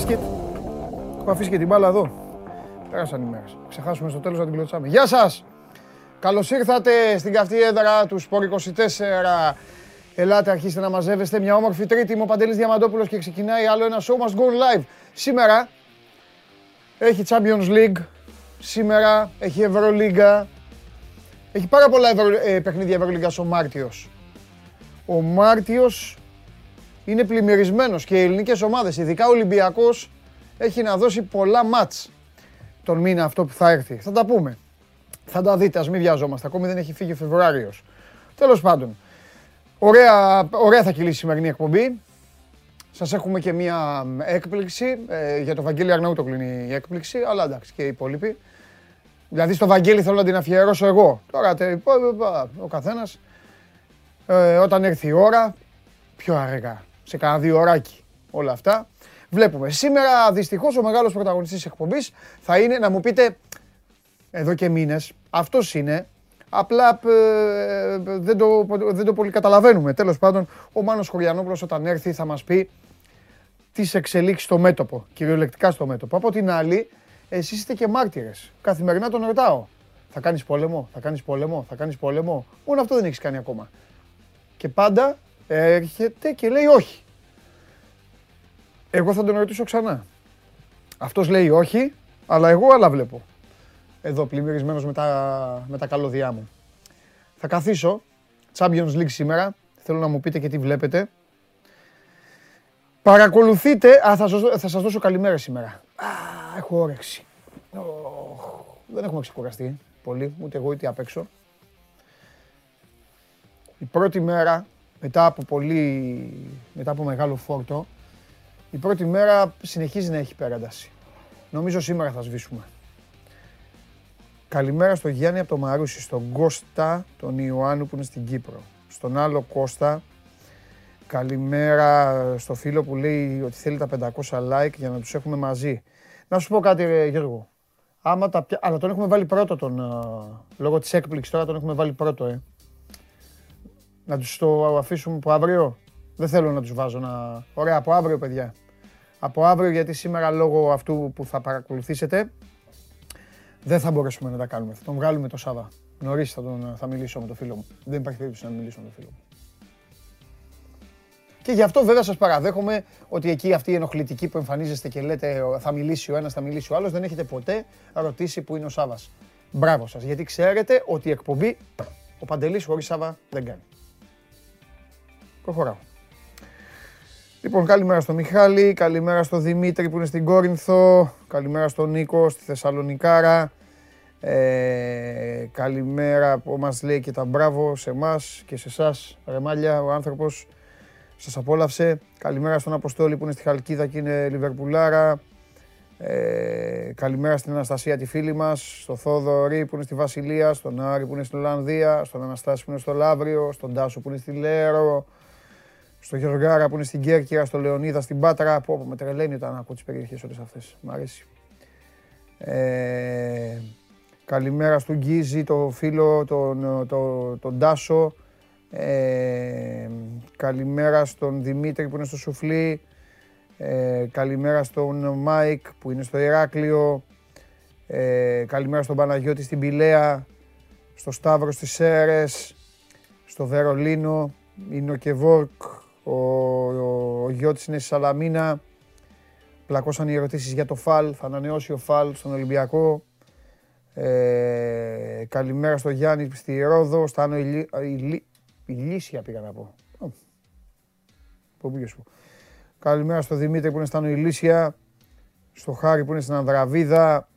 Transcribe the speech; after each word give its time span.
στα 0.00 0.14
μπάσκετ. 0.14 0.18
Έχω 1.20 1.30
αφήσει 1.30 1.50
και 1.50 1.58
την 1.58 1.66
μπάλα 1.66 1.88
εδώ. 1.88 2.10
Πέρασαν 2.90 3.22
οι 3.22 3.24
μέρες. 3.24 3.56
Ξεχάσουμε 3.68 4.10
στο 4.10 4.18
τέλος 4.18 4.38
να 4.38 4.44
την 4.44 4.52
κλωτσάμε. 4.52 4.88
Γεια 4.88 5.06
σας! 5.06 5.44
Καλώς 6.20 6.50
ήρθατε 6.50 7.18
στην 7.18 7.32
καυτή 7.32 7.62
έδρα 7.62 8.06
του 8.06 8.18
Σπορ 8.18 8.44
24. 8.44 9.54
Ελάτε, 10.14 10.50
αρχίστε 10.50 10.80
να 10.80 10.90
μαζεύεστε. 10.90 11.40
Μια 11.40 11.56
όμορφη 11.56 11.86
τρίτη. 11.86 12.12
Είμαι 12.12 12.22
ο 12.22 12.26
Παντελής 12.26 12.56
Διαμαντόπουλος 12.56 13.08
και 13.08 13.18
ξεκινάει 13.18 13.66
άλλο 13.66 13.84
ένα 13.84 14.00
show 14.00 14.26
must 14.26 14.34
go 14.34 14.76
live. 14.76 14.82
Σήμερα 15.12 15.68
έχει 16.98 17.22
Champions 17.28 17.68
League. 17.68 18.02
Σήμερα 18.58 19.30
έχει 19.38 19.62
Ευρωλίγκα. 19.62 20.46
Έχει 21.52 21.66
πάρα 21.66 21.88
πολλά 21.88 22.08
ευρω... 22.10 22.28
ε, 22.44 22.60
παιχνίδια 22.60 22.94
Ευρωλίγκας 22.94 23.38
ο 23.38 23.44
Μάρτιος. 23.44 24.10
Ο 25.06 25.20
Μάρτιος 25.20 26.16
είναι 27.10 27.24
πλημμυρισμένος 27.24 28.04
και 28.04 28.20
οι 28.20 28.24
ελληνικές 28.24 28.62
ομάδες, 28.62 28.96
ειδικά 28.96 29.26
ο 29.26 29.30
Ολυμπιακός, 29.30 30.10
έχει 30.58 30.82
να 30.82 30.96
δώσει 30.96 31.22
πολλά 31.22 31.64
μάτς 31.64 32.10
τον 32.82 32.98
μήνα 32.98 33.24
αυτό 33.24 33.44
που 33.44 33.52
θα 33.52 33.70
έρθει. 33.70 33.94
Θα 33.94 34.12
τα 34.12 34.24
πούμε. 34.24 34.58
Θα 35.24 35.42
τα 35.42 35.56
δείτε, 35.56 35.78
ας 35.78 35.88
μην 35.88 36.00
βιαζόμαστε. 36.00 36.46
Ακόμη 36.46 36.66
δεν 36.66 36.76
έχει 36.76 36.92
φύγει 36.92 37.12
ο 37.12 37.16
Φεβρουάριος. 37.16 37.82
Τέλος 38.34 38.60
πάντων, 38.60 38.96
ωραία, 39.78 40.48
ωραία 40.50 40.82
θα 40.82 40.92
κυλήσει 40.92 41.12
η 41.12 41.18
σημερινή 41.18 41.48
εκπομπή. 41.48 42.00
Σας 42.92 43.12
έχουμε 43.12 43.40
και 43.40 43.52
μία 43.52 44.06
έκπληξη. 44.24 44.98
Ε, 45.08 45.40
για 45.40 45.54
το 45.54 45.62
Βαγγέλη 45.62 45.92
Αρναούτο 45.92 46.24
είναι 46.28 46.64
η 46.68 46.74
έκπληξη, 46.74 47.18
αλλά 47.28 47.44
εντάξει 47.44 47.72
και 47.76 47.82
οι 47.82 47.86
υπόλοιποι. 47.86 48.36
Δηλαδή 49.28 49.54
στο 49.54 49.66
Βαγγέλη 49.66 50.02
θέλω 50.02 50.16
να 50.16 50.24
την 50.24 50.36
αφιερώσω 50.36 50.86
εγώ. 50.86 51.22
Τώρα 51.30 51.54
ο 52.58 52.66
καθένας 52.66 53.18
ε, 54.26 54.56
όταν 54.56 54.84
έρθει 54.84 55.06
η 55.06 55.12
ώρα, 55.12 55.54
πιο 56.16 56.36
αργά, 56.36 56.82
σε 57.10 57.16
κανένα 57.16 57.40
δύο 57.40 57.58
ωράκι 57.58 58.04
όλα 58.30 58.52
αυτά. 58.52 58.88
Βλέπουμε. 59.30 59.70
Σήμερα 59.70 60.32
δυστυχώς 60.32 60.76
ο 60.76 60.82
μεγάλος 60.82 61.12
πρωταγωνιστής 61.12 61.56
της 61.56 61.66
εκπομπής 61.66 62.10
θα 62.40 62.58
είναι 62.58 62.78
να 62.78 62.90
μου 62.90 63.00
πείτε 63.00 63.36
εδώ 64.30 64.54
και 64.54 64.68
μήνες, 64.68 65.12
αυτός 65.30 65.74
είναι, 65.74 66.06
Απλά 66.52 67.00
ε, 67.06 67.98
δεν, 67.98 68.36
το, 68.38 68.66
δεν 68.92 69.04
το 69.04 69.12
πολύ 69.12 69.30
καταλαβαίνουμε. 69.30 69.94
Τέλος 69.94 70.18
πάντων, 70.18 70.48
ο 70.72 70.82
Μάνος 70.82 71.08
Χωριανόπουλος 71.08 71.62
όταν 71.62 71.86
έρθει 71.86 72.12
θα 72.12 72.24
μας 72.24 72.44
πει 72.44 72.70
τις 73.72 73.94
εξελίξεις 73.94 74.44
στο 74.44 74.58
μέτωπο, 74.58 75.06
κυριολεκτικά 75.12 75.70
στο 75.70 75.86
μέτωπο. 75.86 76.16
Από 76.16 76.30
την 76.30 76.50
άλλη, 76.50 76.90
εσείς 77.28 77.58
είστε 77.58 77.74
και 77.74 77.88
μάρτυρες. 77.88 78.52
Καθημερινά 78.62 79.08
τον 79.08 79.24
ρωτάω. 79.26 79.66
Θα 80.10 80.20
κάνεις 80.20 80.44
πόλεμο, 80.44 80.88
θα 80.92 81.00
κάνεις 81.00 81.22
πόλεμο, 81.22 81.64
θα 81.68 81.74
κάνεις 81.74 81.96
πόλεμο. 81.96 82.46
Μόνο 82.66 82.80
αυτό 82.80 82.94
δεν 82.94 83.04
έχεις 83.04 83.18
κάνει 83.18 83.36
ακόμα. 83.36 83.70
Και 84.56 84.68
πάντα 84.68 85.18
έρχεται 85.54 86.32
και 86.32 86.48
λέει 86.48 86.64
όχι. 86.64 87.02
Εγώ 88.90 89.12
θα 89.12 89.24
τον 89.24 89.36
ρωτήσω 89.36 89.64
ξανά. 89.64 90.04
Αυτός 90.98 91.28
λέει 91.28 91.50
όχι, 91.50 91.92
αλλά 92.26 92.48
εγώ 92.48 92.72
άλλα 92.72 92.90
βλέπω. 92.90 93.22
Εδώ 94.02 94.26
πλημμυρισμένος 94.26 94.84
με 94.84 94.92
τα, 94.92 95.66
με 95.68 95.78
τα 95.78 95.86
καλώδιά 95.86 96.32
μου. 96.32 96.48
Θα 97.36 97.46
καθίσω. 97.46 98.02
Champions 98.58 98.94
League 98.94 99.10
σήμερα. 99.10 99.54
Θέλω 99.82 99.98
να 99.98 100.08
μου 100.08 100.20
πείτε 100.20 100.38
και 100.38 100.48
τι 100.48 100.58
βλέπετε. 100.58 101.08
Παρακολουθείτε. 103.02 104.08
Α, 104.08 104.16
θα 104.16 104.28
σας, 104.28 104.40
θα 104.60 104.68
σας 104.68 104.82
δώσω 104.82 104.98
καλημέρα 104.98 105.36
σήμερα. 105.36 105.82
Α, 105.94 106.06
έχω 106.56 106.80
όρεξη. 106.80 107.24
δεν 108.86 109.04
έχουμε 109.04 109.20
ξεκουραστεί 109.20 109.78
πολύ, 110.02 110.34
ούτε 110.40 110.58
εγώ 110.58 110.68
ούτε 110.68 110.86
απ' 110.86 110.98
έξω. 110.98 111.26
Η 113.78 113.84
πρώτη 113.84 114.20
μέρα, 114.20 114.66
μετά 115.00 115.26
από 115.26 115.42
πολύ, 115.44 116.32
μετά 116.72 116.90
από 116.90 117.04
μεγάλο 117.04 117.36
φόρτο, 117.36 117.86
η 118.70 118.76
πρώτη 118.76 119.04
μέρα 119.04 119.54
συνεχίζει 119.62 120.10
να 120.10 120.16
έχει 120.16 120.34
πέρανταση. 120.34 120.90
Νομίζω 121.50 121.80
σήμερα 121.80 122.10
θα 122.10 122.22
σβήσουμε. 122.22 122.60
Καλημέρα 124.48 124.94
στο 124.94 125.08
Γιάννη 125.08 125.38
από 125.38 125.48
το 125.48 125.56
Μαρούσι, 125.56 126.00
στον 126.00 126.32
Κώστα, 126.32 127.04
τον 127.18 127.38
Ιωάννου 127.38 127.86
που 127.86 127.96
είναι 127.96 128.04
στην 128.04 128.24
Κύπρο. 128.24 128.60
Στον 128.88 129.18
άλλο 129.18 129.40
Κώστα, 129.40 130.02
καλημέρα 131.06 132.14
στο 132.38 132.54
φίλο 132.54 132.82
που 132.82 132.96
λέει 132.96 133.40
ότι 133.40 133.56
θέλει 133.56 133.78
τα 133.78 134.12
500 134.30 134.38
like 134.52 134.74
για 134.76 134.90
να 134.90 134.98
τους 134.98 135.14
έχουμε 135.14 135.36
μαζί. 135.36 135.82
Να 136.28 136.38
σου 136.38 136.48
πω 136.48 136.60
κάτι 136.60 136.84
ρε, 136.84 137.06
Γιώργο. 137.06 137.48
Άμα 138.02 138.28
τα 138.28 138.42
πια... 138.42 138.58
Αλλά 138.62 138.78
τον 138.78 138.90
έχουμε 138.90 139.06
βάλει 139.06 139.24
πρώτο 139.24 139.56
τον... 139.56 139.80
Λόγω 140.56 140.78
της 140.78 140.92
έκπληξης 140.92 141.32
τώρα 141.32 141.44
τον 141.44 141.56
έχουμε 141.56 141.72
βάλει 141.72 141.92
πρώτο, 141.92 142.24
ε. 142.26 142.40
Να 144.10 144.18
τους 144.18 144.36
το 144.38 144.76
αφήσουμε 144.76 145.16
από 145.16 145.30
αύριο; 145.32 145.76
Δεν 146.16 146.28
θέλω 146.28 146.52
να 146.52 146.60
τους 146.60 146.74
βάζω 146.74 146.98
να... 146.98 147.44
Ωραία, 147.54 147.76
από 147.76 147.92
αύριο 147.92 148.18
παιδιά. 148.18 148.54
Από 149.18 149.44
αύριο 149.44 149.70
γιατί 149.70 149.92
σήμερα 149.92 150.30
λόγω 150.30 150.72
αυτού 150.72 151.12
που 151.14 151.24
θα 151.24 151.40
παρακολουθήσετε 151.40 152.32
δεν 153.64 153.80
θα 153.80 153.90
μπορέσουμε 153.90 154.30
να 154.30 154.36
τα 154.36 154.46
κάνουμε. 154.46 154.74
Θα 154.74 154.84
τον 154.84 154.94
βγάλουμε 154.94 155.28
το 155.28 155.36
Σάβα. 155.36 155.68
Νωρίς 156.00 156.32
θα, 156.32 156.42
τον, 156.42 156.74
θα 156.76 156.86
μιλήσω 156.86 157.20
με 157.20 157.26
τον 157.26 157.36
φίλο 157.36 157.56
μου. 157.56 157.66
Δεν 157.84 158.00
υπάρχει 158.00 158.18
περίπτωση 158.18 158.44
να 158.44 158.50
μιλήσω 158.50 158.78
με 158.80 158.84
τον 158.84 158.94
φίλο 158.94 159.08
μου. 159.10 159.18
Και 161.42 161.52
γι' 161.52 161.62
αυτό 161.62 161.84
βέβαια 161.84 162.02
σας 162.02 162.16
παραδέχομαι 162.16 162.84
ότι 163.08 163.30
εκεί 163.30 163.52
αυτή 163.52 163.70
η 163.70 163.74
ενοχλητική 163.74 164.28
που 164.28 164.38
εμφανίζεστε 164.38 164.88
και 164.88 165.00
λέτε 165.00 165.42
θα 165.58 165.72
μιλήσει 165.72 166.12
ο 166.12 166.16
ένας, 166.16 166.32
θα 166.32 166.40
μιλήσει 166.40 166.72
ο 166.72 166.76
άλλος, 166.76 166.92
δεν 166.92 167.02
έχετε 167.02 167.24
ποτέ 167.24 167.64
ρωτήσει 167.92 168.42
που 168.42 168.56
είναι 168.56 168.66
ο 168.66 168.68
Σάβας. 168.68 169.10
Μπράβο 169.50 169.86
σας, 169.86 170.02
γιατί 170.02 170.24
ξέρετε 170.24 170.82
ότι 170.86 171.08
η 171.08 171.10
εκπομπή 171.10 171.56
ο 172.18 172.24
Παντελής 172.24 172.64
χωρίς 172.64 172.86
Σάβα 172.86 173.18
δεν 173.30 173.44
κάνει. 173.44 173.60
Προχωράω. 175.42 175.76
Λοιπόν, 177.42 177.66
καλημέρα 177.66 178.00
στο 178.00 178.12
Μιχάλη, 178.12 178.72
καλημέρα 178.72 179.22
στο 179.22 179.38
Δημήτρη 179.38 179.88
που 179.88 179.96
είναι 179.96 180.06
στην 180.06 180.24
Κόρινθο, 180.24 181.12
καλημέρα 181.28 181.68
στον 181.68 181.90
Νίκο 181.90 182.28
στη 182.28 182.44
Θεσσαλονικάρα, 182.44 183.52
ε, 184.20 185.46
καλημέρα 185.52 186.38
που 186.38 186.56
μας 186.58 186.82
λέει 186.82 187.00
και 187.00 187.12
τα 187.12 187.24
μπράβο 187.24 187.76
σε 187.76 187.90
εμάς 187.90 188.42
και 188.46 188.56
σε 188.56 188.68
εσάς, 188.68 189.18
Ρεμάλια, 189.26 189.82
ο 189.82 189.90
άνθρωπος 189.92 190.46
σας 191.16 191.36
απόλαυσε. 191.36 192.00
Καλημέρα 192.18 192.58
στον 192.58 192.72
Αποστόλη 192.72 193.16
που 193.16 193.24
είναι 193.24 193.32
στη 193.32 193.42
Χαλκίδα 193.42 193.86
και 193.86 193.98
είναι 193.98 194.28
Λιβερπουλάρα. 194.28 195.20
Ε, 195.98 196.92
καλημέρα 196.94 197.36
στην 197.36 197.52
Αναστασία 197.52 197.96
τη 197.96 198.04
φίλη 198.04 198.32
μας, 198.32 198.80
στο 198.82 198.96
Θόδωρη 198.96 199.66
που 199.66 199.74
είναι 199.74 199.84
στη 199.84 199.94
Βασιλεία, 199.94 200.52
στον 200.52 200.80
Άρη 200.80 201.06
που 201.06 201.14
είναι 201.14 201.24
στην 201.24 201.38
Ολλανδία, 201.38 202.04
στον 202.04 202.22
Αναστάση 202.22 202.64
που 202.64 202.70
είναι 202.70 202.80
στο 202.80 202.92
Λαύριο, 202.92 203.52
στον 203.52 203.74
Τάσο 203.74 204.00
που 204.00 204.08
είναι 204.08 204.18
στη 204.18 204.32
Λέρο, 204.32 205.06
στο 206.00 206.16
Γεωργάρα 206.16 206.68
που 206.68 206.74
είναι 206.74 206.84
στην 206.84 207.00
Κέρκυρα, 207.00 207.44
στο 207.44 207.58
Λεωνίδα, 207.58 208.00
στην 208.00 208.20
Πάτρα. 208.20 208.60
Που 208.60 208.84
με 208.88 208.96
τρελαίνει 208.96 209.34
όταν 209.34 209.56
ακούω 209.56 209.74
τις 209.74 209.84
περιοχές 209.84 210.22
όλες 210.22 210.38
αυτές. 210.38 210.76
Μ' 210.80 210.90
αρέσει. 210.90 211.26
Ε, 212.38 213.58
καλημέρα 214.24 214.78
στον 214.78 214.96
Γκίζη, 214.96 215.44
το 215.44 215.70
φίλο, 215.72 216.24
τον, 216.24 216.86
τον, 216.86 217.38
τον 217.38 217.58
Τάσο. 217.58 218.14
Ε, 218.70 219.88
καλημέρα 220.36 221.04
στον 221.04 221.42
Δημήτρη 221.42 221.88
που 221.88 221.96
είναι 221.96 222.04
στο 222.04 222.16
Σουφλί. 222.16 222.80
Ε, 223.58 224.06
καλημέρα 224.10 224.62
στον 224.64 225.18
Μάικ 225.18 225.66
που 225.78 225.90
είναι 225.90 226.02
στο 226.02 226.18
Ηράκλειο. 226.18 227.02
Ε, 227.86 228.44
καλημέρα 228.46 228.82
στον 228.82 228.96
Παναγιώτη 228.96 229.42
στην 229.42 229.58
Πυλαία. 229.58 230.26
Στο 230.94 231.10
Σταύρο 231.10 231.52
στις 231.52 231.72
Σέρρες. 231.72 232.54
Στο 233.26 233.46
Βερολίνο. 233.46 234.34
Είναι 234.70 234.92
ο 234.92 234.96
Κεβόρκ 234.96 235.50
ο, 236.10 236.14
ο, 236.14 237.24
ο 237.24 237.30
Γιώτης 237.30 237.66
είναι 237.66 237.78
στη 237.78 237.88
Σαλαμίνα. 237.88 238.60
Πλακώσαν 239.66 240.08
οι 240.08 240.14
ερωτήσεις 240.14 240.52
για 240.52 240.64
το 240.64 240.74
Φαλ. 240.74 241.14
Θα 241.16 241.26
ανανεώσει 241.26 241.72
ο 241.72 241.76
Φαλ 241.76 242.14
στον 242.14 242.32
Ολυμπιακό. 242.32 243.02
Ε, 243.94 245.24
καλημέρα 245.28 245.76
στο 245.76 245.90
Γιάννη 245.90 246.30
στη 246.34 246.62
Ρόδο. 246.62 247.06
Στάνω 247.06 247.38
η, 247.38 247.68
η, 247.82 248.24
Ηλίσια 248.64 249.22
πήγα 249.22 249.40
να 249.40 249.52
πω. 249.52 249.74
Πού 251.58 251.72
πήγες 251.72 251.94
που. 251.94 252.02
Καλημέρα 252.78 253.20
στο 253.20 253.34
Δημήτρη 253.34 253.70
που 253.70 253.76
είναι 253.76 253.86
Στάνο 253.86 254.08
Ηλίσια. 254.08 254.74
Στο 255.52 255.72
Χάρη 255.72 256.04
που 256.04 256.12
είναι 256.12 256.20
στην 256.20 256.34
Ανδραβίδα. 256.34 257.28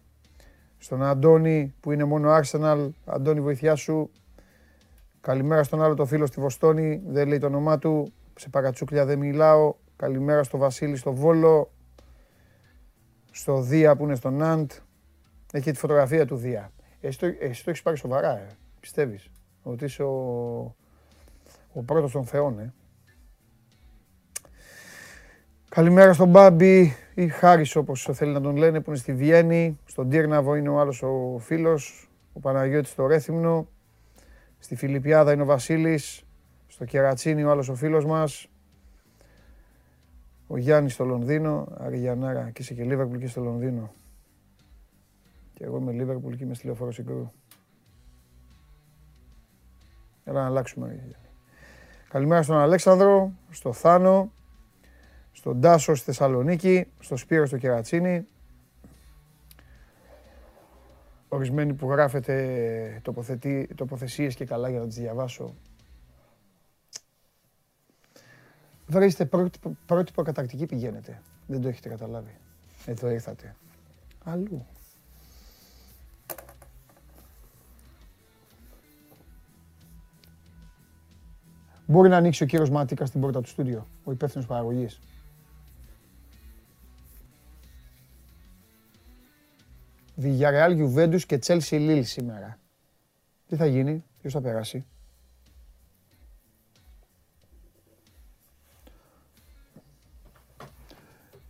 Στον 0.77 1.03
Αντώνη 1.03 1.73
που 1.79 1.91
είναι 1.91 2.03
μόνο 2.03 2.37
Arsenal. 2.37 2.89
Αντώνη 3.05 3.41
βοηθιά 3.41 3.75
σου. 3.75 4.11
Καλημέρα 5.21 5.63
στον 5.63 5.83
άλλο 5.83 5.93
το 5.93 6.05
φίλο 6.05 6.25
στη 6.25 6.41
Βοστόνη. 6.41 7.01
Δεν 7.05 7.27
λέει 7.27 7.37
το 7.37 7.45
όνομά 7.45 7.77
του 7.77 8.13
σε 8.35 8.49
παρατσούκλια 8.49 9.05
δεν 9.05 9.19
μιλάω. 9.19 9.75
Καλημέρα 9.95 10.43
στο 10.43 10.57
Βασίλη 10.57 10.95
στο 10.95 11.13
Βόλο. 11.13 11.71
Στο 13.31 13.61
Δία 13.61 13.95
που 13.95 14.03
είναι 14.03 14.15
στο 14.15 14.29
Ναντ. 14.29 14.71
Έχει 15.53 15.71
τη 15.71 15.77
φωτογραφία 15.77 16.25
του 16.25 16.35
Δία. 16.35 16.71
Εσύ 17.01 17.19
το, 17.19 17.25
εσύ 17.39 17.63
το 17.63 17.69
έχεις 17.69 17.81
πάρει 17.81 17.97
σοβαρά, 17.97 18.37
ε. 18.37 18.47
πιστεύεις. 18.79 19.29
Ότι 19.63 19.85
είσαι 19.85 20.03
ο, 20.03 20.15
ο 21.73 21.81
πρώτος 21.85 22.11
των 22.11 22.25
θεών, 22.25 22.59
ε; 22.59 22.73
Καλημέρα 25.69 26.13
στον 26.13 26.29
Μπάμπη 26.29 26.95
ή 27.13 27.27
Χάρης 27.27 27.75
όπως 27.75 28.09
θέλει 28.11 28.31
να 28.31 28.41
τον 28.41 28.55
λένε 28.55 28.81
που 28.81 28.89
είναι 28.89 28.99
στη 28.99 29.13
Βιέννη. 29.13 29.79
Στον 29.85 30.09
Τύρναβο 30.09 30.55
είναι 30.55 30.69
ο 30.69 30.79
άλλος 30.79 31.03
ο 31.03 31.37
φίλος, 31.39 32.09
ο 32.33 32.39
Παναγιώτης 32.39 32.91
στο 32.91 33.07
Ρέθυμνο. 33.07 33.67
Στη 34.59 34.75
Φιλιππιάδα 34.75 35.33
είναι 35.33 35.41
ο 35.41 35.45
Βασίλης. 35.45 36.23
Στο 36.73 36.85
Κερατσίνι 36.85 37.43
ο 37.43 37.51
άλλος 37.51 37.69
ο 37.69 37.75
φίλος 37.75 38.05
μας. 38.05 38.47
Ο 40.47 40.57
Γιάννης 40.57 40.93
στο 40.93 41.05
Λονδίνο, 41.05 41.67
Αργιανάρα 41.77 42.49
και 42.49 42.61
είσαι 42.61 42.73
και 42.73 42.83
Λίβερπουλ 42.83 43.17
και 43.17 43.27
στο 43.27 43.41
Λονδίνο. 43.41 43.91
Και 45.53 45.63
εγώ 45.63 45.77
είμαι 45.77 45.91
Λίβερπουλ 45.91 46.33
και 46.33 46.43
είμαι 46.43 46.53
στη 46.53 46.65
λεωφόρο 46.65 46.91
Συγκρού. 46.91 47.31
Έλα 50.23 50.41
να 50.41 50.45
αλλάξουμε. 50.45 51.15
Καλημέρα 52.09 52.41
στον 52.41 52.57
Αλέξανδρο, 52.57 53.31
στο 53.49 53.73
Θάνο, 53.73 54.31
στον 55.31 55.61
Τάσο 55.61 55.95
στη 55.95 56.05
Θεσσαλονίκη, 56.05 56.87
στο 56.99 57.15
Σπύρο 57.15 57.45
στο 57.45 57.57
Κερατσίνη. 57.57 58.25
Ορισμένοι 61.27 61.73
που 61.73 61.89
γράφετε 61.89 63.01
τοποθεσίες 63.75 64.35
και 64.35 64.45
καλά 64.45 64.69
για 64.69 64.79
να 64.79 64.87
τις 64.87 64.97
διαβάσω. 64.97 65.55
Βρέστε 68.93 69.25
πρότυπο, 69.25 69.77
πρότυπο 69.85 70.23
κατακτική 70.23 70.65
πηγαίνετε. 70.65 71.21
Δεν 71.47 71.61
το 71.61 71.67
έχετε 71.67 71.89
καταλάβει. 71.89 72.37
Εδώ 72.85 73.09
ήρθατε. 73.09 73.55
Αλλού. 74.23 74.65
Μπορεί 81.85 82.09
να 82.09 82.17
ανοίξει 82.17 82.43
ο 82.43 82.45
κύριος 82.45 82.69
Ματίκα 82.69 83.05
στην 83.05 83.21
πόρτα 83.21 83.41
του 83.41 83.49
στούντιο, 83.49 83.87
ο 84.03 84.11
υπεύθυνος 84.11 84.45
παραγωγής. 84.47 84.99
Villarreal, 90.21 90.77
Juventus 90.77 91.21
και 91.21 91.39
Chelsea 91.45 91.59
Lille 91.59 92.01
σήμερα. 92.03 92.59
Τι 93.47 93.55
θα 93.55 93.65
γίνει, 93.65 94.03
ποιος 94.21 94.33
θα 94.33 94.41
περάσει; 94.41 94.85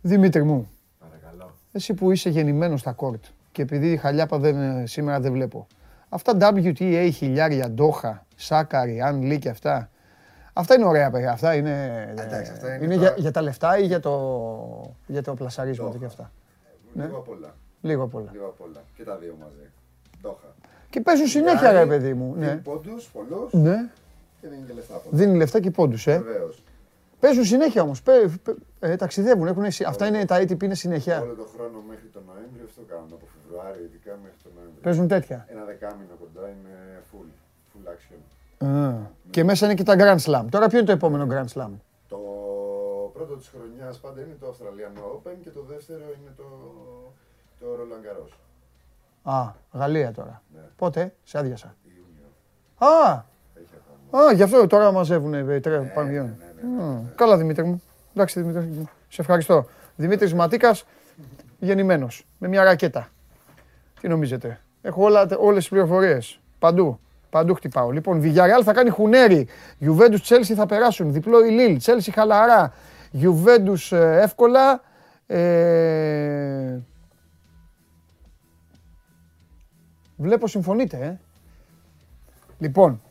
Δημήτρη 0.06 0.42
μου, 0.44 0.70
Παρακαλώ. 0.98 1.54
εσύ 1.72 1.94
που 1.94 2.10
είσαι 2.10 2.30
γεννημένος 2.30 2.80
στα 2.80 2.92
κόρτ 2.92 3.24
και 3.52 3.62
επειδή 3.62 3.92
η 3.92 3.96
χαλιάπα 3.96 4.38
δεν, 4.38 4.86
σήμερα 4.86 5.20
δεν 5.20 5.32
βλέπω. 5.32 5.66
Αυτά 6.08 6.32
WTA, 6.40 7.08
χιλιάρια, 7.12 7.70
Ντόχα, 7.70 8.26
Σάκαρη, 8.36 9.00
Αν 9.00 9.22
Λί 9.22 9.38
και 9.38 9.48
αυτά. 9.48 9.90
Αυτά 10.52 10.74
είναι 10.74 10.84
ωραία 10.84 11.10
παιδιά. 11.10 11.30
Αυτά 11.32 11.54
είναι, 11.54 12.04
Εντάξει, 12.10 12.50
αυτά 12.52 12.74
είναι 12.74 12.84
είναι 12.84 12.94
τώρα- 12.94 13.06
για, 13.08 13.14
για 13.18 13.30
τα 13.30 13.42
λεφτά 13.42 13.78
ή 13.78 13.86
για 13.86 14.00
το, 14.00 14.94
για 15.06 15.22
το 15.22 15.34
πλασαρίσματα 15.34 15.90
και 15.92 15.96
Ντόχα. 15.98 16.06
αυτά. 16.06 16.32
Ναι. 16.92 17.04
Λίγο 17.04 17.16
απ' 17.18 17.28
όλα. 17.28 17.54
Λίγο 17.80 18.02
απ' 18.02 18.14
όλα. 18.14 18.28
Λίγο 18.32 18.46
απ' 18.46 18.60
όλα. 18.60 18.82
Και 18.96 19.02
τα 19.04 19.16
δύο 19.16 19.36
μαζί. 19.40 19.70
Ντόχα. 20.22 20.54
Και 20.90 21.00
παίζουν 21.00 21.26
συνέχεια 21.26 21.72
ρε 21.72 21.86
παιδί 21.86 22.14
μου. 22.14 22.34
Ναι. 22.36 22.46
Δίνει 22.46 22.60
πόντους, 22.60 23.10
πολλούς 23.12 23.52
ναι. 23.52 23.88
και 24.40 24.48
δίνει 24.48 24.62
και 24.66 24.72
λεφτά 24.72 24.94
πόντους. 24.94 25.18
Δίνει 25.18 25.36
λεφτά 25.36 25.60
και 25.60 25.70
πόντους, 25.70 26.06
ε. 26.06 26.18
Βεβαίως. 26.18 26.62
Παίζουν 27.24 27.44
συνέχεια 27.44 27.82
όμως. 27.82 28.02
Παι, 28.02 28.12
παι- 28.42 28.56
ε, 28.80 28.96
ταξιδεύουν. 28.96 29.46
Έχουν, 29.46 29.70
συ- 29.70 29.86
αυτά 29.86 30.06
είναι 30.06 30.24
τα 30.24 30.36
ATP 30.40 30.62
είναι 30.62 30.74
συνέχεια. 30.74 31.20
Όλο 31.20 31.34
τον 31.34 31.46
χρόνο 31.56 31.78
μέχρι 31.88 32.08
τον 32.12 32.22
Νοέμβριο 32.26 32.64
αυτό 32.64 32.80
κάνουν. 32.88 33.08
Από 33.12 33.26
Φεβρουάριο 33.34 33.82
ειδικά 33.84 34.12
μέχρι 34.22 34.38
τον 34.42 34.52
Νοέμβριο. 34.56 34.80
Παίζουν 34.82 35.08
τέτοια. 35.08 35.46
Ένα 35.50 35.64
δεκάμινο 35.64 36.14
κοντά 36.22 36.44
είναι 36.54 36.72
full. 37.10 37.28
Full 37.70 37.86
action. 37.94 38.18
Α. 38.66 38.94
Και 39.30 39.44
μέσα 39.44 39.64
είναι 39.66 39.74
και 39.74 39.82
τα 39.82 39.94
Grand 39.98 40.20
Slam. 40.26 40.44
Τώρα 40.50 40.66
ποιο 40.68 40.78
είναι 40.78 40.86
το 40.86 40.92
επόμενο 40.92 41.26
Grand 41.32 41.48
Slam; 41.54 41.70
Το 42.08 42.18
πρώτο 43.14 43.34
της 43.36 43.48
χρονιάς 43.54 43.98
πάντα 43.98 44.20
είναι 44.20 44.36
το 44.40 44.46
Australian 44.52 44.98
Open 45.14 45.34
και 45.42 45.50
το 45.50 45.62
δεύτερο 45.62 46.02
είναι 46.20 46.32
το, 46.36 46.44
το 47.60 47.66
Roland 47.78 48.02
Garros. 48.06 48.32
Α, 49.22 49.52
Γαλλία 49.72 50.12
τώρα. 50.12 50.42
Ναι. 50.54 50.60
Πότε, 50.76 51.14
σε 51.24 51.38
άδειασα. 51.38 51.74
Ιούνιο. 51.84 52.28
Α, 52.94 53.22
Έχει 53.54 53.74
ακόμα. 54.10 54.24
α, 54.28 54.32
γι' 54.32 54.42
αυτό 54.42 54.66
τώρα 54.66 54.92
μαζεύουν 54.92 55.34
ε, 55.34 55.60
τρέ, 55.60 55.78
Ναι, 55.78 55.86
πάνω 55.86 56.06
ναι, 56.06 56.12
γύρω. 56.12 56.22
ναι, 56.24 56.30
ναι, 56.30 56.44
Α, 56.44 56.53
Καλά 57.14 57.36
Δημήτρη 57.36 57.64
μου. 57.64 57.82
Εντάξει 58.14 58.40
Δημήτρη, 58.40 58.88
σε 59.08 59.20
ευχαριστώ. 59.20 59.66
Δημήτρης 59.96 60.34
Ματίκας, 60.34 60.86
γεννημένος, 61.58 62.26
με 62.38 62.48
μια 62.48 62.64
ρακέτα. 62.64 63.08
Τι 64.00 64.08
νομίζετε; 64.08 64.60
Έχω 64.82 65.02
όλα, 65.02 65.28
όλες 65.38 65.58
τις 65.58 65.68
πληροφορίες. 65.68 66.40
Παντού. 66.58 66.98
Παντού 67.30 67.54
χτυπάω. 67.54 67.90
Λοιπόν, 67.90 68.20
Villarreal 68.24 68.62
θα 68.64 68.72
κάνει 68.72 68.90
χουνέρι. 68.90 69.48
Juventus 69.80 70.20
Chelsea 70.28 70.54
θα 70.54 70.66
περάσουν. 70.66 71.12
Διπλό 71.12 71.44
η 71.44 71.50
Λίλ. 71.50 71.80
Chelsea 71.84 72.10
χαλαρά. 72.12 72.72
Juventus 73.22 73.96
ε, 73.96 74.20
εύκολα. 74.22 74.82
Ε, 75.26 76.78
Βλέπω 80.16 80.46
συμφωνείτε, 80.46 80.96
ε. 80.96 81.18
Λοιπόν, 82.58 83.02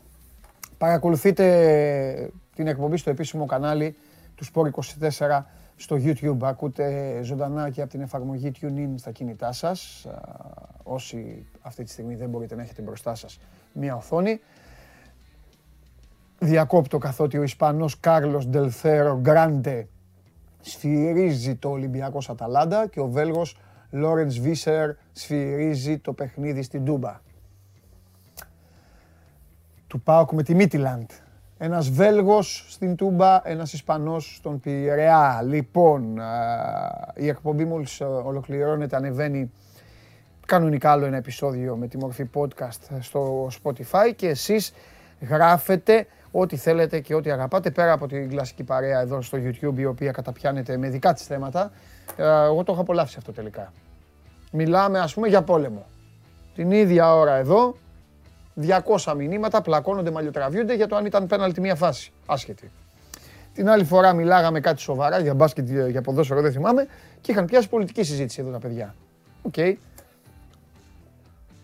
παρακολουθείτε 0.78 2.30
την 2.54 2.66
εκπομπή 2.66 2.96
στο 2.96 3.10
επίσημο 3.10 3.46
κανάλι 3.46 3.96
του 4.34 4.44
Sport24 4.44 5.42
στο 5.76 5.96
YouTube. 5.96 6.38
Ακούτε 6.42 7.20
ζωντανά 7.22 7.70
και 7.70 7.80
από 7.80 7.90
την 7.90 8.00
εφαρμογή 8.00 8.52
TuneIn 8.60 8.94
στα 8.96 9.10
κινητά 9.10 9.52
σας. 9.52 10.06
Α, 10.06 10.72
Όσοι 10.86 11.46
αυτή 11.60 11.84
τη 11.84 11.90
στιγμή 11.90 12.14
δεν 12.14 12.28
μπορείτε 12.28 12.54
να 12.54 12.62
έχετε 12.62 12.82
μπροστά 12.82 13.14
σας 13.14 13.38
μία 13.72 13.96
οθόνη. 13.96 14.40
Διακόπτω 16.38 16.98
καθότι 16.98 17.38
ο 17.38 17.42
Ισπανός 17.42 18.00
Κάρλος 18.00 18.46
Ντελθέρο 18.46 19.18
Γκράντε 19.20 19.88
σφυρίζει 20.60 21.54
το 21.54 21.68
Ολυμπιακός 21.68 22.30
Αταλάντα 22.30 22.86
και 22.86 23.00
ο 23.00 23.06
Βέλγος 23.06 23.56
Λόρεντς 23.90 24.38
Βίσερ 24.38 24.90
σφυρίζει 25.12 25.98
το 25.98 26.12
παιχνίδι 26.12 26.62
στην 26.62 26.84
Τούμπα. 26.84 27.20
Του 29.86 30.00
ΠΑΟΚ 30.00 30.32
με 30.32 30.42
τη 30.42 30.54
Μίτιλαντ. 30.54 31.10
Ένας 31.64 31.90
Βέλγος 31.90 32.66
στην 32.68 32.96
Τούμπα, 32.96 33.48
ένας 33.48 33.72
Ισπανός 33.72 34.34
στον 34.36 34.60
Πειραιά. 34.60 35.42
Λοιπόν, 35.46 36.20
α, 36.20 36.26
η 37.14 37.28
εκπομπή 37.28 37.64
μόλις 37.64 38.00
ε, 38.00 38.04
ολοκληρώνεται, 38.04 38.96
ανεβαίνει 38.96 39.50
κανονικά 40.46 40.90
άλλο 40.90 41.04
ένα 41.06 41.16
επεισόδιο 41.16 41.76
με 41.76 41.86
τη 41.86 41.96
μορφή 41.98 42.30
podcast 42.34 42.96
στο 43.00 43.48
Spotify 43.62 44.12
και 44.16 44.28
εσείς 44.28 44.72
γράφετε 45.20 46.06
ό,τι 46.30 46.56
θέλετε 46.56 47.00
και 47.00 47.14
ό,τι 47.14 47.30
αγαπάτε 47.30 47.70
πέρα 47.70 47.92
από 47.92 48.06
την 48.06 48.28
κλασική 48.28 48.62
παρέα 48.62 49.00
εδώ 49.00 49.22
στο 49.22 49.38
YouTube 49.38 49.76
η 49.78 49.84
οποία 49.84 50.10
καταπιάνεται 50.10 50.76
με 50.76 50.88
δικά 50.88 51.12
της 51.12 51.26
θέματα. 51.26 51.70
Ε, 52.16 52.22
Εγώ 52.24 52.64
το 52.64 52.72
έχω 52.72 52.80
απολαύσει 52.80 53.14
αυτό 53.18 53.32
τελικά. 53.32 53.72
Μιλάμε 54.52 54.98
ας 54.98 55.14
πούμε 55.14 55.28
για 55.28 55.42
πόλεμο. 55.42 55.86
Την 56.54 56.70
ίδια 56.70 57.14
ώρα 57.14 57.34
εδώ 57.34 57.76
200 59.04 59.14
μηνύματα 59.16 59.60
πλακώνονται, 59.60 60.10
μαλλιοτραβιούνται 60.10 60.74
για 60.74 60.88
το 60.88 60.96
αν 60.96 61.04
ήταν 61.04 61.26
πέναλτι 61.26 61.60
μία 61.60 61.74
φάση. 61.74 62.12
Άσχετη. 62.26 62.70
Την 63.54 63.68
άλλη 63.68 63.84
φορά 63.84 64.12
μιλάγαμε 64.12 64.60
κάτι 64.60 64.80
σοβαρά 64.80 65.18
για 65.18 65.34
μπάσκετ, 65.34 65.68
για 65.88 66.02
ποδόσφαιρο, 66.02 66.40
δεν 66.40 66.52
θυμάμαι, 66.52 66.86
και 67.20 67.32
είχαν 67.32 67.44
πιάσει 67.44 67.68
πολιτική 67.68 68.02
συζήτηση 68.02 68.40
εδώ 68.40 68.50
τα 68.50 68.58
παιδιά. 68.58 68.94
Οκ. 69.42 69.54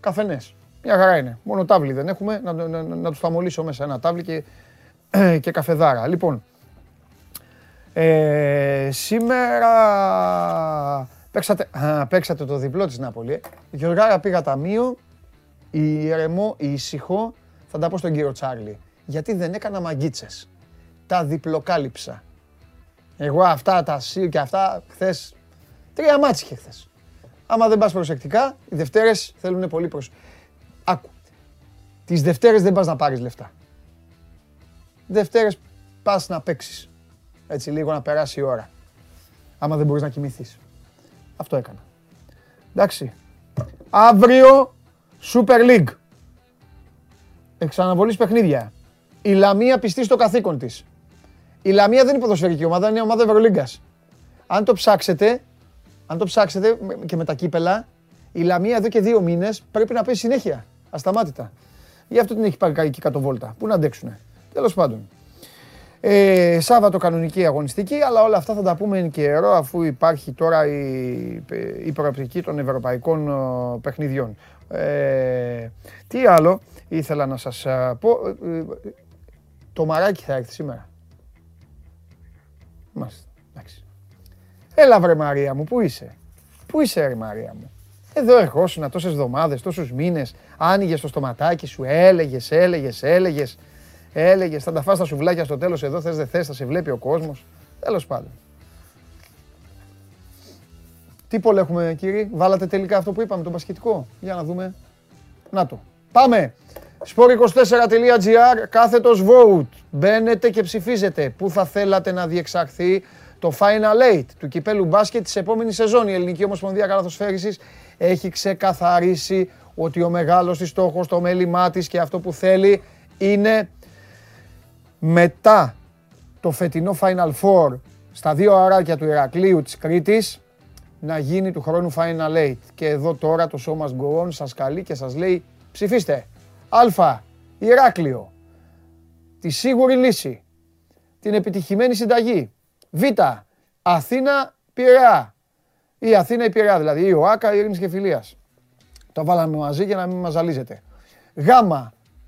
Καφενές. 0.00 0.54
Μια 0.82 0.96
χαρά 0.96 1.16
είναι. 1.16 1.38
Μόνο 1.42 1.64
τάβλι 1.64 1.92
δεν 1.92 2.08
έχουμε, 2.08 2.40
να, 2.44 2.52
να, 2.52 2.68
να, 2.68 2.82
να 2.82 3.10
τους 3.10 3.20
τα 3.20 3.30
μολύσω 3.30 3.64
μέσα 3.64 3.84
ένα 3.84 4.00
τάβλι 4.00 4.22
και, 4.22 4.42
και 5.42 5.50
καφεδάρα. 5.50 6.06
Λοιπόν, 6.06 6.42
ε, 7.92 8.88
σήμερα 8.92 9.68
παίξατε, 11.30 11.68
α, 11.70 12.06
παίξατε 12.06 12.44
το 12.44 12.56
διπλό 12.56 12.86
της 12.86 12.98
Νάπολη. 12.98 13.32
Ε. 13.32 13.40
Γιωργάρα 13.70 14.20
πήγα 14.20 14.42
ταμείο, 14.42 14.96
ηρεμό, 15.70 16.54
ήσυχο, 16.58 17.34
θα 17.66 17.78
τα 17.78 17.88
πω 17.88 17.98
στον 17.98 18.12
κύριο 18.12 18.32
Τσάρλι. 18.32 18.78
Γιατί 19.06 19.34
δεν 19.34 19.54
έκανα 19.54 19.80
μαγκίτσες. 19.80 20.48
Τα 21.06 21.24
διπλοκάλυψα. 21.24 22.22
Εγώ 23.16 23.42
αυτά 23.42 23.82
τα 23.82 24.00
σύρ 24.00 24.28
και 24.28 24.38
αυτά 24.38 24.82
χθες. 24.88 25.34
Τρία 25.94 26.18
μάτς 26.18 26.42
είχε 26.42 26.54
χθες. 26.54 26.88
Άμα 27.46 27.68
δεν 27.68 27.78
πας 27.78 27.92
προσεκτικά, 27.92 28.56
οι 28.68 28.76
Δευτέρες 28.76 29.34
θέλουν 29.36 29.68
πολύ 29.68 29.88
προσ... 29.88 30.10
Άκου. 30.84 31.10
Τις 32.04 32.22
Δευτέρες 32.22 32.62
δεν 32.62 32.72
πας 32.72 32.86
να 32.86 32.96
πάρεις 32.96 33.20
λεφτά. 33.20 33.52
Δευτέρες 35.06 35.58
πας 36.02 36.28
να 36.28 36.40
παίξεις. 36.40 36.90
Έτσι 37.46 37.70
λίγο 37.70 37.92
να 37.92 38.02
περάσει 38.02 38.40
η 38.40 38.42
ώρα. 38.42 38.70
Άμα 39.58 39.76
δεν 39.76 39.86
μπορείς 39.86 40.02
να 40.02 40.08
κοιμηθείς. 40.08 40.58
Αυτό 41.36 41.56
έκανα. 41.56 41.78
Εντάξει. 42.70 43.12
Αύριο 43.90 44.74
Super 45.22 45.60
League. 45.70 45.88
Εξαναβολής 47.58 48.16
παιχνίδια. 48.16 48.72
Η 49.22 49.32
Λαμία 49.32 49.78
πιστή 49.78 50.04
στο 50.04 50.16
καθήκον 50.16 50.58
της. 50.58 50.84
Η 51.62 51.70
Λαμία 51.70 52.04
δεν 52.04 52.14
είναι 52.14 52.22
ποδοσφαιρική 52.22 52.64
ομάδα, 52.64 52.88
είναι 52.88 53.00
ομάδα 53.00 53.22
Ευρωλίγκας. 53.22 53.80
Αν 54.46 54.64
το 54.64 54.72
ψάξετε, 54.72 55.40
αν 56.06 56.18
το 56.18 56.24
ψάξετε 56.24 56.76
με- 56.80 56.94
και 57.06 57.16
με 57.16 57.24
τα 57.24 57.34
κύπελα, 57.34 57.86
η 58.32 58.42
Λαμία 58.42 58.76
εδώ 58.76 58.88
και 58.88 59.00
δύο 59.00 59.20
μήνες 59.20 59.62
πρέπει 59.70 59.92
να 59.94 60.02
παίζει 60.02 60.20
συνέχεια. 60.20 60.64
Ασταμάτητα. 60.90 61.52
Γι' 62.08 62.18
αυτό 62.18 62.34
την 62.34 62.44
έχει 62.44 62.56
πάρει 62.56 62.74
εκεί 62.76 63.00
κάτω 63.00 63.20
βόλτα. 63.20 63.54
Πού 63.58 63.66
να 63.66 63.74
αντέξουνε. 63.74 64.18
Τέλος 64.52 64.74
πάντων. 64.74 65.08
Ε, 66.00 66.58
Σάββατο 66.60 66.98
κανονική 66.98 67.46
αγωνιστική, 67.46 67.94
αλλά 68.00 68.22
όλα 68.22 68.36
αυτά 68.36 68.54
θα 68.54 68.62
τα 68.62 68.76
πούμε 68.76 68.98
εν 68.98 69.10
καιρό 69.10 69.50
αφού 69.54 69.82
υπάρχει 69.82 70.32
τώρα 70.32 70.66
η, 70.66 71.42
η 71.84 71.92
προοπτική 71.92 72.42
των 72.42 72.58
ευρωπαϊκών 72.58 73.28
ε, 73.28 73.78
παιχνιδιών. 73.80 74.36
Ε, 74.70 75.68
τι 76.06 76.26
άλλο 76.26 76.60
ήθελα 76.88 77.26
να 77.26 77.36
σας 77.36 77.66
ε, 77.66 77.96
πω. 78.00 78.10
ε, 78.44 78.58
ε, 78.58 78.64
το 79.72 79.84
μαράκι 79.84 80.24
θα 80.24 80.34
έρθει 80.34 80.52
σήμερα. 80.52 80.88
Μάλιστα. 82.92 83.30
Εντάξει. 83.52 83.84
Έλα 84.74 85.00
βρε 85.00 85.14
Μαρία 85.14 85.54
μου, 85.54 85.64
πού 85.64 85.80
είσαι; 85.80 86.14
Πού 86.66 86.80
είσαι 86.80 87.06
ρε 87.06 87.14
Μαρία 87.14 87.54
μου; 87.60 87.70
Εδώ 88.14 88.38
ερχόσουν 88.38 88.90
τόσες 88.90 89.10
εβδομάδες, 89.10 89.62
τόσους 89.62 89.92
μήνες. 89.92 90.34
Άνοιγες 90.56 91.00
το 91.00 91.08
στοματάκι 91.08 91.66
σου, 91.66 91.84
έλεγες, 91.84 92.50
έλεγες, 92.50 93.02
έλεγες. 93.02 93.58
Έλεγες, 94.12 94.64
θα 94.64 94.72
τα 94.72 94.82
φας 94.82 94.98
τα 94.98 95.04
σουβλάκια 95.04 95.44
στο 95.44 95.58
τέλος 95.58 95.82
εδώ, 95.82 96.00
θες 96.00 96.16
δεν 96.16 96.26
θες, 96.26 96.46
θα 96.46 96.52
σε 96.52 96.64
βλέπει 96.64 96.90
ο 96.90 96.96
κόσμος. 96.96 97.44
Τέλος 97.80 98.06
πάντων. 98.06 98.30
Τι 101.30 101.38
πόλο 101.38 101.58
έχουμε 101.58 101.94
κύριε, 101.98 102.28
βάλατε 102.32 102.66
τελικά 102.66 102.96
αυτό 102.96 103.12
που 103.12 103.22
είπαμε, 103.22 103.42
το 103.42 103.50
μπασκετικό; 103.50 104.06
Για 104.20 104.34
να 104.34 104.44
δούμε. 104.44 104.74
Να 105.50 105.66
το. 105.66 105.80
Πάμε. 106.12 106.54
sport24.gr, 107.14 108.66
κάθετος 108.70 109.22
vote. 109.22 109.66
Μπαίνετε 109.90 110.50
και 110.50 110.62
ψηφίζετε. 110.62 111.34
Πού 111.36 111.50
θα 111.50 111.64
θέλατε 111.64 112.12
να 112.12 112.26
διεξαχθεί 112.26 113.02
το 113.38 113.52
Final 113.58 114.14
Eight 114.14 114.24
του 114.38 114.48
κυπέλου 114.48 114.84
μπάσκετ 114.84 115.22
της 115.22 115.36
επόμενης 115.36 115.74
σεζόν; 115.74 116.08
Η 116.08 116.12
Ελληνική 116.12 116.44
Ομοσπονδία 116.44 116.86
Καλαθοσφαίρισης 116.86 117.58
έχει 117.98 118.28
ξεκαθαρίσει 118.28 119.50
ότι 119.74 120.02
ο 120.02 120.10
μεγάλος 120.10 120.58
της 120.58 120.68
στόχος, 120.68 121.06
το 121.08 121.20
μέλημά 121.20 121.70
της 121.70 121.88
και 121.88 122.00
αυτό 122.00 122.18
που 122.18 122.32
θέλει 122.32 122.82
είναι 123.18 123.68
μετά 124.98 125.74
το 126.40 126.50
φετινό 126.50 126.96
Final 127.00 127.30
Four 127.42 127.78
στα 128.12 128.34
δύο 128.34 128.56
αράκια 128.56 128.96
του 128.96 129.04
Ηρακλείου 129.04 129.62
της 129.62 129.78
Κρήτης 129.78 130.40
να 131.00 131.18
γίνει 131.18 131.52
του 131.52 131.60
χρόνου 131.60 131.92
Final 131.92 132.36
Eight. 132.36 132.56
Και 132.74 132.88
εδώ 132.88 133.14
τώρα 133.14 133.46
το 133.46 133.58
Show 133.66 133.84
Must 133.84 133.96
Go 134.00 134.22
On 134.22 134.32
σας 134.32 134.54
καλεί 134.54 134.82
και 134.82 134.94
σας 134.94 135.16
λέει 135.16 135.44
ψηφίστε. 135.72 136.26
Α. 136.68 137.18
Ηράκλειο. 137.58 138.32
Τη 139.40 139.50
σίγουρη 139.50 139.96
λύση. 139.96 140.42
Την 141.20 141.34
επιτυχημένη 141.34 141.94
συνταγή. 141.94 142.50
Β. 142.90 143.02
Αθήνα 143.82 144.54
Πειραιά. 144.72 145.34
Ή 145.98 146.14
Αθήνα 146.14 146.44
ή 146.44 146.50
Πειραιά 146.50 146.78
δηλαδή. 146.78 147.06
Ή 147.06 147.12
ο 147.12 147.26
Άκα 147.26 147.54
Ειρήνης 147.54 147.78
και 147.78 147.88
Φιλίας. 147.88 148.36
Το 149.12 149.24
βάλαμε 149.24 149.56
μαζί 149.56 149.84
για 149.84 149.96
να 149.96 150.06
μην 150.06 150.16
μας 150.16 150.32
ζαλίζετε. 150.32 150.82
Γ. 151.34 151.48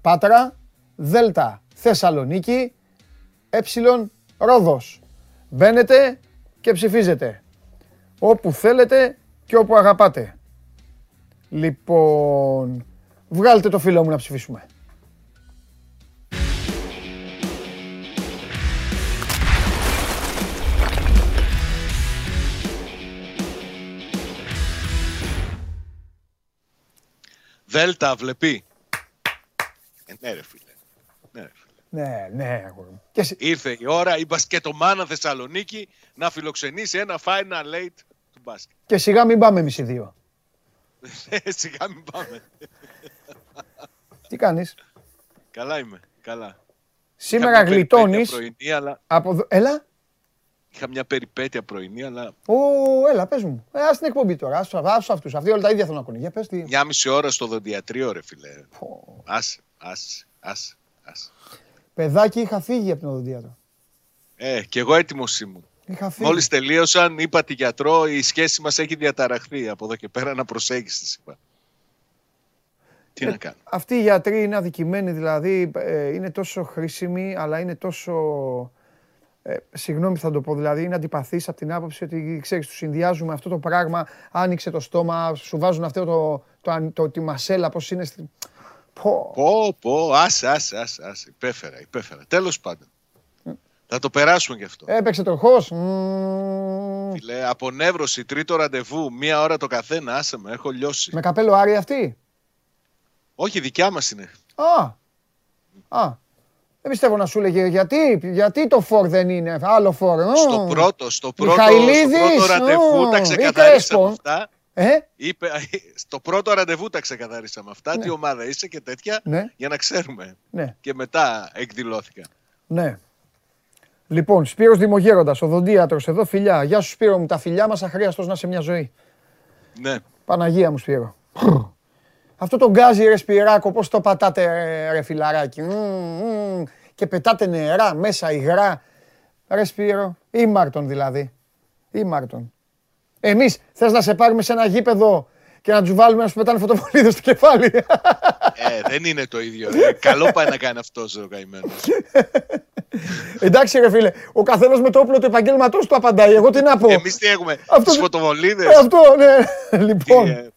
Πάτρα. 0.00 0.56
Δ. 0.96 1.14
Θεσσαλονίκη. 1.74 2.72
Ε. 3.50 3.58
Ρόδος. 4.38 5.00
Μπαίνετε 5.48 6.18
και 6.60 6.72
ψηφίζετε. 6.72 7.41
Όπου 8.24 8.52
θέλετε 8.52 9.18
και 9.44 9.56
όπου 9.56 9.76
αγαπάτε. 9.76 10.38
Λοιπόν, 11.50 12.86
βγάλτε 13.28 13.68
το 13.68 13.78
φίλο 13.78 14.02
μου 14.02 14.10
να 14.10 14.16
ψηφίσουμε. 14.16 14.66
Δέλτα, 27.64 28.14
βλέπει. 28.14 28.64
Ε, 30.04 30.14
ναι, 30.20 30.32
ρε 30.32 30.42
φίλε. 30.42 30.72
Ναι, 31.32 31.40
ρε 31.40 31.50
φίλε. 31.54 31.72
Ναι, 31.88 32.28
ναι, 32.34 32.64
αγόρι 32.66 32.88
μου. 32.90 33.02
Και 33.12 33.36
Ήρθε 33.38 33.76
η 33.78 33.86
ώρα 33.86 34.16
η 34.16 34.24
μπασκετομάνα 34.24 35.06
Θεσσαλονίκη 35.06 35.88
να 36.14 36.30
φιλοξενήσει 36.30 36.98
ένα 36.98 37.20
final 37.24 37.64
late 37.74 37.94
του 37.96 38.11
μπάσκετ. 38.42 38.76
Και 38.86 38.98
σιγά 38.98 39.24
μην 39.24 39.38
πάμε 39.38 39.60
εμείς 39.60 39.78
οι 39.78 39.82
δύο. 39.82 40.14
Ε, 41.28 41.50
σιγά 41.50 41.88
μην 41.88 42.04
πάμε. 42.12 42.42
Τι 44.28 44.36
κάνεις; 44.36 44.74
Καλά 45.50 45.78
είμαι, 45.78 46.00
καλά. 46.20 46.60
Σήμερα 47.16 47.62
γλιτώνεις. 47.62 48.30
Πρωινή, 48.30 48.70
αλλά... 48.72 49.00
Από... 49.06 49.46
Έλα. 49.48 49.84
Είχα 50.74 50.88
μια 50.88 51.04
περιπέτεια 51.04 51.62
πρωινή, 51.62 52.02
αλλά. 52.02 52.34
Ω, 52.46 52.54
έλα, 53.12 53.26
πες 53.26 53.42
μου. 53.42 53.64
Ε, 53.72 53.80
ας 53.80 53.98
την 53.98 54.06
εκπομπή 54.06 54.36
τώρα. 54.36 54.58
Άσου 54.58 55.12
αυτούς. 55.12 55.34
Αυτοί 55.34 55.50
όλα 55.50 55.62
τα 55.62 55.70
ίδια 55.70 55.80
θέλουν 55.80 55.94
να 55.94 56.02
ακούνε. 56.02 56.18
Για 56.18 56.30
πες 56.30 56.48
τι. 56.48 56.62
Μια 56.62 56.84
μισή 56.84 57.08
ώρα 57.08 57.30
στο 57.30 57.46
δοντιατρίο, 57.46 58.12
ρε 58.12 58.22
φιλέ. 58.22 58.48
Α, 59.24 59.36
α, 59.78 59.92
α. 60.40 61.12
Παιδάκι 61.94 62.40
είχα 62.40 62.60
φύγει 62.60 62.90
από 62.90 63.00
την 63.00 63.08
οδοντίατρο. 63.08 63.56
Ε, 64.36 64.62
κι 64.62 64.78
εγώ 64.78 64.94
έτοιμος 64.94 65.40
ήμουν. 65.40 65.66
Είχα 65.86 66.10
φύγει. 66.10 66.28
Μόλις 66.28 66.48
τελείωσαν, 66.48 67.18
είπα 67.18 67.44
τη 67.44 67.54
γιατρό, 67.54 68.06
η 68.06 68.22
σχέση 68.22 68.62
μας 68.62 68.78
έχει 68.78 68.94
διαταραχθεί. 68.94 69.68
Από 69.68 69.84
εδώ 69.84 69.96
και 69.96 70.08
πέρα 70.08 70.34
να 70.34 70.44
προσέγγιση, 70.44 71.18
είπα. 71.20 71.38
Τι 73.12 73.26
ε, 73.26 73.30
να 73.30 73.36
κάνω. 73.36 73.56
Αυτοί 73.62 73.94
οι 73.94 74.00
γιατροί 74.00 74.42
είναι 74.42 74.56
αδικημένοι, 74.56 75.12
δηλαδή 75.12 75.70
ε, 75.74 76.08
είναι 76.08 76.30
τόσο 76.30 76.62
χρήσιμοι, 76.62 77.36
αλλά 77.36 77.60
είναι 77.60 77.74
τόσο 77.74 78.12
ε, 79.42 79.56
συγγνώμη 79.72 80.16
θα 80.16 80.30
το 80.30 80.40
πω, 80.40 80.54
δηλαδή 80.54 80.82
είναι 80.82 80.94
αντιπαθής 80.94 81.48
από 81.48 81.56
την 81.56 81.72
άποψη 81.72 82.04
ότι 82.04 82.38
ξέρεις, 82.42 82.66
τους 82.66 82.76
συνδυάζουμε 82.76 83.32
αυτό 83.32 83.48
το 83.48 83.58
πράγμα, 83.58 84.06
άνοιξε 84.30 84.70
το 84.70 84.80
στόμα, 84.80 85.34
σου 85.34 85.58
βάζουν 85.58 85.84
αυτό 85.84 86.04
το, 86.04 86.44
το, 86.60 86.90
το, 86.92 87.10
τη 87.10 87.20
μασέλα, 87.20 87.68
πώς 87.68 87.90
είναι... 87.90 88.04
Στη... 88.04 88.30
Πω, 88.92 89.32
πω, 89.34 89.76
πω, 89.80 90.12
άσε, 90.12 90.48
άσε, 90.48 90.76
άσε, 90.76 91.02
άσε, 91.04 91.28
υπέφερα, 91.28 91.80
υπέφερα. 91.80 92.22
Τέλος 92.28 92.60
πάντων. 92.60 92.88
Θα 93.94 94.00
το 94.00 94.10
περάσουμε 94.10 94.56
γι' 94.56 94.64
αυτό. 94.64 94.84
Έπαιξε 94.88 95.22
τροχός. 95.22 95.66
Φίλε, 97.12 97.48
απονεύρωση, 97.48 98.24
τρίτο 98.24 98.56
ραντεβού, 98.56 99.12
μία 99.12 99.40
ώρα 99.40 99.56
το 99.56 99.66
καθένα, 99.66 100.16
άσε 100.16 100.38
με, 100.38 100.52
έχω 100.52 100.70
λιώσει. 100.70 101.10
Με 101.14 101.20
καπέλο 101.20 101.54
Άρη 101.54 101.76
αυτή; 101.76 102.16
Όχι, 103.34 103.60
δικιά 103.60 103.90
μας 103.90 104.10
είναι. 104.10 104.30
Α, 104.54 104.82
α, 105.88 106.16
δεν 106.82 106.90
πιστεύω 106.90 107.16
να 107.16 107.26
σου 107.26 107.38
έλεγε 107.38 107.66
γιατί, 107.66 108.20
γιατί 108.22 108.66
το 108.66 108.80
φόρ 108.80 109.08
δεν 109.08 109.28
είναι 109.28 109.58
άλλο 109.62 109.92
φόρ. 109.92 110.36
Στο 110.36 110.66
πρώτο, 110.68 111.10
στο 111.10 111.32
πρώτο, 111.32 111.52
στο 111.52 111.72
πρώτο 112.36 112.46
ραντεβού 112.46 113.10
τα 113.10 113.20
ξεκαθαρίσαμε 113.20 114.08
αυτά. 114.08 114.48
Ε; 114.74 114.98
Είπε, 115.16 115.48
στο 116.04 116.20
πρώτο 116.20 116.52
ραντεβού 116.52 116.88
τα 116.88 117.00
ξεκαθαρίσαμε 117.00 117.70
αυτά, 117.70 117.96
ναι. 117.96 118.02
τι 118.02 118.10
ομάδα 118.10 118.44
είσαι 118.44 118.66
και 118.66 118.80
τέτοια, 118.80 119.20
ναι. 119.24 119.52
για 119.56 119.68
να 119.68 119.76
ξέρουμε. 119.76 120.36
Ναι. 120.50 120.76
Και 120.80 120.94
μετά 120.94 121.50
εκδηλώθηκα. 121.52 122.22
Ναι. 122.66 122.98
Λοιπόν, 124.12 124.46
Σπύρος 124.46 124.78
Δημογέροντας, 124.78 125.42
οδοντίατρος 125.42 126.08
εδώ, 126.08 126.24
φιλιά. 126.24 126.62
Γεια 126.62 126.80
σου 126.80 126.90
Σπύρο 126.90 127.18
μου, 127.18 127.26
τα 127.26 127.38
φιλιά 127.38 127.68
μας 127.68 127.82
αχρίαστος 127.82 128.26
να 128.26 128.34
σε 128.34 128.46
μια 128.46 128.60
ζωή. 128.60 128.92
Ναι. 129.80 129.96
Παναγία 130.24 130.70
μου 130.70 130.78
Σπύρο. 130.78 131.14
Αυτό 132.36 132.56
το 132.56 132.70
γκάζι 132.70 133.04
ρε 133.04 133.16
Σπυράκο, 133.16 133.72
πώς 133.72 133.88
το 133.88 134.00
πατάτε 134.00 134.44
ρε 134.92 135.02
φιλαράκι. 135.02 135.62
Και 136.94 137.06
πετάτε 137.06 137.46
νερά 137.46 137.94
μέσα 137.94 138.32
υγρά. 138.32 138.82
Ρε 139.48 139.64
Σπύρο, 139.64 140.16
ή 140.30 140.46
Μάρτον 140.46 140.88
δηλαδή. 140.88 141.32
Ή 141.90 142.04
Μάρτον. 142.04 142.52
Εμείς 143.20 143.58
θες 143.72 143.92
να 143.92 144.00
σε 144.00 144.14
πάρουμε 144.14 144.42
σε 144.42 144.52
ένα 144.52 144.66
γήπεδο 144.66 145.28
και 145.60 145.72
να 145.72 145.82
τους 145.82 145.94
βάλουμε 145.94 146.22
να 146.22 146.28
σου 146.28 146.34
πετάνε 146.34 146.58
φωτοβολίδες 146.58 147.12
στο 147.12 147.22
κεφάλι; 147.22 147.64
Ε, 148.54 148.80
δεν 148.88 149.04
είναι 149.04 149.26
το 149.26 149.40
ίδιο. 149.40 149.68
Καλό 149.98 150.30
πάει 150.32 150.48
να 150.48 150.56
κάνει 150.56 150.78
αυτός 150.78 151.16
ο 151.16 151.28
καημένος. 151.28 151.72
Εντάξει, 153.38 153.78
ρε 153.78 153.90
φίλε, 153.90 154.12
ο 154.32 154.42
καθένας 154.42 154.80
με 154.80 154.90
το 154.90 154.98
όπλο 154.98 155.18
του 155.18 155.26
επαγγέλματός 155.26 155.86
του 155.86 155.96
απαντάει. 155.96 156.34
Εγώ 156.34 156.50
τι 156.50 156.62
να 156.62 156.76
πω. 156.76 156.90
Εμείς 156.90 157.16
τι 157.16 157.26
έχουμε, 157.26 157.58
τις 157.84 157.96
φωτοβολίδες; 157.96 158.76
Αυτό, 158.76 158.98
ναι. 159.16 159.84
Λοιπόν, 159.84 160.52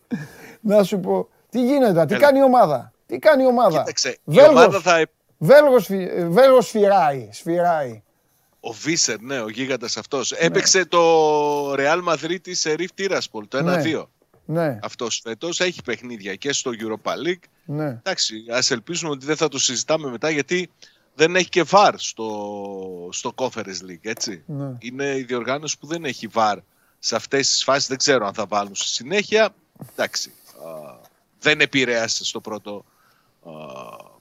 να 0.62 0.84
σου 0.84 1.00
πω. 1.00 1.27
Τι 1.50 1.62
γίνεται, 1.62 2.06
τι 2.06 2.15
κάνει 2.15 2.39
η 2.39 2.44
ομάδα; 2.44 2.94
Τι 3.06 3.20
κάνει 3.20 3.44
η 3.44 3.46
ομάδα; 3.46 3.80
Κοίταξε, 3.80 4.18
Βέλγος, 4.24 4.54
η 4.54 4.58
ομάδα 4.58 4.80
θα... 4.80 5.06
Βέλγος, 5.38 5.88
Βέλγος 6.27 6.65
σφυράει, 6.65 7.30
σφυράει. 7.32 8.04
Ο 8.60 8.72
Βίσερ, 8.72 9.20
ναι, 9.20 9.39
ο 9.39 9.50
γίγαντας 9.50 9.98
αυτός. 9.98 10.32
Ναι. 10.32 10.38
Έπαιξε 10.46 10.86
το 10.86 11.74
Real 11.74 12.04
Madrid 12.10 12.39
σε 12.51 12.74
Ρίφ 12.74 12.92
Τύρασπολ, 12.94 13.48
το 13.48 13.58
1-2. 13.58 13.62
Ναι. 13.63 14.68
ναι. 14.68 14.80
Αυτός 14.82 15.20
φέτος 15.24 15.60
έχει 15.60 15.82
παιχνίδια 15.84 16.36
και 16.36 16.54
στο 16.54 16.72
Europa 16.80 17.12
League. 17.12 17.50
Ναι. 17.65 17.88
Εντάξει, 17.88 18.36
ας 18.51 18.72
ελπίσουμε 18.72 19.12
ότι 19.12 19.25
δεν 19.25 19.36
θα 19.36 19.48
το 19.48 19.60
συζητάμε 19.60 20.10
μετά 20.10 20.30
γιατί 20.30 20.70
δεν 21.15 21.36
έχει 21.36 21.50
και 21.50 21.65
VAR 21.72 21.93
στο, 21.95 23.10
στο 23.12 23.34
Conference 23.36 23.81
League, 23.89 24.01
έτσι. 24.01 24.43
Ναι. 24.45 24.74
Είναι 24.79 25.17
η 25.17 25.24
διοργάνωση 25.24 25.77
που 25.79 25.88
δεν 25.88 26.05
έχει 26.05 26.29
VAR 26.34 26.57
σε 27.00 27.15
αυτές 27.15 27.50
τις 27.50 27.63
φάσεις. 27.63 27.88
Δεν 27.88 27.98
ξέρω 27.98 28.25
αν 28.25 28.34
θα 28.34 28.45
βάλουν 28.45 28.75
στη 28.75 28.88
συνέχεια. 28.88 29.55
Εντάξει, 29.91 30.34
δεν 31.39 31.62
επηρέασε 31.62 32.25
στο 32.25 32.41
πρώτο 32.41 32.86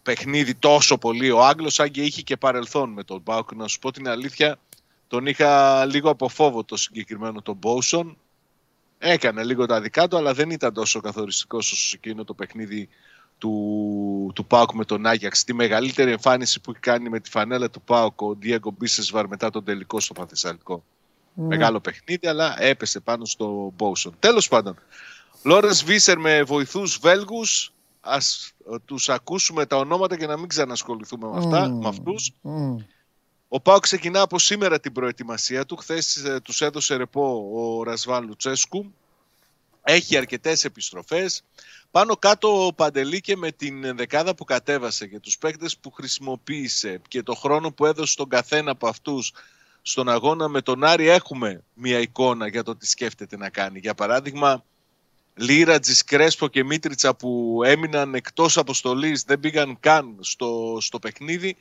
παιχνίδι 0.02 0.54
τόσο 0.54 0.98
πολύ 0.98 1.30
ο 1.30 1.44
Άγγλος, 1.44 1.80
αν 1.80 1.90
και 1.90 2.02
είχε 2.02 2.22
και 2.22 2.36
παρελθόν 2.36 2.90
με 2.90 3.04
τον 3.04 3.20
Μπάουκ. 3.20 3.54
Να 3.54 3.66
σου 3.68 3.78
πω 3.78 3.90
την 3.90 4.08
αλήθεια, 4.08 4.58
τον 5.08 5.26
είχα 5.26 5.84
λίγο 5.84 6.10
από 6.10 6.28
φόβο 6.28 6.64
το 6.64 6.76
συγκεκριμένο 6.76 7.42
τον 7.42 7.56
Μπόουσον. 7.56 8.16
Έκανε 8.98 9.44
λίγο 9.44 9.66
τα 9.66 9.80
δικά 9.80 10.08
του, 10.08 10.16
αλλά 10.16 10.34
δεν 10.34 10.50
ήταν 10.50 10.74
τόσο 10.74 11.00
καθοριστικός 11.00 11.72
όσο 11.72 11.96
εκείνο 11.96 12.24
το 12.24 12.34
παιχνίδι 12.34 12.88
του, 13.38 14.30
του 14.34 14.46
Πάουκ 14.46 14.72
με 14.72 14.84
τον 14.84 15.06
Άγιαξ. 15.06 15.44
Τη 15.44 15.54
μεγαλύτερη 15.54 16.10
εμφάνιση 16.10 16.60
που 16.60 16.70
έχει 16.70 16.80
κάνει 16.80 17.08
με 17.08 17.20
τη 17.20 17.30
φανέλα 17.30 17.70
του 17.70 17.82
Πάουκ 17.82 18.20
ο 18.20 18.36
Ντίαγκο 18.36 18.74
Μπίσεσβαρ 18.78 19.28
μετά 19.28 19.50
τον 19.50 19.64
τελικό 19.64 20.00
στο 20.00 20.12
Παθησαλικό. 20.12 20.84
Ναι. 21.34 21.46
Μεγάλο 21.46 21.80
παιχνίδι, 21.80 22.26
αλλά 22.26 22.62
έπεσε 22.62 23.00
πάνω 23.00 23.24
στο 23.24 23.72
Μπόουσον. 23.76 24.14
Τέλος 24.18 24.48
πάντων, 24.48 24.78
Λόρες 25.42 25.84
Βίσερ 25.84 26.18
με 26.18 26.42
βοηθούς 26.42 26.98
Βέλγους. 26.98 27.72
Ας 28.00 28.52
ε, 28.72 28.76
τους 28.84 29.08
ακούσουμε 29.08 29.66
τα 29.66 29.76
ονόματα 29.76 30.16
και 30.16 30.26
να 30.26 30.36
μην 30.36 30.48
ξανασχοληθούμε 30.48 31.28
με, 31.28 31.36
αυτά, 31.36 31.66
mm. 31.66 31.78
με 31.82 31.88
αυτούς. 31.88 32.32
Mm. 32.42 32.84
Ο 33.48 33.60
Πάο 33.60 33.78
ξεκινά 33.78 34.20
από 34.20 34.38
σήμερα 34.38 34.80
την 34.80 34.92
προετοιμασία 34.92 35.66
του. 35.66 35.76
Χθες 35.76 36.16
ε, 36.16 36.40
τους 36.40 36.60
έδωσε 36.60 36.96
ρεπό 36.96 37.50
ο 37.54 37.82
Ρασβάν 37.82 38.26
Λουτσέσκου. 38.26 38.92
Έχει 39.84 40.16
αρκετές 40.16 40.64
επιστροφές. 40.64 41.42
Πάνω 41.90 42.16
κάτω 42.16 42.66
ο 42.66 42.72
Παντελή 42.72 43.20
και 43.20 43.36
με 43.36 43.52
την 43.52 43.96
δεκάδα 43.96 44.34
που 44.34 44.44
κατέβασε 44.44 45.06
και 45.06 45.20
τους 45.20 45.38
παίκτες 45.38 45.76
που 45.76 45.90
χρησιμοποίησε 45.90 47.00
και 47.08 47.22
το 47.22 47.34
χρόνο 47.34 47.72
που 47.72 47.86
έδωσε 47.86 48.12
στον 48.12 48.28
καθένα 48.28 48.70
από 48.70 48.88
αυτούς 48.88 49.32
στον 49.82 50.08
αγώνα 50.08 50.48
με 50.48 50.62
τον 50.62 50.84
Άρη 50.84 51.08
έχουμε 51.08 51.62
μια 51.74 51.98
εικόνα 51.98 52.48
για 52.48 52.62
το 52.62 52.76
τι 52.76 52.86
σκέφτεται 52.86 53.36
να 53.36 53.50
κάνει. 53.50 53.78
Για 53.78 53.94
παράδειγμα, 53.94 54.64
Λίρατζης, 55.34 56.04
Κρέσπο 56.04 56.48
και 56.48 56.64
Μίτριτσα 56.64 57.14
που 57.14 57.60
έμειναν 57.64 58.14
εκτός 58.14 58.56
αποστολής, 58.56 59.22
δεν 59.22 59.40
πήγαν 59.40 59.76
καν 59.80 60.16
στο, 60.20 60.78
στο 60.80 60.98
παιχνίδι, 60.98 61.56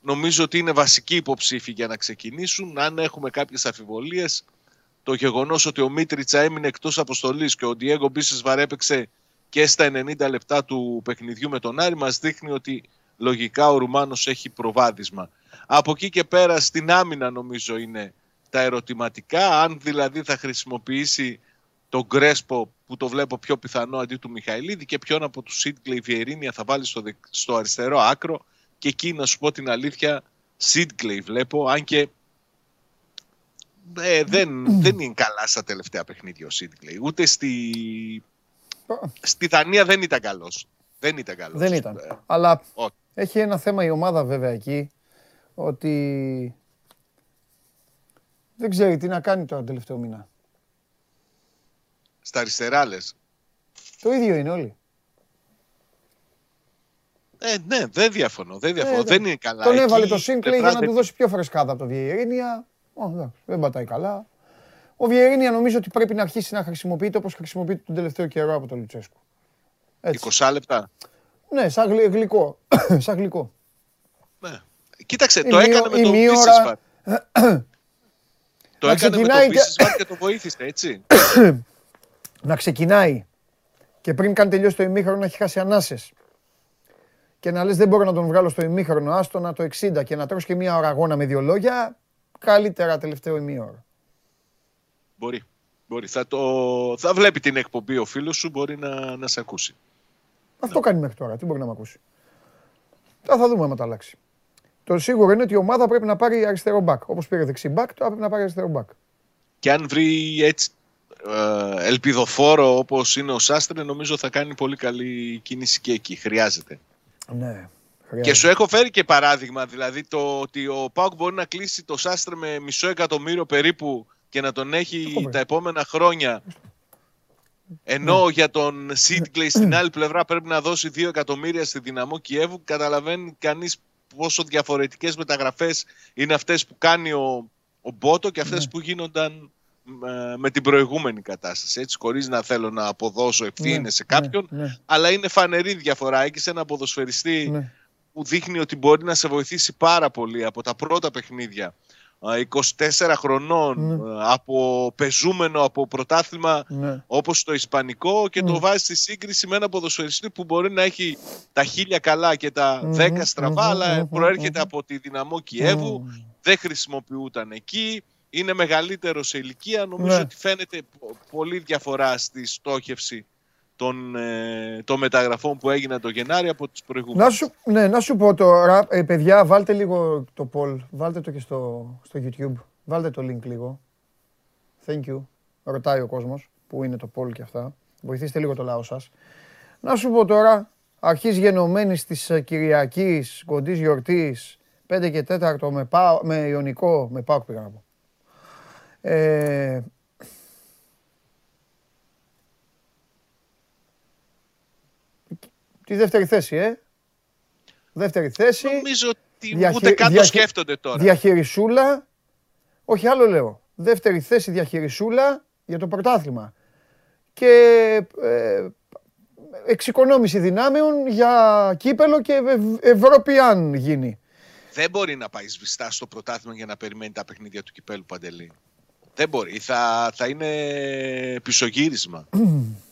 νομίζω 0.00 0.44
ότι 0.44 0.58
είναι 0.58 0.72
βασική 0.72 1.16
υποψήφοι 1.16 1.72
για 1.72 1.86
να 1.86 1.96
ξεκινήσουν. 1.96 2.78
Αν 2.78 2.98
έχουμε 2.98 3.30
κάποιες 3.30 3.66
αφιβολίες, 3.66 4.44
το 5.02 5.14
γεγονός 5.14 5.66
ότι 5.66 5.80
ο 5.80 5.88
Μίτριτσα 5.88 6.40
έμεινε 6.40 6.66
εκτός 6.66 6.98
αποστολής 6.98 7.54
και 7.54 7.64
ο 7.64 7.76
Ντιέγκο 7.76 8.08
Μπίσες 8.08 8.42
βαρέπαιξε 8.42 9.08
και 9.48 9.66
στα 9.66 9.90
90 9.92 10.30
λεπτά 10.30 10.64
του 10.64 11.00
παιχνιδιού 11.04 11.48
με 11.48 11.58
τον 11.58 11.80
Άρη 11.80 11.96
μας 11.96 12.18
δείχνει 12.18 12.50
ότι 12.50 12.82
λογικά 13.16 13.70
ο 13.70 13.78
Ρουμάνος 13.78 14.26
έχει 14.26 14.48
προβάδισμα. 14.48 15.30
Από 15.66 15.90
εκεί 15.90 16.08
και 16.08 16.24
πέρα 16.24 16.60
στην 16.60 16.90
άμυνα 16.90 17.30
νομίζω 17.30 17.76
είναι 17.76 18.12
τα 18.50 18.60
ερωτηματικά, 18.60 19.60
αν 19.62 19.78
δηλαδή 19.82 20.22
θα 20.22 20.36
χρησιμοποιήσει 20.36 21.40
τον 21.88 22.02
Γκρέσπο 22.06 22.72
που 22.86 22.96
το 22.96 23.08
βλέπω 23.08 23.38
πιο 23.38 23.56
πιθανό 23.56 23.98
αντί 23.98 24.16
του 24.16 24.30
Μιχαηλίδη 24.30 24.86
και 24.86 24.98
ποιον 24.98 25.22
από 25.22 25.42
τους 25.42 25.58
Σίτγκλεϊ 25.58 26.00
Βιερίνια 26.00 26.52
θα 26.52 26.64
βάλει 26.64 26.84
στο, 26.84 27.02
στο 27.30 27.54
αριστερό 27.54 27.98
άκρο 27.98 28.44
και 28.78 28.88
εκεί 28.88 29.12
να 29.12 29.26
σου 29.26 29.38
πω 29.38 29.52
την 29.52 29.70
αλήθεια 29.70 30.22
Σίτγκλεϊ 30.56 31.20
βλέπω 31.20 31.68
αν 31.68 31.84
και 31.84 32.08
ε, 34.00 34.24
δεν, 34.24 34.80
δεν 34.80 34.98
είναι 34.98 35.14
καλά 35.14 35.46
στα 35.46 35.64
τελευταία 35.64 36.04
παιχνίδια 36.04 36.46
ο 36.46 36.50
Σίτγκλεϊ 36.50 36.98
ούτε 37.02 37.26
στη, 37.26 37.74
στη 39.20 39.46
Δανία 39.46 39.84
δεν 39.84 40.02
ήταν 40.02 40.20
καλός 40.20 40.68
δεν 40.98 41.16
ήταν 41.16 41.36
καλός 41.36 41.58
δεν 41.58 41.72
ήταν, 41.72 41.96
ε, 41.96 42.18
αλλά 42.26 42.62
έχει 43.14 43.38
ένα 43.38 43.58
θέμα 43.58 43.84
η 43.84 43.90
ομάδα 43.90 44.24
βέβαια 44.24 44.50
εκεί 44.50 44.90
ότι 45.54 46.54
δεν 48.60 48.70
ξέρει 48.70 48.96
τι 48.96 49.08
να 49.08 49.20
κάνει 49.20 49.44
τώρα 49.44 49.64
τελευταίο 49.64 49.96
μήνα. 49.96 50.28
Στα 52.20 52.40
αριστερά 52.40 52.84
λες. 52.84 53.14
Το 54.00 54.12
ίδιο 54.12 54.34
είναι 54.34 54.50
όλοι. 54.50 54.76
Ε, 57.38 57.56
ναι, 57.66 57.86
δεν 57.86 58.12
διαφωνώ. 58.12 58.58
Δεν, 58.58 58.74
διαφωνώ. 58.74 58.98
Ε, 58.98 59.02
δεν 59.02 59.24
είναι 59.24 59.36
καλά. 59.36 59.64
Τον 59.64 59.78
έβαλε 59.78 60.06
το 60.06 60.18
Σίνκλεϊ 60.18 60.60
για 60.60 60.72
να 60.72 60.80
του 60.80 60.92
δώσει 60.92 61.14
πιο 61.14 61.28
φρεσκάδα 61.28 61.72
από 61.72 61.80
το 61.80 61.86
Βιερίνια. 61.86 62.66
Δεν 63.44 63.58
πατάει 63.58 63.84
καλά. 63.84 64.26
Ο 64.96 65.06
Βιερίνια 65.06 65.50
νομίζω 65.50 65.78
ότι 65.78 65.90
πρέπει 65.90 66.14
να 66.14 66.22
αρχίσει 66.22 66.54
να 66.54 66.64
χρησιμοποιείται 66.64 67.18
όπως 67.18 67.34
χρησιμοποιείται 67.34 67.82
τον 67.86 67.94
τελευταίο 67.94 68.26
καιρό 68.26 68.54
από 68.54 68.66
τον 68.66 68.78
Λουτσέσκου. 68.78 69.16
20 70.00 70.50
λεπτά. 70.52 70.90
Ναι, 71.50 71.68
σαν 71.68 71.92
γλυκό. 71.92 72.58
σαν 72.98 73.16
γλυκό. 73.16 73.52
Ναι. 74.38 74.60
Κοίταξε, 75.06 75.42
το 75.42 75.58
έκανε 75.58 75.88
με 75.88 76.02
τον 76.02 76.12
Πίσεσβαρ. 76.12 76.76
Το 78.78 78.88
έκανε 78.90 79.16
με 79.16 79.28
τον 79.28 79.48
Πίσεσβαρ 79.48 79.96
και 79.96 80.04
το 80.04 80.14
βοήθησε, 80.14 80.64
έτσι. 80.64 81.04
να 82.42 82.56
ξεκινάει 82.56 83.24
και 84.00 84.14
πριν 84.14 84.34
καν 84.34 84.50
τελειώσει 84.50 84.76
το 84.76 84.82
ημίχρονο 84.82 85.18
να 85.18 85.24
έχει 85.24 85.36
χάσει 85.36 85.60
ανάσες 85.60 86.12
και 87.40 87.50
να 87.50 87.64
λες 87.64 87.76
δεν 87.76 87.88
μπορώ 87.88 88.04
να 88.04 88.12
τον 88.12 88.26
βγάλω 88.26 88.48
στο 88.48 88.62
ημίχρονο, 88.62 89.12
άστο 89.12 89.38
να 89.38 89.52
το 89.52 89.66
60 89.80 90.04
και 90.04 90.16
να 90.16 90.26
τρως 90.26 90.44
και 90.44 90.54
μία 90.54 90.76
ώρα 90.76 90.88
αγώνα 90.88 91.16
με 91.16 91.26
δύο 91.26 91.40
λόγια, 91.40 91.96
καλύτερα 92.40 92.98
τελευταίο 92.98 93.36
ημίωρο. 93.36 93.84
Μπορεί. 95.16 95.42
Μπορεί. 95.86 96.06
Θα, 96.06 96.26
το... 96.26 96.38
θα 96.98 97.14
βλέπει 97.14 97.40
την 97.40 97.56
εκπομπή 97.56 97.98
ο 97.98 98.04
φίλος 98.04 98.36
σου, 98.36 98.50
μπορεί 98.50 98.76
να, 98.76 99.16
να 99.16 99.28
σε 99.28 99.40
ακούσει. 99.40 99.74
Αυτό 100.58 100.78
ναι. 100.78 100.84
κάνει 100.84 101.00
μέχρι 101.00 101.16
τώρα. 101.16 101.36
Τι 101.36 101.44
μπορεί 101.44 101.58
να 101.58 101.64
με 101.64 101.70
ακούσει. 101.70 102.00
Θα, 103.22 103.36
θα 103.36 103.48
δούμε 103.48 103.64
αν 103.64 103.76
τα 103.76 103.84
αλλάξει. 103.84 104.16
Το 104.84 104.98
σίγουρο 104.98 105.32
είναι 105.32 105.42
ότι 105.42 105.52
η 105.52 105.56
ομάδα 105.56 105.88
πρέπει 105.88 106.06
να 106.06 106.16
πάρει 106.16 106.46
αριστερό 106.46 106.80
μπακ. 106.80 107.08
Όπως 107.08 107.28
πήρε 107.28 107.44
δεξί 107.44 107.68
μπακ, 107.68 107.94
τώρα 107.94 108.06
πρέπει 108.06 108.22
να 108.22 108.28
πάρει 108.28 108.42
αριστερό 108.42 108.68
μπακ. 108.68 108.88
Και 109.58 109.72
αν 109.72 109.88
βρει 109.88 110.38
έτσι 110.42 110.70
ε, 111.26 111.86
ελπιδοφόρο 111.86 112.76
όπως 112.76 113.16
είναι 113.16 113.32
ο 113.32 113.38
Σάστρε, 113.38 113.82
νομίζω 113.82 114.16
θα 114.16 114.30
κάνει 114.30 114.54
πολύ 114.54 114.76
καλή 114.76 115.40
κίνηση 115.42 115.80
και 115.80 115.92
εκεί. 115.92 116.16
Χρειάζεται. 116.16 116.78
Ναι. 117.32 117.68
Και 118.22 118.34
σου 118.34 118.48
έχω 118.48 118.68
φέρει 118.68 118.90
και 118.90 119.04
παράδειγμα, 119.04 119.66
δηλαδή 119.66 120.02
το 120.02 120.40
ότι 120.40 120.66
ο 120.66 120.90
Πάουκ 120.92 121.14
μπορεί 121.14 121.34
να 121.34 121.44
κλείσει 121.44 121.84
το 121.84 121.96
Σάστρε 121.96 122.34
με 122.34 122.58
μισό 122.58 122.88
εκατομμύριο 122.88 123.46
περίπου 123.46 124.06
και 124.28 124.40
να 124.40 124.52
τον 124.52 124.74
έχει 124.74 125.28
τα 125.32 125.38
επόμενα 125.38 125.84
χρόνια. 125.84 126.42
Ενώ 127.84 128.24
ναι. 128.24 128.32
για 128.32 128.50
τον 128.50 128.90
Σίτγκλεϊ 128.94 129.48
στην 129.48 129.74
άλλη 129.74 129.90
πλευρά 129.90 130.24
πρέπει 130.24 130.48
να 130.48 130.60
δώσει 130.60 130.90
2 130.94 131.06
εκατομμύρια 131.08 131.64
στη 131.64 131.78
δυναμό 131.78 132.18
Κιέβου, 132.18 132.60
καταλαβαίνει 132.64 133.36
κανείς 133.38 133.76
πόσο 134.16 134.42
διαφορετικές 134.42 135.16
μεταγραφές 135.16 135.84
είναι 136.14 136.34
αυτές 136.34 136.66
που 136.66 136.74
κάνει 136.78 137.12
ο, 137.12 137.50
ο 137.80 137.90
Μπότο 137.90 138.30
και 138.30 138.40
αυτές 138.40 138.64
ναι. 138.64 138.70
που 138.70 138.80
γίνονταν 138.80 139.50
ε, 140.06 140.36
με 140.36 140.50
την 140.50 140.62
προηγούμενη 140.62 141.22
κατάσταση. 141.22 141.80
Έτσι, 141.80 141.96
χωρίς 142.00 142.28
να 142.28 142.42
θέλω 142.42 142.70
να 142.70 142.86
αποδώσω 142.86 143.44
ευθύνες 143.44 143.80
ναι, 143.82 143.90
σε 143.90 144.04
κάποιον, 144.04 144.48
αλλά 144.86 145.10
είναι 145.10 145.28
φανερή 145.28 145.74
διαφορά. 145.74 146.22
Έχεις 146.22 146.46
ένα 146.46 146.64
ποδοσφαιριστή 146.64 147.70
που 148.12 148.24
δείχνει 148.24 148.58
ότι 148.58 148.76
μπορεί 148.76 149.04
να 149.04 149.14
σε 149.14 149.28
βοηθήσει 149.28 149.76
πάρα 149.76 150.10
πολύ 150.10 150.44
από 150.44 150.62
τα 150.62 150.74
πρώτα 150.74 151.10
παιχνίδια 151.10 151.74
24 152.20 153.12
χρονών 153.16 153.96
ναι. 153.96 154.24
από 154.24 154.92
πεζούμενο 154.94 155.62
από 155.62 155.86
πρωτάθλημα 155.86 156.64
ναι. 156.68 157.04
όπως 157.06 157.42
το 157.44 157.52
Ισπανικό 157.52 158.28
και 158.28 158.42
το 158.42 158.52
ναι. 158.52 158.58
βάζει 158.58 158.78
στη 158.78 158.96
σύγκριση 158.96 159.46
με 159.46 159.56
ένα 159.56 159.68
ποδοσφαιριστή 159.68 160.30
που 160.30 160.44
μπορεί 160.44 160.70
να 160.70 160.82
έχει 160.82 161.18
τα 161.52 161.64
χίλια 161.64 161.98
καλά 161.98 162.36
και 162.36 162.50
τα 162.50 162.80
δέκα 162.84 163.24
στραβά 163.24 163.68
αλλά 163.68 164.06
προέρχεται 164.06 164.60
από 164.60 164.84
τη 164.84 164.98
δυναμό 164.98 165.40
Κιέβου, 165.40 166.04
δεν 166.42 166.58
χρησιμοποιούταν 166.58 167.52
εκεί, 167.52 168.02
είναι 168.30 168.52
μεγαλύτερος 168.52 169.28
σε 169.28 169.38
ηλικία, 169.38 169.86
νομίζω 169.86 170.20
ότι 170.20 170.36
φαίνεται 170.36 170.82
πολύ 171.30 171.58
διαφορά 171.58 172.18
στη 172.18 172.46
στόχευση 172.46 173.26
των, 173.80 174.16
ε, 174.16 174.82
των 174.84 174.98
μεταγραφών 174.98 175.58
που 175.58 175.70
έγιναν 175.70 176.00
το 176.00 176.08
Γενάρη 176.08 176.48
από 176.48 176.68
τις 176.68 176.82
προηγούμενες. 176.82 177.24
Να 177.24 177.30
σου, 177.30 177.52
ναι, 177.64 177.88
να 177.88 178.00
σου 178.00 178.16
πω 178.16 178.34
τώρα, 178.34 178.86
ε, 178.88 179.02
παιδιά, 179.02 179.44
βάλτε 179.44 179.72
λίγο 179.72 180.24
το 180.34 180.50
poll, 180.52 180.76
βάλτε 180.90 181.20
το 181.20 181.30
και 181.30 181.40
στο, 181.40 181.88
στο 182.02 182.20
YouTube, 182.22 182.52
βάλτε 182.84 183.10
το 183.10 183.22
link 183.22 183.44
λίγο. 183.44 183.80
Thank 184.86 185.00
you. 185.06 185.20
Ρωτάει 185.62 186.00
ο 186.00 186.06
κόσμος, 186.06 186.50
που 186.68 186.84
είναι 186.84 186.96
το 186.96 187.10
poll 187.14 187.32
και 187.32 187.42
αυτά. 187.42 187.74
Βοηθήστε 188.02 188.38
λίγο 188.38 188.54
το 188.54 188.62
λαό 188.62 188.82
σας. 188.82 189.10
Να 189.80 189.96
σου 189.96 190.10
πω 190.10 190.24
τώρα, 190.24 190.70
αρχής 191.00 191.36
γενομένης 191.38 192.04
της 192.04 192.30
ε, 192.30 192.40
Κυριακής, 192.40 193.42
κοντής 193.46 193.78
γιορτής, 193.78 194.58
5 194.86 195.10
και 195.10 195.22
4 195.28 195.70
με, 195.70 195.84
πά, 195.84 196.20
με 196.22 196.36
Ιωνικό, 196.36 197.08
με 197.12 197.22
Πάοκ 197.22 197.44
πήγα 197.44 197.60
να 197.60 197.68
πω. 197.68 197.84
Ε, 199.00 199.82
Τη 205.90 205.96
δεύτερη 205.96 206.26
θέση, 206.26 206.56
ε. 206.56 206.80
Δεύτερη 207.92 208.28
θέση. 208.28 208.66
Νομίζω 208.66 209.08
ότι 209.08 209.54
διαχει... 209.56 209.76
ούτε 209.76 209.90
καν 209.90 210.14
το 210.14 210.24
σκέφτονται 210.24 210.76
τώρα. 210.76 210.98
Διαχειρισούλα. 210.98 212.06
Όχι, 212.84 213.06
άλλο 213.06 213.26
λέω. 213.26 213.62
Δεύτερη 213.74 214.20
θέση 214.20 214.50
διαχειρισούλα 214.50 215.44
για 215.64 215.78
το 215.78 215.88
πρωτάθλημα. 215.88 216.52
Και 217.32 217.46
ε, 218.22 218.68
εξοικονόμηση 219.66 220.38
δυνάμεων 220.38 221.06
για 221.06 221.74
κύπελο 221.78 222.20
και 222.20 222.42
Ευρώπη 222.80 223.38
αν 223.38 223.74
γίνει. 223.74 224.18
Δεν 224.72 224.90
μπορεί 224.90 225.16
να 225.16 225.28
πάει 225.28 225.48
σβηστά 225.48 225.90
στο 225.90 226.06
πρωτάθλημα 226.06 226.56
για 226.56 226.66
να 226.66 226.76
περιμένει 226.76 227.12
τα 227.12 227.24
παιχνίδια 227.24 227.62
του 227.62 227.72
κυπέλου 227.72 228.04
Παντελή. 228.06 228.52
Δεν 229.14 229.28
μπορεί. 229.28 229.58
Θα, 229.58 230.12
θα 230.14 230.28
είναι 230.28 231.40
πισωγύρισμα. 231.42 232.28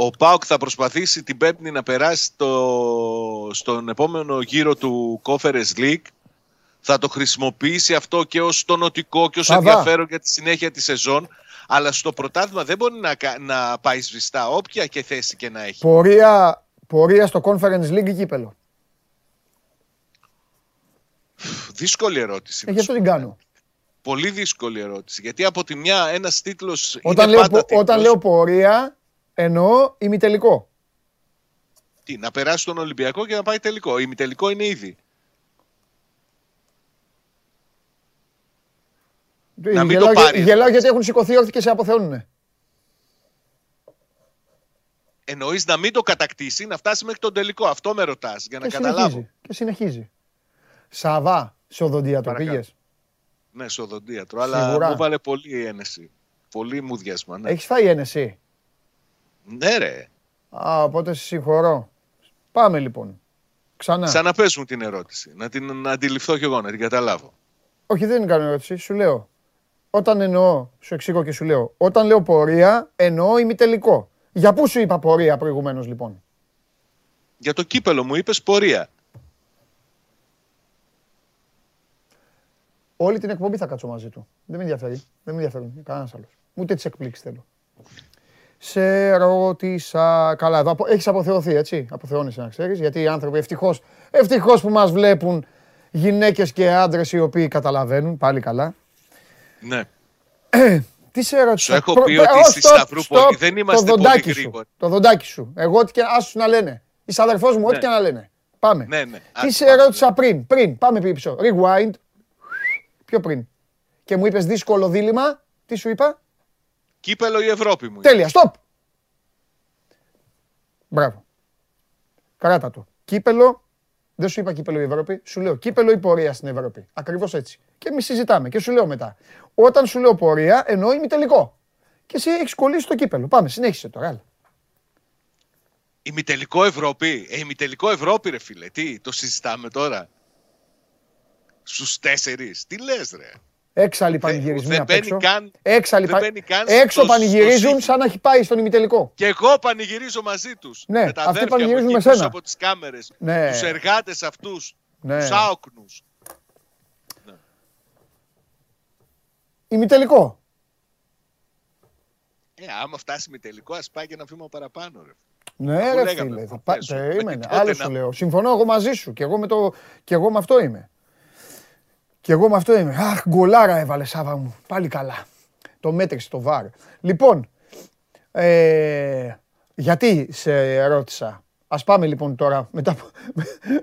Ο 0.00 0.10
Πάοκ 0.10 0.42
θα 0.46 0.56
προσπαθήσει 0.56 1.22
την 1.22 1.36
Πέμπτη 1.36 1.70
να 1.70 1.82
περάσει 1.82 2.24
στο, 2.24 3.50
στον 3.52 3.88
επόμενο 3.88 4.40
γύρο 4.40 4.76
του 4.76 5.20
Conference 5.24 5.76
League. 5.76 6.02
Θα 6.80 6.98
το 6.98 7.08
χρησιμοποιήσει 7.08 7.94
αυτό 7.94 8.24
και 8.24 8.40
ως 8.40 8.64
τονοτικό 8.64 9.30
και 9.30 9.40
ως 9.40 9.50
ενδιαφέρον 9.50 10.06
για 10.08 10.18
τη 10.18 10.28
συνέχεια 10.28 10.70
της 10.70 10.84
σεζόν. 10.84 11.28
Αλλά 11.68 11.92
στο 11.92 12.12
πρωτάθλημα 12.12 12.64
δεν 12.64 12.76
μπορεί 12.76 12.94
να, 13.00 13.16
να 13.40 13.78
πάει 13.78 14.00
σβηστά 14.00 14.48
όποια 14.48 14.86
και 14.86 15.02
θέση 15.02 15.36
και 15.36 15.50
να 15.50 15.64
έχει. 15.64 15.80
Πορεία, 15.80 16.64
πορεία 16.86 17.26
στο 17.26 17.40
Conference 17.44 17.90
League 17.90 18.14
κύπελο. 18.16 18.56
Δύσκολη 21.74 22.20
ερώτηση. 22.20 22.64
Ε, 22.68 22.72
γι' 22.72 22.80
αυτό 22.80 22.92
την 22.92 23.04
κάνω. 23.04 23.36
Πολύ 24.02 24.30
δύσκολη 24.30 24.80
ερώτηση. 24.80 25.20
Γιατί 25.22 25.44
από 25.44 25.64
τη 25.64 25.74
μια 25.74 26.08
ένας 26.12 26.42
τίτλος 26.42 26.98
όταν 27.02 27.28
είναι 27.28 27.38
λέω, 27.38 27.48
πάντα 27.48 27.64
Όταν 27.78 28.00
λέω 28.00 28.18
πορεία, 28.18 28.97
Εννοώ 29.40 29.94
ημιτελικό. 29.98 30.68
Τι, 32.04 32.16
να 32.16 32.30
περάσει 32.30 32.64
τον 32.64 32.78
Ολυμπιακό 32.78 33.26
και 33.26 33.34
να 33.34 33.42
πάει 33.42 33.58
τελικό. 33.58 33.98
Ημιτελικό 33.98 34.50
είναι 34.50 34.66
ήδη. 34.66 34.96
Να 39.54 39.84
μην 39.84 39.90
γελάω, 39.98 40.14
το 40.14 40.20
πάρει. 40.20 40.42
Γελάω 40.42 40.68
γιατί 40.68 40.86
έχουν 40.86 41.02
σηκωθεί 41.02 41.36
όρθιοι 41.36 41.50
και 41.52 41.60
σε 41.60 41.70
αποθεώνουνε. 41.70 42.28
Εννοείς 45.24 45.66
να 45.66 45.76
μην 45.76 45.92
το 45.92 46.02
κατακτήσει, 46.02 46.66
να 46.66 46.76
φτάσει 46.76 47.04
μέχρι 47.04 47.20
τον 47.20 47.32
τελικό. 47.32 47.66
Αυτό 47.66 47.94
με 47.94 48.02
ρωτάς 48.02 48.46
για 48.46 48.58
να 48.58 48.66
Και 48.68 48.72
καταλάβω. 48.76 49.08
συνεχίζει. 49.08 49.30
Και 49.42 49.52
συνεχίζει. 49.52 50.10
Σαβά, 50.88 51.56
σε 51.68 51.84
οδοντίατρο 51.84 52.32
Παρακάτω. 52.32 52.50
πήγες; 52.50 52.74
Ναι, 53.52 53.68
στο 53.68 53.82
οδοντίατρο. 53.82 54.40
Αλλά 54.42 54.64
Σίγουρα. 54.68 54.88
μου 54.90 54.96
βάλε 54.96 55.18
πολύ 55.18 55.56
η 55.58 55.64
ένεση. 55.66 56.10
Πολύ 56.50 56.82
μουδιασμα. 56.82 57.38
Ναι. 57.38 57.50
Έχεις 57.50 57.64
φάει 57.64 57.86
ένεση; 57.86 58.38
Ναι, 59.48 59.76
ρε. 59.76 60.08
Α, 60.50 60.82
οπότε 60.82 61.14
σε 61.14 61.22
συγχωρώ. 61.22 61.90
Πάμε 62.52 62.78
λοιπόν. 62.78 63.20
Ξανά. 63.76 64.06
Ξαναπες 64.06 64.56
μου 64.56 64.64
την 64.64 64.82
ερώτηση. 64.82 65.32
Να 65.36 65.48
την 65.48 65.80
να 65.80 65.90
αντιληφθώ 65.90 66.38
κι 66.38 66.44
εγώ, 66.44 66.60
να 66.60 66.70
την 66.70 66.80
καταλάβω. 66.80 67.32
Όχι, 67.86 68.06
δεν 68.06 68.16
είναι 68.16 68.26
κάνω 68.26 68.44
ερώτηση. 68.44 68.76
Σου 68.76 68.94
λέω. 68.94 69.28
Όταν 69.90 70.20
εννοώ, 70.20 70.68
σου 70.80 70.94
εξηγώ 70.94 71.24
και 71.24 71.32
σου 71.32 71.44
λέω. 71.44 71.74
Όταν 71.76 72.06
λέω 72.06 72.22
πορεία, 72.22 72.90
εννοώ 72.96 73.38
ημιτελικό. 73.38 74.10
Για 74.32 74.52
πού 74.52 74.68
σου 74.68 74.80
είπα 74.80 74.98
πορεία 74.98 75.36
προηγουμένως 75.36 75.86
λοιπόν; 75.86 76.22
Για 77.38 77.52
το 77.52 77.62
κύπελο 77.62 78.04
μου 78.04 78.14
είπες 78.14 78.42
πορεία. 78.42 78.88
Όλη 82.96 83.18
την 83.18 83.30
εκπομπή 83.30 83.56
θα 83.56 83.66
κάτσω 83.66 83.86
μαζί 83.86 84.08
του. 84.08 84.28
Δεν 84.44 84.56
με 84.56 84.62
ενδιαφέρει. 84.62 84.94
Δεν 84.94 85.34
με 85.34 85.42
ενδιαφέρει 85.42 85.82
κανένας 85.84 86.14
άλλος. 86.14 86.30
Ούτε 86.54 86.74
τις 86.74 86.84
εκπλήξεις 86.84 87.24
θέλω. 87.24 87.46
Σε 88.58 89.16
ρώτησα. 89.16 90.34
Καλά, 90.38 90.58
εδώ 90.58 90.76
έχεις 90.88 91.08
αποθεωθεί, 91.08 91.54
έτσι; 91.54 91.86
Αποθεώνεσαι 91.90 92.40
να 92.40 92.48
ξέρεις. 92.48 92.78
Γιατί 92.78 93.00
οι 93.00 93.06
άνθρωποι 93.08 93.38
ευτυχώ 93.38 93.74
ευτυχώς 94.10 94.60
που 94.60 94.68
μας 94.68 94.90
βλέπουν 94.90 95.46
γυναίκες 95.90 96.52
και 96.52 96.70
άντρες 96.70 97.12
οι 97.12 97.18
οποίοι 97.18 97.48
καταλαβαίνουν 97.48 98.16
πάλι 98.16 98.40
καλά. 98.40 98.74
Ναι. 99.60 99.82
Τι 101.12 101.22
σε 101.22 101.42
ρώτησα; 101.42 101.72
Σου 101.72 101.74
έχω 101.74 101.92
Προ- 101.92 102.04
πει 102.04 102.14
προ- 102.16 102.26
ότι 102.30 102.38
Ω, 102.38 102.44
στη 102.44 102.60
stop, 102.64 102.74
Σταυρούπολη 102.76 103.22
stop. 103.30 103.36
δεν 103.38 103.56
είμαστε 103.56 103.86
το 103.86 103.92
πολύ 103.92 104.02
δοντάκι 104.06 104.32
σου, 104.32 104.40
γρήγοροι. 104.40 104.64
Το 104.76 104.88
δοντάκι 104.88 105.24
σου. 105.26 105.52
Εγώ 105.56 105.78
ό,τι 105.78 105.92
και 105.92 106.02
άσους 106.16 106.34
να 106.34 106.46
λένε. 106.46 106.82
Είσαι 107.04 107.22
αδερφός 107.22 107.56
μου, 107.56 107.62
ό,τι 107.66 107.74
Ναι. 107.74 107.80
και 107.80 107.86
να 107.86 108.00
λένε. 108.00 108.30
Πάμε. 108.58 108.84
Ναι, 108.88 109.04
ναι. 109.04 109.18
Τι 109.18 109.24
Άντε, 109.32 109.50
σε 109.50 109.64
πάμε, 109.64 109.82
ρώτησα 109.82 110.12
πριν, 110.12 110.46
πριν, 110.46 110.78
πάμε 110.78 111.00
πίσω. 111.00 111.36
Rewind. 111.40 111.90
Πιο 113.04 113.20
πριν. 113.20 113.46
Και 114.04 114.16
μου 114.16 114.26
είπες 114.26 114.46
δύσκολο 114.46 114.88
δίλημα. 114.88 115.42
Τι 115.66 115.74
σου 115.76 115.88
είπα; 115.88 116.20
Κύπελο 117.00 117.40
ή 117.40 117.48
Ευρώπη 117.48 117.88
μου. 117.88 118.00
Τέλεια, 118.00 118.30
stop. 118.32 118.50
Μπράβο. 120.88 121.24
Κράτα 122.38 122.70
το. 122.70 122.86
Κύπελο, 123.04 123.64
δεν 124.14 124.28
σου 124.28 124.40
είπα 124.40 124.52
κύπελο 124.52 124.80
η 124.80 124.82
Ευρώπη, 124.82 125.20
σου 125.24 125.40
λέω 125.40 125.56
κύπελο 125.56 125.90
ή 125.90 125.98
πορεία 125.98 126.32
στην 126.32 126.48
Ευρώπη. 126.48 126.88
Ακριβώς 126.92 127.34
έτσι. 127.34 127.60
Και 127.78 127.88
εμείς 127.88 128.04
συζητάμε 128.04 128.48
και 128.48 128.58
σου 128.58 128.72
λέω 128.72 128.86
μετά. 128.86 129.16
Όταν 129.54 129.86
σου 129.86 129.98
λέω 129.98 130.14
πορεία, 130.14 130.64
εννοώ 130.66 130.92
ημιτελικό. 130.92 131.58
Και 132.06 132.16
εσύ 132.16 132.30
έχεις 132.30 132.54
κολλήσει 132.54 132.86
το 132.86 132.94
κύπελο. 132.94 133.28
Πάμε, 133.28 133.48
συνέχισε 133.48 133.88
τώρα. 133.88 134.08
Άλλα. 134.08 134.22
Ημιτελικό 136.02 136.64
Ευρώπη. 136.64 137.26
Ε, 137.30 137.38
ημιτελικό 137.38 137.90
Ευρώπη, 137.90 138.30
ρε 138.30 138.38
φίλε. 138.38 138.68
Τι, 138.68 139.00
το 139.00 139.12
συζητάμε 139.12 139.68
τώρα; 139.68 140.08
Στους 141.62 141.98
τέσσερις. 141.98 142.66
Τι 142.66 142.82
λες, 142.82 143.10
ρε; 143.10 143.30
Έξαλλοι 143.80 144.18
πανηγυρισμοί 144.18 144.68
δεν 144.70 144.80
απ' 144.80 144.86
μπαίνει 144.86 144.98
έξω. 144.98 145.16
καν- 145.16 145.54
Έξαλλοι 145.62 146.06
δεν 146.06 146.14
πα- 146.14 146.20
μπαίνει 146.20 146.40
καν 146.40 146.64
Έξω 146.68 147.00
στο- 147.00 147.06
πανηγυρίζουν 147.12 147.70
στο 147.70 147.80
σαν 147.80 147.98
να 147.98 148.04
έχει 148.04 148.18
πάει 148.18 148.42
στον 148.42 148.58
ημιτελικό. 148.58 149.12
Και 149.14 149.26
εγώ 149.26 149.58
πανηγυρίζω 149.58 150.22
μαζί 150.22 150.54
τους. 150.56 150.84
Ναι, 150.88 151.04
με 151.04 151.12
τα 151.12 151.20
αυτοί 151.20 151.20
αδέρφια 151.30 151.42
μου 151.42 151.48
πανηγυρίζουν 151.50 151.84
εκεί 151.88 151.92
με 151.96 151.98
πίσω 152.02 152.12
σένα. 152.14 152.26
από 152.26 152.42
τις 152.42 152.56
κάμερες. 152.56 153.12
Ναι. 153.18 153.50
Τους 153.50 153.62
εργάτες 153.62 154.22
αυτούς. 154.22 154.76
Ναι. 155.00 155.18
Τους 155.20 155.30
άοκνους. 155.30 156.02
Ημιτελικό. 159.68 160.38
Ε, 162.54 162.64
άμα 162.82 162.98
φτάσει 162.98 163.26
ημιτελικό, 163.28 163.74
ας 163.74 163.90
πάει 163.90 164.06
και 164.06 164.14
ένα 164.14 164.24
βήμα 164.24 164.48
παραπάνω, 164.48 165.02
ρε. 165.06 165.12
Ναι, 165.56 165.76
Αφού 165.82 165.96
ρε 165.96 166.02
λέγαμε 166.04 166.28
φίλε. 166.30 166.40
από 166.40 166.48
Θα 166.50 166.58
πά... 166.58 166.72
χθες, 166.72 166.86
Περίμενε. 166.86 167.22
μέχρι 167.24 167.40
τότε 167.40 167.56
Άλλο 167.56 167.68
να- 167.78 167.84
σου 167.84 167.90
λέω. 167.90 168.12
Συμφωνώ 168.12 168.50
εγώ 168.50 168.64
μαζί 168.64 168.92
σου. 168.92 169.12
Και 169.12 169.22
εγώ 169.22 169.38
με, 169.38 169.46
το... 169.46 169.72
και 170.04 170.14
εγώ 170.14 170.30
με 170.30 170.38
αυτό 170.38 170.60
είμαι. 170.60 170.90
Και 172.28 172.34
εγώ 172.34 172.48
με 172.48 172.56
αυτό 172.56 172.78
είμαι. 172.78 172.94
Αχ, 172.96 173.22
γκολάρα 173.28 173.78
έβαλε 173.78 174.04
Σάβα 174.04 174.36
μου. 174.36 174.56
Πάλι 174.66 174.88
καλά. 174.88 175.26
Το 175.80 175.92
μέτρησε 175.92 176.28
το 176.28 176.40
βάρ. 176.40 176.64
Λοιπόν, 177.00 177.48
ε, 178.30 179.34
γιατί 179.74 180.28
σε 180.32 180.86
ρώτησα. 180.86 181.44
Ας 181.68 181.84
πάμε 181.84 182.06
λοιπόν 182.06 182.36
τώρα 182.36 182.68
μετά 182.72 182.90
από, 182.90 183.04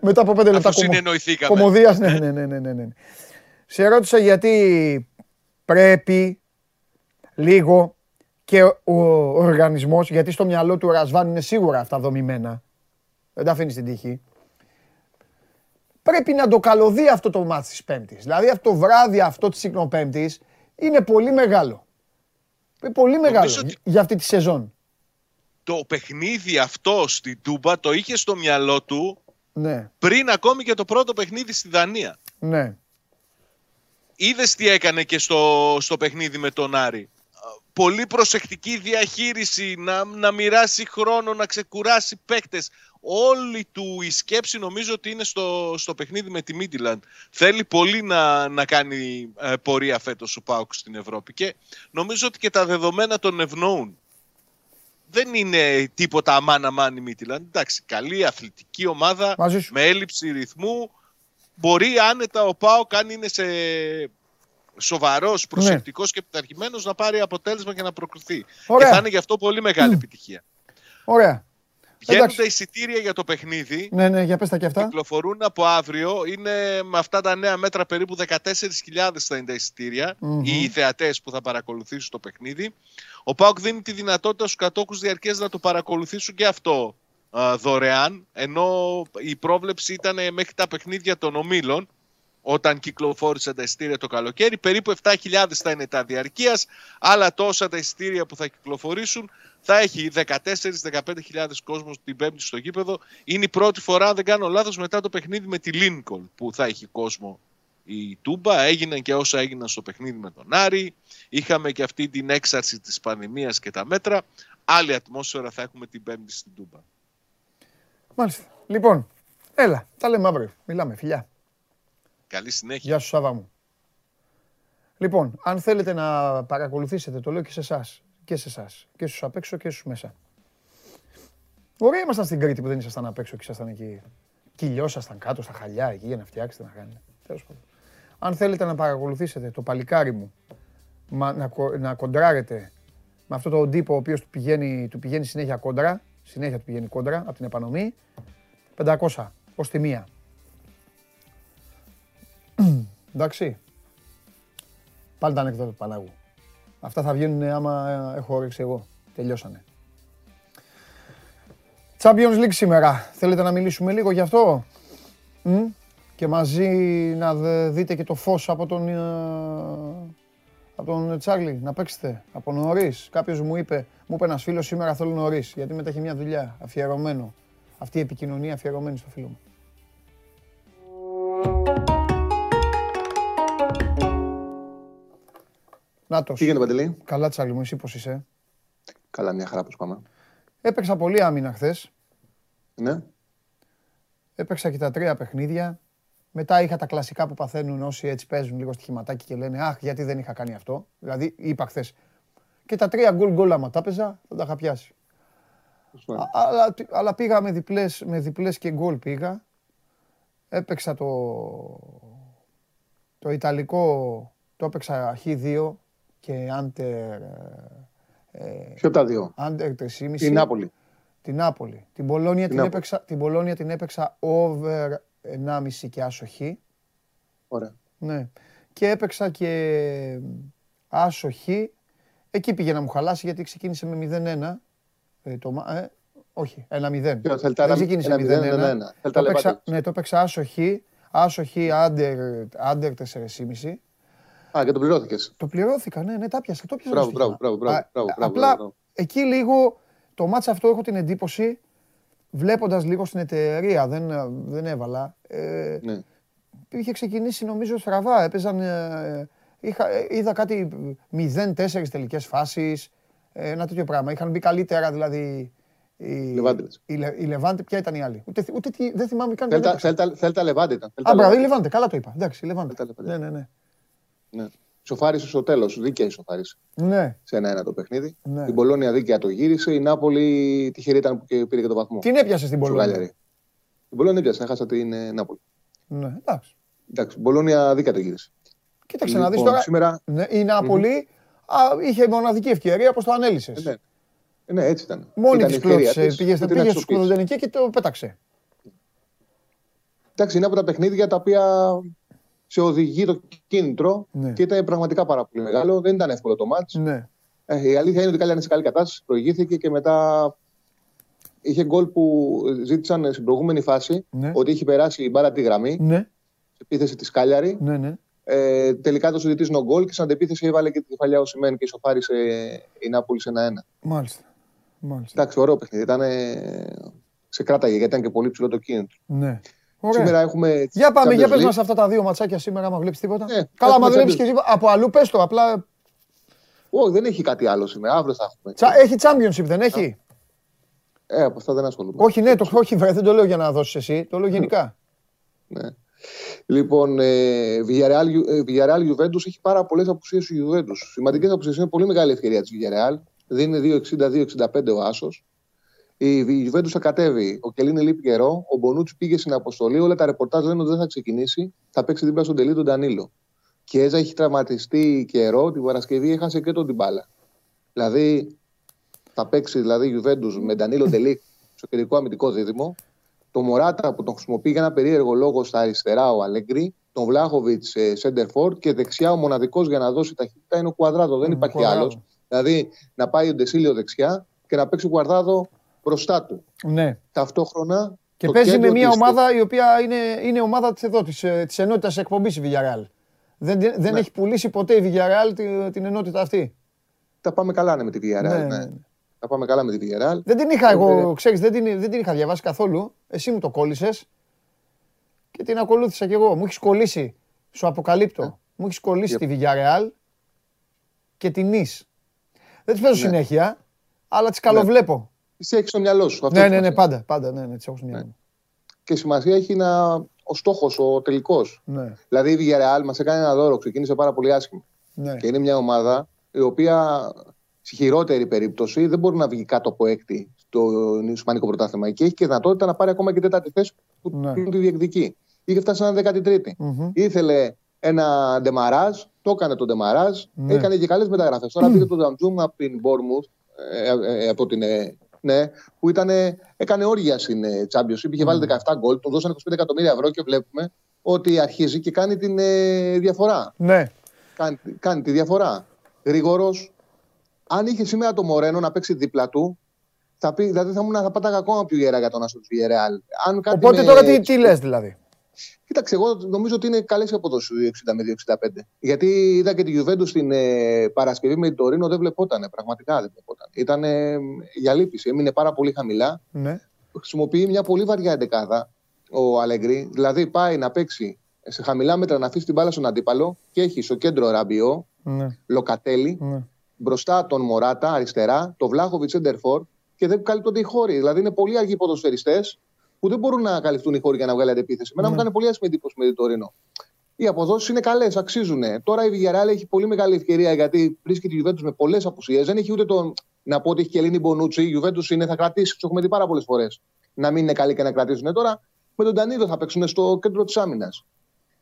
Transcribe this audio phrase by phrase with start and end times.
[0.08, 1.56] μετά από πέντε λεπτά Αφού συνεννοηθήκαμε.
[1.56, 1.98] κομμωδίας.
[1.98, 2.88] Ναι, ναι, ναι, ναι, ναι, ναι.
[3.66, 5.08] Σε ρώτησα γιατί
[5.66, 6.40] πρέπει
[7.36, 7.96] λίγο
[8.46, 8.94] και ο, ο
[9.44, 12.64] οργανισμός, γιατί στο μυαλό του ο Ρασβάν είναι σίγουρα αυτά δομημένα.
[13.34, 14.22] Δεν τα αφήνεις στην τύχη.
[16.06, 18.24] Πρέπει να το καλωδεί αυτό το μάτς της Πέμπτης.
[18.24, 20.40] Δηλαδή αυτό το βράδυ αυτό της Πέμπτης
[20.76, 21.86] είναι πολύ μεγάλο.
[22.84, 24.74] Είναι πολύ μεγάλο ότι- για αυτή τη σεζόν.
[25.64, 29.22] Το παιχνίδι αυτό στην Τούμπα το είχε στο μυαλό του
[29.54, 32.18] Ναι, πριν ακόμη και το πρώτο παιχνίδι στη Δανία.
[32.40, 32.76] ναι.
[34.16, 37.10] Είδες τι έκανε και στο, στο παιχνίδι με τον Άρη.
[37.74, 42.70] Πολύ προσεκτική διαχείριση, να, να μοιράσει χρόνο, να ξεκουράσει παίκτες.
[43.08, 47.04] Όλη του η σκέψη νομίζω ότι είναι στο, στο παιχνίδι με τη Μίτιλαντ.
[47.30, 51.56] Θέλει πολύ να, να κάνει ε, πορεία φέτος ο Πάουκ στην Ευρώπη και
[51.92, 53.98] νομίζω ότι και τα δεδομένα τον ευνοούν.
[55.10, 57.46] Δεν είναι τίποτα αμάν αμάν η Μίτιλαντ.
[57.46, 59.74] Εντάξει, καλή αθλητική ομάδα Μαζί σου.
[59.74, 60.92] με έλλειψη ρυθμού.
[61.56, 63.46] Μπορεί άνετα ο Πάοκ αν είναι σε
[64.78, 65.48] σοβαρός, Ναι.
[65.50, 68.46] προσεκτικός και επιταρχημένο να πάρει αποτέλεσμα και να προκριθεί.
[68.68, 68.88] Ωραία.
[68.88, 70.44] Και θα είναι γι' αυτό πολύ μεγάλη επιτυχία.
[71.06, 71.46] Ωραία.
[72.08, 72.38] Βγαίνουν Εντάξει.
[72.38, 73.90] τα εισιτήρια για το παιχνίδι.
[73.92, 74.84] Ναι, ναι, για πες τα και αυτά.
[74.84, 76.26] Κυκλοφορούν από αύριο.
[76.26, 80.16] Είναι με αυτά τα νέα μέτρα περίπου 14.000 θα είναι τα εισιτήρια.
[80.20, 80.42] Μμμ.
[80.44, 82.74] Οι θεατέ που θα παρακολουθήσουν το παιχνίδι.
[83.24, 86.96] Ο Πάοκ δίνει τη δυνατότητα στους κατόχους διαρκεία να το παρακολουθήσουν και αυτό
[87.30, 88.28] α, δωρεάν.
[88.34, 91.88] Ενώ η πρόβλεψη ήταν μέχρι τα παιχνίδια των ομίλων
[92.48, 94.58] όταν κυκλοφόρησαν τα εισιτήρια το καλοκαίρι.
[94.58, 96.66] Περίπου 7.000 θα είναι τα διαρκείας.
[97.00, 99.30] Άλλα τόσα τα εισιτήρια που θα κυκλοφορήσουν.
[99.62, 103.00] Θα έχει 14-15.000 κόσμος την Πέμπτη στο γήπεδο.
[103.24, 106.54] Είναι η πρώτη φορά, αν δεν κάνω λάθος, μετά το παιχνίδι με τη Λίνκολn που
[106.54, 107.40] θα έχει κόσμο
[107.84, 108.62] η Τούμπα.
[108.62, 110.94] Έγιναν και όσα έγιναν στο παιχνίδι με τον Άρη.
[111.30, 114.22] Είχαμε και αυτή την έξαρση της πανδημίας και τα μέτρα.
[114.66, 116.80] Άλλη ατμόσφαιρα θα έχουμε την Πέμπτη στην Τούμπα.
[118.16, 118.44] Μάλιστα.
[118.68, 119.08] Λοιπόν,
[119.56, 120.54] έλα, τα λέμε αύριο.
[120.66, 121.28] Μιλάμε, φιλιά.
[122.36, 122.82] Καλή συνέχεια.
[122.90, 123.52] Γεια σου Σάβα μου.
[124.98, 128.04] Λοιπόν, αν θέλετε να παρακολουθήσετε, το λέω και σε εσάς.
[128.24, 128.88] Και σε εσάς.
[128.96, 130.14] Και στους απ' έξω και στους μέσα.
[131.80, 134.02] Ωραία ήμασταν στην Κρήτη που δεν ήσασταν απ' έξω και ήσασταν εκεί.
[134.56, 137.02] Κυλιώσασταν κάτω στα χαλιά εκεί για να φτιάξετε να κάνετε.
[137.28, 137.62] Τέλος πάντων.
[138.20, 140.34] Αν θέλετε να παρακολουθήσετε το παλικάρι μου,
[141.10, 142.72] μα, να, κο- να κοντράρετε
[143.28, 146.88] με αυτό τον τύπο ο οποίος του πηγαίνει, του πηγαίνει συνέχεια κόντρα, συνέχεια του πηγαίνει
[146.88, 147.94] κόντρα από την επανομή,
[148.76, 150.08] 500 ως τη μία.
[153.16, 153.58] Εντάξει.
[155.20, 156.10] Πάλι τα ανεκδότα του Πανάγου.
[156.80, 158.86] Αυτά θα βγαίνουν άμα έχω όρεξη εγώ.
[159.16, 159.64] Τελειώσανε.
[162.02, 162.94] Champions League σήμερα.
[163.14, 164.64] Θέλετε να μιλήσουμε λίγο γι' αυτό;
[165.44, 165.66] Μ;
[166.16, 166.68] Και μαζί
[167.18, 167.36] να
[167.70, 168.96] δείτε και το φως από τον, ε,
[170.76, 173.10] από τον Τσάρλι, να παίξετε από νωρίς.
[173.12, 176.58] Κάποιος μου είπε, μου είπε ένας φίλος σήμερα θέλω νωρίς, γιατί μετά έχει μια δουλειά
[176.64, 177.34] αφιερωμένο.
[177.78, 179.40] Αυτή η επικοινωνία αφιερωμένη στο φίλο μου.
[186.08, 186.40] Νάτος.
[186.40, 186.98] Τι γίνεται, Παντελή.
[187.04, 188.26] Καλά, Τσάρλι μου, εσύ πώς είσαι;
[189.10, 190.02] Καλά, μια χαρά πώς πάμε.
[190.62, 191.92] Έπαιξα πολύ άμυνα χθες.
[192.76, 193.02] Ναι.
[194.36, 195.80] Έπαιξα και τα τρία παιχνίδια.
[196.32, 200.04] Μετά είχα τα κλασικά που παθαίνουν όσοι έτσι παίζουν λίγο στοιχηματάκι και λένε Αχ, γιατί
[200.04, 200.88] δεν είχα κάνει αυτό.
[201.00, 201.94] Δηλαδή, είπα χθες.
[202.66, 204.96] Και τα τρία γκολ γκολ άμα τα έπαιζα, θα τα είχα πιάσει.
[206.08, 209.44] Α, αλλά, αλλά πήγα με διπλές, με διπλές και γκολ πήγα.
[210.50, 211.80] Έπαιξα το,
[213.20, 215.74] το Ιταλικό, το έπαιξα Χ2
[216.26, 217.22] και Άντερ...
[218.32, 220.22] Ε, Ποιο τα δύο; Άντερ 3,5.
[220.22, 220.72] Η Νάπολη.
[221.22, 221.86] Την Νάπολη.
[221.94, 222.74] Την Πολόνια την, Νάπολη.
[222.76, 224.90] έπαιξα, την Πολόνια την έπαιξα over
[225.46, 226.60] 1,5 και άσοχη.
[227.48, 227.74] Ωραία.
[227.98, 228.28] Ναι.
[228.74, 230.20] Και έπαιξα και
[230.88, 231.72] άσοχη.
[232.32, 234.60] Εκεί πήγε να μου χαλάσει γιατί ξεκίνησε με 0-1.
[235.24, 235.92] Ε, το, μα- ε,
[236.34, 237.20] όχι, 1-0.
[237.22, 238.20] Ποιο, θέλει τα Δεν ένα- ξεκίνησε ένα 0-1.
[238.22, 238.86] μηδέν, ένα ένα.
[238.86, 239.72] Θέλει Το τα έπαιξα, λεβάντι.
[239.72, 240.84] ναι, το έπαιξα άσοχη.
[241.12, 242.18] Άσοχη, άντερ,
[242.58, 243.74] άντερ 4,5.
[244.58, 245.34] Α, και το πληρώθηκες.
[245.38, 246.64] Το πληρώθηκα, ναι, ναι, τα πιάσα.
[246.68, 247.56] Το πιάσα Μπράβο, το μπράβο, στοίχημα.
[247.58, 248.76] μπράβο, μπράβο, Α, μπράβο, μπράβο, Απλά μπράβο.
[248.94, 249.80] εκεί λίγο
[250.14, 251.60] το μάτς αυτό έχω την εντύπωση,
[252.32, 254.08] βλέποντας λίγο στην εταιρεία, δεν,
[254.48, 255.16] δεν έβαλα.
[255.28, 256.00] Ε, Ναι.
[256.70, 258.24] είχε ξεκινήσει νομίζω στραβά.
[258.24, 260.70] Έπαιζαν, ε, είχα, ε, είδα κάτι
[261.10, 262.90] 0-4 τελικές φάσεις,
[263.34, 264.12] ε, ένα τέτοιο πράγμα.
[264.12, 265.52] Είχαν μπει καλύτερα δηλαδή.
[265.98, 266.82] Η, Λεβάντες.
[266.86, 268.24] η, Λε- η Λεβάντε, ποια ήταν η άλλη.
[268.26, 269.50] Ούτε, θυ- ούτε, τι- δεν θυμάμαι καν.
[269.50, 269.94] Θέλει δεν τα- έπαιξα.
[269.96, 270.92] θέλει τα- Θέλει τα λεβάντι ήταν.
[270.96, 271.48] Θέλει Α, τα μπράβο, η λεβάντι.
[271.50, 272.12] Λεβάντε, καλά το είπα.
[272.16, 272.74] Εντάξει, η Λεβάντε.
[272.76, 273.32] Θέλει τα Ναι, Λεβάντε.
[273.32, 273.48] ναι, ναι.
[274.36, 274.46] Ναι.
[274.84, 275.80] Σοφάρισες στο τέλος.
[275.80, 277.18] Δίκαια η σοφάρισες ναι.
[277.24, 278.16] σε ένα-ένα το παιχνίδι.
[278.24, 278.46] Ναι.
[278.48, 279.74] Η Μπολόνια δίκαια το γύρισε.
[279.74, 282.00] Η Νάπολη τυχερή ήταν που και πήρε και το βαθμό.
[282.00, 282.86] Την έπιασε στην Στο Πολωνία.
[282.86, 283.14] Γκάλιαρη.
[283.90, 285.40] Η Μπολόνια έπιασε, έχασα την ε, Νάπολη.
[285.88, 286.56] Ναι, εντάξει.
[286.92, 288.30] Εντάξει, η Μπολόνια δίκαια το γύρισε.
[288.86, 289.62] Κοίταξε να δεις Λοιπόν, τώρα.
[289.64, 290.00] Σήμερα.
[290.06, 291.08] Ναι, η ναπολη
[291.46, 293.64] α, είχε μοναδική ευκαιρία, πώς το ανέλησες.
[293.64, 293.74] Ναι,
[294.46, 295.12] Ε, ναι, έτσι ήταν.
[295.16, 297.14] Μόνη Ήταν της η ευκαιρία κλώτησε, της, πήγε, δεν στα- την πήγες στο αξιοποίησε.
[297.14, 298.18] σκουδενική και το πέταξε.
[300.16, 301.44] Εντάξει, είναι από τα παιχνίδια τα οποία
[302.48, 304.32] σε οδηγεί το κίνητρο Ναι.
[304.34, 305.82] και ήταν πραγματικά πάρα πολύ μεγάλο.
[305.82, 306.74] Δεν ήταν εύκολο το μάτς.
[306.74, 307.08] Ναι.
[307.46, 310.36] Ε, η αλήθεια είναι ότι η Κάλια είναι σε καλή κατάσταση, προηγήθηκε και μετά
[311.42, 314.32] είχε γκολ που ζήτησαν στην προηγούμενη φάση Ναι.
[314.36, 315.98] ότι είχε περάσει η μπάρα τη γραμμή, Ναι,
[316.54, 317.58] σε επίθεση της Κάλιαρη.
[317.62, 317.94] ναι, ναι.
[318.28, 321.58] Ε, τελικά το συζητή no γκολ και σαν αντεπίθεση έβαλε και τη κεφαλιά ο Σιμέν
[321.58, 322.14] και ισοφάρισε
[322.80, 323.64] η Νάπολη σε 1-1.
[323.82, 324.24] Μάλιστα.
[324.80, 325.22] Μάλιστα.
[325.22, 325.84] Εντάξει, ωραίο παιχνίδι.
[325.84, 326.02] Ήταν,
[327.30, 328.98] σε κράταγε γιατί ήταν και πολύ ψηλό το κίνητρο.
[329.06, 329.40] Ναι.
[329.80, 330.06] Ωραία.
[330.06, 330.68] Σήμερα έχουμε.
[330.72, 331.46] Για πάμε, για Champions πες League.
[331.46, 333.26] μας αυτά τα δύο ματσάκια σήμερα, άμα βλέπεις τίποτα.
[333.26, 334.18] Ναι, Καλά, άμα έχουμε βλέπεις Champions.
[334.18, 334.46] και τίποτα.
[334.54, 335.66] Από αλλού πες το, απλά.
[336.70, 337.94] Όχι, δεν έχει κάτι άλλο σήμερα.
[337.96, 338.54] Αύριο θα έχουμε.
[338.54, 339.98] Τσα- Έχει championship, δεν έχει;
[341.08, 341.96] Ε, από αυτά δεν ασχολούμαι.
[342.04, 344.76] Όχι, ναι, το, όχι, βρε, δεν το λέω για να δώσεις εσύ, το λέω γενικά.
[345.48, 345.70] Ναι.
[346.46, 350.78] Λοιπόν, ε, Villarreal, ε, Villarreal Juventus έχει πάρα πολλές απουσίες του Juventus.
[350.94, 351.56] Σημαντικές απουσίες.
[351.56, 353.00] Είναι πολύ μεγάλη ευκαιρία της Villarreal.
[353.28, 355.26] Δίνει 2,60-2,65 ο άσος.
[355.98, 357.40] Η Juventus θα κατέβει.
[357.42, 358.46] Ο Κιελίνι λείπει καιρό.
[358.50, 359.80] Ο Μπονούτσι πήγε στην αποστολή.
[359.80, 361.54] Όλα τα ρεπορτάζ λένε ότι δεν θα ξεκινήσει.
[361.70, 363.12] Θα παίξει δίπλα στον Ντε Λιχτ ο Ντανίλο.
[363.64, 365.52] Κιέζα έχει τραυματιστεί καιρό.
[365.52, 367.08] Την Παρασκευή έχασε και τον Ντιμπάλα.
[367.74, 368.38] Δηλαδή
[369.14, 371.22] θα παίξει δηλαδή η Juventus με Ντανίλο Ντε Λιχτ
[371.56, 372.76] στο κεντρικό αμυντικό δίδυμο.
[373.32, 376.74] Το Μοράτα που τον χρησιμοποιεί για ένα περίεργο λόγο στα αριστερά ο Αλέγκρι.
[376.94, 381.18] Τον Βλάχοβιτς σέντερ φορ και δεξιά ο μοναδικός για να δώσει ταχύτητα είναι ο Κουαδράδο.
[381.18, 381.80] Δεν Mm, υπάρχει Κουαδράδο.
[381.82, 382.00] άλλος.
[382.28, 385.48] Δηλαδή να πάει ο Ντεσίλιο δεξιά και να παίξει ο Κουαδράδο
[385.86, 386.44] μπροστά του.
[386.64, 386.98] ναι.
[387.12, 387.94] Ταυτόχρονα.
[388.18, 391.02] Και το παίζει με κέντρο μια της- ομάδα η οποία είναι, είναι ομάδα της εδώ,
[391.04, 392.86] της, ε, της ενότητας εκπομπής η Villarreal.
[393.38, 394.00] Δεν, δεν Ναι.
[394.00, 396.56] έχει πουλήσει ποτέ η Villarreal την, την ενότητα αυτή.
[397.22, 398.22] Τα πάμε καλά ναι, με τη Villarreal.
[398.22, 398.72] Ναι, Ναι, ναι, ναι.
[399.20, 400.22] Τα πάμε καλά με τη Villarreal.
[400.24, 402.94] Δεν την είχα Ε, εγώ, ξέρεις, δεν την, δεν την είχα διαβάσει καθόλου.
[403.08, 404.06] Εσύ μου το κόλλησες
[405.32, 406.36] και την ακολούθησα κι εγώ.
[406.36, 407.16] Μου έχεις κολλήσει,
[407.52, 409.90] σου αποκαλύπτω, μου έχεις κολλήσει τη Villarreal
[411.18, 411.82] και την Nice.
[412.66, 413.08] Δεν τις παίζω Ναι.
[413.10, 413.58] συνέχεια,
[414.08, 415.10] αλλά τις καλοβλέπω.
[415.38, 416.26] Τι έχεις στο μυαλό σου.
[416.28, 416.90] αυτό Ναι, έχει ναι, ναι, σημασία.
[416.90, 418.16] πάντα, πάντα, ναι, ναι, τις έχω στο μυαλό μου.
[418.84, 419.94] Και σημασία έχει να...
[420.24, 421.62] ο στόχος, ο τελικός.
[421.66, 424.64] Ναι, Δηλαδή η Villarreal μας έκανε ένα δώρο, ξεκίνησε πάρα πολύ άσχημα.
[424.94, 425.16] ναι.
[425.16, 427.10] Και είναι μια ομάδα η οποία
[427.62, 430.70] στη χειρότερη περίπτωση δεν μπορεί να βγει κάτω από έκτη στο
[431.12, 431.92] Ισπανικό πρωτάθλημα.
[431.92, 433.72] Και έχει και δυνατότητα να πάρει ακόμα και τέταρτη θέση
[434.02, 434.32] που Ναι.
[434.34, 434.50] ναι.
[434.50, 435.16] τη διεκδικεί.
[435.46, 436.52] Είχε φτάσει σαν 13η.
[436.58, 436.90] Μμμ.
[436.94, 440.54] Ήθελε ένα ντεμαράζ, το έκανε τον ντεμαράζ, Ναι.
[440.54, 441.54] έκανε και καλές μεταγραφές.
[441.54, 443.30] Τώρα πήρε τον Νταμτζούμ από την Bournemouth,
[443.74, 444.62] ε, ε, ε, από την.
[445.30, 446.10] Ε, ναι, που ήταν,
[446.58, 450.22] έκανε όρια στην ε, Championship, είχε βάλει 17 γκολ, του δώσανε 25 εκατομμύρια ευρώ και
[450.22, 453.54] βλέπουμε ότι αρχίζει και κάνει την ε, διαφορά.
[453.58, 453.86] Ναι.
[454.36, 455.66] κάνει, κάνει τη διαφορά.
[456.04, 456.50] Γρήγορο.
[457.50, 459.58] Αν είχε σήμερα το Μορένο να παίξει δίπλα του,
[460.18, 463.00] θα, πει, δηλαδή θα, ήμουν, θα πάταγα ακόμα πιο γερά για τον Άσο του Villarreal.
[463.26, 464.98] Αν κάτι Οπότε με- τώρα τι, τι λες δηλαδή;
[465.66, 468.04] Κοίταξε, εγώ νομίζω ότι είναι καλές οι αποδόσεις του 2,60 με
[468.58, 468.62] 2,65.
[468.80, 472.48] Γιατί είδα και τη Juventus στην ε, Παρασκευή με την Τωρίνο, δεν βλεπόταν.
[472.52, 473.50] Πραγματικά δεν βλεπόταν.
[473.54, 474.18] Ήταν ε,
[474.54, 475.10] για λύπηση.
[475.10, 476.22] Έμεινε πάρα πολύ χαμηλά.
[476.32, 476.60] Ναι.
[476.98, 478.70] Χρησιμοποιεί μια πολύ βαριά εντεκάδα
[479.12, 479.90] ο Αλεγκρί.
[479.94, 483.82] Δηλαδή πάει να παίξει σε χαμηλά μέτρα να αφήσει την μπάλα στον αντίπαλο και έχει
[483.82, 485.38] στο κέντρο Ραμπιό, Ναι.
[485.48, 486.44] Λοκατέλη, ναι.
[486.76, 489.64] μπροστά τον Μωράτα αριστερά, το Βλάχοβιτς Σέντερφορ
[489.96, 490.96] και δεν καλύπτονται οι χώροι.
[490.96, 492.60] Δηλαδή είναι πολύ αργοί ποδοσφαιριστές
[493.00, 494.92] που δεν μπορούν να καλυφθούν οι χώροι για να βγάλει αντεπίθεση.
[494.96, 495.22] Εμένα μου Ναι.
[495.22, 496.54] κάνει πολύ άσχημη εντύπωση με την Τωρίνο.
[497.16, 498.64] Οι αποδόσεις είναι καλές, αξίζουν.
[498.84, 502.46] Τώρα η Villarreal έχει πολύ μεγάλη ευκαιρία γιατί βρίσκει τη Juventus με πολλές απουσίες.
[502.46, 503.14] Δεν έχει ούτε τον.
[503.44, 504.64] Να πω ότι έχει και Ελλήνη Μπονούτσι.
[504.64, 506.82] Η Juventus είναι, θα κρατήσει, το έχουμε δει πάρα πολλές φορές.
[507.14, 508.34] Να μην είναι καλή και να κρατήσουν.
[508.34, 508.62] Τώρα
[508.96, 511.06] με τον Ντανίδο θα παίξουν στο κέντρο της άμυνας.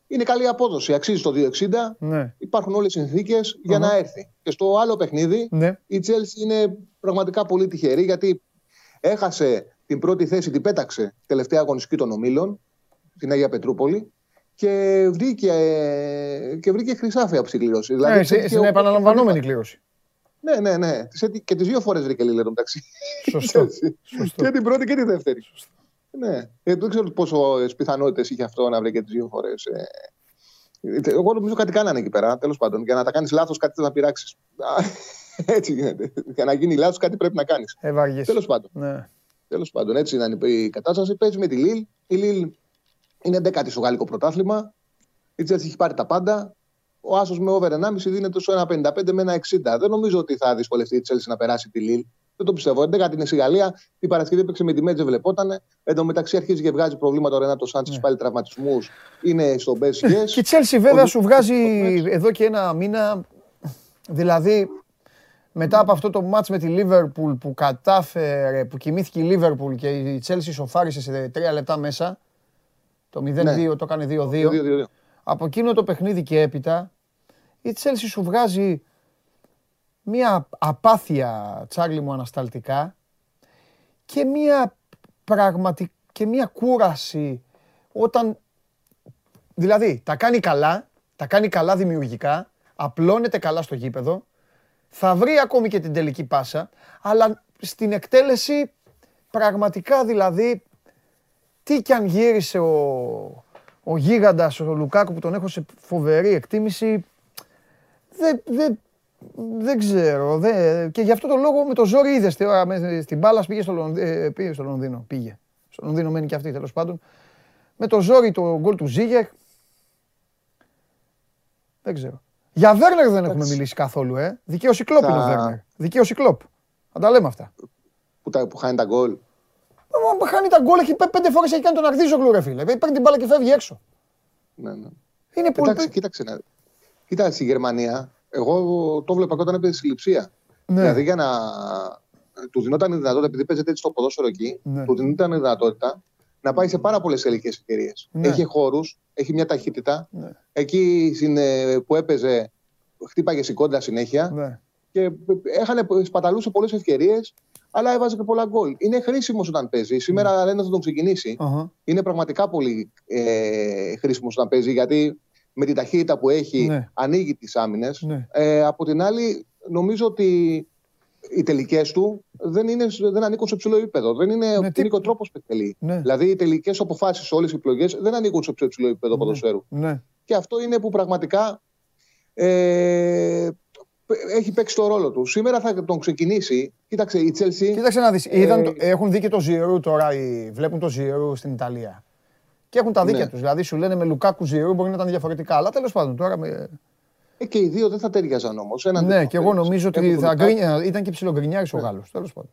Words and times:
Είναι 0.08 0.24
καλή 0.24 0.48
απόδοση. 0.48 0.94
Αξίζει 0.94 1.22
το 1.22 1.32
2,60. 1.32 1.96
Ναι. 2.00 2.34
Υπάρχουν 2.38 2.74
όλες 2.74 2.96
οι 2.96 3.00
συνθήκες 3.00 3.60
για 3.64 3.78
Αχα. 3.78 3.88
να 3.88 3.96
έρθει. 3.98 4.30
Και 4.44 4.52
στο 4.52 4.78
άλλο 4.78 4.96
παιχνίδι, 4.96 5.48
ναι. 5.52 5.80
η 5.88 6.00
Chelsea 6.08 6.42
είναι 6.44 6.78
πραγματικά 7.00 7.46
πολύ 7.46 7.68
τυχερή 7.68 8.04
γιατί 8.04 8.42
έχασε 9.00 9.73
την 9.94 10.02
πρώτη 10.02 10.26
θέση, 10.28 10.52
την 10.52 10.62
πέταξε 10.62 11.16
τελευταία 11.26 11.60
αγωνιστική 11.60 11.96
των 11.96 12.12
ομίλων 12.12 12.60
στην 13.16 13.32
Αγία 13.32 13.50
Πετρούπολη 13.50 14.12
και 14.56 15.08
βρήκε, 15.14 15.52
και 16.62 16.72
βρήκε 16.72 16.96
χρυσάφι 16.96 17.38
από 17.38 17.48
συγκλήρωση. 17.48 17.94
ναι 17.96 18.18
της 18.18 18.26
στην 18.28 18.38
έτυχε 18.38 18.48
στην 18.56 18.66
ο- 18.66 18.68
επαναλαμβανόμενη 18.68 19.40
κλήρωση. 19.40 19.82
Ναι, 20.40 20.60
ναι, 20.60 20.78
ναι. 20.78 21.06
Της 21.06 21.22
έτυχε- 21.22 21.46
Και 21.46 21.56
τις 21.56 21.68
δύο 21.68 21.80
φορές 21.82 22.04
βρήκε 22.04 22.24
Λίλερ 22.24 22.46
μεταξύ. 22.46 22.84
Σωστό. 23.30 23.60
Chelsea. 23.66 23.90
Σωστό. 24.18 24.44
και 24.44 24.52
την 24.52 24.64
πρώτη 24.64 24.86
και 24.86 24.96
τη 24.96 25.04
δεύτερη. 25.04 25.40
Ναι. 26.12 26.50
Ε, 26.64 26.76
δεν 26.76 26.90
ξέρω 26.90 27.10
πόσο 27.10 27.56
πιθανότητες 27.78 28.30
είχε 28.30 28.44
αυτό 28.44 28.70
να 28.70 28.80
βρει 28.80 28.92
και 28.92 29.02
τις 29.02 29.12
δύο 29.14 29.28
φορές. 29.28 29.64
Εγώ 31.04 31.34
νομίζω 31.34 31.54
κάτι 31.54 31.72
κάνανε 31.72 32.00
εκεί 32.00 32.10
πέρα, 32.10 32.38
τέλος 32.38 32.58
πάντων. 32.58 32.84
Για 32.84 32.96
να 32.96 33.04
τα 33.04 33.12
κάνεις 33.12 33.32
λάθος, 33.32 33.58
κάτι 33.58 33.74
θες 33.76 33.86
να 33.86 33.92
πειράξεις. 33.92 34.36
Έτσι 35.46 35.74
γίνεται. 35.74 36.14
Για 36.36 36.46
να 36.46 36.54
γίνει 36.54 36.76
λάθος, 36.76 36.98
κάτι 36.98 37.18
πρέπει 37.18 37.36
να 37.36 37.44
κάνεις. 37.44 37.78
Ε, 37.82 37.92
βαριές. 37.92 38.26
Τέλος 38.28 38.46
πάντων. 38.46 38.70
Ναι. 38.74 39.08
Τέλος 39.54 39.72
πάντων, 39.72 39.96
έτσι 39.96 40.16
ήταν 40.16 40.40
η 40.44 40.70
κατάσταση. 40.70 41.16
Παίζει 41.16 41.38
με 41.38 41.48
τη 41.48 41.56
Λίλ. 41.56 41.86
Η 42.08 42.16
Λίλ 42.16 42.52
είναι 43.24 43.38
10η 43.44 43.70
στο 43.70 43.80
γαλλικό 43.80 44.06
πρωτάθλημα. 44.06 44.74
Η 45.36 45.44
Chelsea 45.50 45.52
έχει 45.64 45.76
πάρει 45.76 45.94
τα 45.94 46.06
πάντα. 46.06 46.54
Ο 47.02 47.18
Άσος 47.18 47.40
με 47.40 47.52
over 47.52 47.72
1,5 47.72 48.10
δίνεται 48.12 48.40
στο 48.40 48.54
1,55 48.70 49.12
με 49.14 49.24
1,60. 49.24 49.78
Δεν 49.80 49.90
νομίζω 49.90 50.18
ότι 50.18 50.36
θα 50.38 50.56
δυσκολευτεί 50.56 50.96
η 50.96 51.02
Chelsea 51.10 51.26
να 51.26 51.38
περάσει 51.38 51.70
τη 51.70 51.80
Λίλ. 51.80 52.06
Δεν 52.36 52.46
το 52.46 52.54
πιστεύω. 52.54 52.82
11η 52.82 53.14
είναι 53.14 53.26
στη 53.26 53.36
Γαλλία. 53.36 53.80
Την 54.00 54.10
Παρασκευή 54.10 54.42
έπαιξε 54.42 54.64
με 54.64 54.74
τη 54.74 54.82
Μέτζε, 54.82 55.04
βλεπότανε. 55.04 55.60
Εν 55.84 55.96
τω 55.96 56.06
μεταξύ 56.06 56.38
αρχίζει 56.38 56.62
και 56.62 56.72
βγάζει 56.72 56.98
προβλήματα 56.98 57.36
ο 57.36 57.40
Ρενάτο 57.40 57.66
Σάντσες, 57.66 57.96
Ναι. 57.96 58.02
πάλι 58.02 58.16
τραυματισμούς. 58.16 58.90
Είναι 59.22 59.58
στο 59.58 59.78
best 59.82 59.86
yes. 60.08 60.26
Και 60.26 60.40
η 60.40 60.44
Chelsea 60.46 60.78
βέβαια 60.80 61.04
Ο- 61.04 61.08
σου 61.08 61.22
βγάζει 61.22 61.54
εδώ 62.08 62.32
και 62.32 62.44
ένα 62.46 62.74
μήνα, 62.74 63.22
δηλαδή 64.10 64.68
μετά 65.54 65.80
από 65.80 65.92
αυτό 65.92 66.10
το 66.10 66.22
μάτς 66.22 66.50
με 66.50 66.58
τη 66.58 66.76
Liverpool 66.78 67.36
που 67.40 67.54
κατάφερε, 67.54 68.66
που 68.66 68.78
κοιμήθηκε 68.78 69.20
η 69.20 69.30
Liverpool 69.32 69.76
και 69.78 69.90
η 69.90 70.24
Chelsea 70.28 70.52
σοφάρισε 70.52 71.02
σε 71.02 71.30
τρία 71.30 71.52
λεπτά 71.52 71.78
μέσα, 71.78 72.18
το 73.10 73.20
0-2 73.20 73.44
Ναι. 73.44 73.76
το 73.76 73.86
έκανε 73.90 74.06
2-2. 74.10 74.30
2-2-2. 74.30 74.84
Από 75.24 75.46
εκείνο 75.46 75.74
το 75.74 75.84
παιχνίδι 75.84 76.24
και 76.24 76.42
έπειτα, 76.42 76.92
η 77.62 77.76
Chelsea 77.84 78.08
σου 78.10 78.24
βγάζει 78.24 78.82
μία 80.02 80.48
απάθεια, 80.60 81.66
Τσάρλι 81.70 82.02
μου, 82.02 82.14
ανασταλτικά 82.14 82.96
και 84.06 84.24
μία 84.26 84.76
πραγματι... 85.24 85.92
και 86.12 86.26
μία 86.26 86.46
κούραση 86.46 87.44
όταν 87.92 88.38
Δηλαδή, 89.56 90.02
τα 90.06 90.16
κάνει 90.16 90.40
καλά, 90.40 90.88
τα 91.16 91.28
κάνει 91.28 91.48
καλά 91.48 91.76
δημιουργικά, 91.76 92.50
απλώνεται 92.76 93.38
καλά 93.38 93.62
στο 93.62 93.76
γήπεδο, 93.76 94.26
θα 94.96 95.16
βρει 95.16 95.40
ακόμη 95.40 95.68
και 95.70 95.80
την 95.80 95.94
τελική 95.94 96.24
πάσα, 96.24 96.70
αλλά 97.02 97.44
στην 97.60 97.92
εκτέλεση 97.92 98.72
πραγματικά 99.32 100.06
δηλαδή, 100.06 100.64
τι 101.64 101.82
κι 101.82 101.94
αν 101.94 102.06
γύρισε 102.06 102.60
ο, 102.60 103.44
ο 103.84 103.98
γίγαντας, 103.98 104.60
ο 104.60 104.74
Λουκάκου 104.74 105.14
που 105.14 105.20
τον 105.20 105.34
έχω 105.34 105.48
σε 105.48 105.66
φοβερή 105.80 106.30
εκτίμηση, 106.30 107.06
δεν, 108.18 108.42
δεν, 108.46 108.80
δεν 109.60 109.78
ξέρω. 109.78 110.38
Δεν, 110.38 110.92
και 110.92 111.02
γι' 111.02 111.12
αυτό 111.12 111.28
το 111.28 111.36
λόγο 111.36 111.64
με 111.66 111.74
το 111.74 111.86
ζόρι 111.86 112.14
είδες 112.14 112.36
τώρα 112.36 112.66
με- 112.66 113.02
στην 113.02 113.18
μπάλα 113.18 113.46
πήγε 113.48 113.62
στο, 113.62 113.72
Λονδ- 113.72 113.98
ε, 113.98 114.30
πήγε 114.30 114.54
στο 114.54 114.64
Λονδίνο. 114.64 115.04
Πήγε. 115.08 115.38
Στο 115.70 115.86
Λονδίνο 115.86 116.10
μένει 116.12 116.26
και 116.26 116.36
αυτή 116.36 116.52
τέλος 116.52 116.74
πάντων. 116.74 117.00
Με 117.78 117.88
το 117.88 118.02
ζόρι 118.02 118.32
το 118.32 118.60
γκολ 118.60 118.76
του 118.76 118.86
Ζίγερ. 118.86 119.26
Δεν 121.84 121.94
ξέρω. 121.94 122.22
Για 122.54 122.74
Βέρνερ 122.76 123.06
δεν 123.10 123.18
έχουμε 123.24 123.34
Εντάξει. 123.34 123.52
μιλήσει 123.52 123.74
καθόλου, 123.74 124.16
ε. 124.16 124.42
Δικαίωση 124.44 124.84
κλόπ 124.84 125.04
είναι 125.04 125.18
ο 125.18 125.22
Θα- 125.22 125.28
Βέρνερ. 125.28 125.58
Δικαίωση 125.76 126.14
κλόπ. 126.14 126.42
Θα 126.92 127.00
τα 127.00 127.10
λέμε 127.10 127.28
αυτά. 127.28 127.54
Που, 128.24 128.30
τα- 128.30 128.48
που 128.48 128.58
χάνει 128.58 128.78
τα 128.78 128.84
γκολ. 128.86 129.18
Μα 130.20 130.28
χάνει 130.28 130.48
τα 130.48 130.60
γκολ, 130.62 130.80
έχει 130.80 130.96
πέ- 130.96 131.10
πέντε 131.10 131.32
φορές 131.32 131.52
έχει 131.52 131.62
κάνει 131.62 131.76
τον 131.76 131.86
Αρτίζογλου, 131.86 132.32
ρε 132.32 132.42
φίλε. 132.42 132.64
Παίρνει 132.66 132.92
την 132.94 133.02
μπάλα 133.02 133.18
και 133.20 133.28
φεύγει 133.28 133.50
έξω. 133.52 133.80
Ναι, 134.56 134.74
ναι. 134.74 134.88
Είναι 135.34 135.52
πολύ. 135.52 135.70
Εντάξει, 135.70 135.90
κοίταξε. 135.90 136.24
να- 136.24 136.40
Κοίτα, 137.08 137.32
στη 137.32 137.44
Γερμανία, 137.44 138.12
εγώ 138.30 138.54
το 139.02 139.14
βλέπα 139.14 139.36
και 139.36 139.42
όταν 139.42 139.56
έπαιζε 139.56 139.74
στη 139.74 139.88
λειψία. 139.88 140.32
Ναι. 140.66 140.80
Δηλαδή 140.82 141.04
για 141.04 141.16
να. 141.16 141.28
Του 142.52 142.62
δινόταν 142.62 142.92
η 142.92 142.96
δυνατότητα, 142.96 143.26
επειδή 143.26 143.46
παίζεται 143.46 143.72
έτσι 143.72 143.84
το 143.84 143.92
ποδόσφαιρο 143.92 144.28
εκεί, 144.28 144.60
Ναι. 144.64 144.86
του 144.86 144.96
δινόταν 144.96 145.32
η 145.32 145.36
δυνατότητα 145.36 146.04
να 146.44 146.54
πάει 146.54 146.68
σε 146.68 146.78
πάρα 146.78 147.02
πολλές 147.02 147.22
τελικέ 147.22 147.48
ευκαιρίε. 147.48 147.92
Ναι. 148.12 148.28
Έχει 148.28 148.44
χώρους, 148.44 149.00
έχει 149.14 149.34
μια 149.34 149.46
ταχύτητα. 149.46 150.08
Ναι. 150.12 150.30
Εκεί 150.54 151.12
στην, 151.16 151.38
ε, 151.38 151.80
που 151.88 151.96
έπαιζε, 151.96 152.52
χτύπαγε 153.10 153.44
σηκώντα 153.44 153.80
συνέχεια 153.82 154.32
Ναι. 154.34 154.60
και 154.92 155.12
έχανε, 155.60 155.88
σπαταλούσε 156.04 156.50
πολλές 156.50 156.74
ευκαιρίες, 156.74 157.34
αλλά 157.72 157.94
έβαζε 157.94 158.16
και 158.16 158.24
πολλά 158.24 158.46
γκολ. 158.46 158.76
Είναι 158.78 159.02
χρήσιμος 159.02 159.48
όταν 159.48 159.70
παίζει. 159.70 160.00
Σήμερα 160.00 160.46
λένε 160.46 160.64
θα 160.64 160.70
τον 160.70 160.80
ξεκινήσει. 160.80 161.36
Αχα. 161.40 161.72
Είναι 161.84 162.04
πραγματικά 162.04 162.50
πολύ 162.50 162.92
ε, 163.08 163.96
χρήσιμος 163.96 164.38
όταν 164.38 164.50
παίζει 164.50 164.72
γιατί 164.72 165.20
με 165.54 165.66
την 165.66 165.76
ταχύτητα 165.76 166.20
που 166.20 166.30
έχει 166.30 166.66
Ναι. 166.66 166.90
ανοίγει 166.94 167.36
τις 167.36 167.56
άμυνες. 167.56 168.02
Ναι. 168.02 168.28
Ε, 168.32 168.64
από 168.64 168.86
την 168.86 169.02
άλλη, 169.02 169.46
νομίζω 169.70 170.06
ότι 170.06 170.68
οι 171.30 171.44
τελικές 171.44 171.92
του 171.92 172.26
δεν, 172.32 172.68
είναι, 172.68 172.86
δεν 173.12 173.24
ανήκουν 173.24 173.48
σε 173.48 173.56
ψηλό 173.56 173.76
επίπεδο. 173.78 174.14
Δεν 174.16 174.30
είναι, 174.30 174.58
Ναι, 174.58 174.72
τι- 174.72 174.80
είναι 174.80 174.90
και 174.90 174.96
ο 174.96 175.02
τρόπος 175.02 175.32
που 175.32 175.38
εκτελεί. 175.44 175.76
Ναι. 175.80 175.98
Δηλαδή, 176.00 176.26
οι 176.30 176.36
τελικές 176.36 176.80
αποφάσεις, 176.80 177.32
όλες 177.32 177.52
οι 177.52 177.56
επιλογές 177.56 177.98
δεν 178.02 178.16
ανήκουν 178.16 178.44
σε 178.44 178.54
πιο 178.54 178.68
ψηλό 178.68 178.88
επίπεδο 178.88 179.18
ποδοσφαίρου. 179.18 179.64
Ναι. 179.70 180.02
Και 180.26 180.36
αυτό 180.36 180.62
είναι 180.62 180.80
που 180.80 180.90
πραγματικά 180.90 181.62
ε, 182.34 183.50
έχει 184.38 184.52
παίξει 184.54 184.76
το 184.76 184.88
ρόλο 184.88 185.12
του. 185.12 185.26
Σήμερα 185.26 185.60
θα 185.60 185.84
τον 185.84 186.00
ξεκινήσει. 186.00 186.74
Κοίταξε, 186.88 187.20
η 187.20 187.34
Chelsea. 187.40 187.74
Κοίταξε 187.74 188.00
να 188.00 188.12
δεις, 188.12 188.26
Ε, 188.26 188.40
είδαν 188.40 188.64
το- 188.64 188.74
έχουν 188.78 189.12
δει 189.12 189.20
και 189.20 189.28
το 189.30 189.40
Ζιρού 189.40 189.80
τώρα, 189.80 190.14
οι- 190.14 190.52
βλέπουν 190.54 190.80
το 190.80 190.90
Ζιρού 190.90 191.36
στην 191.36 191.52
Ιταλία. 191.54 192.04
Και 192.70 192.80
έχουν 192.80 192.94
τα 192.94 193.06
δίκαια 193.06 193.24
Ναι. 193.24 193.30
τους. 193.30 193.40
Δηλαδή 193.40 193.62
σου 193.62 193.76
λένε 193.78 193.96
με 193.96 194.06
Λουκάκου 194.06 194.46
Ζιρού 194.46 194.74
μπορεί 194.74 194.90
να 194.90 194.96
ήταν 194.96 195.08
διαφορετικά. 195.08 195.56
Αλλά 195.56 195.70
τέλος 195.70 195.92
πάντων 195.92 196.16
τώρα. 196.16 196.38
Με... 196.38 196.70
Ε, 197.38 197.46
και 197.46 197.58
οι 197.60 197.68
δύο 197.68 197.90
δεν 197.90 198.00
θα 198.00 198.10
ταιριάζαν 198.10 198.58
όμως. 198.58 198.88
Ναι, 199.06 199.26
και 199.26 199.38
εγώ 199.38 199.54
νομίζω 199.54 199.88
ότι 199.88 200.16
θα 200.16 200.34
γκρίνει. 200.34 200.54
γκρίνια, 200.54 200.84
ήταν 200.86 201.04
και 201.04 201.12
ψιλογκρινιάρης 201.12 201.74
ο 201.74 201.78
Γάλλος. 201.78 202.12
Τέλος 202.12 202.34
πάντων. 202.34 202.50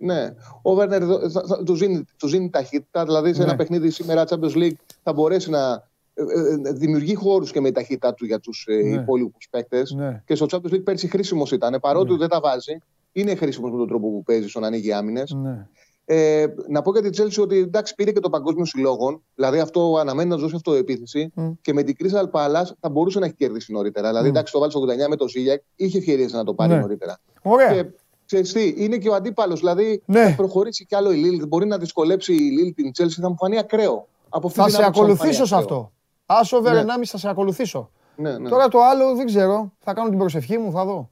Ναι. 0.00 0.34
Ο 0.62 0.74
Βέρνερ 0.74 1.04
δο- 1.04 1.30
θα- 1.30 1.44
θα- 1.46 1.62
του 1.62 1.74
δίνει, 1.74 2.04
του 2.18 2.28
δίνει 2.28 2.50
ταχύτητα. 2.50 3.04
Δηλαδή 3.04 3.32
σε 3.32 3.38
Ναι. 3.38 3.44
ένα 3.44 3.56
παιχνίδι 3.56 3.90
σήμερα 3.90 4.24
Champions 4.28 4.54
League 4.56 4.76
θα 5.02 5.12
μπορέσει 5.12 5.50
να 5.50 5.86
ε, 6.14 6.22
ε, 6.68 6.72
δημιουργεί 6.72 7.14
χώρους 7.14 7.50
και 7.52 7.60
με 7.60 7.68
η 7.68 7.72
ταχύτητά 7.72 8.14
του 8.14 8.24
για 8.24 8.38
τους 8.40 8.66
ε, 8.68 8.74
Ναι. 8.74 9.00
υπόλοιπους 9.00 9.48
παίκτες. 9.50 9.90
Ναι. 9.92 10.22
Και 10.26 10.34
στο 10.34 10.46
Champions 10.50 10.72
League 10.74 10.84
πέρσι 10.84 11.08
χρήσιμος 11.08 11.52
ήταν. 11.52 11.78
Παρότι 11.80 12.16
δεν 12.16 12.28
τα 12.28 12.40
βάζει, 12.40 12.78
είναι 13.12 13.34
χρήσιμος 13.34 13.70
με 13.70 13.76
τον 13.76 13.88
τρόπο 13.88 14.10
που 14.10 14.22
παίζει 14.22 14.48
στο 14.48 14.60
να 14.60 14.66
ανοίγει 14.66 14.92
άμυνες. 14.92 15.32
Ναι. 15.32 15.66
Ε, 16.10 16.46
να 16.68 16.82
πω 16.82 16.90
για 16.98 17.10
την 17.10 17.12
Chelsea 17.24 17.42
ότι 17.42 17.58
εντάξει 17.58 17.94
πήρε 17.94 18.12
και 18.12 18.20
το 18.20 18.30
παγκόσμιο 18.30 18.64
συλλόγων. 18.64 19.22
Δηλαδή 19.34 19.58
αυτό 19.60 19.96
αναμένει 20.00 20.28
να 20.28 20.34
του 20.36 20.40
δώσει 20.42 20.54
αυτοεπίθεση. 20.56 21.32
Μμ. 21.34 21.50
Και 21.60 21.72
με 21.72 21.82
την 21.82 21.94
Crystal 21.98 22.30
Palace 22.30 22.70
θα 22.80 22.88
μπορούσε 22.90 23.18
να 23.18 23.26
έχει 23.26 23.34
κερδίσει 23.34 23.72
νωρίτερα. 23.72 24.08
Δηλαδή 24.08 24.26
Μμ. 24.26 24.30
εντάξει 24.30 24.52
το 24.52 24.58
βάλει 24.58 24.70
στο 24.70 24.80
89 24.80 25.08
με 25.08 25.16
το 25.16 25.28
Ζίγιακ, 25.28 25.62
είχε 25.76 25.98
ευκαιρίες 25.98 26.32
να 26.32 26.44
το 26.44 26.54
πάρει 26.54 26.72
Ναι. 26.72 26.78
νωρίτερα. 26.80 27.18
Ωραία. 27.42 27.72
Και 27.74 27.88
ξέρεις 28.26 28.52
τι, 28.52 28.74
είναι 28.76 28.96
και 28.96 29.08
ο 29.08 29.14
αντίπαλος. 29.14 29.58
Δηλαδή 29.58 30.02
Ναι. 30.06 30.28
θα 30.28 30.34
προχωρήσει 30.36 30.86
κι 30.86 30.94
άλλο 30.94 31.12
η 31.12 31.16
Λίλ. 31.16 31.46
Μπορεί 31.46 31.66
να 31.66 31.78
δυσκολέψει 31.78 32.32
η 32.34 32.38
Λίλ 32.50 32.74
την 32.74 32.90
Chelsea, 32.98 33.08
θα 33.20 33.28
μου 33.28 33.36
φανεί 33.38 33.58
ακραίο. 33.58 34.08
Από 34.28 34.46
αυτή 34.46 34.58
Θα 34.58 34.64
την 34.66 34.74
σε 34.74 34.82
άποψη 34.82 35.00
μου 35.00 35.06
ακολουθήσω 35.06 35.32
φανεί 35.46 35.46
σε 35.48 35.54
ακραίο. 35.54 35.78
αυτό. 35.78 35.92
Άσο 36.26 36.56
over 36.56 36.72
Ναι. 36.72 36.80
1,5 36.80 37.10
θα 37.10 37.18
σε 37.18 37.28
ακολουθήσω. 37.28 37.90
Ναι, 38.16 38.38
ναι. 38.38 38.48
Τώρα 38.48 38.68
το 38.68 38.78
άλλο 38.82 39.14
δεν 39.14 39.26
ξέρω. 39.26 39.72
Θα 39.78 39.94
κάνω 39.94 40.08
την 40.08 40.18
προσευχή 40.18 40.58
μου, 40.58 40.72
θα 40.72 40.84
δω. 40.84 41.10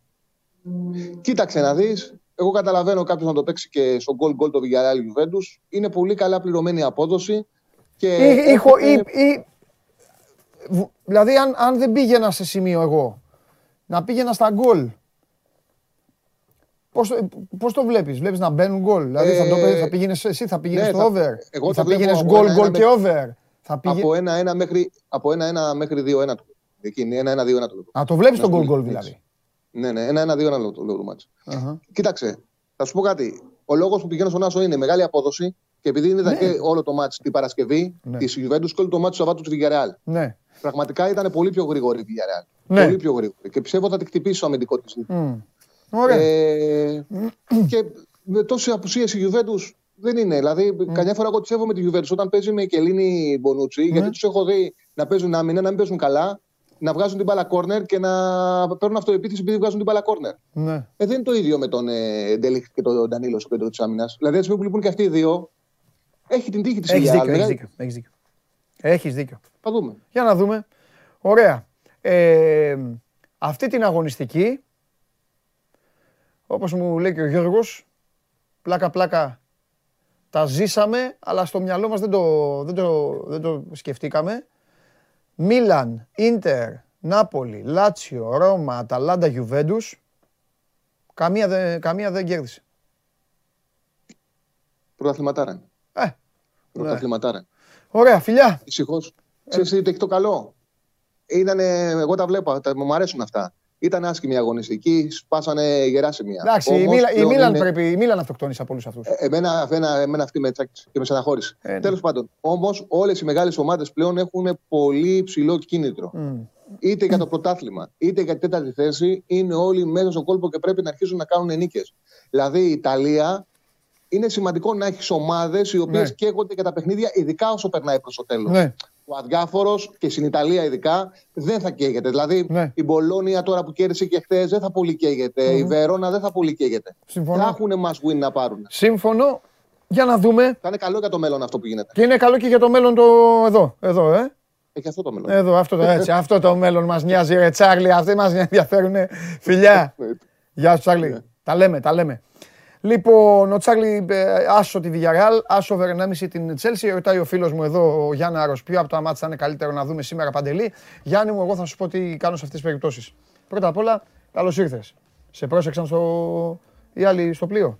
Κοίταξε 1.21 1.61
να 1.61 1.75
δεις. 1.75 2.15
Εγώ 2.39 2.51
καταλαβαίνω 2.51 3.03
κάποιος 3.03 3.27
να 3.29 3.35
το 3.35 3.43
παίξει 3.43 3.69
και 3.69 3.97
στο 4.01 4.15
goal 4.21 4.31
goal 4.45 4.51
το 4.53 4.59
Villarreal 4.63 4.97
Juventus. 5.21 5.59
Είναι 5.69 5.91
πολύ 5.91 6.15
καλά 6.15 6.41
πληρωμένη 6.41 6.79
η 6.81 6.83
απόδοση. 6.83 7.47
Και 7.97 8.17
Ή, 8.17 8.37
ή, 8.37 8.51
έχουν- 8.51 8.59
χω- 8.71 8.81
ή- 8.81 9.21
ή- 9.21 9.47
β- 10.71 10.91
δηλαδή, 11.05 11.37
αν, 11.37 11.55
αν 11.57 11.79
δεν 11.79 11.93
πήγαινα 11.93 12.31
σε 12.31 12.45
σημείο 12.45 12.81
εγώ, 12.81 13.21
να 13.87 14.05
πήγαινα 14.05 14.33
στα 14.33 14.51
γκολ. 14.51 14.89
Πώς, 16.93 17.09
το- 17.09 17.29
πώς 17.59 17.73
το 17.73 17.85
βλέπεις, 17.85 18.19
βλέπεις 18.19 18.39
να 18.39 18.51
μπαίνουν 18.51 18.81
γκολ, 18.81 19.05
δηλαδή 19.07 19.33
θα, 19.33 19.49
το, 19.49 19.57
Ε, 19.57 19.61
πέ- 19.63 19.79
θα 19.81 19.89
πήγαινες 19.89 20.25
εσύ, 20.25 20.47
θα 20.47 20.59
πήγαινες 20.61 20.83
ναι, 20.85 20.89
στο 20.91 20.99
θα- 20.99 21.05
over, 21.05 21.39
εγώ 21.51 21.71
ή 21.71 21.73
θα 21.73 21.83
το 21.83 21.89
βλέπω 21.89 21.89
πήγαινες 22.01 22.21
από 22.21 22.29
γκολ, 22.29 22.45
ένα-ένα 22.47 22.61
γκολ 22.63 22.71
και 22.71 22.79
με- 22.85 22.87
over. 22.91 23.37
Θα 23.61 23.79
πήγε... 23.79 24.01
από 24.01 24.13
1-1 24.15 24.55
μέχρι, 24.55 24.91
από 25.09 25.31
1-1 25.31 25.75
μέχρι 25.77 26.03
2-1 26.03 26.35
το 26.37 26.45
Εκείνη, 26.81 27.17
1-1-2-1 27.21 27.69
το 27.69 27.75
βλέπω. 27.75 27.91
Α, 27.99 28.05
το 28.07 28.17
βλέπεις 28.17 28.41
το 28.41 28.49
Να 28.49 28.57
γκολ 28.57 28.65
σου 28.65 28.71
γκολ 28.71 28.81
πω, 28.81 28.87
δηλαδή. 28.89 29.21
Ναι, 29.77 29.93
ναι, 29.93 30.09
1-1-2-1 30.11 30.37
λέω 30.37 30.71
το 30.73 30.83
λέω 30.83 30.97
το 30.97 31.03
μάτς. 31.03 31.29
Αχα. 31.45 31.81
Κοίταξε, 31.93 32.39
θα 32.77 32.85
σου 32.85 32.93
πω 32.93 33.01
κάτι. 33.01 33.41
Ο 33.65 33.75
λόγος 33.77 34.03
που 34.03 34.09
πηγαίνω 34.09 34.29
στον 34.29 34.43
Άσο 34.43 34.63
είναι 34.63 34.77
μεγάλη 34.77 35.03
απόδοση 35.03 35.57
και 35.81 35.89
επειδή 35.89 36.09
είδα 36.09 36.35
και 36.35 36.59
όλο 36.63 36.83
το 36.83 36.93
μάτς 36.93 37.19
την 37.19 37.33
Παρασκευή 37.33 37.95
Ναι. 38.03 38.19
τη 38.19 38.27
Juventus 38.37 38.67
και 38.67 38.81
όλο 38.81 38.89
το 38.89 38.99
μάτς 38.99 39.17
του 39.17 39.25
Σαββάτου 39.25 39.43
τη 39.51 39.59
Villarreal. 39.61 39.95
Ναι. 40.05 40.37
Πραγματικά 40.61 41.11
ήταν 41.11 41.33
πολύ 41.33 41.51
πιο 41.51 41.65
γρήγορη 41.65 42.01
η 42.01 42.05
Villarreal. 42.09 42.47
Ναι. 42.67 42.85
Πολύ 42.85 42.97
πιο 42.97 43.13
γρήγορη. 43.13 43.49
Και 43.51 43.61
πιστεύω 43.61 43.89
θα 43.89 43.97
την 43.97 44.07
χτυπήσει 44.07 44.41
το 44.41 44.47
αμυντικός 44.47 44.81
της. 44.83 45.05
Μμ. 45.09 45.35
Ωραία. 45.91 46.17
Ε, 46.17 47.07
και 47.69 47.85
με 48.23 48.43
τόσε 48.43 48.71
απουσίε 48.71 49.03
η 49.03 49.07
Juventus 49.31 49.71
δεν 49.95 50.17
είναι. 50.17 50.37
Δηλαδή, 50.37 50.77
καμιά 50.93 51.15
φορά 51.15 51.29
εγώ 51.29 51.41
τη 51.41 51.47
σέβομαι 51.47 51.75
τη 51.75 51.89
Juventus 51.91 52.09
όταν 52.11 52.29
παίζει 52.29 52.53
με 52.53 52.65
Κελίνη 52.65 53.39
Μπονούτσι, 53.41 53.83
Ναι. 53.83 53.89
γιατί 53.89 54.11
τους 54.11 54.23
έχω 54.23 54.45
δει 54.45 54.75
να 54.95 55.07
παίζουν 55.07 55.35
άμυνα, 55.35 55.61
να 55.61 55.69
μην 55.69 55.77
παίζουν 55.79 55.97
καλά, 55.97 56.41
να 56.79 56.93
βγάζουν 56.93 57.17
την 57.17 57.27
μπάλα 57.27 57.45
κόρνερ 57.45 57.83
και 57.83 57.99
να 57.99 58.77
παίρνουν 58.77 58.97
αυτοεπίθεση 58.97 59.41
επειδή 59.43 59.57
βγάζουν 59.57 59.77
την 59.77 59.85
μπάλα 59.85 60.03
κόρνερ. 60.03 60.35
ναι. 60.53 60.75
Ε, 60.75 61.07
δεν 61.07 61.15
είναι 61.15 61.23
το 61.23 61.33
ίδιο 61.33 61.59
με 61.59 61.69
τον 61.69 61.89
ε, 61.89 62.37
Ντέλιχ 62.37 62.67
και 62.75 62.83
τον 62.83 63.09
Ντανίλο 63.09 63.39
στο 63.39 63.49
κέντρο 63.49 63.69
της 63.69 63.81
άμυνας. 63.81 64.17
Δηλαδή, 64.19 64.37
έτσι 64.39 64.51
που 64.51 64.63
λείπουν 64.63 64.81
και 64.81 64.89
αυτοί 64.89 65.03
οι 65.03 65.09
δύο, 65.09 65.51
έχει 66.29 66.51
την 66.51 66.63
τύχη 66.63 66.81
της 66.81 66.91
Έχεις 66.91 67.11
δίκιο, 67.11 67.33
έχεις 67.33 67.47
δίκιο, 67.47 67.69
έχεις 67.77 67.95
δίκιο. 67.95 68.11
Έχεις 68.81 69.15
δίκιο. 69.15 69.41
Θα 69.61 69.71
δούμε. 69.71 69.95
Για 70.11 70.23
να 70.23 70.35
δούμε. 70.35 70.67
Ωραία. 71.21 71.67
Ε, 72.01 72.77
αυτή 73.39 73.67
την 73.67 73.85
αγωνιστική, 73.85 74.61
όπως 76.47 76.73
μου 76.73 76.99
λέει 76.99 77.15
και 77.15 77.23
ο 77.23 77.27
Γιώργος, 77.27 77.87
πλάκα-πλάκα 78.63 79.41
τα 80.31 80.47
ζήσαμε, 80.47 81.17
αλλά 81.19 81.45
στο 81.45 81.61
μυαλό 81.61 81.89
μας 81.89 82.01
δεν 82.01 82.11
το, 82.11 82.63
δεν 82.65 82.75
το, 82.75 83.17
δεν 83.27 83.41
το 83.41 83.65
σκεφτήκαμε. 83.73 84.47
Μίλαν, 85.37 86.07
Ίντερ, 86.17 86.73
Νάπολη, 87.01 87.63
Λάτσιο, 87.63 88.37
Ρώμα, 88.37 88.79
Αταλάντα, 88.79 89.27
Γιουβέντους. 89.27 90.03
Καμία, 91.15 91.49
δεν- 91.49 91.81
καμία 91.81 92.11
δεν 92.11 92.27
κέρδισε. 92.27 92.63
Πρωταθληματάρα. 94.97 95.51
είναι. 95.53 95.63
Ε, 95.93 96.11
Πρωταθληματάρα. 96.73 97.39
είναι. 97.39 97.47
ωραία, 97.91 98.21
φιλιά. 98.21 98.61
Δυστυχώ. 98.65 99.03
Ξέρεις 99.49 99.71
τι 99.71 99.77
έχει 99.77 99.97
το 99.97 100.07
καλό; 100.07 100.55
Ήτανε, 101.27 101.89
εγώ 101.89 102.15
τα 102.15 102.27
βλέπω, 102.27 102.61
τα, 102.61 102.77
μου 102.77 102.95
αρέσουν 102.95 103.21
αυτά. 103.21 103.55
Ήταν 103.79 104.05
άσχημη 104.05 104.35
η 104.35 104.37
αγωνιστική, 104.37 105.09
σπάσανε 105.11 105.87
γερά 105.87 106.13
σημεία. 106.13 106.43
Εντάξει, 106.47 106.75
η, 106.75 106.81
Όμως, 106.83 106.95
Μίλα, 106.95 107.11
η 107.11 107.15
πλέον 107.15 107.29
Μίλαν 107.29 107.49
είναι- 107.49 107.59
πρέπει, 107.59 107.91
η 107.91 107.97
Μίλαν 107.97 108.19
αυτοκτόνησε 108.19 108.63
από 108.63 108.73
όλους 108.73 108.87
αυτούς. 108.87 109.07
Ε, 109.07 109.17
Εμένα, 109.19 109.67
εμένα, 109.71 109.99
εμένα 109.99 110.23
αυτή 110.23 110.41
με 110.41 110.51
τσάκισε 110.51 110.89
και 110.93 110.99
με 110.99 111.05
στεναχώρησε. 111.05 111.57
Ε, 111.63 111.73
ναι. 111.73 111.81
Τέλος 111.81 112.01
πάντων, 112.01 112.31
όμως 112.41 112.85
όλες 112.89 113.21
οι 113.21 113.25
μεγάλες 113.25 113.59
ομάδες 113.59 113.93
πλέον 113.93 114.19
έχουν 114.19 114.59
πολύ 114.69 115.23
ψηλό 115.23 115.59
κίνητρο. 115.59 116.11
Μμ. 116.15 116.41
Είτε 116.79 117.05
για 117.07 117.19
το 117.19 117.27
πρωτάθλημα, 117.27 117.91
είτε 117.99 118.23
για 118.23 118.33
την 118.39 118.51
τέταρτη 118.51 118.73
θέση, 118.73 119.23
είναι 119.27 119.55
όλοι 119.55 119.87
μέσα 119.87 120.11
στον 120.11 120.25
κόλπο 120.25 120.49
και 120.51 120.59
πρέπει 120.59 120.83
να 120.83 120.89
αρχίσουν 120.91 121.17
να 121.17 121.25
κάνουν 121.25 121.57
νίκες. 121.59 121.95
Δηλαδή 122.31 122.61
η 122.61 122.71
Ιταλία 122.71 123.47
είναι 124.09 124.29
σημαντικό 124.29 124.75
να 124.75 124.87
έχεις 124.87 125.11
ομάδες 125.11 125.73
οι 125.73 125.79
οποίες 125.79 126.09
Ναι. 126.09 126.15
καίγονται 126.15 126.55
για 126.55 126.65
τα 126.65 126.73
παιχνίδια, 126.73 127.11
ειδικά 127.15 127.51
όσο 127.53 127.69
περνάει 127.69 128.01
προς 128.01 128.15
το 128.15 128.25
τέλος. 128.25 128.51
Ναι. 128.51 128.75
Ο 129.09 129.17
αδιάφορος 129.17 129.91
και 129.99 130.11
στην 130.11 130.25
Ιταλία 130.25 130.65
ειδικά 130.65 131.13
δεν 131.33 131.61
θα 131.61 131.71
καίγεται. 131.71 132.09
Δηλαδή 132.09 132.47
Ναι. 132.49 132.73
η 132.75 132.83
Μπολόνια 132.83 133.43
τώρα 133.43 133.65
που 133.65 133.73
κέρδισε 133.73 134.05
και 134.05 134.21
χθες 134.21 134.51
δεν 134.51 134.61
θα 134.61 134.71
πολύ 134.71 134.97
καίγεται. 134.97 135.43
Η 135.43 135.65
Βερόνα 135.65 136.11
δεν 136.11 136.21
θα 136.21 136.33
πολύ 136.33 136.55
καίγεται. 136.55 136.95
Συμφωνώ. 137.07 137.43
Θα 137.43 137.49
έχουν 137.49 137.73
must 137.87 138.09
win 138.11 138.17
να 138.17 138.33
πάρουν. 138.33 138.67
Σύμφωνο. 138.69 139.41
Για 139.89 140.05
να 140.05 140.19
δούμε. 140.19 140.59
Θα 140.61 140.69
είναι 140.69 140.77
καλό 140.77 140.99
για 140.99 141.09
το 141.09 141.19
μέλλον 141.19 141.43
αυτό 141.43 141.59
που 141.59 141.67
γίνεται. 141.67 141.89
Και 141.95 142.03
είναι 142.03 142.17
καλό 142.17 142.37
και 142.39 142.47
για 142.47 142.59
το 142.59 142.71
μέλλον 142.71 142.95
το 142.95 143.03
εδώ. 143.47 143.77
Εδώ, 143.81 144.13
ε. 144.13 144.33
Έχει 144.73 144.89
αυτό 144.89 145.03
το 145.03 145.13
μέλλον. 145.13 145.31
Εδώ, 145.31 145.55
αυτό 145.57 145.77
το, 145.77 145.83
έτσι, 145.83 146.11
αυτό 146.11 146.41
το 146.41 146.57
μέλλον 146.57 146.85
μας 146.85 147.05
νοιάζει, 147.05 147.35
ρε 147.35 147.51
Τσάρλι. 147.51 147.93
Αυτοί 147.93 148.15
μας 148.15 148.33
ενδιαφέρουν. 148.35 148.95
Φιλιά. 149.41 149.95
Γεια 150.53 150.75
σου, 150.75 150.81
Τσάρλι. 150.81 151.23
Τα 151.43 151.55
λέμε, 151.55 151.81
τα 151.81 151.93
λέμε. 151.93 152.23
Λοιπόν, 152.87 153.53
ο 153.53 153.59
Τσάρλι 153.59 154.07
ε, 154.09 154.45
άσο 154.49 154.81
τη 154.81 154.91
Villarreal, 154.93 155.43
άσο 155.47 155.75
over 155.75 156.09
1,5 156.21 156.31
την 156.31 156.55
Chelsea. 156.61 156.91
Ρωτάει 156.93 157.19
ο 157.19 157.25
φίλος 157.25 157.53
μου 157.53 157.63
εδώ, 157.63 158.07
ο 158.07 158.15
Γιάννα 158.15 158.43
Άρος, 158.43 158.63
ποιο 158.63 158.81
από 158.81 158.89
τα 158.89 159.01
μάτια 159.01 159.19
θα 159.19 159.27
είναι 159.27 159.37
καλύτερο 159.37 159.73
να 159.73 159.85
δούμε 159.85 160.03
σήμερα 160.03 160.31
παντελή. 160.31 160.73
Γιάννη 161.03 161.33
μου, 161.33 161.43
εγώ 161.43 161.57
θα 161.57 161.65
σου 161.65 161.77
πω 161.77 161.89
τι 161.89 162.17
κάνω 162.17 162.37
σε 162.37 162.45
αυτές 162.45 162.61
τις 162.61 162.63
περιπτώσεις. 162.63 163.15
Πρώτα 163.49 163.67
απ' 163.67 163.77
όλα, 163.77 164.03
καλώς 164.33 164.59
ήρθες. 164.59 164.95
Σε 165.31 165.47
πρόσεξαν 165.47 165.87
στο... 165.87 166.61
οι 166.93 167.05
άλλοι 167.05 167.33
στο 167.33 167.47
πλοίο. 167.47 167.79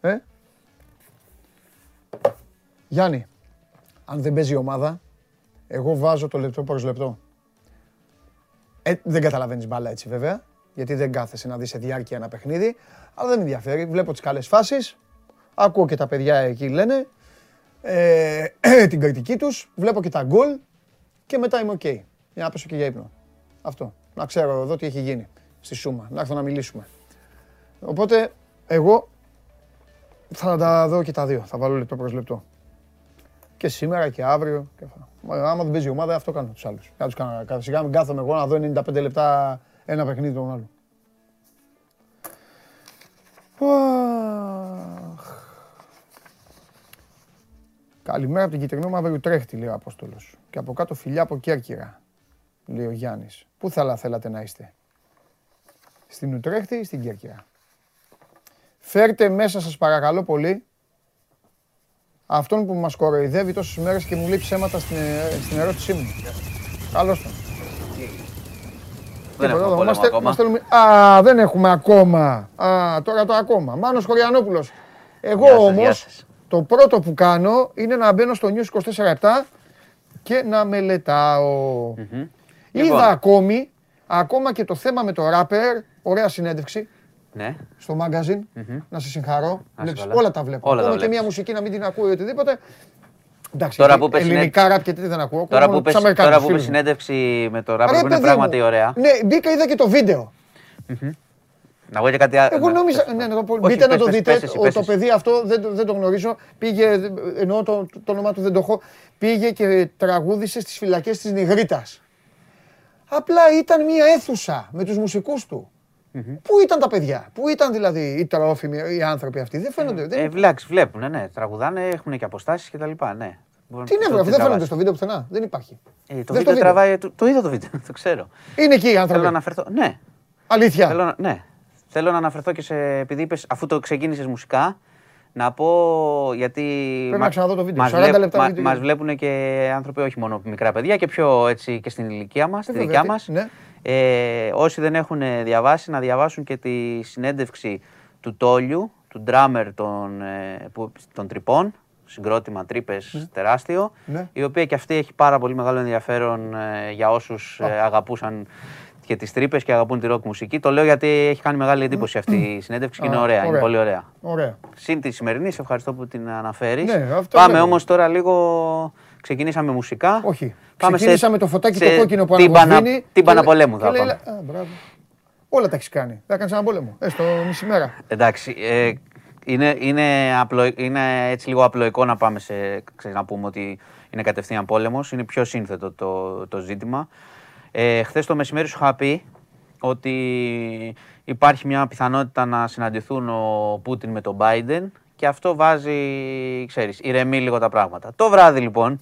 Ε; 0.00 0.16
Γιάννη, 2.88 3.26
αν 4.04 4.22
δεν 4.22 4.32
παίζει 4.32 4.52
η 4.52 4.56
ομάδα, 4.56 5.00
εγώ 5.68 5.96
βάζω 5.96 6.28
το 6.28 6.38
λεπτό 6.38 6.62
προς 6.62 6.84
λεπτό. 6.84 7.18
Ε, 8.82 8.94
δεν 9.02 9.22
καταλαβαίνεις 9.22 9.66
μπάλα 9.66 9.90
έτσι 9.90 10.08
βέβαια, 10.08 10.42
γιατί 10.76 10.94
δεν 10.94 11.12
κάθεσαι 11.12 11.48
να 11.48 11.56
δεις 11.58 11.68
σε 11.68 11.78
διάρκεια 11.78 12.16
ένα 12.16 12.28
παιχνίδι, 12.28 12.76
αλλά 13.14 13.28
δεν 13.28 13.38
με 13.38 13.44
ενδιαφέρει. 13.44 13.86
Βλέπω 13.86 14.12
τις 14.12 14.20
καλές 14.20 14.46
φάσεις, 14.46 14.98
ακούω 15.54 15.86
και 15.86 15.96
τα 15.96 16.06
παιδιά 16.06 16.36
εκεί 16.36 16.68
λένε, 16.68 17.06
ε, 17.82 18.44
την 18.90 19.00
κριτική 19.00 19.36
τους, 19.36 19.72
βλέπω 19.74 20.02
και 20.02 20.08
τα 20.08 20.22
γκολ 20.22 20.58
και 21.26 21.38
μετά 21.38 21.60
είμαι 21.60 21.72
οκ. 21.72 21.84
Για 21.84 22.44
να 22.44 22.50
πέσω 22.50 22.68
και 22.68 22.76
για 22.76 22.86
ύπνο. 22.86 23.10
Αυτό. 23.62 23.94
Να 24.14 24.26
ξέρω 24.26 24.62
εδώ 24.62 24.76
τι 24.76 24.86
έχει 24.86 25.00
γίνει 25.00 25.28
στη 25.60 25.74
Σούμα, 25.74 26.08
να 26.10 26.20
έρθω 26.20 26.34
να 26.34 26.42
μιλήσουμε. 26.42 26.86
Οπότε, 27.80 28.32
εγώ 28.66 29.08
θα 30.34 30.56
τα 30.56 30.88
δω 30.88 31.02
και 31.02 31.12
τα 31.12 31.26
δύο. 31.26 31.42
Θα 31.46 31.58
βάλω 31.58 31.74
λεπτό 31.74 31.96
προς 31.96 32.12
λεπτό. 32.12 32.44
Και 33.56 33.68
σήμερα 33.68 34.08
και 34.08 34.24
αύριο. 34.24 34.70
Και 34.78 34.84
αυτά. 34.84 35.08
Μα, 35.20 35.50
Άμα 35.50 35.62
δεν 35.62 35.72
παίζει 35.72 35.86
η 35.86 35.90
ομάδα, 35.90 36.14
αυτό 36.14 36.32
κάνω 36.32 36.48
τους 36.48 36.66
άλλους. 36.66 36.92
Να 36.98 37.04
τους 37.06 37.14
κάνω, 37.14 37.44
κα- 37.44 37.60
σιγά 37.60 37.82
μην 37.82 37.92
κάθομαι 37.92 38.20
εγώ 38.20 38.34
να 38.34 38.46
δω 38.46 38.56
95 38.56 39.00
λεπτά 39.00 39.60
ένα 39.86 40.04
παιχνίδι 40.04 40.34
τον 40.34 40.50
άλλο. 40.50 40.68
Αχ. 43.58 45.44
Καλημέρα 48.02 48.42
από 48.42 48.52
την 48.52 48.60
Κυτρινό 48.60 48.88
Μαύρη 48.88 49.20
Τρέχτη, 49.20 49.56
λέει 49.56 49.68
ο 49.68 49.72
Απόστολος. 49.72 50.36
Και 50.50 50.58
από 50.58 50.72
κάτω 50.72 50.94
φιλιά 50.94 51.22
από 51.22 51.38
Κέρκυρα, 51.38 52.00
λέει 52.66 52.86
ο 52.86 52.90
Γιάννης. 52.90 53.46
Πού 53.58 53.70
θα 53.70 53.96
θέλατε 53.96 54.28
να 54.28 54.40
είστε, 54.40 54.72
Στην 56.06 56.34
Ουτρέχτη 56.34 56.74
ή 56.74 56.84
στην 56.84 57.00
Κέρκυρα; 57.00 57.46
Φέρτε 58.78 59.28
μέσα 59.28 59.60
σας 59.60 59.76
παρακαλώ 59.76 60.24
πολύ 60.24 60.64
αυτόν 62.26 62.66
που 62.66 62.74
μας 62.74 62.96
κοροϊδεύει 62.96 63.52
τόσες 63.52 63.84
μέρες 63.84 64.04
και 64.04 64.16
μου 64.16 64.28
λέει 64.28 64.38
ψέματα 64.38 64.78
στην, 64.78 64.96
ε, 64.96 65.30
στην 65.42 65.58
ερώτησή 65.58 65.92
μου. 65.92 66.06
Καλώς 66.92 67.22
τον. 67.22 67.45
Δεν 69.38 69.46
Τίποτα, 69.48 69.64
έχουμε 69.64 69.66
εδώ, 69.66 69.74
πόλεμο 69.74 69.84
μας 69.84 69.98
τε- 69.98 70.06
ακόμα. 70.06 70.22
μας 70.22 70.34
στέλνουν- 70.34 70.62
Α, 70.74 71.22
δεν 71.22 71.38
έχουμε 71.38 71.70
ακόμα. 71.70 72.48
Α, 72.56 73.02
τώρα 73.02 73.24
το 73.24 73.32
ακόμα. 73.32 73.74
Μάνος 73.76 74.04
Χωριανόπουλος. 74.04 74.72
Εγώ 75.20 75.44
Γεια 75.44 75.50
σας, 75.58 75.58
γεια 75.72 75.82
όμως, 75.82 75.98
σας. 75.98 76.26
το 76.48 76.62
πρώτο 76.62 77.00
που 77.00 77.14
κάνω 77.14 77.70
είναι 77.74 77.96
να 77.96 78.12
μπαίνω 78.12 78.34
στο 78.34 78.48
News 78.48 78.64
24-7 78.64 79.44
και 80.22 80.42
να 80.48 80.64
μελετάω. 80.64 81.94
Είδα 82.72 82.84
Λοιπόν. 82.84 83.02
ακόμη, 83.02 83.70
ακόμα 84.06 84.52
και 84.52 84.64
το 84.64 84.74
θέμα 84.74 85.02
με 85.02 85.12
το 85.12 85.28
ράπερ, 85.28 85.76
ωραία 86.02 86.28
συνέντευξη 86.28 86.88
Ναι. 87.32 87.56
στο 87.78 87.96
magazine. 88.00 88.40
Να 88.88 88.98
σε 88.98 89.08
συγχαρώ. 89.08 89.48
σε 89.76 89.82
Βλέπεις, 89.82 90.00
καλά. 90.02 90.14
όλα 90.14 90.30
τα 90.30 90.42
βλέπω. 90.42 90.70
Όλα 90.70 90.80
τα 90.82 90.86
Ακόμα 90.86 91.00
και 91.00 91.06
βλέπεις. 91.06 91.16
μια 91.18 91.22
μουσική 91.24 91.52
να 91.52 91.60
μην 91.60 91.72
την 91.72 91.84
ακούω 91.84 92.08
ή 92.08 92.10
οτιδήποτε. 92.10 92.58
Εντάξει, 93.56 93.78
Τώρα 93.78 93.94
γιατί 93.94 94.04
που 94.04 94.18
πες 94.18 94.28
ελληνικά 94.28 94.68
ραπ 94.68 94.82
και 94.82 94.92
τέτοια 94.92 95.08
δεν 95.10 95.20
ακούω. 95.20 95.46
Τώρα 95.50 95.64
ακούω 95.64 95.66
που 95.66 95.70
μόνο 95.72 95.82
τους 95.82 95.92
πες, 95.92 95.94
Αμερικάνους 96.02 96.30
τώρα 96.32 96.42
που 96.42 96.46
φίλους 96.46 96.60
πες 96.62 96.70
μου. 96.70 96.76
συνέντευξη 96.76 97.48
με 97.52 97.62
το 97.62 97.72
Ρε, 97.72 97.78
ράπερ 97.78 97.94
που 97.94 98.00
είναι 98.06 98.08
παιδί 98.14 98.22
πράγματι 98.22 98.56
μου. 98.56 98.64
ωραία. 98.64 98.92
Ναι, 98.96 99.10
μπήκα, 99.24 99.50
είδα 99.50 99.66
και 99.66 99.74
το 99.74 99.88
βίντεο. 99.88 100.32
Να 101.90 102.00
πω 102.00 102.10
και 102.10 102.16
κάτι 102.16 102.36
άλλο. 102.36 102.48
Εγώ 102.56 102.66
Ναι, 102.66 102.72
νόμιζα. 102.72 103.04
πες, 103.04 103.14
Ναι, 103.14 103.26
να 103.26 103.34
το 103.34 103.42
πω. 103.44 103.52
Όχι, 103.54 103.60
Μπείτε 103.62 103.86
να 103.86 103.88
πες, 103.88 103.98
το 103.98 104.04
πες, 104.04 104.14
δείτε. 104.14 104.32
πες 104.32 104.42
εσύ, 104.42 104.58
Ο- 104.58 104.60
πες 104.60 104.72
Το 104.74 104.80
εσύ. 104.80 104.88
παιδί 104.90 105.10
αυτό 105.10 105.42
δεν, 105.44 105.62
το- 105.62 105.72
δεν 105.72 105.86
το 105.86 105.92
γνωρίζω. 105.92 106.36
Πήγε, 106.58 107.00
εννοώ 107.38 107.62
το, 107.62 107.86
το 108.04 108.12
όνομά 108.12 108.32
του 108.32 108.40
δεν 108.40 108.52
το 108.52 108.58
έχω. 108.58 108.80
Πήγε 109.18 109.50
και 109.50 109.88
τραγούδισε 109.96 110.60
στις 110.60 110.78
φυλακές 110.78 111.18
της 111.18 111.32
Νιγρήτα. 111.32 111.82
Απλά 113.08 113.40
ήταν 113.60 113.84
μια 113.84 114.04
αίθουσα 114.16 114.68
με 114.72 114.84
τους 114.84 114.98
μουσικούς 114.98 115.46
του. 115.46 115.70
Πού 116.42 116.60
ήταν 116.62 116.78
τα 116.78 116.88
παιδιά, 116.88 117.28
πού 117.34 117.48
ήταν 117.48 117.72
δηλαδή 117.72 118.16
οι 118.18 118.26
τρόφιμοι, 118.26 118.78
οι 118.96 119.02
άνθρωποι 119.02 119.40
αυτοί, 119.40 119.58
δεν 119.58 119.72
φαίνονται. 119.72 120.06
δεν- 120.06 120.18
Ε, 120.18 120.22
εντάξει, 120.22 120.66
βλέπουν, 120.68 121.10
ναι, 121.10 121.28
τραγουδάνε, 121.34 121.88
έχουν 121.88 122.18
και 122.18 122.24
αποστάσεις 122.24 122.70
και 122.70 122.78
τα 122.78 122.86
λοιπά, 122.86 123.14
ναι. 123.14 123.38
Τι 123.68 123.94
είναι, 123.94 124.06
βρε, 124.12 124.22
δεν 124.22 124.40
φαίνεται 124.40 124.64
στο 124.64 124.76
βίντεο 124.76 124.92
πουθενά. 124.92 125.26
Δεν 125.30 125.42
υπάρχει. 125.42 125.78
Ε, 126.08 126.14
το 126.14 126.14
Δεν 126.14 126.22
στο 126.24 126.32
βίντεο 126.34 126.52
βίντεο. 126.54 126.62
τραβάει. 126.72 126.98
Το, 126.98 127.10
το 127.16 127.26
είδα 127.26 127.42
το 127.42 127.48
βίντεο, 127.50 127.70
το 127.86 127.92
ξέρω. 127.92 128.28
Είναι 128.56 128.74
εκεί 128.74 128.86
οι 128.86 128.88
Θέλω 128.90 129.00
άνθρωποι. 129.00 129.22
να 129.22 129.28
αναφερθώ. 129.28 129.64
Ναι, 129.72 129.98
Αλήθεια. 130.46 130.88
θέλω 130.88 131.04
να, 131.04 131.14
ναι. 131.18 131.42
Θέλω 131.88 132.10
να 132.10 132.16
αναφερθώ 132.16 132.52
και 132.52 132.62
σε. 132.62 132.74
Επειδή 132.98 133.22
είπες, 133.22 133.46
αφού 133.48 133.66
το 133.66 133.80
ξεκίνησες 133.80 134.26
μουσικά, 134.26 134.78
να 135.32 135.52
πω 135.52 136.32
γιατί. 136.36 136.62
Πρέπει 137.08 137.22
να 137.22 137.28
ξαναδώ 137.28 137.54
το 137.54 137.64
βίντεο. 137.64 137.82
Μας, 137.82 137.92
40 137.94 138.18
λεπτά 138.18 138.46
βίντεο. 138.46 138.62
μας 138.62 138.78
βλέπουν 138.78 139.16
και 139.16 139.70
άνθρωποι, 139.74 140.00
όχι 140.00 140.18
μόνο 140.18 140.40
μικρά 140.44 140.72
παιδιά, 140.72 140.96
και 140.96 141.06
πιο 141.06 141.46
έτσι 141.48 141.80
και 141.80 141.90
στην 141.90 142.10
ηλικία 142.10 142.48
μας, 142.48 142.60
Ε, 142.60 142.62
στη 142.62 142.72
βέβαια, 142.72 142.86
δικιά 142.86 143.00
τι- 143.02 143.08
μας. 143.08 143.28
ναι. 143.28 143.48
Ε, 143.82 144.50
όσοι 144.54 144.80
δεν 144.80 144.94
έχουν 144.94 145.20
διαβάσει, 145.44 145.90
να 145.90 146.00
διαβάσουν 146.00 146.44
και 146.44 146.56
τη 146.56 147.02
συνέντευξη 147.02 147.80
του 148.20 148.36
Τόλιου, 148.36 148.90
του 149.08 149.20
ντράμερ 149.20 149.74
των, 149.74 150.20
ε, 150.22 150.68
που, 150.72 150.92
των 151.12 151.28
τρυπών, 151.28 151.72
συγκρότημα 152.06 152.66
τρύπες 152.66 153.28
τεράστιο, 153.32 153.92
Ναι. 154.04 154.28
η 154.32 154.42
οποία 154.42 154.64
και 154.64 154.74
αυτή 154.74 154.94
έχει 154.94 155.12
πάρα 155.12 155.38
πολύ 155.38 155.54
μεγάλο 155.54 155.78
ενδιαφέρον 155.78 156.54
ε, 156.54 156.90
για 156.92 157.10
όσους 157.10 157.60
αγαπούσαν 157.84 158.46
και 159.06 159.16
τις 159.16 159.32
τρύπες 159.32 159.64
και 159.64 159.72
αγαπούν 159.72 160.00
τη 160.00 160.06
ροκ 160.06 160.24
μουσική. 160.24 160.60
Το 160.60 160.70
λέω 160.70 160.84
γιατί 160.84 161.06
έχει 161.06 161.42
κάνει 161.42 161.56
μεγάλη 161.56 161.84
εντύπωση 161.84 162.18
αυτή 162.18 162.36
η 162.36 162.60
συνέντευξη 162.60 163.00
και 163.00 163.06
είναι 163.06 163.16
Α, 163.16 163.20
ωραία, 163.20 163.38
είναι 163.38 163.48
ωραία. 163.48 163.60
πολύ 163.60 163.76
ωραία. 163.78 164.04
Ωραία. 164.20 164.58
Συν 164.76 165.00
τη 165.00 165.10
σημερινή, 165.10 165.50
σε 165.50 165.60
ευχαριστώ 165.60 165.92
που 165.94 166.06
την 166.06 166.28
αναφέρεις. 166.28 166.84
Ναι, 166.94 167.08
αυτό 167.12 167.36
Πάμε 167.38 167.48
βλέπω. 167.52 167.64
όμως 167.64 167.84
τώρα 167.84 168.08
λίγο. 168.08 168.92
Ξεκινήσαμε 169.22 169.72
μουσικά. 169.72 170.20
Όχι. 170.24 170.54
Πάμε 170.76 170.96
Ξεκίνησα 170.96 171.24
σε- 171.26 171.32
με 171.32 171.38
το 171.38 171.46
φωτάκι 171.46 171.76
σε 171.76 171.84
το 171.90 171.96
κόκκινο 172.00 172.24
που 172.24 172.36
τύμπανα- 172.36 172.60
αναβοσβήνει. 172.62 173.04
Τύμπανα 173.12 173.40
και 173.40 173.46
λέ- 173.46 173.54
πολέμου 173.56 173.76
και 173.78 173.84
θα 173.84 173.90
λέει, 173.90 174.00
πάμε. 174.00 174.38
Α, 174.38 174.42
μπράβο. 174.42 174.66
Όλα 175.48 175.68
τα 175.68 175.76
έχεις 175.76 175.88
κάνει. 175.88 176.22
Θα 176.26 176.36
κάνεις 176.36 176.52
ένα 176.52 176.62
πόλεμο. 176.62 176.96
Έστω 176.98 177.24
μισή 177.46 177.66
μέρα. 177.66 177.94
Εντάξει, 178.08 178.54
ε, 178.58 178.92
είναι, 179.46 179.76
είναι, 179.78 180.38
απλο, 180.38 180.72
είναι 180.76 181.30
έτσι 181.30 181.48
λίγο 181.48 181.64
απλοϊκό 181.64 182.04
να 182.04 182.16
πάμε 182.16 182.38
σε, 182.38 182.84
ξέρεις, 182.96 183.16
να 183.16 183.24
πούμε 183.24 183.46
ότι 183.46 183.78
είναι 184.10 184.22
κατευθείαν 184.22 184.64
πόλεμος, 184.64 185.12
είναι 185.12 185.24
πιο 185.24 185.44
σύνθετο 185.44 185.92
το, 185.92 186.46
το 186.46 186.58
ζήτημα. 186.58 187.08
Ε, 187.70 188.02
Χθες 188.02 188.26
το 188.26 188.34
μεσημέρι 188.34 188.68
σου 188.68 188.78
είχα 188.80 188.94
πει 188.94 189.22
ότι 189.80 190.94
υπάρχει 191.24 191.66
μια 191.66 191.86
πιθανότητα 191.86 192.44
να 192.44 192.66
συναντηθούν 192.66 193.28
ο 193.28 193.80
Πούτιν 193.82 194.10
με 194.10 194.20
τον 194.20 194.36
Biden 194.40 194.82
και 195.16 195.26
αυτό 195.26 195.54
βάζει, 195.54 195.96
ξέρεις, 196.66 197.00
ηρεμεί 197.02 197.40
λίγο 197.40 197.58
τα 197.58 197.68
πράγματα. 197.68 198.12
Το 198.16 198.30
βράδυ 198.30 198.60
λοιπόν 198.60 199.00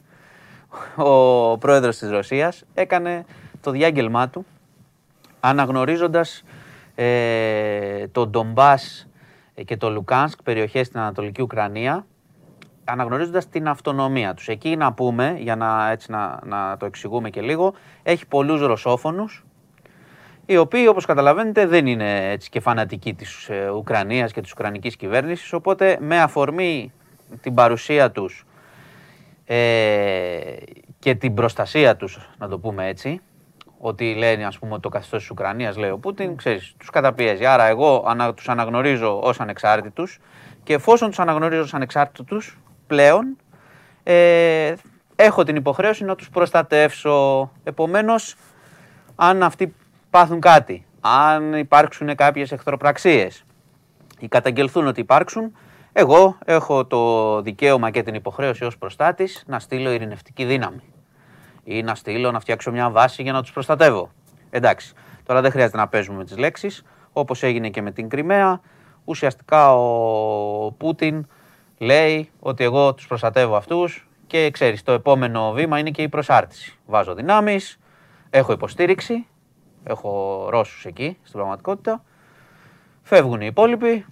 ο 0.97 1.59
πρόεδρος 1.59 1.99
της 1.99 2.11
Ρωσίας 2.11 2.65
έκανε 2.75 3.25
το 3.61 3.71
διάγγελμά 3.71 4.29
του 4.29 4.47
αναγνωρίζοντας 5.41 6.45
ε, 6.95 8.09
το 8.13 8.27
Ντομπάς 8.27 9.09
και 9.65 9.77
το 9.77 9.91
Λουκάνσκ, 9.91 10.43
περιοχές 10.43 10.87
στην 10.87 11.01
Ανατολική 11.01 11.43
Ουκρανία, 11.43 12.07
αναγνωρίζοντας 12.85 13.49
την 13.49 13.69
αυτονομία 13.69 14.35
τους. 14.35 14.49
Εκεί 14.49 14.77
να 14.77 14.93
πούμε, 14.93 15.37
για 15.39 15.57
να, 15.57 15.91
έτσι 15.91 16.11
να, 16.11 16.41
να 16.45 16.77
το 16.77 16.87
εξηγούμε 16.87 17.31
και 17.31 17.41
λίγο, 17.41 17.75
έχει 18.03 18.27
πολλούς 18.27 18.61
ρωσόφωνους, 18.61 19.45
οι 20.47 20.57
οποίοι 20.57 20.87
όπως 20.89 21.05
καταλαβαίνετε 21.05 21.67
δεν 21.67 21.87
είναι 21.87 22.31
έτσι 22.31 22.51
και 22.51 22.61
φανατικοί 22.61 23.15
της 23.15 23.49
ε, 23.49 23.69
Ουκρανίας 23.69 24.33
και 24.33 24.41
της 24.41 24.51
Ουκρανικής 24.53 24.97
κυβέρνησης, 24.97 25.53
οπότε 25.53 25.99
με 26.01 26.21
αφορμή 26.21 26.93
την 27.41 27.55
παρουσία 27.55 28.11
τους 28.11 28.47
ε, 29.45 29.57
και 30.99 31.15
την 31.15 31.35
προστασία 31.35 31.97
τους, 31.97 32.31
να 32.39 32.49
το 32.49 32.59
πούμε 32.59 32.89
έτσι, 32.89 33.21
ότι 33.87 34.15
λένε 34.15 34.45
ας 34.47 34.59
πούμε 34.59 34.73
ότι 34.73 34.83
το 34.83 34.89
καθεστώς 34.89 35.21
της 35.21 35.31
Ουκρανίας 35.31 35.77
λέει 35.77 35.91
ο 35.91 35.99
Πούτιν, 35.99 36.37
ξέρεις, 36.37 36.75
τους 36.79 36.91
καταπιέζει. 36.91 37.47
Άρα 37.47 37.65
εγώ 37.65 38.05
ανα, 38.07 38.35
τους 38.35 38.49
αναγνωρίζω 38.49 39.21
ως 39.21 39.41
ανεξάρτητους 39.41 40.19
και 40.63 40.75
εφόσον 40.75 41.09
τους 41.09 41.19
αναγνωρίζω 41.19 41.63
ως 41.63 41.75
ανεξάρτητους 41.75 42.59
πλέον 42.87 43.37
ε, 44.03 44.75
έχω 45.17 45.43
την 45.43 45.57
υποχρέωση 45.57 46.05
να 46.05 46.15
τους 46.15 46.31
προστατεύσω. 46.31 47.51
Επομένως, 47.65 48.37
αν 49.15 49.43
αυτοί 49.43 49.75
πάθουν 50.11 50.41
κάτι, 50.41 50.87
αν 51.01 51.55
υπάρξουν 51.55 52.15
κάποιες 52.15 52.53
εχθροπραξίες 52.53 53.45
ή 54.19 54.29
καταγγελθούν 54.29 54.87
ότι 54.87 55.01
υπάρξουν, 55.01 55.57
εγώ 55.93 56.39
έχω 56.45 56.87
το 56.87 57.41
δικαίωμα 57.43 57.91
και 57.91 58.03
την 58.03 58.15
υποχρέωση 58.15 58.65
ως 58.65 58.79
προστάτης 58.79 59.45
να 59.47 59.59
στείλω 59.59 59.91
ειρηνευτική 59.91 60.45
δύναμη 60.45 60.94
ή 61.65 61.83
να 61.83 61.95
στείλω 61.95 62.31
να 62.31 62.41
φτιάξω 62.41 62.71
μια 62.71 62.91
βάση 62.91 63.23
για 63.23 63.33
να 63.33 63.43
τους 63.43 63.53
προστατεύω. 63.53 64.11
Εντάξει, 64.51 64.95
τώρα 65.25 65.41
δεν 65.41 65.51
χρειάζεται 65.51 65.77
να 65.77 65.89
παίζουμε 65.89 66.17
με 66.17 66.25
τις 66.25 66.37
λέξεις, 66.37 66.85
όπως 67.13 67.43
έγινε 67.43 67.69
και 67.69 67.83
με 67.83 67.91
την 67.91 68.09
Κρυμαία, 68.09 68.61
ουσιαστικά 69.05 69.75
ο 69.75 70.73
Πούτιν 70.73 71.27
λέει 71.79 72.31
ότι 72.41 72.65
εγώ 72.65 72.95
τους 72.95 73.07
προστατεύω 73.07 73.57
αυτούς 73.57 74.09
και 74.27 74.51
ξέρεις 74.51 74.83
το 74.83 74.93
επόμενο 74.93 75.53
βήμα 75.53 75.79
είναι 75.79 75.91
και 75.91 76.03
η 76.03 76.09
προσάρτηση. 76.09 76.79
Βάζω 76.87 77.15
δυνάμεις, 77.15 77.79
έχω 78.31 78.53
υποστήριξη, 78.53 79.27
έχω 79.85 80.47
Ρώσους 80.51 80.85
εκεί 80.85 81.17
στην 81.23 81.33
πραγματικότητα, 81.33 82.05
φεύγουν 83.03 83.41
οι 83.41 83.47
υπόλοιποι, 83.47 84.07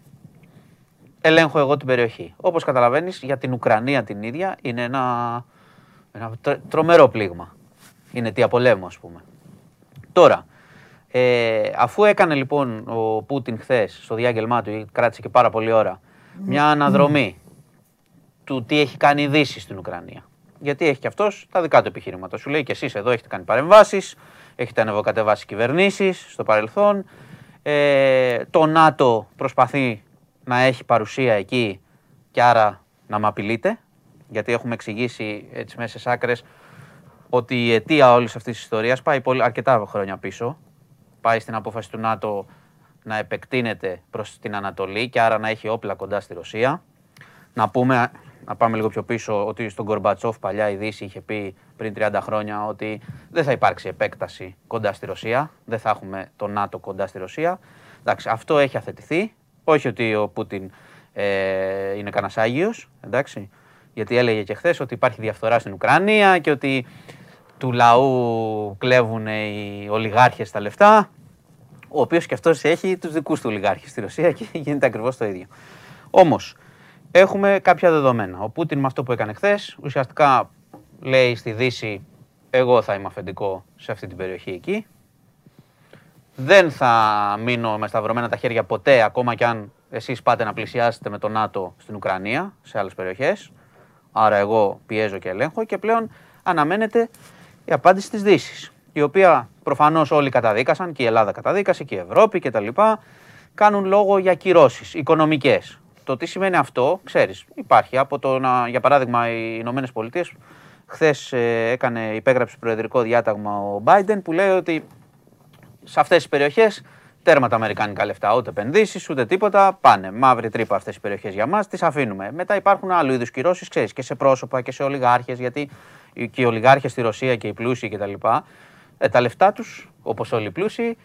ελέγχω 1.21 1.59
εγώ 1.59 1.77
την 1.77 1.87
περιοχή. 1.87 2.35
Όπως 2.37 2.65
καταλαβαίνεις 2.65 3.23
για 3.23 3.39
την 3.39 3.53
Ουκρανία 3.53 4.05
την 4.05 4.23
ίδια 4.23 4.57
είναι 4.63 4.83
ένα, 4.83 5.45
ένα 6.13 6.33
τρ- 6.41 6.61
τρομερό 6.69 7.09
πλήγμα. 7.09 7.57
Είναι 8.13 8.29
αιτία 8.29 8.49
πολέμου 8.49 8.87
ας 8.87 8.99
πούμε. 8.99 9.21
Τώρα, 10.13 10.47
ε, 11.09 11.71
αφού 11.77 12.05
έκανε 12.05 12.35
λοιπόν 12.35 12.89
ο 12.89 13.23
Πούτιν 13.23 13.59
χθες 13.59 14.01
στο 14.03 14.15
διάγγελμά 14.15 14.63
του, 14.63 14.87
κράτησε 14.93 15.21
και 15.21 15.29
πάρα 15.29 15.51
πολλή 15.51 15.73
ώρα, 15.73 16.01
μια 16.45 16.65
αναδρομή 16.65 17.37
του 18.45 18.65
τι 18.65 18.81
έχει 18.81 18.97
κάνει 18.97 19.23
η 19.23 19.29
Δύση 19.29 19.61
στην 19.61 19.79
Ουκρανία. 19.79 20.25
Γιατί 20.61 20.87
έχει 20.89 21.01
και 21.01 21.07
αυτός 21.07 21.47
τα 21.53 21.63
δικά 21.63 21.83
του 21.83 21.89
επιχειρήματα. 21.89 22.37
Σου 22.37 22.51
λέει 22.51 22.63
και 22.63 22.73
εσείς 22.73 22.95
εδώ 22.95 23.11
έχετε 23.11 23.29
κάνει 23.29 23.45
παρεμβάσεις, 23.45 24.17
έχετε 24.57 24.81
ανεβοκατεβάσει 24.81 25.47
κυβερνήσεις 25.47 26.27
στο 26.33 26.45
παρελθόν. 26.45 27.05
Ε, 27.63 28.45
το 28.51 28.67
ΝΑΤΟ 28.67 29.29
προσπαθεί 29.37 30.03
να 30.45 30.59
έχει 30.61 30.85
παρουσία 30.85 31.33
εκεί 31.35 31.81
και 32.31 32.43
άρα 32.43 32.85
να 33.07 33.19
με 33.19 33.27
απειλείτε. 33.27 33.79
Γιατί 34.33 34.53
έχουμε 34.53 34.75
εξηγήσει 34.75 35.49
έτσι 35.53 35.77
μέσα 35.79 35.89
στις 35.89 36.07
άκρες 36.07 36.45
ότι 37.29 37.67
η 37.67 37.75
αιτία 37.75 38.13
όλης 38.13 38.37
αυτής 38.37 38.55
της 38.55 38.63
ιστορίας 38.63 39.03
πάει 39.03 39.21
πολύ, 39.21 39.43
αρκετά 39.43 39.85
χρόνια 39.87 40.17
πίσω. 40.17 40.59
Πάει 41.21 41.41
στην 41.41 41.55
απόφαση 41.55 41.91
του 41.91 41.99
ΝΑΤΟ 41.99 42.47
να 43.03 43.19
επεκτείνεται 43.19 44.03
προς 44.11 44.39
την 44.39 44.55
Ανατολή 44.55 45.09
και 45.09 45.21
άρα 45.21 45.39
να 45.39 45.49
έχει 45.49 45.69
όπλα 45.69 45.95
κοντά 45.95 46.21
στη 46.21 46.35
Ρωσία. 46.35 46.83
Να 47.55 47.69
πούμε, 47.69 48.11
να 48.45 48.57
πάμε 48.57 48.77
λίγο 48.77 48.89
πιο 48.89 49.03
πίσω, 49.03 49.47
ότι 49.47 49.69
στον 49.69 49.85
Κορμπατσόφ 49.85 50.39
παλιά 50.39 50.71
η 50.71 50.77
Δύση 50.77 51.05
είχε 51.05 51.21
πει 51.21 51.55
πριν 51.77 51.95
30 51.97 52.19
χρόνια 52.23 52.67
ότι 52.67 53.01
δεν 53.31 53.45
θα 53.45 53.53
υπάρξει 53.53 53.89
επέκταση 53.89 54.57
κοντά 54.67 54.93
στη 54.93 55.07
Ρωσία, 55.07 55.51
δεν 55.65 55.79
θα 55.79 55.91
έχουμε 55.91 56.31
το 56.37 56.47
ΝΑΤΟ 56.47 56.79
κοντά 56.79 57.07
στη 57.07 57.19
Ρωσία. 57.19 57.59
Εντάξει, 58.01 58.29
αυτό 58.29 58.59
έχει 58.59 58.77
αθετηθεί. 58.77 59.35
Όχι 59.65 59.89
ότι 59.89 60.15
ο 60.15 60.29
Πούτιν 60.29 60.71
ε, 61.13 61.93
είναι 61.99 62.11
κανένας 62.11 62.39
Άγιος, 62.39 62.91
εντάξει. 63.01 63.51
Γιατί 63.95 64.17
έλεγε 64.17 64.43
και 64.43 64.55
χθες 64.55 64.81
ότι 64.81 64.95
υπάρχει 64.95 65.21
διαφθορά 65.21 65.59
στην 65.59 65.73
Ουκρανία 65.73 66.39
και 66.39 66.51
ότι 66.51 66.87
του 67.59 67.73
λαού 67.73 68.77
κλέβουν 68.79 69.27
οι 69.27 69.87
ολιγάρχες 69.91 70.51
τα 70.51 70.61
λεφτά. 70.61 71.11
Ο 71.89 72.01
οποίος 72.01 72.27
και 72.27 72.35
αυτός 72.35 72.65
έχει 72.65 72.97
τους 72.97 73.13
δικούς 73.13 73.41
του 73.41 73.51
ολιγάρχες 73.51 73.91
στη 73.91 74.01
Ρωσία 74.01 74.33
και 74.33 74.47
γίνεται 74.59 74.87
ακριβώς 74.87 75.17
το 75.17 75.25
ίδιο. 75.25 75.47
Όμως, 76.11 76.57
έχουμε 77.11 77.59
κάποια 77.63 77.91
δεδομένα. 77.91 78.39
Ο 78.41 78.49
Πούτιν 78.49 78.79
με 78.79 78.87
αυτό 78.87 79.03
που 79.03 79.13
έκανε 79.13 79.33
χθες 79.33 79.77
ουσιαστικά 79.83 80.51
λέει 81.01 81.35
στη 81.35 81.53
Δύση: 81.53 82.07
Εγώ 82.51 82.83
θα 82.83 82.95
είμαι 82.95 83.07
αφεντικό 83.07 83.65
σε 83.77 83.93
αυτή 83.93 84.07
την 84.07 84.17
περιοχή 84.17 84.51
εκεί. 84.51 84.87
Δεν 86.37 86.71
θα 86.71 87.37
μείνω 87.43 87.79
με 87.79 87.89
σταυρωμένα 87.89 88.29
τα 88.29 88.37
χέρια 88.37 88.65
ποτέ, 88.65 89.03
ακόμα 89.03 89.35
κι 89.35 89.45
αν 89.45 89.73
εσείς 89.91 90.23
πάτε 90.23 90.45
να 90.45 90.53
πλησιάσετε 90.53 91.11
με 91.11 91.19
το 91.19 91.29
ΝΑΤΟ 91.29 91.75
στην 91.79 91.95
Ουκρανία, 91.95 92.55
σε 92.63 92.79
άλλες 92.79 92.95
περιοχές. 92.95 93.53
Άρα 94.13 94.37
εγώ 94.37 94.81
πιέζω 94.87 95.19
και 95.19 95.29
ελέγχω 95.29 95.65
και 95.65 95.79
πλέον 95.79 96.11
αναμένεται 96.43 97.09
η 97.65 97.73
απάντηση 97.73 98.11
της 98.11 98.23
Δύσης, 98.23 98.73
η 98.93 99.03
οποία 99.03 99.49
προφανώς 99.63 100.11
όλοι 100.11 100.31
καταδίκασαν, 100.31 100.93
και 100.93 101.03
η 101.03 101.07
Ελλάδα 101.07 101.33
καταδίκασε 101.33 101.85
και 101.85 101.95
η 101.95 101.99
Ευρώπη 101.99 102.41
και 102.41 102.51
τα 102.51 102.61
λοιπά, 102.61 102.99
κάνουν 103.55 103.85
λόγο 103.85 104.19
για 104.19 104.35
κυρώσεις 104.35 104.95
οικονομικές. 104.95 105.79
Το 106.05 106.17
τι 106.17 106.27
σημαίνει 106.27 106.57
αυτό, 106.57 107.01
ξέρεις, 107.05 107.45
υπάρχει 107.55 107.99
από 107.99 108.19
το 108.19 108.39
να, 108.39 108.69
για 108.69 108.81
παράδειγμα, 108.81 109.31
οι 109.31 109.57
Ηνωμένες 109.61 109.93
Πολιτείες 109.93 110.33
χθες 110.87 111.33
έκανε, 111.33 112.15
υπέγραψε 112.15 112.57
προεδρικό 112.61 113.01
διάταγμα 113.01 113.59
ο 113.59 113.83
Biden 113.85 114.19
που 114.25 114.33
λέει 114.33 114.49
ότι 114.49 114.85
σε 115.85 116.01
αυτές 116.01 116.17
τις 116.17 116.29
περιοχές 116.29 116.83
τέρμα 117.23 117.49
τα 117.49 117.57
αμερικάνικα 117.57 118.05
λεφτά. 118.05 118.35
Ούτε 118.35 118.51
επενδύσεις, 118.51 119.11
ούτε 119.11 119.27
τίποτα. 119.27 119.79
Πάνε. 119.81 120.13
Μαύρη 120.13 120.49
τρύπα 120.49 120.77
αυτές 120.77 120.97
οι 120.97 121.01
περιοχές 121.01 121.35
για 121.35 121.47
μας. 121.47 121.69
Τις 121.69 121.83
αφήνουμε. 121.83 122.31
Μετά 122.33 122.57
υπάρχουν 122.57 122.91
άλλου 122.91 123.13
είδους 123.13 123.31
κυρώσεις, 123.31 123.69
ξέρεις, 123.69 123.93
και 123.93 124.03
σε 124.03 124.15
πρόσωπα 124.15 124.61
και 124.61 124.73
σε 124.73 124.83
ολιγάρχες. 124.83 125.39
Γιατί 125.39 125.71
και 126.13 126.43
οι 126.43 126.45
ολιγάρχες 126.45 126.91
στη 126.91 127.03
Ρωσία 127.03 127.37
και 127.37 127.49
οι 127.49 127.53
πλούσιοι 127.53 127.89
κτλ. 127.89 128.13
Ε, 128.99 129.09
τα 129.09 129.21
λεφτά 129.21 129.53
τους, 129.53 129.91
όπως 130.03 130.33
όλοι 130.33 130.47
οι 130.47 130.51
πλούσιοι, 130.51 130.97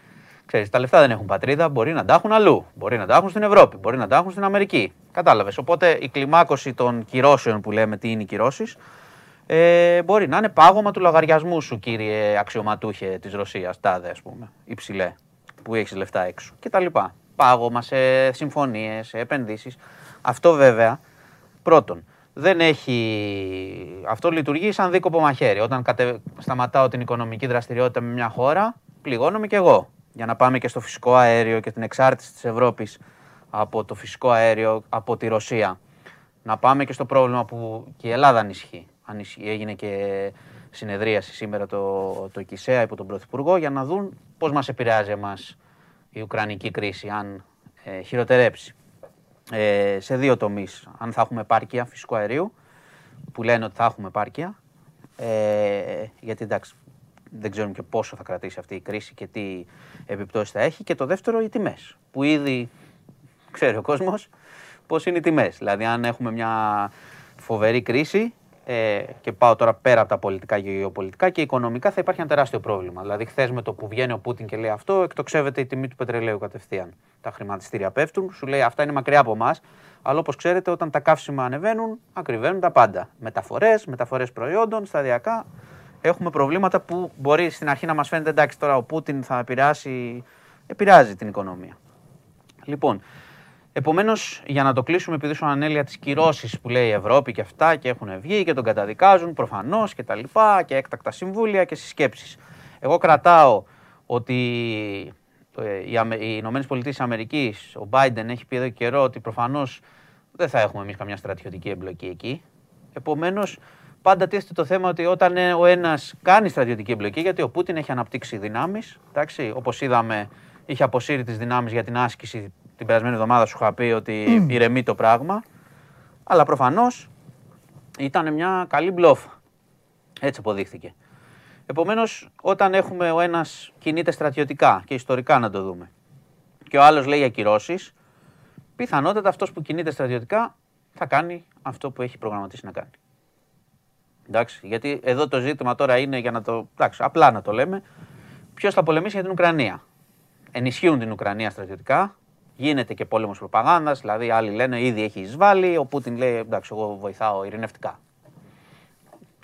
ξέρεις, 0.46 0.70
τα 0.70 0.78
λεφτά 0.78 1.00
δεν 1.00 1.10
έχουν 1.10 1.26
πατρίδα. 1.26 1.68
Μπορεί 1.68 1.92
να 1.92 2.04
τα 2.04 2.14
έχουν 2.14 2.32
αλλού. 2.32 2.66
Μπορεί 2.74 2.98
να 2.98 3.06
τα 3.06 3.16
έχουν 3.16 3.28
στην 3.28 3.42
Ευρώπη. 3.42 3.76
Μπορεί 3.76 3.96
να 3.96 4.06
τα 4.06 4.16
έχουν 4.16 4.30
στην 4.30 4.44
Αμερική. 4.44 4.92
Κατάλαβες. 5.12 5.58
Οπότε 5.58 5.98
η 6.00 6.08
κλιμάκωση 6.08 6.74
των 6.74 7.04
κυρώσεων 7.04 7.60
που 7.60 7.70
λέμε 7.70 7.96
τι 7.96 8.10
είναι 8.10 8.22
οι 8.22 8.26
κυρώσεις 8.26 8.76
Ε, 9.50 10.02
μπορεί 10.02 10.28
να 10.28 10.36
είναι 10.36 10.48
πάγωμα 10.48 10.90
του 10.90 11.00
λογαριασμού 11.00 11.60
σου, 11.60 11.78
κύριε 11.78 12.38
αξιωματούχε 12.38 13.18
της 13.20 13.32
Ρωσίας, 13.32 13.80
τάδε 13.80 14.10
ας 14.10 14.22
πούμε, 14.22 14.50
υψηλέ, 14.64 15.14
που 15.68 15.74
έχεις 15.74 15.96
λεφτά 15.96 16.22
έξω 16.24 16.52
κτλ. 16.60 16.86
Πάγωμα 17.36 17.82
σε 17.82 18.32
συμφωνίες, 18.32 19.06
σε 19.06 19.18
επενδύσεις. 19.18 19.76
Αυτό 20.20 20.52
βέβαια, 20.52 21.00
πρώτον, 21.62 22.04
δεν 22.32 22.60
έχει. 22.60 24.02
Αυτό 24.08 24.30
λειτουργεί 24.30 24.72
σαν 24.72 24.90
δίκοπο 24.90 25.20
μαχαίρι. 25.20 25.60
Όταν 25.60 25.82
κατε... 25.82 26.18
σταματάω 26.38 26.88
την 26.88 27.00
οικονομική 27.00 27.46
δραστηριότητα 27.46 28.00
με 28.00 28.12
μια 28.12 28.28
χώρα, 28.28 28.74
πληγώνομαι 29.02 29.46
κι 29.46 29.54
εγώ. 29.54 29.90
Για 30.12 30.26
να 30.26 30.36
πάμε 30.36 30.58
και 30.58 30.68
στο 30.68 30.80
φυσικό 30.80 31.14
αέριο 31.14 31.60
και 31.60 31.70
την 31.70 31.82
εξάρτηση 31.82 32.32
της 32.32 32.44
Ευρώπης 32.44 32.98
από 33.50 33.84
το 33.84 33.94
φυσικό 33.94 34.30
αέριο 34.30 34.82
από 34.88 35.16
τη 35.16 35.26
Ρωσία. 35.26 35.78
Να 36.42 36.56
πάμε 36.56 36.84
και 36.84 36.92
στο 36.92 37.04
πρόβλημα 37.04 37.44
που 37.44 37.86
και 37.96 38.08
η 38.08 38.10
Ελλάδα 38.10 38.40
ανισχύει. 38.40 38.86
ανισχύει. 39.04 39.48
Έγινε 39.48 39.72
και 39.72 40.32
συνεδρίαση 40.70 41.34
σήμερα 41.34 41.66
το, 41.66 42.12
το 42.32 42.42
ΚΙΣΕΑ 42.42 42.82
υπό 42.82 42.96
τον 42.96 43.06
Πρωθυπουργό 43.06 43.56
για 43.56 43.70
να 43.70 43.84
δουν 43.84 44.18
πώς 44.38 44.52
μας 44.52 44.68
επηρεάζει 44.68 45.10
εμάς 45.10 45.56
η 46.10 46.20
Ουκρανική 46.20 46.70
κρίση, 46.70 47.08
αν 47.08 47.44
ε, 47.84 48.00
χειροτερέψει. 48.00 48.74
Ε, 49.52 49.96
σε 50.00 50.16
δύο 50.16 50.36
τομείς, 50.36 50.88
αν 50.98 51.12
θα 51.12 51.20
έχουμε 51.20 51.40
επάρκεια 51.40 51.84
φυσικού 51.84 52.16
αερίου, 52.16 52.52
που 53.32 53.42
λένε 53.42 53.64
ότι 53.64 53.74
θα 53.74 53.84
έχουμε 53.84 54.06
επάρκεια, 54.06 54.58
ε, 55.16 56.06
γιατί 56.20 56.44
εντάξει, 56.44 56.74
δεν 57.30 57.50
ξέρουμε 57.50 57.72
και 57.72 57.82
πόσο 57.82 58.16
θα 58.16 58.22
κρατήσει 58.22 58.58
αυτή 58.58 58.74
η 58.74 58.80
κρίση 58.80 59.14
και 59.14 59.26
τι 59.26 59.64
επιπτώσεις 60.06 60.50
θα 60.50 60.60
έχει. 60.60 60.84
Και 60.84 60.94
το 60.94 61.06
δεύτερο, 61.06 61.40
οι 61.40 61.48
τιμές, 61.48 61.96
που 62.10 62.22
ήδη 62.22 62.68
ξέρει 63.50 63.76
ο 63.76 63.82
κόσμος 63.82 64.28
πώς 64.86 65.06
είναι 65.06 65.18
οι 65.18 65.20
τιμές. 65.20 65.58
Δηλαδή, 65.58 65.84
αν 65.84 66.04
έχουμε 66.04 66.30
μια 66.30 66.92
φοβερή 67.36 67.82
κρίση, 67.82 68.34
ε, 68.70 69.04
και 69.20 69.32
πάω 69.32 69.56
τώρα 69.56 69.74
πέρα 69.74 70.00
από 70.00 70.08
τα 70.08 70.18
πολιτικά 70.18 70.60
και 70.60 70.70
γεωπολιτικά 70.70 71.30
και 71.30 71.40
οικονομικά 71.40 71.90
θα 71.90 72.00
υπάρχει 72.00 72.20
ένα 72.20 72.28
τεράστιο 72.28 72.60
πρόβλημα. 72.60 73.02
Δηλαδή, 73.02 73.24
χθες 73.24 73.50
με 73.50 73.62
το 73.62 73.72
που 73.72 73.88
βγαίνει 73.88 74.12
ο 74.12 74.18
Πούτιν 74.18 74.46
και 74.46 74.56
λέει 74.56 74.70
αυτό, 74.70 75.02
εκτοξεύεται 75.02 75.60
η 75.60 75.66
τιμή 75.66 75.88
του 75.88 75.96
πετρελαίου 75.96 76.38
κατευθείαν. 76.38 76.94
Τα 77.20 77.30
χρηματιστήρια 77.30 77.90
πέφτουν, 77.90 78.32
σου 78.32 78.46
λέει 78.46 78.62
αυτά 78.62 78.82
είναι 78.82 78.92
μακριά 78.92 79.20
από 79.20 79.32
εμάς. 79.32 79.60
Αλλά 80.02 80.18
όπως 80.18 80.36
ξέρετε, 80.36 80.70
όταν 80.70 80.90
τα 80.90 81.00
καύσιμα 81.00 81.44
ανεβαίνουν, 81.44 81.98
ακριβένουν 82.12 82.60
τα 82.60 82.70
πάντα. 82.70 83.08
Μεταφορές, 83.18 83.86
μεταφορές 83.86 84.32
προϊόντων, 84.32 84.86
σταδιακά. 84.86 85.46
Έχουμε 86.00 86.30
προβλήματα 86.30 86.80
που 86.80 87.10
μπορεί 87.16 87.50
στην 87.50 87.68
αρχή 87.68 87.86
να 87.86 87.94
μας 87.94 88.08
φαίνεται 88.08 88.30
εντάξει, 88.30 88.58
τώρα 88.58 88.76
ο 88.76 88.82
Πούτιν 88.82 89.22
θα 89.22 89.38
επηρεάσει. 89.38 90.24
Επηρεάζει 90.66 91.16
την 91.16 91.28
οικονομία. 91.28 91.78
Λοιπόν, 92.64 93.02
Επομένως, 93.78 94.42
για 94.46 94.62
να 94.62 94.72
το 94.72 94.82
κλείσουμε, 94.82 95.16
επειδή 95.16 95.34
σου 95.34 95.46
ανέλεια 95.46 95.84
τις 95.84 95.98
κυρώσεις 95.98 96.60
που 96.60 96.68
λέει 96.68 96.88
η 96.88 96.90
Ευρώπη 96.90 97.32
και 97.32 97.40
αυτά 97.40 97.76
και 97.76 97.88
έχουν 97.88 98.20
βγει 98.20 98.44
και 98.44 98.52
τον 98.52 98.64
καταδικάζουν 98.64 99.34
προφανώς 99.34 99.94
και 99.94 100.02
τα 100.02 100.14
λοιπά 100.14 100.62
και 100.62 100.76
έκτακτα 100.76 101.10
συμβούλια 101.10 101.64
και 101.64 101.74
συσκέψεις. 101.74 102.36
Εγώ 102.78 102.98
κρατάω 102.98 103.64
ότι 104.06 104.34
ε, 105.58 106.16
οι 106.18 106.36
Ηνωμένες 106.38 106.66
Πολιτείες 106.66 107.00
Αμερικής, 107.00 107.76
ο 107.76 107.88
Biden 107.90 108.28
έχει 108.28 108.46
πει 108.46 108.56
εδώ 108.56 108.64
και 108.64 108.70
καιρό 108.70 109.02
ότι 109.02 109.20
προφανώς 109.20 109.80
δεν 110.32 110.48
θα 110.48 110.60
έχουμε 110.60 110.82
εμείς 110.82 110.96
καμιά 110.96 111.16
στρατιωτική 111.16 111.68
εμπλοκή 111.68 112.06
εκεί. 112.06 112.42
Επομένως, 112.92 113.58
πάντα 114.02 114.26
τίθεται 114.26 114.52
το 114.54 114.64
θέμα 114.64 114.88
ότι 114.88 115.04
όταν 115.04 115.36
ο 115.52 115.66
ένας 115.66 116.14
κάνει 116.22 116.48
στρατιωτική 116.48 116.92
εμπλοκή, 116.92 117.20
γιατί 117.20 117.42
ο 117.42 117.48
Πούτιν 117.48 117.76
έχει 117.76 117.92
αναπτύξει 117.92 118.38
δυνάμεις, 118.38 118.98
όπως 119.54 119.80
είδαμε, 119.80 120.28
είχε 120.66 120.82
αποσύρει 120.82 121.24
τις 121.24 121.38
δυνάμεις 121.38 121.72
για 121.72 121.84
την 121.84 121.96
άσκηση 121.96 122.52
την 122.78 122.86
περασμένη 122.86 123.14
εβδομάδα 123.14 123.46
σου 123.46 123.56
είχα 123.60 123.72
πει 123.72 123.82
ότι 123.82 124.46
ηρεμεί 124.48 124.82
το 124.82 124.94
πράγμα. 124.94 125.42
Αλλά 126.24 126.44
προφανώς 126.44 127.10
ήταν 127.98 128.32
μια 128.32 128.66
καλή 128.68 128.90
μπλόφα. 128.90 129.40
Έτσι 130.20 130.40
αποδείχθηκε. 130.40 130.94
Επομένως, 131.66 132.28
όταν 132.42 132.74
έχουμε 132.74 133.10
ο 133.10 133.20
ένας 133.20 133.72
κινείται 133.78 134.10
στρατιωτικά 134.10 134.82
και 134.86 134.94
ιστορικά 134.94 135.38
να 135.38 135.50
το 135.50 135.62
δούμε, 135.62 135.90
και 136.68 136.78
ο 136.78 136.82
άλλος 136.82 137.06
λέει 137.06 137.24
ακυρώσει, 137.24 137.78
πιθανότατα 138.76 139.28
αυτός 139.28 139.52
που 139.52 139.62
κινείται 139.62 139.90
στρατιωτικά 139.90 140.56
θα 140.92 141.06
κάνει 141.06 141.44
αυτό 141.62 141.90
που 141.90 142.02
έχει 142.02 142.18
προγραμματίσει 142.18 142.64
να 142.64 142.72
κάνει. 142.72 142.90
Εντάξει, 144.28 144.66
γιατί 144.66 145.00
εδώ 145.02 145.28
το 145.28 145.40
ζήτημα 145.40 145.74
τώρα 145.74 145.98
είναι 145.98 146.18
για 146.18 146.30
να 146.30 146.42
το. 146.42 146.68
Εντάξει, 146.72 147.02
απλά 147.02 147.30
να 147.30 147.42
το 147.42 147.52
λέμε. 147.52 147.82
Ποιος 148.54 148.74
θα 148.74 148.82
πολεμήσει 148.82 149.12
για 149.12 149.22
την 149.22 149.30
Ουκρανία. 149.30 149.82
Ενισχύουν 150.50 150.98
την 150.98 151.12
Ουκρανία 151.12 151.50
στρατιωτικά, 151.50 152.16
Γίνεται 152.60 152.94
και 152.94 153.04
πόλεμος 153.04 153.38
προπαγάνδας, 153.38 154.00
δηλαδή 154.00 154.30
άλλοι 154.30 154.50
λένε 154.50 154.82
ήδη 154.82 155.02
έχει 155.02 155.20
εισβάλει. 155.20 155.76
Ο 155.76 155.84
Πούτιν 155.84 156.16
λέει 156.16 156.36
εντάξει, 156.36 156.70
εγώ 156.74 156.96
βοηθάω 156.96 157.44
ειρηνευτικά. 157.44 158.00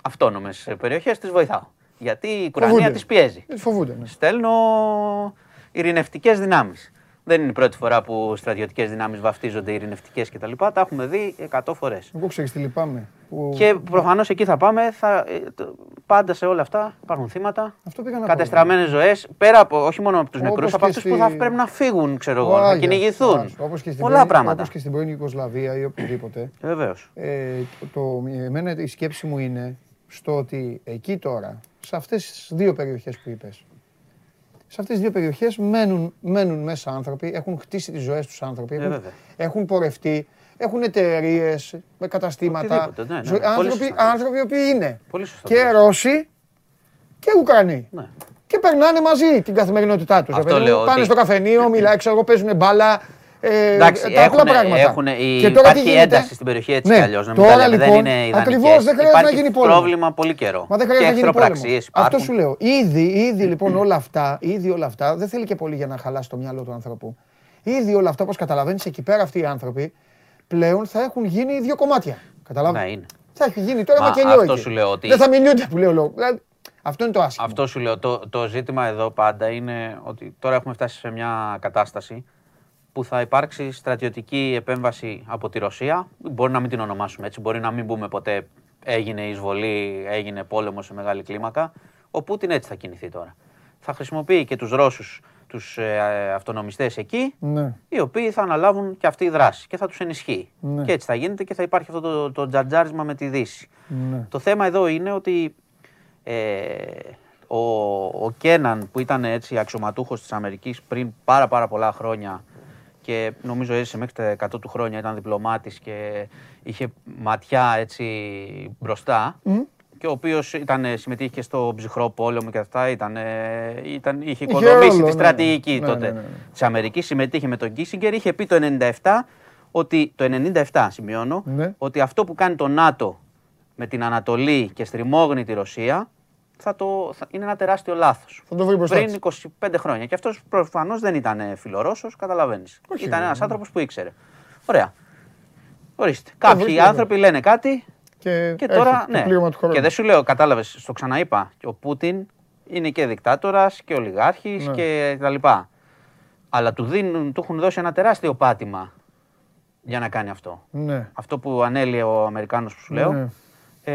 Αυτόνομες 0.03 0.69
περιοχές 0.79 1.19
τις 1.19 1.31
βοηθάω. 1.31 1.63
Γιατί 1.99 2.29
η 2.29 2.47
Ουκρανία 2.47 2.91
τις 2.91 3.07
πιέζει. 3.07 3.45
Φοβούνται. 3.57 3.97
Ναι. 4.01 4.07
Στέλνω 4.07 4.51
ειρηνευτικές 5.73 6.41
δυνάμεις. 6.41 6.93
Δεν 7.25 7.41
είναι 7.41 7.51
η 7.51 7.53
πρώτη 7.53 7.77
φορά 7.77 8.03
που 8.03 8.37
στρατιωτικές 8.37 8.91
δυνάμεις 8.91 9.21
βαφτίζονται 9.21 9.73
ειρηνευτικές 9.73 10.31
κτλ. 10.31 10.53
Τα, 10.57 10.73
τα 10.73 10.81
έχουμε 10.81 11.07
δει 11.07 11.35
100 11.51 11.73
φορές. 11.75 12.11
Εγώ 12.17 12.27
ξέρεις 12.27 12.53
τι 12.53 12.59
λυπάμαι. 12.59 13.09
Που... 13.29 13.53
Και 13.57 13.75
προφανώς 13.91 14.31
εκεί 14.31 14.45
θα 14.45 14.57
πάμε. 14.57 14.91
Θα... 14.91 15.19
Ε, 15.19 15.43
πάντα 16.07 16.35
σε 16.35 16.47
όλα 16.47 16.63
αυτά 16.63 16.95
υπάρχουν 17.03 17.29
θύματα. 17.29 17.75
Κατεστραμμένες 18.27 18.89
ζωές. 18.89 19.29
Πέρα 19.39 19.61
από 19.61 19.87
όχι 19.87 20.03
μόνο 20.03 20.21
από 20.21 20.31
τους 20.31 20.41
νεκρούς, 20.41 20.75
από 20.75 20.87
αυτούς 20.87 21.01
στη... 21.01 21.11
που 21.11 21.17
θα 21.17 21.31
πρέπει 21.37 21.55
να 21.55 21.67
φύγουν, 21.67 22.19
ξέρω 22.19 22.41
εγώ, 22.41 22.59
να 22.59 22.79
κυνηγηθούν. 22.79 23.55
Πολλά 23.99 24.27
πράγματα. 24.27 24.53
Όπως 24.53 24.71
και 24.71 24.79
στην 24.79 24.93
πρώην 24.93 25.09
Ιουγκοσλαβία 25.09 25.79
ή 25.79 25.85
οπουδήποτε. 25.85 26.51
Βεβαίως. 26.61 27.11
Ε, 27.15 27.51
το, 27.93 28.23
εμένα 28.27 28.77
η 28.77 28.87
σκέψη 28.87 29.27
μου 29.27 29.39
είναι 29.39 29.77
στο 30.07 30.37
ότι 30.37 30.81
εκεί 30.85 31.17
τώρα, 31.17 31.61
σε 31.81 31.97
αυτές 31.97 32.27
τις 32.27 32.51
δύο 32.53 32.73
περιοχές 32.73 33.19
που 33.19 33.31
είπες, 33.31 33.65
σε 34.75 34.81
αυτές 34.81 34.97
τις 34.97 35.05
δύο 35.05 35.11
περιοχές 35.11 35.57
μένουν, 35.57 36.15
μένουν 36.21 36.63
μέσα 36.63 36.91
άνθρωποι, 36.91 37.33
έχουν 37.35 37.59
χτίσει 37.59 37.93
τις 37.93 38.03
ζωές 38.03 38.27
τους 38.27 38.43
άνθρωποι, 38.43 38.75
έχουν, 38.75 38.93
ε, 38.93 39.01
έχουν 39.37 39.67
πορευτεί, 39.67 40.29
έχουν 40.57 40.83
εταιρείες, 40.83 41.75
με 41.99 42.07
καταστήματα. 42.07 42.93
Ναι, 42.97 43.05
ναι, 43.05 43.21
ναι, 43.21 43.47
άνθρωποι, 43.47 43.95
άνθρωποι 43.97 44.37
οι 44.37 44.41
οποίοι 44.41 44.71
είναι 44.75 45.01
και 45.43 45.71
Ρώσοι 45.71 46.29
και 47.19 47.31
Ουκρανοί. 47.39 47.89
Ναι. 47.91 48.07
Και 48.47 48.59
περνάνε 48.59 49.01
μαζί 49.01 49.43
την 49.43 49.55
καθημερινότητά 49.55 50.23
τους. 50.23 50.37
Πάνε 50.87 51.05
στο 51.05 51.15
καφενείο, 51.15 51.69
μιλάει, 51.69 51.97
ξέρω 51.97 52.15
εγώ, 52.15 52.25
παίζουν 52.25 52.57
μπάλα, 52.57 53.01
ε, 53.47 53.75
Εντάξει, 53.75 54.13
τα 54.13 54.25
απλά 54.25 54.43
πράγματα. 54.43 54.81
Έχουν, 54.81 55.07
η, 55.07 55.39
και 55.41 55.51
τώρα 55.51 55.71
υπάρχει 55.71 55.91
ένταση 55.91 56.35
στην 56.35 56.47
περιοχή 56.47 56.73
έτσι 56.73 56.91
ναι, 56.91 56.97
κι 56.97 57.03
αλλιώς. 57.03 57.27
Τώρα 57.35 57.69
λοιπόν, 57.69 57.89
δεν 57.89 57.95
είναι 57.95 58.39
ακριβώς 58.39 58.85
δεν 58.85 58.97
χρειάζεται 58.97 59.23
να 59.23 59.31
γίνει 59.31 59.51
πόλεμο. 59.51 59.75
πρόβλημα 59.75 60.13
πολύ 60.13 60.35
καιρό. 60.35 60.67
Μα 60.69 60.77
δεν 60.77 60.87
χρειάζεται 60.87 61.11
να 61.11 61.17
γίνει 61.19 61.33
πόλεμο. 61.33 61.79
Αυτό 61.91 62.19
σου 62.19 62.33
λέω. 62.33 62.57
Ήδη, 62.59 63.03
ήδη 63.03 63.45
λοιπόν 63.45 63.77
όλα 63.77 63.95
αυτά, 63.95 64.39
ήδη 64.41 64.71
όλα 64.71 64.87
αυτά, 64.87 65.17
δεν 65.17 65.29
θέλει 65.29 65.45
και 65.45 65.55
πολύ 65.55 65.77
για 65.77 65.87
να 65.87 65.97
χαλάσει 65.97 66.29
το 66.29 66.37
μυαλό 66.37 66.63
του 66.63 66.73
ανθρώπου. 66.73 67.17
Ήδη 67.63 67.95
όλα 67.95 68.09
αυτά, 68.09 68.23
όπως 68.23 68.37
καταλαβαίνεις, 68.37 68.87
εκεί 68.87 69.03
πέρα 69.03 69.23
αυτοί 69.23 69.39
οι 69.39 69.45
άνθρωποι 69.45 69.93
πλέον 70.47 70.87
θα 70.87 71.03
έχουν 71.03 71.25
γίνει 71.25 71.61
δύο 71.61 71.77
κομμάτια. 71.77 72.19
Καταλάβει. 72.49 72.79
Ναι, 72.79 72.91
είναι. 72.91 73.07
Θα 73.33 73.45
έχει 73.45 73.61
γίνει 73.61 73.85
τώρα 73.85 74.01
μακελιό 74.03 74.41
Αυτό 74.41 74.57
σου 74.57 74.71
λέω 74.71 74.91
ότι... 74.91 75.09
Δεν 75.09 75.19
θα 75.19 75.29
μιλούνται 75.29 75.67
που 75.71 75.77
λέω 75.77 75.93
λόγο. 75.93 76.13
Δηλαδή, 76.15 76.41
αυτό 76.83 77.05
είναι 77.05 77.13
το 77.13 77.21
άσχημο. 77.21 77.47
Αυτό 77.47 77.67
σου 77.67 77.79
λέω. 77.79 77.99
Το, 77.99 78.19
το 78.29 78.47
ζήτημα 78.49 78.87
εδώ 78.87 79.11
πάντα 79.11 79.49
είναι 79.49 80.01
ότι 80.03 80.35
τώρα 80.39 80.55
έχουμε 80.55 80.75
φτάσει 80.75 80.99
σε 80.99 81.11
μια 81.11 81.59
κατάσταση 81.61 82.25
που 82.95 83.05
θα 83.05 83.21
υπάρξει 83.21 83.71
στρατιωτική 83.71 84.55
επέμβαση 84.57 85.25
από 85.27 85.49
τη 85.49 85.59
Ρωσία. 85.59 86.09
Μπορεί 86.19 86.53
να 86.53 86.61
μην 86.61 86.71
την 86.71 86.81
ονομάσουμε 86.81 87.27
έτσι, 87.27 87.41
μπορεί 87.41 87.61
να 87.61 87.71
μην 87.71 87.87
πούμε 87.87 88.09
ποτέ 88.09 88.47
έγινε 88.85 89.29
εισβολή, 89.29 90.05
έγινε 90.09 90.45
πόλεμο 90.45 90.83
σε 90.83 90.95
μεγάλη 90.95 91.23
κλίμακα. 91.23 91.73
Ο 92.11 92.23
Πούτιν 92.23 92.51
έτσι 92.51 92.69
θα 92.69 92.75
κινηθεί 92.75 93.09
τώρα. 93.09 93.37
Θα 93.81 93.93
χρησιμοποιεί 93.93 94.45
και 94.45 94.57
τους 94.57 94.71
Ρώσους 94.71 95.21
τους 95.47 95.79
ε, 95.79 96.33
αυτονομιστές 96.35 96.97
εκεί, 96.97 97.35
ναι. 97.39 97.75
οι 97.89 98.01
οποίοι 98.01 98.31
θα 98.31 98.43
αναλάβουν 98.43 98.97
και 98.97 99.07
αυτή 99.07 99.25
η 99.25 99.29
δράση 99.29 99.67
και 99.67 99.77
θα 99.77 99.87
τους 99.87 100.01
ενισχύει. 100.01 100.49
Ναι. 100.61 100.85
Και 100.85 100.93
έτσι 100.93 101.07
θα 101.07 101.15
γίνεται 101.15 101.45
και 101.45 101.55
θα 101.55 101.63
υπάρχει 101.63 101.91
αυτό 101.91 102.01
το, 102.01 102.33
το 102.33 102.49
τζατζάρισμα 102.49 103.05
με 103.05 103.15
τη 103.15 103.29
Δύση. 103.29 103.69
Ναι. 104.11 104.27
Το 104.29 104.39
θέμα 104.39 104.67
εδώ 104.67 104.87
είναι 104.87 105.13
ότι 105.13 105.55
ε, 106.23 106.35
ο, 107.47 107.59
ο 108.05 108.31
Κέναν 108.39 108.89
που 108.93 109.01
ήταν 109.01 109.25
έτσι 109.25 109.59
αξιωματούχος 109.59 110.21
της 110.21 110.33
Αμερικής 110.33 110.83
πριν 110.83 111.15
πάρα 111.25 111.49
πάρα 111.49 111.69
πολλά 111.69 111.93
χρόνια 111.93 112.45
και 113.05 113.33
νομίζω 113.43 113.75
έζησε 113.75 113.99
μέχρι 113.99 114.37
τα 114.37 114.49
100 114.55 114.61
του 114.61 114.69
χρόνια, 114.69 114.99
ήταν 114.99 115.15
διπλωμάτης 115.15 115.79
και 115.79 116.27
είχε 116.63 116.93
ματιά 117.19 117.75
έτσι 117.79 118.05
μπροστά 118.79 119.41
και 119.99 120.07
ο 120.07 120.11
οποίος 120.11 120.55
συμμετείχε 120.95 121.31
και 121.31 121.43
στο 121.43 121.73
ψυχρό 121.77 122.11
πόλεμο 122.11 122.51
και 122.51 122.59
αυτά, 122.59 122.89
ήταν, 122.89 123.17
ήταν, 123.85 124.23
είχε 124.23 124.45
οικονομήσει 124.45 124.97
τη 124.97 125.03
ναι. 125.03 125.11
στρατηγική 125.11 125.79
ναι, 125.81 125.87
τότε 125.87 126.13
ναι, 126.13 126.23
της 126.53 126.63
Αμερικής. 126.63 127.07
Συμμετείχε 127.07 127.47
με 127.47 127.57
τον 127.57 127.73
Κίσιγκερ. 127.73 128.15
Είχε 128.15 128.33
πει 128.33 128.47
το 128.47 128.57
97 129.03 129.11
ότι 129.71 130.13
το 130.15 130.25
97 130.73 130.87
σημειώνω, 130.91 131.45
ότι 131.79 132.01
αυτό 132.01 132.25
που 132.25 132.35
κάνει 132.35 132.55
το 132.55 132.69
ΝΑΤΟ 132.69 133.21
με 133.75 133.87
την 133.87 134.05
Ανατολή 134.05 134.71
και 134.75 134.85
στριμώγνει 134.85 135.45
τη 135.45 135.53
Ρωσία 135.53 136.09
θα 136.57 136.75
το, 136.75 137.11
θα, 137.15 137.27
είναι 137.31 137.45
ένα 137.45 137.57
τεράστιο 137.57 137.95
λάθος. 137.95 138.43
Θα 138.49 138.57
το 138.57 138.67
βρει 138.67 138.77
μπροστά. 138.77 138.97
Πριν 138.97 139.19
25 139.61 139.75
χρόνια. 139.79 140.07
Και 140.07 140.15
αυτός 140.15 140.43
προφανώς 140.49 141.01
δεν 141.01 141.15
ήταν 141.15 141.57
φιλορώσος, 141.57 142.17
καταλαβαίνεις. 142.17 142.81
Ήταν 142.99 143.23
ένας 143.23 143.41
άνθρωπος 143.41 143.71
που 143.71 143.79
ήξερε. 143.79 144.13
Ωραία. 144.67 144.93
Ορίστε. 145.97 146.31
Κάποιοι 146.39 146.81
άνθρωποι 146.81 147.17
λένε 147.17 147.41
κάτι 147.41 147.85
Και, 148.19 148.55
Και 148.59 148.67
τώρα, 148.67 148.91
έχει 148.91 149.05
το 149.07 149.13
ναι. 149.13 149.23
πλήρωμα 149.23 149.51
του 149.51 149.59
χρόνου. 149.59 149.75
Και 149.75 149.81
δεν 149.81 149.91
σου 149.91 150.03
λέω, 150.03 150.23
κατάλαβες, 150.23 150.83
το 150.87 150.93
ξαναείπα. 150.93 151.51
Ο 151.65 151.73
Πούτιν 151.73 152.27
είναι 152.67 152.91
και 152.91 153.07
δικτάτορας 153.07 153.83
και 153.85 153.95
ολιγάρχης 153.95 154.67
Ναι. 154.67 154.75
και 154.75 155.17
τα 155.21 155.31
λοιπά. 155.31 155.69
Αλλά 156.49 156.73
του, 156.73 156.85
δίνουν, 156.85 157.33
του 157.33 157.41
έχουν 157.45 157.59
δώσει 157.59 157.79
ένα 157.79 157.93
τεράστιο 157.93 158.35
πάτημα 158.35 158.93
για 159.83 159.99
να 159.99 160.09
κάνει 160.09 160.31
αυτό. 160.31 160.63
Ναι. 160.71 161.11
Αυτό 161.13 161.39
που 161.39 161.63
ανέλυε 161.63 162.03
ο 162.03 162.25
Αμερικάνος 162.27 162.75
που 162.75 162.81
σου 162.81 162.95
λέω 162.95 163.13
Ναι. 163.13 163.29
Ε, 163.85 163.93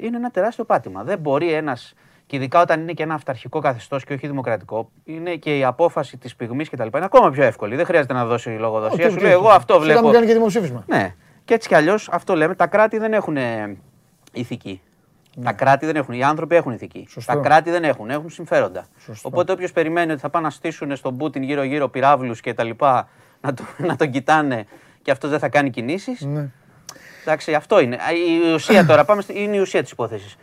είναι 0.00 0.16
ένα 0.16 0.30
τεράστιο 0.30 0.64
πάτημα. 0.64 1.02
Δεν 1.02 1.18
μπορεί 1.18 1.52
ένας, 1.52 1.94
και 2.26 2.36
ειδικά 2.36 2.60
όταν 2.60 2.80
είναι 2.80 2.92
και 2.92 3.02
ένα 3.02 3.14
αυταρχικό 3.14 3.58
καθεστώς 3.60 4.04
και 4.04 4.12
όχι 4.12 4.26
δημοκρατικό, 4.26 4.90
είναι 5.04 5.34
και 5.34 5.58
η 5.58 5.64
απόφαση 5.64 6.16
της 6.16 6.36
πυγμής 6.36 6.68
κτλ. 6.70 6.86
Είναι 6.96 7.04
ακόμα 7.04 7.30
πιο 7.30 7.44
εύκολη. 7.44 7.76
Δεν 7.76 7.84
χρειάζεται 7.84 8.12
να 8.12 8.24
δώσει 8.24 8.48
λογοδοσία. 8.48 9.04
Ό,τι- 9.04 9.14
Σου 9.14 9.20
λέει, 9.20 9.32
εγώ 9.32 9.48
αυτό; 9.48 9.72
Σιγά 9.74 9.84
βλέπω. 9.84 10.02
μην 10.02 10.12
κάνει 10.12 10.26
και 10.26 10.32
δημοψήφισμα. 10.32 10.84
Ναι. 10.86 11.14
Και 11.44 11.54
έτσι 11.54 11.68
κι 11.68 11.74
αλλιώς 11.74 12.08
αυτό 12.12 12.34
λέμε. 12.36 12.54
Τα 12.54 12.66
κράτη 12.66 12.98
δεν 12.98 13.12
έχουν 13.12 13.36
ε, 13.36 13.76
ηθική. 14.32 14.80
Τα 15.44 15.52
κράτη 15.52 15.86
δεν 15.86 15.96
έχουν. 15.96 16.14
Οι 16.14 16.22
άνθρωποι 16.24 16.56
έχουν 16.56 16.72
ηθική. 16.72 16.98
Ναι. 16.98 17.04
Σωστό. 17.08 17.32
Τα 17.32 17.38
κράτη 17.40 17.70
δεν 17.70 17.84
έχουν. 17.84 18.10
Έχουν 18.10 18.30
συμφέροντα. 18.30 18.84
Σωστό. 18.98 19.28
Οπότε 19.28 19.52
όποιος 19.52 19.72
περιμένει 19.72 20.12
ότι 20.12 20.20
θα 20.20 20.30
πάνε 20.30 20.44
να 20.44 20.50
στήσουν 20.50 20.96
στον 20.96 21.16
Πούτιν 21.16 21.42
γύρω-γύρω 21.42 21.88
πυράβλους 21.88 22.40
και 22.40 22.54
τα 22.54 22.64
λοιπά, 22.64 23.08
να, 23.40 23.54
το, 23.54 23.62
να 23.78 23.96
τον 23.96 24.10
κοιτάνε 24.10 24.64
και 25.02 25.10
αυτός 25.10 25.30
δεν 25.30 25.38
θα 25.38 25.48
κάνει 25.48 25.70
κινήσεις. 25.70 26.20
Ναι. 26.20 26.50
Εντάξει, 27.24 27.54
αυτό 27.54 27.80
είναι. 27.80 27.94
Α, 27.96 27.98
Η 28.12 28.52
ουσία 28.54 28.86
τώρα, 28.90 29.04
πάμε 29.04 29.22
στη, 29.22 29.42
είναι 29.42 29.56
η 29.56 29.60
ουσία 29.60 29.82
της 29.82 29.90
υπόθεσης. 29.90 30.36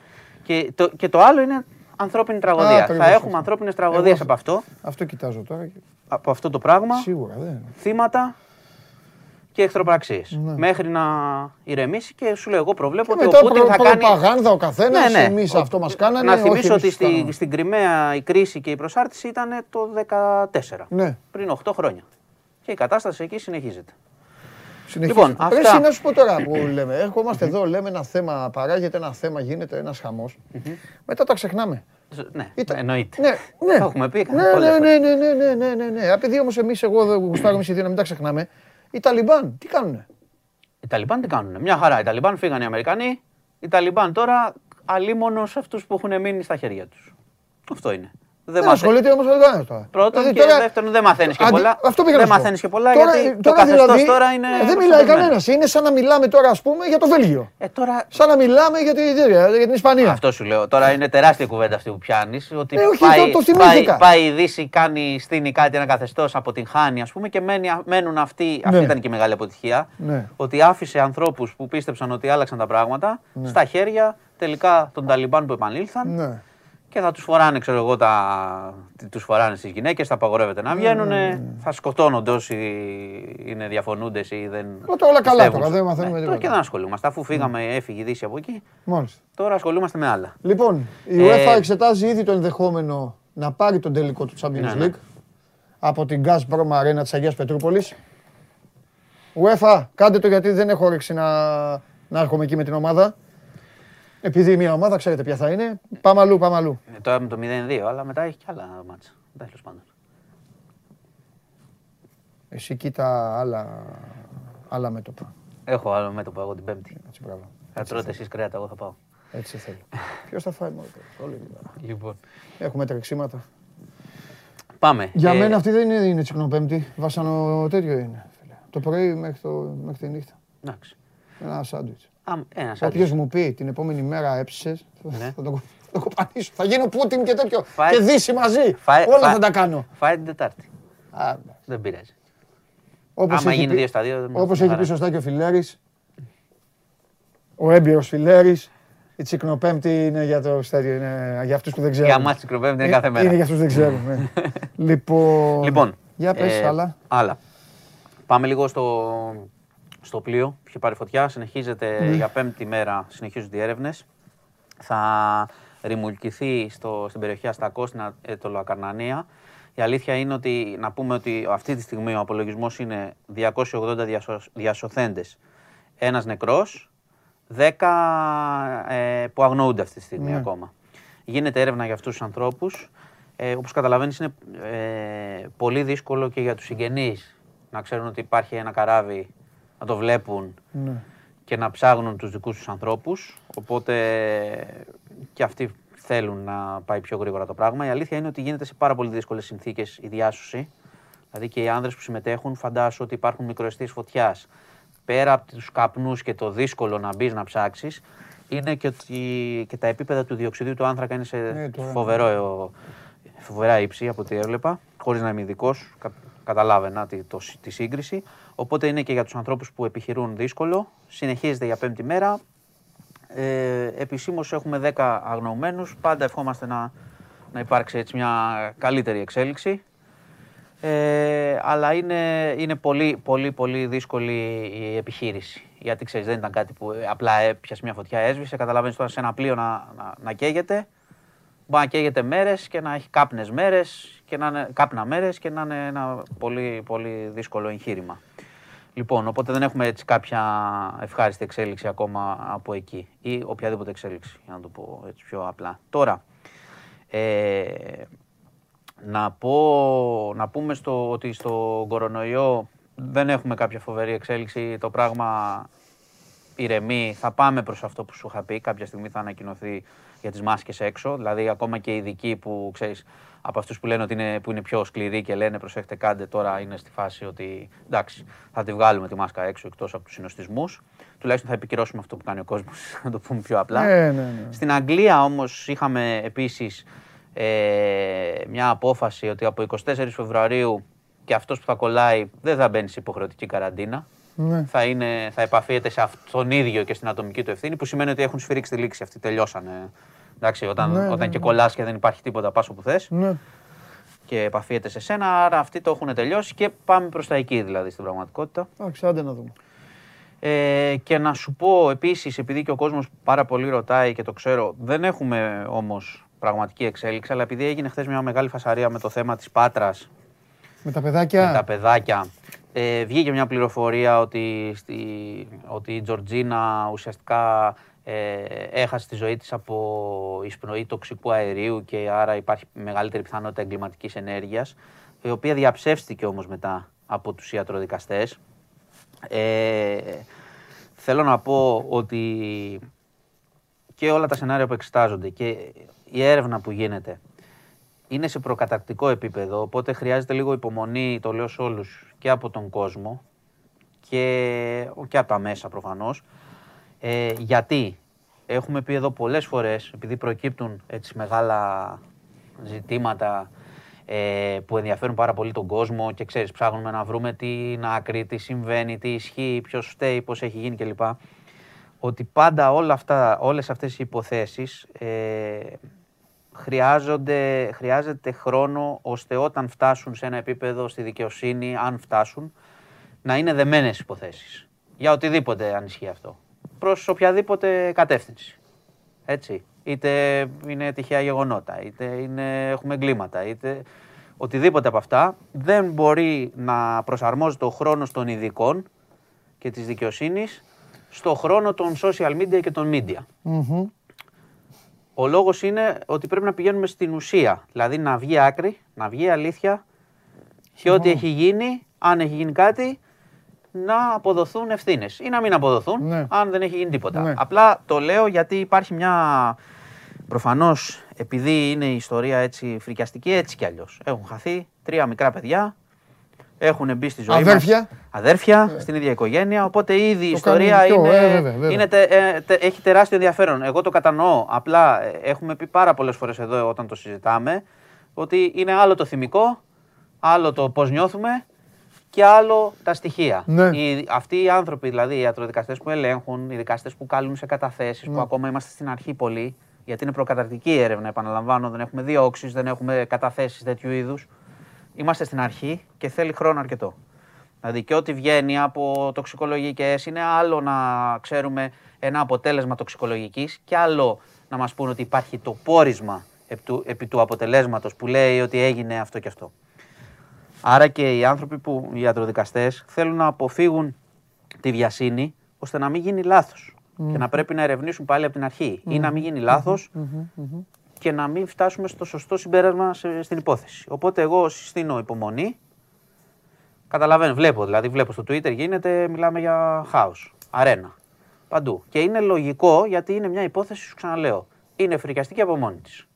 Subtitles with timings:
[0.43, 1.65] Και το, και το άλλο είναι
[1.95, 2.77] ανθρώπινη τραγωδία.
[2.77, 3.15] ακριβώς θα αυτό.
[3.17, 5.65] έχουμε ανθρώπινες τραγωδίες Εγώ- από αυτό, Αυτό κοιτάζω τώρα.
[5.65, 6.95] και από αυτό το πράγμα.
[6.95, 7.61] Σίγουρα δεν.
[7.77, 8.35] θύματα
[9.51, 10.39] και εχθροπραξίες.
[10.43, 10.53] Ναι.
[10.57, 11.01] Μέχρι να
[11.63, 13.97] ηρεμήσει και σου λέω: Εγώ προβλέπω Και ότι μετά ο Πούτιν προ, θα κάνει.
[13.99, 15.11] προπαγάνδα ο καθένας.
[15.11, 15.23] Ναι, ναι.
[15.23, 16.25] Εμείς Ο- αυτό μας κάνανε.
[16.25, 17.31] Να όχι θυμίσω εμείς ότι στη, κάναμε.
[17.31, 20.85] στην Κρυμαία η κρίση και η προσάρτηση ήταν το 2014.
[20.89, 21.17] Ναι.
[21.31, 22.01] Πριν 8 χρόνια.
[22.61, 23.91] Και η κατάσταση εκεί συνεχίζεται.
[24.89, 25.27] Συνεχίζεται.
[25.27, 25.69] Λοιπόν, Ρε, αυτά.
[25.69, 26.95] εσύ να σου πω τώρα που λέμε.
[26.95, 30.37] Έρχομαστε εδώ, λέμε ένα θέμα, παράγεται ένα θέμα, γίνεται ένας χαμός.
[31.05, 31.83] Μετά τα ξεχνάμε.
[32.31, 33.21] Ναι, Ήταν- εννοείται.
[33.21, 33.29] Ναι,
[33.73, 33.77] ναι.
[33.79, 34.99] Το έχουμε πει Ναι, πολλές ναι, φορές.
[34.99, 36.05] ναι, ναι, ναι, ναι, ναι, ναι.
[36.11, 38.47] Επειδή όμως εμείς, εγώ δεν γουστάρω εμεί οι δύο να μην τα ξεχνάμε,
[38.91, 40.07] οι Ταλιμπάν τι κάνουνε;
[40.79, 41.61] Οι Ταλιμπάν τι κάνουν.
[41.61, 41.99] Μια χαρά.
[41.99, 43.21] Οι Ταλιμπάν φύγανε οι Αμερικανοί.
[43.59, 44.53] Οι Ταλιμπάν τώρα
[44.85, 47.15] αλίμονο σε αυτούς που έχουν μείνει στα χέρια τους.
[47.71, 48.11] Αυτό είναι.
[48.51, 49.87] Δεν Δεν μάθε- ασχολείται όμως ο τώρα.
[49.91, 51.79] Πρώτον Δηλαδή και τώρα- δεύτερον δεν μαθαίνεις και Αντι- πολλά.
[51.83, 52.37] Αυτό πήγα Δεν να σου πω.
[52.37, 55.19] μαθαίνεις και πολλά, Τώρα- γιατί το τώρα καθεστώς δηλαδή, τώρα είναι ε, Δεν μιλάει προστατευμένο.
[55.21, 55.47] κανένας.
[55.47, 57.51] Είναι σαν να μιλάμε τώρα, ας πούμε, για το Βέλγιο.
[57.57, 59.01] Ε, τώρα Σαν να μιλάμε για, τη,
[59.57, 60.11] για την Ισπανία.
[60.11, 60.67] Αυτό σου λέω.
[60.67, 62.51] Τώρα είναι τεράστια κουβέντα αυτή που πιάνεις.
[62.55, 63.95] Ότι Ε, όχι, πάει, το- το θυμήθηκα.
[63.97, 67.41] πάει, πάει η Δύση, κάνει, στείνει κάτι, ένα καθεστώς από την χάνει, ας πούμε, και
[67.41, 68.61] μένει, μένουν αυτοί.
[68.63, 68.83] Αυτή Ναι.
[68.85, 69.87] ήταν και η μεγάλη αποτυχία.
[69.97, 70.25] Ναι.
[70.35, 75.53] Ότι άφησε ανθρώπους που πίστεψαν ότι άλλαξαν τα πράγματα στα χέρια τελικά των Ταλιμπάν που
[75.53, 76.41] επανήλθαν.
[76.93, 76.99] Ναι.
[76.99, 78.73] Και θα τους φοράνε, ξέρω εγώ, τα...
[79.09, 81.11] τους φοράνε στις γυναίκες, θα απαγορεύεται Ναι, να βγαίνουν,
[81.59, 82.55] θα σκοτώνονται όσοι
[83.45, 84.65] είναι διαφωνούντες ή δεν.
[84.65, 85.59] Αλλά τώρα όλα καλά πιστεύουν.
[85.59, 86.25] τώρα, δεν μαθαίνουμε Ναι, τίποτα.
[86.25, 87.07] Τώρα και δεν ασχολούμαστε.
[87.07, 89.19] Αφού φύγαμε, έφυγε η Δύση από εκεί, Μάλιστα.
[89.35, 90.35] τώρα ασχολούμαστε με άλλα.
[90.41, 94.73] Λοιπόν, η Ε, UEFA εξετάζει ήδη το ενδεχόμενο να πάρει τον τελικό του Champions Ναι,
[94.73, 94.85] ναι.
[94.85, 94.93] League
[95.79, 97.95] από την Gazprom Arena της Αγίας Πετρούπολης.
[99.33, 101.69] UEFA, κάντε το γιατί δεν έχω όρεξη να,
[102.07, 103.15] να έρχομαι εκεί με την ομάδα.
[104.21, 105.79] Επειδή μια ομάδα ξέρετε ποια θα είναι.
[106.01, 106.79] Πάμε αλλού, πάμε αλλού.
[106.95, 109.11] Ε, Τώρα με το 0-2, αλλά μετά έχει κι άλλα μάτσα.
[109.37, 109.81] Τέλος πάντων.
[112.49, 113.85] Εσύ κοίτα άλλα,
[114.69, 115.33] άλλα μέτωπα.
[115.65, 116.97] Έχω άλλο μέτωπο εγώ την Πέμπτη.
[117.07, 117.41] Έτσι, μπράβο.
[117.73, 118.93] Θα τρώτε εσείς κρέατα, εγώ θα πάω.
[119.31, 119.77] Έτσι θέλω.
[120.29, 121.69] Ποιος θα φάει μόνο τώρα, όλοι μιλάμε.
[121.93, 122.17] Λοιπόν.
[122.59, 123.43] Έχουμε τρεξίματα.
[124.79, 125.09] Πάμε.
[125.13, 126.87] Για Ε, μένα αυτή δεν είναι, είναι τσικνοπέμπτη.
[126.95, 128.25] Βάσανο τέτοιο είναι.
[128.41, 128.53] φίλε.
[128.69, 129.49] Το πρωί μέχρι, το,
[129.83, 130.33] μέχρι τη νύχτα.
[130.63, 130.97] Εντάξει.
[131.41, 132.09] Ένα σάντουιτς.
[132.31, 133.15] Α, Ένας Όποιο άλλο.
[133.15, 135.33] μου πει την επόμενη μέρα έψησες, Ναι.
[135.35, 135.51] θα, το,
[135.81, 136.51] θα το κοπανίσω.
[136.53, 137.63] Θα γίνω Πούτιν και τέτοιο.
[137.63, 138.73] Φάει- Και Δύση μαζί.
[138.79, 139.85] Φάει- Όλα φάει- θα τα κάνω.
[139.93, 140.69] Φάει την Τετάρτη.
[141.11, 141.61] Α, εντάξει.
[141.65, 142.13] Δεν πειράζει.
[143.13, 144.83] Όπως Άμα έχει γίνει πει- δύο στα δύο, δεν Όπως μια έχει πει χαρά.
[144.85, 145.79] σωστά και ο Φιλέρης,
[147.55, 148.71] ο έμπειρος Φιλέρης,
[149.15, 152.09] η τσικνοπέμπτη είναι για το στέριο, είναι για αυτούς που δεν ξέρουν.
[152.09, 153.33] Για μάτς Πέμπτη είναι κάθε Είναι μέρα.
[153.33, 153.99] για αυτούς που δεν ξέρουν.
[154.07, 154.29] ναι.
[154.91, 155.95] λοιπόν, Λοιπόν.
[156.15, 156.95] για πες ε, άλλα.
[157.07, 157.37] Άλλα.
[158.25, 159.13] Πάμε λίγο στο,
[160.09, 161.27] στο πλοίο που είχε πάρει φωτιά.
[161.29, 162.15] Συνεχίζεται Ναι.
[162.15, 164.05] για πέμπτη μέρα, συνεχίζονται οι έρευνες.
[164.81, 165.47] Θα
[165.81, 169.25] ρημουλκηθεί στο, στην περιοχή Αστακό, στην Α- ε, το Λοακαρνανία.
[169.75, 174.41] Η αλήθεια είναι ότι να πούμε ότι αυτή τη στιγμή ο απολογισμός είναι 280 διασω,
[174.53, 175.37] διασωθέντες,
[175.97, 176.89] ένας νεκρός,
[177.47, 180.37] 10 ε, που αγνοούνται αυτή τη στιγμή Ναι.
[180.37, 180.73] ακόμα.
[181.25, 182.89] Γίνεται έρευνα για αυτούς τους ανθρώπους.
[183.35, 184.33] Ε, όπως καταλαβαίνεις είναι
[184.63, 187.35] ε, πολύ δύσκολο και για τους συγγενείς
[187.71, 189.27] να ξέρουν ότι υπάρχει ένα καράβι,
[189.79, 191.03] να το βλέπουν Ναι.
[191.45, 193.37] και να ψάχνουν τους δικούς τους ανθρώπους.
[193.55, 193.93] Οπότε
[195.33, 197.85] και αυτοί θέλουν να πάει πιο γρήγορα το πράγμα.
[197.85, 200.69] Η αλήθεια είναι ότι γίνεται σε πάρα πολύ δύσκολες συνθήκες η διάσωση.
[201.31, 204.47] Δηλαδή και οι άνδρες που συμμετέχουν φαντάσου ότι υπάρχουν μικροαιστείες φωτιάς.
[205.05, 208.01] Πέρα από τους καπνούς και το δύσκολο να μπεις να ψάξεις,
[208.49, 211.91] είναι και ότι και τα επίπεδα του διοξιδίου του άνθρακα είναι σε Ναι, τώρα.
[211.91, 212.71] φοβερό,
[213.39, 215.93] φοβερά ύψη από ό,τι έβλεπα, χωρίς να είμαι ειδικός,
[216.43, 218.23] καταλάβαινα τη, το, τη σύγκριση.
[218.59, 220.91] Οπότε είναι και για τους ανθρώπους που επιχειρούν δύσκολο.
[221.07, 222.39] Συνεχίζεται για πέμπτη μέρα.
[223.27, 225.95] Ε, επισήμως έχουμε 10 αγνοωμένους.
[226.01, 226.91] Πάντα ευχόμαστε να,
[227.53, 229.83] να υπάρξει έτσι μια καλύτερη εξέλιξη.
[230.81, 235.63] Ε, αλλά είναι, είναι πολύ, πολύ, πολύ δύσκολη η επιχείρηση.
[235.79, 238.57] Γιατί ξέρεις, δεν ήταν κάτι που ε, απλά έπιασες μια φωτιά, έσβησε.
[238.57, 240.87] Καταλαβαίνεις τώρα σε ένα πλοίο να, να, να καίγεται.
[241.67, 245.49] Μπορεί να καίγεται μέρες και να έχει κάπνες μέρες και να είναι, κάπνα μέρες και
[245.49, 248.19] να είναι ένα πολύ, πολύ δύσκολο εγχείρημα.
[248.99, 250.43] Λοιπόν, οπότε δεν έχουμε έτσι κάποια
[251.01, 255.79] ευχάριστη εξέλιξη ακόμα από εκεί ή οποιαδήποτε εξέλιξη, για να το πω έτσι πιο απλά.
[255.89, 256.23] Τώρα,
[257.09, 257.63] ε,
[259.05, 264.77] να, πω, να πούμε στο, ότι στο κορονοϊό δεν έχουμε κάποια φοβερή εξέλιξη.
[264.77, 265.69] Το πράγμα
[266.55, 267.15] ηρεμεί.
[267.19, 268.59] Θα πάμε προς αυτό που σου είχα πει.
[268.59, 269.83] Κάποια στιγμή θα ανακοινωθεί
[270.21, 271.15] για τις μάσκες έξω.
[271.15, 273.05] Δηλαδή ακόμα και οι ειδικοί που ξέρεις
[273.41, 276.59] από αυτούς που λένε ότι είναι, που είναι πιο σκληροί και λένε προσέχετε κάντε τώρα
[276.59, 280.81] είναι στη φάση ότι εντάξει θα τη βγάλουμε τη μάσκα έξω εκτός από τους συνοστισμούς.
[281.19, 283.85] Τουλάχιστον θα επικυρώσουμε αυτό που κάνει ο κόσμος, να το πούμε πιο απλά.
[283.85, 284.47] Ναι, ναι, ναι.
[284.51, 286.85] Στην Αγγλία όμως είχαμε επίσης
[287.33, 287.45] ε,
[288.49, 290.83] μια απόφαση ότι από 24 Φεβρουαρίου
[291.25, 294.07] και αυτός που θα κολλάει δεν θα μπαίνει σε υποχρεωτική καραντίνα.
[294.35, 294.63] Ναι.
[294.63, 298.23] Θα, είναι, θα επαφίεται σε αυτόν ίδιο και στην ατομική του ευθύνη, που σημαίνει ότι
[298.23, 299.03] έχουν σφυρίξει τη λήξη.
[299.03, 299.91] Αυτοί τελειώσανε.
[300.41, 301.43] Εντάξει, όταν, Ναι, όταν ναι, και ναι.
[301.43, 303.33] κολλάς και δεν υπάρχει τίποτα, πας όπου θες Ναι.
[304.25, 305.43] και επαφίεται σε σένα.
[305.45, 308.67] Άρα αυτοί το έχουν τελειώσει και πάμε προς τα εκεί δηλαδή στην πραγματικότητα.
[308.79, 309.53] Εντάξει, άντε να δούμε.
[310.39, 314.33] Ε, και να σου πω επίσης, επειδή και ο κόσμος πάρα πολύ ρωτάει και το
[314.33, 319.09] ξέρω, δεν έχουμε όμως πραγματική εξέλιξη, αλλά επειδή έγινε χθες μια μεγάλη φασαρία με το
[319.09, 320.09] θέμα της Πάτρας,
[320.83, 321.47] Με τα παιδάκια.
[321.47, 322.25] με τα παιδάκια,
[322.73, 324.95] ε, βγήκε μια πληροφορία ότι, στη,
[325.67, 327.73] ότι η Τζορτζίνα ουσιαστικά
[328.11, 334.15] ε, έχασε τη ζωή της από εισπνοή τοξικού αερίου και άρα υπάρχει μεγαλύτερη πιθανότητα εγκληματικής
[334.15, 334.75] ενέργειας,
[335.21, 338.39] η οποία διαψεύστηκε όμως μετά από τους ιατροδικαστές.
[339.27, 339.97] Ε,
[340.95, 342.79] θέλω να πω ότι
[343.95, 345.73] και όλα τα σενάρια που εξετάζονται και
[346.05, 347.19] η έρευνα που γίνεται
[348.07, 352.69] είναι σε προκατακτικό επίπεδο, οπότε χρειάζεται λίγο υπομονή, το λέω σε όλους, και από τον
[352.69, 353.21] κόσμο
[354.09, 356.23] και, και από τα μέσα προφανώς.
[356.99, 357.98] Ε, γιατί;
[358.51, 361.99] Έχουμε πει εδώ πολλές φορές, επειδή προκύπτουν έτσι μεγάλα
[362.63, 363.51] ζητήματα
[364.05, 368.37] ε, που ενδιαφέρουν πάρα πολύ τον κόσμο και ξέρεις ψάχνουμε να βρούμε την άκρη, τι
[368.37, 370.99] συμβαίνει, τι ισχύει, ποιος φταίει, πώς έχει γίνει κλπ.
[371.99, 375.59] Ότι πάντα όλα αυτά, όλες αυτές οι υποθέσεις ε,
[376.53, 382.53] χρειάζονται, χρειάζεται χρόνο ώστε όταν φτάσουν σε ένα επίπεδο στη δικαιοσύνη, αν φτάσουν,
[383.21, 384.67] να είναι δεμένες υποθέσεις.
[384.97, 386.37] Για οτιδήποτε αν ισχύει αυτό.
[386.79, 388.59] Προς οποιαδήποτε κατεύθυνση.
[389.25, 389.63] Έτσι.
[389.83, 393.81] Είτε είναι τυχαία γεγονότα, είτε είναι, έχουμε εγκλήματα, είτε
[394.37, 398.83] οτιδήποτε από αυτά δεν μπορεί να προσαρμόζεται ο χρόνος των ειδικών
[399.57, 400.63] και της δικαιοσύνης
[401.09, 403.25] στο χρόνο των social media και των media.
[403.41, 403.87] Μμμ.
[405.13, 407.65] Ο λόγος είναι ότι πρέπει να πηγαίνουμε στην ουσία.
[407.71, 409.85] Δηλαδή να βγει άκρη, να βγει αλήθεια
[410.73, 412.99] και ό,τι έχει γίνει, αν έχει γίνει κάτι,
[413.71, 416.25] να αποδοθούν ευθύνες ή να μην αποδοθούν, Ναι.
[416.29, 417.21] αν δεν έχει γίνει τίποτα.
[417.21, 417.33] Ναι.
[417.37, 419.55] Απλά το λέω γιατί υπάρχει μια.
[420.27, 424.01] Προφανώς, επειδή είναι η ιστορία έτσι φρικιαστική, έτσι κι αλλιώς.
[424.03, 425.75] Έχουν χαθεί τρία μικρά παιδιά,
[426.57, 427.47] έχουν μπει στη ζωή μας.
[427.47, 427.89] Αδέρφια.
[428.09, 429.65] Αδέρφια, στην ίδια οικογένεια.
[429.65, 431.69] Οπότε ήδη η Το ιστορία κάνει πιο, είναι, ε, βέβαια, βέβαια.
[431.71, 433.61] είναι τε- ε, τε- έχει τεράστιο ενδιαφέρον.
[433.63, 434.45] Εγώ το κατανοώ.
[434.49, 437.63] Απλά ε, έχουμε πει πάρα πολλές φορές εδώ όταν το συζητάμε
[438.13, 439.61] ότι είναι άλλο το θυμικό,
[440.19, 441.29] άλλο το πώς νιώθουμε
[442.09, 443.43] και άλλο τα στοιχεία.
[443.45, 443.77] Ναι.
[443.77, 448.07] Οι, αυτοί οι άνθρωποι, δηλαδή οι ιατροδικαστές που ελέγχουν, οι δικαστές που καλούν σε καταθέσεις,
[448.07, 448.13] Ναι.
[448.13, 449.55] που ακόμα είμαστε στην αρχή πολύ,
[449.85, 454.27] γιατί είναι προκαταρκτική η έρευνα, επαναλαμβάνω, δεν έχουμε διώξεις, δεν έχουμε καταθέσεις τέτοιου είδους.
[454.95, 456.93] Είμαστε στην αρχή και θέλει χρόνο αρκετό.
[457.61, 460.73] Δηλαδή και ό,τι βγαίνει από τοξικολογικές είναι άλλο να
[461.21, 466.83] ξέρουμε ένα αποτέλεσμα τοξικολογικής και άλλο να μας πούνε ότι υπάρχει το πόρισμα επί του,
[466.85, 469.51] επί του αποτελέσματος που λέει ότι έγινε αυτό και αυτό.
[470.61, 473.95] Άρα και οι άνθρωποι που, οι ιατροδικαστές, θέλουν να αποφύγουν
[474.59, 476.73] τη βιασύνη ώστε να μην γίνει λάθος
[477.11, 479.89] και να πρέπει να ερευνήσουν πάλι από την αρχή ή να μην γίνει λάθος
[480.99, 483.85] και να μην φτάσουμε στο σωστό συμπέρασμα σε- στην υπόθεση.
[483.89, 485.57] Οπότε εγώ συστήνω υπομονή.
[486.87, 490.95] Καταλαβαίνω, βλέπω, δηλαδή βλέπω στο Twitter γίνεται, μιλάμε για χάος, αρένα,
[491.47, 491.83] παντού.
[491.89, 496.07] Και είναι λογικό γιατί είναι μια υπόθεση, σου ξαναλέω, είναι φρικιαστική από μόνη της.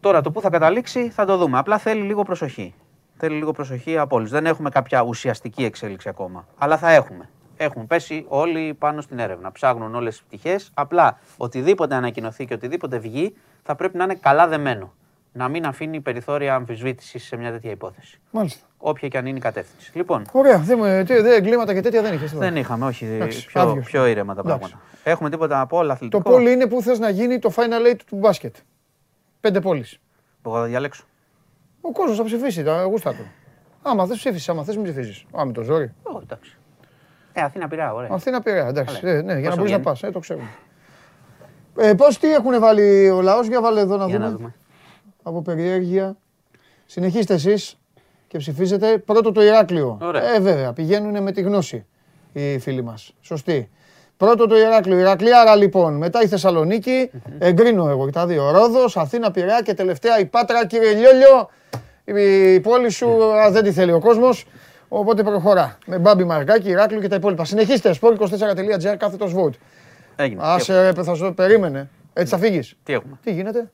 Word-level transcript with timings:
Τώρα 0.00 0.20
το 0.20 0.30
που 0.30 0.40
θα 0.40 0.50
καταλήξει 0.50 1.08
θα 1.10 1.24
το 1.24 1.36
δούμε. 1.36 1.58
Απλά 1.58 1.78
θέλει 1.78 2.02
λίγο 2.02 2.22
προσοχή. 2.22 2.74
Θέλει 3.18 3.34
λίγο 3.36 3.52
προσοχή 3.52 3.98
από 3.98 4.16
όλους. 4.16 4.30
Δεν 4.30 4.46
έχουμε 4.46 4.70
κάποια 4.70 5.02
ουσιαστική 5.02 5.64
εξέλιξη 5.64 6.08
ακόμα. 6.08 6.46
Αλλά 6.58 6.78
θα 6.78 6.90
έχουμε. 6.90 7.28
Έχουν 7.56 7.86
πέσει 7.86 8.24
όλοι 8.28 8.74
πάνω 8.74 9.00
στην 9.00 9.18
έρευνα. 9.18 9.52
Ψάχνουν 9.52 9.94
όλες 9.94 10.14
τις 10.14 10.22
πτυχές. 10.26 10.70
Απλά 10.74 11.18
οτιδήποτε 11.36 11.94
ανακοινωθεί 11.94 12.44
και 12.44 12.54
οτιδήποτε 12.54 12.98
βγει 12.98 13.36
θα 13.62 13.74
πρέπει 13.74 13.96
να 13.96 14.04
είναι 14.04 14.14
καλά 14.14 14.46
δεμένο. 14.48 14.92
Να 15.32 15.48
μην 15.48 15.66
αφήνει 15.66 16.00
περιθώρια 16.00 16.54
αμφισβήτησης 16.54 17.24
σε 17.24 17.36
μια 17.36 17.50
τέτοια 17.50 17.70
υπόθεση. 17.70 18.20
Μάλιστα. 18.30 18.66
Όποια 18.78 19.08
και 19.08 19.18
αν 19.18 19.26
είναι 19.26 19.38
η 19.38 19.40
κατεύθυνση. 19.40 19.90
Λοιπόν, 19.94 20.24
Ωραία. 20.32 20.58
Δεν, 20.58 20.78
μου- 20.78 21.04
τι- 21.04 21.20
δεν 21.20 21.32
εγκλήματα 21.32 21.74
και 21.74 21.80
τέτοια 21.80 22.02
δεν 22.02 22.14
είχες. 22.14 22.32
δεν 22.32 22.56
είχαμε, 22.56 22.86
όχι, 22.86 23.04
Εντάξει, 23.04 23.46
πιο, 23.46 23.60
άδειος. 23.60 23.84
πιο 23.84 24.06
ήρεμα 24.06 24.34
τα 24.34 24.40
Εντάξει. 24.44 24.58
πράγματα. 24.58 24.88
Έχουμε 25.04 25.30
τίποτα 25.30 25.60
από 25.60 25.76
όλα 25.76 25.86
Το 25.86 25.92
αθλητικό. 25.92 26.30
πόλι 26.30 26.52
είναι 26.52 26.66
που 26.66 26.82
θες 26.82 26.98
να 26.98 27.08
γίνει 27.08 27.38
το 27.38 27.52
final 27.56 27.92
eight 27.92 27.98
του 28.06 28.16
μπάσκετ. 28.16 28.56
Πέντε 29.40 29.60
πόλεις. 29.60 29.98
Που 30.42 30.50
θα 30.52 30.62
διαλέξω. 30.64 31.04
Ο 31.88 31.92
κόσμος 31.92 32.16
θα 32.16 32.24
ψηφίσει, 32.24 32.62
τα 32.62 32.82
γούστα 32.82 33.10
του. 33.14 33.26
Άμα 33.82 34.06
δεν 34.06 34.16
ψήφισε, 34.16 34.50
άμα 34.50 34.64
θες, 34.64 34.76
μην 34.76 34.84
ψηφίσει. 34.84 35.26
Α, 35.40 35.44
με 35.44 35.52
το 35.52 35.62
ζόρι. 35.62 35.92
Ω, 36.02 36.18
εντάξει. 36.22 36.56
Ε, 37.32 37.40
Αθήνα 37.40 37.68
πειρά, 37.68 37.94
ωραία. 37.94 38.08
Αθήνα 38.12 38.40
πειραία, 38.42 38.66
εντάξει. 38.68 39.00
Καλά. 39.00 39.12
Ε, 39.12 39.22
ναι, 39.22 39.32
για 39.32 39.34
να 39.34 39.40
Πόσο 39.42 39.56
μπορεί 39.56 39.58
να 39.58 39.64
βγαίνει; 39.64 39.82
πας, 39.82 40.02
ε, 40.02 40.10
το 40.10 40.18
ξέρουμε. 40.18 40.48
Ε, 41.76 41.94
Πώς 41.94 42.18
τι 42.18 42.32
έχουν 42.32 42.60
βάλει 42.60 43.10
ο 43.10 43.20
λαός, 43.22 43.46
για 43.46 43.60
βάλε 43.60 43.80
εδώ 43.80 43.96
να 43.96 44.06
Για 44.06 44.16
δούμε. 44.16 44.30
να 44.30 44.36
δούμε. 44.36 44.54
Από 45.22 45.42
περιέργεια. 45.42 46.16
Συνεχίστε 46.86 47.34
εσείς 47.34 47.78
και 47.92 48.02
και 48.26 48.38
ψηφίζετε. 48.38 48.98
Πρώτο 48.98 49.32
το 49.32 49.42
Ηράκλειο. 49.42 49.98
Ωραία. 50.02 50.34
Ε, 50.34 50.40
βέβαια, 50.40 50.72
πηγαίνουν 50.72 51.22
με 51.22 51.32
τη 51.32 51.40
γνώση 51.40 51.86
οι 52.32 52.58
φίλοι 52.58 52.82
μας. 52.82 53.14
Σωστή. 53.20 53.70
Πρώτο 54.16 54.46
το 54.46 54.56
Ηράκλειο. 54.56 54.98
Ηρακλιάρα 54.98 55.56
λοιπόν. 55.56 55.96
Μετά 55.96 56.22
η 56.22 56.26
θεσσαλονικη 56.26 57.10
Εγκρίνω 57.38 57.88
εγώ 57.88 58.04
και 58.04 58.12
τα 58.12 58.26
δύο. 58.26 58.50
Ρόδος, 58.50 58.96
Αθήνα, 58.96 59.30
Πειραιά 59.30 59.60
και 59.60 59.74
τελευταία 59.74 60.18
η 60.18 60.26
Πάτρα. 60.26 60.66
Κύριε 60.66 60.92
Λιόλιο, 60.92 61.48
η 62.54 62.60
πόλη 62.60 62.90
σου 62.90 63.24
α, 63.24 63.50
δεν 63.50 63.62
τη 63.62 63.72
θέλει 63.72 63.92
ο 63.92 64.00
κόσμος. 64.00 64.46
Οπότε 64.88 65.22
προχωρά. 65.22 65.78
Με 65.86 65.98
μπάμπι 65.98 66.24
Μαρκάκη, 66.24 66.68
Ηράκλειο 66.68 67.00
και 67.00 67.08
τα 67.08 67.16
υπόλοιπα. 67.16 67.44
Συνεχίστε. 67.44 67.94
Sport24.gr 68.00 68.96
κάθετος 68.98 69.34
vote. 69.36 69.54
Έγινε. 70.16 70.40
Τι 70.40 70.46
Άσε 70.48 70.80
ρε, 70.80 71.02
θα 71.02 71.14
σου 71.14 71.34
περίμενε. 71.34 71.88
Έτσι 72.12 72.34
θα 72.34 72.38
φύγεις; 72.38 72.76
Τι 72.82 72.92
έχουμε; 72.92 73.18
Τι 73.22 73.32
γίνεται; 73.32 73.70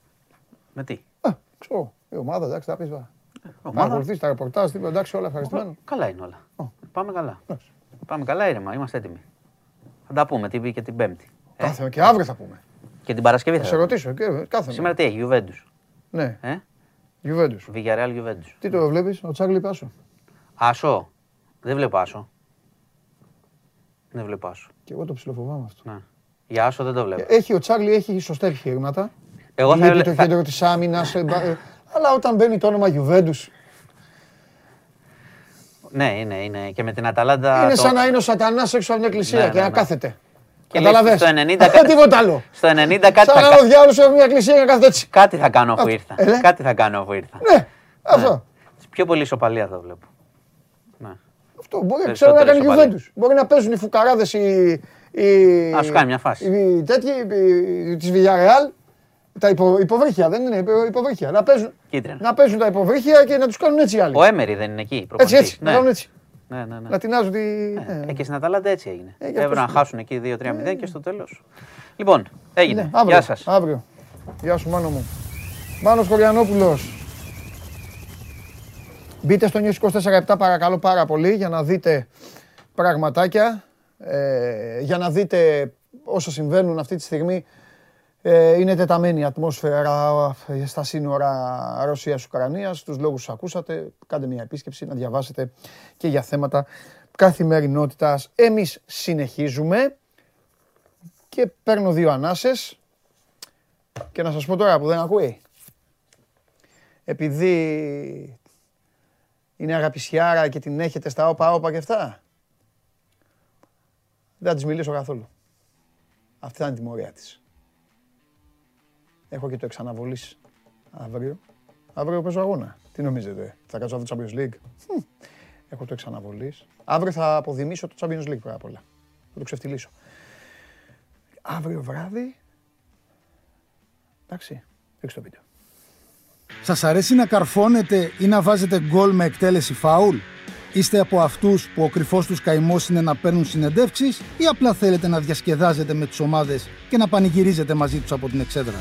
Με 0.73 0.85
τι; 0.85 1.01
Α, 1.21 1.31
ξέρω. 1.59 1.93
Η 2.09 2.17
ομάδα, 2.17 2.47
εντάξει, 2.47 2.67
τα 2.67 2.77
πεις. 2.77 2.89
Ομάδα. 2.91 3.11
Παρακολουθεί 3.73 4.19
τα 4.19 4.29
ρεπορτάζ, 4.29 4.71
τίποτα, 4.71 4.91
εντάξει, 4.91 5.17
όλα 5.17 5.27
ευχαριστημένο. 5.27 5.77
Καλά 5.85 6.09
είναι 6.09 6.23
όλα. 6.23 6.41
Ω. 6.57 6.65
Πάμε 6.93 7.13
καλά. 7.13 7.41
Εντάξει. 7.47 7.67
Πάμε 8.07 8.25
καλά 8.25 8.49
ήρεμα. 8.49 8.75
Είμαστε 8.75 8.99
έτοιμοι. 8.99 9.21
Θα 10.15 10.21
τα 10.21 10.27
πούμε 10.27 10.49
την 10.49 10.73
και 10.73 10.83
την 10.83 10.97
Πέμπτη. 10.97 11.29
Ε, 11.57 11.63
Κάθε 11.65 11.89
και 11.89 12.03
αύριο 12.03 12.25
θα 12.25 12.35
πούμε. 12.35 12.61
Και 13.05 13.15
την 13.15 13.23
Παρασκευή 13.23 13.57
Θα 13.57 13.63
θα 13.63 13.69
σε 13.69 13.77
τα 13.77 13.81
πούμε. 13.83 13.91
ρωτήσω. 13.91 14.13
και 14.41 14.47
Κάθε 14.49 14.73
Σήμερα 14.73 14.95
τι 14.95 15.03
έχει, 15.03 15.15
Γιουβέντους. 15.17 15.67
Ναι, 16.11 16.39
Ε; 16.41 16.57
Juventus. 17.25 17.75
Villarreal 17.75 18.09
Juventus. 18.19 18.55
Τι 18.59 18.71
το 18.71 18.89
βλέπεις, 18.89 19.23
ο 19.25 19.31
Τσάρλι 19.33 19.61
Πάσο; 19.61 19.91
Άσο. 20.55 21.11
Δεν 21.61 21.77
βλέπω 21.77 21.99
άσο. 21.99 22.29
Δεν 24.11 24.25
βλέπω 24.25 24.49
άσο. 24.49 24.69
Και 24.85 24.93
εγώ 24.93 25.05
το 25.05 25.13
ψιλοφοβάμαι 25.13 25.65
αυτό. 25.67 25.83
Ναι. 25.91 25.99
Για 26.47 26.67
άσο 26.67 26.85
δεν 26.85 26.93
το 26.95 27.05
βλέπω. 27.05 27.25
Έχει 27.29 27.55
ο 27.55 27.59
Τσάρλι, 27.59 27.93
έχει 27.95 28.19
σωστά 28.19 28.47
επιχειρήματα. 28.47 29.11
Εγώ 29.55 29.71
θα 29.71 29.77
Λείπει 29.77 29.89
έβλε- 29.89 30.05
το 30.05 30.13
θα- 30.15 30.23
κέντρο 30.23 30.43
της 30.43 30.63
άμυνας. 30.63 31.15
Αλλά 31.95 32.13
όταν 32.17 32.35
μπαίνει 32.35 32.59
το 32.59 32.67
όνομα 32.67 32.87
Juventus, 32.95 33.49
Ναι, 35.93 36.19
είναι, 36.19 36.35
είναι. 36.35 36.59
Και 36.75 36.83
με 36.83 36.93
την 36.93 37.07
Αταλάντα. 37.07 37.63
είναι 37.63 37.75
το- 37.75 37.81
σαν 37.81 37.95
να 37.95 38.07
είναι 38.07 38.17
ο 38.17 38.21
Σατανάς 38.21 38.75
έξω 38.75 38.93
από 38.93 39.03
την 39.03 39.11
εκκλησία 39.11 39.39
Ναι, 39.39 39.45
και 39.49 39.55
ναι, 39.55 39.61
να 39.61 39.67
ναι. 39.69 39.73
κάθεται. 39.75 40.17
Και 40.67 40.81
λέει 40.81 40.93
Καταλαβες; 40.93 41.21
στο 41.21 41.29
90 41.31 41.57
κα- 41.71 41.83
Τίποτα 41.85 42.17
άλλο. 42.19 42.43
Στο 42.53 42.69
90 42.69 42.99
κάτι 43.11 43.27
Σαν 43.31 43.35
θα, 43.35 43.41
να 43.41 43.49
κα- 43.49 43.57
είναι 43.57 43.61
ο 43.67 43.69
διάολος 43.69 43.95
σε 43.95 44.09
μια 44.11 44.25
εκκλησία 44.25 44.53
και 44.55 44.59
να 44.61 44.67
κάθεται 44.67 44.87
έτσι. 44.87 45.07
κάτι 45.07 45.37
θα 45.37 45.49
κάνω 45.49 45.73
αφού 45.73 45.81
Αυτό. 45.83 45.93
ήρθα. 45.93 46.15
Ε, 46.17 46.25
ναι. 46.25 46.41
Κάτι 46.41 46.63
θα 46.63 46.75
κάνω 46.75 47.01
αφού 47.01 47.13
ήρθα. 47.13 47.39
Ναι, 47.53 47.67
αυτό. 48.03 48.45
Πιο 48.91 49.05
πολύ 49.05 49.23
ισοπαλία 49.23 49.67
θα 49.67 49.79
βλέπω. 49.79 50.07
Ναι. 50.99 51.09
Αυτό 51.61 51.81
μπορεί 51.85 52.03
Περισσότερες 52.03 52.13
ξέρω 52.13 52.33
να 52.33 52.45
κάνει 52.45 52.59
ισοπαλίες. 52.59 53.03
Juventus. 53.07 53.11
Μπορεί 53.15 53.35
να 53.35 53.47
παίζουν 53.47 53.73
οι 53.73 53.77
φουκαράδες 53.77 54.33
οι. 54.33 54.81
οι- 55.11 55.71
Να 55.71 55.83
σου 55.83 55.93
κάνει 55.93 56.07
μια 56.07 56.19
φάση. 56.19 56.45
Οι 56.45 56.83
τέτοιοι 56.83 57.11
τη 57.97 58.11
Villarreal. 58.15 58.71
Τα 59.39 59.49
υπο, 59.49 59.79
υποβρύχια, 59.79 60.29
δεν 60.29 60.43
είναι 60.43 60.57
υπο- 60.57 60.85
υποβρύχια. 60.87 61.31
Να 61.31 61.43
παίζουν, 61.43 61.73
Κίτρινα. 61.91 62.19
να 62.21 62.35
παίζουν 62.35 62.59
τα 62.59 62.67
υποβρύχια 62.67 63.25
και 63.25 63.37
να 63.37 63.47
τους 63.47 63.57
κάνουν 63.57 63.79
έτσι 63.79 63.97
οι 63.97 64.01
άλλοι. 64.01 64.15
Ο 64.17 64.23
Έμερι 64.23 64.55
δεν 64.55 64.71
είναι 64.71 64.81
εκεί. 64.81 64.95
έτσι, 64.95 65.07
προπονητής. 65.07 65.39
έτσι. 65.39 65.59
Να 65.63 65.73
κάνουν 65.73 65.89
έτσι. 65.89 66.09
Ναι, 66.49 66.65
ναι, 66.65 66.79
ναι. 66.81 66.89
Να 66.89 66.99
τεινάζουν 66.99 67.33
τη. 67.33 67.39
Ε, 67.39 67.93
ναι. 68.07 68.13
και 68.13 68.23
στην 68.23 68.35
Αταλάντα 68.35 68.71
έτσι 68.71 68.91
έγινε. 68.91 69.15
Ε, 69.19 69.25
γι' 69.25 69.31
αυτό 69.31 69.41
Έπρεπε 69.43 69.61
να 69.61 69.67
σου 69.69 69.75
χάσουν 69.75 69.99
εκεί 69.99 70.21
2-3-0 70.25 70.75
και 70.79 70.87
στο 70.87 71.01
τέλος. 71.01 71.45
Λοιπόν, 71.97 72.29
έγινε. 72.55 72.83
Ναι, 72.83 72.89
αύριο, 72.93 73.13
Γεια 73.13 73.21
σας. 73.23 73.49
Αύριο. 73.49 73.85
Γεια 74.43 74.57
σου, 74.57 74.69
Μάνο 74.69 74.89
μου. 74.91 75.07
Μάνος 75.83 76.09
Χωριανόπουλος. 76.09 76.97
Μπείτε 79.23 79.47
στο 79.49 79.61
News 79.63 79.91
24-7 80.27 80.35
παρακαλώ 80.39 80.79
πάρα 80.79 81.05
πολύ 81.07 81.35
για 81.35 81.49
να 81.49 81.63
δείτε 81.63 82.07
πραγματάκια, 82.75 83.65
ε, 83.99 84.81
για 84.81 84.99
να 84.99 85.11
δείτε 85.11 85.73
όσα 86.05 86.31
συμβαίνουν 86.31 86.79
αυτή 86.79 86.97
τη 86.97 87.03
στιγμή. 87.03 87.45
Ε, 88.25 88.61
είναι 88.61 88.75
τεταμένη 88.75 89.21
η 89.21 89.25
ατμόσφαιρα 89.25 90.37
ε, 90.47 90.67
στα 90.67 90.83
σύνορα 90.83 91.85
Ρωσίας-Ουκρανίας. 91.85 92.83
Τους 92.83 92.99
λόγους 92.99 93.27
που 93.27 93.33
ακούσατε, 93.33 93.93
κάντε 94.07 94.27
μια 94.27 94.43
επίσκεψη 94.43 94.85
να 94.85 94.95
διαβάσετε 94.95 95.53
και 95.97 96.09
για 96.09 96.23
θέματα 96.23 96.67
καθημερινότητας. 97.17 98.31
Εμείς 98.35 98.83
συνεχίζουμε 98.87 99.97
και 101.29 101.47
παίρνω 101.63 101.93
δύο 101.93 102.11
ανάσες 102.11 102.79
και 104.13 104.23
να 104.23 104.33
σας 104.33 104.47
πω 104.47 104.57
τώρα 104.57 104.79
που 104.79 104.87
δεν 104.87 104.99
ακούει. 104.99 105.41
Επειδή 107.05 108.39
είναι 109.57 109.75
αγαπησιάρα 109.75 110.49
και 110.49 110.59
την 110.59 110.81
έχετε 110.81 111.09
στα 111.09 111.29
όπα 111.29 111.53
όπα 111.53 111.71
και 111.71 111.77
αυτά, 111.77 112.23
δεν 114.39 114.51
θα 114.51 114.55
της 114.55 114.65
μιλήσω 114.65 114.93
καθόλου. 114.93 115.29
Αυτή 116.39 116.59
θα 116.59 116.65
είναι 116.65 116.75
η 116.75 116.79
τιμωρία 116.79 117.13
της. 117.13 117.42
Έχω 119.33 119.51
και 119.51 119.57
το 119.57 119.67
εξαναβολής 119.67 120.39
αύριο. 120.91 121.39
Αύριο 121.95 122.23
παίζω 122.23 122.41
αγώνα. 122.41 122.77
Τι 122.93 123.03
νομίζετε, 123.03 123.57
θα 123.67 123.79
κάτσω 123.79 123.97
αυτό 123.97 124.15
το 124.15 124.25
Champions 124.25 124.39
League; 124.39 124.55
Χμ. 124.87 125.03
Έχω 125.69 125.85
το 125.85 125.93
εξαναβολής. 125.93 126.67
Αύριο 126.85 127.13
θα 127.13 127.37
αποδημήσω 127.37 127.89
το 127.89 127.95
Champions 127.99 128.29
League 128.29 128.39
πρώτα 128.41 128.55
απ' 128.55 128.65
όλα. 128.65 128.83
Θα 129.33 129.39
το 129.39 129.45
ξεφτυλίσω. 129.45 129.91
Αύριο 131.43 131.83
βράδυ. 131.83 132.37
Εντάξει, 134.27 134.63
ρίξτε 135.01 135.21
το 135.21 135.25
βίντεο. 135.25 135.41
Σας 136.63 136.85
αρέσει 136.85 137.15
να 137.15 137.27
καρφώνετε 137.27 138.11
ή 138.19 138.27
να 138.27 138.43
βάζετε 138.43 138.81
γκολ 138.81 139.15
με 139.15 139.25
εκτέλεση 139.25 139.75
φάουλ; 139.75 140.17
Είστε 140.73 140.99
από 140.99 141.21
αυτούς 141.21 141.69
που 141.69 141.83
ο 141.83 141.89
κρυφός 141.89 142.27
τους 142.27 142.41
καημός 142.41 142.89
είναι 142.89 143.01
να 143.01 143.17
παίρνουν 143.17 143.45
συνεντεύξεις 143.45 144.21
ή 144.39 144.47
απλά 144.47 144.75
θέλετε 144.75 145.09
να 145.09 145.21
διασκεδάζετε 145.21 145.95
με 145.95 146.07
τις 146.07 146.21
ομάδες 146.21 146.69
και 146.89 146.97
να 146.97 147.09
πανηγυρίζετε 147.09 147.75
μαζί 147.75 147.99
τους 147.99 148.13
από 148.13 148.29
την 148.29 148.41
εξέδρα; 148.41 148.81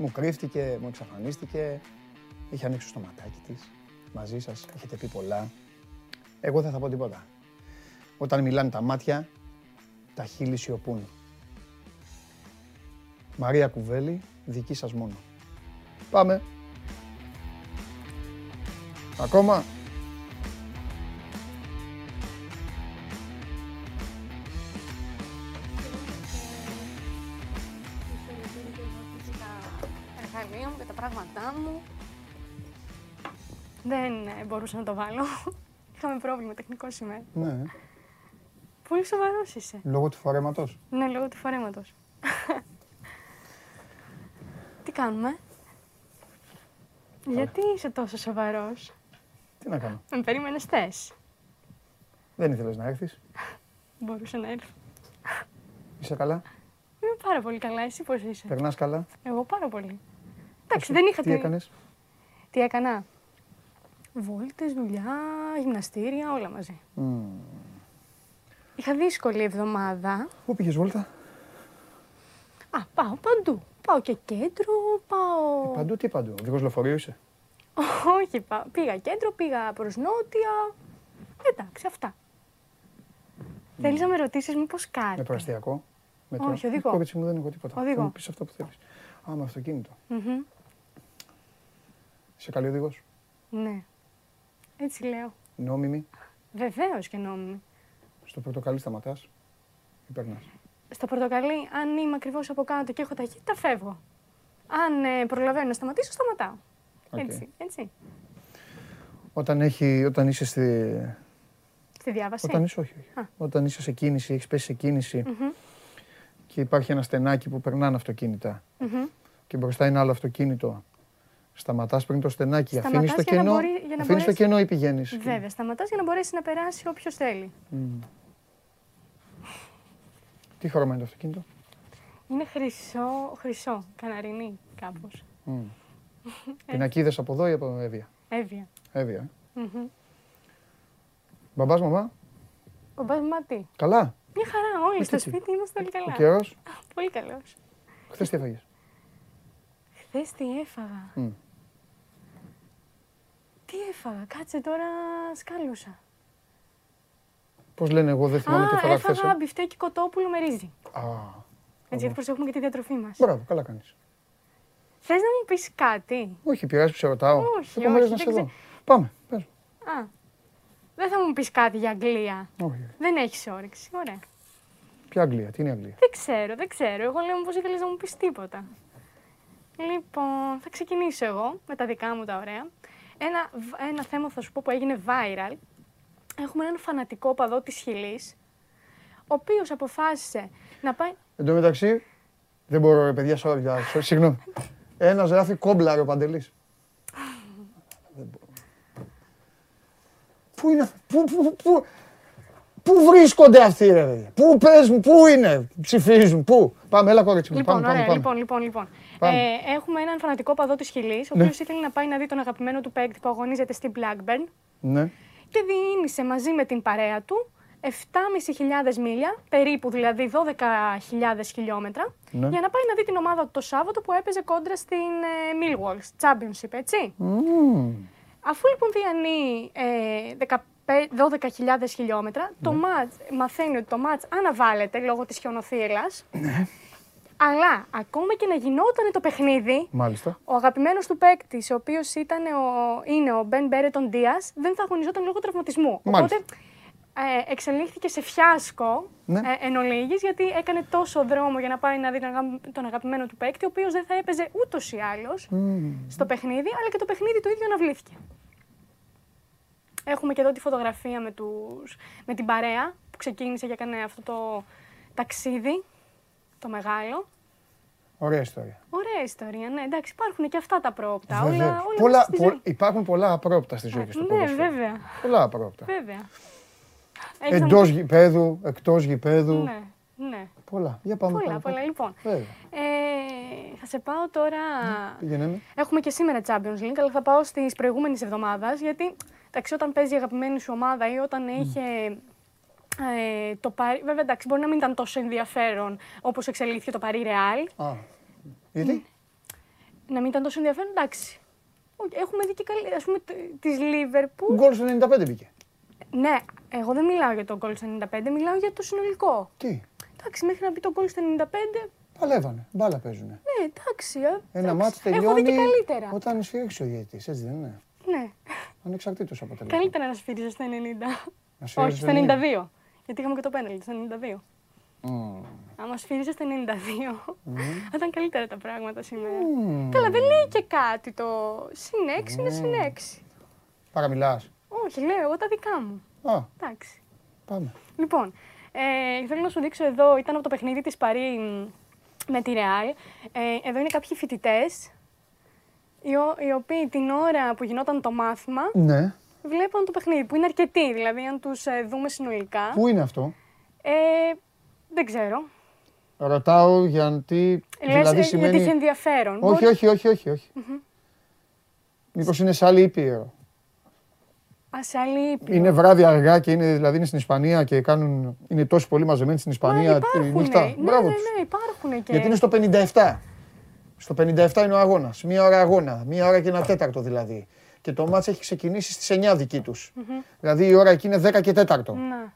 Μου 0.00 0.12
κρύφτηκε, 0.12 0.78
μου 0.80 0.88
εξαφανίστηκε. 0.88 1.80
Είχε 2.50 2.66
ανοίξει 2.66 2.92
το 2.92 2.98
στοματάκι 2.98 3.40
της. 3.46 3.70
Μαζί 4.12 4.38
σας 4.38 4.66
έχετε 4.74 4.96
πει 4.96 5.06
πολλά. 5.06 5.50
Εγώ 6.40 6.60
δεν 6.60 6.70
θα 6.70 6.78
πω 6.78 6.88
τίποτα. 6.88 7.26
Όταν 8.18 8.42
μιλάνε 8.42 8.70
τα 8.70 8.80
μάτια, 8.80 9.28
τα 10.14 10.24
χείλη 10.24 10.56
σιωπούν. 10.56 11.06
Μαρία 13.36 13.68
Κουβέλη, 13.68 14.20
δική 14.44 14.74
σας 14.74 14.92
μόνο. 14.92 15.14
Πάμε. 16.10 16.42
Ακόμα. 19.20 19.64
Πράγματά 31.00 31.54
μου. 31.58 31.82
Δεν 33.84 34.26
ε, 34.26 34.44
μπορούσα 34.46 34.76
να 34.76 34.82
το 34.82 34.94
βάλω. 34.94 35.24
Είχαμε 35.96 36.18
πρόβλημα 36.18 36.54
τεχνικό 36.54 36.90
σήμερα. 36.90 37.22
Ναι, 37.32 37.62
Πολύ 38.88 39.04
σοβαρός 39.04 39.54
είσαι. 39.54 39.80
λόγω 39.84 40.08
του 40.08 40.16
φορέματος; 40.16 40.78
Ναι, 40.90 41.08
λόγω 41.08 41.28
του 41.28 41.36
φορέματος. 41.36 41.94
Τι 44.84 44.92
κάνουμε; 44.92 45.36
Γιατί 47.26 47.60
είσαι 47.74 47.90
τόσο 47.90 48.16
σοβαρός; 48.16 48.92
Τι 49.58 49.68
να 49.68 49.78
κάνω; 49.78 50.02
Με 50.10 50.20
περίμενες 50.20 50.64
θες; 50.64 51.12
Δεν 52.36 52.52
ήθελες 52.52 52.76
να 52.76 52.86
έρθεις; 52.86 53.20
Μπορούσα 54.04 54.38
να 54.38 54.50
έρθω. 54.50 54.72
Είσαι 56.00 56.14
καλά; 56.14 56.42
Είμαι 57.02 57.16
πάρα 57.22 57.40
πολύ 57.40 57.58
καλά. 57.58 57.82
Εσύ 57.82 58.02
πώς 58.02 58.22
είσαι; 58.22 58.46
Περνάς 58.46 58.74
καλά; 58.74 59.06
Εγώ 59.22 59.44
πάρα 59.44 59.68
πολύ. 59.68 59.98
Εντάξει, 60.70 60.92
δεν 60.92 61.06
είχα 61.06 61.22
Τι 61.22 61.28
την- 61.28 61.38
έκανες; 61.38 61.70
Τι 62.50 62.60
έκανα; 62.60 63.04
Βόλτες, 64.14 64.72
δουλειά, 64.72 65.16
γυμναστήρια, 65.60 66.32
όλα 66.32 66.48
μαζί. 66.50 66.80
Μμμ. 66.94 67.24
Είχα 68.76 68.94
δύσκολη 68.94 69.42
εβδομάδα. 69.42 70.28
Πού 70.46 70.54
πήγες 70.54 70.74
βόλτα; 70.74 71.08
Α, 72.70 72.78
πάω 72.94 73.14
παντού. 73.16 73.62
Πάω 73.86 74.00
και 74.00 74.16
κέντρο, 74.24 75.00
πάω... 75.08 75.74
Παντού 75.74 75.96
τι 75.96 76.08
παντού. 76.08 76.34
Οδηγός 76.40 76.60
λεωφορείου 76.60 76.94
είσαι; 76.94 77.16
Όχι, 78.22 78.40
πάω. 78.40 78.62
πήγα 78.72 78.96
κέντρο, 78.98 79.32
πήγα 79.32 79.72
προς 79.72 79.96
νότια. 79.96 80.74
Εντάξει, 81.52 81.86
αυτά. 81.86 82.14
Θέλεις 83.80 84.00
να 84.00 84.06
με 84.06 84.16
ρωτήσεις 84.16 84.54
μήπως 84.56 84.90
κάτι; 84.90 85.16
Με 85.16 85.22
προαστιακό. 85.22 85.82
Μετρό. 86.28 86.50
Όχι, 86.50 86.66
οδηγό. 86.66 86.90
Κόβετσι 86.90 87.18
μου 87.18 87.24
δεν 87.24 87.36
έχω 87.36 87.48
τίποτα. 87.48 87.80
Οδηγό. 87.80 87.94
Θα 87.96 88.02
μου 88.02 88.12
πεις 88.12 88.28
αυτό 88.28 88.44
που 88.44 88.52
θέλεις. 88.52 88.78
Α, 89.30 89.32
με 89.34 89.42
αυτοκίνητο. 89.42 89.90
Μμμ. 90.08 90.40
Είσαι 92.40 92.50
καλή 92.50 92.68
οδηγός; 92.68 93.02
Ναι. 93.50 93.82
Έτσι 94.76 95.04
λέω. 95.04 95.32
Νόμιμη; 95.56 96.06
Βεβαίως 96.52 97.08
και 97.08 97.16
νόμιμη. 97.16 97.62
Στο 98.24 98.40
πορτοκαλί 98.40 98.78
σταματάς. 98.78 99.28
Ή 100.08 100.12
περνάς; 100.12 100.42
Στο 100.90 101.06
πορτοκαλί, 101.06 101.68
αν 101.72 101.96
είμαι 101.96 102.14
ακριβώς 102.16 102.50
από 102.50 102.64
κάτω 102.64 102.92
και 102.92 103.02
έχω 103.02 103.14
ταχύτητα, 103.14 103.54
φεύγω. 103.54 104.00
Αν 104.66 105.04
ε, 105.04 105.26
προλαβαίνω 105.26 105.66
να 105.66 105.72
σταματήσω, 105.72 106.12
σταματάω. 106.12 106.54
Οκ. 107.10 107.20
Έτσι, 107.20 107.48
έτσι. 107.58 107.90
Όταν, 109.32 109.60
έχει, 109.60 110.04
όταν 110.04 110.28
είσαι 110.28 110.44
στη. 110.44 110.96
Στη 112.00 112.10
διάβαση. 112.10 112.46
Όταν 112.48 112.64
είσαι, 112.64 112.80
όχι. 112.80 112.94
όχι. 112.98 113.18
Α. 113.20 113.28
Όταν 113.38 113.64
είσαι 113.64 113.82
σε 113.82 113.92
κίνηση, 113.92 114.34
έχεις 114.34 114.46
πέσει 114.46 114.64
σε 114.64 114.72
κίνηση 114.72 115.24
και 116.46 116.60
υπάρχει 116.60 116.92
ένα 116.92 117.02
στενάκι 117.02 117.48
που 117.48 117.60
περνάνε 117.60 117.96
αυτοκίνητα 117.96 118.62
Μμμ. 118.78 119.06
και 119.46 119.56
μπροστά 119.56 119.86
είναι 119.86 119.98
άλλο 119.98 120.10
αυτοκίνητο. 120.10 120.84
Σταματάς 121.54 122.06
πριν 122.06 122.20
το 122.20 122.28
στενάκι, 122.28 122.68
Σταματάς 122.74 122.94
αφήνεις 122.94 123.14
το 123.14 123.22
για 123.22 123.32
να 123.36 123.42
κενό. 123.42 123.54
μπορεί- 123.54 123.66
για 123.86 123.96
να 123.96 124.02
Αφήνεις 124.02 124.06
το 124.06 124.12
μπορέσει- 124.12 124.36
κενό 124.36 124.58
ή 124.58 124.64
πηγαίνεις. 124.64 125.16
Βέβαια, 125.22 125.48
σταματάς 125.48 125.88
για 125.88 125.96
να 125.96 126.02
μπορέσει 126.02 126.34
να 126.34 126.42
περάσει 126.42 126.88
όποιος 126.88 127.14
θέλει. 127.14 127.50
Τι 130.58 130.68
χρώμα 130.68 130.88
είναι 130.94 130.98
το 130.98 131.04
αυτοκίνητο; 131.04 131.42
Είναι 132.28 132.44
χρυσό, 132.44 133.34
χρυσό, 133.38 133.84
καναρινή 133.96 134.58
κάπως. 134.80 135.24
Πινακίδε 136.66 137.12
από 137.20 137.32
εδώ 137.32 137.48
ή 137.48 137.52
από 137.52 137.78
Εύβοια. 137.78 138.08
Εύβοια. 138.28 138.68
Εύβοια. 138.92 139.28
ε. 139.56 139.62
Μπαμπάς, 141.54 141.80
μαμά, 141.80 142.10
Ο 142.94 143.02
μπας 143.02 143.20
μου 143.20 143.28
τι; 143.46 143.66
καλά. 143.76 144.14
Μια 144.34 144.46
χαρά, 144.46 144.86
όλοι 144.86 145.04
στο 145.04 145.16
τι. 145.16 145.22
σπίτι 145.22 145.50
είμαστε 145.52 145.78
όλοι 145.80 145.88
Ο 145.88 145.98
καλά. 145.98 146.12
καιρός; 146.16 146.56
Πολύ 146.94 147.10
καλός. 147.10 147.56
Χθες 148.10 148.28
τι 148.30 148.36
έφαγες; 148.36 148.66
Χθε 150.12 150.24
τι 150.36 150.60
έφαγα. 150.60 151.10
Μμ. 151.14 151.28
Τι 153.66 153.76
έφαγα, 153.90 154.24
κάτσε 154.28 154.60
τώρα 154.60 154.84
σκάλωσα. 155.34 155.98
Πώς 157.74 157.90
λένε, 157.90 158.10
εγώ 158.10 158.28
δεν 158.28 158.40
θυμάμαι 158.40 158.66
τι 158.66 158.74
Α, 158.74 158.78
έφαγα 158.78 158.98
χθες. 158.98 159.18
έφαγα 159.18 159.34
μπιφτέκι 159.38 159.76
κοτόπουλο 159.76 160.28
με 160.28 160.38
ρύζι. 160.38 160.70
Α, 160.92 161.00
Έτσι, 161.88 162.04
γιατί 162.06 162.14
προσέχουμε 162.14 162.44
και 162.46 162.52
τη 162.52 162.58
διατροφή 162.58 162.92
μας. 162.94 163.18
μπράβο, 163.18 163.44
καλά 163.48 163.62
κάνεις. 163.62 163.94
Θες 165.00 165.16
να 165.16 165.28
μου 165.28 165.44
πεις 165.46 165.70
κάτι; 165.74 166.36
Όχι, 166.44 166.66
πειράζει 166.66 166.92
που 166.92 166.98
σε 166.98 167.06
ρωτάω. 167.06 167.42
Όχι, 167.58 167.80
Έχω 167.80 167.90
μέρες 167.90 168.10
όχι, 168.10 168.12
να 168.12 168.18
σε 168.18 168.24
δεν 168.24 168.44
δω. 168.44 168.50
Πάμε, 168.84 169.12
πες. 169.28 169.40
Α, 169.84 170.04
δεν 170.96 171.08
θα 171.10 171.26
μου 171.26 171.32
πεις 171.32 171.50
κάτι 171.50 171.78
για 171.78 171.90
Αγγλία. 171.90 172.48
Όχι. 172.62 172.86
Δεν 172.98 173.16
έχεις 173.16 173.46
όρεξη. 173.46 173.90
Ωραία. 173.92 174.18
Ποια 175.08 175.22
Αγγλία, 175.22 175.50
τι 175.50 175.60
είναι 175.60 175.70
η 175.70 175.72
Αγγλία; 175.72 175.94
Δεν 175.98 176.10
ξέρω, 176.10 176.54
δεν 176.56 176.68
ξέρω. 176.68 177.02
Εγώ 177.02 177.20
λέω 177.20 177.42
πως 177.44 177.56
ήθελες 177.56 177.80
να 177.80 177.86
μου 177.86 177.96
πεις 177.96 178.16
τίποτα. 178.16 178.64
Λοιπόν, 179.88 180.60
θα 180.60 180.68
ξεκινήσω 180.70 181.24
εγώ 181.26 181.60
με 181.66 181.74
τα 181.74 181.86
δικά 181.86 182.14
μου 182.14 182.24
τα 182.24 182.36
ωραία. 182.36 182.66
Ένα, 183.18 183.50
β- 183.52 183.88
ένα 183.90 184.04
θέμα 184.04 184.28
θα 184.30 184.40
σου 184.40 184.52
πω 184.52 184.60
που 184.64 184.70
έγινε 184.70 185.00
viral. 185.06 185.56
Έχουμε 186.40 186.64
έναν 186.64 186.78
φανατικό 186.78 187.34
παδό 187.34 187.60
της 187.60 187.76
Χιλής, 187.76 188.36
ο 189.20 189.34
οποίος 189.34 189.70
αποφάσισε 189.70 190.48
να 190.80 190.94
πάει... 190.94 191.10
Εν 191.36 191.44
τω 191.46 191.52
μεταξύ, 191.52 192.02
δεν 192.66 192.80
μπορώ, 192.80 193.04
ρε 193.04 193.12
παιδιά, 193.12 193.38
sorry, 193.42 193.60
για- 193.60 193.78
sorry, 193.94 194.02
συγγνώμη. 194.02 194.38
Ένας 194.98 195.30
γράφει 195.30 195.54
κόμπλαρε 195.54 196.00
ο 196.00 196.04
Παντελής. 196.04 196.52
Πού 200.56 200.68
είναι, 200.70 200.82
αυτοί, 200.82 200.98
πού, 201.08 201.24
πού, 201.24 201.56
πού, 201.62 201.84
πού 202.82 202.94
βρίσκονται 203.10 203.62
αυτοί, 203.62 203.86
ρε 203.86 204.04
παιδιά; 204.04 204.30
Πού 204.34 204.58
πες 204.58 204.88
μου, 204.90 205.00
πού 205.00 205.26
είναι, 205.26 205.68
ψηφίζουν, 205.80 206.44
πού; 206.44 206.76
Πάμε, 206.88 207.10
έλα 207.10 207.22
κορίτσι 207.22 207.52
μου, 207.52 207.58
Λοιπόν, 207.58 207.74
πάμε, 207.74 207.86
ωραία, 207.88 208.00
πάμε, 208.00 208.14
λοιπόν, 208.16 208.22
πάμε. 208.22 208.38
λοιπόν, 208.38 208.62
λοιπόν. 208.62 208.88
Πάμε. 209.20 209.38
Ε, 209.38 209.72
έχουμε 209.74 210.00
έναν 210.00 210.18
φανατικό 210.18 210.54
παδό 210.54 210.74
της 210.74 210.88
Χιλής, 210.90 211.30
ο 211.30 211.34
Ναι. 211.36 211.42
οποίος 211.42 211.58
ήθελε 211.58 211.80
να 211.80 211.90
πάει 211.90 212.06
να 212.06 212.18
δει 212.18 212.26
τον 212.26 212.38
αγαπημένο 212.38 212.80
του 212.80 212.92
παίκτη 212.92 213.18
που 213.22 213.28
αγωνίζεται 213.28 213.72
στην 213.72 213.92
Blackburn 213.96 214.44
Ναι, 214.80 215.10
και 215.48 215.60
διήνυσε 215.66 216.24
μαζί 216.24 216.52
με 216.52 216.64
την 216.64 216.82
παρέα 216.82 217.22
του 217.22 217.50
7.500 217.80 218.96
μίλια, 218.98 219.34
περίπου 219.48 219.90
δηλαδή 219.90 220.30
12.000 220.32 221.40
χιλιόμετρα, 221.54 222.14
Ναι. 222.30 222.48
για 222.48 222.60
να 222.60 222.70
πάει 222.70 222.82
να 222.88 222.94
δει 222.96 223.04
την 223.04 223.16
ομάδα 223.16 223.42
του 223.42 223.50
το 223.52 223.60
Σάββατο 223.60 224.00
που 224.00 224.12
έπαιζε 224.12 224.42
κόντρα 224.42 224.76
στην 224.76 224.96
ε, 224.98 225.58
Millwall, 225.60 225.96
Championship, 226.20 226.68
έτσι. 226.72 227.12
Μμμ. 227.16 227.92
Αφού 228.40 228.68
λοιπόν 228.68 228.90
διανύει 228.92 229.70
ε, 229.72 230.46
15 230.48 230.56
12.000 231.80 231.84
χιλιόμετρα, 231.88 232.50
το 232.62 232.72
μάτς, 232.72 233.16
μαθαίνει 233.32 233.76
ότι 233.76 233.86
το 233.86 233.98
μάτς 233.98 234.24
αναβάλλεται 234.38 234.98
λόγω 234.98 235.26
της 235.26 235.38
χιονοθύελας, 235.38 236.26
αλλά 237.42 237.86
ακόμα 237.90 238.34
και 238.34 238.46
να 238.46 238.54
γινόταν 238.54 239.10
το 239.12 239.20
παιχνίδι, 239.20 239.88
μάλιστα. 239.90 240.38
ο 240.44 240.54
αγαπημένος 240.54 241.06
του 241.06 241.18
παίκτη, 241.18 241.72
ο 241.72 241.74
οποίος 241.74 242.14
ήταν 242.14 242.44
ο, 242.46 243.02
είναι 243.04 243.32
ο 243.32 243.42
Μπεν 243.42 243.66
Μπέρετον 243.66 244.10
Δίας, 244.10 244.52
δεν 244.54 244.74
θα 244.74 244.82
αγωνιζόταν 244.82 245.24
λόγω 245.24 245.38
τραυματισμού. 245.38 246.00
Μάλιστα. 246.04 246.36
Οπότε 246.36 246.54
ε, 247.46 247.52
εξελίχθηκε 247.52 248.08
σε 248.08 248.20
φιάσκο 248.20 249.08
Ναι. 249.24 249.38
ε, 249.38 249.66
εν 249.66 249.76
ολίγης, 249.76 250.20
γιατί 250.20 250.44
έκανε 250.48 250.82
τόσο 250.90 251.24
δρόμο 251.24 251.58
για 251.58 251.68
να 251.68 251.78
πάει 251.78 251.98
να 251.98 252.10
δει 252.10 252.20
τον, 252.20 252.28
αγα- 252.28 252.60
τον 252.72 252.84
αγαπημένο 252.84 253.26
του 253.26 253.36
παίκτη, 253.36 253.64
ο 253.64 253.68
οποίος 253.70 253.92
δεν 253.92 254.04
θα 254.06 254.14
έπαιζε 254.14 254.48
ούτως 254.64 254.92
ή 254.92 254.98
άλλως 254.98 255.48
στο 256.08 256.26
παιχνίδι, 256.26 256.68
αλλά 256.78 256.88
και 256.90 256.98
το 256.98 257.04
παιχνίδι 257.04 257.40
το 257.40 257.48
ίδιο 257.50 257.64
αναβλήθηκε. 257.66 258.12
Έχουμε 260.04 260.32
και 260.32 260.40
εδώ 260.40 260.52
τη 260.52 260.60
φωτογραφία 260.60 261.20
με, 261.20 261.30
τους, 261.30 261.96
με 262.26 262.34
την 262.34 262.44
παρέα 262.44 262.94
που 263.10 263.16
ξεκίνησε 263.18 263.66
και 263.66 263.72
έκανε 263.72 264.02
αυτό 264.02 264.22
το 264.22 264.64
ταξίδι, 265.14 265.84
το 266.60 266.68
μεγάλο. 266.68 267.26
Ωραία 268.18 268.40
ιστορία. 268.40 268.78
Ωραία 268.90 269.22
ιστορία, 269.24 269.68
ναι. 269.68 269.82
Εντάξει, 269.82 270.12
υπάρχουν 270.12 270.48
και 270.48 270.56
αυτά 270.56 270.80
τα 270.80 270.92
πρόοπτα. 270.92 271.40
Βεβαίως. 271.44 271.60
Όλα, 271.60 271.82
όλα 271.86 271.94
Πολλά- 271.98 272.16
μέσα 272.18 272.22
στη 272.32 272.36
πο- 272.36 272.48
ζωή. 272.48 272.60
υπάρχουν 272.62 273.04
πολλά 273.04 273.32
απρόπτα 273.32 273.76
στη 273.76 273.88
ζωή 273.88 274.04
και 274.04 274.12
στο 274.12 274.20
Ναι, 274.22 274.26
ποδόσφαιρο. 274.28 274.56
βέβαια. 274.70 274.96
Πολλά 275.22 275.42
απρόπτα. 275.42 275.84
Βέβαια. 275.84 276.20
Έχεις 277.40 277.60
να 277.60 277.66
μου 277.66 277.72
Εντός 277.72 277.86
πεις- 277.88 277.96
γηπέδου, 277.96 278.60
εκτός 278.64 279.04
γηπέδου. 279.04 279.62
Ναι, 279.62 279.80
ναι. 280.28 280.46
Πολλά. 280.70 280.98
Για 281.02 281.16
πάμε. 281.16 281.32
Πολλά, 281.32 281.46
πάμε, 281.46 281.60
πολλά. 281.60 281.74
πάμε. 281.74 281.86
Λοιπόν, 281.86 282.14
Βέβαια. 282.22 282.38
ε, 282.70 283.76
θα 283.80 283.86
σε 283.86 283.98
πάω 283.98 284.28
τώρα... 284.30 284.58
Πήγαινε 285.18 285.46
με. 285.46 285.60
Έχουμε 285.74 286.00
και 286.00 286.10
σήμερα 286.10 286.40
Champions 286.46 286.80
League, 286.80 286.98
αλλά 286.98 287.10
θα 287.10 287.22
πάω 287.22 287.44
στις 287.44 287.74
προηγούμενες 287.74 288.22
εβδομάδες, 288.22 288.80
γιατί 288.80 289.14
εντάξει, 289.50 289.74
όταν 289.74 289.92
παίζει 289.92 290.14
η 290.14 290.16
αγαπημένη 290.16 290.60
σου 290.60 290.72
ομάδα 290.74 291.12
ή 291.12 291.16
όταν 291.18 291.48
είχε 291.48 291.80
ε, 293.50 293.54
το 293.56 293.70
Παρί... 293.70 293.98
Βέβαια, 294.04 294.20
εντάξει, 294.22 294.46
μπορεί 294.48 294.60
να 294.60 294.68
μην 294.68 294.76
ήταν 294.78 294.94
τόσο 294.94 295.20
ενδιαφέρον 295.20 295.98
όπως 296.20 296.46
εξελίχθηκε 296.46 296.90
το 296.90 296.98
Παρί 296.98 297.22
Real. 297.26 297.84
Α, 297.86 297.92
γιατί. 298.72 299.04
Να 300.08 300.20
μην 300.20 300.28
ήταν 300.28 300.42
τόσο 300.42 300.58
ενδιαφέρον, 300.58 300.90
εντάξει. 300.90 301.38
Όχι, 301.96 302.10
Έχουμε 302.14 302.46
δει 302.46 302.54
και 302.54 302.62
καλή, 302.62 302.94
ας 302.94 303.04
πούμε, 303.04 303.18
τ- 303.18 303.60
της 303.60 303.78
Liverpool. 303.80 304.54
Γκολ 304.54 304.74
στο 304.74 304.84
95 305.18 305.22
μπήκε. 305.26 305.50
Ναι, 306.10 306.36
εγώ 306.68 306.92
δεν 306.92 307.04
μιλάω 307.04 307.32
για 307.32 307.44
τον 307.44 307.56
γκολ 307.56 307.76
στο 307.76 307.86
95, 308.00 308.30
μιλάω 308.30 308.56
για 308.56 308.72
το 308.72 308.82
συνολικό. 308.82 309.50
Τι; 309.56 309.80
Εντάξει, 310.20 310.44
μέχρι 310.46 310.64
να 310.64 310.70
μπει 310.70 310.80
τον 310.80 310.92
γκολ 310.92 311.08
στο 311.08 311.22
95, 311.38 311.88
Παλεύανε. 312.18 312.66
Μπάλα 312.72 312.98
παίζουνε. 312.98 313.40
ναι, 313.58 313.64
εντάξει. 313.64 314.18
ε, 314.20 314.26
Ένα 314.28 314.40
εντάξει. 314.52 314.74
μάτς 314.76 314.96
Έχω 315.06 315.10
δει 315.10 315.14
τελειώνει 315.20 315.42
και 315.42 315.54
καλύτερα. 315.54 316.10
όταν 316.12 316.42
σφίριξει 316.42 316.82
ο 316.82 316.86
διαιτητής, 316.86 317.28
έτσι 317.28 317.42
δεν 317.44 317.52
είναι; 317.52 317.80
Ναι, 318.06 318.30
Ανεξαρτήτως 318.86 319.42
αποτελέσμα. 319.42 319.78
καλύτερα 319.78 320.06
να 320.06 320.14
σφύριζε 320.14 320.50
στο 320.50 320.64
90. 320.64 320.68
Να 321.58 321.66
σφύριζε 321.66 321.88
Όχι, 321.92 321.96
στο 321.96 322.06
στο 322.10 322.24
90. 322.26 322.64
92. 322.64 322.68
Γιατί 323.10 323.20
είχαμε 323.20 323.34
και 323.40 323.48
το 323.48 323.50
πέναλτι, 323.50 323.82
στο 323.82 323.92
92. 324.32 324.40
Μμμ. 325.00 325.42
Άμα 325.76 325.96
σφύριζε 325.96 326.32
στο 326.32 326.44
92, 326.44 327.34
θα 327.90 327.94
ήταν 327.94 328.10
καλύτερα 328.10 328.46
τα 328.46 328.56
πράγματα 328.56 329.02
σήμερα. 329.02 329.32
Μμμ. 329.56 329.88
Καλά, 329.90 330.10
δεν 330.10 330.20
λέει 330.20 330.48
και 330.48 330.62
κάτι 330.68 331.12
το 331.12 331.24
συν 331.72 331.98
6 332.24 332.38
είναι 332.38 332.50
συν 332.50 332.72
6. 333.18 333.22
Παραμιλάς. 333.92 334.50
Όχι, 334.68 335.00
λέω 335.00 335.20
εγώ 335.22 335.36
τα 335.36 335.46
δικά 335.48 335.80
μου. 335.80 336.02
Α, 336.34 336.42
Εντάξει. 336.60 337.02
πάμε. 337.46 337.72
Λοιπόν, 337.96 338.32
ε, 338.72 339.26
θέλω 339.26 339.40
να 339.40 339.48
σου 339.48 339.60
δείξω 339.60 339.84
εδώ, 339.86 340.16
ήταν 340.18 340.34
από 340.34 340.42
το 340.42 340.48
παιχνίδι 340.48 340.80
της 340.80 340.96
Παρή 340.96 341.38
μ, 341.38 341.66
με 342.32 342.42
τη 342.42 342.52
Ρεάλ. 342.52 342.86
Ε, 343.32 343.68
εδώ 343.68 343.78
είναι 343.78 343.88
κάποιοι 343.88 344.16
φοιτητές, 344.16 344.90
οι, 346.02 346.14
ο- 346.16 346.36
οι 346.38 346.52
οποίοι 346.52 346.88
την 346.88 347.10
ώρα 347.10 347.54
που 347.54 347.64
γινόταν 347.64 348.00
το 348.00 348.10
μάθημα 348.12 348.62
Ναι. 348.72 349.14
Βλέπαν 349.42 349.84
το 349.84 349.90
παιχνίδι, 349.90 350.24
που 350.24 350.34
είναι 350.36 350.44
αρκετοί, 350.44 350.92
δηλαδή 350.94 351.20
αν 351.26 351.40
τους 351.40 351.66
ε, 351.66 351.86
δούμε 351.88 352.08
συνολικά. 352.08 352.60
Πού 352.74 352.88
είναι 352.88 353.00
αυτό; 353.00 353.32
Ε, 353.82 353.90
δεν 354.94 355.04
ξέρω. 355.04 355.42
Ρωτάω 356.18 356.84
γιατί. 356.84 357.64
Λες, 357.86 357.94
δηλαδή 357.96 358.18
ε, 358.18 358.22
σημαίνει. 358.22 358.48
γιατί 358.50 358.62
έχει 358.64 358.72
ενδιαφέρον. 358.74 359.34
Όχι, 359.40 359.52
Μπορεί- 359.52 359.66
όχι, 359.66 359.86
όχι, 359.86 360.08
όχι. 360.08 360.30
όχι. 360.30 360.50
Μήπως 362.12 362.38
είναι 362.38 362.52
σε 362.52 362.66
άλλη 362.66 362.80
ήπειρο. 362.82 363.32
Α, 364.76 364.82
σε 364.82 364.98
άλλη 364.98 365.32
ήπειρο. 365.32 365.54
Είναι 365.56 365.70
βράδυ 365.70 366.04
αργά 366.04 366.38
και 366.38 366.50
είναι, 366.52 366.74
δηλαδή 366.74 366.96
είναι 366.96 367.04
στην 367.06 367.18
Ισπανία 367.18 367.64
και 367.64 367.80
κάνουν, 367.80 368.36
είναι 368.48 368.64
τόσοι 368.64 368.88
πολύ 368.88 369.04
μαζεμένοι 369.04 369.38
στην 369.38 369.52
Μα 369.60 369.68
Ισπανία 369.68 369.92
τη 369.92 369.96
υπάρχουνε. 370.18 370.40
νύχτα. 370.42 370.64
Ναι, 370.64 370.74
Μπράβο 370.78 371.08
ναι, 371.08 371.14
τους. 371.14 371.22
ναι, 371.36 371.42
υπάρχουν 371.42 372.02
και. 372.02 372.12
Γιατί 372.12 372.26
είναι 372.26 372.34
στο 372.36 372.48
57. 372.92 373.16
Στο 373.96 374.14
57 374.18 374.64
είναι 374.64 374.72
ο 374.74 374.78
αγώνας. 374.78 375.22
Μία 375.24 375.44
ώρα 375.44 375.60
αγώνα. 375.60 376.02
Μία 376.06 376.26
ώρα 376.28 376.40
και 376.40 376.48
ένα 376.48 376.60
τέταρτο 376.62 377.00
δηλαδή. 377.00 377.46
Και 377.82 377.92
το 377.92 378.06
μάτς 378.08 378.28
έχει 378.28 378.40
ξεκινήσει 378.40 378.92
στις 378.92 379.10
9 379.10 379.34
δική 379.36 379.60
τους. 379.60 379.92
Δηλαδή 380.40 380.66
η 380.66 380.74
ώρα 380.74 380.90
εκεί 380.90 381.06
είναι 381.06 381.16
10 381.18 381.40
και 381.40 381.52
τέταρτο. 381.52 381.94
Να, 381.94 382.32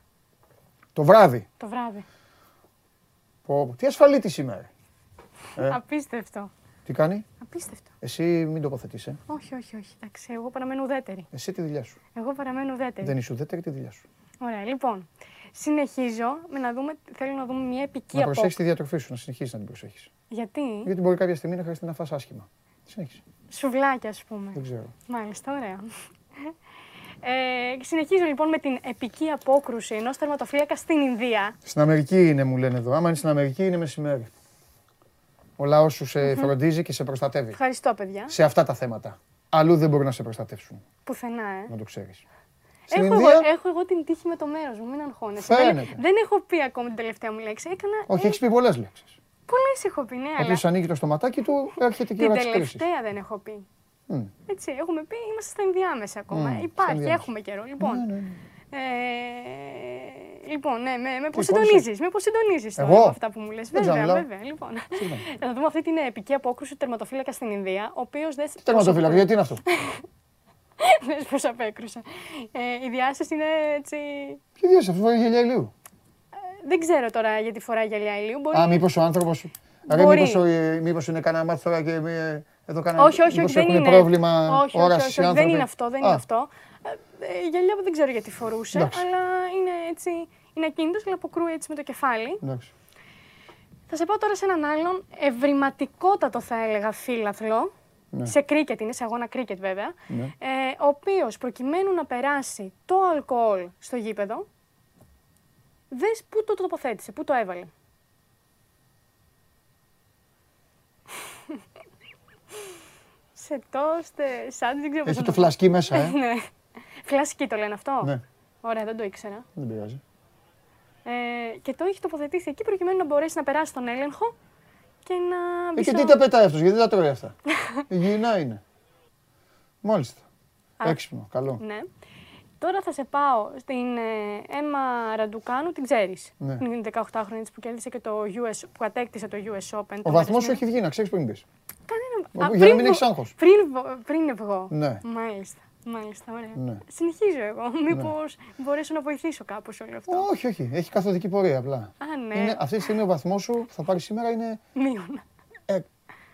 Το 0.92 1.02
βράδυ. 1.04 1.48
το 1.56 1.68
βράδυ. 1.68 2.04
Πω, 3.46 3.66
πω. 3.66 3.74
Τι 3.76 3.86
ασφαλίτη 3.86 4.28
σήμερα. 4.28 4.70
Ε. 5.56 5.68
Απίστευτο. 5.68 6.50
Τι 6.84 6.92
κάνει, 6.92 7.24
Απίστευτο. 7.42 7.90
εσύ 8.00 8.22
μην 8.22 8.62
τοποθετήσει. 8.62 9.10
Ε. 9.10 9.14
Όχι, 9.26 9.54
όχι, 9.54 9.76
όχι. 9.76 9.94
Εντάξει, 10.00 10.32
εγώ 10.32 10.50
παραμένω 10.50 10.82
ουδέτερη. 10.82 11.26
Εσύ 11.30 11.52
τη 11.52 11.62
δουλειά 11.62 11.82
σου. 11.84 12.00
Εγώ 12.14 12.32
παραμένω 12.32 12.72
ουδέτερη. 12.72 13.06
Δεν 13.06 13.16
είσαι 13.16 13.32
ουδέτερη 13.32 13.62
τη 13.62 13.70
δουλειά 13.70 13.90
σου. 13.90 14.08
Ωραία, 14.38 14.64
λοιπόν. 14.64 15.08
Συνεχίζω 15.52 16.38
με 16.50 16.58
να 16.58 16.72
δούμε, 16.72 16.92
θέλω 17.12 17.32
να 17.32 17.46
δούμε 17.46 17.60
μια 17.68 17.82
επική 17.82 18.16
Να 18.16 18.22
προσέχεις 18.24 18.28
απόκριση. 18.38 18.56
τη 18.56 18.62
διατροφή 18.62 18.96
σου, 18.98 19.06
να 19.10 19.16
συνεχίσεις 19.16 19.52
να 19.52 19.58
την 19.58 19.66
προσέχεις. 19.68 20.10
Γιατί; 20.28 20.60
Γιατί 20.84 21.00
μπορεί 21.00 21.16
κάποια 21.16 21.34
στιγμή 21.36 21.56
να 21.56 21.62
χρειαστεί 21.62 21.84
να 21.84 21.92
φας 21.92 22.12
άσχημα. 22.12 22.48
Συνέχισε. 22.84 23.22
Σουβλάκια, 23.54 24.10
ας 24.10 24.24
πούμε. 24.24 24.50
Δεν 24.54 24.62
ξέρω. 24.62 24.84
Μάλιστα, 25.08 25.52
ωραία. 25.52 25.78
Ε, 27.20 27.84
συνεχίζω 27.84 28.24
λοιπόν 28.24 28.48
με 28.48 28.58
την 28.58 28.78
επική 28.84 29.28
απόκρουση 29.30 29.94
ενός 29.94 30.16
τερματοφύλακα 30.16 30.76
στην 30.76 31.00
Ινδία. 31.00 31.56
Στην 31.62 31.80
Αμερική 31.80 32.28
είναι, 32.28 32.44
μου 32.44 32.56
λένε 32.56 32.78
εδώ. 32.78 32.92
Άμα 32.92 33.08
είναι 33.08 33.16
στην 33.16 33.28
Αμερική, 33.28 33.66
είναι 33.66 33.76
μεσημέρι. 33.76 34.26
Ο 35.56 35.64
λαός 35.64 35.94
σου 35.94 36.06
σε 36.06 36.34
φροντίζει 36.34 36.82
και 36.82 36.92
σε 36.92 37.04
προστατεύει. 37.04 37.50
Ευχαριστώ, 37.50 37.94
παιδιά. 37.94 38.24
Σε 38.28 38.42
αυτά 38.42 38.64
τα 38.64 38.74
θέματα. 38.74 39.18
Αλλού 39.48 39.76
δεν 39.76 39.88
μπορούν 39.88 40.04
να 40.06 40.12
σε 40.12 40.22
προστατεύσουν. 40.22 40.82
Πουθενά, 41.04 41.48
ε. 41.48 41.66
Να 41.70 41.76
το 41.76 41.84
ξέρεις. 41.84 42.24
Στην 42.84 43.04
Έχω 43.04 43.14
εγώ, 43.14 43.30
Ινδία. 43.30 43.50
έχω 43.50 43.68
εγώ 43.68 43.84
την 43.84 44.04
τύχη 44.04 44.28
με 44.28 44.36
το 44.36 44.46
μέρος 44.46 44.78
μου, 44.78 44.86
μην 44.86 45.00
αγχώνεσαι. 45.00 45.54
Φαίνεται. 45.54 45.74
Δεν, 45.74 46.00
δεν 46.00 46.14
έχω 46.24 46.40
πει 46.40 46.62
ακόμα 46.62 46.86
την 46.86 46.96
τελευταία 46.96 47.32
μου 47.32 47.38
λέξη. 47.38 47.68
Έκανα. 47.72 47.94
Όχι, 48.06 48.26
έχεις 48.26 48.38
πει 48.38 48.50
πολλές 48.50 48.76
λέξεις. 48.76 49.18
Πολλέ 49.46 49.72
έχω 49.86 50.04
πει, 50.04 50.16
ναι, 50.16 50.28
αλλά 50.38 50.52
Όποιο 50.52 50.68
ανοίγει 50.68 50.86
το 50.86 50.94
στοματάκι 50.94 51.42
του, 51.42 51.72
έρχεται 51.78 52.14
και 52.14 52.22
η 52.22 52.26
την 52.26 52.30
ώρα 52.30 52.40
τη 52.42 52.50
κρίση. 52.50 52.76
τελευταία 52.78 53.02
δεν 53.02 53.16
έχω 53.16 53.38
πει. 53.38 53.66
Έτσι, 54.46 54.72
έχουμε 54.80 55.02
πει, 55.04 55.16
είμαστε 55.32 55.50
στα 55.50 55.62
ενδιάμεσα 55.62 56.20
ακόμα. 56.20 56.48
Μμ, 56.48 56.52
στα 56.54 56.62
Υπάρχει, 56.62 56.90
ενδιάμεσα. 56.92 57.20
έχουμε 57.22 57.40
καιρό. 57.40 57.62
Λοιπόν, 57.64 57.96
Ναι, 58.06 58.12
ναι, 58.14 58.20
ναι. 58.20 58.28
Ε, 60.44 60.48
λοιπόν, 60.48 60.82
ναι, 60.82 60.90
με, 60.96 61.18
με 61.20 61.30
πώς 61.30 61.48
Λοιπόν, 61.48 61.64
συντονίζεις, 61.64 62.00
με 62.00 62.08
πώς 62.08 62.22
συντονίζεις 62.22 62.74
τώρα 62.74 62.88
Εγώ; 62.90 62.98
με 63.00 63.08
αυτά 63.08 63.30
που 63.30 63.40
μου 63.40 63.50
λες. 63.50 63.70
Δεν 63.70 63.82
Βέβαια, 63.84 64.02
ξέρω, 64.02 64.18
βέβαια, 64.18 64.44
λοιπόν. 64.44 64.70
Θα 65.40 65.52
δούμε 65.54 65.66
αυτή 65.66 65.82
την 65.82 65.96
επική 65.96 66.34
απόκρουση 66.34 66.70
του 66.72 66.76
τερματοφύλακα 66.76 67.32
στην 67.32 67.50
Ινδία, 67.50 67.92
ο 67.94 68.00
οποίος 68.00 68.34
δεν... 68.34 68.50
Τερματοφύλακα, 68.62 69.14
γιατί 69.14 69.32
είναι 69.32 69.40
αυτό; 69.40 69.56
Δες 71.06 71.24
πώς 71.30 71.44
απέκρουσε. 71.44 72.00
Ε, 72.52 72.86
η 72.86 72.90
διάσταση 72.90 73.34
είναι 73.34 73.44
έτσι... 73.76 73.96
Ποιο 74.52 74.68
διάσταση, 74.68 74.90
αυτό 74.90 75.02
φοράει 75.02 75.18
γυαλιά 75.18 75.40
ηλίου. 75.40 75.72
Δεν 76.66 76.78
ξέρω 76.78 77.10
τώρα 77.10 77.38
γιατί 77.38 77.60
φοράει 77.60 77.86
γυαλιά 77.86 78.20
ηλίου. 78.20 78.40
Μπορεί... 78.40 78.58
Α, 78.58 78.66
μήπως 78.66 78.96
ο 78.96 79.00
άνθρωπο. 79.00 79.30
Ρε, 79.90 80.02
Μπορεί. 80.02 80.20
μήπως, 80.20 80.34
ο- 80.34 80.44
ε, 80.44 80.80
μήπως 80.82 81.06
είναι 81.08 81.20
κανένα 81.20 81.44
μάθημα 81.44 81.74
τώρα 81.82 81.84
και 82.02 82.08
ε, 82.10 82.42
εδώ 82.66 82.82
κανένα. 82.82 83.04
όχι, 83.04 83.20
όχι, 83.22 83.28
όχι, 83.28 83.38
μήπως 83.38 83.52
δεν 83.52 83.62
έχουν 83.62 83.74
είναι. 83.74 83.88
πρόβλημα 83.90 84.48
όχι, 84.48 84.76
όχι, 84.76 84.80
όρασης 84.84 85.06
όχι, 85.18 85.20
οι 85.20 85.24
όχι, 85.24 85.32
δεν 85.34 85.42
άνθρωποι; 85.42 85.50
είναι 85.50 85.62
αυτό, 85.62 85.90
δεν 85.90 86.02
Α, 86.02 86.06
είναι 86.06 86.14
αυτό. 86.14 86.48
Ε, 86.82 87.26
ε, 87.26 87.48
γυαλιά 87.50 87.76
που 87.76 87.82
δεν 87.82 87.92
ξέρω 87.92 88.10
γιατί 88.10 88.30
φορούσε, 88.30 88.78
Εντάξει. 88.78 88.98
αλλά 89.00 89.18
είναι 89.56 89.70
έτσι... 89.90 90.10
Είναι 90.56 90.66
ακίνητος, 90.66 91.06
αλλά 91.06 91.14
αποκρούει 91.14 91.52
έτσι 91.52 91.66
με 91.70 91.74
το 91.74 91.82
κεφάλι. 91.82 92.38
Εντάξει. 92.42 92.72
Θα 93.88 93.96
σε 93.96 94.04
πάω 94.04 94.18
τώρα 94.18 94.34
σε 94.36 94.44
έναν 94.44 94.64
άλλον 94.64 95.04
ευρηματικότατο 95.20 96.40
θα 96.40 96.64
έλεγα 96.64 96.92
φύλαθλο. 96.92 97.72
Σε 98.22 98.40
κρίκετ 98.40 98.80
είναι, 98.80 98.92
σε 98.92 99.04
αγώνα 99.04 99.26
κρίκετ 99.26 99.58
βέβαια. 99.58 99.92
Ναι. 100.06 100.22
Ε, 100.24 100.46
ο 100.78 100.86
οποίος 100.86 101.38
προκειμένου 101.38 101.92
να 101.94 102.04
περάσει 102.04 102.72
το 102.84 102.94
αλκοόλ 103.14 103.66
στο 103.78 103.96
γήπεδο, 103.96 104.46
δες 105.98 106.22
πού 106.28 106.44
το 106.44 106.54
τοποθέτησε, 106.54 107.12
πού 107.12 107.24
το 107.24 107.32
έβαλε. 107.32 107.64
σε 113.32 113.60
τόστε, 113.70 114.50
σαν 114.50 114.80
δεν 114.80 114.90
ξέρω 114.90 115.04
πώς 115.04 115.12
Έχει 115.12 115.20
να 115.20 115.26
το 115.26 115.32
πω. 115.32 115.40
φλασκί 115.40 115.68
μέσα, 115.68 115.96
ε. 115.96 116.08
ναι. 116.22 116.32
Φλασκί 117.04 117.46
το 117.46 117.56
λένε 117.56 117.74
αυτό. 117.74 118.02
Ναι. 118.04 118.20
Ωραία, 118.60 118.84
δεν 118.84 118.96
το 118.96 119.04
ήξερα. 119.04 119.44
Δεν 119.54 119.68
πειράζει. 119.68 120.00
Ε, 121.04 121.10
και 121.62 121.74
το 121.74 121.84
έχει 121.84 122.00
τοποθετήσει 122.00 122.50
εκεί 122.50 122.64
προκειμένου 122.64 122.98
να 122.98 123.04
μπορέσει 123.04 123.36
να 123.36 123.42
περάσει 123.44 123.74
τον 123.74 123.88
έλεγχο 123.88 124.34
και 125.04 125.14
να 125.14 125.72
μπει 125.72 125.80
Ε, 125.80 125.84
και 125.84 125.90
στο- 125.90 125.98
τι 125.98 126.04
τα 126.12 126.18
πετάει 126.18 126.44
αυτός, 126.44 126.60
γιατί 126.60 126.76
δεν 126.76 126.88
τα 126.88 126.96
τρώει 126.96 127.08
αυτά. 127.08 127.34
Υγιεινά 127.88 128.38
είναι. 128.38 128.62
Μάλιστα. 129.80 130.20
Έξυπνο, 130.84 131.28
καλό. 131.32 131.58
Ναι. 131.62 131.80
Τώρα 132.64 132.80
θα 132.82 132.92
σε 132.92 133.04
πάω 133.04 133.50
στην 133.56 133.96
ε, 133.96 134.56
Έμα 134.58 135.16
Ραντουκάνου, 135.16 135.72
την 135.72 135.84
ξέρεις. 135.84 136.32
Ναι. 136.38 136.58
Είναι 136.62 136.80
18χρονη 136.92 137.40
της 137.40 137.50
που 137.50 137.60
κέρδισε 137.60 137.88
και 137.88 137.98
το 138.00 138.22
US, 138.22 138.60
που 138.72 138.78
κατέκτησε 138.78 139.28
το 139.28 139.36
US 139.44 139.78
Open. 139.78 139.98
Ο 140.02 140.10
βαθμός 140.10 140.44
σου 140.44 140.50
έχει 140.50 140.64
βγει, 140.64 140.80
να 140.80 140.88
ξέρεις 140.88 141.10
πριν 141.10 141.24
μπεις. 141.24 141.44
Κανένα... 142.32 142.56
για 142.56 142.68
να 142.68 142.74
μην 142.74 142.86
έχεις 142.86 143.02
άγχος. 143.02 143.34
Πριν, 143.34 143.52
βο- 143.72 143.98
πριν 144.04 144.36
βγω. 144.36 144.66
Ναι. 144.70 144.98
Μάλιστα. 145.04 145.60
Μάλιστα, 145.84 146.32
ωραία. 146.32 146.50
Ναι. 146.54 146.78
Συνεχίζω 146.88 147.42
εγώ. 147.44 147.62
Μήπως 147.88 148.36
μπορέσω 148.56 148.94
να 148.94 149.00
βοηθήσω 149.00 149.44
κάπως 149.44 149.80
όλο 149.80 149.96
αυτό. 149.96 150.26
Όχι, 150.30 150.46
όχι. 150.46 150.70
Έχει 150.72 150.90
καθοδική 150.90 151.28
πορεία 151.28 151.58
απλά. 151.58 151.76
Α, 151.76 152.16
ναι. 152.28 152.38
Είναι, 152.38 152.56
αυτή 152.60 152.76
τη 152.76 152.82
στιγμή 152.82 153.02
ο 153.02 153.06
βαθμός 153.06 153.42
σου 153.42 153.52
που 153.52 153.72
θα 153.72 153.82
πάρεις 153.82 154.04
σήμερα 154.04 154.30
είναι. 154.30 154.60
Μείον. 154.74 155.20
Ε, 155.64 155.78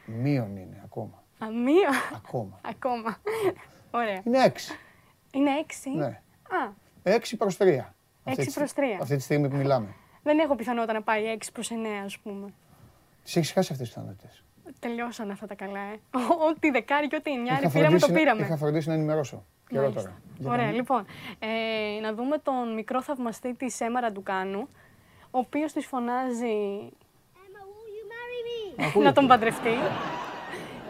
μείον 0.05 0.57
είναι 0.57 0.81
ακόμα. 0.85 1.23
Α, 1.39 1.47
μείον. 1.47 1.95
Ακόμα. 2.17 2.61
Ακόμα. 2.69 3.17
Ωραία. 3.91 4.21
Είναι 4.25 4.45
έξι. 4.45 4.73
Είναι 5.33 5.51
έξι; 5.59 5.91
Ναι. 5.91 6.07
Α, 6.07 6.71
Έξι 7.03 7.37
προς 7.37 7.57
τρία. 7.57 7.95
Αυτή 8.25 8.41
Έξι 8.41 8.47
τη- 8.47 8.59
προς 8.59 8.73
τρία. 8.73 8.99
Αυτή 9.01 9.17
τη 9.17 9.23
στιγμή 9.23 9.49
που 9.49 9.57
μιλάμε. 9.57 9.87
δεν 10.23 10.39
έχω 10.39 10.55
πιθανότητα 10.55 10.93
να 10.93 11.03
πάει 11.03 11.25
έξι 11.27 11.53
προς 11.53 11.71
εννέα, 11.71 12.03
ας 12.05 12.19
πούμε. 12.19 12.53
Τις 13.25 13.37
έχεις 13.37 13.53
χάσει 13.53 13.73
αυτές 13.73 13.87
τις 13.89 13.97
πιθανότητες. 13.97 14.43
Τελειώσαν 14.79 15.31
αυτά 15.31 15.47
τα 15.47 15.55
καλά, 15.55 15.81
ε. 15.81 16.01
Ό,τι 16.51 16.71
δεκάρι 16.71 17.07
και 17.09 17.17
ό,τι 17.17 17.31
εννιάρι 17.33 17.69
πήραμε, 17.69 17.99
το 17.99 18.13
πήραμε. 18.13 18.43
είχα 18.43 18.57
φροντίσει 18.57 18.89
να 18.89 18.95
ενημερώσω. 18.95 19.45
Καιρό 19.69 19.83
Μάλιστα. 19.83 20.03
τώρα. 20.03 20.21
Για 20.39 20.51
Ωραία, 20.51 20.67
να- 20.67 20.73
λοιπόν. 20.73 21.07
Ε, 21.39 22.01
να 22.01 22.15
δούμε 22.15 22.39
τον 22.39 22.75
μικρό 22.75 23.03
θαυμαστή 23.03 23.55
της 23.55 23.81
Έμα 23.81 24.01
Ραντουκάνου, 24.01 24.69
ο 25.31 25.39
οποίος 25.39 25.73
της 25.73 25.87
φωνάζει 25.87 26.89
να 29.03 29.13
τον 29.13 29.27
παντρευτεί 29.27 29.75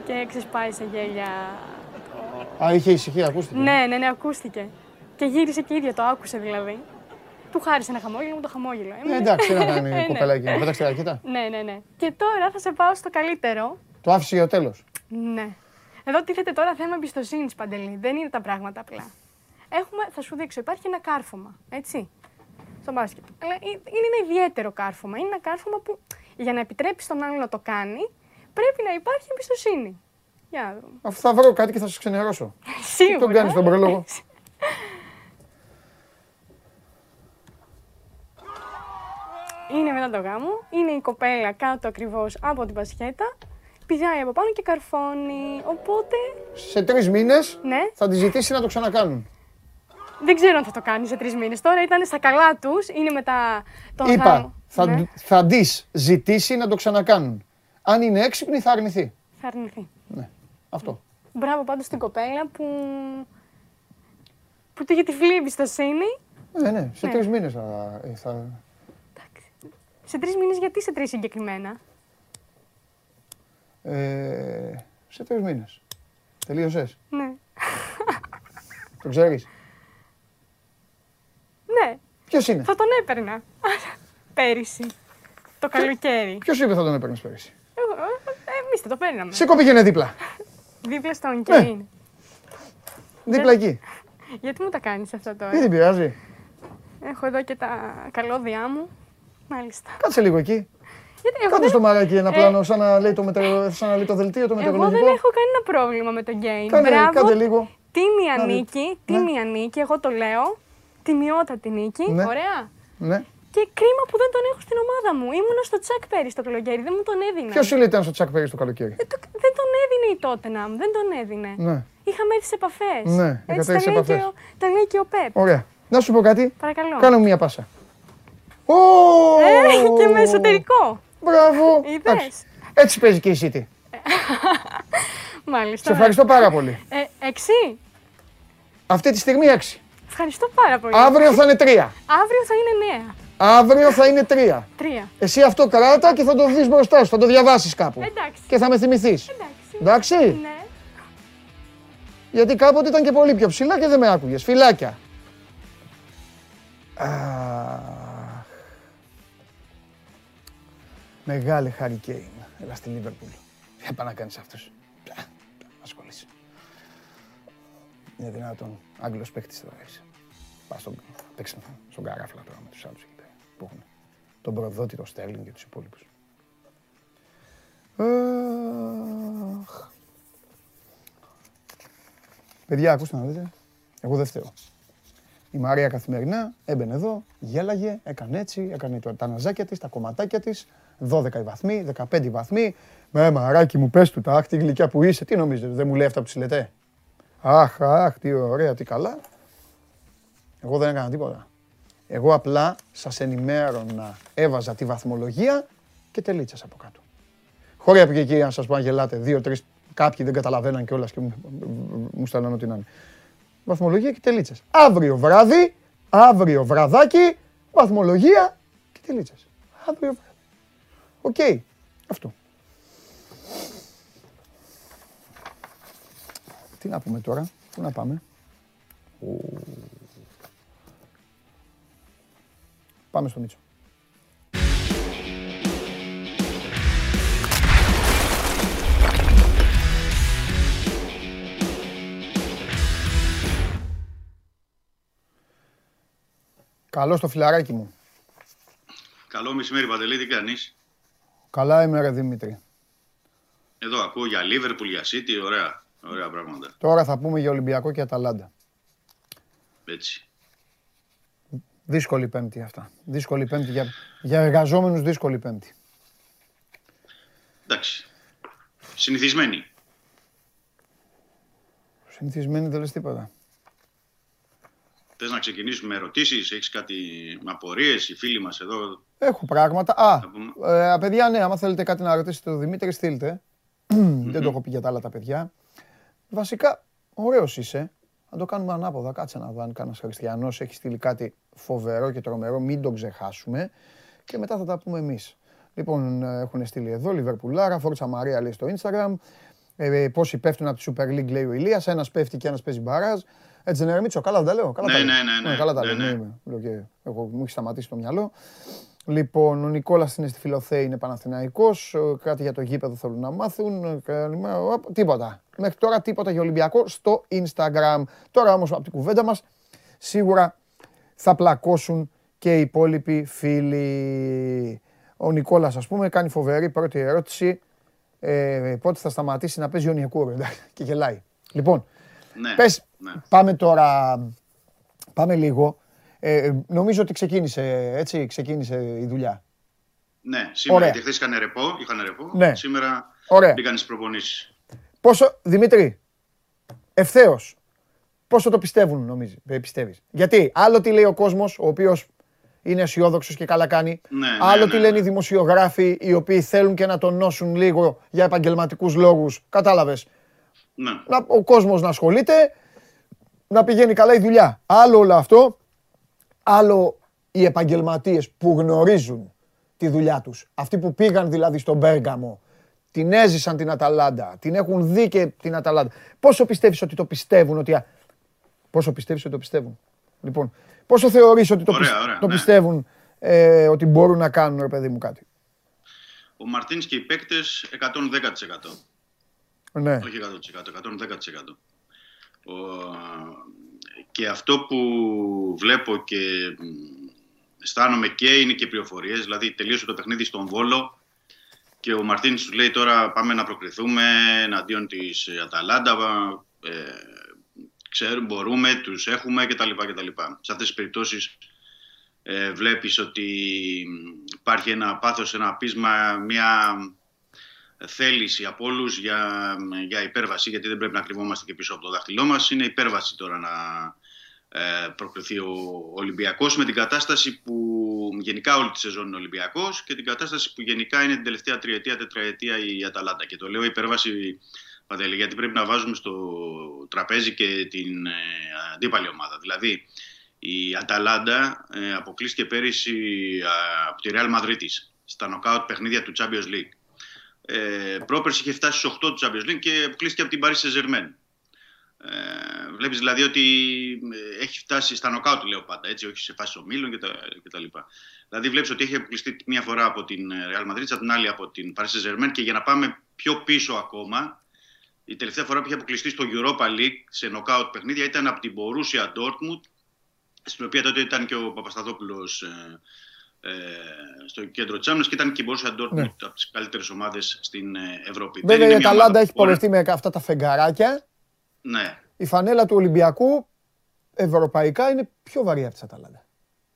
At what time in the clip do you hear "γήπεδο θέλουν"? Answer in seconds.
312.61-313.21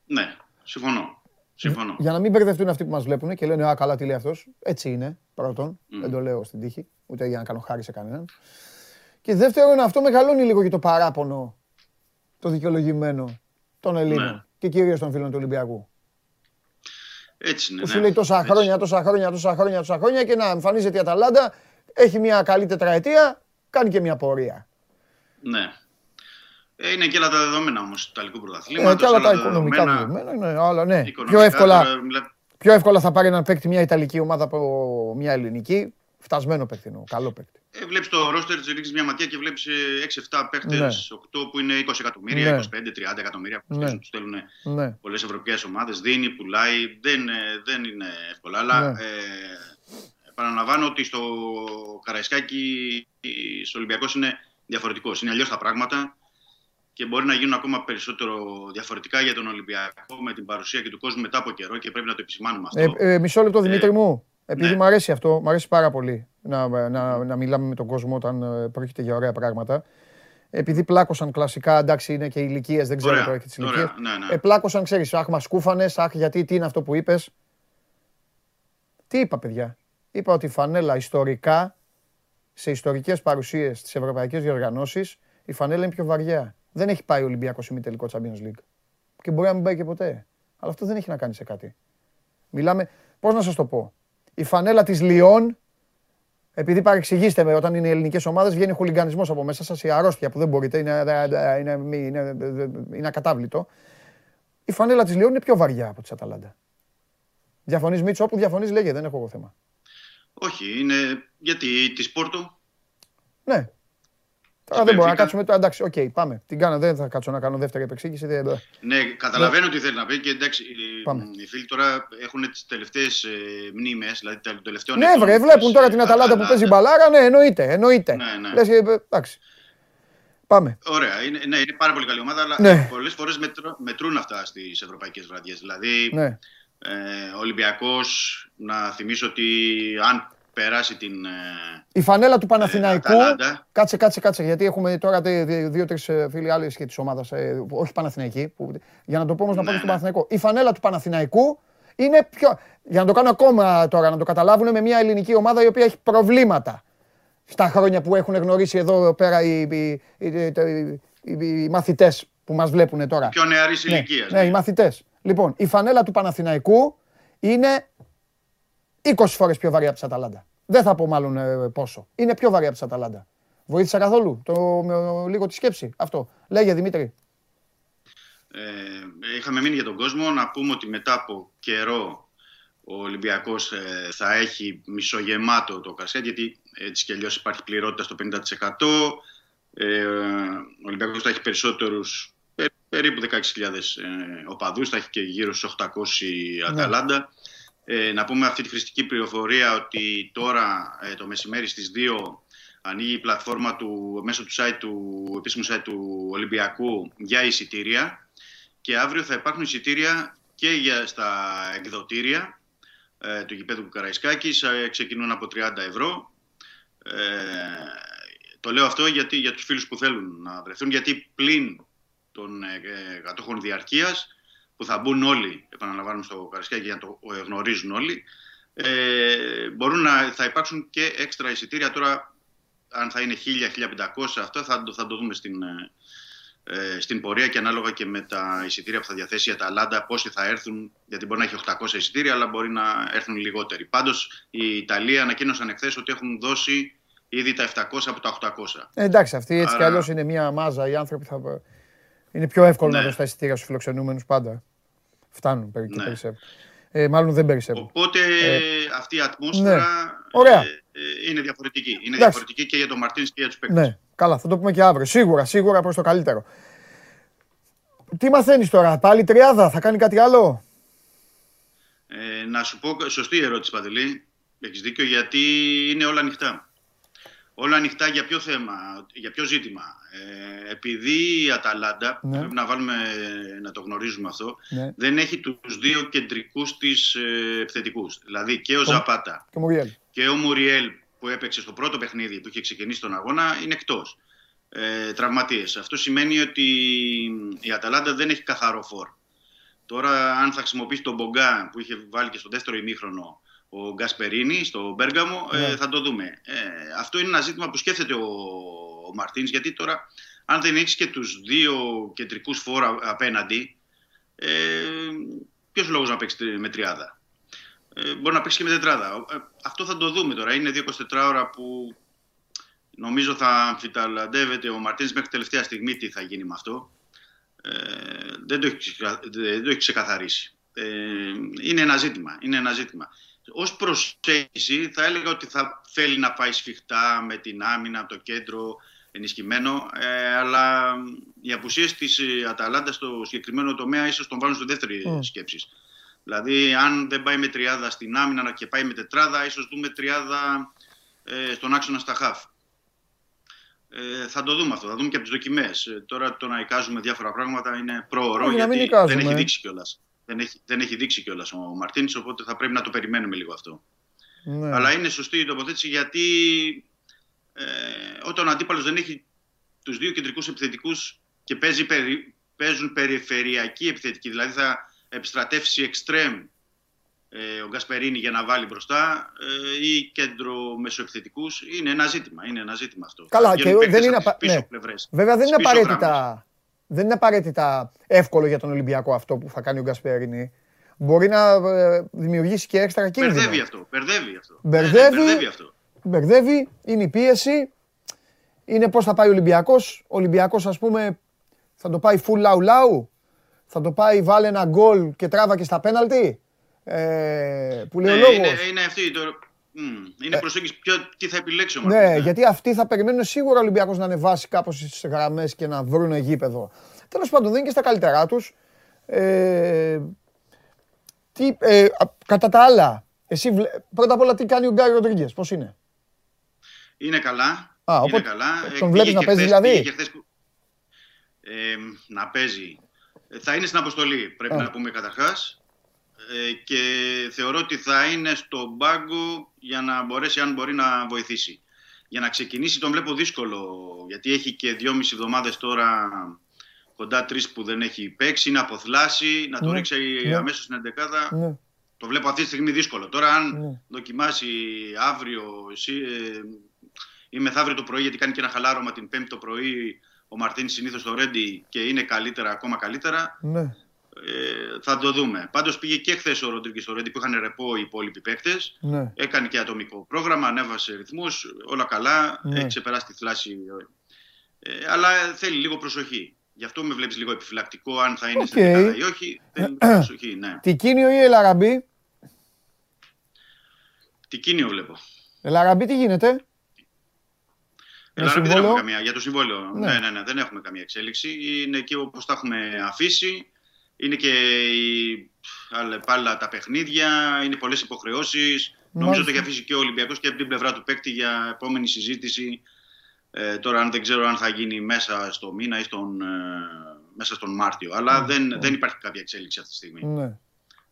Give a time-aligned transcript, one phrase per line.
[0.06, 1.22] Ναι, συμφωνώ.
[1.54, 1.96] Συμφωνώ.
[1.98, 4.48] Για να μην μπερδευτούν αυτοί που μας βλέπουν και λένε Α, καλά, τι λέει αυτός.
[4.58, 5.18] Έτσι είναι.
[5.34, 5.96] Πρώτον, mm.
[6.00, 8.24] δεν το λέω στην τύχη, ούτε για να κάνω χάρη σε κανέναν.
[9.20, 11.56] Και δεύτερον, αυτό μεγαλώνει λίγο και το παράπονο,
[12.38, 13.38] το δικαιολογημένο
[13.80, 14.44] των Ελλήνων ναι.
[14.58, 15.88] και κυρίως των φίλων του Ολυμπιακού.
[17.38, 17.82] Έτσι είναι.
[17.82, 21.00] Που σου λέει τόσα χρόνια, τόσα χρόνια, τόσα χρόνια, τόσα χρόνια και να εμφανίζεται η
[21.00, 21.54] Αταλάντα,
[21.92, 24.66] έχει μια καλή τετραετία, κάνει και μια πορεία.
[25.44, 25.72] Ναι.
[26.76, 28.92] Ε, είναι και άλλα τα δεδομένα όμως του Ιταλικού πρωταθλήματος.
[28.92, 30.32] Ε, και άλλα τα οικονομικά δεδομένα.
[30.32, 31.04] Είναι, άλλα, ναι.
[31.26, 31.86] Πιο εύκολα,
[32.58, 35.94] πιο εύκολα θα πάρει να παίκτη μια Ιταλική ομάδα από μια ελληνική.
[36.18, 37.60] Φτασμένο παίκτη καλό παίκτη.
[37.70, 39.66] Ε, βλέπεις το ρόστερ, ρίχνει μια ματιά και βλέπεις
[40.30, 40.86] 6-7 παίχτε, ναι.
[40.86, 42.60] 8 που είναι 20 εκατομμύρια, ναι.
[43.14, 43.98] 25-30 εκατομμύρια που ναι.
[43.98, 44.90] τους στέλνουν ναι.
[44.90, 46.00] πολλές ευρωπαϊκές ομάδες.
[46.00, 46.98] Δίνει, πουλάει.
[47.00, 47.32] Δεν, ε,
[47.64, 48.58] δεν είναι εύκολα.
[48.58, 49.00] Αλλά ναι.
[49.00, 49.04] ε,
[50.28, 51.20] επαναλαμβάνω ότι στο
[52.04, 53.06] Καραϊσκάκι
[53.64, 54.38] στο Ολυμπιακός είναι
[54.74, 55.22] διαφορετικός.
[55.22, 56.16] Είναι αλλιώς τα πράγματα
[56.92, 58.34] και μπορεί να γίνουν ακόμα περισσότερο
[58.72, 62.06] διαφορετικά για τον Ολυμπιακό με την παρουσία και του κόσμου μετά από καιρό και πρέπει
[62.06, 62.94] να το επισημάνουμε αυτό.
[62.98, 64.24] Ε, ε, μισό λεπτό, Δημήτρη μου.
[64.46, 64.76] Επειδή ναι.
[64.76, 68.42] μου αρέσει αυτό, μου αρέσει πάρα πολύ να, να, να μιλάμε με τον κόσμο όταν
[68.42, 69.84] ε, πρόκειται για ωραία πράγματα.
[70.50, 73.88] Επειδή πλάκωσαν κλασικά, εντάξει είναι και ηλικίες, δεν ξέρω τώρα και τις ηλικίες.
[74.00, 74.34] Ναι, ναι.
[74.34, 77.30] Ε, πλάκωσαν, ξέρεις, αχ, μας σκούφανες, αχ, γιατί τι είναι αυτό που είπες.
[79.06, 79.76] Τι είπα, παιδιά.
[80.10, 81.76] Είπα ότι η φανέλα ιστορικά,
[82.54, 86.54] σε ιστορικές παρουσίες στι ευρωπαϊκέ διοργανώσεις, η φανέλα είναι πιο βαριά.
[86.72, 88.62] Δεν έχει πάει ο Ολυμπιακός ημιτελικό Champions League.
[89.22, 90.26] Και μπορεί να μην πάει και ποτέ.
[90.58, 91.74] Αλλά αυτό δεν έχει να κάνει σε κάτι.
[92.50, 92.88] Μιλάμε,
[93.20, 93.92] πώς να σας το πω
[94.34, 95.58] η φανέλα της Λιόν,
[96.54, 100.30] επειδή παρεξηγήστε με, όταν είναι οι ελληνικές ομάδες, βγαίνει χουλιγκανισμό από μέσα σας, η αρρώστια
[100.30, 101.04] που δεν μπορείτε, είναι,
[101.60, 102.36] είναι, είναι,
[102.92, 103.66] είναι ακατάβλητο.
[104.64, 106.56] Η φανέλα της Λιόν είναι πιο βαριά από τη Αταλάντα.
[107.64, 109.54] Διαφωνείς Μίτσο, όπου διαφωνείς, λέγε, δεν έχω εγώ θέμα.
[110.34, 112.58] Όχι, είναι γιατί της Πόρτο.
[113.44, 113.68] Ναι,
[114.64, 115.44] Τώρα δεν μπορώ να κάτσουμε.
[115.48, 116.42] Εντάξει, OK, okay, πάμε.
[116.46, 118.26] Την κάνω, δεν θα κάτσω να κάνω δεύτερη επεξήγηση.
[118.26, 118.60] Δεν...
[118.80, 120.64] Ναι, καταλαβαίνω τι θέλει να πει και εντάξει,
[121.04, 121.24] πάμε.
[121.42, 123.28] οι φίλοι τώρα έχουν τις τελευταίες ε,
[123.74, 127.72] μνήμες, δηλαδή το τελευταίο Ναι, βρε, βλέπουν τώρα την Αταλάντα που παίζει μπαλάρα, ναι, εννοείται.
[127.72, 128.16] εννοείται.
[128.16, 128.54] Ναι, ναι.
[128.54, 128.68] Λες,
[129.08, 129.38] εντάξει.
[130.46, 130.78] Πάμε.
[130.84, 132.86] Ωραία, είναι, ναι, είναι πάρα πολύ καλή ομάδα, αλλά ναι.
[132.90, 133.38] πολλές φορές
[133.78, 135.58] μετρούν αυτά στις ευρωπαϊκές βραδιές.
[135.58, 136.38] Δηλαδή, ναι.
[136.84, 139.42] Ε, ο Ολυμπιακός, να θυμίσω ότι
[140.10, 141.24] αν περάσει την.
[141.24, 143.12] Ε, η φανέλα του Παναθηναϊκού.
[143.12, 143.34] Ε,
[143.72, 144.42] κάτσε, κάτσε, κάτσε.
[144.42, 145.20] Γιατί έχουμε τώρα
[145.68, 147.30] δύο-τρεις ε, φίλοι άλλοι και της ομάδας.
[147.70, 148.52] όχι Παναθηναϊκοί.
[148.56, 148.72] Που,
[149.04, 150.00] για να το πω όμως να πάμε ναι, στον ναι.
[150.00, 150.26] Παναθηναϊκό.
[150.30, 151.58] Η φανέλα του Παναθηναϊκού
[151.96, 152.58] είναι πιο.
[152.82, 155.84] Για να το κάνω ακόμα τώρα, να το καταλάβουν με μια ελληνική ομάδα η οποία
[155.84, 156.82] έχει προβλήματα.
[157.44, 163.08] Στα χρόνια που έχουν γνωρίσει εδώ πέρα οι, οι, οι, οι μαθητές που μας βλέπουν
[163.08, 163.28] τώρα.
[163.28, 164.30] Πιο νεαρής ναι, ηλικίας.
[164.30, 165.02] Ναι, οι μαθητές.
[165.24, 166.98] Λοιπόν, η φανέλα του Παναθηναϊκού
[167.40, 167.88] είναι
[169.02, 170.46] 20 φορές πιο βαρύ από της Αταλάντα.
[170.66, 172.08] Δεν θα πω μάλλον ε, πόσο.
[172.14, 173.26] Είναι πιο βαρύ από της Αταλάντα.
[173.66, 174.94] Βοήθησα καθόλου το, με,
[175.28, 175.90] λίγο τη σκέψη.
[175.96, 176.28] Αυτό.
[176.48, 177.14] Λέγε Δημήτρη.
[178.50, 178.60] Ε,
[179.36, 182.28] είχαμε μείνει για τον κόσμο να πούμε ότι μετά από καιρό
[182.84, 188.14] ο Ολυμπιακός ε, θα έχει μισογεμάτο το κασέτ γιατί έτσι κι αλλιώς υπάρχει πληρότητα στο
[188.18, 188.30] 50%.
[189.74, 192.33] Ε, ο Ολυμπιακός θα έχει περισσότερους
[192.94, 193.72] περίπου 16.000 ε,
[194.46, 196.66] οπαδούς, θα έχει και γύρω στους 800 ναι.
[196.66, 197.32] Αταλάντα.
[197.84, 202.38] Ε, να πούμε αυτή τη χρηστική πληροφορία ότι τώρα ε, το μεσημέρι στις 2
[202.80, 208.28] ανοίγει η πλατφόρμα του, μέσω του, site, του επίσημου site του Ολυμπιακού για εισιτήρια
[208.80, 212.60] και αύριο θα υπάρχουν εισιτήρια και για, στα εκδοτήρια
[213.18, 216.32] ε, του γηπέδου Καραϊσκάκης ε, ξεκινούν από 30 ευρώ
[217.04, 217.12] ε,
[218.60, 221.80] το λέω αυτό γιατί, για τους φίλους που θέλουν να βρεθούν γιατί πλην
[222.34, 222.80] των ε,
[223.24, 224.28] κατόχων διαρκείας
[224.76, 228.24] που θα μπουν όλοι, επαναλαμβάνουμε στο Καρασκάκι για να το ε, γνωρίζουν όλοι,
[228.74, 231.90] ε, μπορούν να, θα υπάρξουν και έξτρα εισιτήρια.
[231.90, 232.34] Τώρα,
[232.88, 235.90] αν θα είναι 1000-1500, αυτό θα, το- θα το δούμε στην, ε,
[236.64, 240.28] ε, στην πορεία και ανάλογα και με τα εισιτήρια που θα διαθέσει η Αταλάντα, πόσοι
[240.30, 242.82] θα έρθουν, γιατί μπορεί να έχει 800 εισιτήρια, αλλά μπορεί να
[243.12, 243.84] έρθουν λιγότεροι.
[243.84, 246.94] Πάντως, η Ιταλία ανακοίνωσαν εχθές ότι έχουν δώσει
[247.28, 248.90] ήδη τα 700 από τα 800.
[248.94, 250.88] Ε, εντάξει, αυτή έτσι κι Άρα- αλλιώς είναι μια μάζα.
[250.88, 251.40] Οι άνθρωποι θα.
[252.34, 253.04] Είναι πιο εύκολο να Ναι.
[253.04, 254.62] δώσει τα εισιτήρια στους φιλοξενούμενους πάντα.
[255.30, 256.04] Φτάνουν περι- και Ναι.
[256.04, 256.38] περισσεύουν.
[256.90, 257.82] Ε, μάλλον δεν περισσεύουν.
[257.82, 258.58] Οπότε Ε,
[258.98, 259.82] αυτή η ατμόσφαιρα ναι.
[260.32, 260.60] Ωραία.
[260.60, 261.90] ε, ε, είναι διαφορετική.
[261.90, 262.18] Είναι Εντάξει.
[262.18, 263.78] διαφορετική και για τον Μαρτίνς και για τους παίκτες.
[263.86, 265.04] Ναι, καλά, θα το πούμε και αύριο.
[265.06, 266.44] Σίγουρα, σίγουρα προς το καλύτερο.
[268.18, 270.62] Τι μαθαίνεις τώρα, πάλι τριάδα, θα κάνει κάτι άλλο;
[272.06, 274.24] Ε, να σου πω, σωστή ερώτηση Παντελή,
[274.60, 275.38] έχεις δίκιο, γιατί
[275.94, 276.68] είναι όλα ανοιχτά.
[277.56, 279.82] Όλα ανοιχτά για ποιο θέμα, για ποιο ζήτημα.
[280.10, 282.38] Ε, επειδή η Αταλάντα, Ναι.
[282.38, 282.94] πρέπει να βάλουμε,
[283.62, 284.92] να το γνωρίζουμε αυτό, Ναι.
[284.96, 288.18] δεν έχει τους δύο κεντρικούς της ε, επιθετικούς.
[288.24, 289.88] Δηλαδή και ο Ζαπάτα Και Μουριέλ.
[290.10, 294.18] και ο Μουριέλ που έπαιξε στο πρώτο παιχνίδι που είχε ξεκινήσει τον αγώνα είναι εκτός.
[294.68, 295.76] Ε, τραυματίες.
[295.76, 296.62] Αυτό σημαίνει ότι
[297.60, 299.08] η Αταλάντα δεν έχει καθαρό φόρ.
[299.86, 303.40] Τώρα αν θα χρησιμοποιήσει τον Μπογκά που είχε βάλει και στο δεύτερο ημίχρονο
[303.76, 305.66] ο Γκασπερίνη στο Μπέργαμο, Ναι.
[305.66, 306.24] ε, θα το δούμε.
[306.44, 306.54] Ε,
[306.98, 308.26] αυτό είναι ένα ζήτημα που σκέφτεται ο,
[309.08, 310.06] ο Μαρτίνς, γιατί τώρα
[310.44, 311.74] αν δεν έχεις και τους δύο
[312.14, 313.76] κεντρικούς φόρα απέναντι,
[314.34, 314.48] ε,
[315.72, 317.18] ποιος λόγος να παίξει με τριάδα;
[317.94, 319.24] Ε, μπορεί να παίξεις και με τετράδα.
[319.32, 320.54] Ε, αυτό θα το δούμε τώρα.
[320.54, 321.96] Είναι 24 ώρα που
[322.96, 326.90] νομίζω θα αμφιταλαντεύεται ο Μαρτίνς μέχρι τελευταία στιγμή τι θα γίνει με αυτό.
[327.62, 327.70] Ε,
[328.46, 330.54] δεν, το έχει, ξεκα- δεν το έχει ξεκαθαρίσει.
[330.72, 330.84] Ε,
[331.60, 332.38] είναι ένα ζήτημα.
[332.40, 333.08] Είναι ένα ζήτημα.
[333.52, 338.16] Ως προσέγγιση θα έλεγα ότι θα θέλει να πάει σφιχτά με την άμυνα από το
[338.16, 338.76] κέντρο
[339.10, 340.94] ενισχυμένο, ε, αλλά
[341.42, 345.18] οι απουσίες της ε, Αταλάντας στο συγκεκριμένο τομέα ίσως τον βάλουν στο δεύτερη Mm.
[345.22, 345.58] σκέψη.
[346.24, 350.72] Δηλαδή, αν δεν πάει με τριάδα στην άμυνα και πάει με τετράδα, ίσως δούμε τριάδα
[351.24, 352.44] ε, στον άξονα στα χαφ.
[353.88, 356.02] Ε, θα το δούμε αυτό, θα δούμε και από τις δοκιμές.
[356.06, 359.14] τώρα το να εικάζουμε διάφορα πράγματα είναι πρόωρο Όχι, να μην γιατί εικάζουμε.
[359.20, 360.00] δεν έχει δείξει κιόλας.
[360.24, 363.52] Δεν έχει, δεν έχει δείξει κιόλας ο Μαρτίνης, οπότε θα πρέπει να το περιμένουμε λίγο
[363.52, 363.82] αυτό.
[364.44, 364.74] Ναι.
[364.74, 366.24] Αλλά είναι σωστή η τοποθέτηση γιατί
[367.52, 367.64] ε,
[368.24, 369.24] όταν ο αντίπαλος δεν έχει
[369.82, 374.78] τους δύο κεντρικούς επιθετικούς και παίζει, περι- παίζουν περιφερειακή επιθετική, δηλαδή θα
[375.08, 376.42] επιστρατεύσει εξτρέμ
[377.28, 379.32] ε, ο Γκασπερίνη για να βάλει μπροστά
[379.80, 383.26] ε, ή κέντρο μεσοεπιθετικούς είναι ένα ζήτημα, είναι ένα ζήτημα αυτό.
[383.28, 384.62] Καλά, Θα και βγαίνουν δεν παίκτες είναι από τις απα- πίσω ναι.
[384.62, 385.08] πλευρές.
[385.12, 385.94] Βέβαια δεν είναι, Στις πίσω γραμμές.
[385.96, 386.46] απαραίτητα,
[386.86, 390.52] δεν είναι απαραίτητα εύκολο για τον Ολυμπιακό αυτό που θα κάνει ο Γκασπέρινη.
[390.96, 393.34] Μπορεί να ε, δημιουργήσει και έξτρα κίνδυνο.
[393.34, 394.58] Μπερδεύει αυτό, μπερδεύει αυτό.
[394.62, 394.96] Μπερδεύει.
[394.96, 395.72] Ναι, ναι, μπερδεύει αυτό.
[396.02, 397.68] Μπερδεύει, είναι η πίεση.
[398.64, 400.04] Είναι πώς θα πάει ο Ολυμπιακός.
[400.08, 401.18] Ο Ολυμπιακός, ας πούμε,
[401.74, 403.10] θα το πάει full λαου λαου.
[403.66, 406.40] Θα το πάει βάλε ένα γκολ και τράβα και στα πέναλτι.
[406.84, 408.36] Ε, που λέει ο Ναι, λόγος.
[408.36, 409.20] είναι, είναι αυτή το...
[409.76, 413.58] Μμ, είναι προσέγγιση ποιο, τι θα επιλέξει ο Ναι, Μαρτίνς, γιατί αυτοί θα περιμένουν σίγουρα
[413.58, 416.70] ο Ολυμπιακός να ανεβάσει κάπως τις γραμμές και να βρουν γήπεδο.
[417.08, 418.54] Τέλος πάντων, δεν είναι και στα καλύτερά τους.
[419.06, 420.00] Ε,
[421.32, 424.92] τι, ε, α, κατά τα άλλα, εσύ, βλέ- πρώτα απ' όλα τι κάνει ο Γκάρι
[424.92, 425.76] Ροντρίγκες, πώς είναι;
[426.96, 427.44] Είναι καλά.
[427.84, 428.46] Α, είναι οπότε καλά.
[428.74, 430.24] Ε, τον βλέπεις πήγε να και παίζει χθες- δηλαδή; πήγε και χθες που-
[431.40, 431.76] Ε,
[432.08, 432.78] να παίζει.
[433.28, 434.56] Ε, Θα είναι στην αποστολή, πρέπει Α.
[434.62, 435.62] να πούμε καταρχάς.
[436.32, 436.80] Ε, και
[437.32, 441.60] θεωρώ ότι θα είναι στον πάγκο για να μπορέσει, αν μπορεί, να βοηθήσει.
[442.08, 443.66] Για να ξεκινήσει τον βλέπω δύσκολο,
[444.08, 446.10] γιατί έχει και δυόμιση εβδομάδες τώρα
[446.96, 450.34] κοντά τρεις που δεν έχει παίξει, να αποθλάσει, να το Ναι, ρίξει ναι.
[450.36, 450.76] αμέσως στην
[451.30, 451.56] 11 Ναι,
[451.96, 453.08] το βλέπω αυτή τη στιγμή δύσκολο.
[453.08, 453.80] Τώρα, αν Ναι.
[453.88, 454.46] δοκιμάσει
[454.98, 455.42] αύριο
[455.72, 456.40] εσύ, ε,
[457.28, 460.72] ή μεθαύριο το πρωί, γιατί κάνει και ένα χαλάρωμα την Πέμπτη το πρωί, ο Μαρτίνης
[460.72, 463.76] συνήθως στο Ρέντι και είναι καλύτερα, ακόμα καλύτερα, ναι.
[464.26, 465.48] Ε, θα το δούμε.
[465.52, 468.76] Πάντως πήγε και χθες ο Ροντρίγκη στο Ρέντι που είχαν ρεπό οι υπόλοιποι παίκτες.
[468.80, 469.12] ναι.
[469.14, 472.40] Έκανε και ατομικό πρόγραμμα, ανέβασε ρυθμούς, όλα καλά.
[472.42, 472.58] Ναι.
[472.58, 473.56] Έχει ξεπεράσει τη θλάση.
[474.58, 476.36] Ε, αλλά θέλει λίγο προσοχή.
[476.54, 478.46] Γι' αυτό με βλέπεις λίγο επιφυλακτικό, αν θα είναι Οκ.
[478.46, 479.40] στην δεκάδα ή όχι.
[479.52, 480.58] Θέλει λίγο προσοχή, ναι.
[480.62, 481.84] Τικίνιο ή Ελ Αραμπί.
[484.28, 484.96] Τικίνιο βλέπω.
[485.42, 486.42] Ελ Αραμπί τι γίνεται; Με
[488.14, 489.60] Ελλάδα δεν συμβόλαιο; έχουμε καμία, για το συμβόλαιο.
[489.60, 489.86] Ναι.
[489.86, 489.98] Ναι.
[489.98, 491.62] ναι, ναι, δεν έχουμε καμία εξέλιξη.
[491.62, 493.46] Είναι εκεί όπως τα έχουμε αφήσει.
[493.96, 495.30] Είναι και οι,
[495.70, 498.74] άλλα- πάλι τα παιχνίδια, είναι πολλές υποχρεώσεις.
[498.92, 501.88] Νομίζω ότι έχει αφήσει και ο Ολυμπιακός και από την πλευρά του παίκτη για επόμενη
[501.88, 502.62] συζήτηση.
[503.30, 506.26] Ε, τώρα, αν δεν ξέρω αν θα γίνει μέσα στο μήνα ή στον, ε,
[507.16, 507.92] μέσα στον Μάρτιο.
[507.94, 508.58] Αλλά Ναι, δεν, ναι.
[508.58, 510.04] δεν υπάρχει κάποια εξέλιξη αυτή τη στιγμή.
[510.04, 510.38] Ναι.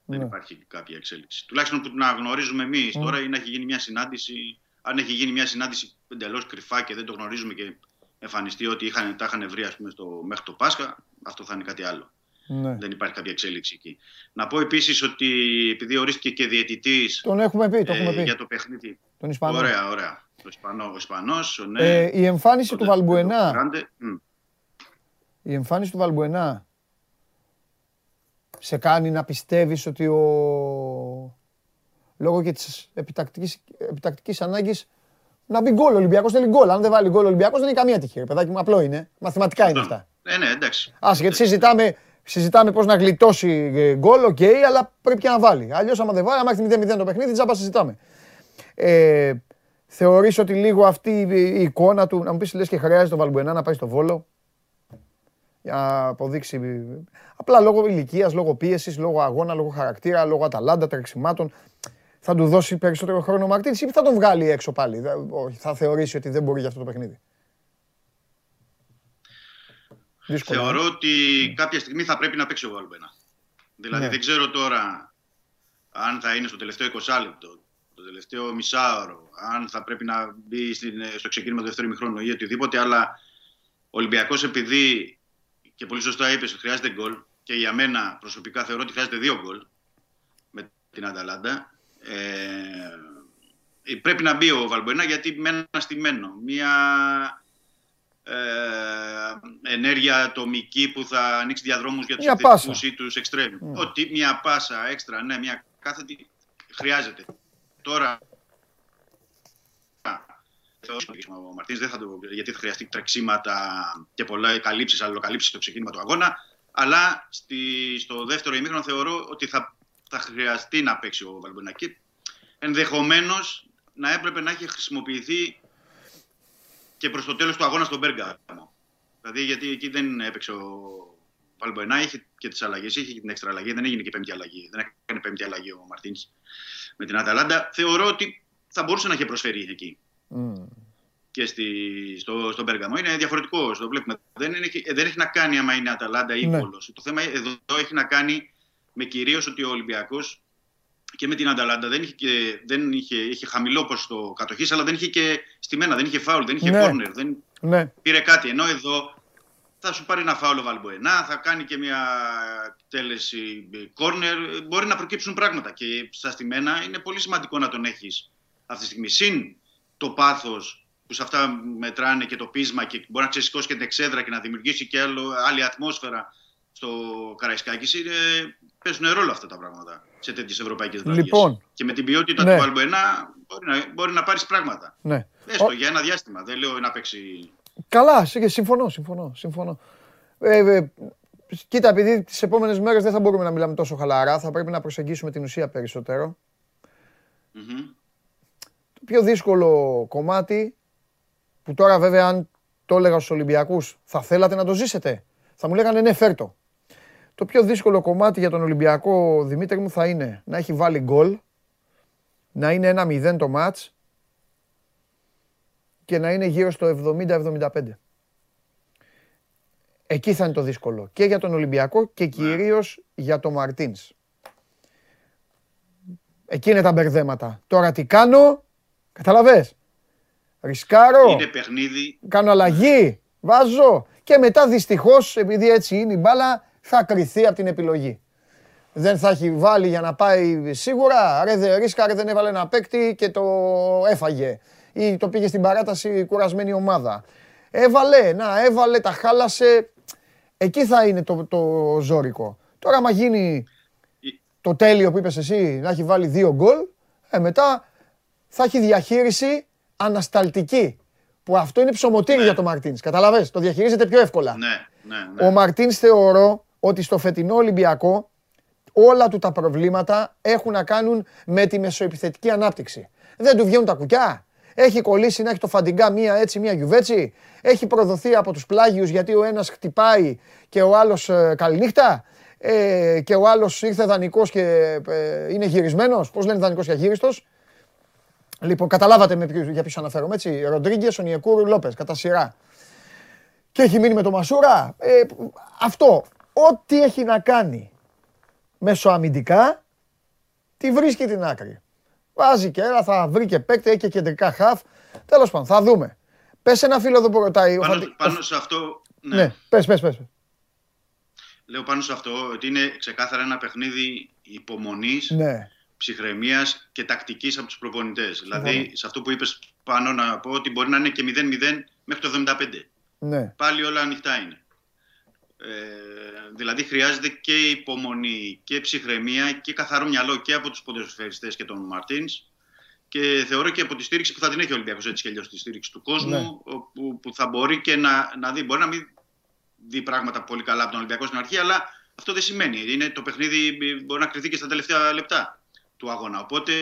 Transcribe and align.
Δεν 0.04 0.18
Ναι. 0.18 0.24
υπάρχει 0.24 0.54
κάποια 0.68 0.96
εξέλιξη. 0.96 1.46
Τουλάχιστον 1.46 1.80
που 1.82 1.90
να 1.94 2.10
γνωρίζουμε 2.12 2.62
εμείς 2.62 2.96
Mm. 2.98 3.00
τώρα 3.02 3.20
ή 3.20 3.28
να 3.28 3.36
έχει 3.36 3.50
γίνει 3.50 3.64
μια 3.64 3.78
συνάντηση. 3.78 4.58
Αν 4.82 4.98
έχει 4.98 5.12
γίνει 5.12 5.32
μια 5.32 5.46
συνάντηση 5.46 5.92
εντελώς 6.08 6.46
κρυφά 6.46 6.82
και 6.82 6.94
δεν 6.94 7.04
το 7.04 7.12
γνωρίζουμε 7.12 7.54
και 7.54 7.72
εμφανιστεί 8.18 8.66
ότι 8.66 8.86
είχαν, 8.86 9.16
τα 9.16 9.24
είχαν 9.24 9.48
βρει 9.48 9.64
ας 9.64 9.76
πούμε, 9.76 9.90
στο, 9.90 10.22
μέχρι 10.26 10.44
το 10.44 10.52
Πάσχα, 10.52 11.04
αυτό 11.22 11.44
θα 11.44 11.54
είναι 11.54 11.64
κάτι 11.64 11.82
άλλο. 11.82 12.12
Ναι. 12.60 12.76
Δεν 12.80 12.90
υπάρχει 12.90 13.14
κάποια 13.14 13.32
εξέλιξη 13.32 13.74
εκεί. 13.78 13.98
Να 14.32 14.46
πω 14.46 14.60
επίσης 14.60 15.02
ότι 15.02 15.26
επειδή 15.72 15.96
ορίστηκε 15.96 16.30
και 16.30 16.46
διαιτητής 16.46 17.20
Τον 17.20 17.40
έχουμε 17.40 17.68
πει, 17.68 17.82
το 17.84 17.92
έχουμε 17.92 18.12
πει. 18.14 18.22
για 18.22 18.36
το 18.36 18.46
παιχνίδι. 18.46 18.98
Τον 19.18 19.30
Ισπανό. 19.30 19.58
Ωραία, 19.58 19.88
ωραία. 19.88 20.22
Ο 20.44 20.48
Ισπανό, 20.48 20.84
ο 20.84 20.96
Ισπανός, 20.96 21.58
ο 21.58 21.64
ναι. 21.64 21.80
Ε, 22.02 22.10
η 22.20 22.24
εμφάνιση 22.24 22.74
ο 22.74 22.76
του 22.76 22.84
Ντε- 22.84 22.94
Βαλμπουενά, 22.94 23.48
ο 23.48 23.52
Γκράντε, 23.52 23.88
μ. 23.98 24.06
η 25.42 25.54
εμφάνιση 25.54 25.90
του 25.90 25.98
Βαλμπουενά 25.98 26.66
σε 28.58 28.76
κάνει 28.78 29.10
να 29.10 29.24
πιστεύεις 29.24 29.86
ότι 29.86 30.06
ο... 30.06 30.18
λόγω 32.16 32.42
και 32.42 32.52
της 32.52 32.90
επιτακτικής, 32.94 33.58
επιτακτικής 33.78 34.40
ανάγκης 34.42 34.88
να 35.46 35.60
μπει 35.62 35.70
γκολ 35.70 35.94
ο 35.94 35.96
Ολυμπιακός 35.96 36.32
θέλει 36.32 36.46
γκολ. 36.46 36.70
Αν 36.70 36.82
δεν 36.82 36.90
βάλει 36.90 37.08
γκολ 37.08 37.24
ο 37.24 37.26
Ολυμπιακός 37.26 37.58
δεν 37.60 37.68
είναι 37.68 37.78
καμία 37.78 37.98
τύχη. 37.98 38.18
ρε 38.18 38.24
Παιδάκι 38.24 38.50
μου, 38.50 38.58
απλό 38.58 38.80
είναι. 38.80 39.10
Μαθηματικά 39.18 39.68
είναι 39.70 39.80
αυτά. 39.80 40.08
Ναι, 40.22 40.36
ναι, 40.36 40.48
εντάξει. 40.50 40.94
Ας, 41.00 41.20
γιατί 41.20 41.36
συζητάμε, 41.36 41.96
συζητάμε 42.22 42.72
πώς 42.72 42.86
να 42.86 42.94
γλιτώσει 42.94 43.72
ε, 43.74 43.94
γκολ, 43.94 44.24
οκ, 44.24 44.38
αλλά 44.66 44.92
πρέπει 45.02 45.20
και 45.20 45.28
να 45.28 45.38
βάλει. 45.38 45.68
Αλλιώς 45.72 46.00
άμα 46.00 46.12
δεν 46.12 46.24
βάλει, 46.24 46.40
άμα 46.40 46.50
έχει 46.50 46.92
0-0 46.92 46.96
το 46.98 47.04
παιχνίδι, 47.04 47.32
τζάμπα 47.32 47.54
συζητάμε. 47.54 47.96
Ε, 48.74 49.32
θεωρείς 49.86 50.38
ότι 50.38 50.54
λίγο 50.54 50.84
αυτή 50.84 51.10
η 51.20 51.26
η 51.30 51.62
εικόνα 51.62 52.06
του, 52.06 52.22
να 52.22 52.32
μου 52.32 52.38
πεις 52.38 52.54
λες 52.54 52.68
και 52.68 52.76
χρειάζεται 52.76 53.08
το 53.08 53.16
Βαλμπουενά 53.16 53.52
να 53.52 53.62
πάει 53.62 53.74
στο 53.74 53.88
Βόλο, 53.88 54.26
για 55.62 55.72
να 55.72 56.06
αποδείξει, 56.06 56.60
απλά 57.36 57.60
λόγω 57.60 57.86
ηλικίας, 57.86 58.34
λόγω 58.34 58.54
πίεσης, 58.54 58.98
λόγω 58.98 59.20
αγώνα, 59.20 59.54
λόγω 59.54 59.68
χαρακτήρα, 59.68 60.24
λόγω 60.24 60.44
αταλάντα, 60.44 60.86
τρεξιμάτων, 60.86 61.52
θα 62.20 62.34
του 62.34 62.46
δώσει 62.46 62.76
περισσότερο 62.78 63.20
χρόνο 63.20 63.44
ο 63.44 63.48
Μαρτίνης 63.48 63.80
ή 63.80 63.90
θα 63.90 64.02
τον 64.02 64.14
βγάλει 64.14 64.50
έξω 64.50 64.72
πάλι, 64.72 65.00
θα, 65.00 65.26
όχι, 65.30 65.56
θα 65.56 65.74
θεωρήσει 65.74 66.16
ότι 66.16 66.28
δεν 66.28 66.42
μπορεί 66.42 66.58
για 66.60 66.68
αυτό 66.68 66.80
το 66.80 66.86
παιχνίδι. 66.86 67.18
Δύσκολο. 70.26 70.60
ε. 70.60 70.62
Θεωρώ 70.62 70.84
ότι 70.84 71.52
κάποια 71.56 71.80
στιγμή 71.80 72.04
θα 72.04 72.18
πρέπει 72.18 72.36
να 72.36 72.46
παίξει 72.46 72.66
ο 72.66 72.70
Βαλμπένα. 72.70 73.12
Δηλαδή 73.76 74.02
Ναι. 74.04 74.10
δεν 74.10 74.20
ξέρω 74.20 74.50
τώρα 74.50 75.12
αν 75.90 76.20
θα 76.20 76.34
είναι 76.36 76.48
στο 76.48 76.56
τελευταίο 76.56 76.88
20 76.88 77.20
λεπτό, 77.22 77.62
το 77.94 78.02
τελευταίο 78.02 78.54
μισάωρο, 78.54 79.30
αν 79.52 79.68
θα 79.68 79.82
πρέπει 79.84 80.04
να 80.04 80.34
μπει 80.46 80.74
στην, 80.74 80.92
στο 81.18 81.28
ξεκίνημα 81.28 81.60
του 81.60 81.66
δεύτερου 81.66 81.86
ημιχρόνου 81.86 82.18
ή 82.18 82.30
οτιδήποτε, 82.30 82.78
αλλά 82.78 83.20
ο 83.90 83.98
Ολυμπιακός 83.98 84.42
επειδή 84.44 85.18
και 85.74 85.86
πολύ 85.86 86.00
σωστά 86.02 86.32
είπες 86.32 86.50
ότι 86.52 86.60
χρειάζεται 86.60 86.90
γκολ 86.90 87.16
και 87.42 87.54
για 87.54 87.72
μένα 87.72 88.16
προσωπικά 88.20 88.64
θεωρώ 88.64 88.82
ότι 88.82 88.92
χρειάζεται 88.92 89.16
δύο 89.16 89.40
γκολ 89.40 89.66
με 90.50 90.70
την 90.90 91.06
Αταλάντα. 91.06 91.74
Ε, 92.00 93.96
πρέπει 94.02 94.22
να 94.22 94.34
μπει 94.34 94.50
ο 94.50 94.68
Βαλμποενά 94.68 95.04
γιατί 95.04 95.40
με 95.40 95.48
ένα 95.48 95.80
στημένο. 95.80 96.34
Μια 96.44 96.70
ε, 97.38 97.41
ενέργεια 99.62 100.16
ατομική 100.24 100.92
που 100.92 101.04
θα 101.04 101.38
ανοίξει 101.38 101.62
διαδρόμους 101.62 102.06
για 102.06 102.16
τους 102.16 102.24
Μια 102.24 102.34
επιθετικούς 102.38 102.66
πάσα. 102.66 102.86
ή 102.86 102.92
τους 102.94 103.16
εξτρέμ. 103.16 103.58
Ότι 103.74 104.08
μια 104.10 104.40
πάσα 104.42 104.86
έξτρα, 104.86 105.22
ναι, 105.22 105.38
μια 105.38 105.64
κάθετη 105.78 106.30
χρειάζεται. 106.74 107.24
Τώρα 107.82 108.18
ο 111.28 111.54
Μαρτίνς 111.54 111.78
δεν 111.80 111.88
θα 111.88 111.98
το, 111.98 112.18
γιατί 112.32 112.52
θα 112.52 112.58
χρειαστεί 112.58 112.86
τρεξίματα 112.86 113.56
και 114.14 114.24
πολλά 114.24 114.58
καλύψεις, 114.58 115.02
αλληλοκαλύψεις 115.02 115.48
στο 115.48 115.58
ξεκίνημα 115.58 115.90
του 115.90 115.98
αγώνα. 115.98 116.36
Αλλά 116.70 117.26
στη, 117.30 117.56
στο 117.98 118.24
δεύτερο 118.24 118.54
ημίχρονο 118.54 118.82
θεωρώ 118.82 119.26
ότι 119.30 119.46
θα, 119.46 119.76
θα 120.10 120.18
χρειαστεί 120.18 120.82
να 120.82 120.98
παίξει 120.98 121.24
ο 121.24 121.40
Βαλμπουενά. 121.40 121.72
Και 121.72 121.96
ενδεχομένως 122.58 123.66
να 123.92 124.12
έπρεπε 124.12 124.40
να 124.40 124.50
έχει 124.50 124.68
χρησιμοποιηθεί 124.68 125.60
και 127.02 127.10
προς 127.10 127.24
το 127.24 127.36
τέλος 127.36 127.56
του 127.56 127.64
αγώνα 127.64 127.84
στον 127.84 127.98
Μπέργαμο. 127.98 128.72
Δηλαδή 129.20 129.44
γιατί 129.44 129.70
εκεί 129.70 129.88
δεν 129.88 130.20
έπαιξε 130.20 130.52
ο 130.52 130.60
Βαλμπουενά, 131.58 132.02
είχε 132.02 132.26
και 132.38 132.48
τις 132.48 132.62
αλλαγές, 132.62 132.96
είχε 132.96 133.12
και 133.12 133.20
την 133.20 133.30
έξτρα 133.30 133.50
αλλαγή, 133.50 133.72
δεν 133.72 133.84
έγινε 133.84 134.02
και 134.02 134.10
πέμπτη 134.10 134.32
αλλαγή. 134.32 134.68
Δεν 134.72 134.80
έκανε 135.04 135.20
πέμπτη 135.20 135.44
αλλαγή 135.44 135.72
ο 135.72 135.84
Μαρτίνς 135.88 136.28
με 136.96 137.06
την 137.06 137.16
Αταλάντα. 137.16 137.70
Θεωρώ 137.72 138.06
ότι 138.06 138.44
θα 138.68 138.82
μπορούσε 138.82 139.08
να 139.08 139.14
έχει 139.14 139.24
προσφέρει 139.24 139.66
εκεί 139.70 139.98
Μμ. 140.28 140.52
και 141.30 141.46
στη, 141.46 141.66
στο, 142.18 142.50
στον 142.52 142.64
Πέργαμο. 142.64 142.96
Είναι 142.96 143.16
διαφορετικό, 143.16 143.72
το 143.72 143.88
βλέπουμε. 143.88 144.20
Δεν, 144.32 144.52
είναι, 144.52 144.68
δεν 144.94 145.06
έχει 145.06 145.18
να 145.18 145.26
κάνει 145.26 145.58
άμα 145.58 145.74
είναι 145.74 145.90
Αταλάντα 145.90 146.36
ή 146.36 146.46
Ναι. 146.46 146.58
Βόλος. 146.58 146.90
Το 146.94 147.02
θέμα 147.02 147.22
εδώ 147.22 147.78
έχει 147.78 147.94
να 147.94 148.04
κάνει 148.04 148.52
με 148.92 149.04
κυρίως 149.04 149.46
ότι 149.46 149.64
ο 149.64 149.70
Ολυμπιακός 149.70 150.41
και 151.16 151.26
με 151.26 151.34
την 151.34 151.48
Αταλάντα 151.48 151.88
δεν 151.88 152.02
είχε, 152.02 152.12
και, 152.12 152.60
δεν 152.66 152.92
είχε, 152.92 153.16
είχε 153.16 153.46
χαμηλό 153.46 153.84
ποσοστό 153.84 154.32
κατοχής, 154.36 154.72
αλλά 154.72 154.84
δεν 154.84 154.94
είχε 154.94 155.06
και 155.06 155.40
στημένα, 155.58 155.96
δεν 155.96 156.04
είχε 156.04 156.18
φάουλ, 156.18 156.44
δεν 156.44 156.56
είχε 156.56 156.70
Ναι. 156.70 156.80
κόρνερ, 156.80 157.12
δεν 157.12 157.36
Ναι, 157.60 157.92
πήρε 158.02 158.20
κάτι. 158.20 158.48
Ενώ 158.48 158.64
εδώ 158.64 159.14
θα 159.78 159.92
σου 159.92 160.04
πάρει 160.04 160.20
ένα 160.20 160.34
φάουλ 160.34 160.58
ο 160.58 160.62
Βαλμποενά, 160.62 161.24
θα 161.24 161.36
κάνει 161.36 161.64
και 161.64 161.76
μια 161.78 162.08
τέλεση 162.88 163.68
κόρνερ. 163.92 164.62
Μπορεί 164.66 164.86
να 164.86 164.96
προκύψουν 164.96 165.34
πράγματα 165.34 165.72
και 165.72 166.08
στα 166.12 166.30
στημένα 166.30 166.82
είναι 166.82 166.98
πολύ 166.98 167.20
σημαντικό 167.20 167.58
να 167.58 167.68
τον 167.68 167.84
έχεις 167.84 168.30
αυτή 168.66 168.82
τη 168.82 168.90
στιγμή. 168.90 169.08
Συν 169.08 169.56
το 169.96 170.10
πάθος 170.10 170.86
που 171.06 171.14
σε 171.14 171.22
αυτά 171.22 171.60
μετράνε 171.78 172.24
και 172.24 172.36
το 172.36 172.46
πείσμα 172.46 172.84
και 172.84 173.04
μπορεί 173.08 173.24
να 173.24 173.30
ξεσηκώσει 173.30 173.66
και 173.66 173.72
την 173.74 173.82
εξέδρα 173.82 174.22
και 174.22 174.30
να 174.30 174.40
δημιουργήσει 174.40 174.86
και 174.86 175.00
άλλο, 175.00 175.34
άλλη 175.46 175.64
ατμόσφαιρα 175.64 176.34
στο 176.72 176.88
Καραϊσκάκης. 177.38 177.94
Είναι, 177.94 178.12
παίζουν 178.84 179.12
ρόλο 179.12 179.30
αυτά 179.30 179.46
τα 179.46 179.58
πράγματα 179.58 180.04
σε 180.24 180.32
τέτοιες 180.32 180.60
ευρωπαϊκές 180.60 181.02
βραδιές. 181.02 181.24
Λοιπόν. 181.24 181.62
Και 181.74 181.84
με 181.84 181.92
την 181.92 182.04
ποιότητα 182.04 182.44
Ναι. 182.44 182.54
του 182.54 182.60
Βαλμποενά 182.60 183.34
μπορεί 183.48 183.66
να, 183.66 183.92
μπορεί 183.94 184.12
να 184.12 184.22
πάρεις 184.22 184.46
πράγματα. 184.46 184.96
ναι. 185.00 185.26
Έστο 185.46 185.64
Ο- 185.64 185.72
για 185.72 185.88
ένα 185.88 186.00
διάστημα. 186.00 186.42
Δεν 186.42 186.58
λέω 186.58 186.78
να 186.78 186.90
παίξει 186.90 187.50
Καλά, 187.88 188.24
σι- 188.24 188.48
συμφωνώ, 188.48 188.88
συμφωνώ, 188.88 189.32
συμφωνώ. 189.34 189.78
Ε, 190.38 190.56
ε, 190.76 190.90
κοίτα, 191.68 191.88
επειδή 191.88 192.22
τις 192.22 192.42
επόμενες 192.42 192.80
μέρες 192.80 193.02
δεν 193.02 193.12
θα 193.12 193.20
μπορούμε 193.20 193.44
να 193.44 193.50
μιλάμε 193.50 193.74
τόσο 193.74 193.96
χαλαρά, 193.96 194.38
θα 194.38 194.50
πρέπει 194.50 194.70
να 194.70 194.80
προσεγγίσουμε 194.80 195.30
την 195.30 195.42
ουσία 195.42 195.68
περισσότερο. 195.68 196.36
Μμμ. 197.52 197.76
Το 198.92 199.00
πιο 199.04 199.22
δύσκολο 199.22 200.04
κομμάτι, 200.08 200.76
που 201.62 201.74
τώρα 201.74 201.98
βέβαια 201.98 202.26
αν 202.26 202.48
το 202.86 202.96
έλεγα 202.96 203.14
στους 203.16 203.30
Ολυμπιακούς, 203.30 203.98
θα 204.04 204.22
θέλατε 204.22 204.54
να 204.54 204.64
το 204.64 204.74
ζήσετε. 204.74 205.24
Θα 205.54 205.68
μου 205.68 205.74
λέγανε 205.74 206.00
ναι, 206.00 206.12
φέρτο. 206.12 206.56
Το 207.34 207.44
πιο 207.44 207.62
δύσκολο 207.62 208.02
κομμάτι 208.02 208.40
για 208.40 208.50
τον 208.50 208.62
Ολυμπιακό, 208.62 209.44
Δημήτρη 209.44 209.78
μου, 209.78 209.90
θα 209.90 210.06
είναι 210.06 210.42
να 210.44 210.56
έχει 210.56 210.72
βάλει 210.72 210.98
γκολ, 210.98 211.38
να 212.52 212.72
είναι 212.72 212.88
ένα 212.88 213.06
0 213.08 213.36
το 213.38 213.48
μάτς 213.48 213.94
και 216.04 216.18
να 216.18 216.32
είναι 216.32 216.46
γύρω 216.46 216.70
στο 216.70 216.86
70-75. 216.86 217.98
Εκεί 220.06 220.34
θα 220.34 220.44
είναι 220.44 220.52
το 220.52 220.62
δύσκολο. 220.62 221.10
Και 221.12 221.24
για 221.24 221.38
τον 221.38 221.54
Ολυμπιακό 221.54 222.06
και 222.14 222.26
κυρίως 222.26 223.02
για 223.14 223.40
τον 223.40 223.52
Μαρτίνς. 223.52 224.12
Εκεί 226.46 226.70
είναι 226.70 226.82
τα 226.82 226.92
μπερδέματα. 226.92 227.60
Τώρα 227.66 227.92
τι 227.92 228.04
κάνω, 228.04 228.62
καταλαβες; 229.12 229.76
Ρισκάρω, 230.60 231.30
Είναι 231.30 231.46
παιχνίδι. 231.46 232.18
κάνω 232.28 232.50
αλλαγή, 232.50 233.20
βάζω 233.40 234.06
και 234.22 234.38
μετά 234.38 234.68
δυστυχώς, 234.68 235.36
επειδή 235.36 235.68
έτσι 235.70 235.96
είναι 235.96 236.12
η 236.12 236.18
μπάλα, 236.20 236.64
θα 236.82 237.04
κρυθεί 237.04 237.46
από 237.46 237.54
την 237.54 237.66
επιλογή. 237.66 238.20
Δεν 238.92 239.18
θα 239.18 239.28
έχει 239.28 239.50
βάλει 239.50 239.88
για 239.88 240.00
να 240.00 240.14
πάει 240.14 240.72
σίγουρα. 240.74 241.44
Ρε 241.44 241.56
δε 241.56 241.76
ρίσκαρε, 241.76 242.14
δεν 242.14 242.28
έβαλε 242.28 242.48
ένα 242.48 242.68
παίκτη 242.68 243.14
και 243.18 243.28
το 243.30 243.42
έφαγε. 244.10 244.58
Ή 244.92 245.16
το 245.16 245.28
πήγε 245.28 245.46
στην 245.46 245.62
παράταση 245.62 246.24
κουρασμένη 246.24 246.72
ομάδα. 246.72 247.24
Έβαλε, 247.70 248.32
να 248.32 248.64
έβαλε, 248.64 249.00
τα 249.00 249.10
χάλασε. 249.10 249.90
Εκεί 250.56 250.86
θα 250.86 251.06
είναι 251.06 251.22
το, 251.22 251.46
το 251.46 251.98
ζώρικο. 252.00 252.58
Τώρα 252.78 252.96
άμα 252.96 253.10
γίνει 253.10 253.64
το 254.60 254.76
τέλειο 254.76 255.10
που 255.10 255.18
είπες 255.18 255.36
εσύ, 255.36 255.80
να 255.82 255.90
έχει 255.90 256.04
βάλει 256.04 256.26
δύο 256.26 256.52
γκολ, 256.54 256.76
ε, 257.30 257.38
μετά 257.38 257.84
θα 258.48 258.64
έχει 258.64 258.80
διαχείριση 258.80 259.66
ανασταλτική. 259.96 260.96
Που 261.42 261.56
αυτό 261.56 261.80
είναι 261.80 261.90
ψωμοτήρι 261.90 262.42
για 262.42 262.54
τον 262.54 262.64
Μαρτίνς. 262.64 263.00
Καταλαβες, 263.00 263.50
το 263.50 263.60
διαχειρίζεται 263.60 264.06
πιο 264.06 264.20
εύκολα. 264.20 264.56
Ναι, 264.56 264.66
ναι, 265.02 265.16
ναι. 265.34 265.46
Ο 265.46 265.50
Μαρτίνς 265.50 265.98
θεωρώ 265.98 266.64
ότι 266.84 267.02
στο 267.02 267.18
φετινό 267.18 267.54
Ολυμπιακό 267.54 268.30
όλα 268.92 269.28
του 269.28 269.38
τα 269.38 269.52
προβλήματα 269.52 270.36
έχουν 270.40 270.72
να 270.72 270.84
κάνουν 270.84 271.26
με 271.46 271.66
τη 271.66 271.78
μεσοεπιθετική 271.78 272.50
ανάπτυξη. 272.50 273.08
Δεν 273.36 273.56
του 273.56 273.64
βγαίνουν 273.64 273.84
τα 273.84 273.94
κουκιά. 273.94 274.46
Έχει 274.74 275.00
κολλήσει 275.00 275.42
να 275.42 275.50
έχει 275.50 275.58
το 275.58 275.66
φαντιγκά 275.66 276.10
μία 276.10 276.34
έτσι, 276.34 276.58
μία 276.58 276.72
γιουβέτσι. 276.72 277.32
Έχει 277.60 277.86
προδοθεί 277.86 278.34
από 278.34 278.52
τους 278.52 278.66
πλάγιους 278.66 279.08
γιατί 279.08 279.34
ο 279.34 279.44
ένας 279.44 279.70
χτυπάει 279.70 280.38
και 280.68 280.82
ο 280.82 280.96
άλλος 280.96 281.28
ε, 281.28 281.54
καληνύχτα. 281.56 282.24
Ε, 282.58 283.20
και 283.20 283.34
ο 283.34 283.48
άλλος 283.48 283.82
ήρθε 283.82 284.04
δανεικός 284.04 284.50
και 284.50 284.60
ε, 285.08 285.52
είναι 285.52 285.64
γυρισμένος. 285.64 286.30
Πώς 286.30 286.46
λένε 286.46 286.58
δανεικός 286.58 286.86
και 286.86 286.92
αγύριστος. 286.92 287.46
Λοιπόν, 288.60 288.88
καταλάβατε 288.88 289.36
με 289.36 289.46
ποιους, 289.46 289.68
για 289.68 289.82
ποιους 289.82 289.98
αναφέρομαι, 289.98 290.34
έτσι. 290.34 290.64
Ροντρίγκες, 290.64 291.18
Ονιεκούρου, 291.18 291.66
Λόπες, 291.66 291.94
κατά 291.94 292.14
σειρά. 292.14 292.54
Και 293.72 293.82
έχει 293.82 293.98
μείνει 293.98 294.14
με 294.14 294.22
το 294.22 294.30
Μασούρα. 294.30 294.94
Ε, 294.98 295.20
αυτό, 295.80 296.24
ό,τι 296.52 297.02
έχει 297.02 297.24
να 297.24 297.38
κάνει 297.40 297.90
μεσοαμυντικά, 298.78 299.84
τη 300.76 300.92
βρίσκει 300.92 301.24
την 301.26 301.42
άκρη. 301.42 301.80
Βάζει 302.34 302.70
και 302.70 302.80
ένα, 302.82 303.02
θα 303.02 303.28
βρει 303.28 303.46
και 303.46 303.60
παίκτη, 303.60 303.88
έχει 303.90 303.98
και 303.98 304.08
κεντρικά 304.08 304.52
χαφ. 304.52 304.80
Τέλος 305.26 305.50
πάντων, 305.50 305.66
θα 305.66 305.82
δούμε. 305.82 306.16
Πες 306.62 306.82
ένα 306.82 307.00
φίλο 307.00 307.18
εδώ 307.18 307.30
που 307.30 307.38
ρωτάει. 307.40 307.76
ο 307.76 307.80
Πάνω, 307.80 307.92
Φαντι- 307.92 308.16
πάνω 308.16 308.40
σε 308.40 308.54
αυτό. 308.56 309.02
Ναι. 309.20 309.36
Ναι, 309.36 309.54
πες, 309.68 309.86
πες, 309.86 310.00
πες. 310.00 310.18
Λέω 311.66 311.82
πάνω 311.82 312.00
σε 312.00 312.12
αυτό 312.12 312.48
ότι 312.52 312.66
είναι 312.66 312.88
ξεκάθαρα 312.98 313.42
ένα 313.42 313.58
παιχνίδι 313.58 314.30
υπομονής, 314.42 315.30
Ναι. 315.30 315.70
ψυχραιμίας 315.96 316.88
και 316.92 317.04
τακτικής 317.04 317.58
από 317.58 317.66
τους 317.66 317.78
προπονητές. 317.78 318.40
Δηλαδή, 318.40 318.90
σε 318.94 319.06
αυτό 319.06 319.22
που 319.22 319.30
είπες 319.30 319.58
πάνω 319.82 320.12
να 320.12 320.38
πω 320.38 320.50
ότι 320.50 320.70
μπορεί 320.70 320.88
να 320.88 320.96
είναι 320.96 321.08
και 321.10 321.22
0-0 321.22 321.84
μέχρι 322.04 322.22
το 322.22 322.28
75. 322.28 322.88
Ναι. 323.18 323.44
Πάλι 323.56 323.84
όλα 323.84 324.00
ανοιχτά 324.00 324.36
είναι. 324.36 324.60
Ε, 325.64 326.54
δηλαδή 326.54 326.82
χρειάζεται 326.82 327.28
και 327.28 327.68
υπομονή 327.68 328.60
και 328.64 328.80
ψυχραιμία 328.80 329.52
και 329.52 329.72
καθαρό 329.72 330.08
μυαλό 330.08 330.36
και 330.36 330.54
από 330.54 330.70
τους 330.70 330.82
ποδοσφαιριστές 330.82 331.56
και 331.56 331.64
τον 331.64 331.86
Μαρτίνς 331.86 332.46
και 333.08 333.44
θεωρώ 333.48 333.70
και 333.70 333.80
από 333.80 333.94
τη 333.96 334.02
στήριξη 334.02 334.32
που 334.32 334.40
θα 334.40 334.48
την 334.48 334.60
έχει 334.60 334.72
ο 334.72 334.74
Ολυμπιακός 334.74 335.06
έτσι 335.06 335.22
και 335.22 335.28
αλλιώς 335.28 335.48
τη 335.48 335.58
στήριξη 335.58 335.92
του 335.92 336.02
κόσμου 336.02 336.30
Ναι. 336.30 336.72
που, 336.94 337.20
που 337.20 337.34
θα 337.34 337.46
μπορεί 337.46 337.80
και 337.80 337.96
να, 337.96 338.36
να 338.38 338.52
δει, 338.52 338.62
μπορεί 338.62 338.80
να 338.80 338.86
μην 338.86 339.08
δει 339.88 340.02
πράγματα 340.02 340.44
πολύ 340.44 340.62
καλά 340.62 340.82
από 340.82 340.90
τον 340.90 340.98
Ολυμπιακό 340.98 341.26
στην 341.26 341.38
αρχή 341.38 341.56
αλλά 341.56 341.88
αυτό 342.14 342.32
δεν 342.32 342.42
σημαίνει, 342.42 342.92
είναι, 342.92 343.10
το 343.10 343.22
παιχνίδι 343.22 343.78
μπορεί 344.04 344.20
να 344.20 344.26
κρυθεί 344.26 344.48
και 344.48 344.56
στα 344.56 344.66
τελευταία 344.66 345.12
λεπτά 345.12 345.62
του 345.96 346.10
αγώνα 346.10 346.40
οπότε 346.40 346.72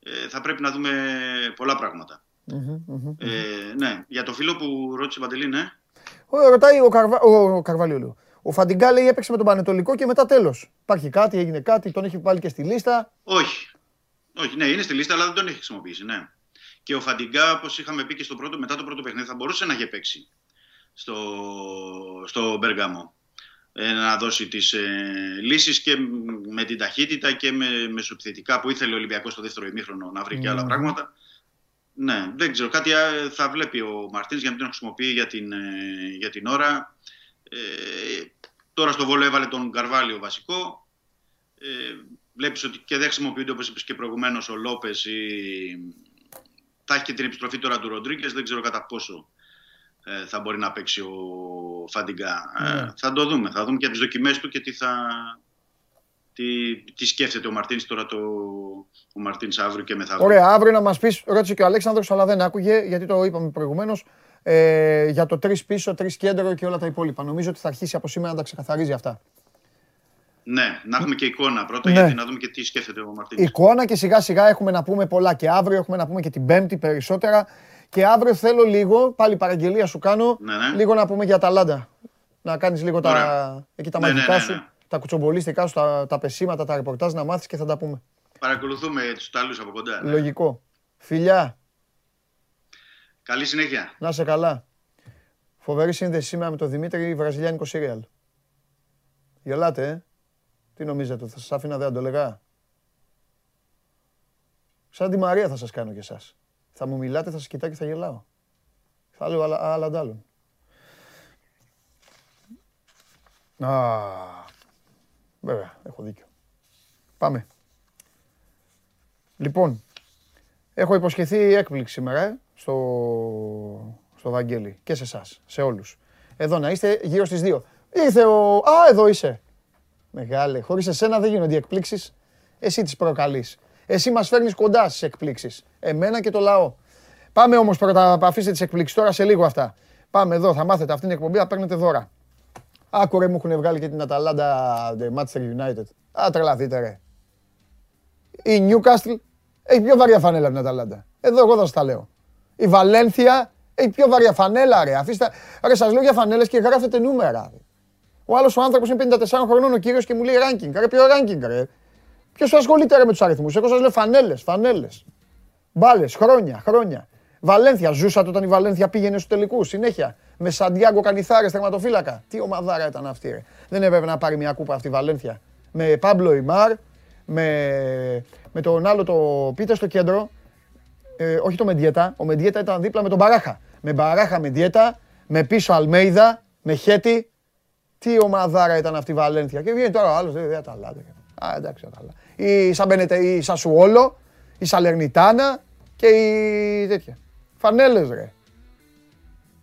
ε, 0.00 0.28
θα 0.28 0.40
πρέπει 0.40 0.62
να 0.62 0.70
δούμε 0.70 1.52
πολλά 1.56 1.76
πράγματα. 1.76 2.24
Μμμ, 2.44 2.82
μμμ. 2.86 3.14
Ε, 3.18 3.74
ναι, 3.76 4.04
για 4.08 4.22
το 4.22 4.32
φίλο 4.32 4.56
που 4.56 4.96
ρώτησε 4.96 5.20
Παντελή, 5.20 5.46
ναι. 5.46 5.72
Ο, 6.34 6.48
ρωτάει 6.48 6.80
ο, 6.80 6.88
Καρβα... 6.88 7.20
ο, 7.20 7.56
ο 7.56 7.62
Καρβαλίου. 7.62 7.98
λέω. 7.98 8.16
Ο 8.42 8.52
Φαντιγκά 8.52 8.92
λέει 8.92 9.08
έπαιξε 9.08 9.30
με 9.30 9.36
τον 9.36 9.46
Πανετολικό 9.46 9.96
και 9.96 10.06
μετά 10.06 10.26
τέλος. 10.26 10.70
Υπάρχει 10.82 11.08
κάτι, 11.10 11.38
έγινε 11.38 11.60
κάτι, 11.60 11.90
τον 11.90 12.04
έχει 12.04 12.18
βάλει 12.18 12.40
και 12.40 12.48
στη 12.48 12.62
λίστα. 12.62 13.12
Όχι. 13.22 13.68
Όχι, 14.36 14.56
ναι, 14.56 14.64
είναι 14.64 14.82
στη 14.82 14.94
λίστα, 14.94 15.14
αλλά 15.14 15.24
δεν 15.24 15.34
τον 15.34 15.46
έχει 15.46 15.54
χρησιμοποιήσει. 15.56 16.04
Ναι. 16.04 16.28
Και 16.82 16.94
ο 16.94 17.00
Φαντιγκά, 17.00 17.52
όπως 17.52 17.78
είχαμε 17.78 18.04
πει 18.04 18.14
και 18.14 18.24
στο 18.24 18.34
πρώτο, 18.34 18.58
μετά 18.58 18.74
το 18.76 18.84
πρώτο 18.84 19.02
παιχνίδι, 19.02 19.26
θα 19.26 19.34
μπορούσε 19.34 19.64
να 19.64 19.72
έχει 19.72 19.86
παίξει 19.86 20.28
στο, 20.94 21.14
στο 22.26 22.56
Μπέργαμο. 22.56 23.14
Ε, 23.72 23.92
να 23.92 24.16
δώσει 24.16 24.48
τις 24.48 24.72
ε, 24.72 25.38
λύσεις 25.42 25.80
και 25.80 25.96
με 26.48 26.64
την 26.64 26.78
ταχύτητα 26.78 27.32
και 27.32 27.52
με 27.52 27.66
μεσοπιθετικά 27.92 28.60
που 28.60 28.70
ήθελε 28.70 28.92
ο 28.92 28.96
Ολυμπιακός 28.96 29.32
στο 29.32 29.42
δεύτερο 29.42 29.66
ημίχρονο 29.66 30.10
να 30.10 30.22
βρει 30.24 30.38
και 30.38 30.48
άλλα 30.48 30.60
Μμμ. 30.60 30.66
πράγματα. 30.66 31.12
Ναι, 31.94 32.32
δεν 32.36 32.52
ξέρω. 32.52 32.68
Κάτι 32.68 32.92
α, 32.94 33.30
θα 33.30 33.48
βλέπει 33.48 33.80
ο 33.80 34.08
Μαρτίνς 34.12 34.40
για 34.40 34.50
να 34.50 34.56
μην 34.56 34.64
τον 34.64 34.74
χρησιμοποιεί 34.74 35.12
για 35.12 35.26
την, 35.26 35.52
ε, 35.52 36.16
για 36.18 36.30
την 36.30 36.46
ώρα. 36.46 36.96
Ε, 37.42 37.58
τώρα 38.74 38.92
στο 38.92 39.04
Βόλο 39.04 39.24
έβαλε 39.24 39.46
τον 39.46 39.70
Καρβάλιο 39.70 40.18
βασικό. 40.18 40.88
Ε, 41.58 41.66
βλέπεις 42.32 42.64
ότι 42.64 42.78
και 42.78 42.96
δεν 42.96 43.04
χρησιμοποιούνται 43.04 43.50
όπως 43.50 43.68
είπες 43.68 43.84
και 43.84 43.94
προηγουμένως 43.94 44.48
ο 44.48 44.56
Λόπες 44.56 45.04
ή... 45.04 45.28
θα 46.84 46.94
έχει 46.94 47.04
και 47.04 47.12
την 47.12 47.24
επιστροφή 47.24 47.58
τώρα 47.58 47.80
του 47.80 47.88
Ροντρίγκες 47.88 48.32
δεν 48.32 48.44
ξέρω 48.44 48.60
κατά 48.60 48.86
πόσο 48.86 49.28
ε, 50.04 50.26
θα 50.26 50.40
μπορεί 50.40 50.58
να 50.58 50.72
παίξει 50.72 51.00
ο 51.00 51.14
Φαντιγκά 51.90 52.42
Ναι. 52.60 52.68
ε, 52.68 52.92
θα 52.96 53.12
το 53.12 53.24
δούμε, 53.24 53.50
θα 53.50 53.64
δούμε 53.64 53.76
και 53.76 53.88
τις 53.88 53.98
δοκιμές 53.98 54.38
του 54.38 54.48
και 54.48 54.60
τι 54.60 54.72
θα 54.72 55.08
τι, 56.34 56.76
τι 56.92 57.06
σκέφτεται 57.06 57.48
ο 57.48 57.52
Μαρτίνς 57.52 57.86
τώρα 57.86 58.06
το, 58.06 58.16
ο 59.14 59.20
Μαρτίνς 59.20 59.58
αύριο 59.58 59.84
και 59.84 59.94
μεθαύριο; 59.94 60.26
Ωραία, 60.26 60.46
αύριο 60.46 60.72
να 60.72 60.80
μας 60.80 60.98
πεις, 60.98 61.22
ρώτησε 61.26 61.54
και 61.54 61.62
ο 61.62 61.66
Αλέξανδρος, 61.66 62.10
αλλά 62.10 62.26
δεν 62.26 62.40
άκουγε 62.40 62.78
γιατί 62.78 63.06
το 63.06 63.24
είπαμε 63.24 63.50
προηγουμένως. 63.50 64.04
Ε, 64.42 65.08
για 65.08 65.26
το 65.26 65.38
τρεις 65.38 65.64
πίσω, 65.64 65.94
τρεις 65.94 66.16
κέντρο 66.16 66.54
και 66.54 66.66
όλα 66.66 66.78
τα 66.78 66.86
υπόλοιπα. 66.86 67.22
Νομίζω 67.22 67.50
ότι 67.50 67.58
θα 67.58 67.68
αρχίσει 67.68 67.96
από 67.96 68.08
σήμερα 68.08 68.30
να 68.32 68.36
τα 68.38 68.44
ξεκαθαρίζει 68.44 68.92
αυτά. 68.92 69.20
Ναι, 70.44 70.80
να 70.84 70.96
έχουμε 70.96 71.14
και 71.14 71.24
εικόνα 71.24 71.64
πρώτα 71.64 71.90
Ναι. 71.90 72.00
γιατί 72.00 72.14
να 72.14 72.24
δούμε 72.24 72.38
και 72.38 72.48
τι 72.48 72.64
σκέφτεται 72.64 73.00
ο 73.00 73.12
Μαρτίνς 73.14 73.42
Εικόνα 73.42 73.84
και 73.84 73.96
σιγά 73.96 74.20
σιγά 74.20 74.48
έχουμε 74.48 74.70
να 74.70 74.82
πούμε 74.82 75.06
πολλά 75.06 75.34
και 75.34 75.48
αύριο, 75.50 75.78
έχουμε 75.78 75.96
να 75.96 76.06
πούμε 76.06 76.20
και 76.20 76.30
την 76.30 76.46
Πέμπτη 76.46 76.76
περισσότερα. 76.76 77.46
Και 77.88 78.06
αύριο 78.06 78.34
θέλω 78.34 78.62
λίγο, 78.62 79.12
πάλι 79.12 79.36
παραγγελία 79.36 79.86
σου 79.86 79.98
κάνω, 79.98 80.38
Ναι, 80.40 80.56
ναι. 80.56 80.76
λίγο 80.76 80.94
να 80.94 81.06
πούμε 81.06 81.24
για 81.24 81.34
Αταλάντα. 81.34 81.88
Να 82.42 82.56
κάνεις 82.56 82.82
λίγο 82.82 83.00
τα, 83.00 83.10
Ωραία. 83.10 83.66
εκεί 83.74 83.90
τα 83.90 83.98
Ναι, 83.98 84.06
ναι, 84.06 84.12
μαγικά 84.12 84.32
ναι, 84.34 84.40
σου, 84.40 84.52
ναι. 84.52 84.62
Τα 84.94 85.00
κουτσομπολίστικά 85.00 85.66
σου, 85.66 85.74
τα, 85.74 86.06
τα 86.06 86.18
πεσήματα, 86.18 86.64
τα 86.64 86.76
ρεπορτάζ 86.76 87.12
να 87.12 87.24
μάθεις 87.24 87.46
και 87.46 87.56
θα 87.56 87.64
τα 87.64 87.76
πούμε. 87.76 88.02
Παρακολουθούμε 88.38 89.02
τους 89.14 89.30
τάλους 89.30 89.60
από 89.60 89.70
κοντά 89.70 90.02
ναι. 90.02 90.10
Λογικό. 90.10 90.62
Φιλιά, 90.96 91.58
Καλή 93.22 93.44
συνέχεια 93.44 93.94
να 93.98 94.12
σε 94.12 94.24
καλά. 94.24 94.66
Φοβερή 95.58 95.92
σύνδεση 95.92 96.28
σήμερα 96.28 96.50
με 96.50 96.56
τον 96.56 96.70
Δημήτρη 96.70 97.14
Βραζιλιάνικο 97.14 97.64
Σύριαλ. 97.64 98.04
Γελάτε, 99.42 99.88
ε. 99.88 100.04
Τι 100.74 100.84
νομίζετε, 100.84 101.26
θα 101.26 101.38
σας 101.38 101.52
άφηνα 101.52 101.78
δεν 101.78 101.92
το 101.92 102.00
λέγα. 102.00 102.40
Σαν 104.90 105.10
τη 105.10 105.16
Μαρία 105.16 105.48
θα 105.48 105.56
σας 105.56 105.70
κάνω 105.70 105.92
κι 105.92 105.98
εσάς. 105.98 106.36
Θα 106.72 106.86
μου 106.86 106.96
μιλάτε, 106.96 107.30
θα 107.30 107.38
σας 107.38 107.46
κοιτάω 107.46 107.70
και 107.70 107.76
θα 107.76 107.84
γελάω. 107.84 108.22
Θα 109.10 109.28
λέω 109.28 109.42
άλλα, 109.42 109.72
άλλα 109.72 109.86
αντ' 109.86 109.96
άλλων. 109.96 110.24
Α, 113.58 114.43
βέβαια, 115.44 115.78
έχω 115.82 116.02
δίκιο. 116.02 116.26
Πάμε. 117.18 117.46
Λοιπόν, 119.36 119.82
έχω 120.74 120.94
υποσχεθεί 120.94 121.54
έκπληξη 121.54 121.92
σήμερα 121.92 122.20
ε, 122.22 122.38
στο, 122.54 122.74
στο 124.16 124.30
Βαγγέλη 124.30 124.78
και 124.82 124.94
σε 124.94 125.02
εσάς, 125.02 125.40
σε 125.46 125.62
όλους. 125.62 125.98
Εδώ 126.36 126.58
να 126.58 126.70
είστε 126.70 127.00
γύρω 127.02 127.24
στις 127.24 127.40
2. 127.44 127.60
Ήρθε 127.92 128.24
ο... 128.24 128.56
Α, 128.56 128.88
εδώ 128.90 129.06
είσαι. 129.08 129.40
Μεγάλε, 130.10 130.60
χωρίς 130.60 130.86
εσένα 130.86 131.20
δεν 131.20 131.30
γίνονται 131.30 131.54
οι 131.54 131.56
εκπλήξεις. 131.56 132.14
Εσύ 132.58 132.82
τις 132.82 132.96
προκαλείς. 132.96 133.56
Εσύ 133.86 134.10
μας 134.10 134.28
φέρνεις 134.28 134.54
κοντά 134.54 134.88
στις 134.88 135.02
εκπλήξεις. 135.02 135.64
Εμένα 135.80 136.20
και 136.20 136.30
το 136.30 136.40
λαό. 136.40 136.74
Πάμε 137.32 137.56
όμως 137.56 137.78
πρώτα, 137.78 138.18
αφήστε 138.22 138.50
τις 138.50 138.60
εκπλήξεις 138.60 138.96
τώρα 138.96 139.12
σε 139.12 139.24
λίγο 139.24 139.44
αυτά. 139.44 139.74
Πάμε 140.10 140.34
εδώ, 140.34 140.54
θα 140.54 140.64
μάθετε 140.64 140.92
αυτήν 140.92 141.08
την 141.08 141.18
εκπομπή, 141.18 141.38
θα 141.38 141.46
παίρνετε 141.46 141.74
δώρα. 141.74 142.10
Άκου 142.96 143.20
ρε, 143.20 143.28
μου 143.28 143.36
έχουν 143.36 143.56
βγάλει 143.56 143.80
και 143.80 143.88
την 143.88 144.00
Αταλάντα 144.00 144.96
The 144.98 145.18
Manchester 145.18 145.40
United. 145.40 145.84
Α, 146.12 146.30
τρελαθείτε 146.32 146.78
ρε. 146.78 147.00
Η 148.42 148.68
Newcastle 148.68 149.16
έχει 149.62 149.80
πιο 149.80 149.96
βαριά 149.96 150.18
φανέλα 150.18 150.46
από 150.46 150.56
την 150.56 150.66
Αταλάντα. 150.66 151.06
Εδώ 151.20 151.38
εγώ 151.38 151.54
θα 151.54 151.60
σας 151.60 151.70
τα 151.70 151.84
λέω. 151.84 152.08
Η 152.56 152.66
Βαλένθια 152.66 153.52
έχει 153.74 153.88
πιο 153.90 154.08
βαριά 154.08 154.32
φανέλα 154.32 154.84
ρε. 154.84 154.94
Αφήστε, 154.94 155.30
ρε 155.66 155.74
σας 155.74 155.92
λέω 155.92 156.02
για 156.02 156.12
φανέλες 156.12 156.48
και 156.48 156.58
γράφετε 156.58 156.98
νούμερα. 156.98 157.50
Ρε. 157.52 157.58
Ο 158.24 158.36
άλλος 158.36 158.56
ο 158.56 158.62
άνθρωπος 158.62 158.88
είναι 158.88 158.98
54 158.98 159.46
χρονών 159.48 159.72
ο 159.72 159.78
κύριος 159.78 160.04
και 160.04 160.14
μου 160.14 160.22
λέει 160.22 160.34
ranking. 160.34 160.70
Ρε 160.72 160.88
ποιο 160.88 161.00
ranking 161.04 161.38
ρε. 161.46 161.68
Ποιος 162.32 162.52
ασχολείται 162.52 162.96
ρε 162.96 163.04
με 163.04 163.10
τους 163.10 163.22
αριθμούς; 163.22 163.56
Εγώ 163.56 163.68
σας 163.68 163.80
λέω 163.80 163.90
φανέλες, 163.90 164.42
φανέλες. 164.42 165.04
Μπάλες, 165.72 166.14
χρόνια, 166.14 166.62
χρόνια. 166.66 167.08
Βαλένθια, 167.40 167.90
ζούσατε 167.90 168.28
όταν 168.28 168.42
η 168.42 168.46
Βαλένθια 168.46 168.88
πήγαινε 168.88 169.18
στους 169.18 169.26
τελικούς. 169.26 169.68
Συνέχεια. 169.68 170.16
Με 170.36 170.50
Σαντιάγκο 170.50 171.00
Κανιθάρες, 171.00 171.52
τερματοφύλακα. 171.52 172.22
Τι 172.28 172.40
ομαδάρα 172.40 172.86
ήταν 172.86 173.06
αυτή, 173.06 173.30
ρε. 173.30 173.42
Δεν 173.68 173.82
έπρεπε 173.82 174.06
να 174.06 174.18
πάρει 174.18 174.36
μια 174.36 174.52
κούπα 174.52 174.74
αυτή 174.74 174.88
η 174.88 174.90
Βαλένθια. 174.90 175.40
Με 175.72 175.96
Πάμπλο 175.96 176.34
Ιμάρ, 176.34 176.72
με, 177.24 178.24
με 178.52 178.60
τον 178.60 178.86
άλλο 178.86 179.04
το 179.04 179.52
πείτε 179.56 179.74
στο 179.74 179.86
κέντρο. 179.86 180.30
Ε, 181.16 181.36
όχι 181.42 181.56
το 181.56 181.64
Μεντιέτα. 181.64 182.14
Ο 182.16 182.24
Μεντιέτα 182.24 182.60
ήταν 182.60 182.82
δίπλα 182.82 183.02
με 183.02 183.08
τον 183.08 183.18
Μπαράχα. 183.18 183.60
Με 183.80 183.92
Μπαράχα 183.92 184.40
Μεντιέτα, 184.40 184.98
με 185.26 185.44
πίσω 185.44 185.72
Αλμέιδα, 185.72 186.42
με 186.62 186.74
Χέτι. 186.74 187.30
Τι 187.98 188.22
ομαδάρα 188.22 188.76
ήταν 188.76 188.96
αυτή 188.96 189.10
η 189.10 189.14
Βαλένθια. 189.14 189.62
Και 189.62 189.72
βγαίνει 189.72 189.90
τώρα 189.90 190.12
ο 190.12 190.14
άλλος. 190.14 190.32
Δεν 190.32 190.54
Αταλάντα. 190.54 191.00
Α, 191.34 191.54
εντάξει, 191.56 191.86
Αταλάντα. 191.86 192.14
Η 192.36 192.72
Σαμπενετε, 192.72 193.16
η 193.16 193.40
Σασουόλο, 193.40 194.18
η 194.58 194.64
Σαλερνιτάνα 194.64 195.62
και 195.96 196.06
η 196.06 196.86
τέτοια. 196.86 197.18
Φανέλες 197.56 198.08
ρε. 198.08 198.32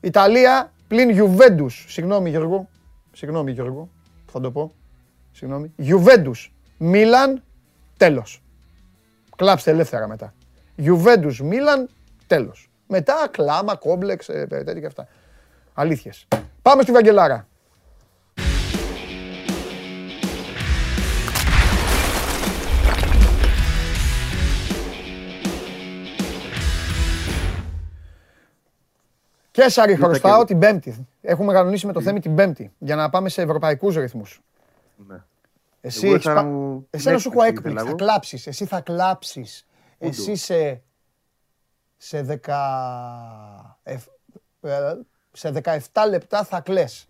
Ιταλία 0.01 0.71
πλην 0.87 1.09
Γιουβέντους. 1.09 1.85
Συγγνώμη 1.87 2.29
Γιώργο. 2.29 2.69
Συγγνώμη 3.11 3.51
Γιώργο. 3.51 3.89
που 4.25 4.31
Θα 4.31 4.39
το 4.39 4.51
πω. 4.51 4.73
Συγγνώμη. 5.31 5.71
Γιουβέντους. 5.75 6.53
Μίλαν. 6.77 7.43
Τέλος. 7.97 8.43
Κλάψτε 9.35 9.71
ελεύθερα 9.71 10.07
μετά. 10.07 10.33
Γιουβέντους. 10.75 11.41
Μίλαν. 11.41 11.89
Τέλος. 12.27 12.69
Μετά 12.87 13.27
κλάμα, 13.31 13.75
κόμπλεξ, 13.75 14.29
ε, 14.29 14.47
τέτοια 14.47 14.79
και 14.79 14.85
αυτά. 14.85 15.07
Αλήθειες. 15.73 16.27
Πάμε 16.61 16.81
στη 16.81 16.91
Βαγγελάρα. 16.91 17.47
Κέσσαρη 29.51 29.95
χρωστάω 29.95 30.43
την 30.43 30.59
Πέμπτη. 30.59 31.07
Έχουμε 31.21 31.53
κανονίσει 31.53 31.85
με 31.85 31.93
το 31.93 32.01
Θέμη 32.01 32.19
την 32.19 32.35
Πέμπτη 32.35 32.71
για 32.77 32.95
να 32.95 33.09
πάμε 33.09 33.29
σε 33.29 33.41
ευρωπαϊκούς 33.41 33.95
ρυθμούς. 33.95 34.41
Ναι. 35.07 35.23
Εσύ 35.81 36.05
Εγώ 36.05 36.13
έχεις 36.15 36.25
ήθελα 36.25 36.41
πα- 36.41 36.47
να 36.47 36.49
μου- 36.55 36.87
Εσένα 36.89 37.15
την 37.15 37.23
σου 37.23 37.29
έχω 37.33 37.43
έκπληξη 37.43 37.57
έκπληξη. 37.57 37.75
Θα 37.75 37.81
ήθελα 37.81 37.87
εγώ. 37.89 37.95
κλάψεις. 38.11 38.47
Εσύ 38.47 38.65
θα 38.65 38.81
κλάψεις. 38.81 39.67
Εσύ 39.97 40.35
σε, 40.35 40.81
σε, 41.97 42.21
δεκα... 42.21 42.59
εφ- 43.83 44.07
ε, 44.61 44.93
σε 45.31 45.51
17 45.63 45.77
λεπτά 46.09 46.43
θα 46.43 46.59
κλαις. 46.61 47.05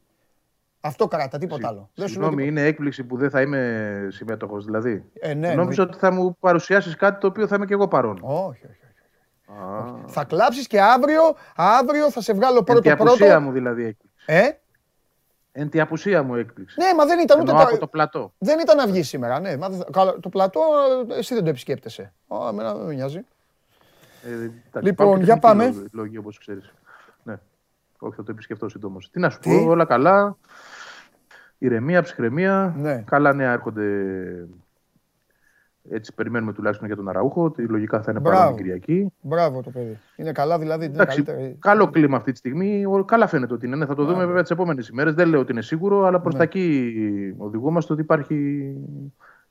Αυτό 0.81 1.07
κράτα, 1.07 1.37
τίποτα 1.37 1.67
άλλο. 1.67 1.89
Δεν 1.95 2.07
σου 2.07 2.19
λέω 2.19 2.27
Συγγνώμη, 2.29 2.35
τίποτα. 2.35 2.59
είναι 2.59 2.67
έκπληξη 2.69 3.03
που 3.03 3.17
δεν 3.17 3.29
θα 3.29 3.41
είμαι 3.41 4.07
συμμέτοχος 4.11 4.65
δηλαδή. 4.65 5.03
Ε, 5.19 5.33
ναι, 5.33 5.53
Νόμιζα 5.53 5.83
ότι 5.83 5.97
θα 5.97 6.11
μου 6.11 6.37
παρουσιάσεις 6.39 6.95
κάτι 6.95 7.19
το 7.19 7.27
οποίο 7.27 7.47
θα 7.47 7.55
είμαι 7.55 7.65
και 7.65 7.73
εγώ 7.73 7.87
παρόν. 7.87 8.17
Όχι, 8.21 8.65
όχι. 8.65 8.79
Όχι. 9.51 10.03
Α, 10.05 10.07
Θα 10.07 10.23
κλάψεις 10.23 10.67
και 10.67 10.81
αύριο, 10.81 11.21
αύριο 11.55 12.11
θα 12.11 12.21
σε 12.21 12.33
βγάλω 12.33 12.57
εν 12.57 12.63
τη 12.65 12.71
πρώτο 12.71 12.93
απουσία 12.93 13.25
πρώτο. 13.27 13.41
μου 13.41 13.51
δηλαδή 13.51 13.83
έκπληξη. 13.85 14.15
Ε, 14.25 14.49
Εν 15.53 15.69
τη 15.69 15.79
απουσία 15.79 16.23
μου 16.23 16.35
έκπληξη. 16.35 16.75
Ναι, 16.79 16.93
μα 16.97 17.05
δεν 17.05 17.19
ήταν 17.19 17.39
ούτε 17.39 17.49
Εννοώ 17.49 17.63
τα- 17.65 17.69
από 17.71 17.79
το 17.79 17.87
πλατό. 17.87 18.33
Δεν 18.37 18.59
ήταν 18.59 18.77
να 18.77 18.87
βγει 18.87 19.03
σήμερα, 19.03 19.39
ναι. 19.39 19.57
Μα 19.57 19.69
δεν- 19.69 19.83
καλά, 19.91 20.19
το 20.19 20.29
πλατό, 20.29 20.61
ε, 21.09 21.17
εσύ 21.17 21.33
δεν 21.33 21.43
το 21.43 21.49
επισκέπτεσαι. 21.49 22.13
Α, 22.27 22.37
εμένα 22.49 22.73
δεν 22.75 22.85
με 22.85 22.93
νοιάζει. 22.93 23.17
Ε, 24.23 24.29
εντάξει, 24.29 24.49
Λοιπόν, 24.73 24.89
υπάρχουν 24.89 25.17
και 25.17 25.23
για 25.23 25.33
τεχνικοί 25.39 25.57
πάμε. 25.57 25.65
λόγοι- 25.65 25.87
Λόγοι, 25.93 26.17
όπως 26.17 26.37
ξέρεις. 26.39 26.73
Ναι. 27.23 27.35
Όχι, 27.99 28.15
θα 28.15 28.23
το 28.23 28.31
επισκεφτώ 28.31 28.69
συντόμως. 28.69 29.09
Τι 29.11 29.19
να 29.19 29.29
σου 29.29 29.39
Τι; 29.39 29.49
πω, 29.63 29.69
όλα 29.69 29.85
καλά. 29.85 30.37
Ηρεμία, 31.57 32.01
ψυχραιμία. 32.01 32.73
Ναι. 32.77 33.03
Καλά 33.07 33.33
νέα 33.33 33.51
έρχονται. 33.51 33.83
Έτσι 35.89 36.13
περιμένουμε 36.13 36.53
τουλάχιστον 36.53 36.87
για 36.87 36.95
τον 36.95 37.09
Αραούχο. 37.09 37.43
ότι 37.43 37.61
Λογικά 37.67 38.01
θα 38.01 38.11
είναι 38.11 38.19
Μπράβο. 38.19 38.37
παρόν 38.39 38.55
την 38.55 38.63
Κυριακή. 38.65 39.13
Μπράβο 39.21 39.61
το 39.61 39.69
παιδί. 39.69 39.99
Είναι 40.15 40.31
καλά 40.31 40.59
δηλαδή, 40.59 40.85
είναι 40.85 40.93
Εντάξει, 40.93 41.23
καλύτερη. 41.23 41.55
καλό 41.59 41.89
κλίμα 41.89 42.17
αυτή 42.17 42.31
τη 42.31 42.37
στιγμή. 42.37 42.85
Ο- 42.85 43.03
Καλά 43.03 43.27
φαίνεται 43.27 43.53
ότι 43.53 43.65
είναι. 43.65 43.75
Ναι, 43.75 43.85
Θα 43.85 43.93
το 43.95 44.01
δούμε 44.01 44.11
Μπράβο. 44.13 44.27
βέβαια 44.27 44.41
τις 44.41 44.51
επόμενες 44.51 44.87
ημέρες. 44.87 45.13
Δεν 45.13 45.27
λέω 45.27 45.39
ότι 45.39 45.51
είναι 45.51 45.61
σίγουρο, 45.61 46.05
αλλά 46.05 46.19
προς 46.19 46.33
Ναι. 46.33 46.39
τα 46.39 46.45
εκεί 46.45 46.93
οδηγούμαστε 47.37 47.93
ότι 47.93 48.01
υπάρχει 48.01 48.73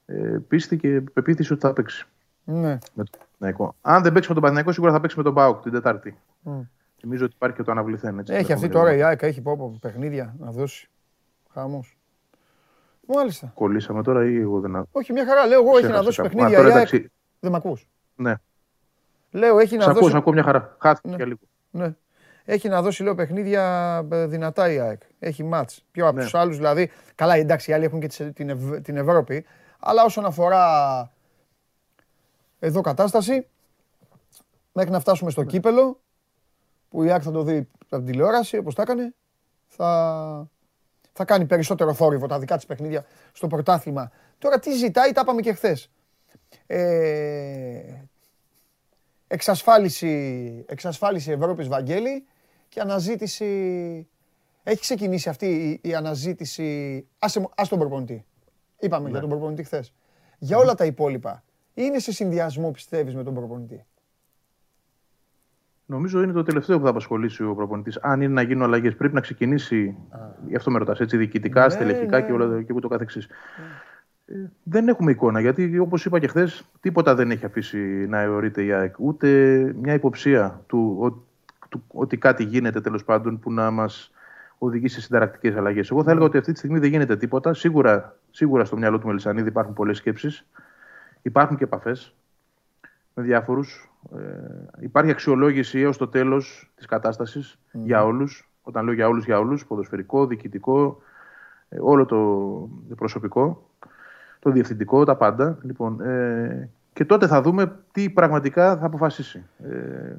ε, 0.07 0.39
πίστη 0.49 0.77
και 0.77 1.01
πεποίθηση 1.13 1.53
ότι 1.53 1.67
θα 1.67 1.73
παίξει. 1.73 2.07
Ναι. 2.45 2.69
Με 2.95 3.05
τον 3.05 3.09
Παναθηναϊκό. 3.19 3.75
Αν 3.81 4.03
δεν 4.03 4.13
παίξει 4.13 4.29
με 4.29 4.35
τον 4.35 4.43
Παναθηναϊκό, 4.43 4.73
σίγουρα 4.73 4.93
θα 4.93 5.01
παίξει 5.01 5.17
με 5.17 5.23
τον 5.23 5.33
Μπάουκ 5.33 5.63
την 5.63 5.73
Τετάρτη. 5.73 6.19
Μμ. 6.43 6.61
Νομίζω 7.03 7.25
ότι 7.25 7.35
υπάρχει 7.37 7.57
και 7.57 7.63
το 7.63 7.71
αναβληθέν. 7.71 8.19
Έτσι, 8.19 8.33
Έχει 8.33 8.45
την 8.45 8.55
αυτή 8.55 8.67
επόμενη 8.67 8.73
τώρα 8.85 8.97
η 8.97 9.01
εβδομάδα. 9.01 9.21
ΑΕΚ, 9.23 9.31
έχει 9.33 9.41
πω, 9.43 9.57
πω, 9.57 9.79
παιχνίδια 9.81 10.35
να 10.39 10.51
δώσει. 10.51 10.89
Χαμός. 11.53 11.99
Μάλιστα. 13.15 13.51
Κολλήσαμε 13.55 14.03
τώρα 14.03 14.25
ή 14.29 14.37
εγώ 14.41 14.61
δεν. 14.61 14.89
Όχι, 14.93 15.13
μια 15.13 15.25
χαρά. 15.27 15.47
Λέω 15.47 15.61
εγώ 15.61 15.71
έχει 15.71 15.77
να 15.87 16.01
Ξέχασα 16.01 16.03
δώσει 16.05 16.17
κάπου. 16.23 16.29
παιχνίδια. 16.35 16.59
Α, 16.59 16.63
τώρα 16.63 16.69
η 16.75 16.77
ΑΕΚ. 16.79 16.89
εντάξει. 16.93 17.13
Δεν 17.41 17.51
με 17.51 17.57
ακούς; 17.57 17.89
Ναι. 18.15 18.35
Λέω 19.31 19.59
έχει 19.59 19.77
να 19.77 19.83
Σ' 19.83 19.87
ακούω, 19.89 20.01
δώσει. 20.01 20.13
σ' 20.13 20.17
ακούω 20.17 20.33
μια 20.33 20.43
χαρά. 20.43 20.77
Χάθηκε 20.81 21.09
Ναι. 21.09 21.17
για 21.17 21.27
λίγο. 21.27 21.39
Ναι. 21.71 21.95
Έχει 22.45 22.69
να 22.69 22.83
δώσει 22.83 23.03
λέω 23.03 23.15
παιχνίδια 23.15 23.63
ε, 24.13 24.27
δυνατά 24.27 24.73
η 24.73 24.79
ΑΕΚ. 24.79 25.03
Έχει 25.19 25.45
μάτς. 25.45 25.85
Πιο 25.91 26.07
από 26.07 26.17
Ναι. 26.17 26.23
τους 26.23 26.35
άλλους 26.35 26.57
δηλαδή. 26.57 26.91
Καλά 27.15 27.35
εντάξει 27.35 27.71
οι 27.71 27.75
άλλοι 27.75 27.85
έχουν 27.85 28.01
και 28.01 28.07
τις- 28.07 28.31
την, 28.35 28.49
Ευ- 28.49 28.81
την 28.83 28.97
Ευρώπη. 28.97 29.45
Αλλά 29.79 30.05
όσον 30.05 30.25
αφορά 30.25 30.65
εδώ 32.59 32.81
κατάσταση 32.81 33.47
μέχρι 34.73 34.91
να 34.91 35.01
φτάσουμε 35.01 35.27
Ναι. 35.27 35.33
στο 35.33 35.45
κύπελο 35.45 36.01
που 36.89 37.03
η 37.05 37.11
ΑΕΚ 37.11 37.21
θα 37.25 37.31
το 37.31 37.43
δει 37.43 37.69
από 37.89 37.97
την 38.03 38.05
τηλεόραση 38.13 38.57
όπως 38.57 38.75
τα 38.75 38.83
έκανε 38.83 39.15
θα, 39.67 40.49
θα 41.21 41.27
κάνει 41.27 41.47
περισσότερο 41.47 41.95
θόρυβο 41.95 42.27
τα 42.27 42.39
δικά 42.39 42.57
της 42.57 42.67
παιχνίδια 42.67 43.05
στο 43.33 43.47
πρωτάθλημα. 43.47 44.11
Τώρα 44.39 44.59
τι 44.59 44.73
ζητάει, 44.73 45.13
τα 45.13 45.21
είπαμε 45.21 45.41
και 45.41 45.53
χθες. 45.53 45.91
Ε, 46.67 47.81
εξασφάλιση, 49.27 50.65
εξασφάλιση 50.69 51.31
Ευρώπης 51.31 51.69
Βαγγέλη 51.69 52.27
και 52.69 52.81
αναζήτηση... 52.81 53.47
Έχει 54.63 54.81
ξεκινήσει 54.81 55.29
αυτή 55.29 55.47
η, 55.47 55.89
η 55.89 55.95
αναζήτηση... 55.95 57.07
Άσε, 57.19 57.41
μου- 57.41 57.51
ας 57.57 57.69
τον 57.69 57.79
προπονητή. 57.79 58.25
Είπαμε 58.79 59.11
για 59.11 59.21
τον 59.21 59.29
προπονητή 59.29 59.63
χθες. 59.63 59.93
Για 60.39 60.57
όλα 60.57 60.75
τα 60.75 60.85
υπόλοιπα. 60.85 61.45
Είναι 61.75 61.99
σε 61.99 62.13
συνδυασμό 62.13 62.71
πιστεύεις 62.71 63.15
με 63.15 63.23
τον 63.23 63.35
προπονητή; 63.35 63.87
Νομίζω 65.91 66.23
είναι 66.23 66.33
το 66.33 66.43
τελευταίο 66.43 66.79
που 66.79 66.85
θα 66.85 66.91
απασχολήσει 66.91 67.45
ο 67.45 67.55
προπονητής. 67.55 67.97
Αν 68.03 68.21
είναι 68.21 68.33
να 68.33 68.43
γίνουν 68.43 68.63
αλλαγές, 68.63 68.97
πρέπει 68.97 69.15
να 69.15 69.21
ξεκινήσει. 69.21 69.97
Γι' 70.49 70.57
αυτό 70.57 70.71
με 70.71 70.79
ρωτάς 70.79 71.01
έτσι, 71.01 71.17
διοικητικά, 71.17 71.63
Ναι, 71.63 71.69
στελεχικά 71.71 72.19
ναι. 72.21 72.27
και, 72.27 72.33
όλα, 72.33 72.63
και 72.63 72.73
ούτω 72.73 72.89
καθεξής. 72.89 73.29
Ε, 74.27 74.35
δεν 74.63 74.89
έχουμε 74.89 75.11
εικόνα 75.11 75.41
γιατί, 75.41 75.79
όπως 75.79 76.05
είπα 76.05 76.19
και 76.19 76.27
χθες, 76.27 76.65
τίποτα 76.81 77.15
δεν 77.15 77.31
έχει 77.31 77.45
αφήσει 77.45 77.79
να 78.09 78.21
αιωρείται 78.21 78.63
η 78.65 78.73
ΑΕΚ. 78.73 78.95
Ούτε 78.99 79.29
μια 79.81 79.95
υποψία 79.95 80.61
του, 80.67 80.97
ο- 81.01 81.23
του 81.69 81.85
ότι 81.89 82.17
κάτι 82.17 82.45
γίνεται 82.45 82.81
τέλος 82.81 83.05
πάντων 83.05 83.39
που 83.39 83.53
να 83.53 83.71
μας 83.71 84.13
οδηγεί 84.59 84.89
σε 84.89 85.01
συνταρακτικές 85.01 85.57
αλλαγές. 85.57 85.91
Εγώ 85.91 86.03
θα 86.03 86.11
έλεγα 86.11 86.27
ότι 86.27 86.39
αυτή 86.39 86.53
τη 86.53 86.59
στιγμή 86.59 86.79
δεν 86.79 86.91
γίνεται 86.91 87.17
τίποτα. 87.17 87.55
Σίγουρα, 87.55 88.17
σίγουρα 88.31 88.65
στο 88.65 88.77
μυαλό 88.77 88.99
του 88.99 89.07
Μελισανίδη 89.07 89.49
υπάρχουν 89.49 89.75
πολλές 89.75 89.97
σκέψεις. 89.97 90.47
Υπάρχουν 91.23 91.57
και 91.57 91.65
επαφές 91.65 92.15
με 93.15 93.23
διάφορους. 93.23 93.90
Ε, 94.17 94.21
υπάρχει 94.81 95.11
αξιολόγηση 95.11 95.81
έως 95.81 95.97
το 95.97 96.09
τέλος 96.09 96.73
της 96.75 96.87
κατάστασης 96.87 97.59
για 97.73 98.05
όλους. 98.05 98.51
Όταν 98.63 98.85
λέω 98.85 98.95
για 98.95 99.09
όλους, 99.09 99.25
για 99.25 99.39
όλους, 99.39 99.67
ποδοσφαιρικό, 99.67 100.27
διοικητικό, 100.27 101.03
ε, 101.69 101.77
όλο 101.81 102.07
το 102.07 102.95
προσωπικό, 102.97 103.71
το 104.39 104.51
διευθυντικό, 104.51 105.05
τα 105.05 105.17
πάντα. 105.17 105.59
Λοιπόν, 105.63 106.01
ε, 106.01 106.69
και 106.93 107.05
τότε 107.05 107.27
θα 107.27 107.43
δούμε 107.43 107.77
τι 107.93 108.11
πραγματικά 108.11 108.77
θα 108.77 108.87
αποφασίσει. 108.87 109.47
Ε, 109.65 110.17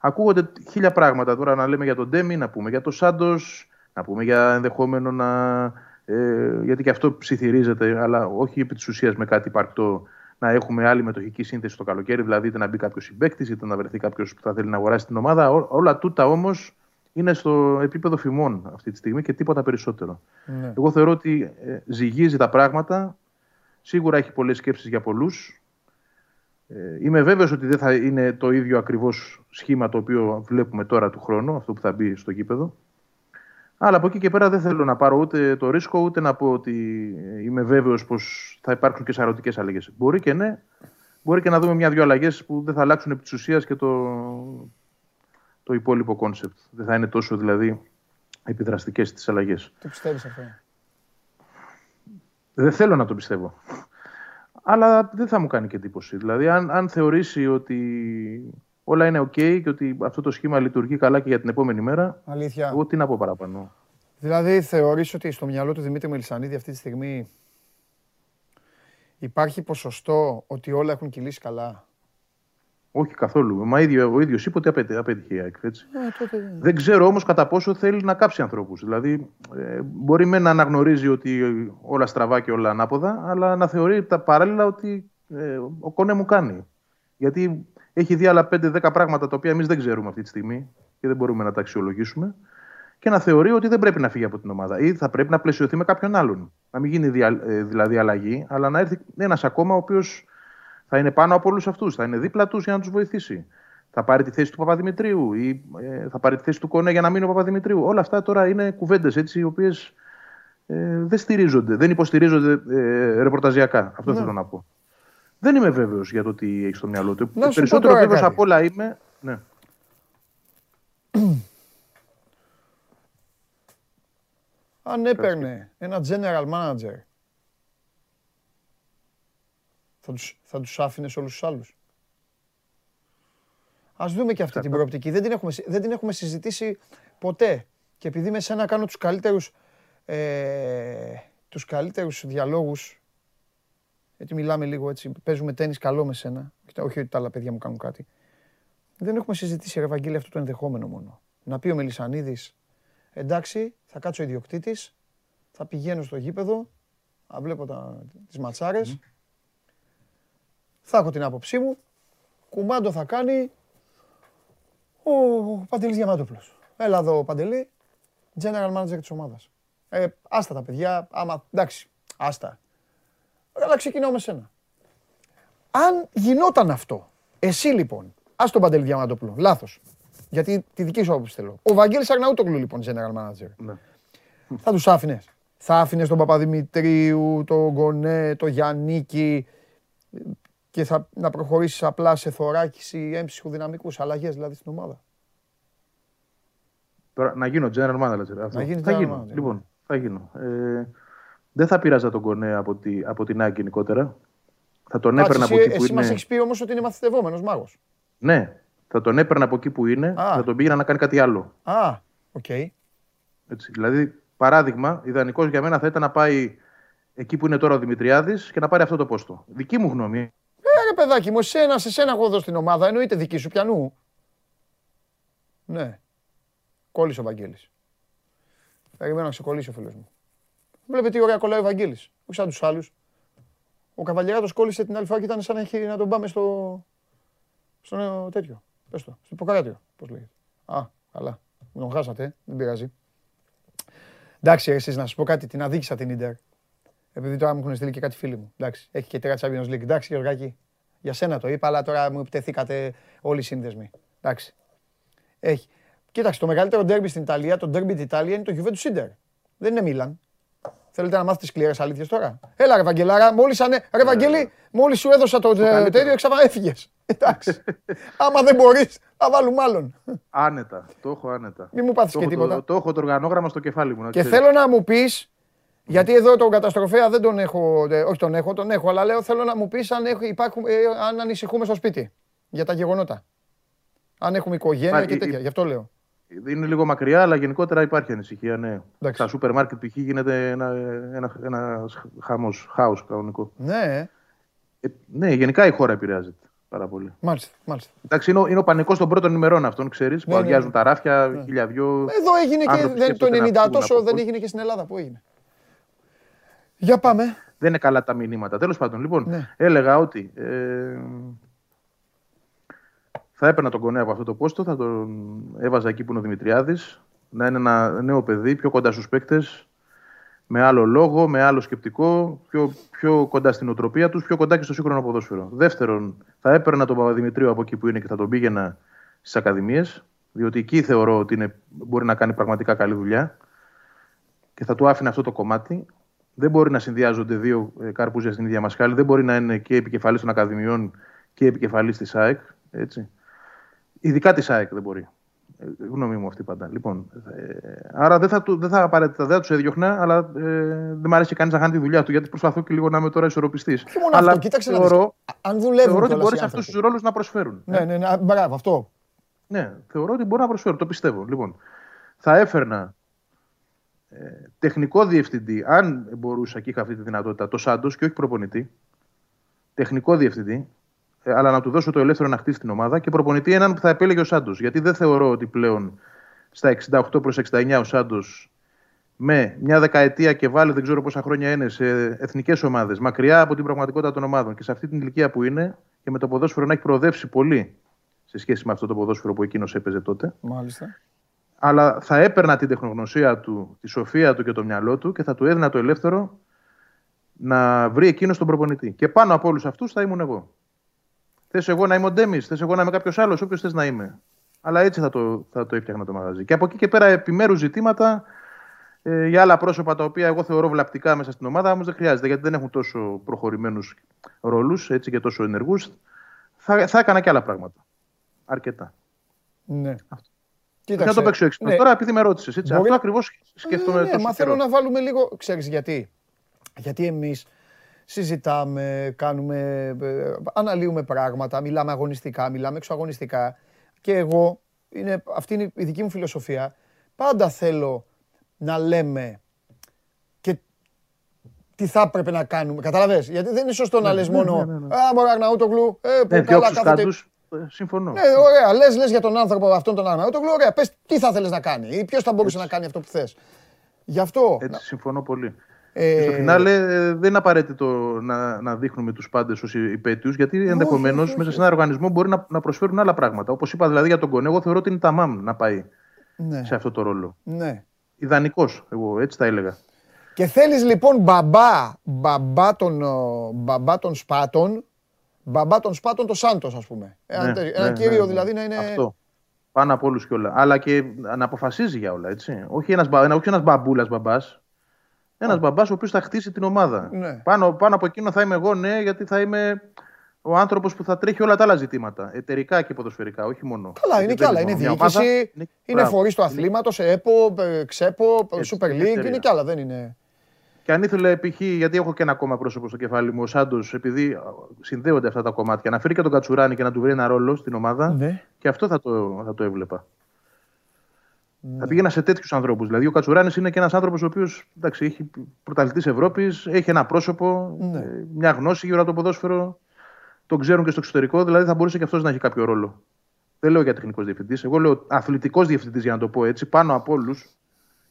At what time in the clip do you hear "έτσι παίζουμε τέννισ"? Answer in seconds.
144.90-145.78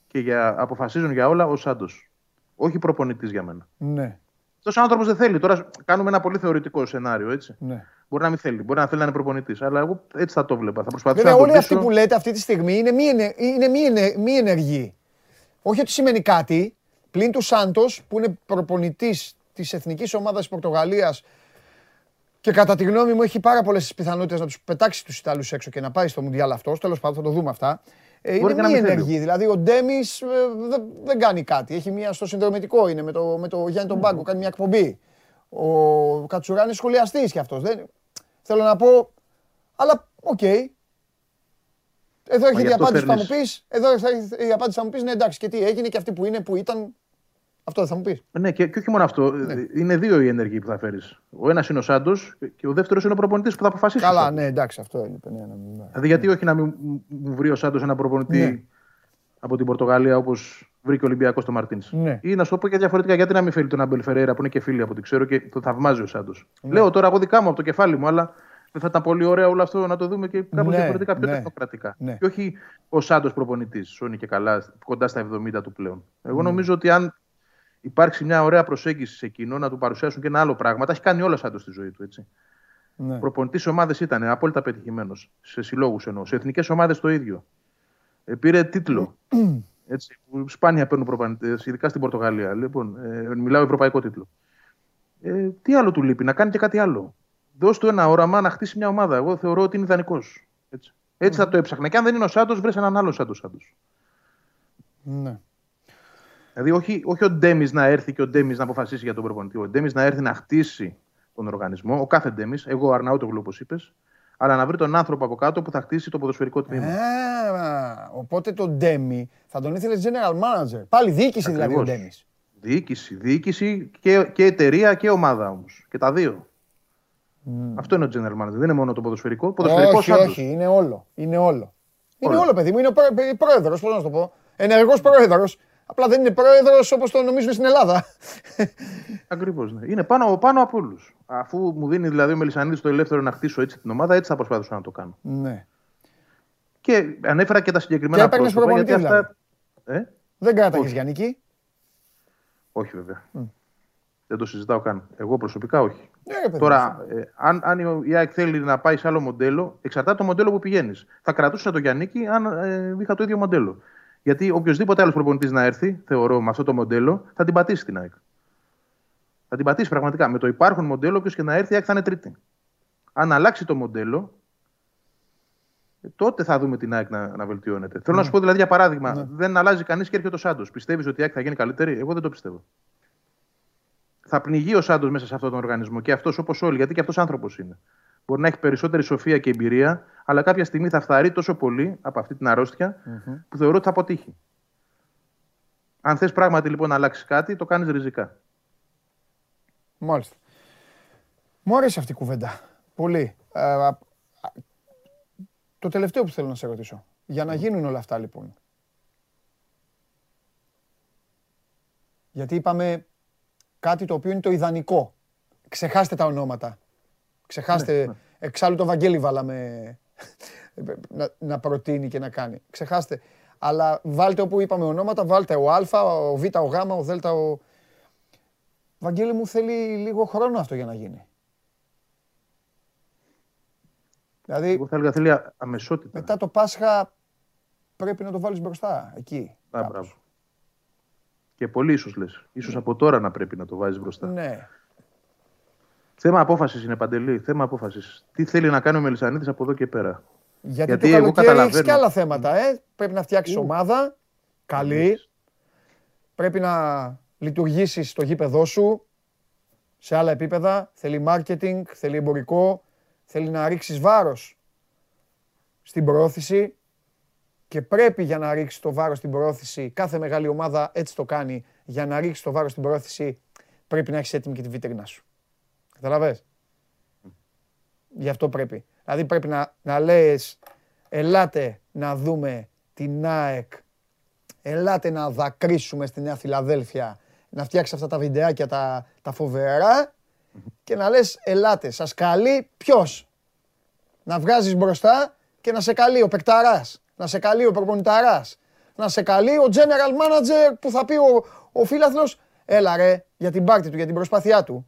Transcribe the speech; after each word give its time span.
και 0.08 0.20
για, 0.20 0.56
αποφασίζουν 0.58 1.12
για 1.12 1.28
όλα 1.28 1.46
ο 1.48 1.56
Σάντο. 1.56 1.86
Όχι 2.56 2.80
προπονητής 2.80 3.32
για 3.32 3.44
μένα. 3.44 3.68
Ναι, 3.78 4.18
Αυτός 4.58 4.78
ο 4.78 4.82
άνθρωπος 4.82 5.08
δεν 5.08 5.16
θέλει. 5.16 5.40
Τώρα 5.40 5.70
κάνουμε 5.86 6.10
ένα 6.10 6.20
πολύ 6.20 6.38
θεωρητικό 6.38 6.86
σενάριο, 6.86 7.30
έτσι. 7.32 7.56
ναι. 7.60 7.86
Μπορεί 8.14 8.24
να 8.24 8.30
μην 8.30 8.38
θέλει, 8.40 8.62
μπορεί 8.64 8.80
να 8.80 8.88
θέλει 8.88 8.98
να 9.00 9.04
είναι 9.06 9.14
προπονητής. 9.14 9.62
Αλλά 9.62 9.80
εγώ 9.80 10.02
έτσι 10.16 10.36
θα 10.36 10.46
το 10.46 10.58
βλέπα. 10.58 10.84
Θα 10.84 10.90
προσπαθήσω 10.90 11.24
Βέβαια 11.24 11.40
να 11.40 11.46
το 11.46 11.50
όλοι 11.50 11.58
αυτοί 11.58 11.74
πείσω. 11.74 11.86
που 11.86 11.92
λέτε 11.94 12.16
αυτή 12.16 12.32
τη 12.32 12.40
στιγμή 12.40 12.78
είναι 12.78 12.92
μη, 12.92 13.04
ενε- 13.04 13.34
είναι 13.38 13.68
μη, 13.68 13.80
ενε- 13.80 14.18
μη 14.18 14.32
ενεργοί. 14.36 14.94
Όχι 15.62 15.80
ότι 15.82 15.92
σημαίνει 15.92 16.22
κάτι, 16.22 16.76
πλην 17.12 17.32
του 17.32 17.42
Σάντος 17.42 18.02
που 18.08 18.18
είναι 18.18 18.38
προπονητής 18.46 19.36
της 19.54 19.74
εθνικής 19.74 20.14
ομάδας 20.14 20.40
της 20.40 20.48
Πορτογαλίας 20.48 21.24
και 22.42 22.52
κατά 22.52 22.76
τη 22.76 22.84
γνώμη 22.84 23.14
μου 23.14 23.22
έχει 23.22 23.40
πάρα 23.40 23.62
πολλές 23.62 23.94
πιθανότητες 23.94 24.40
να 24.40 24.46
τους 24.46 24.62
πετάξει 24.62 25.06
τους 25.06 25.20
Ιταλούς 25.20 25.52
έξω 25.52 25.70
και 25.70 25.82
να 25.82 25.92
πάει 25.92 26.08
στο 26.08 26.22
Μουντιάλ 26.22 26.52
αυτός, 26.52 26.80
τέλος 26.80 27.00
πάντων 27.00 27.18
θα 27.24 27.30
το 27.30 27.30
δούμε 27.36 27.50
αυτά. 27.50 27.82
Ε, 28.22 28.40
Μπορεί 28.40 28.54
είναι 28.54 28.54
και 28.54 28.62
να 28.62 28.68
μη 28.68 28.74
μην 28.74 28.84
θέλει. 28.84 28.94
ενεργή. 28.94 29.20
Δηλαδή 29.20 29.48
ο 29.48 29.58
Ντέμις 29.58 30.22
ε, 30.22 30.26
δεν, 30.70 30.84
δεν 31.04 31.20
κάνει 31.20 31.44
κάτι. 31.44 31.76
Έχει 31.76 31.92
μία 31.92 32.14
στο 32.14 32.26
συνδρομητικό 32.26 32.88
είναι 32.88 33.02
με 33.02 33.12
το, 33.12 33.38
με 33.40 33.48
το 33.48 33.68
Γιάννη 33.68 33.90
τον 33.90 34.00
Πάγκο, 34.00 34.22
κάνει 34.22 34.38
μια 34.40 34.48
εκπομπή. 34.48 35.00
Ο 35.50 36.28
Κατσουράνης 36.28 36.76
σχολιαστής 36.78 37.32
κι 37.32 37.40
αυτός. 37.40 37.62
Δεν, 37.62 37.86
θέλω 38.44 38.64
να 38.64 38.76
πω, 38.76 39.12
αλλά 39.76 40.08
οκ. 40.22 40.42
Εδώ 42.28 42.46
έρχεται 42.48 42.62
γι' 42.62 42.68
η 42.70 42.72
αυτό 42.72 42.84
απάντηση 42.84 43.06
που 43.06 43.12
θα 43.12 43.18
μου 43.18 43.24
φέρνεις- 43.26 43.44
πεις. 43.52 43.66
Εδώ 43.68 43.92
έρχεται 43.92 44.46
η 44.46 44.52
απάντηση 44.52 44.78
θα 44.80 44.84
μου 44.84 44.90
πεις. 44.90 45.04
Ναι, 45.04 45.12
εντάξει, 45.12 45.40
και 45.40 45.48
τι 45.48 45.64
έγινε 45.64 45.88
και 45.88 45.98
αυτή 45.98 46.12
που 46.14 46.26
είναι, 46.26 46.42
που 46.42 46.56
ήταν. 46.56 46.96
Αυτό 47.64 47.82
δεν 47.82 47.90
θα 47.90 47.96
μου 47.96 48.02
πεις. 48.02 48.24
Ναι, 48.32 48.52
και, 48.52 48.68
και 48.68 48.80
όχι 48.80 48.90
μόνο 48.92 49.04
αυτό. 49.04 49.32
Ναι. 49.32 49.54
Είναι 49.76 49.98
δύο 49.98 50.22
οι 50.22 50.28
ενεργοί 50.28 50.60
που 50.60 50.68
θα 50.68 50.78
φέρεις. 50.78 51.22
Ο 51.30 51.50
ένας 51.50 51.70
είναι 51.70 51.80
ο 51.80 51.82
Σάντος 51.82 52.38
και 52.56 52.68
ο 52.68 52.74
δεύτερος 52.74 53.04
είναι 53.04 53.14
ο 53.14 53.16
προπονητής 53.16 53.56
που 53.56 53.62
θα 53.64 53.70
αποφασίσει. 53.70 54.04
Καλά, 54.04 54.22
αυτό. 54.22 54.34
ναι, 54.34 54.46
εντάξει, 54.46 54.82
αυτό 54.82 55.00
έλειπε. 55.00 55.30
Ναι, 55.30 55.40
ναι, 55.40 55.46
ναι. 55.78 55.84
Δηλαδή, 55.92 56.08
γιατί 56.08 56.28
όχι 56.28 56.46
να 56.46 56.54
μην 56.54 56.74
μου 57.08 57.36
βρει 57.36 57.50
ο 57.50 57.56
Σάντος 57.56 57.82
ένα 57.82 57.96
προπονητή 57.96 58.38
Ναι. 58.40 58.60
από 59.40 59.58
την 59.58 59.66
Πορτογαλία 59.66 60.18
όπως 60.18 60.72
βρήκε 60.84 61.04
ο 61.04 61.08
Ολυμπιακός 61.08 61.44
στο 61.44 61.52
Μαρτίνς. 61.52 61.92
Ναι. 61.92 62.20
Ή 62.24 62.36
να 62.36 62.44
σου 62.44 62.50
το 62.50 62.58
πω 62.58 62.68
και 62.68 62.78
διαφορετικά, 62.78 63.14
γιατί 63.16 63.34
να 63.34 63.42
μην 63.42 63.52
φέρει 63.52 63.68
τον 63.68 63.82
Αμπελ 63.82 64.02
Φεραίρα 64.02 64.34
που 64.34 64.40
είναι 64.42 64.50
και 64.50 64.60
φίλοι 64.60 64.82
από 64.82 64.92
ό,τι 64.92 65.02
ξέρω 65.02 65.26
και 65.26 65.42
το 65.42 65.62
θαυμάζει 65.62 66.02
ο 66.02 66.06
Σάντος. 66.06 66.48
Λέω 66.62 66.90
τώρα 66.90 67.08
εγώ 67.08 67.20
δικά 67.20 67.42
μου 67.42 67.48
από 67.48 67.56
το 67.56 67.62
κεφάλι 67.62 67.98
μου, 67.98 68.08
αλλά 68.08 68.34
δεν 68.72 68.82
θα 68.82 68.88
ήταν 68.88 69.02
πολύ 69.02 69.24
ωραίο 69.26 69.50
όλο 69.50 69.62
αυτό 69.64 69.88
να 69.88 69.96
το 69.96 70.08
δούμε 70.08 70.28
και 70.28 70.42
κάπως 70.42 70.72
Ναι, 70.72 70.76
διαφορετικά, 70.78 71.16
πιο 71.16 71.28
ναι, 71.28 71.34
τεχνοκρατικά. 71.34 71.96
ναι. 71.98 72.18
Και 72.20 72.26
όχι 72.26 72.54
ο 72.90 73.02
Σάντος 73.02 73.34
προπονητής, 73.34 73.90
σώνει 73.90 74.18
και 74.18 74.28
καλά, 74.28 74.64
κοντά 74.86 75.08
στα 75.08 75.28
70 75.34 75.62
του 75.64 75.72
πλέον. 75.72 76.04
Εγώ 76.22 76.38
Ναι. 76.38 76.50
νομίζω 76.50 76.74
ότι 76.74 76.90
αν 76.90 77.16
υπάρξει 77.82 78.24
μια 78.26 78.44
ωραία 78.44 78.64
προσέγγιση 78.64 79.16
σε 79.18 79.26
εκείνο, 79.26 79.58
να 79.58 79.70
του 79.70 79.78
παρουσιάσουν 79.78 80.22
και 80.22 80.28
ένα 80.28 80.40
άλλο 80.40 80.56
πράγμα. 80.56 80.86
Τα 80.86 80.92
έχει 80.92 81.02
κάνει 81.02 81.22
όλα 81.22 81.38
Σάντος 81.38 81.62
στη 81.62 81.72
ζωή 81.72 81.92
του, 81.92 82.04
έτσι. 82.04 82.28
ναι. 82.96 83.18
Προπονητής 83.20 83.62
σε 83.62 83.70
ομάδες 83.70 84.00
ήταν 84.00 84.24
απόλυτα 84.24 84.62
πετυχημένος. 84.62 85.32
Σε 85.42 85.62
συλλόγους 85.62 86.08
εννοώ. 86.08 86.26
Σε 86.26 86.36
εθνικές 86.36 86.70
ομάδες 86.70 87.00
το 87.00 87.10
ίδιο. 87.10 87.44
Ε, 88.26 88.36
πήρε 88.36 88.64
τίτλο. 88.64 89.16
έτσι, 89.88 90.20
που 90.30 90.50
σπάνια 90.50 90.88
παίρνουν 90.88 91.08
προπονητές, 91.08 91.66
ειδικά 91.66 91.90
στην 91.90 92.02
Πορτογαλία. 92.02 92.54
Λοιπόν, 92.54 93.06
ε, 93.06 93.36
μιλάω 93.36 93.64
ευρωπαϊκό 93.64 94.02
τίτλο. 94.02 94.28
Ε, 95.22 95.50
τι 95.62 95.76
άλλο 95.76 95.92
του 95.92 96.04
λείπει, 96.04 96.24
να 96.24 96.34
κάνει 96.34 96.52
και 96.52 96.58
κάτι 96.58 96.78
άλλο. 96.78 97.16
Δώσ' 97.60 97.78
του 97.78 97.88
ένα 97.88 98.10
όραμα 98.10 98.42
να 98.42 98.50
χτίσει 98.50 98.78
μια 98.78 98.88
ομάδα. 98.88 99.16
Εγώ 99.16 99.38
θεωρώ 99.38 99.62
ότι 99.62 99.76
είναι 99.76 99.86
ιδανικός. 99.86 100.48
Έτσι, 100.70 100.94
έτσι 101.18 101.40
θα 101.40 101.50
το 101.50 101.58
έψαχνα. 101.58 101.88
Και 101.88 101.98
αν 101.98 102.04
δεν 102.04 102.16
είναι 102.16 102.24
ο 102.24 102.28
Σάντος, 102.28 102.60
βρει 102.60 102.72
έναν 102.76 102.98
άλλο 102.98 103.12
Σάντος. 103.12 103.38
Σάντος. 103.38 103.76
ναι. 105.04 105.40
Δηλαδή, 106.54 106.72
όχι, 106.72 107.02
όχι 107.06 107.24
ο 107.24 107.30
Ντέμις 107.30 107.72
να 107.72 107.86
έρθει 107.86 108.14
και 108.14 108.22
ο 108.22 108.28
Ντέμις 108.28 108.58
να 108.58 108.64
αποφασίσει 108.64 109.04
για 109.04 109.14
τον 109.14 109.24
προπονητή. 109.24 109.58
Ο 109.58 109.68
Ντέμις 109.68 109.94
να 109.94 110.02
έρθει 110.02 110.22
να 110.22 110.34
χτίσει 110.34 110.96
τον 111.36 111.48
οργανισμό, 111.48 112.00
ο 112.00 112.08
κάθε 112.08 112.30
Ντέμις, 112.32 112.66
εγώ 112.66 112.88
ο 112.88 112.94
Αρναούτογλου 112.94 113.40
όπως 113.40 113.60
είπες, 113.60 113.94
αλλά 114.44 114.56
να 114.56 114.66
βρει 114.66 114.78
τον 114.78 114.96
άνθρωπο 114.96 115.26
από 115.26 115.36
κάτω 115.36 115.62
που 115.62 115.72
θα 115.72 115.82
χτίσει 115.82 116.10
το 116.10 116.18
ποδοσφαιρικό 116.18 116.64
τμήμα. 116.64 116.86
Α, 116.86 118.10
οπότε 118.14 118.52
τον 118.52 118.70
Ντέμι 118.78 119.30
θα 119.48 119.62
τον 119.62 119.76
ήθελες 119.76 120.04
general 120.06 120.34
manager. 120.34 120.84
Πάλι 120.90 121.12
διοίκηση 121.12 121.52
δηλαδή 121.52 121.76
ο 121.76 121.80
Ακριβώς. 121.82 121.98
Ντέμις. 122.00 122.26
Διοίκηση, 122.62 123.16
διοίκηση 123.16 123.92
και, 124.00 124.30
και 124.34 124.46
εταιρεία 124.46 124.94
και 124.94 125.10
ομάδα 125.10 125.50
όμως. 125.50 125.88
Και 125.90 125.98
τα 125.98 126.14
δύο. 126.14 126.48
Αυτό 127.76 127.96
είναι 127.96 128.06
ο 128.06 128.10
general 128.14 128.42
manager. 128.44 128.52
Δεν 128.52 128.64
είναι 128.64 128.74
μόνο 128.74 128.94
το 128.94 129.02
ποδοσφαιρικό. 129.02 129.52
Ποδοσφαιρικός 129.52 129.96
Όχι, 130.00 130.10
Σάντος. 130.12 130.26
όχι, 130.28 130.44
είναι 130.52 130.68
όλο. 130.68 131.06
Είναι 131.16 131.38
όλο. 131.38 131.74
Είναι 132.18 132.34
Όλο. 132.34 132.42
όλο, 132.44 132.54
παιδί 132.54 132.72
μου. 132.72 132.78
Είναι 132.78 132.88
ο 132.88 132.94
πρόεδρος, 133.38 133.82
πώς 133.82 133.92
να 133.92 133.98
σου 133.98 134.04
το 134.04 134.10
πω. 134.10 134.34
Ενεργός 134.56 135.02
πρόεδρος. 135.02 135.58
Απλά 135.86 136.08
δεν 136.08 136.20
είναι 136.20 136.32
πρόεδρος 136.32 136.92
όπως 136.92 137.12
το 137.12 137.22
νομίζουν 137.22 137.54
στην 137.54 137.66
Ελλάδα. 137.66 138.06
Ακριβώς. 139.28 139.74
Ναι. 139.74 139.86
Είναι 139.92 140.04
πάνω, 140.04 140.38
πάνω 140.38 140.62
από 140.62 140.78
όλους. 140.78 141.16
Αφού 141.26 141.58
μου 141.58 141.88
δίνει 141.88 142.10
δηλαδή 142.10 142.34
ο 142.34 142.38
Μελισανίδης 142.38 142.82
το 142.82 142.90
ελεύθερο 142.90 143.22
να 143.22 143.32
χτίσω 143.32 143.62
έτσι 143.62 143.80
την 143.80 143.90
ομάδα, 143.92 144.16
έτσι 144.16 144.30
θα 144.30 144.36
προσπαθήσω 144.36 144.76
να 144.76 144.82
το 144.82 144.92
κάνω. 144.92 145.18
ναι. 145.22 145.66
Και 146.82 147.18
ανέφερα 147.22 147.62
και 147.62 147.72
τα 147.72 147.80
συγκεκριμένα 147.80 148.18
Και 148.22 148.28
έπαιρνες 148.28 148.54
πρόσωπα. 148.54 148.74
προπονητή, 148.76 149.00
Γιατί 149.02 149.16
αυτά. 149.16 149.36
Ε; 149.94 150.04
Δεν 150.38 150.56
κράταγες 150.56 150.86
Όχι. 150.86 150.94
για 150.94 151.04
νική. 151.04 151.38
Όχι 152.72 152.96
βέβαια. 152.96 153.24
Δεν 154.28 154.38
το 154.38 154.46
συζητάω 154.46 154.80
καν. 154.80 155.08
Εγώ 155.18 155.38
προσωπικά 155.38 155.82
όχι. 155.82 156.10
Ναι, 156.24 156.34
ρε 156.36 156.42
παιδί 156.42 156.54
μου. 156.54 156.60
Τώρα, 156.60 157.06
ε, 157.10 157.22
αν, 157.36 157.62
αν 157.64 158.04
η 158.06 158.16
ΑΕΚ 158.16 158.32
θέλει 158.34 158.60
να 158.60 158.80
πάει 158.80 158.98
σε 158.98 159.08
άλλο 159.08 159.20
μοντέλο, 159.20 159.78
εξαρτάται 159.82 160.18
το 160.18 160.24
μοντέλο 160.24 160.52
που 160.52 160.60
πηγαίνεις. 160.60 161.06
Θα 161.22 161.34
κρατούσα 161.34 161.72
τον 161.72 161.82
Γιάννικη 161.82 162.28
αν 162.28 162.46
ε, 162.46 162.96
είχα 163.02 163.16
το 163.16 163.24
ίδιο 163.24 163.38
μοντέλο. 163.38 163.78
Γιατί 164.24 164.52
οποιοδήποτε 164.52 165.02
άλλος 165.02 165.14
προπονητής 165.14 165.52
να 165.52 165.64
έρθει, 165.64 166.02
θεωρώ, 166.06 166.42
με 166.42 166.50
αυτό 166.50 166.64
το 166.64 166.74
μοντέλο, 166.74 167.26
θα 167.34 167.44
την 167.44 167.54
πατήσει 167.54 167.86
την 167.86 167.98
ΑΕΚ. 167.98 168.12
Θα 169.50 169.56
την 169.56 169.66
πατήσει 169.66 169.90
πραγματικά. 169.90 170.28
Με 170.28 170.38
το 170.38 170.48
υπάρχον 170.48 170.86
μοντέλο, 170.86 171.18
όποιος 171.18 171.36
και 171.36 171.44
να 171.44 171.54
έρθει, 171.54 171.74
η 171.74 171.76
ΑΕΚ 171.76 171.86
θα 171.88 171.94
είναι 171.94 172.02
τρίτη. 172.02 172.36
Αν 173.14 173.32
αλλάξει 173.32 173.66
το 173.66 173.76
μοντέλο, 173.76 174.34
ε, 176.02 176.08
τότε 176.16 176.44
θα 176.44 176.60
δούμε 176.60 176.78
την 176.78 176.94
ΑΕΚ 176.94 177.10
να, 177.10 177.28
να 177.38 177.46
βελτιώνεται. 177.46 178.00
Θέλω 178.00 178.18
να 178.18 178.24
σου 178.24 178.32
πω 178.32 178.40
δηλαδή 178.40 178.58
για 178.58 178.68
παράδειγμα, 178.68 179.28
δεν 179.32 179.58
αλλάζει 179.58 179.84
κανείς 179.84 180.10
και 180.10 180.16
έρχεται 180.16 180.36
ο 180.36 180.38
Σάντος. 180.38 180.72
Πιστεύεις 180.72 181.08
ότι 181.08 181.20
η 181.20 181.24
ΑΕΚ 181.24 181.32
θα 181.36 181.42
γίνει 181.42 181.56
καλύτερη, 181.56 182.00
εγώ 182.00 182.14
δεν 182.14 182.22
το 182.22 182.30
πιστεύω. 182.30 182.64
Θα 184.22 184.42
πνιγεί 184.42 184.76
ο 184.76 184.82
Σάντος 184.82 185.10
μέσα 185.10 185.26
σε 185.26 185.36
αυτόν 185.36 185.50
τον 185.50 185.60
οργανισμό 185.60 186.02
και 186.02 186.12
αυτός 186.12 186.38
όπως 186.38 186.62
όλοι, 186.62 186.76
γιατί 186.76 186.94
και 186.94 187.00
αυτός 187.00 187.18
άνθρωπος 187.18 187.58
είναι. 187.58 187.78
Μπορεί 188.26 188.42
να 188.42 188.48
έχει 188.48 188.60
περισσότερη 188.60 189.04
σοφία 189.04 189.38
και 189.38 189.50
εμπειρία, 189.50 190.06
αλλά 190.26 190.42
κάποια 190.42 190.66
στιγμή 190.66 190.90
θα 190.90 191.02
φθαρεί 191.02 191.32
τόσο 191.32 191.56
πολύ 191.56 191.98
από 192.02 192.20
αυτή 192.20 192.36
την 192.36 192.48
αρρώστια 192.48 192.98
που 193.50 193.58
θεωρώ 193.58 193.76
ότι 193.76 193.84
θα 193.84 193.90
αποτύχει. 193.90 194.36
Αν 196.02 196.18
θες 196.18 196.34
πράγματι 196.34 196.70
λοιπόν 196.70 196.90
να 196.90 196.96
αλλάξεις 196.96 197.26
κάτι, 197.26 197.56
το 197.56 197.66
κάνεις 197.66 197.90
ριζικά. 197.90 198.38
Μάλιστα. 199.98 200.36
Μου 201.64 201.78
άρεσε 201.78 202.00
αυτή 202.00 202.12
η 202.12 202.16
κουβέντα. 202.16 202.60
Πολύ. 202.96 203.36
Ε, 203.54 203.62
α, 203.62 203.88
α, 203.88 203.98
το 205.80 205.90
τελευταίο 205.90 206.24
που 206.24 206.32
θέλω 206.32 206.48
να 206.48 206.56
σε 206.56 206.68
ρωτήσω. 206.68 207.06
Για 207.26 207.46
να 207.46 207.54
γίνουν 207.54 207.86
όλα 207.86 208.00
αυτά 208.00 208.18
λοιπόν. 208.18 208.54
Γιατί 212.32 212.56
είπαμε 212.56 213.06
κάτι 213.80 214.06
το 214.06 214.14
οποίο 214.14 214.32
είναι 214.32 214.40
το 214.40 214.52
ιδανικό. 214.52 215.14
Ξεχάστε 215.70 216.16
τα 216.16 216.26
ονόματα. 216.26 216.78
Ξεχάστε. 217.48 218.16
Εξάλλου 218.40 218.76
το 218.76 218.86
Βαγγέλη 218.86 219.20
βάλαμε 219.20 219.98
να, 221.10 221.30
να 221.38 221.60
προτείνει 221.60 222.08
και 222.08 222.20
να 222.20 222.30
κάνει. 222.30 222.62
Ξεχάστε. 222.70 223.22
Αλλά 223.58 224.00
βάλτε 224.04 224.42
όπου 224.42 224.62
είπαμε 224.62 224.84
ονόματα, 224.84 225.26
βάλτε 225.26 225.56
ο 225.56 225.72
Α, 225.72 226.02
ο 226.04 226.36
Β, 226.38 226.44
ο 226.56 226.66
Γ, 226.66 226.92
ο 226.92 227.04
Δ, 227.04 227.26
ο. 227.26 227.60
Βαγγέλη 229.00 229.34
μου 229.34 229.48
θέλει 229.48 229.96
λίγο 229.98 230.26
χρόνο 230.26 230.60
αυτό 230.60 230.76
για 230.76 230.86
να 230.86 230.94
γίνει. 230.94 231.28
Δηλαδή, 234.46 234.72
Εγώ 234.72 234.88
θα 234.88 234.96
έλεγα 234.96 235.12
θέλει 235.12 235.32
α- 235.32 235.54
αμεσότητα. 235.58 236.20
μετά 236.20 236.38
το 236.38 236.48
Πάσχα 236.48 237.14
πρέπει 237.96 238.24
να 238.24 238.32
το 238.32 238.40
βάλεις 238.40 238.60
μπροστά, 238.60 239.14
εκεί. 239.18 239.52
Α, 239.52 239.58
κάπως. 239.72 239.90
μπράβο. 239.92 240.12
Και 241.56 241.68
πολύ 241.68 241.94
ίσως 241.94 242.16
λες. 242.16 242.46
σω 242.62 242.80
από 242.80 242.96
τώρα 242.96 243.20
να 243.20 243.32
πρέπει 243.32 243.56
να 243.56 243.66
το 243.66 243.76
βάζεις 243.76 244.00
μπροστά. 244.00 244.28
Ναι. 244.28 244.68
Θέμα 246.16 246.40
απόφασης 246.40 246.84
είναι 246.84 246.96
παντελή. 246.96 247.40
Θέμα 247.40 247.64
απόφασης. 247.64 248.26
Τι 248.32 248.46
θέλει 248.46 248.70
να 248.70 248.80
κάνει 248.80 248.98
ο 248.98 249.02
Μελισανίδης 249.02 249.48
από 249.48 249.64
εδώ 249.64 249.74
και 249.74 249.88
πέρα. 249.88 250.24
Γιατί, 250.62 250.92
Γιατί 250.92 251.10
το 251.10 251.16
εγώ 251.16 251.32
καλοκαίρι 251.32 251.50
έχεις 251.50 251.56
καταλαβαίνω. 251.56 251.84
και 251.84 251.92
άλλα 251.92 252.10
θέματα, 252.10 252.58
ε. 252.58 252.82
Πρέπει 252.96 253.14
να 253.14 253.24
φτιάξεις 253.24 253.56
ομάδα, 253.56 254.18
καλή. 254.66 255.20
Πρέπει 256.36 256.60
να 256.60 256.74
λειτουργήσεις 257.38 258.14
το 258.14 258.24
γήπεδό 258.24 258.66
σου 258.66 259.06
σε 259.98 260.16
άλλα 260.16 260.32
επίπεδα. 260.32 260.92
Θέλει 260.94 261.24
marketing, 261.28 261.82
θέλει 261.94 262.18
εμπορικό, 262.18 262.84
θέλει 263.26 263.50
να 263.50 263.68
ρίξεις 263.68 264.00
βάρος 264.00 264.58
στην 265.84 266.06
προώθηση 266.06 266.76
και 267.68 267.82
πρέπει 267.82 268.24
για 268.24 268.38
να 268.38 268.54
ρίξεις 268.54 268.80
το 268.80 268.94
βάρος 268.94 269.18
στην 269.18 269.32
προώθηση, 269.32 269.90
κάθε 269.90 270.18
μεγάλη 270.18 270.48
ομάδα 270.48 270.92
έτσι 270.94 271.16
το 271.16 271.26
κάνει, 271.26 271.66
για 271.86 272.06
να 272.06 272.20
ρίξεις 272.20 272.44
το 272.44 272.52
βάρος 272.52 272.72
στην 272.72 272.84
προώθηση 272.84 273.40
πρέπει 273.88 274.12
να 274.12 274.18
έχεις 274.18 274.34
έτοιμη 274.34 274.56
και 274.56 274.62
τη 274.62 274.70
βιτρίνα 274.70 275.06
σου. 275.06 275.24
Καταλαβες; 276.04 276.44
Γι' 278.10 278.30
αυτό 278.30 278.50
πρέπει. 278.50 278.86
Δηλαδή 279.04 279.26
πρέπει 279.26 279.48
να, 279.48 279.74
να 279.82 280.00
λες, 280.00 280.60
ελάτε 281.10 281.80
να 281.92 282.16
δούμε 282.16 282.70
την 282.94 283.26
ΑΕΚ, 283.26 283.74
ελάτε 284.62 285.10
να 285.10 285.30
δακρύσουμε 285.30 286.06
στη 286.06 286.22
Νέα 286.22 286.36
Φιλαδέλφια, 286.36 287.20
να 287.50 287.64
φτιάξεις 287.64 287.94
αυτά 287.94 288.08
τα 288.08 288.18
βιντεάκια 288.18 288.68
τα, 288.68 289.06
τα 289.22 289.32
φοβερά 289.32 290.14
και 290.84 290.96
να 290.96 291.10
λες, 291.10 291.40
ελάτε, 291.44 291.90
σας 291.90 292.14
καλεί 292.14 292.70
ποιος; 292.78 293.28
Να 294.24 294.40
βγάζεις 294.40 294.76
μπροστά 294.76 295.36
και 295.62 295.72
να 295.72 295.82
σε 295.82 295.94
καλεί 295.94 296.22
ο 296.22 296.28
παικταράς, 296.28 297.02
να 297.16 297.28
σε 297.28 297.40
καλεί 297.40 297.66
ο 297.66 297.72
προπονηταράς, 297.72 298.60
να 298.96 299.08
σε 299.08 299.22
καλεί 299.22 299.58
ο 299.58 299.66
general 299.74 300.22
manager 300.22 300.74
που 300.80 300.92
θα 300.92 301.06
πει 301.06 301.16
ο, 301.16 301.46
ο 301.72 301.86
φίλαθλος, 301.86 302.40
έλα 302.66 302.96
ρε, 302.96 303.26
για 303.38 303.52
την 303.52 303.64
πάρτη 303.64 303.90
του, 303.90 303.96
για 303.96 304.06
την 304.06 304.16
προσπάθειά 304.16 304.64
του. 304.64 304.88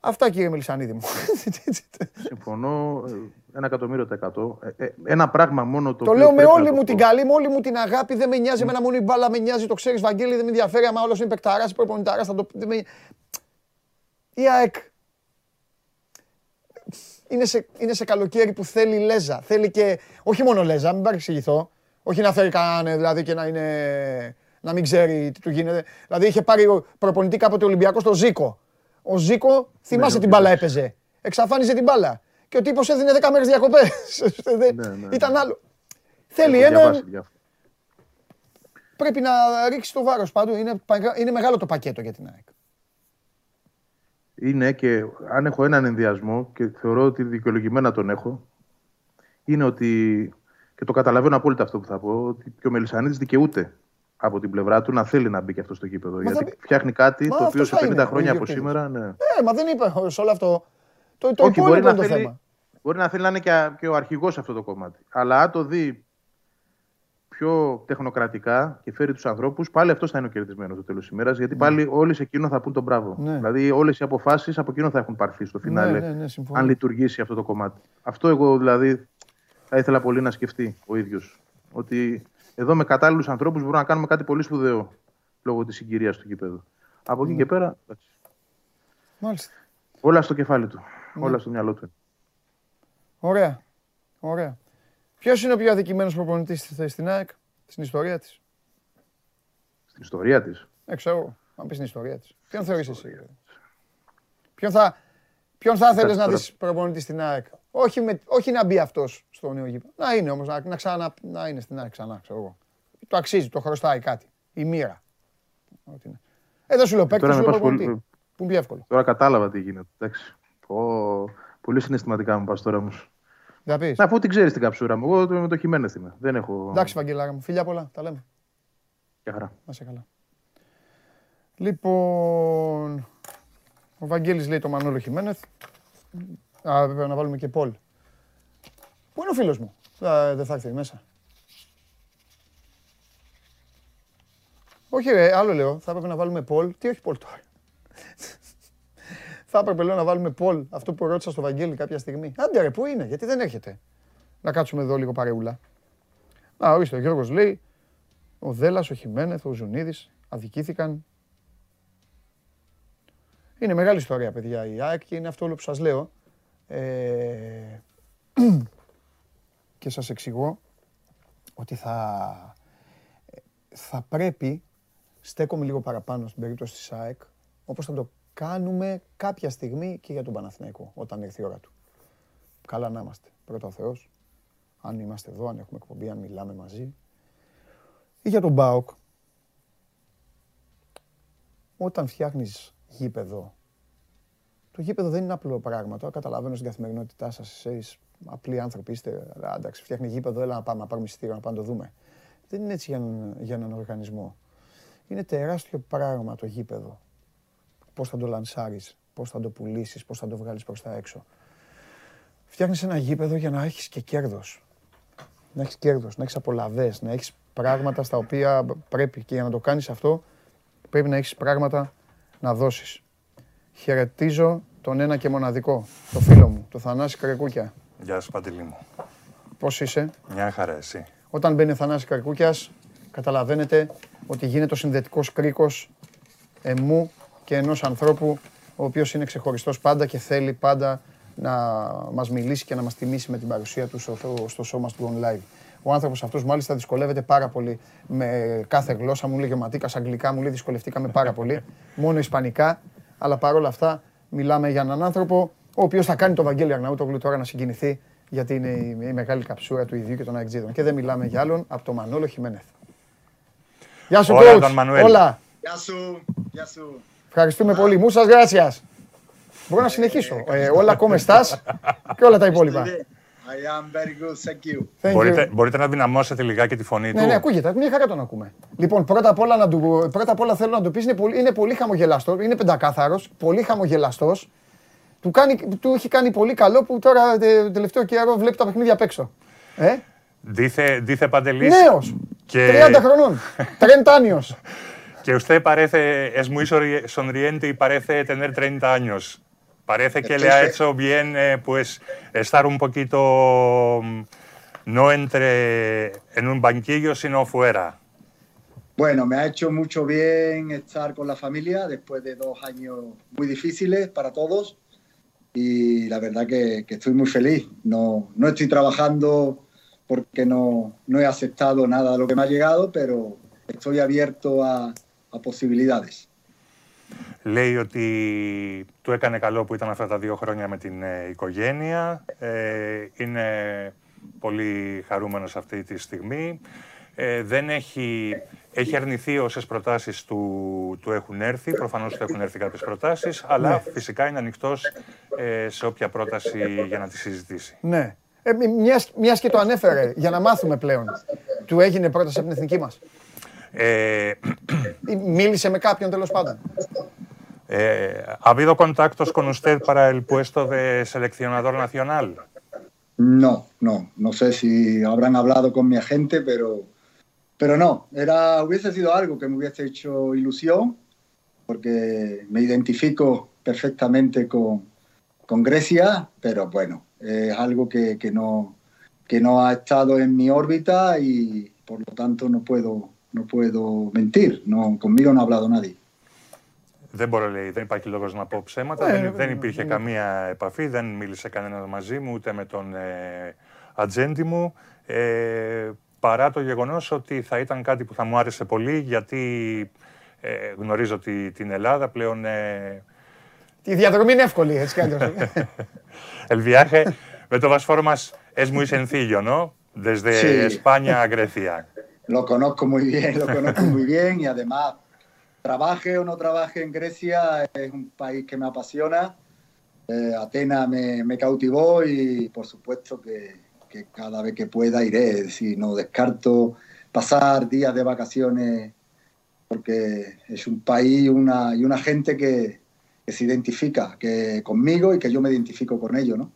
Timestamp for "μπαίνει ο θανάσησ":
231.54-232.08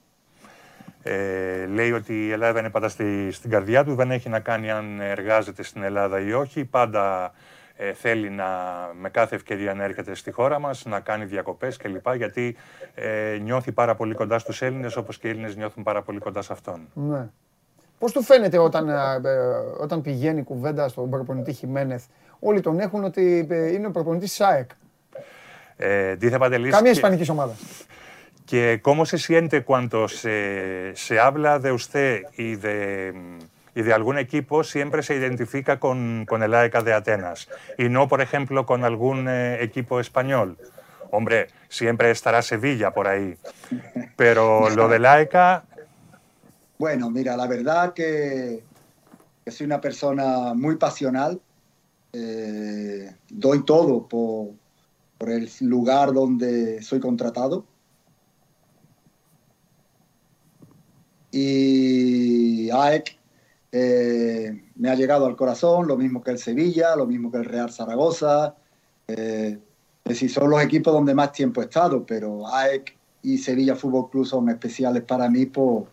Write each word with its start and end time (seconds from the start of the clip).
Ε, 1.06 1.66
λέει 1.66 1.93
ότι 1.93 2.26
η 2.26 2.31
Ελλάδα 2.31 2.59
είναι 2.59 2.70
πάντα 2.70 2.89
στη, 2.89 3.31
στην 3.32 3.51
καρδιά 3.51 3.85
του, 3.85 3.94
δεν 3.94 4.10
έχει 4.10 4.28
να 4.28 4.40
κάνει 4.40 4.70
αν 4.70 5.01
εργάζεται 5.01 5.62
στην 5.62 5.82
Ελλάδα 5.82 6.20
ή 6.20 6.32
όχι. 6.32 6.64
Πάντα 6.64 7.32
ε, 7.76 7.93
θέλει 7.93 8.31
να, 8.31 8.47
με 9.01 9.09
κάθε 9.09 9.35
ευκαιρία 9.35 9.74
να 9.74 9.85
έρχεται 9.85 10.14
στη 10.14 10.31
χώρα 10.31 10.59
μας, 10.59 10.85
να 10.85 11.01
κάνει 11.01 11.24
διακοπές 11.24 11.76
κλπ. 11.76 12.14
Γιατί 12.14 12.56
ε, 12.94 13.39
νιώθει 13.43 13.72
πάρα 13.72 13.94
πολύ 13.94 14.14
κοντά 14.14 14.39
στους 14.39 14.62
Έλληνες, 14.62 14.97
όπως 14.97 15.18
και 15.18 15.26
οι 15.26 15.31
Έλληνες 15.31 15.56
νιώθουν 15.56 15.82
πάρα 15.82 16.02
πολύ 16.02 16.18
κοντά 16.18 16.43
σε 16.43 16.52
αυτόν. 16.52 16.89
Ναι. 16.94 17.28
Πώς 17.98 18.12
του 18.12 18.22
φαίνεται 18.22 18.59
όταν, 18.59 18.89
ε, 18.89 18.93
ε, 19.24 19.31
όταν 19.81 20.02
πηγαίνει 20.02 20.39
η 20.39 20.43
κουβέντα 20.43 20.89
στον 20.89 21.10
προπονητή 21.10 21.52
Χιμένεθ, 21.52 22.05
όλοι 22.39 22.60
τον 22.60 22.81
έχουν 22.81 23.05
ότι 23.05 23.47
ε, 23.51 23.72
είναι 23.72 23.86
ο 23.86 23.90
προπονητής 23.90 24.32
ΣΑΕΚ. 24.32 24.70
Ε, 25.76 26.16
dice 26.20 26.39
Panteliz 26.39 26.68
Καμία 26.70 26.90
que- 26.90 26.94
ισπανικής 26.94 27.28
ομάδας. 27.28 27.56
que 28.46 28.80
cómo 28.82 29.06
se 29.06 29.18
siente 29.18 29.64
cuando 29.64 30.08
se, 30.08 30.92
se 30.96 31.18
habla 31.18 31.58
de 31.58 31.72
usted 31.72 32.24
y 32.36 32.56
de, 32.56 33.38
y 33.74 33.82
de 33.82 33.92
algún 33.92 34.18
equipo, 34.18 34.64
siempre 34.64 35.02
se 35.02 35.14
identifica 35.14 35.80
con, 35.80 36.26
con 36.28 36.42
el 36.42 36.54
AECA 36.54 36.82
de 36.82 36.92
Atenas 36.92 37.48
y 37.78 37.88
no, 37.88 38.06
por 38.08 38.20
ejemplo, 38.20 38.66
con 38.66 38.84
algún 38.84 39.26
eh, 39.28 39.62
equipo 39.62 39.98
español. 39.98 40.58
Hombre, 41.10 41.46
siempre 41.68 42.10
estará 42.10 42.42
Sevilla 42.42 42.90
por 42.90 43.06
ahí. 43.08 43.36
Pero 44.16 44.68
lo 44.70 44.88
del 44.88 45.06
AECA, 45.06 45.64
Bueno, 46.78 47.08
mira, 47.10 47.36
la 47.36 47.46
verdad 47.46 47.94
que, 47.94 48.62
que 49.44 49.50
soy 49.50 49.66
una 49.66 49.80
persona 49.80 50.54
muy 50.54 50.76
pasional. 50.76 51.40
Eh, 52.12 53.10
doy 53.28 53.64
todo 53.64 54.06
por, 54.06 54.50
por 55.18 55.30
el 55.30 55.48
lugar 55.60 56.12
donde 56.12 56.82
soy 56.82 57.00
contratado. 57.00 57.64
Y 61.34 62.69
AEC 62.69 63.17
eh, 63.71 64.63
me 64.76 64.89
ha 64.89 64.95
llegado 64.95 65.26
al 65.26 65.35
corazón, 65.35 65.88
lo 65.88 65.95
mismo 65.95 66.23
que 66.23 66.31
el 66.31 66.39
Sevilla, 66.39 66.95
lo 66.95 67.05
mismo 67.05 67.31
que 67.31 67.38
el 67.38 67.45
Real 67.45 67.71
Zaragoza. 67.71 68.55
Eh, 69.07 69.57
es 70.03 70.09
decir, 70.09 70.31
son 70.31 70.49
los 70.49 70.61
equipos 70.61 70.93
donde 70.93 71.13
más 71.13 71.31
tiempo 71.31 71.61
he 71.61 71.65
estado, 71.65 72.05
pero 72.05 72.47
AEC 72.47 72.97
y 73.21 73.38
Sevilla 73.38 73.76
Fútbol 73.76 74.09
Club 74.09 74.26
son 74.26 74.49
especiales 74.49 75.03
para 75.03 75.30
mí 75.30 75.45
por, 75.45 75.85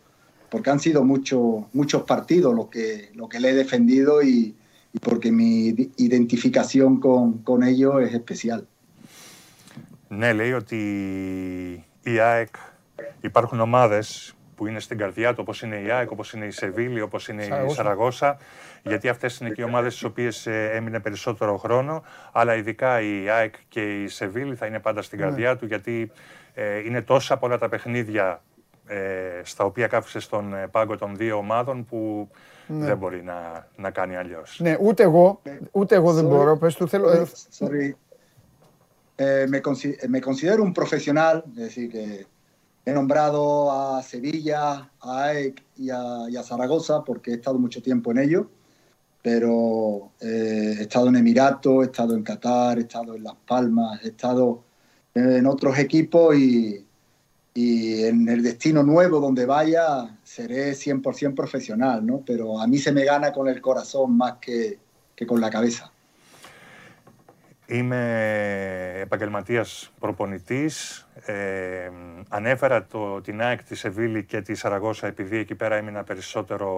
porque 0.49 0.69
han 0.69 0.79
sido 0.79 1.03
muchos 1.03 1.65
muchos 1.73 2.03
partidos 2.03 2.55
los 2.55 2.67
que, 2.67 3.11
lo 3.13 3.27
que 3.29 3.39
le 3.39 3.49
he 3.49 3.53
defendido 3.53 4.23
y, 4.23 4.55
y 4.93 4.99
porque 4.99 5.31
mi 5.31 5.67
identificación 5.97 6.99
con, 6.99 7.39
con 7.39 7.63
ellos 7.63 8.01
es 8.01 8.13
especial. 8.13 8.67
Ναι, 10.09 10.33
λέει 10.33 10.53
ότι 10.53 10.77
η 12.03 12.19
ΑΕΚ 12.19 12.55
υπάρχουν 13.21 13.59
ομάδες 13.59 14.35
που 14.56 14.66
είναι 14.66 14.80
στην 14.80 14.98
καρδιά 14.98 15.30
του, 15.30 15.38
όπως 15.40 15.62
είναι 15.62 15.76
η 15.76 15.90
ΑΕΚ, 15.90 16.10
όπως 16.10 16.32
είναι 16.32 16.44
η 16.44 16.50
Σεβίλη, 16.50 17.00
όπως 17.00 17.28
είναι 17.28 17.42
η 17.44 17.48
Σαραγώσα, 17.68 18.36
γιατί 18.82 19.08
αυτές 19.08 19.38
είναι 19.38 19.50
και 19.50 19.60
οι 19.60 19.64
ομάδες 19.64 19.92
στις 19.92 20.04
οποίες 20.04 20.46
ε, 20.46 20.70
έμεινε 20.74 21.00
περισσότερο 21.00 21.56
χρόνο, 21.56 22.02
αλλά 22.32 22.54
ειδικά 22.56 23.00
η 23.00 23.28
ΑΕΚ 23.28 23.54
και 23.68 24.02
η 24.02 24.08
Σεβίλη 24.08 24.54
θα 24.54 24.66
είναι 24.66 24.78
πάντα 24.80 25.02
στην 25.02 25.18
καρδιά 25.18 25.56
του, 25.56 25.66
γιατί 25.66 26.10
ε, 26.54 26.78
είναι 26.78 27.02
τόσα 27.02 27.36
πολλά 27.36 27.58
τα 27.58 27.68
παιχνίδια 27.68 28.42
ε, 28.86 28.96
στα 29.42 29.64
οποία 29.64 29.86
κάθισε 29.86 30.20
στον 30.20 30.54
ε, 30.54 30.66
πάγκο 30.70 30.96
των 30.96 31.16
δύο 31.16 31.36
ομάδων 31.36 31.84
που 31.84 32.30
Ναι. 32.66 32.84
δεν 32.86 32.96
μπορεί 32.96 33.22
να, 33.22 33.68
να 33.76 33.90
κάνει 33.90 34.16
αλλιώς. 34.16 34.58
Ναι, 34.62 34.76
ούτε 34.80 35.02
εγώ, 35.02 35.42
ούτε 35.70 35.94
εγώ 35.94 36.12
δεν 36.12 36.24
μπορώ. 36.26 36.56
Πες 36.56 36.74
του, 36.74 36.88
θέλω... 36.88 37.10
ε, 37.10 37.26
Sorry. 37.58 37.90
Eh, 39.16 39.46
me, 39.52 39.60
consi- 39.68 39.98
me 40.14 40.20
considero 40.28 40.62
un 40.68 40.72
profesional, 40.80 41.44
es 41.56 41.62
decir, 41.66 41.86
que 41.94 42.26
he 42.84 42.92
nombrado 42.92 43.70
a 43.70 44.02
Sevilla, 44.02 44.90
a 45.00 45.24
AEC 45.24 45.62
y 45.76 45.90
a, 45.90 46.42
Zaragoza 46.42 47.04
porque 47.04 47.32
he 47.32 47.34
estado 47.34 47.58
mucho 47.58 47.82
tiempo 47.82 48.10
en 48.10 48.18
ello, 48.18 48.50
pero 49.22 50.12
eh, 50.20 50.76
he 50.78 50.82
estado 50.82 51.08
en 51.08 51.16
Emiratos, 51.16 51.82
he 51.82 51.86
estado 51.86 52.16
en 52.16 52.22
Qatar, 52.24 52.78
he 52.78 52.82
estado 52.82 53.14
en 53.14 53.24
Las 53.24 53.36
Palmas, 53.46 54.00
he 54.04 54.08
estado 54.08 54.64
en 55.14 55.46
otros 55.46 55.78
equipos 55.78 56.36
y, 56.36 56.86
en 57.54 58.28
el 58.30 58.42
destino 58.42 58.82
nuevo 58.82 59.20
donde 59.20 59.44
vaya 59.44 60.18
seré 60.22 60.72
100% 60.72 61.34
profesional, 61.34 62.04
¿no? 62.04 62.22
Pero 62.24 62.58
a 62.58 62.66
mí 62.66 62.78
se 62.78 62.92
me 62.92 63.04
gana 63.04 63.30
con 63.30 63.46
el 63.46 63.60
corazón 63.60 64.16
más 64.16 64.36
que 64.40 64.78
con 65.26 65.40
la 65.40 65.50
cabeza. 65.50 65.91
Είμαι 67.72 68.98
επαγγελματίας 69.00 69.92
προπονητής. 70.00 71.06
Ε, 71.24 71.90
ανέφερα 72.28 72.84
το, 72.84 73.20
την 73.20 73.40
ΑΕΚ, 73.42 73.62
τη 73.62 73.74
Σεβίλη 73.74 74.24
και 74.24 74.40
τη 74.40 74.54
Σαραγώσα 74.54 75.06
επειδή 75.06 75.36
εκεί 75.38 75.54
πέρα 75.54 75.74
έμεινα 75.76 76.02
περισσότερο 76.04 76.70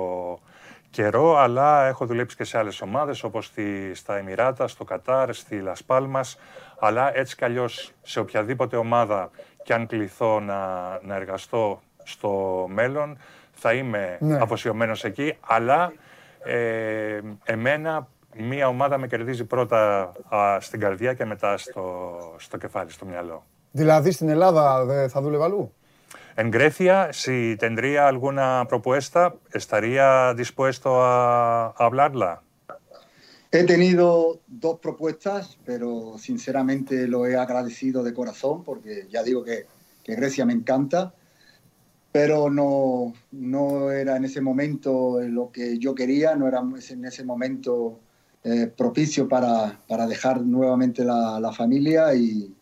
καιρό, 0.91 1.37
αλλά 1.39 1.87
έχω 1.87 2.07
δουλέψει 2.07 2.37
και 2.37 2.45
σε 2.45 2.59
άλλες 2.59 2.81
ομάδες 2.81 3.23
όπως 3.23 3.45
στη, 3.47 3.95
στα 3.95 4.17
Εμμυράτα, 4.17 4.69
στο 4.69 4.85
Κατάρ, 4.85 5.35
στη 5.35 5.61
Λας 5.61 5.85
Πάλμας, 5.85 6.39
αλλά 6.79 7.17
έτσι 7.17 7.37
κι 7.37 7.45
αλλιώς 7.45 7.93
σε 8.03 8.21
οποιαδήποτε 8.21 8.77
ομάδα 8.77 9.31
και 9.63 9.75
αν 9.75 9.87
κληθώ 9.87 10.41
να, 10.41 10.59
να 11.03 11.15
εργαστώ 11.15 11.83
στο 12.03 12.65
μέλλον, 12.69 13.19
θα 13.53 13.73
είμαι 13.73 14.17
Ναι. 14.21 14.39
αφοσιωμένος 14.41 15.05
εκεί, 15.05 15.37
αλλά 15.41 15.93
ε, 16.45 17.21
εμένα 17.45 18.09
μία 18.38 18.68
ομάδα 18.68 18.98
με 18.98 19.08
κερδίζει 19.08 19.44
πρώτα 19.46 20.12
α, 20.36 20.60
στην 20.60 20.80
καρδιά 20.80 21.14
και 21.14 21.26
μετά 21.26 21.58
στο, 21.58 22.18
στο 22.38 22.58
κεφάλι, 22.58 22.92
στο 22.92 23.06
μυαλό. 23.06 23.46
Δηλαδή 23.72 24.12
στην 24.12 24.30
Ελλάδα 24.30 24.86
δεν 24.86 25.10
θα 25.10 25.22
δούλευα 25.22 25.46
αλλού. 25.46 25.74
En 26.36 26.52
Grecia, 26.52 27.12
si 27.12 27.58
tendría 27.66 28.08
alguna 28.08 28.66
propuesta, 28.70 29.36
¿estaría 29.62 30.34
dispuesto 30.36 31.04
a, 31.04 31.74
a 31.80 31.86
hablarla? 31.86 32.32
He 33.52 33.64
tenido 33.66 34.40
dos 34.48 34.80
propuestas, 34.80 35.58
pero 35.66 35.88
sinceramente 36.18 37.08
lo 37.08 37.26
he 37.26 37.36
agradecido 37.36 38.04
de 38.04 38.14
corazón 38.14 38.64
porque 38.64 39.08
ya 39.10 39.22
digo 39.24 39.44
que, 39.44 39.66
que 40.04 40.16
Grecia 40.16 40.46
me 40.46 40.54
encanta, 40.54 41.14
pero 42.12 42.50
no, 42.50 43.14
no 43.32 43.92
era 43.92 44.16
en 44.16 44.24
ese 44.24 44.40
momento 44.40 45.20
lo 45.22 45.52
que 45.52 45.78
yo 45.78 45.94
quería, 45.94 46.36
no 46.36 46.48
era 46.48 46.60
en 46.60 47.06
ese 47.06 47.24
momento 47.24 48.00
eh, 48.45 48.67
propicio 48.67 49.27
para, 49.27 49.81
para 49.89 50.07
dejar 50.07 50.43
nuevamente 50.43 51.05
la, 51.05 51.41
la 51.41 51.53
familia 51.53 52.15
y, 52.15 52.55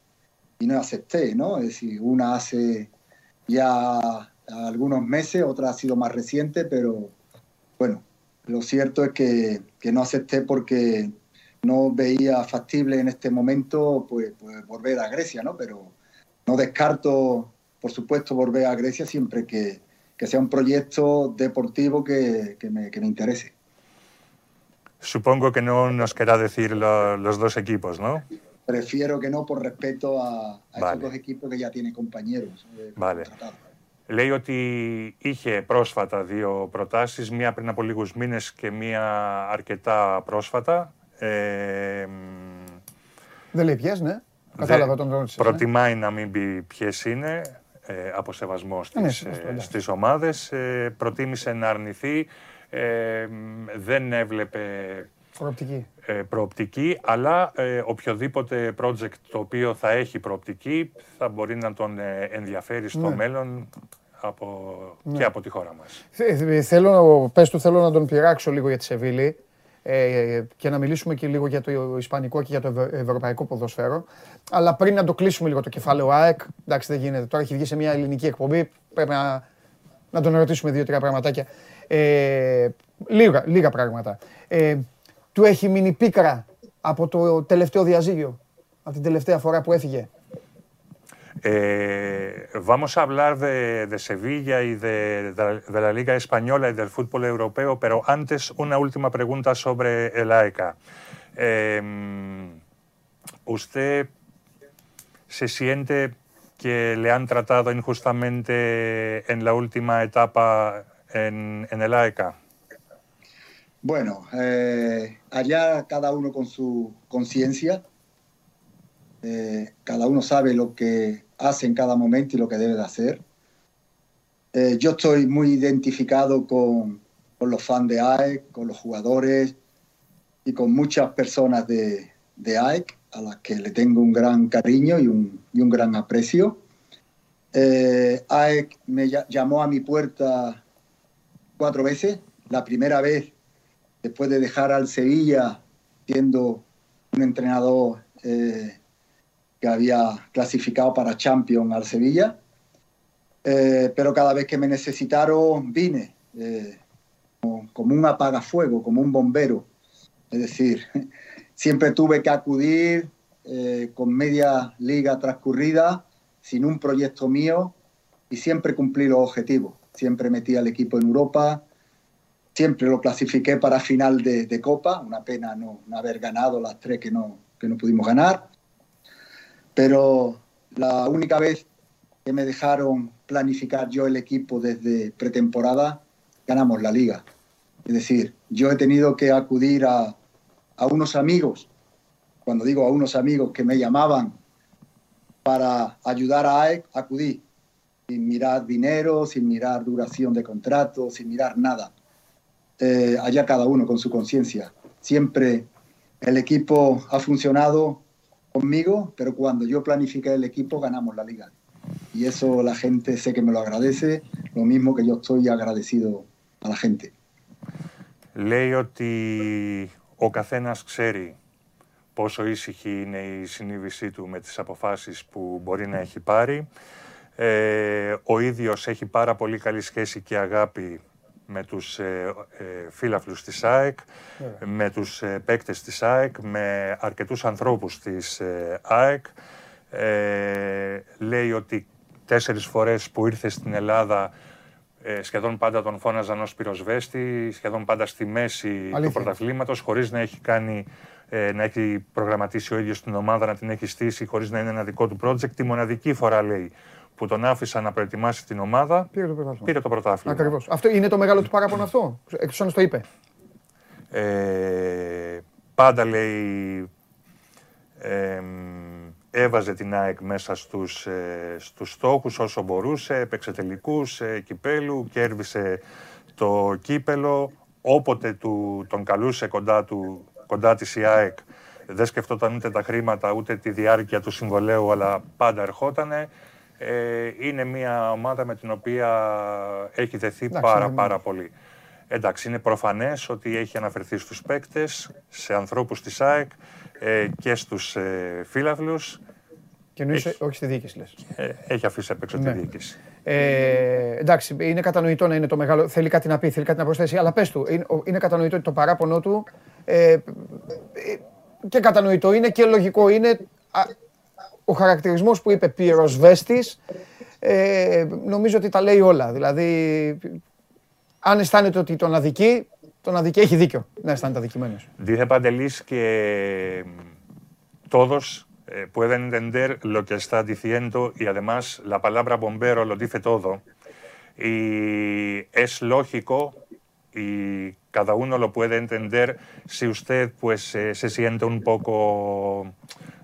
y 0.59 0.67
no 0.67 0.79
acepté, 0.79 1.35
¿no? 1.35 1.59
Es 1.59 1.65
decir, 1.65 2.01
una 2.01 2.37
hace 2.37 2.89
ya 3.49 3.99
algunos 4.47 5.03
meses, 5.03 5.43
otra 5.43 5.71
ha 5.71 5.73
sido 5.73 5.97
más 5.97 6.13
reciente, 6.13 6.65
pero 6.65 7.11
bueno, 7.79 8.03
lo 8.47 8.63
cierto 8.63 9.05
es 9.05 9.11
que, 9.11 9.63
que 9.81 9.91
no 9.91 10.03
acepté 10.03 10.43
porque 10.43 11.11
no 11.63 11.93
veía 11.93 12.43
factible 12.45 13.01
en 13.01 13.09
este 13.09 13.31
momento 13.31 14.07
pues, 14.09 14.33
pues 14.39 14.65
volver 14.67 14.99
a 15.01 15.09
Grecia, 15.09 15.43
¿no? 15.43 15.57
Pero 15.57 15.91
no 16.47 16.57
descarto, 16.57 17.53
por 17.81 17.91
supuesto, 17.91 18.35
volver 18.35 18.67
a 18.67 18.75
Grecia 18.75 19.07
siempre 19.07 19.47
que, 19.47 19.81
que 20.17 20.27
sea 20.27 20.41
un 20.41 20.49
proyecto 20.49 21.35
deportivo 21.37 22.05
que, 22.05 22.57
que 22.59 22.71
me, 22.71 22.91
que 22.91 23.01
me 23.01 23.07
interese. 23.07 23.53
Supongo 25.03 25.51
que 25.55 25.63
no 25.63 25.91
nos 26.01 26.15
querrá 26.15 26.37
decir 26.47 26.71
lo- 26.83 27.17
los 27.17 27.37
dos 27.39 27.57
equipos, 27.57 27.95
¿no? 28.07 28.13
Prefiero 28.65 29.19
que 29.23 29.29
no 29.35 29.41
por 29.49 29.59
respeto 29.69 30.09
a, 30.23 30.29
a 30.77 30.79
Vale. 30.81 30.87
estos 30.95 31.01
dos 31.03 31.15
equipos 31.15 31.51
que 31.51 31.59
ya 31.59 31.71
tienen 31.71 31.93
compañeros. 31.93 32.67
eh, 32.79 32.93
Vale. 32.97 33.23
contratados. 33.25 33.61
Λέει 34.07 34.31
ότι 34.31 34.57
είχε 35.19 35.63
πρόσφατα 35.63 36.23
δύο 36.23 36.69
προτάσεις, 36.73 37.31
μία 37.31 37.53
πριν 37.53 37.69
από 37.69 37.83
λίγους 37.83 38.13
μήνες 38.15 38.53
και 38.53 38.71
μία 38.71 39.03
αρκετά 39.51 40.23
πρόσφατα. 40.25 40.93
Ε, 41.19 42.07
μ, 42.09 42.65
Δεν 43.53 43.65
λέει 43.65 43.77
ποιες, 43.77 44.01
ναι. 44.01 44.21
Κατάλαβα 44.57 44.97
τον 44.97 45.11
ρώτησες. 45.11 45.37
ναι. 45.39 45.45
Προτιμάει 45.45 45.95
να 45.95 46.11
μην 46.11 46.31
πει 46.31 46.63
ποιες 46.63 47.05
είναι, 47.05 47.41
ε, 47.87 47.95
από 48.17 48.33
σεβασμό 48.33 48.77
ναι, 48.77 48.83
στις, 49.09 49.17
σεβαστό, 49.17 49.47
ε, 49.47 49.49
εντάξει. 49.51 49.67
στις 49.67 49.89
ομάδες. 49.89 50.53
Ε, 50.53 50.95
προτίμησε 50.97 51.53
να 51.53 51.69
αρνηθεί, 51.69 52.27
ε, 52.75 53.27
μ, 53.31 53.65
δεν 53.77 54.13
έβλεπε 54.13 54.61
Προοπτική. 55.39 55.87
ε, 56.07 56.13
προοπτική, 56.13 56.99
αλλά 57.03 57.53
ε, 57.55 57.83
οποιοδήποτε 57.87 58.75
project 58.83 59.13
το 59.31 59.39
οποίο 59.39 59.75
θα 59.75 59.91
έχει 59.91 60.19
προοπτική 60.19 60.93
θα 61.19 61.29
μπορεί 61.29 61.57
να 61.57 61.75
τον 61.75 61.99
ε, 61.99 62.29
ενδιαφέρει 62.33 62.89
στο 62.89 63.09
Ναι. 63.09 63.15
μέλλον 63.15 63.69
από, 64.21 64.75
Ναι. 65.03 65.17
και 65.19 65.25
από 65.25 65.41
τη 65.41 65.49
χώρα 65.49 65.75
μας. 65.79 66.05
Θε- 66.11 66.37
θε- 66.37 66.63
Θέλω, 66.65 67.31
πες 67.35 67.51
του, 67.51 67.61
θέλω 67.61 67.81
να 67.81 67.91
τον 67.91 68.07
πειράξω 68.07 68.51
λίγο 68.51 68.69
για 68.69 68.79
τη 68.79 68.85
Σεβίλη 68.85 69.37
ε, 69.83 70.43
και 70.57 70.71
να 70.71 70.79
μιλήσουμε 70.79 71.15
και 71.15 71.27
λίγο 71.27 71.47
για 71.47 71.61
το 71.61 71.97
Ισπανικό 71.99 72.41
και 72.43 72.47
για 72.51 72.61
το 72.61 72.69
ευρω- 72.69 72.89
Ευρωπαϊκό 72.97 73.45
ποδοσφαίρο. 73.45 74.05
Αλλά 74.51 74.75
πριν 74.75 74.95
να 74.95 75.05
το 75.05 75.15
κλείσουμε 75.15 75.49
λίγο 75.49 75.61
το 75.61 75.69
κεφάλαιο 75.69 76.09
ΑΕΚ, 76.11 76.41
εντάξει 76.67 76.93
δεν 76.93 77.01
γίνεται, 77.03 77.27
τώρα 77.27 77.43
έχει 77.43 77.55
βγει 77.55 77.65
σε 77.65 77.77
μια 77.77 77.93
ελληνική 77.93 78.27
εκπομπή, 78.27 78.71
πρέπει 78.95 79.11
να, 79.11 79.49
να 80.11 80.21
τον 80.21 80.37
ρωτήσουμε 80.37 80.71
δύο-τρία 80.73 81.01
πραγματάκια. 81.01 81.47
Ε, 81.87 82.69
λίγα, 83.09 83.43
λίγα 83.47 83.71
πράγματα. 83.71 84.19
Ε, 84.49 84.77
του 85.33 85.45
έχει 85.45 85.69
μείνει 85.69 85.93
πίκρα 85.93 86.47
από 86.81 87.09
το 87.09 87.43
τελευταίο 87.43 87.83
διαζύγιο, 87.83 88.39
από 88.83 88.95
την 88.95 89.03
τελευταία 89.03 89.39
φορά 89.39 89.61
που 89.61 89.73
έφυγε. 89.73 90.09
Eh, 91.45 92.49
vamos 92.71 92.97
a 92.97 93.03
hablar 93.03 93.37
de, 93.39 93.87
de 93.89 93.99
Sevilla 93.99 94.63
y 94.63 94.77
de, 94.77 95.33
de- 95.39 95.61
de 95.75 95.81
la 95.81 95.93
Liga 95.93 96.15
Española 96.15 96.69
y 96.69 96.73
del 96.73 96.89
fútbol 96.89 97.25
europeo, 97.25 97.81
pero 97.81 98.03
antes 98.07 98.53
una 98.65 98.79
última 98.79 99.11
pregunta 99.11 99.55
sobre 99.57 99.91
el 100.21 100.31
AECA. 100.31 100.77
Eh, 101.37 101.83
¿Usted 103.45 104.09
se 105.27 105.49
siente 105.49 106.15
que 106.59 106.95
le 106.97 107.11
han 107.11 107.27
tratado 107.27 107.73
injustamente 107.73 109.25
en 109.33 109.43
la 109.45 109.53
última 109.55 110.05
etapa 110.05 110.85
en, 111.15 111.67
en 111.71 111.83
el 111.83 111.95
AECA? 111.95 112.39
Bueno, 113.83 114.27
eh, 114.33 115.19
allá 115.31 115.87
cada 115.89 116.13
uno 116.13 116.33
con 116.33 116.47
su 116.47 116.95
conciencia, 117.09 117.83
eh, 119.23 119.73
cada 119.85 120.07
uno 120.07 120.23
sabe 120.23 120.55
lo 120.55 120.75
que 120.75 121.25
hace 121.39 121.67
en 121.67 121.75
cada 121.75 121.97
momento 121.97 122.37
y 122.37 122.39
lo 122.39 122.49
que 122.49 122.59
debe 122.59 122.75
de 122.75 122.83
hacer. 122.83 123.21
Eh, 124.53 124.77
yo 124.79 124.91
estoy 124.91 125.27
muy 125.27 125.53
identificado 125.53 126.47
con, 126.47 127.01
con 127.39 127.51
los 127.51 127.63
fans 127.65 127.89
de 127.89 128.01
AEC, 128.01 128.53
con 128.53 128.69
los 128.69 128.79
jugadores 128.79 129.57
y 130.45 130.53
con 130.53 130.73
muchas 130.73 131.11
personas 131.13 131.67
de, 131.67 132.13
de 132.37 132.59
AEC 132.59 132.97
a 133.13 133.21
las 133.21 133.37
que 133.39 133.57
le 133.57 133.71
tengo 133.71 134.01
un 134.01 134.13
gran 134.13 134.49
cariño 134.49 134.99
y 134.99 135.09
un, 135.09 135.41
y 135.53 135.61
un 135.61 135.71
gran 135.71 135.97
aprecio. 135.97 136.59
AEC 137.55 138.79
me 138.87 139.07
lla- 139.07 139.27
llamó 139.29 139.63
a 139.63 139.67
mi 139.67 139.81
puerta 139.81 140.62
cuatro 141.63 141.85
veces. 141.85 142.19
La 142.49 142.65
primera 142.65 143.01
vez 143.01 143.33
después 144.03 144.29
de 144.29 144.41
dejar 144.41 144.73
al 144.73 144.89
Sevilla 144.89 145.61
siendo 146.09 146.65
un 147.13 147.23
entrenador 147.23 148.03
eh, 148.25 148.81
que 149.61 149.69
había 149.69 150.29
clasificado 150.33 150.93
para 150.93 151.17
Champions 151.17 151.73
al 151.73 151.85
Sevilla. 151.85 152.37
Eh, 153.45 153.93
pero 153.95 154.13
cada 154.13 154.35
vez 154.35 154.49
que 154.49 154.59
me 154.59 154.67
necesitaron 154.67 155.73
vine 155.73 156.17
eh, 156.37 156.81
como, 157.41 157.95
un 157.95 158.05
apagafuego, 158.07 158.83
como 158.83 159.01
un 159.01 159.13
bombero. 159.13 159.65
Es 160.33 160.41
decir, 160.41 160.83
siempre 161.55 161.93
tuve 161.93 162.25
que 162.25 162.31
acudir 162.31 163.09
eh, 163.45 163.93
con 163.95 164.13
media 164.13 164.75
liga 164.81 165.17
transcurrida, 165.21 166.05
sin 166.41 166.65
un 166.65 166.81
proyecto 166.81 167.29
mío 167.29 167.73
y 168.31 168.37
siempre 168.37 168.75
cumplí 168.75 169.07
los 169.07 169.21
objetivos. 169.21 169.75
Siempre 169.95 170.31
metí 170.31 170.57
al 170.57 170.67
equipo 170.67 170.99
en 170.99 171.07
Europa, 171.07 171.65
siempre 172.55 172.89
lo 172.89 173.01
clasifiqué 173.01 173.57
para 173.57 173.81
final 173.81 174.19
de, 174.19 174.61
Copa, 174.61 175.01
una 175.01 175.25
pena 175.25 175.55
no, 175.55 175.81
no 175.87 175.97
haber 175.97 176.19
ganado 176.19 176.61
las 176.61 176.79
tres 176.81 176.99
que 176.99 177.11
no, 177.11 177.39
que 177.59 177.69
no 177.69 177.77
pudimos 177.77 178.07
ganar, 178.07 178.49
pero 179.75 180.41
la 180.77 181.09
única 181.09 181.39
vez 181.39 181.67
que 182.25 182.33
me 182.33 182.45
dejaron 182.45 183.11
planificar 183.27 183.89
yo 183.89 184.07
el 184.07 184.17
equipo 184.17 184.61
desde 184.61 185.11
pretemporada, 185.13 186.03
ganamos 186.47 186.83
la 186.83 186.93
liga. 186.93 187.25
Es 187.85 187.95
decir, 187.95 188.35
yo 188.49 188.71
he 188.71 188.77
tenido 188.77 189.17
que 189.17 189.33
acudir 189.33 189.85
a, 189.85 190.17
a 190.77 190.87
unos 190.87 191.17
amigos, 191.17 191.69
cuando 192.45 192.65
digo 192.65 192.87
a 192.87 192.91
unos 192.91 193.17
amigos 193.17 193.51
que 193.53 193.65
me 193.65 193.79
llamaban 193.79 194.33
para 195.43 195.99
ayudar 196.05 196.47
a 196.47 196.63
AEC, 196.63 196.87
acudí, 196.95 197.43
sin 198.12 198.28
mirar 198.28 198.66
dinero, 198.66 199.26
sin 199.26 199.48
mirar 199.48 199.84
duración 199.84 200.34
de 200.34 200.44
contrato, 200.44 201.10
sin 201.10 201.28
mirar 201.28 201.58
nada. 201.58 201.92
Eh, 202.80 203.18
allá 203.22 203.46
cada 203.46 203.66
uno 203.66 203.86
con 203.86 203.98
su 203.98 204.10
conciencia. 204.10 204.72
Siempre 205.02 205.66
el 206.22 206.38
equipo 206.38 207.06
ha 207.12 207.20
funcionado 207.20 208.02
conmigo, 208.54 209.14
pero 209.18 209.36
cuando 209.36 209.66
yo 209.66 209.84
planifiqué 209.84 210.34
el 210.34 210.44
equipo 210.44 210.80
ganamos 210.80 211.16
la 211.16 211.24
liga. 211.24 211.52
Y 212.14 212.26
eso 212.26 212.64
la 212.64 212.76
gente 212.76 213.18
sé 213.18 213.34
que 213.34 213.42
me 213.42 213.52
lo 213.52 213.60
agradece, 213.60 214.24
lo 214.56 214.64
mismo 214.64 214.96
que 214.96 215.06
yo 215.06 215.16
estoy 215.16 215.48
agradecido 215.48 216.26
a 216.62 216.70
la 216.70 216.76
gente. 216.76 217.14
Λέει 218.34 218.74
ότι 218.74 219.12
ο 220.16 220.30
καθένας 220.30 220.84
ξέρει 220.84 221.36
πόσο 222.14 222.46
ήσυχη 222.46 223.02
είναι 223.02 223.18
η 223.18 223.46
συνείδησή 223.46 224.12
του 224.12 224.28
με 224.28 224.40
τις 224.40 224.60
αποφάσεις 224.60 225.26
που 225.26 225.62
μπορεί 225.64 225.88
να 225.88 225.98
έχει 225.98 226.20
πάρει. 226.20 226.68
Ε, 227.37 228.15
ο 228.23 228.41
ίδιος 228.41 228.87
έχει 228.87 229.07
πάρα 229.07 229.35
πολύ 229.35 229.59
καλή 229.59 229.81
σχέση 229.81 230.21
και 230.21 230.37
αγάπη 230.37 231.01
με 231.47 231.65
τους 231.65 231.99
ε, 231.99 232.35
ε, 232.59 232.65
φύλαφλους 232.91 233.43
της 233.45 233.65
ΑΕΚ, 233.65 233.99
με 234.65 234.91
τους 234.91 235.23
ε, 235.23 235.43
παίκτες 235.45 235.83
της 235.83 236.03
ΑΕΚ, 236.03 236.39
με 236.39 236.97
αρκετούς 237.01 237.45
ανθρώπους 237.45 237.99
της 237.99 238.41
ε, 238.41 238.81
ΑΕΚ. 238.83 239.27
Ε, 239.91 241.01
λέει 241.19 241.53
ότι 241.53 241.87
τέσσερις 242.27 242.67
φορές 242.67 243.11
που 243.11 243.27
ήρθε 243.27 243.49
στην 243.49 243.75
Ελλάδα 243.75 244.33
ε, 245.03 245.23
σχεδόν 245.23 245.59
πάντα 245.59 245.83
τον 245.83 245.99
φώναζαν 245.99 246.41
ως 246.41 246.55
πυροσβέστη, 246.55 247.51
σχεδόν 247.53 247.85
πάντα 247.85 248.07
στη 248.07 248.25
μέση 248.25 248.69
του 248.69 248.97
Αλήθεια. 248.97 249.23
πρωταθλήματος, 249.23 249.81
χωρίς 249.81 250.11
να 250.11 250.21
έχει 250.21 250.41
κάνει 250.41 250.85
ε, 251.29 251.53
να 251.53 251.63
έχει 251.63 252.05
προγραμματίσει 252.13 252.75
ο 252.75 252.79
ίδιος 252.79 253.03
την 253.03 253.15
ομάδα, 253.15 253.47
να 253.47 253.55
την 253.55 253.71
έχει 253.71 253.87
στήσει, 253.87 254.25
χωρίς 254.25 254.51
να 254.51 254.59
είναι 254.59 254.71
ένα 254.71 254.85
δικό 254.85 255.09
του 255.09 255.17
project. 255.23 255.51
Τη 255.51 255.63
μοναδική 255.63 256.15
φορά, 256.15 256.43
λέει, 256.43 256.73
που 257.15 257.27
τον 257.27 257.45
άφησαν 257.45 257.83
να 257.83 257.93
προετοιμάσει 257.93 258.47
την 258.47 258.59
ομάδα, 258.59 259.09
Πήρε 259.13 259.27
το 259.27 259.35
πρωτάθλημα. 259.35 259.65
πήρε 259.65 259.81
το 259.81 259.89
πρωτάθλημα. 259.89 260.35
Ακριβώς. 260.35 260.67
Αυτό 260.71 260.89
είναι 260.89 261.09
το 261.09 261.19
μεγάλο 261.19 261.43
του 261.43 261.51
παράπονο 261.51 261.83
αυτό; 261.83 262.21
Εκτός 262.31 262.61
αν 262.61 262.73
το 262.73 262.81
είπε. 262.81 263.01
Ε, 264.11 265.39
πάντα 265.75 266.05
λέει 266.05 266.91
ε, 267.99 268.43
έβαζε 269.31 269.75
την 269.75 269.95
ΑΕΚ 269.95 270.21
μέσα 270.21 270.55
στους, 270.55 271.07
ε, 271.07 271.57
στους 271.59 271.91
στόχους 271.93 272.39
όσο 272.39 272.63
μπορούσε, 272.63 273.17
έπαιξε 273.17 273.53
τελικούς, 273.53 274.21
ε, 274.21 274.41
κυπέλου, 274.41 275.09
κέρδισε 275.13 275.81
το 276.35 276.79
κύπελο, 276.83 277.53
όποτε 277.81 278.33
του, 278.33 278.85
τον 278.89 279.05
καλούσε 279.05 279.47
κοντά, 279.47 279.85
του, 279.85 280.25
κοντά 280.47 280.75
της 280.75 280.97
η 280.97 281.05
ΑΕΚ 281.05 281.39
δεν 281.87 282.07
σκεφτόταν 282.07 282.55
ούτε 282.55 282.71
τα 282.71 282.83
χρήματα 282.83 283.33
ούτε 283.33 283.57
τη 283.57 283.71
διάρκεια 283.71 284.21
του 284.21 284.31
συμβολέου 284.31 284.93
αλλά 284.93 285.23
πάντα 285.37 285.63
ερχότανε. 285.63 286.29
Ε, 286.87 287.33
είναι 287.41 287.65
μια 287.65 288.11
ομάδα 288.11 288.45
με 288.45 288.55
την 288.55 288.71
οποία 288.71 289.09
έχει 289.95 290.17
δεθεί 290.17 290.45
Εντάξει, 290.47 290.73
πάρα 290.73 290.85
είναι- 290.85 290.95
πάρα 290.95 291.19
πολύ. 291.19 291.53
Εντάξει, 292.09 292.49
είναι 292.49 292.59
προφανές 292.59 293.29
ότι 293.29 293.57
έχει 293.57 293.77
αναφερθεί 293.77 294.19
στους 294.19 294.43
παίκτες, 294.43 295.11
σε 295.29 295.55
ανθρώπους 295.55 296.03
της 296.03 296.21
ΑΕΚ 296.21 296.51
ε, 296.99 297.27
και 297.41 297.55
στους 297.55 297.97
ε, 297.97 298.43
φύλαυλους. 298.47 299.21
Και 299.95 300.03
εννοείς, 300.03 300.27
Έχει. 300.27 300.45
όχι 300.45 300.55
στη 300.57 300.67
διοίκηση 300.67 300.99
λες. 300.99 301.15
Ε, 301.37 301.49
έχει 301.67 301.87
αφήσει 301.87 302.13
απ' 302.13 302.23
έξω 302.23 302.39
Ναι. 302.39 302.53
τη 302.53 302.59
διοίκηση. 302.59 302.99
Ε, 303.23 304.17
εντάξει, 304.17 304.57
είναι 304.61 304.81
κατανοητό 304.81 305.27
να 305.27 305.35
είναι 305.35 305.47
το 305.47 305.57
μεγάλο. 305.57 305.89
Θέλει 305.89 306.09
κάτι 306.09 306.29
να 306.29 306.39
πει, 306.39 306.51
θέλει 306.51 306.67
κάτι 306.67 306.79
να 306.79 306.85
προσθέσει. 306.85 307.17
Αλλά 307.17 307.33
πες 307.33 307.51
του, 307.51 307.67
είναι, 307.71 307.85
ο- 307.89 308.03
είναι 308.05 308.19
κατανοητό 308.19 308.57
ότι 308.57 308.65
το 308.65 308.73
παράπονο 308.73 309.21
του. 309.21 309.45
Ε, 309.85 310.13
ε, 310.13 310.21
και 311.69 311.81
κατανοητό 311.81 312.33
είναι 312.33 312.49
και 312.51 312.65
λογικό 312.65 313.09
είναι. 313.09 313.39
α, 313.71 313.83
ο 314.65 314.73
χαρακτηρισμός 314.73 315.43
που 315.43 315.51
είπε 315.51 315.69
πυροσβέστη 315.69 316.65
ε, 317.39 318.07
νομίζω 318.25 318.57
ότι 318.57 318.69
τα 318.69 318.81
λέει 318.81 319.01
όλα. 319.01 319.33
Δηλαδή, 319.33 320.19
αν 321.19 321.39
αισθάνεται 321.39 321.79
ότι 321.79 321.97
τον 321.97 322.15
αδικεί, 322.15 322.69
τον 323.01 323.17
αδικεί 323.17 323.41
έχει 323.41 323.57
δίκιο 323.57 323.87
να 324.03 324.13
αισθάνεται 324.13 324.39
αδικημένος. 324.39 324.89
Δice 325.07 325.27
Pantelis 325.27 325.83
que 325.91 326.85
mm, 326.85 327.89
todos 327.89 328.47
eh, 328.67 328.87
pueden 328.93 329.21
entender 329.25 329.79
lo 329.83 330.05
que 330.05 330.15
está 330.15 330.43
diciendo, 330.43 331.13
y 331.23 331.27
además, 331.27 331.83
la 331.85 332.01
palabra 332.01 332.37
bombero 332.37 332.85
lo 332.85 332.97
dice 332.97 333.21
todo. 333.21 333.61
Και 334.37 334.47
είναι 335.55 335.67
λογικό, 335.81 336.55
y 337.15 337.73
cada 337.91 338.15
uno 338.15 338.39
lo 338.39 338.53
puede 338.53 338.77
entender, 338.79 339.39
si 339.67 339.87
usted 339.87 340.33
eh, 340.43 340.95
se 340.95 341.09
siente 341.11 341.45
un 341.45 341.61
poco. 341.61 341.95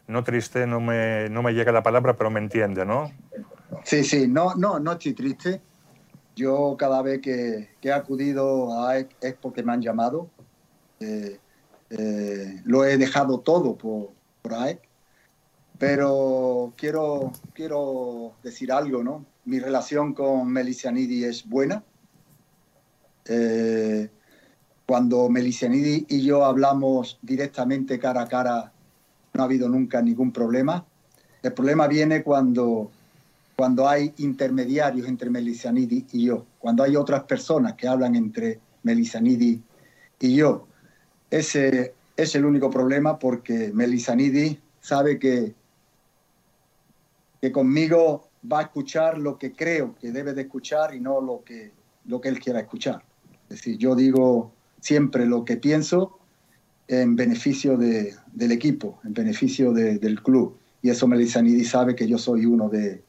No 0.09 0.25
triste, 0.25 0.67
no 0.67 0.81
me, 0.81 1.29
no 1.29 1.43
me 1.43 1.53
llega 1.53 1.71
la 1.71 1.83
palabra, 1.83 2.17
pero 2.17 2.31
me 2.31 2.41
entiende, 2.41 2.85
¿no? 2.85 3.13
Sí, 3.85 4.03
sí, 4.03 4.27
no, 4.27 4.55
no, 4.55 4.81
no 4.81 4.93
estoy 4.93 5.13
triste. 5.13 5.61
Yo 6.35 6.77
cada 6.79 7.03
vez 7.03 7.21
que, 7.21 7.71
he 7.83 7.93
acudido 7.93 8.73
a 8.73 8.91
AEC 8.91 9.17
es 9.21 9.35
porque 9.35 9.63
me 9.63 9.73
han 9.73 9.83
llamado. 9.83 10.31
Eh, 11.01 11.39
eh, 11.91 12.63
lo 12.65 12.85
he 12.85 12.97
dejado 12.97 13.41
todo 13.41 13.77
por, 13.77 14.11
por 14.43 14.55
AEC. 14.55 14.81
Pero 15.79 16.73
quiero, 16.77 17.33
quiero 17.55 18.35
decir 18.43 18.73
algo, 18.73 19.05
¿no? 19.05 19.25
Mi 19.45 19.61
relación 19.61 20.13
con 20.13 20.49
Melisianidi 20.51 21.25
es 21.25 21.49
buena. 21.49 21.85
Eh, 23.27 24.09
cuando 24.87 25.29
Melisianidi 25.29 26.07
y 26.09 26.23
yo 26.25 26.45
hablamos 26.45 27.19
directamente 27.21 27.99
cara 27.99 28.23
a 28.23 28.29
cara, 28.29 28.73
no 29.39 29.45
ha 29.45 29.47
habido 29.47 29.69
nunca 29.69 30.03
ningún 30.03 30.33
problema. 30.33 30.85
El 31.43 31.53
problema 31.53 31.87
viene 31.87 32.23
cuando 32.25 32.91
cuando 33.57 33.89
hay 33.89 34.13
intermediarios 34.19 35.09
entre 35.09 35.31
Melisanidi 35.31 36.07
y 36.13 36.27
yo, 36.27 36.47
cuando 36.61 36.85
hay 36.85 36.95
otras 36.95 37.25
personas 37.25 37.75
que 37.75 37.89
hablan 37.89 38.15
entre 38.15 38.61
Melisanidi 38.85 39.61
y 40.21 40.37
yo. 40.37 40.69
Ese 41.29 41.93
es 42.17 42.35
el 42.37 42.45
único 42.45 42.71
problema 42.71 43.19
porque 43.19 43.73
Melisanidi 43.75 44.61
sabe 44.81 45.19
que, 45.19 45.55
que 47.41 47.51
conmigo 47.51 48.29
va 48.51 48.61
a 48.61 48.63
escuchar 48.63 49.19
lo 49.19 49.37
que 49.39 49.53
creo 49.53 49.97
que 50.01 50.13
debe 50.13 50.35
de 50.35 50.43
escuchar 50.43 50.95
y 50.95 51.01
no 51.01 51.21
lo 51.21 51.43
que, 51.45 51.73
lo 52.05 52.21
que 52.21 52.29
él 52.29 52.39
quiera 52.39 52.61
escuchar. 52.61 53.03
Es 53.49 53.57
decir, 53.57 53.77
yo 53.77 53.97
digo 53.97 54.53
siempre 54.81 55.27
lo 55.27 55.45
que 55.45 55.57
pienso 55.57 56.18
en 56.89 57.17
beneficio 57.17 57.77
de- 57.77 58.15
del 58.33 58.53
equipo, 58.53 58.99
en 59.05 59.13
beneficio 59.15 59.73
de- 59.73 59.99
del 59.99 60.23
club. 60.23 60.57
Y 60.83 60.91
eso 60.91 61.07
Melisanidi 61.07 61.65
sabe 61.65 61.95
que 61.95 62.09
yo 62.09 62.19
soy 62.19 62.47
uno 62.47 62.69
de, 62.69 63.05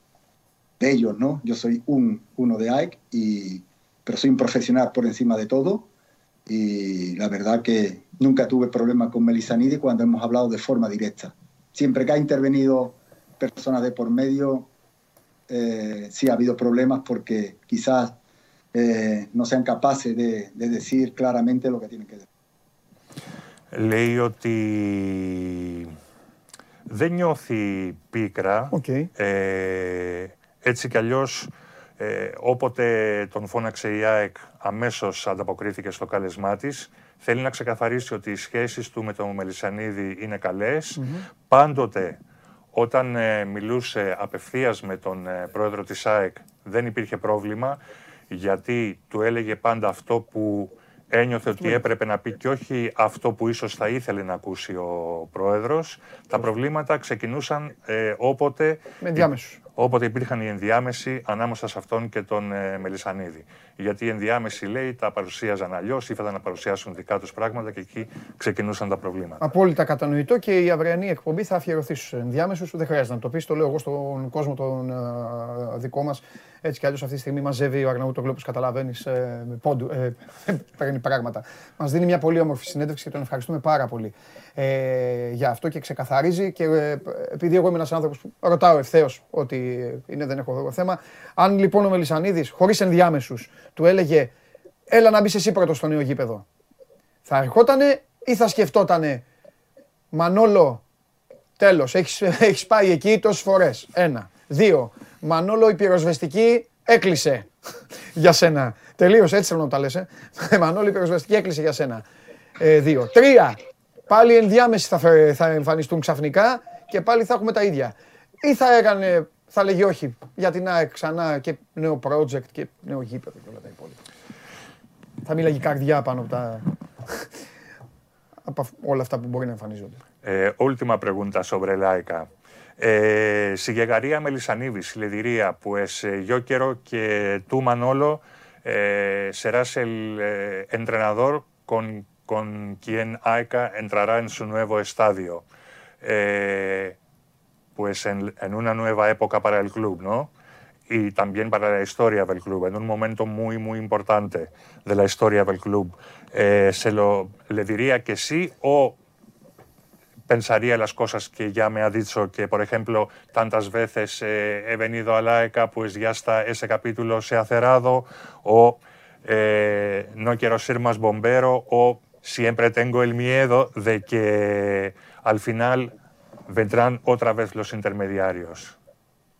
ellos, 0.81 1.17
¿no? 1.19 1.41
Yo 1.43 1.55
soy 1.55 1.83
un, 1.87 2.21
uno 2.37 2.57
de 2.57 2.69
AEC, 2.69 2.97
y, 3.11 3.61
pero 4.03 4.17
soy 4.17 4.29
un 4.29 4.37
profesional 4.37 4.91
por 4.93 5.05
encima 5.05 5.35
de 5.35 5.45
todo. 5.45 5.87
Y 6.47 7.15
la 7.17 7.27
verdad 7.27 7.61
que 7.61 8.03
nunca 8.19 8.47
tuve 8.47 8.69
problemas 8.69 9.09
con 9.09 9.25
Melisanidi 9.25 9.77
cuando 9.77 10.03
hemos 10.03 10.23
hablado 10.23 10.47
de 10.47 10.57
forma 10.57 10.87
directa. 10.87 11.35
Siempre 11.73 12.05
que 12.05 12.13
ha 12.13 12.17
intervenido 12.17 12.93
personas 13.37 13.83
de 13.83 13.91
por 13.91 14.09
medio, 14.09 14.67
eh, 15.49 16.07
sí 16.11 16.29
ha 16.29 16.33
habido 16.33 16.55
problemas 16.55 17.01
porque 17.05 17.57
quizás 17.67 18.13
eh, 18.73 19.27
no 19.33 19.45
sean 19.45 19.63
capaces 19.63 20.15
de, 20.15 20.51
de 20.53 20.69
decir 20.69 21.13
claramente 21.13 21.69
lo 21.69 21.79
que 21.79 21.87
tienen 21.87 22.07
que 22.07 22.15
decir. 22.15 22.29
Λέει 23.71 24.19
ότι 24.19 24.55
δεν 26.83 27.11
νιώθει 27.11 27.95
πίκρα. 28.09 28.69
Ε, 29.13 30.25
έτσι 30.59 30.87
κι 30.87 30.97
αλλιώς, 30.97 31.47
ε, 31.97 32.29
όποτε 32.39 33.27
τον 33.31 33.47
φώναξε 33.47 33.95
η 33.95 34.03
ΑΕΚ, 34.03 34.37
αμέσως 34.57 35.27
ανταποκρίθηκε 35.27 35.91
στο 35.91 36.05
κάλεσμά 36.05 36.55
της. 36.55 36.91
Θέλει 37.17 37.41
να 37.41 37.49
ξεκαθαρίσει 37.49 38.13
ότι 38.13 38.31
οι 38.31 38.35
σχέσεις 38.35 38.89
του 38.89 39.03
με 39.03 39.13
τον 39.13 39.29
Μελισανίδη 39.29 40.17
είναι 40.19 40.37
καλές. 40.37 41.01
Πάντοτε, 41.47 42.19
όταν 42.71 43.15
ε, 43.15 43.45
μιλούσε 43.45 44.15
απευθείας 44.19 44.81
με 44.81 44.97
τον 44.97 45.27
ε, 45.27 45.47
πρόεδρο 45.51 45.83
της 45.83 46.05
ΑΕΚ, 46.05 46.35
δεν 46.63 46.85
υπήρχε 46.85 47.17
πρόβλημα, 47.17 47.77
γιατί 48.27 48.99
του 49.07 49.21
έλεγε 49.21 49.55
πάντα 49.55 49.87
αυτό 49.87 50.19
που 50.31 50.71
ένιωθε 51.09 51.49
ότι 51.49 51.73
έπρεπε 51.73 52.05
να 52.05 52.17
πει 52.17 52.37
και 52.37 52.49
όχι 52.49 52.91
αυτό 52.95 53.31
που 53.31 53.47
ίσως 53.47 53.75
θα 53.75 53.87
ήθελε 53.87 54.23
να 54.23 54.33
ακούσει 54.33 54.75
ο 54.75 55.27
πρόεδρος. 55.31 55.99
Τα 56.27 56.39
προβλήματα 56.39 56.97
ξεκινούσαν 56.97 57.75
ε, 57.85 58.13
όποτε, 58.17 58.79
Με 58.99 59.09
ενδιάμεσους. 59.09 59.61
όποτε 59.73 60.05
υπήρχαν 60.05 60.41
οι 60.41 60.47
ενδιάμεσοι 60.47 61.21
ανάμεσα 61.25 61.67
σε 61.67 61.77
αυτόν 61.77 62.09
και 62.09 62.21
τον 62.21 62.51
ε, 62.51 62.77
Μελισανίδη. 62.77 63.45
Γιατί 63.75 64.05
οι 64.05 64.09
ενδιάμεσοι, 64.09 64.65
λέει, 64.65 64.93
τα 64.93 65.11
παρουσίαζαν 65.11 65.73
αλλιώς, 65.73 66.09
ήθελαν 66.09 66.33
να 66.33 66.39
παρουσιάσουν 66.39 66.93
δικά 66.95 67.19
τους 67.19 67.33
πράγματα 67.33 67.71
και 67.71 67.79
εκεί 67.79 68.07
ξεκινούσαν 68.37 68.89
τα 68.89 68.97
προβλήματα. 68.97 69.45
Απόλυτα 69.45 69.83
κατανοητό 69.83 70.37
και 70.39 70.59
η 70.59 70.69
αυριανή 70.69 71.09
εκπομπή 71.09 71.43
θα 71.43 71.55
αφιερωθεί 71.55 71.93
στους 71.95 72.13
ενδιάμεσους. 72.13 72.71
Δεν 72.75 72.85
χρειάζεται 72.85 73.13
να 73.13 73.19
το 73.19 73.29
πεις, 73.29 73.45
το 73.45 73.55
λέω 73.55 73.67
εγώ 73.67 73.77
στον 73.77 74.29
κόσμο 74.29 74.53
τον 74.53 74.89
ε, 74.89 74.93
δικό 75.77 76.03
μας. 76.03 76.21
Έτσι 76.61 76.79
κι 76.79 76.85
αλλιώς 76.85 77.03
αυτή 77.03 77.15
τη 77.15 77.19
στιγμή 77.19 77.41
μαζεύει 77.41 77.85
ο 77.85 77.89
Αρναούτογλου, 77.89 78.29
όπως 78.29 78.43
καταλαβαίνεις, 78.43 79.05
ε, 79.05 79.45
με 79.47 79.55
πόντου. 79.55 79.89
Ε, 79.91 80.13
παίρνει 80.77 80.99
πράγματα. 80.99 81.43
Μας 81.77 81.91
δίνει 81.91 82.05
μια 82.05 82.17
πολύ 82.17 82.39
όμορφη 82.39 82.65
συνέντευξη 82.65 83.03
και 83.03 83.09
τον 83.09 83.21
ευχαριστούμε 83.21 83.59
πάρα 83.59 83.87
πολύ 83.87 84.13
ε, 84.53 85.29
για 85.31 85.49
αυτό 85.49 85.69
και 85.69 85.79
ξεκαθαρίζει. 85.79 86.51
Και 86.51 86.63
ε, 86.63 86.97
επειδή 87.31 87.55
εγώ 87.55 87.67
είμαι 87.67 87.77
ένας 87.77 87.91
άνθρωπος 87.91 88.19
που 88.19 88.33
ρωτάω 88.39 88.77
ευθέως 88.77 89.25
ότι 89.29 89.83
είναι, 90.07 90.25
δεν 90.25 90.37
έχω 90.37 90.71
θέμα. 90.71 90.99
Αν 91.33 91.57
λοιπόν 91.57 91.85
ο 91.85 91.89
Μελισανίδης, 91.89 92.49
χωρίς 92.49 92.81
ενδιάμεσους, 92.81 93.49
του 93.73 93.85
έλεγε 93.85 94.29
Έλα 94.91 95.09
να 95.09 95.21
μπεις 95.21 95.35
εσύ 95.35 95.51
πρώτος 95.51 95.77
στο 95.77 95.87
νέο 95.87 95.99
γήπεδο. 95.99 96.45
Θα 97.21 97.37
ερχότανε 97.37 98.01
ή 98.25 98.35
θα 98.35 98.47
σκεφτότανε 98.47 99.23
Μανόλο, 100.09 100.83
τέλος, 101.57 101.95
έχεις, 101.95 102.21
έχεις 102.21 102.67
πάει 102.67 102.91
εκεί 102.91 103.19
τόσες 103.19 103.41
φορές. 103.41 103.87
Ένα. 103.93 104.29
Δύο. 104.47 104.91
Μανόλο, 105.19 105.69
η 105.69 105.75
πυροσβεστική 105.75 106.67
έκλεισε 106.83 107.47
για 108.13 108.31
σένα. 108.31 108.75
Τελείωσε, 108.95 109.35
έτσι 109.37 109.49
θέλω 109.49 109.63
να 109.63 109.69
τα 109.69 109.79
λες, 109.79 109.95
ε. 109.95 110.07
Μανόλο, 110.59 110.87
η 110.87 110.91
πυροσβεστική 110.91 111.35
έκλεισε 111.35 111.61
για 111.61 111.71
σένα. 111.71 112.03
Ε, 112.59 112.79
δύο. 112.79 113.07
Τρία. 113.07 113.57
Πάλι 114.07 114.37
ενδιάμεση 114.37 114.87
θα, 114.87 114.97
φε- 114.97 115.35
θα 115.35 115.47
εμφανιστούν 115.49 115.99
ξαφνικά 115.99 116.61
και 116.87 117.01
πάλι 117.01 117.23
θα 117.23 117.33
έχουμε 117.33 117.51
τα 117.51 117.63
ίδια. 117.63 117.93
Ή 118.41 118.55
θα 118.55 118.73
έκανε, 118.77 119.27
θα 119.47 119.63
λέγει 119.63 119.83
όχι, 119.83 120.17
για 120.35 120.51
την 120.51 120.67
ΑΕΚ 120.69 120.91
ξανά 120.91 121.39
και 121.39 121.55
νέο 121.73 121.99
project 122.03 122.41
και 122.51 122.67
νέο 122.79 123.01
γήπεδο 123.01 123.37
και 123.43 123.49
όλα 123.49 123.59
τα 123.59 123.67
υπόλοιπα. 123.71 124.01
Θα 125.25 125.33
μίλαγε 125.33 125.55
η 125.55 125.59
καρδιά 125.59 126.01
πάνω 126.01 126.19
από 126.21 126.29
τα... 126.29 126.61
από 128.49 128.61
αυ- 128.61 128.73
όλα 128.85 129.01
αυτά 129.01 129.17
που 129.19 129.27
μπορεί 129.27 129.45
να 129.45 129.51
εμφανίζονται. 129.51 129.95
Eh, 130.25 130.51
última 130.57 130.97
pregunta 131.05 131.41
sobre 131.43 131.71
Laica. 131.83 132.19
Eh, 132.81 133.55
si 133.57 133.73
llegaría 133.73 134.21
Melisanidis, 134.21 134.95
le 134.95 135.09
diría, 135.09 135.53
pues 135.53 136.05
eh, 136.05 136.23
yo 136.25 136.45
quiero 136.45 136.81
que 136.83 137.43
tú, 137.49 137.61
Manolo, 137.61 138.21
eh, 138.63 139.31
serás 139.33 139.75
el 139.75 140.65
entrenador 140.71 141.43
con, 141.65 142.05
con 142.25 142.77
quien 142.77 143.19
AECA 143.23 143.73
entrará 143.77 144.19
en 144.19 144.29
su 144.29 144.45
nuevo 144.45 144.79
estadio. 144.79 145.43
Pues 147.75 148.05
en, 148.05 148.33
en 148.41 148.53
una 148.53 148.73
nueva 148.73 149.09
época 149.09 149.41
para 149.41 149.59
el 149.59 149.71
club, 149.71 150.01
¿no? 150.01 150.31
Y 150.89 151.11
también 151.11 151.49
para 151.49 151.69
la 151.71 151.81
historia 151.81 152.25
del 152.25 152.41
club, 152.41 152.65
en 152.65 152.75
un 152.75 152.85
momento 152.85 153.25
muy, 153.25 153.57
muy 153.57 153.79
importante 153.79 154.47
de 154.85 154.95
la 154.95 155.03
historia 155.03 155.43
del 155.43 155.59
club. 155.59 155.95
Se 156.31 156.91
lo, 156.91 157.29
le 157.49 157.65
diría 157.65 158.03
que 158.03 158.15
sí 158.15 158.51
o 158.61 158.95
pensaría 160.29 160.77
las 160.77 160.93
cosas 160.93 161.27
que 161.27 161.51
ya 161.51 161.71
me 161.71 161.81
ha 161.81 161.89
dicho, 161.89 162.31
que 162.31 162.47
por 162.47 162.61
ejemplo 162.61 163.09
tantas 163.33 163.71
veces 163.71 164.21
eh, 164.21 164.63
he 164.67 164.75
venido 164.77 165.15
a 165.15 165.23
la 165.23 165.43
ECA, 165.43 165.71
pues 165.71 165.95
ya 165.95 166.11
está, 166.11 166.45
ese 166.45 166.67
capítulo 166.67 167.23
se 167.23 167.35
ha 167.35 167.43
cerrado, 167.45 168.05
o 168.43 168.79
eh, 169.25 170.07
no 170.13 170.37
quiero 170.37 170.59
ser 170.59 170.79
más 170.79 170.99
bombero, 170.99 171.65
o 171.71 171.99
siempre 172.21 172.69
tengo 172.69 173.01
el 173.01 173.15
miedo 173.15 173.71
de 173.75 174.03
que 174.03 174.93
al 175.23 175.39
final 175.39 175.99
vendrán 176.47 177.01
otra 177.05 177.33
vez 177.33 177.55
los 177.55 177.73
intermediarios. 177.73 178.77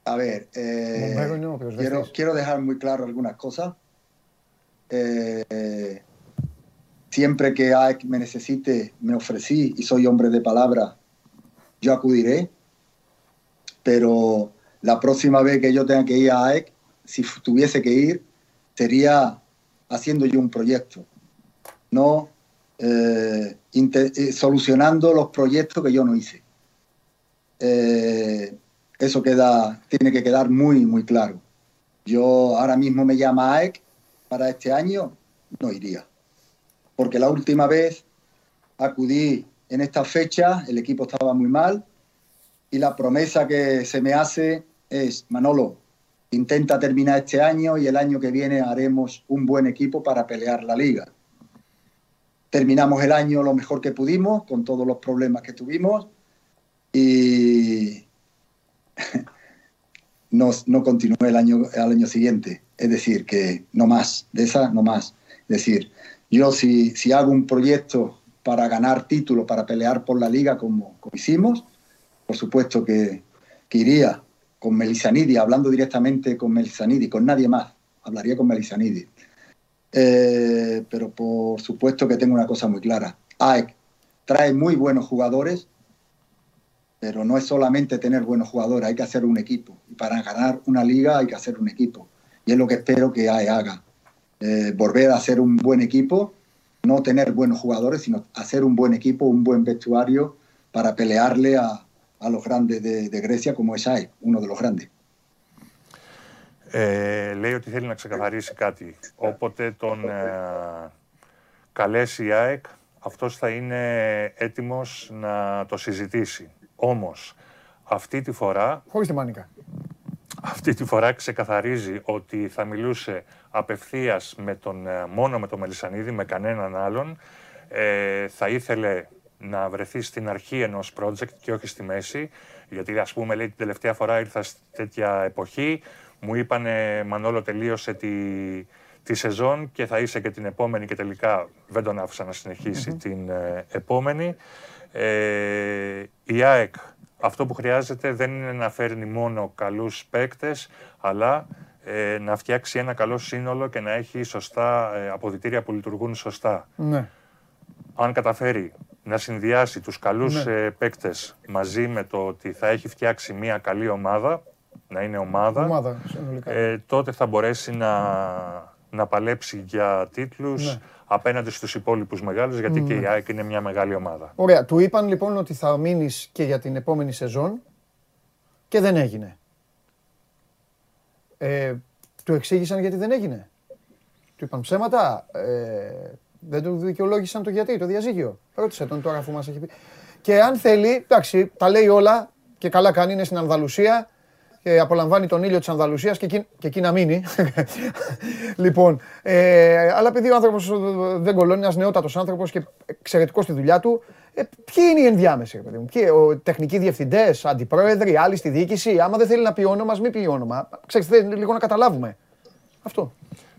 A 0.06 0.16
ver, 0.16 0.48
eh, 0.56 1.38
no, 1.40 1.60
quiero, 2.12 2.34
dejar 2.34 2.62
muy 2.62 2.80
claro 2.80 3.06
algunas 3.06 3.36
cosas. 3.36 3.76
Eh, 4.90 6.02
siempre 7.10 7.54
que 7.54 7.74
AEC 7.74 8.04
me 8.06 8.20
necesite, 8.20 8.94
me 9.02 9.16
ofrecí 9.16 9.74
y 9.78 9.84
soy 9.84 10.06
hombre 10.06 10.30
de 10.30 10.42
palabra, 10.42 10.98
yo 11.82 11.94
acudiré. 11.94 12.50
Pero 13.84 14.52
la 14.82 15.00
próxima 15.00 15.42
vez 15.42 15.60
que 15.60 15.74
yo 15.74 15.86
tenga 15.86 16.06
que 16.06 16.18
ir 16.18 16.32
a 16.32 16.46
AEC, 16.48 16.72
si 17.06 17.24
tuviese 17.44 17.82
que 17.82 17.92
ir, 17.92 18.24
sería 18.76 19.42
haciendo 19.90 20.26
yo 20.26 20.40
un 20.40 20.50
proyecto, 20.50 21.06
no 21.92 22.30
eh, 22.78 23.58
eh, 23.74 24.32
solucionando 24.32 25.14
los 25.14 25.30
proyectos 25.30 25.84
que 25.84 25.92
yo 25.92 26.06
no 26.06 26.16
hice. 26.16 26.44
Eh, 27.60 28.56
eso 29.00 29.22
queda, 29.22 29.82
tiene 29.90 30.12
que 30.12 30.24
quedar 30.24 30.50
muy, 30.50 30.86
muy 30.86 31.04
claro. 31.04 31.42
Yo 32.06 32.58
ahora 32.58 32.78
mismo 32.78 33.04
me 33.06 33.18
llama 33.18 33.58
AEC 33.58 33.82
para 34.28 34.50
este 34.50 34.72
año, 34.72 35.12
no 35.60 35.72
iría. 35.72 36.06
Porque 37.00 37.18
la 37.18 37.30
última 37.30 37.66
vez 37.66 38.04
acudí 38.78 39.46
en 39.70 39.80
esta 39.80 40.04
fecha, 40.04 40.66
el 40.68 40.78
equipo 40.78 41.04
estaba 41.04 41.34
muy 41.34 41.48
mal 41.48 41.86
y 42.70 42.78
la 42.78 42.94
promesa 42.94 43.48
que 43.48 43.86
se 43.86 44.02
me 44.02 44.12
hace 44.12 44.66
es, 44.90 45.26
Manolo, 45.30 45.78
intenta 46.32 46.78
terminar 46.78 47.20
este 47.20 47.42
año 47.42 47.78
y 47.78 47.88
el 47.88 47.96
año 47.96 48.20
que 48.20 48.32
viene 48.32 48.60
haremos 48.60 49.24
un 49.30 49.46
buen 49.46 49.66
equipo 49.66 50.04
para 50.04 50.28
pelear 50.28 50.66
la 50.66 50.76
liga. 50.76 51.08
Terminamos 52.50 53.02
el 53.02 53.14
año 53.14 53.44
lo 53.44 53.54
mejor 53.54 53.80
que 53.80 53.94
pudimos, 53.94 54.44
con 54.44 54.66
todos 54.66 54.86
los 54.86 54.98
problemas 54.98 55.42
que 55.42 55.54
tuvimos, 55.54 56.08
y 56.92 58.04
no, 60.32 60.52
no 60.66 60.84
continué 60.84 61.30
el 61.30 61.38
año, 61.38 61.62
al 61.78 61.92
año 61.92 62.08
siguiente. 62.08 62.62
Es 62.78 62.90
decir, 62.90 63.26
que 63.26 63.64
no 63.72 63.88
más, 63.88 64.28
de 64.34 64.44
esa 64.44 64.70
no 64.74 64.84
más. 64.84 65.16
Es 65.48 65.64
decir, 65.66 65.94
yo 66.30 66.52
si, 66.52 66.92
si 66.92 67.12
hago 67.12 67.32
un 67.32 67.48
proyecto 67.48 68.20
para 68.44 68.68
ganar 68.68 69.08
títulos, 69.08 69.46
para 69.46 69.66
pelear 69.66 70.06
por 70.06 70.20
la 70.20 70.30
liga 70.30 70.58
como, 70.58 70.98
como 71.00 71.16
hicimos, 71.16 71.64
por 72.30 72.36
supuesto 72.38 72.86
que, 72.86 73.24
iría 73.72 74.22
con 74.60 74.76
Melisanidi, 74.76 75.36
hablando 75.36 75.72
directamente 75.72 76.38
con 76.38 76.52
Melisanidi, 76.52 77.10
con 77.10 77.26
nadie 77.26 77.48
más. 77.48 77.74
Hablaría 78.04 78.38
con 78.38 78.46
Melisanidi. 78.46 79.08
Eh, 79.92 80.86
pero 80.90 81.10
por 81.10 81.60
supuesto 81.60 82.08
que 82.08 82.18
tengo 82.18 82.36
una 82.36 82.46
cosa 82.46 82.68
muy 82.68 82.82
clara. 82.82 83.18
AEC 83.40 83.76
trae 84.26 84.54
muy 84.54 84.76
buenos 84.76 85.08
jugadores, 85.08 85.68
pero 87.00 87.26
no 87.26 87.36
es 87.36 87.46
solamente 87.46 87.98
tener 87.98 88.22
buenos 88.22 88.50
jugadores, 88.50 88.88
hay 88.88 88.96
que 88.96 89.04
hacer 89.04 89.26
un 89.26 89.40
equipo. 89.40 89.76
Y 89.90 89.96
para 89.96 90.22
ganar 90.22 90.62
una 90.68 90.84
liga 90.84 91.18
hay 91.18 91.26
que 91.26 91.36
hacer 91.36 91.58
un 91.58 91.68
equipo. 91.68 92.08
Y 92.46 92.52
es 92.52 92.60
lo 92.60 92.68
que 92.68 92.76
espero 92.76 93.12
que 93.12 93.28
AE 93.28 93.50
haga. 93.50 93.84
Eh, 94.42 94.72
volver 94.84 95.08
a 95.12 95.16
hacer 95.16 95.38
un 95.40 95.58
buen 95.58 95.82
equipo, 95.82 96.34
no 96.84 97.02
tener 97.10 97.28
buenos 97.34 97.60
jugadores, 97.60 98.00
sino 98.04 98.18
hacer 98.42 98.64
un 98.64 98.74
buen 98.76 98.94
equipo, 98.94 99.26
un 99.26 99.44
buen 99.44 99.64
vestuario 99.66 100.38
para 100.72 100.96
pelearle 100.96 101.58
a, 101.58 101.70
a 102.20 102.30
los 102.30 102.44
grandes 102.48 102.82
de, 102.82 103.10
de 103.10 103.20
Grecia 103.22 103.54
como 103.54 103.76
es 103.76 103.86
AE, 103.88 104.10
uno 104.22 104.40
de 104.42 104.48
los 104.48 104.58
grandes. 104.60 104.90
Ε, 106.72 107.34
λέει 107.34 107.54
ότι 107.54 107.70
θέλει 107.70 107.88
να 107.88 107.94
ξεκαθαρίσει 107.94 108.54
κάτι. 108.54 108.96
Όποτε 109.16 109.72
τον 109.72 110.10
ε, 110.10 110.92
καλέσει 111.74 112.26
η 112.26 112.32
ΑΕΚ, 112.32 112.66
αυτός 113.00 113.38
θα 113.38 113.50
είναι 113.50 114.24
έτοιμος 114.36 115.10
να 115.14 115.66
το 115.66 115.78
συζητήσει. 115.78 116.50
Όμως, 116.76 117.36
αυτή 117.84 118.22
τη 118.22 118.32
φορά, 118.32 118.84
Χωρίς 118.88 119.08
τη 119.08 119.14
μάνικα. 119.14 119.50
αυτή 120.44 120.74
τη 120.74 120.86
φορά 120.86 121.12
ξεκαθαρίζει 121.14 122.00
ότι 122.04 122.48
θα 122.48 122.66
μιλούσε 122.66 123.24
απευθείας 123.50 124.36
με 124.38 124.56
τον, 124.56 124.88
ε, 124.88 125.06
μόνο 125.06 125.40
με 125.40 125.48
τον 125.48 125.60
Μελισανίδη, 125.60 126.12
με 126.12 126.26
κανέναν 126.26 126.76
άλλον. 126.76 127.20
Ε, 127.70 128.28
θα 128.28 128.50
ήθελε 128.50 129.06
να 129.38 129.70
βρεθεί 129.70 130.02
στην 130.02 130.30
αρχή 130.30 130.62
ενός 130.62 130.94
project 131.00 131.32
και 131.42 131.52
όχι 131.52 131.68
στη 131.68 131.84
μέση, 131.84 132.30
γιατί 132.70 133.00
ας 133.00 133.14
πούμε 133.14 133.36
λέει 133.36 133.48
την 133.48 133.58
τελευταία 133.58 133.94
φορά 133.94 134.20
ήρθα 134.20 134.44
σε 134.44 134.56
τέτοια 134.72 135.24
εποχή, 135.24 135.82
μου 136.20 136.36
είπανε 136.36 137.04
Μανόλο 137.04 137.42
τελείωσε 137.42 137.94
τη, 137.94 138.10
τη 139.04 139.14
σεζόν 139.14 139.72
και 139.72 139.86
θα 139.86 140.00
είσαι 140.00 140.20
και 140.20 140.30
την 140.30 140.46
επόμενη 140.46 140.86
και 140.86 140.96
τελικά 140.96 141.50
δεν 141.68 141.84
τον 141.84 142.00
άφησα 142.00 142.24
να 142.24 142.32
συνεχισει 142.32 142.96
την 142.96 143.30
ε, 143.30 143.66
επόμενη. 143.72 144.36
Ε, 144.92 146.04
η 146.24 146.44
ΑΕΚ 146.44 146.76
αυτό 147.20 147.46
που 147.46 147.54
χρειάζεται 147.54 148.12
δεν 148.12 148.32
είναι 148.32 148.52
να 148.52 148.70
φέρνει 148.70 149.06
μόνο 149.06 149.52
καλούς 149.56 150.06
παίκτες, 150.10 150.70
αλλά 150.98 151.48
ε, 151.92 152.18
να 152.20 152.36
φτιάξει 152.36 152.80
ένα 152.80 152.94
καλό 152.94 153.18
σύνολο 153.18 153.68
και 153.68 153.80
να 153.80 153.92
έχει 153.92 154.24
σωστά 154.24 154.96
ε, 154.96 155.10
αποδητήρια 155.10 155.64
που 155.64 155.72
λειτουργούν 155.72 156.16
σωστά. 156.16 156.68
Ναι. 156.76 157.10
Αν 157.96 158.14
καταφέρει 158.14 158.74
να 159.04 159.18
συνδυάσει 159.18 159.80
τους 159.82 160.00
καλούς 160.00 160.46
Ναι. 160.46 160.52
ε, 160.54 160.70
παίκτες 160.70 161.38
μαζί 161.48 161.88
με 161.88 162.04
το 162.04 162.26
ότι 162.28 162.52
θα 162.54 162.68
έχει 162.68 162.88
φτιάξει 162.88 163.34
μια 163.34 163.58
καλή 163.58 163.90
ομάδα, 163.90 164.42
να 164.88 165.02
είναι 165.02 165.18
ομάδα, 165.18 165.64
Ομάδα 165.64 165.98
συνολικά. 166.08 166.52
ε, 166.52 166.84
τότε 166.86 167.12
θα 167.12 167.26
μπορέσει 167.26 167.72
να, 167.72 168.14
να 168.90 169.06
παλέψει 169.08 169.64
για 169.68 170.08
τίτλους 170.14 170.66
Ναι. 170.66 170.82
απέναντι 171.06 171.50
στους 171.52 171.76
υπόλοιπους 171.76 172.22
μεγάλους, 172.22 172.60
γιατί 172.60 172.82
και 172.82 172.94
η 172.96 173.06
ΑΕΚ 173.06 173.28
είναι 173.28 173.44
μια 173.44 173.62
μεγάλη 173.62 173.96
ομάδα. 173.96 174.32
Ωραία. 174.36 174.66
Του 174.66 174.80
είπαν 174.80 175.08
λοιπόν 175.08 175.38
ότι 175.38 175.54
θα 175.54 175.78
μείνεις 175.78 176.30
και 176.32 176.44
για 176.44 176.60
την 176.60 176.76
επόμενη 176.76 177.12
σεζόν 177.12 177.60
και 178.68 178.80
δεν 178.80 178.96
έγινε. 178.96 179.38
Ε, 181.42 181.74
του 182.24 182.34
εξήγησαν 182.34 182.80
γιατί 182.80 182.96
δεν 182.96 183.12
έγινε. 183.12 183.50
Του 184.36 184.46
είπαν 184.46 184.62
ψέματα. 184.62 185.26
Ε, 185.32 186.12
δεν 186.40 186.64
του 186.64 186.78
δικαιολόγησαν 186.78 187.44
το 187.44 187.50
γιατί, 187.50 187.78
το 187.78 187.86
διαζύγιο. 187.86 188.40
Ρώτησε 188.56 188.86
τον 188.86 189.02
τώρα 189.02 189.18
αφού 189.18 189.32
μας 189.32 189.48
έχει 189.48 189.60
πει. 189.60 189.70
Και 190.22 190.42
αν 190.42 190.56
θέλει, 190.56 190.96
εντάξει, 190.96 191.52
τα 191.58 191.70
λέει 191.70 191.88
όλα 191.88 192.32
και 192.58 192.70
καλά 192.70 192.92
κάνει, 192.92 193.14
είναι 193.14 193.24
στην 193.24 193.38
Ανδαλουσία 193.38 194.10
και 194.64 194.80
απολαμβάνει 194.80 195.28
τον 195.28 195.44
ήλιο 195.44 195.60
της 195.60 195.70
Ανδαλουσίας 195.70 196.18
και 196.18 196.26
εκεί, 196.26 196.46
και 196.60 196.68
εκεί 196.68 196.82
να 196.82 196.92
μείνει. 196.92 197.24
λοιπόν, 198.56 199.02
ε, 199.22 199.92
αλλά 199.92 200.08
επειδή 200.08 200.32
ο 200.32 200.36
άνθρωπος 200.36 200.72
δεν 201.22 201.36
κολώνει, 201.36 201.62
ένας 201.62 201.76
νεότατος 201.76 202.18
άνθρωπος 202.18 202.52
και 202.52 202.62
εξαιρετικός 202.86 203.44
στη 203.44 203.54
δουλειά 203.54 203.80
του, 203.80 204.04
ε, 204.34 204.42
ποιοι 204.74 204.84
είναι 204.92 205.00
οι 205.00 205.06
ενδιάμεσοι, 205.06 205.58
ρε 205.58 205.64
παιδί 205.64 205.78
μου; 205.78 205.86
Ποιοι, 205.94 206.04
ο, 206.14 206.38
τεχνικοί 206.38 206.78
διευθυντές, 206.78 207.46
αντιπρόεδροι, 207.46 208.16
άλλοι 208.18 208.36
στη 208.36 208.50
διοίκηση. 208.50 209.00
Άμα 209.00 209.18
δεν 209.18 209.28
θέλει 209.28 209.44
να 209.44 209.54
πει 209.54 209.64
όνομα, 209.64 209.96
μην 210.02 210.12
πει 210.12 210.28
όνομα. 210.30 210.70
Ξέρετε, 210.86 211.16
θέλει 211.18 211.36
λίγο 211.36 211.54
να 211.54 211.60
καταλάβουμε. 211.60 212.18
Αυτό. 212.84 213.12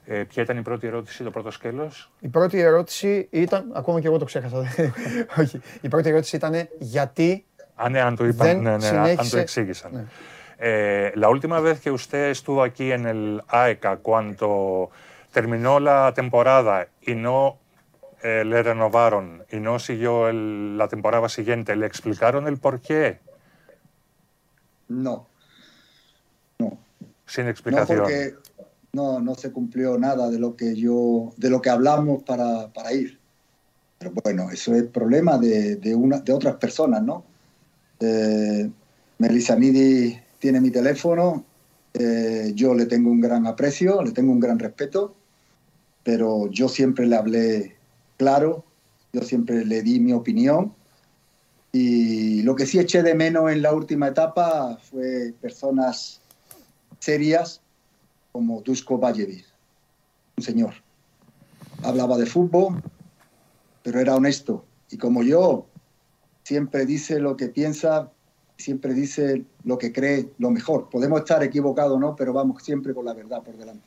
Ε, 0.06 0.22
ποια 0.28 0.42
ήταν 0.42 0.56
η 0.56 0.62
πρώτη 0.62 0.86
ερώτηση, 0.86 1.24
το 1.24 1.30
πρώτο 1.30 1.50
σκέλος; 1.50 2.10
Η 2.20 2.28
πρώτη 2.28 2.60
ερώτηση 2.60 3.28
ήταν. 3.30 3.70
Ακόμα 3.72 4.00
και 4.00 4.06
εγώ 4.06 4.18
το 4.18 4.24
ξέχασα. 4.24 4.56
Όχι. 5.40 5.60
Η 5.80 5.88
πρώτη 5.88 6.08
ερώτηση 6.08 6.36
ήταν 6.36 6.68
γιατί. 6.78 7.44
Ah, 7.84 7.90
ναι, 7.90 8.00
αν 8.00 8.16
το 8.16 8.26
είπαν, 8.26 8.46
Δεν 8.46 8.60
ναι, 8.60 8.70
ναι, 8.70 8.80
συνέχισε- 8.80 9.18
αν 9.20 9.28
το 9.30 9.38
εξήγησαν. 9.38 9.90
Ναι. 9.94 10.04
Eh, 10.62 11.12
la 11.14 11.30
última 11.30 11.58
vez 11.60 11.80
que 11.80 11.90
usted 11.90 12.30
estuvo 12.30 12.62
aquí 12.62 12.92
en 12.92 13.06
el 13.06 13.42
AECA, 13.48 13.96
cuando 13.96 14.90
terminó 15.32 15.80
la 15.80 16.12
temporada 16.14 16.88
y 17.00 17.14
no 17.14 17.56
eh, 18.22 18.44
le 18.44 18.62
renovaron 18.62 19.44
y 19.50 19.56
no 19.56 19.78
siguió 19.78 20.28
el- 20.28 20.76
la 20.76 20.88
temporada 20.88 21.30
siguiente, 21.30 21.74
¿le 21.74 21.86
explicaron 21.86 22.46
el 22.46 22.58
por 22.58 22.80
qué? 22.80 23.18
No, 24.88 25.26
Sin 27.24 27.44
no 27.44 27.50
explicación. 27.50 27.98
porque 28.00 28.34
no, 28.92 29.20
no 29.20 29.34
se 29.36 29.50
cumplió 29.52 29.96
nada 29.96 30.28
de 30.28 30.38
lo 30.38 30.54
que 30.56 30.74
yo, 30.76 31.32
de 31.38 31.48
lo 31.48 31.62
que 31.62 31.70
hablamos 31.70 32.22
para, 32.24 32.68
para 32.68 32.92
ir. 32.92 33.18
Pero 33.98 34.12
bueno, 34.22 34.50
eso 34.50 34.74
es 34.74 34.82
problema 34.84 35.38
de, 35.38 35.76
de, 35.76 35.94
una, 35.94 36.18
de 36.18 36.32
otras 36.32 36.56
personas, 36.56 37.02
¿no? 37.02 37.24
Eh, 38.00 38.68
Melissa 39.18 39.54
Nidi 39.56 40.18
tiene 40.40 40.60
mi 40.60 40.72
teléfono, 40.72 41.44
eh, 41.94 42.52
yo 42.56 42.74
le 42.74 42.86
tengo 42.86 43.10
un 43.10 43.20
gran 43.20 43.46
aprecio, 43.46 44.02
le 44.02 44.10
tengo 44.10 44.32
un 44.32 44.40
gran 44.40 44.58
respeto, 44.58 45.14
pero 46.02 46.50
yo 46.50 46.68
siempre 46.68 47.06
le 47.06 47.16
hablé 47.16 47.76
claro, 48.16 48.64
yo 49.12 49.22
siempre 49.22 49.64
le 49.64 49.82
di 49.82 50.00
mi 50.00 50.12
opinión 50.12 50.74
y 51.72 52.42
lo 52.42 52.56
que 52.56 52.66
sí 52.66 52.78
eché 52.78 53.02
de 53.02 53.14
menos 53.14 53.52
en 53.52 53.62
la 53.62 53.72
última 53.72 54.08
etapa 54.08 54.78
fue 54.90 55.34
personas 55.40 56.20
serias 56.98 57.60
como 58.32 58.60
Dusko 58.62 58.98
Vallevis, 58.98 59.46
un 60.36 60.44
señor. 60.44 60.74
Hablaba 61.82 62.16
de 62.16 62.26
fútbol, 62.26 62.82
pero 63.82 64.00
era 64.00 64.16
honesto. 64.16 64.64
Y 64.90 64.96
como 64.96 65.22
yo, 65.22 65.66
siempre 66.42 66.86
dice 66.86 67.20
lo 67.20 67.36
que 67.36 67.48
piensa, 67.48 68.10
siempre 68.60 68.94
dice 68.94 69.42
lo 69.64 69.76
que 69.78 69.92
cree 69.92 70.28
lo 70.38 70.50
mejor. 70.50 70.88
Podemos 70.90 71.20
estar 71.20 71.42
equivocados, 71.42 71.98
¿no? 71.98 72.14
Pero 72.14 72.32
vamos 72.32 72.62
siempre 72.62 72.94
con 72.94 73.04
la 73.04 73.14
verdad 73.14 73.42
por 73.42 73.56
delante. 73.56 73.84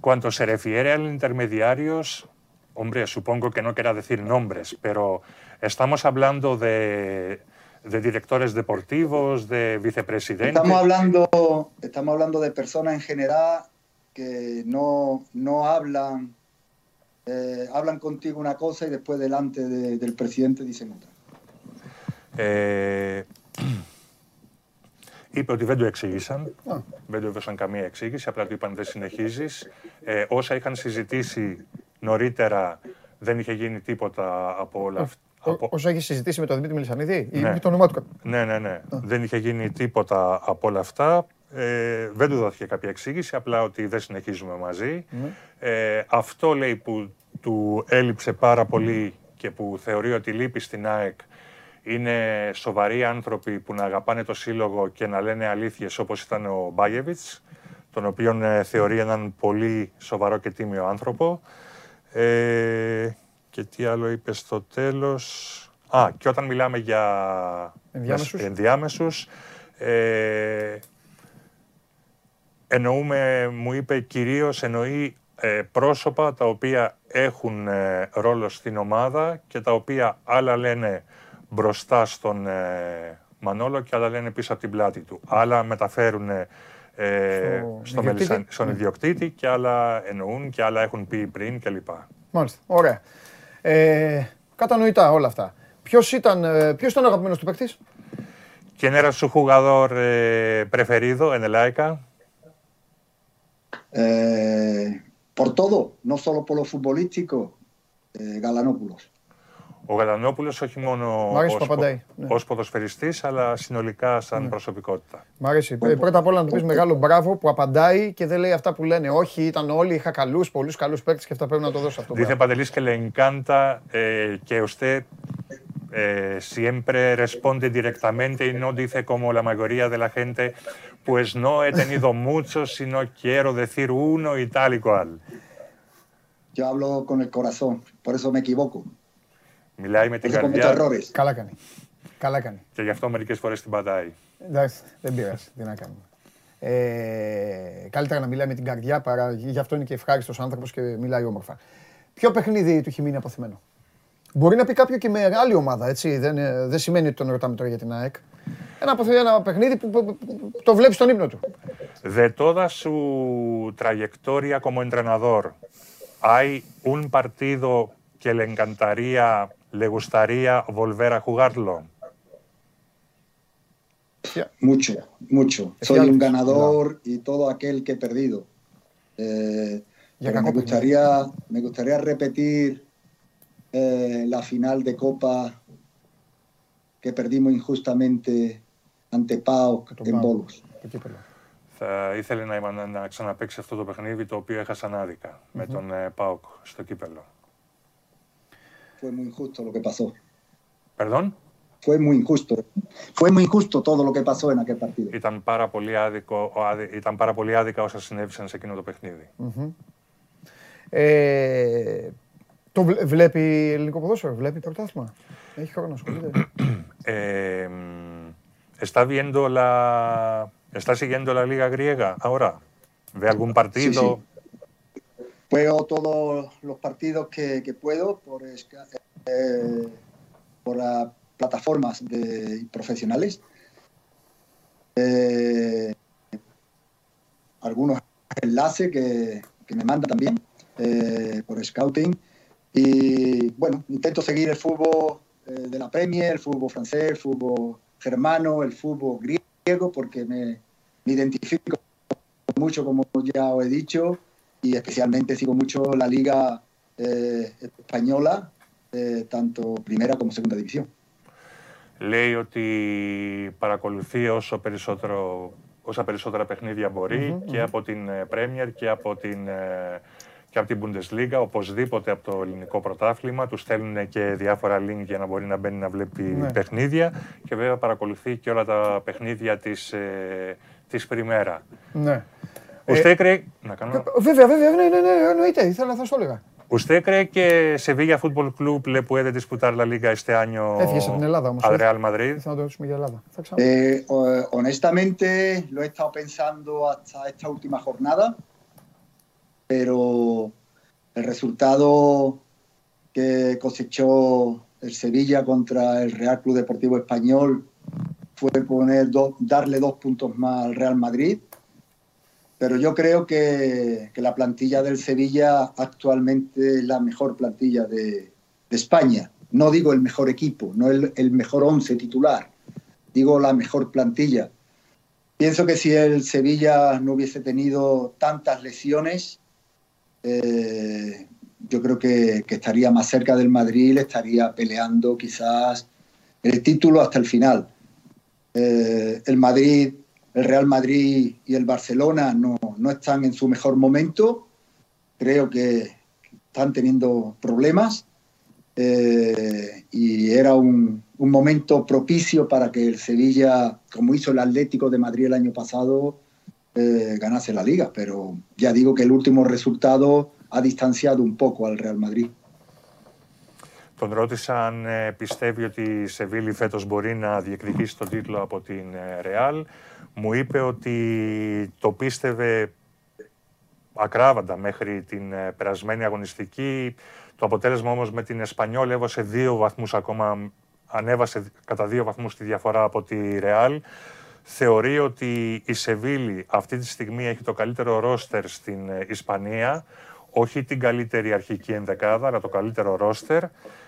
Cuando 0.00 0.30
se 0.30 0.46
refiere 0.46 0.92
a 0.92 0.96
intermediarios, 0.96 2.28
hombre, 2.74 3.06
supongo 3.06 3.50
que 3.50 3.62
no 3.62 3.74
quiera 3.74 3.92
decir 3.94 4.22
nombres, 4.22 4.76
pero 4.80 5.22
estamos 5.62 6.04
hablando 6.04 6.56
de, 6.56 7.40
de 7.84 8.00
directores 8.00 8.54
deportivos, 8.54 9.48
de 9.48 9.78
vicepresidentes. 9.82 10.56
Estamos 10.56 10.78
hablando, 10.78 11.70
estamos 11.82 12.12
hablando 12.12 12.40
de 12.40 12.50
personas 12.50 12.94
en 12.94 13.00
general 13.00 13.62
que 14.12 14.62
no, 14.66 15.24
no 15.32 15.66
hablan, 15.66 16.34
eh, 17.26 17.66
hablan 17.72 17.98
contigo 17.98 18.38
una 18.38 18.54
cosa 18.56 18.86
y 18.86 18.90
después 18.90 19.18
delante 19.18 19.66
de- 19.66 19.96
del 19.98 20.14
presidente 20.14 20.62
dicen 20.64 20.92
otra. 20.92 21.10
Ε, 22.36 23.24
είπε 25.34 25.52
ότι 25.52 25.64
δεν 25.64 25.76
το 25.78 25.84
εξήγησαν, 25.84 26.54
δεν 27.06 27.20
του 27.20 27.26
έδωσαν 27.26 27.56
καμία 27.56 27.84
εξήγηση, 27.84 28.28
απλά 28.28 28.46
του 28.46 28.52
είπαν 28.54 28.74
δεν 28.74 28.84
συνεχίζεις. 28.84 29.70
Ε, 30.04 30.24
όσα 30.28 30.54
είχαν 30.54 30.74
συζητήσει 30.74 31.64
νωρίτερα 32.00 32.80
δεν 33.18 33.38
είχε 33.38 33.52
γίνει 33.52 33.80
τίποτα 33.80 34.56
από 34.58 34.82
όλα 34.82 35.00
αυτά. 35.00 35.18
Ό- 35.46 35.66
Όσο 35.70 35.88
έχει 35.88 36.00
συζητήσει 36.00 36.40
με 36.40 36.46
τον 36.46 36.54
Δημήτρη 36.56 36.74
Μελισανίδη, 36.74 37.28
ή 37.32 37.38
Ναι. 37.38 37.50
με 37.50 37.58
το 37.58 37.68
όνομά 37.68 37.88
του. 37.88 38.06
Ναι, 38.22 38.44
ναι, 38.44 38.58
ναι. 38.58 38.80
Δεν 38.90 39.22
είχε 39.22 39.36
γίνει 39.36 39.70
τίποτα 39.70 40.40
από 40.44 40.68
όλα 40.68 40.80
αυτά. 40.80 41.26
Ε, 41.54 42.08
δεν 42.14 42.28
του 42.28 42.36
δόθηκε 42.36 42.64
κάποια 42.66 42.88
εξήγηση, 42.88 43.36
απλά 43.36 43.62
ότι 43.62 43.86
δεν 43.86 44.00
συνεχίζουμε 44.00 44.54
μαζί. 44.56 45.04
Ε, 45.58 46.02
αυτό 46.06 46.54
λέει 46.54 46.76
που 46.76 47.14
του 47.40 47.84
έλειψε 47.88 48.32
πάρα 48.32 48.64
πολύ 48.64 49.14
και 49.36 49.50
που 49.50 49.78
θεωρεί 49.82 50.12
ότι 50.12 50.32
λείπει 50.32 50.60
στην 50.60 50.86
ΑΕΚ 50.86 51.18
είναι 51.84 52.50
σοβαροί 52.54 53.04
άνθρωποι 53.04 53.58
που 53.60 53.74
να 53.74 53.84
αγαπάνε 53.84 54.24
το 54.24 54.34
σύλλογο 54.34 54.88
και 54.88 55.06
να 55.06 55.20
λένε 55.20 55.46
αλήθειες 55.46 55.98
όπως 55.98 56.22
ήταν 56.22 56.46
ο 56.46 56.70
Μπάγεβιτς, 56.74 57.44
τον 57.92 58.06
οποίον 58.06 58.42
ε, 58.42 58.62
θεωρεί 58.62 58.98
έναν 58.98 59.34
πολύ 59.40 59.92
σοβαρό 59.98 60.38
και 60.38 60.50
τίμιο 60.50 60.86
άνθρωπο. 60.86 61.40
Ε, 62.12 63.08
και 63.50 63.64
τι 63.64 63.84
άλλο 63.84 64.10
είπες 64.10 64.38
στο 64.38 64.60
τέλος; 64.62 65.58
Α, 65.88 66.08
και 66.18 66.28
όταν 66.28 66.44
μιλάμε 66.44 66.78
για 66.78 67.72
Ενδιάμεσους. 67.92 68.40
ενδιάμεσους 68.42 69.28
ε, 69.78 70.78
εννοούμε, 72.68 73.48
μου 73.52 73.72
είπε 73.72 74.00
κυρίως, 74.00 74.62
εννοεί 74.62 75.16
ε, 75.36 75.62
πρόσωπα 75.72 76.34
τα 76.34 76.44
οποία 76.44 76.98
έχουν 77.08 77.68
ε, 77.68 78.08
ρόλο 78.12 78.48
στην 78.48 78.76
ομάδα 78.76 79.40
και 79.46 79.60
τα 79.60 79.72
οποία 79.72 80.18
άλλα 80.24 80.56
λένε 80.56 81.04
μπροστά 81.54 82.04
στον 82.06 82.46
ε, 82.46 83.18
Μανόλο 83.38 83.80
και 83.80 83.96
άλλα 83.96 84.08
λένε 84.08 84.30
πίσω 84.30 84.52
από 84.52 84.60
την 84.62 84.70
πλάτη 84.70 85.00
του. 85.00 85.20
Άλλα 85.26 85.62
μεταφέρουν 85.62 86.30
ε, 86.30 86.46
Στο 86.96 87.80
στο 87.82 88.00
ιδιοκτήτη. 88.00 88.04
Μελισσαν- 88.06 88.46
στον 88.48 88.66
Ναι. 88.66 88.72
ιδιοκτήτη 88.72 89.30
και 89.30 89.48
άλλα 89.48 90.06
εννοούν 90.08 90.50
και 90.50 90.62
άλλα 90.62 90.82
έχουν 90.82 91.06
πει 91.06 91.26
πριν 91.26 91.60
κλπ. 91.60 91.88
Μάλιστα. 92.30 92.58
Ωραία. 92.66 93.00
Ε, 93.60 94.22
κατανοητά 94.56 95.12
όλα 95.12 95.26
αυτά. 95.26 95.54
Ποιος 95.82 96.12
ήταν, 96.12 96.44
ε, 96.44 96.74
ποιος 96.74 96.92
ήταν 96.92 97.04
ο 97.04 97.06
αγαπημένος 97.06 97.38
του 97.38 97.44
παίκτης, 97.44 97.78
¿Quién 98.80 98.94
era 99.02 99.12
su 99.12 99.28
jugador 99.36 99.88
eh, 99.94 100.66
preferido 100.74 101.24
en 101.36 101.42
el 101.48 101.54
AECA? 101.54 101.88
Eh, 103.92 105.02
por 105.38 105.48
todo, 105.54 105.78
no 106.02 106.16
solo 106.18 106.44
por 106.44 106.56
lo 106.60 106.64
futbolístico, 106.64 107.38
eh, 108.14 108.38
Galanópulos. 108.44 109.02
Ο 109.86 109.94
Γαλανόπουλος 109.94 110.60
όχι 110.62 110.80
μόνο 110.80 111.30
Μ' 111.32 111.36
αρέσει 111.36 111.54
ως, 111.54 111.66
που 111.66 111.72
απαντάει, 111.72 112.02
ναι. 112.14 112.26
ως 112.30 112.44
ποδοσφαιριστής, 112.44 113.24
αλλά 113.24 113.56
συνολικά 113.56 114.20
σαν 114.20 114.48
προσωπικότητα. 114.48 115.24
Μ' 115.38 115.46
αρέσει. 115.46 115.78
Ε, 115.82 115.94
Πρώτα 115.94 116.18
απ' 116.18 116.26
όλα 116.26 116.42
να 116.42 116.48
του 116.48 116.54
πεις 116.54 116.62
μεγάλο 116.62 116.94
μπράβο 116.94 117.36
που 117.36 117.48
απαντάει 117.48 118.12
και 118.12 118.26
δεν 118.26 118.38
λέει 118.40 118.52
αυτά 118.52 118.74
που 118.74 118.84
λένε. 118.84 119.10
Όχι, 119.10 119.42
ήταν 119.42 119.70
όλοι, 119.70 119.94
είχα 119.94 120.10
καλούς, 120.10 120.50
πολλούς 120.50 120.76
καλούς 120.76 121.02
παίκτες 121.02 121.26
και 121.26 121.32
αυτά 121.32 121.46
πρέπει 121.46 121.62
να 121.62 121.70
το 121.70 121.78
δώσω 121.78 122.00
αυτό. 122.00 122.14
Dice 122.16 122.36
Panteliz 122.36 122.70
que 122.74 122.80
le 122.80 122.94
encanta 122.94 123.82
eh, 123.92 124.38
que 124.48 124.62
usted 124.62 125.04
eh, 125.92 126.38
siempre 126.40 127.14
responde 127.16 127.70
directamente 127.70 128.46
y 128.46 128.52
no 128.52 128.72
dice 128.72 129.04
como 129.04 129.32
la 129.32 129.42
mayoría 129.42 129.88
de 129.88 129.98
la 129.98 130.10
gente, 130.10 130.54
pues 131.04 131.36
no 131.36 131.62
he 131.64 131.72
tenido 131.72 132.12
muchos, 132.12 132.74
sino 132.74 132.98
quiero 133.20 133.52
decir 133.52 133.90
uno 133.90 134.38
y 134.38 134.46
tal 134.48 134.74
y 134.74 134.80
cual. 134.80 135.20
Yo 136.54 136.66
hablo 136.66 137.04
con 137.04 137.20
el 137.20 137.30
corazón, 137.30 137.82
por 138.02 138.14
eso 138.14 138.32
me 138.32 138.40
equivoco. 138.40 138.84
Μιλάει 139.76 140.08
με 140.08 140.16
Por 140.16 140.20
την 140.20 140.30
eso 140.30 140.34
cometo 140.36 140.40
καρδιά 140.40 140.74
errores. 140.76 141.08
Καλά 141.12 141.32
κάνει. 141.32 141.50
Καλά 142.18 142.40
κάνει. 142.40 142.60
και 142.72 142.82
γι' 142.82 142.90
αυτό 142.90 143.08
μερικές 143.08 143.38
φορές 143.38 143.62
την 143.62 143.70
πατάει. 143.70 144.12
Εντάξει, 144.48 144.80
δεν 145.00 145.14
πειράζει. 145.14 145.44
Τι 145.56 145.62
να 145.64 145.74
κάνουμε. 145.74 146.00
Ε, 146.58 147.88
καλύτερα 147.90 148.20
να 148.20 148.26
μιλάει 148.26 148.46
με 148.46 148.54
την 148.54 148.64
καρδιά 148.64 149.00
παρά 149.00 149.32
γι' 149.32 149.58
αυτό 149.58 149.74
είναι 149.74 149.84
και 149.84 149.94
ευχάριστος 149.94 150.40
άνθρωπος 150.40 150.70
και 150.72 150.80
μιλάει 150.80 151.24
όμορφα. 151.24 151.58
Ποιο 152.14 152.30
παιχνίδι 152.30 152.80
του 152.80 152.88
έχει 152.88 153.02
μείνει 153.02 153.16
αποθυμένο; 153.16 153.60
Μπορεί 154.34 154.56
να 154.56 154.64
πει 154.64 154.72
κάποιο 154.72 154.96
και 154.98 155.08
με 155.08 155.30
άλλη 155.42 155.54
ομάδα, 155.54 155.88
έτσι. 155.88 156.18
Δεν, 156.18 156.38
ε, 156.38 156.66
δεν 156.66 156.78
σημαίνει 156.78 157.06
ότι 157.06 157.16
τον 157.16 157.30
ρωτάμε 157.30 157.54
τώρα 157.54 157.68
για 157.68 157.78
την 157.78 157.92
ΑΕΚ. 157.92 158.14
Ένα, 158.80 158.92
αποθε- 158.92 159.16
ένα 159.16 159.42
παιχνίδι 159.42 159.76
που, 159.76 159.90
που- 159.90 160.04
που- 160.04 160.16
που 160.26 160.50
το 160.62 160.74
βλέπεις 160.74 160.94
στον 160.94 161.08
ύπνο 161.08 161.26
του. 161.26 161.40
De 162.16 162.28
toda 162.36 162.68
su 162.68 162.94
trayectoria 163.82 164.60
como 164.60 164.82
entrenador, 164.82 165.42
¿hay 166.20 166.62
un 166.82 167.00
partido 167.10 167.90
que 168.22 168.34
le 168.34 168.44
encantaría, 168.50 169.48
le 169.73 169.87
gustaría 169.87 170.53
volver 170.79 171.11
a 171.13 171.21
jugarlo? 171.21 171.83
Mucho, 174.61 174.93
mucho. 175.29 175.75
Es 175.79 175.87
Soy 175.87 175.99
que 175.99 176.05
un 176.05 176.09
al- 176.13 176.19
ganador 176.19 176.99
y 177.03 177.17
todo 177.19 177.49
aquel 177.49 177.83
que 177.83 177.93
he 177.93 177.97
perdido. 177.97 178.45
Eh, 179.17 179.83
Ya 180.21 180.31
pero 180.31 180.33
que 180.33 180.41
me 180.43 180.49
Copa- 180.51 180.59
gustaría, 180.61 181.03
me 181.53 181.61
gustaría 181.61 181.97
repetir 181.97 182.83
eh, 183.71 184.25
la 184.27 184.41
final 184.41 184.83
de 184.83 184.93
Copa 184.95 185.35
que 187.01 187.13
perdimos 187.13 187.53
injustamente 187.53 188.61
ante 189.11 189.37
Pau 189.37 189.85
το 189.95 190.03
en 190.05 190.11
Πάο. 190.11 190.21
Bolos. 190.21 190.53
Το 190.81 190.87
κύπελο. 190.87 191.15
θα 191.77 192.15
ήθελε 192.15 192.45
να, 192.45 192.71
να, 192.71 192.85
να 192.85 193.07
ξαναπαίξει 193.07 193.59
αυτό 193.59 193.75
το 193.75 193.85
παιχνίδι 193.85 194.25
το 194.25 194.35
οποίο 194.35 194.59
έχασαν 194.59 194.95
άδικα 194.95 195.41
με 195.51 195.65
τον 195.67 195.91
ε, 195.93 196.09
Πάοκ 196.09 196.43
στο 196.63 196.83
κύπελο. 196.83 197.23
Fue 199.03 199.11
muy 199.11 199.25
injusto 199.25 199.63
lo 199.63 199.71
que 199.71 199.79
pasó. 199.79 200.13
Perdón? 200.95 201.25
Fue 201.81 201.97
muy 202.05 202.15
injusto. 202.21 202.53
Fue 203.19 203.29
muy 203.31 203.43
injusto 203.43 203.81
todo 203.81 204.03
lo 204.03 204.11
que 204.11 204.21
pasó 204.21 204.51
en 204.51 204.59
aquel 204.59 204.77
partido. 204.77 205.09
Ήταν 205.13 205.43
πάρα, 205.43 205.67
πολύ 205.69 205.95
άδικο, 205.95 206.51
ο 206.55 206.61
άδη- 206.65 206.89
ήταν 206.93 207.15
πάρα 207.15 207.33
πολύ 207.33 207.55
άδικα 207.55 207.83
όσα 207.83 207.99
συνέβησαν 207.99 208.47
σε 208.47 208.55
εκείνο 208.57 208.75
το 208.75 208.83
παιχνίδι. 208.83 209.29
Ε, 210.89 212.09
το 212.71 212.83
βλέ- 212.83 213.05
βλέπει 213.05 213.71
ελληνικό 213.73 213.99
ποδόσφαιρο, 213.99 214.35
βλέπει 214.35 214.59
πρωτάθλημα. 214.59 215.13
Έχει 215.55 215.71
χρόνο, 215.71 215.93
ασχολείται. 215.93 216.31
Eh, 217.05 217.67
mm, 217.69 218.27
¿Está 218.85 219.01
viendo 219.13 219.41
la. 219.57 219.67
¿Está 220.79 220.93
siguiendo 221.01 221.29
la 221.33 221.43
Liga 221.51 221.67
Griega 221.75 222.09
ahora? 222.27 222.49
¿Ve 223.21 223.27
algún 223.33 223.51
partido? 223.53 224.03
Juego 225.54 225.84
todos 225.84 226.52
los 226.62 226.80
partidos 226.80 227.28
que, 227.28 227.76
puedo 227.80 228.18
por, 228.18 228.42
eh, 228.44 229.88
las 230.74 231.08
plataformas 231.36 232.02
profesionales. 232.72 233.40
Eh, 234.96 235.94
algunos 237.60 238.00
enlaces 238.42 238.90
que, 238.90 239.42
que 239.64 239.76
me 239.76 239.84
mandan 239.84 240.08
también 240.08 240.40
eh, 240.76 241.44
por 241.46 241.64
scouting. 241.64 242.18
Y 242.72 243.50
bueno, 243.50 243.84
intento 243.90 244.22
seguir 244.22 244.48
el 244.48 244.56
fútbol 244.56 245.20
eh, 245.46 245.68
de 245.68 245.78
la 245.78 245.88
Premier, 245.88 246.32
el 246.32 246.40
fútbol 246.40 246.68
francés, 246.68 247.10
el 247.10 247.16
fútbol 247.16 247.76
germano, 248.00 248.64
el 248.64 248.72
fútbol 248.72 249.20
griego, 249.20 249.92
porque 249.92 250.24
me, 250.24 250.60
me 251.04 251.12
identifico 251.12 251.78
mucho, 252.56 252.84
como 252.84 253.04
ya 253.32 253.54
os 253.54 253.64
he 253.64 253.68
dicho, 253.68 254.18
y 254.66 254.70
especialmente 254.80 255.30
sigo 255.40 255.52
mucho 255.60 255.78
la 256.02 256.06
liga 256.16 256.38
eh, 257.06 257.44
española, 257.80 258.32
eh, 258.98 259.20
tanto 259.34 259.60
primera 259.88 260.14
como 260.18 260.30
segunda 260.38 260.56
división. 260.56 260.86
Λέει 261.98 262.34
ότι 262.34 262.64
παρακολουθεί 263.58 264.28
όσο 264.28 264.58
περισσότερο, 264.58 265.52
όσα 265.82 266.04
περισσότερα 266.04 266.44
παιχνίδια 266.44 266.88
μπορεί 266.88 267.42
και 267.44 267.60
από 267.60 267.82
την 267.82 268.08
ε, 268.08 268.26
Premier 268.30 268.68
και 268.74 268.88
από 268.88 269.16
την, 269.16 269.48
ε, 269.48 270.00
και 270.50 270.58
από 270.58 270.68
την 270.68 270.78
Bundesliga, 270.82 271.38
οπωσδήποτε 271.40 272.10
από 272.10 272.30
το 272.30 272.42
ελληνικό 272.42 272.80
πρωτάθλημα. 272.80 273.46
Του 273.46 273.56
στέλνουν 273.56 274.08
και 274.08 274.20
διάφορα 274.38 274.78
link 274.78 275.04
για 275.04 275.18
να 275.18 275.26
μπορεί 275.26 275.44
να 275.44 275.56
μπαίνει 275.56 275.76
να 275.76 275.88
βλέπει 275.88 276.22
Ναι. 276.22 276.52
παιχνίδια 276.52 277.12
και 277.44 277.54
βέβαια 277.56 277.76
παρακολουθεί 277.76 278.36
και 278.36 278.50
όλα 278.50 278.64
τα 278.64 279.00
παιχνίδια 279.04 279.58
της, 279.58 279.92
ε, 279.92 280.56
της 280.88 281.06
Πριμέρα. 281.06 281.62
ναι. 281.92 282.24
¿Usted 282.86 283.10
eh, 283.10 283.16
cree.? 283.16 283.46
No, 283.62 283.76
no. 283.76 284.04
¿Usted 286.68 287.04
cree 287.04 287.28
que 287.28 287.76
Sevilla 287.78 288.18
Fútbol 288.18 288.54
Club 288.54 288.86
le 288.88 289.02
puede 289.02 289.32
disputar 289.32 289.74
la 289.74 289.86
liga 289.86 290.12
este 290.12 290.34
año 290.34 290.78
al 290.80 291.78
Real 291.78 291.98
Madrid? 291.98 292.36
Eh, 293.58 294.04
honestamente, 294.08 295.66
lo 295.70 295.82
he 295.82 295.86
estado 295.86 296.12
pensando 296.12 296.90
hasta 296.90 297.28
esta 297.28 297.48
última 297.48 297.78
jornada, 297.80 298.34
pero 299.66 300.50
el 301.14 301.24
resultado 301.24 302.38
que 303.12 303.58
cosechó 303.60 304.64
el 304.80 304.92
Sevilla 304.92 305.44
contra 305.44 306.02
el 306.02 306.12
Real 306.12 306.40
Club 306.42 306.56
Deportivo 306.56 306.98
Español 306.98 307.64
fue 308.34 308.50
poner 308.50 309.08
darle 309.38 309.78
dos 309.78 309.94
puntos 309.94 310.36
más 310.36 310.64
al 310.64 310.74
Real 310.74 310.96
Madrid 310.96 311.38
pero 312.66 312.78
yo 312.78 312.94
creo 312.94 313.26
que, 313.26 314.10
la 314.16 314.34
plantilla 314.34 314.82
del 314.82 314.96
Sevilla 314.96 315.64
actualmente 315.76 316.78
es 316.78 316.84
la 316.84 316.98
mejor 316.98 317.36
plantilla 317.36 317.84
de, 317.84 318.32
España. 318.70 319.30
No 319.50 319.70
digo 319.70 319.92
el 319.92 320.00
mejor 320.00 320.30
equipo, 320.30 320.72
no 320.74 320.90
el, 320.90 321.30
mejor 321.30 321.62
once 321.62 321.94
titular, 321.96 322.50
digo 323.12 323.38
la 323.38 323.52
mejor 323.52 323.90
plantilla. 323.90 324.50
Pienso 325.36 325.66
que 325.66 325.76
si 325.76 325.92
el 325.92 326.24
Sevilla 326.24 326.98
no 327.00 327.12
hubiese 327.12 327.40
tenido 327.40 328.14
tantas 328.16 328.62
lesiones, 328.62 329.40
eh, 330.22 331.28
yo 331.68 331.82
creo 331.82 331.98
que, 331.98 332.46
estaría 332.48 332.90
más 332.90 333.10
cerca 333.10 333.36
del 333.36 333.50
Madrid, 333.50 333.98
estaría 333.98 334.54
peleando 334.54 335.18
quizás 335.18 335.86
el 336.42 336.62
título 336.62 337.02
hasta 337.02 337.18
el 337.18 337.26
final. 337.26 337.68
Eh, 338.54 339.20
el 339.26 339.36
Madrid, 339.36 339.92
el 340.33 340.43
Real 340.43 340.65
Madrid 340.65 341.35
y 341.45 341.55
el 341.55 341.65
Barcelona 341.65 342.33
no, 342.33 342.57
no 342.77 342.91
están 342.91 343.25
en 343.25 343.33
su 343.33 343.47
mejor 343.47 343.75
momento. 343.75 344.47
Creo 345.17 345.49
que 345.49 345.97
están 346.47 346.73
teniendo 346.73 347.35
problemas 347.41 348.05
eh, 348.75 349.85
y 349.91 350.31
era 350.31 350.53
un, 350.53 351.03
un 351.17 351.31
momento 351.31 351.85
propicio 351.85 352.47
para 352.47 352.71
que 352.71 352.87
el 352.87 352.97
Sevilla, 352.97 353.79
como 353.91 354.15
hizo 354.15 354.31
el 354.31 354.39
Atlético 354.39 354.89
de 354.89 354.97
Madrid 354.97 355.25
el 355.25 355.33
año 355.33 355.51
pasado, 355.51 356.19
eh, 356.75 357.17
ganase 357.19 357.51
la 357.53 357.63
liga. 357.63 357.91
Pero 357.93 358.37
ya 358.55 358.71
digo 358.71 358.93
que 358.95 359.03
el 359.03 359.11
último 359.11 359.43
resultado 359.43 360.31
ha 360.49 360.61
distanciado 360.61 361.21
un 361.23 361.35
poco 361.35 361.67
al 361.67 361.77
Real 361.77 361.97
Madrid. 361.97 362.29
Τον 363.99 364.13
ρώτησα 364.13 364.65
αν 364.65 364.85
ε, 364.85 365.11
πιστεύει 365.11 365.63
ότι 365.63 365.81
η 365.81 366.07
Σεβίλη 366.07 366.51
φέτος 366.51 366.85
μπορεί 366.85 367.15
να 367.15 367.39
διεκδικήσει 367.41 367.97
τον 367.97 368.09
τίτλο 368.09 368.41
από 368.41 368.61
την 368.61 368.93
ε, 368.93 369.21
Ρεάλ. 369.21 369.65
Μου 370.14 370.32
είπε 370.32 370.60
ότι 370.60 371.72
το 371.78 371.92
πίστευε 371.92 372.72
ακράβαντα 373.94 374.56
μέχρι 374.56 375.02
την 375.02 375.32
ε, 375.32 375.52
περασμένη 375.56 376.04
αγωνιστική. 376.04 376.94
Το 377.36 377.46
αποτέλεσμα 377.46 377.90
όμως 377.90 378.10
με 378.10 378.22
την 378.22 378.40
Εσπανιόλ 378.40 378.90
έβασε 378.90 379.22
δύο 379.22 379.56
βαθμούς 379.56 379.94
ακόμα, 379.94 380.52
ανέβασε 380.86 381.52
κατά 381.64 381.86
δύο 381.86 382.04
βαθμούς 382.04 382.36
τη 382.36 382.44
διαφορά 382.44 382.82
από 382.82 383.02
τη 383.02 383.38
Ρεάλ. 383.38 383.80
Θεωρεί 384.42 384.98
ότι 384.98 385.62
η 385.64 385.72
Σεβίλη 385.72 386.44
αυτή 386.48 386.78
τη 386.78 386.86
στιγμή 386.86 387.26
έχει 387.26 387.42
το 387.42 387.52
καλύτερο 387.52 387.98
ρόστερ 387.98 388.48
στην 388.48 388.88
ε, 388.88 389.06
Ισπανία, 389.08 389.84
όχι 390.30 390.64
την 390.64 390.80
καλύτερη 390.80 391.32
αρχική 391.32 391.72
ενδεκάδα, 391.72 392.26
αλλά 392.26 392.40
το 392.40 392.48
καλύτερο 392.48 392.96
ρόστερ. 392.96 393.42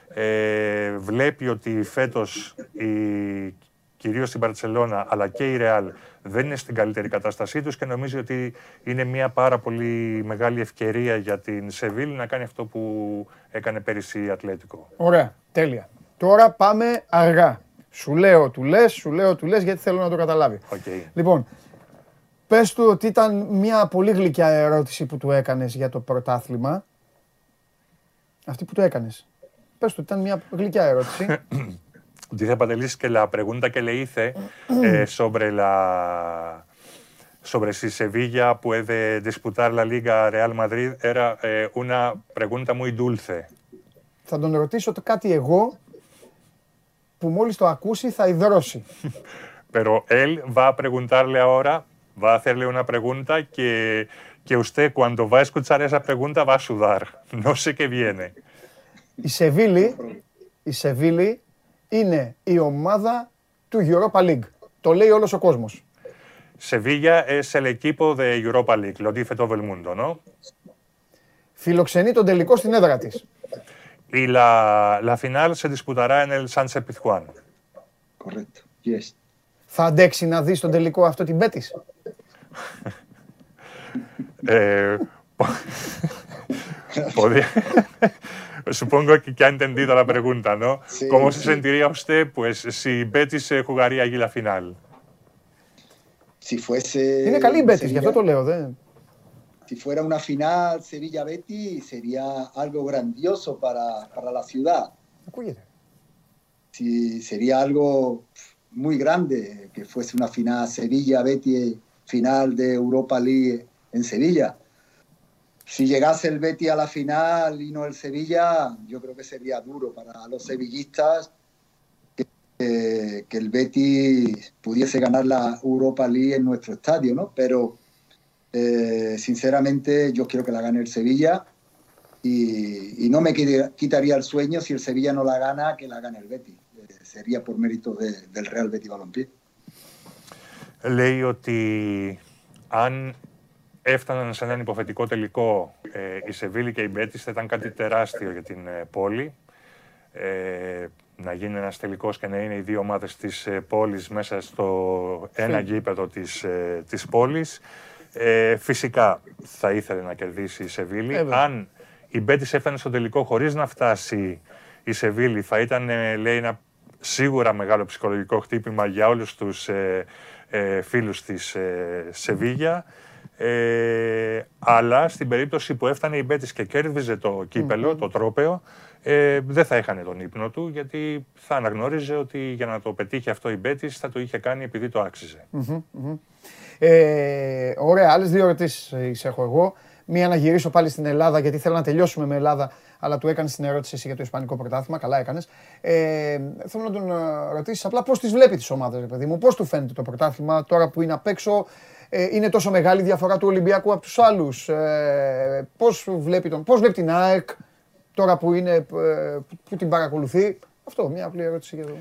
Ε, 0.08 0.96
βλέπει 0.96 1.48
ότι 1.48 1.82
φέτος 1.82 2.54
η, 2.72 2.86
κυρίως 3.96 4.34
η 4.34 4.38
Μπαρτσελώνα 4.38 5.06
αλλά 5.08 5.28
και 5.28 5.52
η 5.52 5.56
Ρεάλ 5.56 5.92
δεν 6.22 6.44
είναι 6.46 6.56
στην 6.56 6.74
καλύτερη 6.74 7.08
κατάστασή 7.08 7.62
τους 7.62 7.76
και 7.76 7.84
νομίζει 7.84 8.18
ότι 8.18 8.54
είναι 8.82 9.04
μια 9.04 9.28
πάρα 9.28 9.58
πολύ 9.58 10.22
μεγάλη 10.24 10.60
ευκαιρία 10.60 11.16
για 11.16 11.38
την 11.38 11.70
Σεβίλη 11.70 12.12
να 12.12 12.26
κάνει 12.26 12.44
αυτό 12.44 12.64
που 12.64 12.80
έκανε 13.50 13.80
πέρυσι 13.80 14.24
η 14.24 14.30
Ατλέτικο. 14.30 14.88
Ωραία, 14.96 15.34
τέλεια. 15.52 15.88
Τώρα 16.16 16.50
πάμε 16.50 17.04
αργά. 17.08 17.60
Σου 17.90 18.16
λέω, 18.16 18.50
του 18.50 18.64
λες, 18.64 18.92
σου 18.92 19.12
λέω, 19.12 19.36
του 19.36 19.46
λες, 19.46 19.62
γιατί 19.62 19.80
θέλω 19.80 20.00
να 20.00 20.08
το 20.08 20.16
καταλάβει. 20.16 20.58
Okay. 20.70 21.02
Λοιπόν, 21.14 21.46
πες 22.46 22.72
του 22.72 22.84
ότι 22.90 23.06
ήταν 23.06 23.46
μια 23.50 23.86
πολύ 23.86 24.10
γλυκιά 24.10 24.48
ερώτηση 24.48 25.06
που 25.06 25.16
του 25.16 25.30
έκανες 25.30 25.74
για 25.74 25.88
το 25.88 26.00
πρωτάθλημα. 26.00 26.84
Αυτή 28.46 28.64
που 28.64 28.72
του 28.72 28.80
έκανες. 28.80 29.26
Πες 29.78 29.94
του 29.94 30.02
ότι 30.02 30.12
ήταν 30.12 30.20
μια 30.20 30.42
γλυκιά 30.50 30.84
ερώτηση. 30.84 31.26
Dice 32.31 32.55
Patelis 32.55 32.95
que 32.95 33.09
la 33.09 33.29
pregunta 33.29 33.71
que 33.71 33.81
le 33.81 33.95
hice 33.95 34.33
eh, 34.69 35.05
sobre 35.07 35.51
la 35.51 36.65
sobre 37.43 37.73
si 37.73 37.89
Sevilla 37.89 38.61
puede 38.61 39.19
disputar 39.21 39.73
la 39.73 39.85
Liga 39.85 40.29
Real 40.29 40.53
Madrid 40.53 40.91
era 41.01 41.37
eh, 41.43 41.69
una 41.73 42.13
pregunta 42.33 42.73
muy 42.73 42.91
dulce. 42.91 43.47
θα 44.23 44.39
τον 44.39 44.55
ρωτήσω 44.55 44.91
το 44.91 45.01
κάτι 45.01 45.33
εγώ 45.33 45.77
που 47.17 47.29
μόλις 47.29 47.57
το 47.57 47.67
ακούσει 47.67 48.09
θα 48.09 48.27
υδρώσει. 48.27 48.83
Pero 49.73 50.03
él 50.09 50.31
va 50.57 50.67
a 50.67 50.75
preguntarle 50.75 51.39
ahora, 51.39 51.73
va 52.21 52.33
a 52.33 52.35
hacerle 52.35 52.65
una 52.67 52.85
pregunta 52.85 53.33
que, 53.55 54.07
que 54.45 54.55
usted 54.57 54.91
cuando 54.93 55.29
va 55.29 55.39
a 55.39 55.41
escuchar 55.47 55.81
esa 55.81 56.01
pregunta 56.07 56.43
va 56.43 56.55
a 56.55 56.59
sudar. 56.59 57.01
No 57.45 57.55
sé 57.55 57.75
qué 57.75 57.87
viene. 57.87 58.33
Η 59.15 59.27
Σεβίλη, 59.27 59.95
η 60.63 60.71
Σεβίλη 60.71 61.41
Είναι 61.88 62.36
η 62.42 62.58
ομάδα 62.58 63.30
του 63.68 63.78
Europa 63.90 64.20
League. 64.20 64.48
Το 64.80 64.92
λέει 64.92 65.10
όλος 65.10 65.32
ο 65.32 65.38
κόσμος. 65.38 65.84
Σεβίλια 66.58 67.28
εσελικίποτε 67.28 68.40
Europa 68.44 68.74
League. 68.74 68.96
Λόγεται 68.98 69.20
η 69.20 69.24
Φετοβελμούντο, 69.24 69.90
ενώ. 69.90 70.20
Φιλοξενεί 71.52 72.12
τον 72.12 72.24
τελικό 72.24 72.56
στην 72.56 72.74
έδρα 72.74 72.98
της. 72.98 73.24
Η 74.06 74.26
La 74.30 75.16
Final 75.20 75.54
se 75.54 75.68
disputará 75.68 76.22
en 76.22 76.32
el 76.32 76.48
Sanse 76.48 76.80
Pifcoan. 76.80 77.22
Correcto. 78.24 78.60
Θα 79.66 79.84
αντέξει 79.84 80.26
να 80.26 80.42
δεις 80.42 80.60
τον 80.60 80.70
τελικό 80.70 81.04
αυτό 81.04 81.24
την 81.24 81.38
πέτης; 81.38 81.74
ε, 84.46 84.96
Πό. 85.36 85.46
supongo 88.72 89.12
que, 89.20 89.44
ha 89.44 89.48
entendido 89.48 89.94
la 89.94 90.06
pregunta, 90.06 90.56
¿no? 90.56 90.80
¿Cómo 91.10 91.32
se 91.32 91.40
sentiría 91.40 91.88
usted 91.88 92.30
pues, 92.32 92.58
si 92.70 93.04
Betis 93.04 93.44
se 93.44 93.62
jugaría 93.62 94.02
allí 94.02 94.16
la 94.16 94.28
final? 94.28 94.76
Si 96.38 96.58
fuese. 96.58 97.24
Tiene 97.24 97.40
Cali 97.40 97.62
Betis, 97.62 97.92
leo. 97.92 98.50
¿eh? 98.50 98.74
Si 99.66 99.74
fuera 99.74 100.02
una 100.02 100.20
final 100.20 100.82
Sevilla-Betis, 100.82 101.86
sería 101.86 102.44
algo 102.54 102.84
grandioso 102.84 103.58
para, 103.58 104.08
para 104.14 104.30
la 104.30 104.44
ciudad. 104.44 104.92
Si 106.70 107.20
sería 107.20 107.60
algo 107.60 108.24
muy 108.70 108.96
grande 108.96 109.70
que 109.72 109.84
fuese 109.84 110.16
una 110.16 110.28
final 110.28 110.68
Sevilla-Betis, 110.68 111.76
final 112.04 112.54
de 112.54 112.74
Europa 112.74 113.18
League 113.18 113.66
en 113.92 114.04
Sevilla 114.04 114.56
Si 115.65 115.85
llegase 115.85 116.27
el 116.27 116.39
Betis 116.39 116.69
a 116.69 116.75
la 116.75 116.87
final 116.87 117.61
y 117.61 117.71
no 117.71 117.85
el 117.85 117.93
Sevilla, 117.93 118.75
yo 118.87 118.99
creo 119.01 119.15
que 119.15 119.23
sería 119.23 119.61
duro 119.61 119.93
para 119.93 120.27
los 120.27 120.43
sevillistas 120.43 121.31
que, 122.15 122.25
que- 122.57 123.25
que 123.29 123.37
el 123.37 123.49
Betis 123.49 124.53
pudiese 124.61 124.99
ganar 124.99 125.25
la 125.25 125.59
Europa 125.63 126.07
League 126.07 126.35
en 126.35 126.43
nuestro 126.43 126.73
estadio, 126.73 127.15
¿no? 127.15 127.31
Pero 127.33 127.77
eh, 128.51 129.15
sinceramente 129.17 130.11
yo 130.11 130.27
quiero 130.27 130.43
que 130.45 130.51
la 130.51 130.61
gane 130.61 130.79
el 130.81 130.87
Sevilla 130.87 131.45
y, 132.21 133.05
y 133.05 133.09
no 133.09 133.21
me 133.21 133.33
quite- 133.33 133.71
quitaría 133.77 134.15
el 134.17 134.23
sueño 134.23 134.59
si 134.59 134.73
el 134.73 134.79
Sevilla 134.79 135.13
no 135.13 135.23
la 135.23 135.37
gana, 135.39 135.75
que 135.77 135.87
la 135.87 136.01
gane 136.01 136.19
el 136.19 136.27
Betis. 136.27 136.55
Eh, 136.77 136.87
sería 137.03 137.43
por 137.45 137.57
mérito 137.57 137.93
de- 137.93 138.27
del 138.33 138.45
Real 138.45 138.69
Betis 138.69 138.89
Balompié. 138.89 139.27
λέει 140.83 141.21
ότι 141.23 141.59
αν 142.67 143.13
έφταναν 143.88 144.34
σε 144.34 144.44
έναν 144.44 144.60
υποθετικό 144.60 145.06
τελικό 145.06 145.74
ε, 145.92 146.00
η 146.26 146.32
Σεβίλη 146.32 146.72
και 146.72 146.82
η 146.82 146.88
Μπέτης 146.90 147.22
θα 147.22 147.30
ήταν 147.30 147.46
κάτι 147.46 147.70
τεράστιο 147.70 148.30
για 148.32 148.42
την 148.42 148.66
ε, 148.66 148.84
πόλη. 148.90 149.34
Ε, 150.12 150.86
να 151.16 151.32
γίνει 151.32 151.58
ένας 151.58 151.78
τελικός 151.78 152.18
και 152.18 152.26
να 152.26 152.36
είναι 152.36 152.54
οι 152.54 152.60
δύο 152.60 152.78
ομάδες 152.78 153.16
της 153.16 153.46
ε, 153.46 153.60
πόλης 153.60 154.08
μέσα 154.08 154.40
στο 154.40 155.30
ένα 155.34 155.60
γήπεδο 155.60 156.06
της, 156.06 156.44
ε, 156.44 156.84
της 156.88 157.06
πόλης. 157.06 157.60
Ε, 158.12 158.56
φυσικά 158.56 159.20
θα 159.44 159.72
ήθελε 159.72 160.02
να 160.02 160.14
κερδίσει 160.14 160.64
η 160.64 160.68
Σεβίλη. 160.68 161.14
Ε, 161.14 161.16
βέβαια. 161.16 161.42
αν 161.42 161.68
η 162.08 162.20
Μπέτης 162.20 162.54
έφτανε 162.54 162.76
στο 162.76 162.90
τελικό 162.90 163.24
χωρίς 163.24 163.54
να 163.54 163.66
φτάσει 163.66 164.40
η 164.84 164.92
Σεβίλη 164.92 165.42
θα 165.42 165.60
ήταν, 165.60 165.88
ε, 165.88 166.16
λέει, 166.16 166.36
ένα 166.36 166.60
σίγουρα 167.00 167.52
μεγάλο 167.52 167.84
ψυχολογικό 167.84 168.40
χτύπημα 168.40 168.86
για 168.86 169.08
όλους 169.08 169.34
τους 169.34 169.68
ε, 169.68 170.04
ε, 170.48 170.82
φίλους 170.82 171.22
της 171.22 171.54
ε, 171.54 172.06
Σεβίγια. 172.10 172.84
Ε, 173.36 174.40
αλλά 174.58 175.08
στην 175.08 175.28
περίπτωση 175.28 175.74
που 175.74 175.86
έφτανε 175.86 176.16
η 176.16 176.22
Μπέτης 176.26 176.52
και 176.52 176.64
κέρδιζε 176.64 177.16
το 177.16 177.44
κυπελο 177.48 177.96
το 177.96 178.08
τρόπεο, 178.08 178.62
ε, 179.02 179.40
δεν 179.46 179.64
θα 179.64 179.76
έχανε 179.76 180.02
τον 180.02 180.20
ύπνο 180.20 180.50
του, 180.50 180.68
γιατί 180.68 181.26
θα 181.34 181.56
αναγνώριζε 181.56 182.14
ότι 182.14 182.38
για 182.38 182.66
να 182.66 182.80
το 182.80 182.92
πετύχει 182.92 183.30
αυτό 183.30 183.50
η 183.50 183.56
Μπέτης 183.56 183.98
θα 183.98 184.08
το 184.08 184.20
είχε 184.20 184.38
κάνει 184.38 184.64
επειδή 184.64 184.88
το 184.88 185.00
άξιζε. 185.00 185.46
Ε, 186.78 187.72
ωραία, 187.78 188.10
άλλες 188.12 188.30
δύο 188.30 188.44
ερωτήσεις 188.44 189.24
έχω 189.24 189.42
εγώ. 189.42 189.74
Μία 190.08 190.28
να 190.28 190.36
γυρίσω 190.36 190.70
πάλι 190.70 190.88
στην 190.88 191.06
Ελλάδα, 191.06 191.38
γιατί 191.38 191.58
θέλω 191.58 191.74
να 191.74 191.82
τελειώσουμε 191.82 192.26
με 192.26 192.36
Ελλάδα, 192.36 192.70
αλλά 192.98 193.18
του 193.18 193.28
έκανες 193.28 193.54
την 193.54 193.64
ερώτηση 193.64 193.94
εσύ 193.94 194.06
για 194.06 194.16
το 194.16 194.22
Ισπανικό 194.22 194.56
πρωτάθλημα. 194.56 194.98
Καλά 194.98 195.18
έκανες. 195.18 195.48
Ε, 195.80 196.38
θέλω 196.66 196.84
να 196.84 196.90
τον 196.90 197.10
ε, 197.10 197.14
ρωτήσεις 197.52 197.84
απλά 197.84 198.02
πώς 198.02 198.18
τις 198.18 198.32
βλέπει 198.32 198.56
τις 198.56 198.70
ομάδες, 198.70 199.06
παιδί 199.06 199.26
μου. 199.26 199.38
Πώς 199.38 199.54
του 199.54 199.64
φαίνεται 199.64 199.92
το 199.92 200.02
πρωτάθλημα 200.02 200.64
τώρα 200.64 200.88
που 200.88 201.02
είναι 201.02 201.12
απ' 201.12 201.26
έξω; 201.26 201.66
Ε, 202.08 202.28
είναι 202.30 202.48
τόσο 202.48 202.70
μεγάλη 202.70 203.00
η 203.00 203.04
διαφορά 203.04 203.38
του 203.38 203.48
Ολυμπιακού 203.48 203.92
από 203.92 204.06
του 204.06 204.22
άλλου. 204.22 204.48
Ε, 204.66 205.62
πώ 205.76 205.86
βλέπει, 206.18 206.48
τον, 206.48 206.64
πώς 206.64 206.78
βλέπει 206.78 206.94
την 206.94 207.10
ΑΕΚ 207.10 207.50
τώρα 208.14 208.36
που, 208.36 208.54
είναι, 208.54 208.74
ε, 208.74 208.80
που, 208.80 208.96
που 209.70 209.76
την 209.76 209.88
παρακολουθεί. 209.88 210.58
Αυτό, 210.84 211.08
μια 211.08 211.26
απλή 211.26 211.42
ερώτηση 211.42 211.76
για, 211.76 211.84
το, 211.84 211.92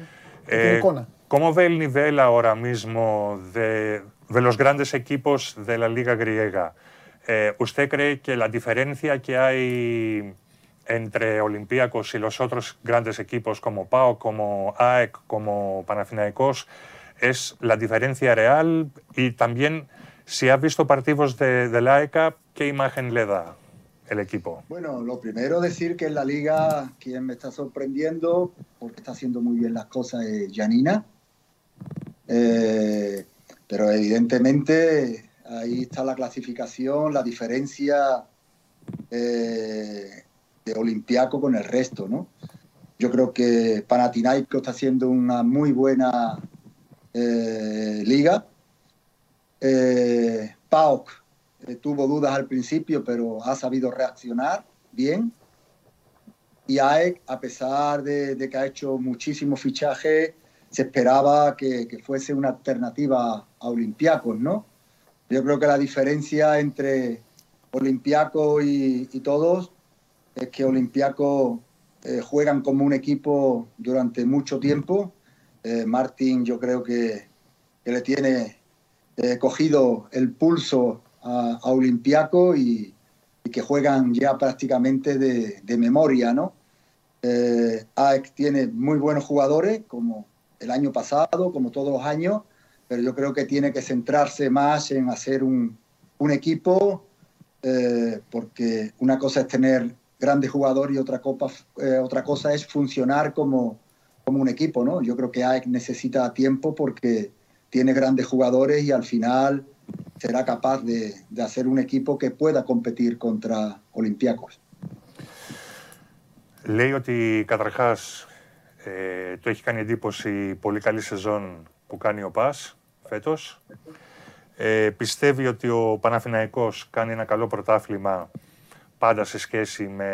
για 0.48 0.58
την 0.58 0.74
Eh, 0.74 0.78
εικόνα. 0.78 1.08
¿Cómo 1.28 1.54
ve 1.54 1.66
el 1.66 1.80
nivel 1.80 2.20
ahora 2.20 2.54
mismo 2.56 3.40
de, 3.54 4.04
de 4.30 4.42
los 4.42 4.58
grandes 4.58 4.94
equipos 4.94 5.56
de 5.68 5.78
la 5.78 5.90
Liga 5.90 6.14
griega? 6.16 6.76
Eh, 7.28 7.56
¿Usted 7.58 7.90
cree 7.90 8.20
que 8.22 8.36
la 8.38 8.48
diferencia 8.48 9.22
que 9.22 9.38
hay 9.38 10.34
entre 10.86 11.42
Olympiacos 11.42 12.14
y 12.14 12.20
los 12.20 12.40
otros 12.40 12.78
grandes 12.84 13.18
equipos 13.20 13.60
como 13.60 13.88
PAO, 13.88 14.20
como 14.20 14.76
AEK, 14.78 15.20
como 15.26 15.84
Panathinaikos, 15.88 16.68
es 17.20 17.56
la 17.60 17.78
diferencia 17.78 18.36
real? 18.36 18.92
Y 19.16 19.32
también, 19.32 19.88
si 20.26 20.50
ha 20.50 20.58
visto 20.58 20.88
partidos 20.88 21.38
de, 21.38 21.82
la 21.82 21.98
AECA, 21.98 22.36
¿qué 22.54 22.68
imagen 22.68 23.14
le 23.14 23.26
da 23.26 23.56
el 24.10 24.20
equipo? 24.20 24.64
Bueno, 24.70 25.02
lo 25.02 25.20
primero 25.20 25.60
decir 25.60 25.96
que 25.96 26.06
en 26.06 26.16
la 26.16 26.26
liga 26.26 26.92
quien 27.00 27.26
me 27.26 27.34
está 27.34 27.52
sorprendiendo, 27.52 28.54
porque 28.80 28.98
está 28.98 29.12
haciendo 29.12 29.42
muy 29.42 29.60
bien 29.60 29.74
las 29.74 29.86
cosas, 29.86 30.26
es 30.26 30.52
Janina. 30.54 31.06
Eh, 32.28 33.26
pero 33.68 33.92
evidentemente 33.92 35.30
ahí 35.46 35.84
está 35.84 36.04
la 36.04 36.16
clasificación, 36.16 37.14
la 37.14 37.24
diferencia 37.24 38.24
eh, 39.12 40.24
de 40.66 40.74
Olimpiaco 40.74 41.40
con 41.40 41.56
el 41.56 41.64
resto, 41.64 42.08
¿no? 42.08 42.28
Yo 42.98 43.12
creo 43.12 43.34
que 43.34 43.84
Panathinaikos 43.88 44.62
está 44.62 44.72
haciendo 44.72 45.10
una 45.10 45.44
muy 45.44 45.72
buena 45.74 46.40
eh, 47.18 48.04
liga. 48.06 48.46
Eh, 49.62 50.54
PAOK 50.68 51.24
eh, 51.68 51.76
tuvo 51.76 52.08
dudas 52.08 52.36
al 52.36 52.46
principio, 52.46 53.04
pero 53.04 53.42
ha 53.42 53.56
sabido 53.56 53.90
reaccionar 53.90 54.66
bien. 54.92 55.32
Y 56.68 56.80
AEK, 56.80 57.22
a 57.28 57.40
pesar 57.40 58.04
de, 58.04 58.50
que 58.50 58.58
ha 58.58 58.66
hecho 58.66 58.98
muchísimos 58.98 59.62
fichajes, 59.62 60.34
se 60.70 60.82
esperaba 60.82 61.56
que, 61.56 61.88
fuese 62.04 62.34
una 62.34 62.50
alternativa 62.50 63.48
a 63.60 63.70
Olympiacos, 63.70 64.38
¿no? 64.38 64.66
Yo 65.30 65.44
creo 65.44 65.58
que 65.58 65.68
la 65.68 65.78
diferencia 65.78 66.60
entre 66.60 67.22
Olympiacos 67.72 68.64
y, 68.64 69.08
y 69.12 69.20
todos 69.22 69.72
es 70.36 70.50
que 70.50 70.66
Olympiacos 70.66 71.60
eh, 72.06 72.22
juegan 72.22 72.62
como 72.62 72.86
un 72.86 72.94
equipo 72.94 73.68
durante 73.80 74.26
mucho 74.26 74.60
tiempo. 74.60 75.12
Eh, 75.66 75.84
Martín 75.88 76.46
yo 76.46 76.60
creo 76.60 76.84
que, 76.84 77.28
le 77.86 78.02
tiene 78.02 78.58
eh, 79.18 79.40
cogido 79.40 80.08
el 80.12 80.32
pulso 80.32 81.02
a, 81.24 81.60
a 81.62 81.72
Olympiaco 81.72 82.56
y, 82.56 82.94
que 83.52 83.62
juegan 83.62 84.14
ya 84.14 84.38
prácticamente 84.38 85.18
de, 85.18 85.78
memoria, 85.78 86.34
¿no? 86.34 86.54
Eh, 87.22 87.86
AEK 87.96 88.34
tiene 88.34 88.68
muy 88.68 89.00
buenos 89.00 89.24
jugadores, 89.24 89.82
como 89.88 90.26
el 90.60 90.72
año 90.72 90.92
pasado, 90.92 91.52
como 91.52 91.72
todos 91.72 91.92
los 91.92 92.06
años, 92.06 92.42
pero 92.88 93.02
yo 93.02 93.16
creo 93.16 93.34
que 93.34 93.46
tiene 93.46 93.72
que 93.72 93.82
centrarse 93.82 94.50
más 94.50 94.92
en 94.92 95.10
hacer 95.10 95.44
un, 95.44 95.78
equipo, 96.32 97.06
eh, 97.62 98.20
porque 98.32 98.94
una 99.00 99.18
cosa 99.18 99.42
es 99.42 99.48
tener 99.48 99.96
grandes 100.20 100.50
jugadores 100.50 100.96
y 100.96 101.00
otra, 101.00 101.22
eh, 101.78 101.98
otra 101.98 102.24
cosa 102.24 102.54
es 102.54 102.66
funcionar 102.66 103.34
como, 103.34 103.80
como 104.25 104.41
un 104.41 104.49
equipo, 104.49 104.85
¿no? 104.85 105.03
Yo 105.03 105.17
creo 105.17 105.31
que 105.31 105.45
AEK 105.45 105.67
necesita 105.67 106.33
tiempo 106.35 106.75
porque 106.75 107.31
tiene 107.69 107.93
grandes 107.93 108.27
jugadores 108.27 108.85
y 108.85 108.93
al 108.93 109.05
final 109.05 109.65
será 110.19 110.45
capaz 110.45 110.79
de, 110.83 111.15
de 111.29 111.43
hacer 111.43 111.67
un 111.67 111.79
equipo 111.79 112.19
que 112.19 112.31
pueda 112.31 112.65
competir 112.65 113.19
contra 113.19 113.81
Olympiacos. 113.93 114.61
Λέει 116.65 116.93
ότι 116.93 117.45
καταρχάς 117.47 118.27
ε, 118.85 119.37
το 119.37 119.51
έχει 119.51 119.63
κάνει 119.63 119.81
εντύπωση 119.81 120.49
η 120.49 120.55
πολύ 120.55 120.81
καλή 120.81 121.01
σεζόν 121.01 121.69
που 121.87 121.97
κάνει 121.97 122.23
ο 122.23 122.31
ΠΑΣ 122.31 122.79
φέτος. 123.09 123.63
Ε, 124.57 124.91
πιστεύει 124.97 125.47
ότι 125.47 125.69
ο 125.69 125.99
Παναθηναϊκός 126.01 126.89
κάνει 126.91 127.13
ένα 127.13 127.25
καλό 127.25 127.47
πρωτάθλημα 127.47 128.31
πάντα 128.99 129.25
σε 129.25 129.39
σχέση 129.39 129.89
με 129.89 130.11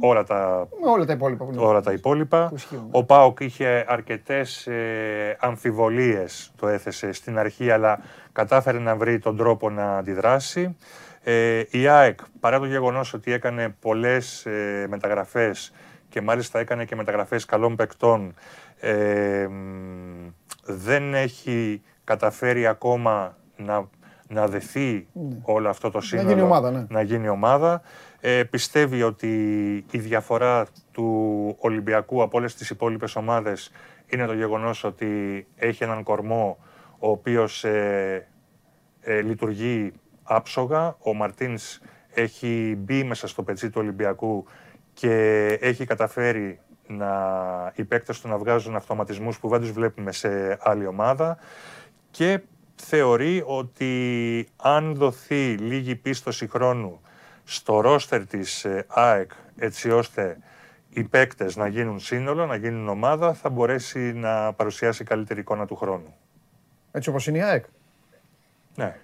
όλα 0.00 0.24
τα, 0.24 0.68
Με 0.82 0.90
όλα 0.90 1.04
τα 1.04 1.12
υπόλοιπα. 1.12 1.44
που 1.44 1.52
είναι. 1.52 1.62
όλα 1.62 1.80
τα 1.80 1.92
υπόλοιπα. 1.92 2.48
Που 2.48 2.54
ισχύουν. 2.54 2.88
Ο 2.90 3.04
ΠΑΟΚ 3.04 3.40
είχε 3.40 3.84
αρκετές 3.88 4.66
ε, 4.66 5.36
αμφιβολίες, 5.40 6.52
το 6.56 6.68
έθεσε 6.68 7.12
στην 7.12 7.38
αρχή, 7.38 7.70
αλλά 7.70 7.98
κατάφερε 8.32 8.78
να 8.78 8.96
βρει 8.96 9.18
τον 9.18 9.36
τρόπο 9.36 9.70
να 9.70 9.96
αντιδράσει. 9.96 10.76
Ε, 11.22 11.62
η 11.70 11.86
ΑΕΚ, 11.88 12.18
παρά 12.40 12.58
το 12.58 12.66
γεγονός 12.66 13.14
ότι 13.14 13.32
έκανε 13.32 13.74
πολλές 13.80 14.46
ε, 14.46 14.86
μεταγραφές 14.88 15.72
και 16.08 16.20
μάλιστα 16.20 16.58
έκανε 16.58 16.84
και 16.84 16.96
μεταγραφές 16.96 17.44
καλών 17.44 17.76
παικτών, 17.76 18.34
ε, 18.80 19.46
μ, 19.50 20.30
δεν 20.64 21.14
έχει 21.14 21.82
καταφέρει 22.04 22.66
ακόμα 22.66 23.36
να, 23.56 23.88
να 24.28 24.46
δεθεί 24.46 25.06
όλο 25.42 25.68
αυτό 25.68 25.90
το 25.90 26.00
σύνολο. 26.00 26.28
γίνει 26.28 26.40
ομάδα, 26.40 26.70
ναι. 26.70 26.86
να 26.88 27.02
γίνει 27.02 27.28
ομάδα. 27.28 27.82
Ε, 28.26 28.44
πιστεύει 28.44 29.02
ότι 29.02 29.28
η 29.90 29.98
διαφορά 29.98 30.66
του 30.92 31.56
Ολυμπιακού 31.58 32.22
από 32.22 32.38
όλες 32.38 32.54
τις 32.54 32.70
υπόλοιπες 32.70 33.16
ομάδες 33.16 33.72
είναι 34.06 34.26
το 34.26 34.34
γεγονός 34.34 34.84
ότι 34.84 35.46
έχει 35.56 35.84
έναν 35.84 36.02
κορμό 36.02 36.58
ο 36.98 37.10
οποίος 37.10 37.64
ε, 37.64 38.28
ε, 39.00 39.20
λειτουργεί 39.20 39.92
άψογα. 40.22 40.96
Ο 40.98 41.14
Μαρτίνς 41.14 41.80
έχει 42.14 42.74
μπει 42.78 43.04
μέσα 43.04 43.26
στο 43.26 43.42
πετσί 43.42 43.70
του 43.70 43.80
Ολυμπιακού 43.80 44.44
και 44.92 45.46
έχει 45.60 45.84
καταφέρει 45.84 46.60
να, 46.86 47.12
οι 47.74 47.84
παίκτες 47.84 48.20
του 48.20 48.28
να 48.28 48.38
βγάζουν 48.38 48.76
αυτοματισμούς 48.76 49.38
που 49.38 49.48
δεν 49.48 49.60
τους 49.60 49.72
βλέπουμε 49.72 50.12
σε 50.12 50.58
άλλη 50.60 50.86
ομάδα. 50.86 51.38
Και 52.10 52.40
θεωρεί 52.74 53.42
ότι 53.46 54.46
αν 54.56 54.94
δοθεί 54.94 55.54
λίγη 55.56 55.96
πίστοση 55.96 56.48
χρόνου 56.48 57.00
στο 57.44 57.80
ρόστερ 57.80 58.26
της 58.26 58.64
ε, 58.64 58.84
ΑΕΚ 58.88 59.30
έτσι 59.56 59.90
ώστε 59.90 60.38
οι 60.88 61.02
παίκτες 61.02 61.56
να 61.56 61.66
γίνουν 61.66 62.00
σύνολο, 62.00 62.46
να 62.46 62.56
γίνουν 62.56 62.88
ομάδα, 62.88 63.34
θα 63.34 63.50
μπορέσει 63.50 63.98
να 63.98 64.52
παρουσιάσει 64.52 65.04
καλύτερη 65.04 65.40
εικόνα 65.40 65.66
του 65.66 65.76
χρόνου. 65.76 66.14
Έτσι 66.92 67.08
όπως 67.08 67.26
είναι 67.26 67.38
η 67.38 67.42
ΑΕΚ. 67.42 67.64
Ναι. 68.74 68.96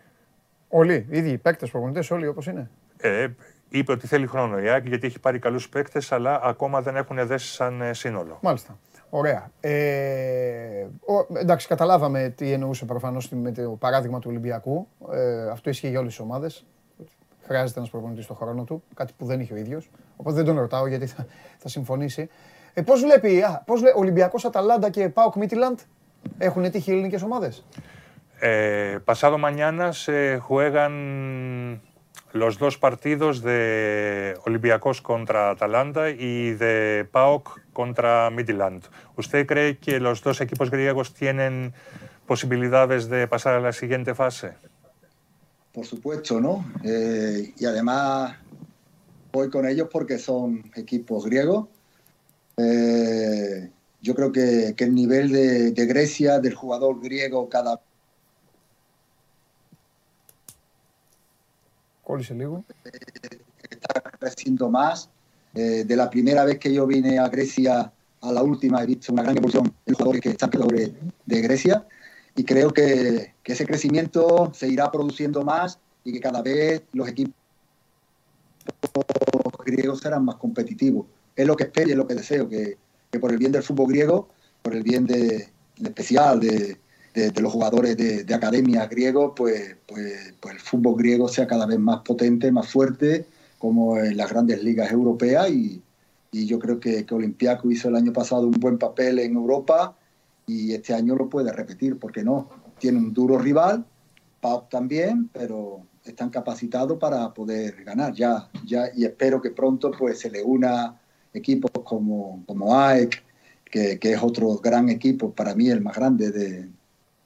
Όλοι, 0.69 1.07
οι 1.11 1.19
ίδιοι 1.19 1.31
οι 1.31 1.39
παίκτες, 1.39 1.71
προπονητές, 1.71 2.11
όλοι 2.11 2.27
όπως 2.27 2.47
είναι. 2.47 2.71
Ε, 2.97 3.29
είπε 3.69 3.93
ότι 3.93 4.07
θέλει 4.07 4.27
χρόνο 4.27 4.59
η 4.59 4.69
ΑΕΚ 4.69 4.87
γιατί 4.87 5.07
έχει 5.07 5.19
πάρει 5.19 5.39
καλούς 5.39 5.69
παίκτες 5.69 6.13
αλλά 6.13 6.41
ακόμα 6.43 6.83
δεν 6.83 6.97
έχουν 6.97 7.27
δέσει 7.27 7.53
σαν 7.53 7.81
ε, 7.81 7.93
σύνολο. 7.93 8.39
Μάλιστα. 8.43 8.79
Ωραία. 9.11 9.51
Ε, 9.61 10.87
ο, 11.01 11.39
εντάξει, 11.39 11.67
καταλάβαμε 11.67 12.33
τι 12.37 12.53
εννοούσε 12.53 12.85
προφανώς 12.85 13.29
με 13.29 13.53
το 13.53 13.71
παράδειγμα 13.71 14.19
του 14.19 14.27
Ολυμπιακού. 14.31 14.89
Ε, 15.13 15.51
αυτό 15.51 15.71
ισχύει 15.71 15.89
για 15.89 15.99
όλες 15.99 16.13
τις 16.13 16.21
ομάδες. 16.21 16.67
Χρειάζεται 17.51 17.79
ένας 17.79 17.91
προπονητής 17.91 18.25
στον 18.25 18.37
χρόνο 18.37 18.65
του, 18.65 18.83
κάτι 18.95 19.13
που 19.19 19.25
δεν 19.25 19.41
είχε 19.41 19.53
ο 19.55 19.57
ίδιος. 19.57 19.91
Οπότε 20.17 20.37
δεν 20.37 20.45
τον 20.45 20.59
ρωτάω 20.59 20.87
γιατί 20.87 21.07
θα, 21.07 21.27
θα 21.59 21.69
συμφωνήσει. 21.69 22.29
Ε, 22.75 22.83
Πώς 22.83 23.01
βλέπει, 23.01 23.43
α, 23.43 23.63
πώς 23.67 23.81
βλέ, 23.81 23.93
Ολυμπιακός 23.95 24.45
Αταλάντα 24.45 24.91
και 24.91 25.09
Πάοκ 25.09 25.35
Μίτιλαντ 25.35 25.79
έχουν 26.39 26.71
τύχει 26.71 26.91
ελληνικές 26.91 27.23
ομάδες; 27.23 27.65
Eh, 28.43 29.01
pasado 29.11 29.37
mañana 29.49 29.87
se 30.05 30.19
juegan 30.49 30.95
los 32.41 32.53
dos 32.63 32.75
partidos 32.87 33.35
de 33.49 33.61
Olympiacos 34.49 34.97
contra 35.11 35.41
Atalanta 35.51 36.03
y 36.31 36.35
de 36.63 36.75
PAOK 37.17 37.45
contra 37.79 38.11
Midland. 38.37 38.83
¿Usted 39.23 39.41
cree 39.51 39.71
que 39.85 39.95
los 40.07 40.17
dos 40.27 40.37
equipos 40.47 40.69
griegos 40.75 41.07
tienen 41.21 41.55
posibilidades 42.33 43.03
de 43.13 43.21
pasar 43.35 43.53
a 43.57 43.61
la 43.69 43.73
siguiente 43.81 44.13
fase? 44.23 44.49
por 45.81 45.87
supuesto, 45.87 46.39
¿no? 46.39 46.71
Eh, 46.85 47.55
y 47.57 47.65
además 47.65 48.37
voy 49.33 49.49
con 49.49 49.67
ellos 49.67 49.89
porque 49.91 50.19
son 50.19 50.71
equipos 50.77 51.25
griegos. 51.25 51.69
Eh, 52.59 53.71
yo 54.03 54.15
creo 54.15 54.31
que, 54.31 54.75
que 54.77 54.85
el 54.85 54.95
nivel 54.95 55.33
de, 55.33 55.87
Grecia, 55.87 56.39
del 56.39 56.55
jugador 56.55 57.01
griego 57.01 57.49
cada... 57.49 57.81
¿Cuál 62.03 62.21
es 62.21 62.31
el 62.31 62.43
ego? 62.43 62.63
Está 63.71 64.03
creciendo 64.03 64.69
más. 64.69 65.09
Eh, 65.55 65.85
de 65.87 65.97
la 65.97 66.11
primera 66.11 66.45
vez 66.45 66.59
que 66.59 66.75
yo 66.75 66.87
vine 66.87 67.19
a 67.19 67.27
Grecia 67.29 67.91
a 68.21 68.33
la 68.33 68.43
última 68.43 68.83
he 68.83 68.87
visto 68.87 69.15
una 69.15 69.23
gran 69.23 69.39
evolución 69.39 69.65
de 69.65 69.93
los 69.93 69.97
jugadores 69.97 70.21
que 70.21 70.29
están 70.29 70.51
de 70.51 71.41
Grecia 71.41 71.87
y 72.37 72.45
creo 72.45 72.71
que, 72.73 73.35
ese 73.45 73.67
crecimiento 73.67 74.53
se 74.55 74.69
irá 74.69 74.93
produciendo 74.93 75.43
más 75.43 75.81
y 76.05 76.13
que 76.13 76.21
cada 76.21 76.41
vez 76.41 76.83
los 76.93 77.09
equipos 77.09 77.35
griegos 79.65 79.99
serán 79.99 80.25
más 80.25 80.37
competitivos. 80.37 81.07
Es 81.35 81.49
lo 81.49 81.57
que 81.57 81.65
espero 81.65 81.89
y 81.89 81.93
es 81.93 81.99
lo 81.99 82.07
que 82.07 82.15
deseo, 82.15 82.49
que, 82.49 82.79
que 83.11 83.19
por 83.19 83.33
el 83.33 83.39
bien 83.39 83.51
del 83.51 83.65
fútbol 83.65 83.89
griego, 83.89 84.29
por 84.63 84.77
el 84.77 84.85
bien 84.85 85.05
de, 85.05 85.49
especial 85.83 86.39
de, 86.39 86.77
de, 87.13 87.31
de, 87.31 87.41
los 87.41 87.53
jugadores 87.53 87.97
de, 87.97 88.23
de 88.23 88.35
academia 88.35 88.87
griegos, 88.87 89.33
pues, 89.35 89.77
pues, 89.85 90.35
pues, 90.39 90.55
el 90.55 90.61
fútbol 90.61 90.97
griego 90.97 91.27
sea 91.27 91.49
cada 91.49 91.67
vez 91.67 91.81
más 91.81 92.03
potente, 92.03 92.53
más 92.53 92.69
fuerte, 92.69 93.27
como 93.59 93.99
en 93.99 94.17
las 94.17 94.31
grandes 94.31 94.63
ligas 94.63 94.93
europeas. 94.93 95.51
Y, 95.51 95.83
y 96.31 96.47
yo 96.47 96.61
creo 96.61 96.79
que, 96.79 97.05
que 97.05 97.15
Olympiaco 97.17 97.69
hizo 97.69 97.89
el 97.89 97.97
año 97.97 98.13
pasado 98.13 98.43
un 98.43 98.61
buen 98.61 98.79
papel 98.79 99.19
en 99.19 99.35
Europa 99.35 99.97
y 100.51 100.73
este 100.73 100.95
año 100.95 101.15
lo 101.15 101.29
puede 101.29 101.53
repetir, 101.53 101.99
porque 101.99 102.23
no? 102.23 102.49
Tiene 102.79 102.99
un 102.99 103.13
duro 103.13 103.39
rival, 103.39 103.85
PAOK 104.41 104.69
también, 104.69 105.29
pero 105.33 105.83
están 106.05 106.31
capacitados 106.31 106.99
para 106.99 107.33
poder 107.33 107.85
ganar 107.85 108.13
ya, 108.13 108.49
ya 108.65 108.91
y 108.95 109.05
espero 109.05 109.41
que 109.41 109.51
pronto 109.51 109.91
pues 109.91 110.19
se 110.19 110.31
le 110.31 110.43
una 110.43 110.99
equipos 111.33 111.71
como, 111.85 112.43
como 112.47 112.77
AEK, 112.77 113.23
que, 113.65 113.99
que 113.99 114.13
es 114.13 114.23
otro 114.23 114.57
gran 114.57 114.89
equipo, 114.89 115.33
para 115.33 115.55
mí 115.55 115.69
el 115.69 115.81
más 115.81 115.95
grande 115.95 116.31
de, 116.31 116.69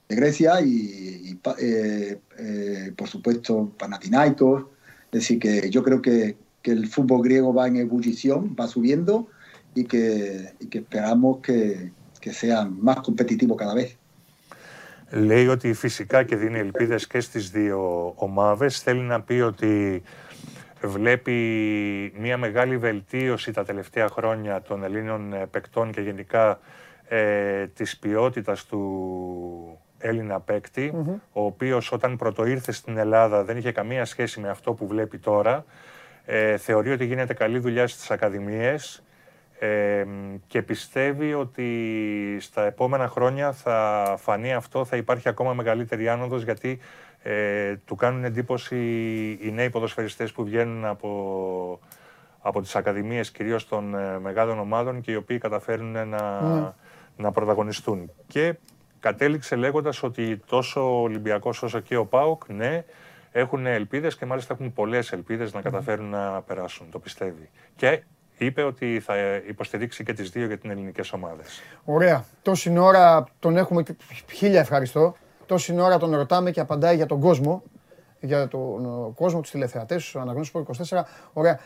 de 0.07 0.15
Grecia 0.15 0.61
y, 0.61 0.67
y 0.67 1.39
eh, 1.59 2.19
eh, 2.37 2.93
por 2.95 3.07
supuesto 3.07 3.71
Panathinaikos. 3.77 4.65
Es 5.11 5.21
decir, 5.21 5.39
que 5.39 5.69
yo 5.69 5.81
creo 5.81 6.01
que, 6.01 6.35
que, 6.61 6.71
el 6.71 6.87
fútbol 6.87 7.23
griego 7.23 7.53
va 7.53 7.67
en 7.67 7.77
ebullición, 7.77 8.55
va 8.59 8.67
subiendo 8.67 9.27
y 9.73 9.85
que, 9.85 10.53
y 10.59 10.67
que 10.67 10.79
esperamos 10.79 11.39
que, 11.39 11.91
que 12.25 12.33
sea 12.41 12.59
más 12.87 12.97
competitivo 13.07 13.53
cada 13.55 13.73
vez. 13.75 13.89
Λέει 15.09 15.47
ότι 15.47 15.73
φυσικά 15.73 16.23
και 16.23 16.35
δίνει 16.35 16.59
ελπίδες 16.59 17.07
και 17.07 17.19
στις 17.19 17.49
δύο 17.49 18.13
ομάδες. 18.15 18.79
Θέλει 18.79 19.01
να 19.01 19.21
πει 19.21 19.33
ότι 19.33 20.03
βλέπει 20.81 21.33
μια 22.17 22.37
μεγάλη 22.37 22.77
βελτίωση 22.77 23.51
τα 23.51 23.63
τελευταία 23.63 24.07
χρόνια 24.07 24.61
των 24.61 24.83
Ελλήνων 24.83 25.33
παικτών 25.51 25.91
και 25.91 26.01
γενικά 26.01 26.59
ε, 27.07 27.67
της 27.67 27.97
ποιότητας 27.97 28.65
του 28.65 29.79
Έλληνα 29.97 30.39
παίκτη, 30.39 30.93
mm-hmm. 30.95 31.19
ο 31.31 31.45
οποίος 31.45 31.91
όταν 31.91 32.17
πρωτοήρθε 32.17 32.71
στην 32.71 32.97
Ελλάδα 32.97 33.43
δεν 33.43 33.57
είχε 33.57 33.71
καμία 33.71 34.05
σχέση 34.05 34.39
με 34.39 34.49
αυτό 34.49 34.73
που 34.73 34.87
βλέπει 34.87 35.17
τώρα. 35.17 35.65
Ε, 36.25 36.57
θεωρεί 36.57 36.91
ότι 36.91 37.05
γίνεται 37.05 37.33
καλή 37.33 37.59
δουλειά 37.59 37.87
στις 37.87 38.11
ακαδημίες 38.11 39.03
ε, 39.59 40.05
και 40.47 40.61
πιστεύει 40.61 41.33
ότι 41.33 41.67
στα 42.39 42.65
επόμενα 42.65 43.07
χρόνια 43.07 43.51
θα 43.51 44.15
φανεί 44.19 44.53
αυτό, 44.53 44.85
θα 44.85 44.97
υπάρχει 44.97 45.29
ακόμα 45.29 45.53
μεγαλύτερη 45.53 46.09
άνοδος 46.09 46.43
γιατί 46.43 46.79
ε, 47.23 47.75
του 47.85 47.95
κάνουν 47.95 48.23
εντύπωση 48.23 48.77
οι 49.41 49.51
νέοι 49.51 49.69
ποδοσφαιριστές 49.69 50.31
που 50.31 50.43
βγαίνουν 50.43 50.85
από, 50.85 51.79
από 52.39 52.61
τις 52.61 52.75
ακαδημίες 52.75 53.31
κυρίως 53.31 53.67
των 53.67 53.95
ε, 53.95 54.19
μεγάλων 54.19 54.59
ομάδων 54.59 55.01
και 55.01 55.11
οι 55.11 55.15
οποίοι 55.15 55.37
καταφέρουν 55.37 56.07
να, 56.07 56.41
mm. 56.43 56.73
να 57.17 57.31
πρωταγωνιστούν. 57.31 58.11
Και 58.27 58.55
κατέληξε 58.99 59.55
λέγοντας 59.55 60.03
ότι 60.03 60.41
τόσο 60.45 60.99
ο 60.99 61.01
Ολυμπιακός 61.01 61.63
όσο 61.63 61.79
και 61.79 61.95
ο 61.95 62.05
ΠΑΟΚ, 62.05 62.43
ναι, 62.47 62.83
έχουν 63.31 63.65
ελπίδες 63.65 64.15
και 64.15 64.25
μάλιστα 64.25 64.53
έχουν 64.53 64.73
πολλές 64.73 65.11
ελπίδες 65.11 65.53
να 65.53 65.61
καταφέρουν 65.61 66.09
να 66.09 66.41
περάσουν, 66.41 66.89
το 66.89 66.99
πιστεύει. 66.99 67.49
Και 67.75 68.03
είπε 68.37 68.63
ότι 68.63 68.99
θα 68.99 69.15
υποστηρίξει 69.47 70.03
και 70.03 70.13
τις 70.13 70.29
δύο 70.29 70.45
για 70.45 70.57
την 70.57 70.69
ελληνικές 70.69 71.13
ομάδες. 71.13 71.61
Ωραία. 71.85 72.25
Τόση 72.41 72.77
ώρα 72.77 73.23
τον 73.39 73.57
έχουμε, 73.57 73.83
χίλια 74.31 74.59
ευχαριστώ, 74.59 75.15
τόση 75.45 75.79
ώρα 75.79 75.97
τον 75.97 76.15
ρωτάμε 76.15 76.51
και 76.51 76.59
απαντάει 76.59 76.95
για 76.95 77.05
τον 77.05 77.19
κόσμο, 77.19 77.63
για 78.19 78.47
τον 78.47 79.13
κόσμο, 79.13 79.41
τους 79.41 79.51
τηλεθεατές, 79.51 80.03
τους 80.03 80.15
αναγνώσεις 80.15 80.53
24. 80.89 81.03
Ωραία. 81.33 81.59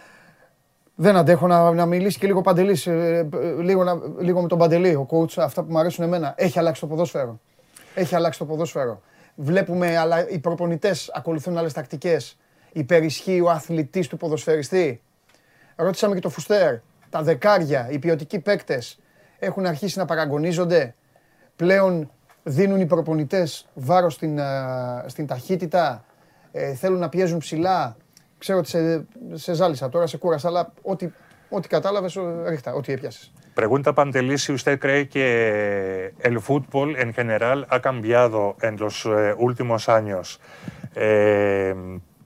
Δεν 0.96 1.16
αντέχω 1.16 1.48
να, 1.48 1.72
να 1.72 1.86
μιλήσει 1.86 2.20
και 2.20 2.28
λίγο 2.28 2.42
Παντελής, 2.42 2.88
ε, 2.88 3.30
λίγο, 3.60 3.84
να, 3.84 4.00
λίγο 4.20 4.42
με 4.42 4.48
τον 4.48 4.58
Παντελή, 4.58 4.96
ο 4.96 5.08
coach, 5.10 5.34
αυτά 5.38 5.64
που 5.64 5.72
μου 5.72 5.80
αρέσουν 5.80 6.04
εμένα. 6.04 6.34
Έχει 6.38 6.60
αλλάξει 6.60 6.82
το 6.82 6.88
ποδόσφαιρο. 6.88 7.40
Έχει 7.94 8.16
αλλάξει 8.16 8.40
το 8.40 8.46
ποδόσφαιρο. 8.46 9.02
Βλέπουμε, 9.36 9.98
αλλά 9.98 10.30
οι 10.30 10.40
προπονητές 10.40 11.12
ακολουθούν 11.14 11.58
άλλες 11.58 11.74
τακτικές. 11.74 12.38
Υπερισχύει 12.72 13.42
ο 13.42 13.50
αθλητής 13.50 14.08
του 14.08 14.18
ποδοσφαιριστή. 14.18 15.02
Ρώτησαμε 15.82 16.16
και 16.16 16.22
το 16.22 16.30
Φουστέρ. 16.30 16.76
Τα 17.10 17.22
δεκάρια, 17.22 17.90
οι 17.92 18.00
ποιοτικοί 18.00 18.40
παίκτες 18.40 19.00
έχουν 19.40 19.66
αρχίσει 19.66 19.98
να 19.98 20.06
παραγωνίζονται. 20.06 20.96
Πλέον 21.56 22.12
δίνουν 22.44 22.80
οι 22.80 22.86
προπονητές 22.86 23.68
βάρος 23.74 24.14
στην, 24.14 24.40
στην 25.06 25.28
ταχύτητα. 25.28 26.06
Ε, 26.52 26.74
θέλουν 26.74 27.00
να 27.00 27.10
πιέζουν 27.10 27.38
ψηλά. 27.38 27.98
Ξέρω 28.38 28.58
ότι 28.58 28.68
σε, 28.68 29.06
σε 29.34 29.54
ζάλισα 29.54 29.90
τώρα, 29.90 30.08
σε 30.08 30.18
κούρασα, 30.18 30.48
αλλά 30.48 30.74
ό,τι, 30.82 31.10
ό,τι 31.50 31.68
κατάλαβες, 31.68 32.18
ρίχτα, 32.46 32.74
ό,τι 32.74 32.92
έπιασες. 32.94 33.32
Pregunta 33.56 33.92
Pantelis 33.94 34.42
si 34.46 34.52
usted 34.60 34.80
cree 34.80 35.10
que 35.16 35.28
el 36.30 36.38
fútbol 36.48 36.96
en 36.96 37.12
general 37.20 37.58
ha 37.74 37.80
cambiado 37.88 38.56
en 38.68 38.74
los 38.84 38.96
eh, 39.06 39.10
últimos 39.38 39.90
años. 39.90 40.40
Eh, 40.96 41.76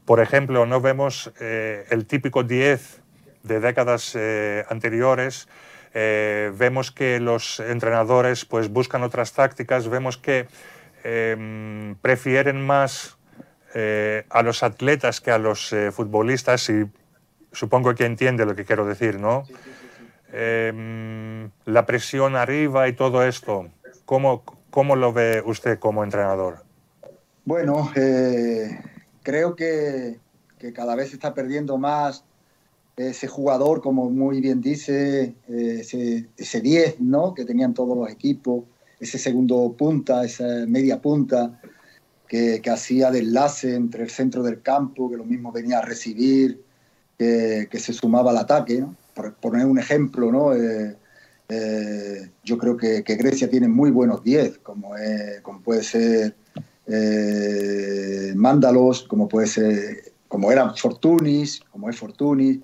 por 0.05 0.19
ejemplo, 0.19 0.65
no 0.65 0.79
vemos 0.81 1.31
eh, 1.39 1.85
el 1.89 2.05
típico 2.05 2.43
10 2.43 3.02
de 3.43 3.59
décadas 3.59 4.17
anteriores. 4.69 5.47
vemos 5.93 6.91
que 6.91 7.19
los 7.19 7.59
entrenadores 7.59 8.45
pues, 8.45 8.69
buscan 8.69 9.03
otras 9.03 9.33
tácticas. 9.33 9.87
Vemos 9.87 10.17
que 10.17 10.47
prefieren 12.01 12.65
más 12.65 13.17
a 14.29 14.41
los 14.43 14.63
atletas 14.63 15.21
que 15.21 15.31
a 15.31 15.37
los 15.37 15.75
futbolistas 15.91 16.69
y 16.69 16.89
supongo 17.53 17.95
que 17.95 18.05
entiende 18.05 18.45
lo 18.45 18.55
que 18.55 18.65
quiero 18.65 18.85
decir, 18.85 19.19
¿no? 19.19 19.45
Sí, 19.45 19.53
sí, 19.53 19.59
sí. 19.63 19.93
Eh, 20.33 21.49
la 21.65 21.85
presión 21.85 22.35
arriba 22.35 22.87
y 22.87 22.93
todo 22.93 23.23
esto, 23.23 23.69
¿cómo, 24.05 24.43
cómo 24.71 24.95
lo 24.95 25.13
ve 25.13 25.43
usted 25.45 25.79
como 25.79 26.03
entrenador? 26.03 26.63
Bueno, 27.45 27.91
eh, 27.95 28.79
creo 29.21 29.55
que, 29.55 30.19
que, 30.57 30.73
cada 30.73 30.95
vez 30.95 31.09
se 31.09 31.15
está 31.15 31.33
perdiendo 31.35 31.77
más 31.77 32.25
ese 32.95 33.27
jugador, 33.27 33.81
como 33.81 34.09
muy 34.09 34.39
bien 34.39 34.61
dice, 34.61 35.35
eh, 35.47 35.77
ese, 35.81 36.27
ese 36.37 36.61
10 36.61 36.99
¿no? 37.01 37.33
que 37.33 37.45
tenían 37.45 37.73
todos 37.73 37.97
los 37.97 38.09
equipos, 38.09 38.65
ese 38.99 39.17
segundo 39.17 39.73
punta, 39.77 40.23
esa 40.23 40.65
media 40.67 41.01
punta, 41.01 41.59
que, 42.27 42.61
que 42.61 42.69
hacía 42.69 43.11
de 43.11 43.19
enlace 43.19 43.75
entre 43.75 44.03
el 44.03 44.09
centro 44.09 44.43
del 44.43 44.61
campo, 44.61 45.09
que 45.09 45.17
lo 45.17 45.25
mismo 45.25 45.51
venía 45.51 45.79
a 45.79 45.81
recibir, 45.81 46.63
que, 47.17 47.67
que 47.69 47.79
se 47.79 47.93
sumaba 47.93 48.31
al 48.31 48.37
ataque. 48.37 48.85
Por 49.13 49.33
poner 49.35 49.65
un 49.65 49.77
ejemplo, 49.77 50.31
¿no? 50.31 50.53
Eh, 50.55 50.95
eh, 51.49 52.29
yo 52.43 52.57
creo 52.57 52.77
que, 52.77 53.01
Grecia 53.01 53.49
tiene 53.49 53.67
muy 53.67 53.91
buenos 53.91 54.23
10, 54.23 54.59
como, 54.59 54.93
como 55.43 55.61
puede 55.61 55.83
ser 55.83 56.35
Mándalos, 58.35 59.03
como 59.03 59.27
puede 59.27 59.47
ser, 59.47 60.13
como 60.27 60.51
era 60.51 60.73
Fortunis, 60.73 61.61
como 61.71 61.89
es 61.89 61.97
Fortunis, 61.97 62.59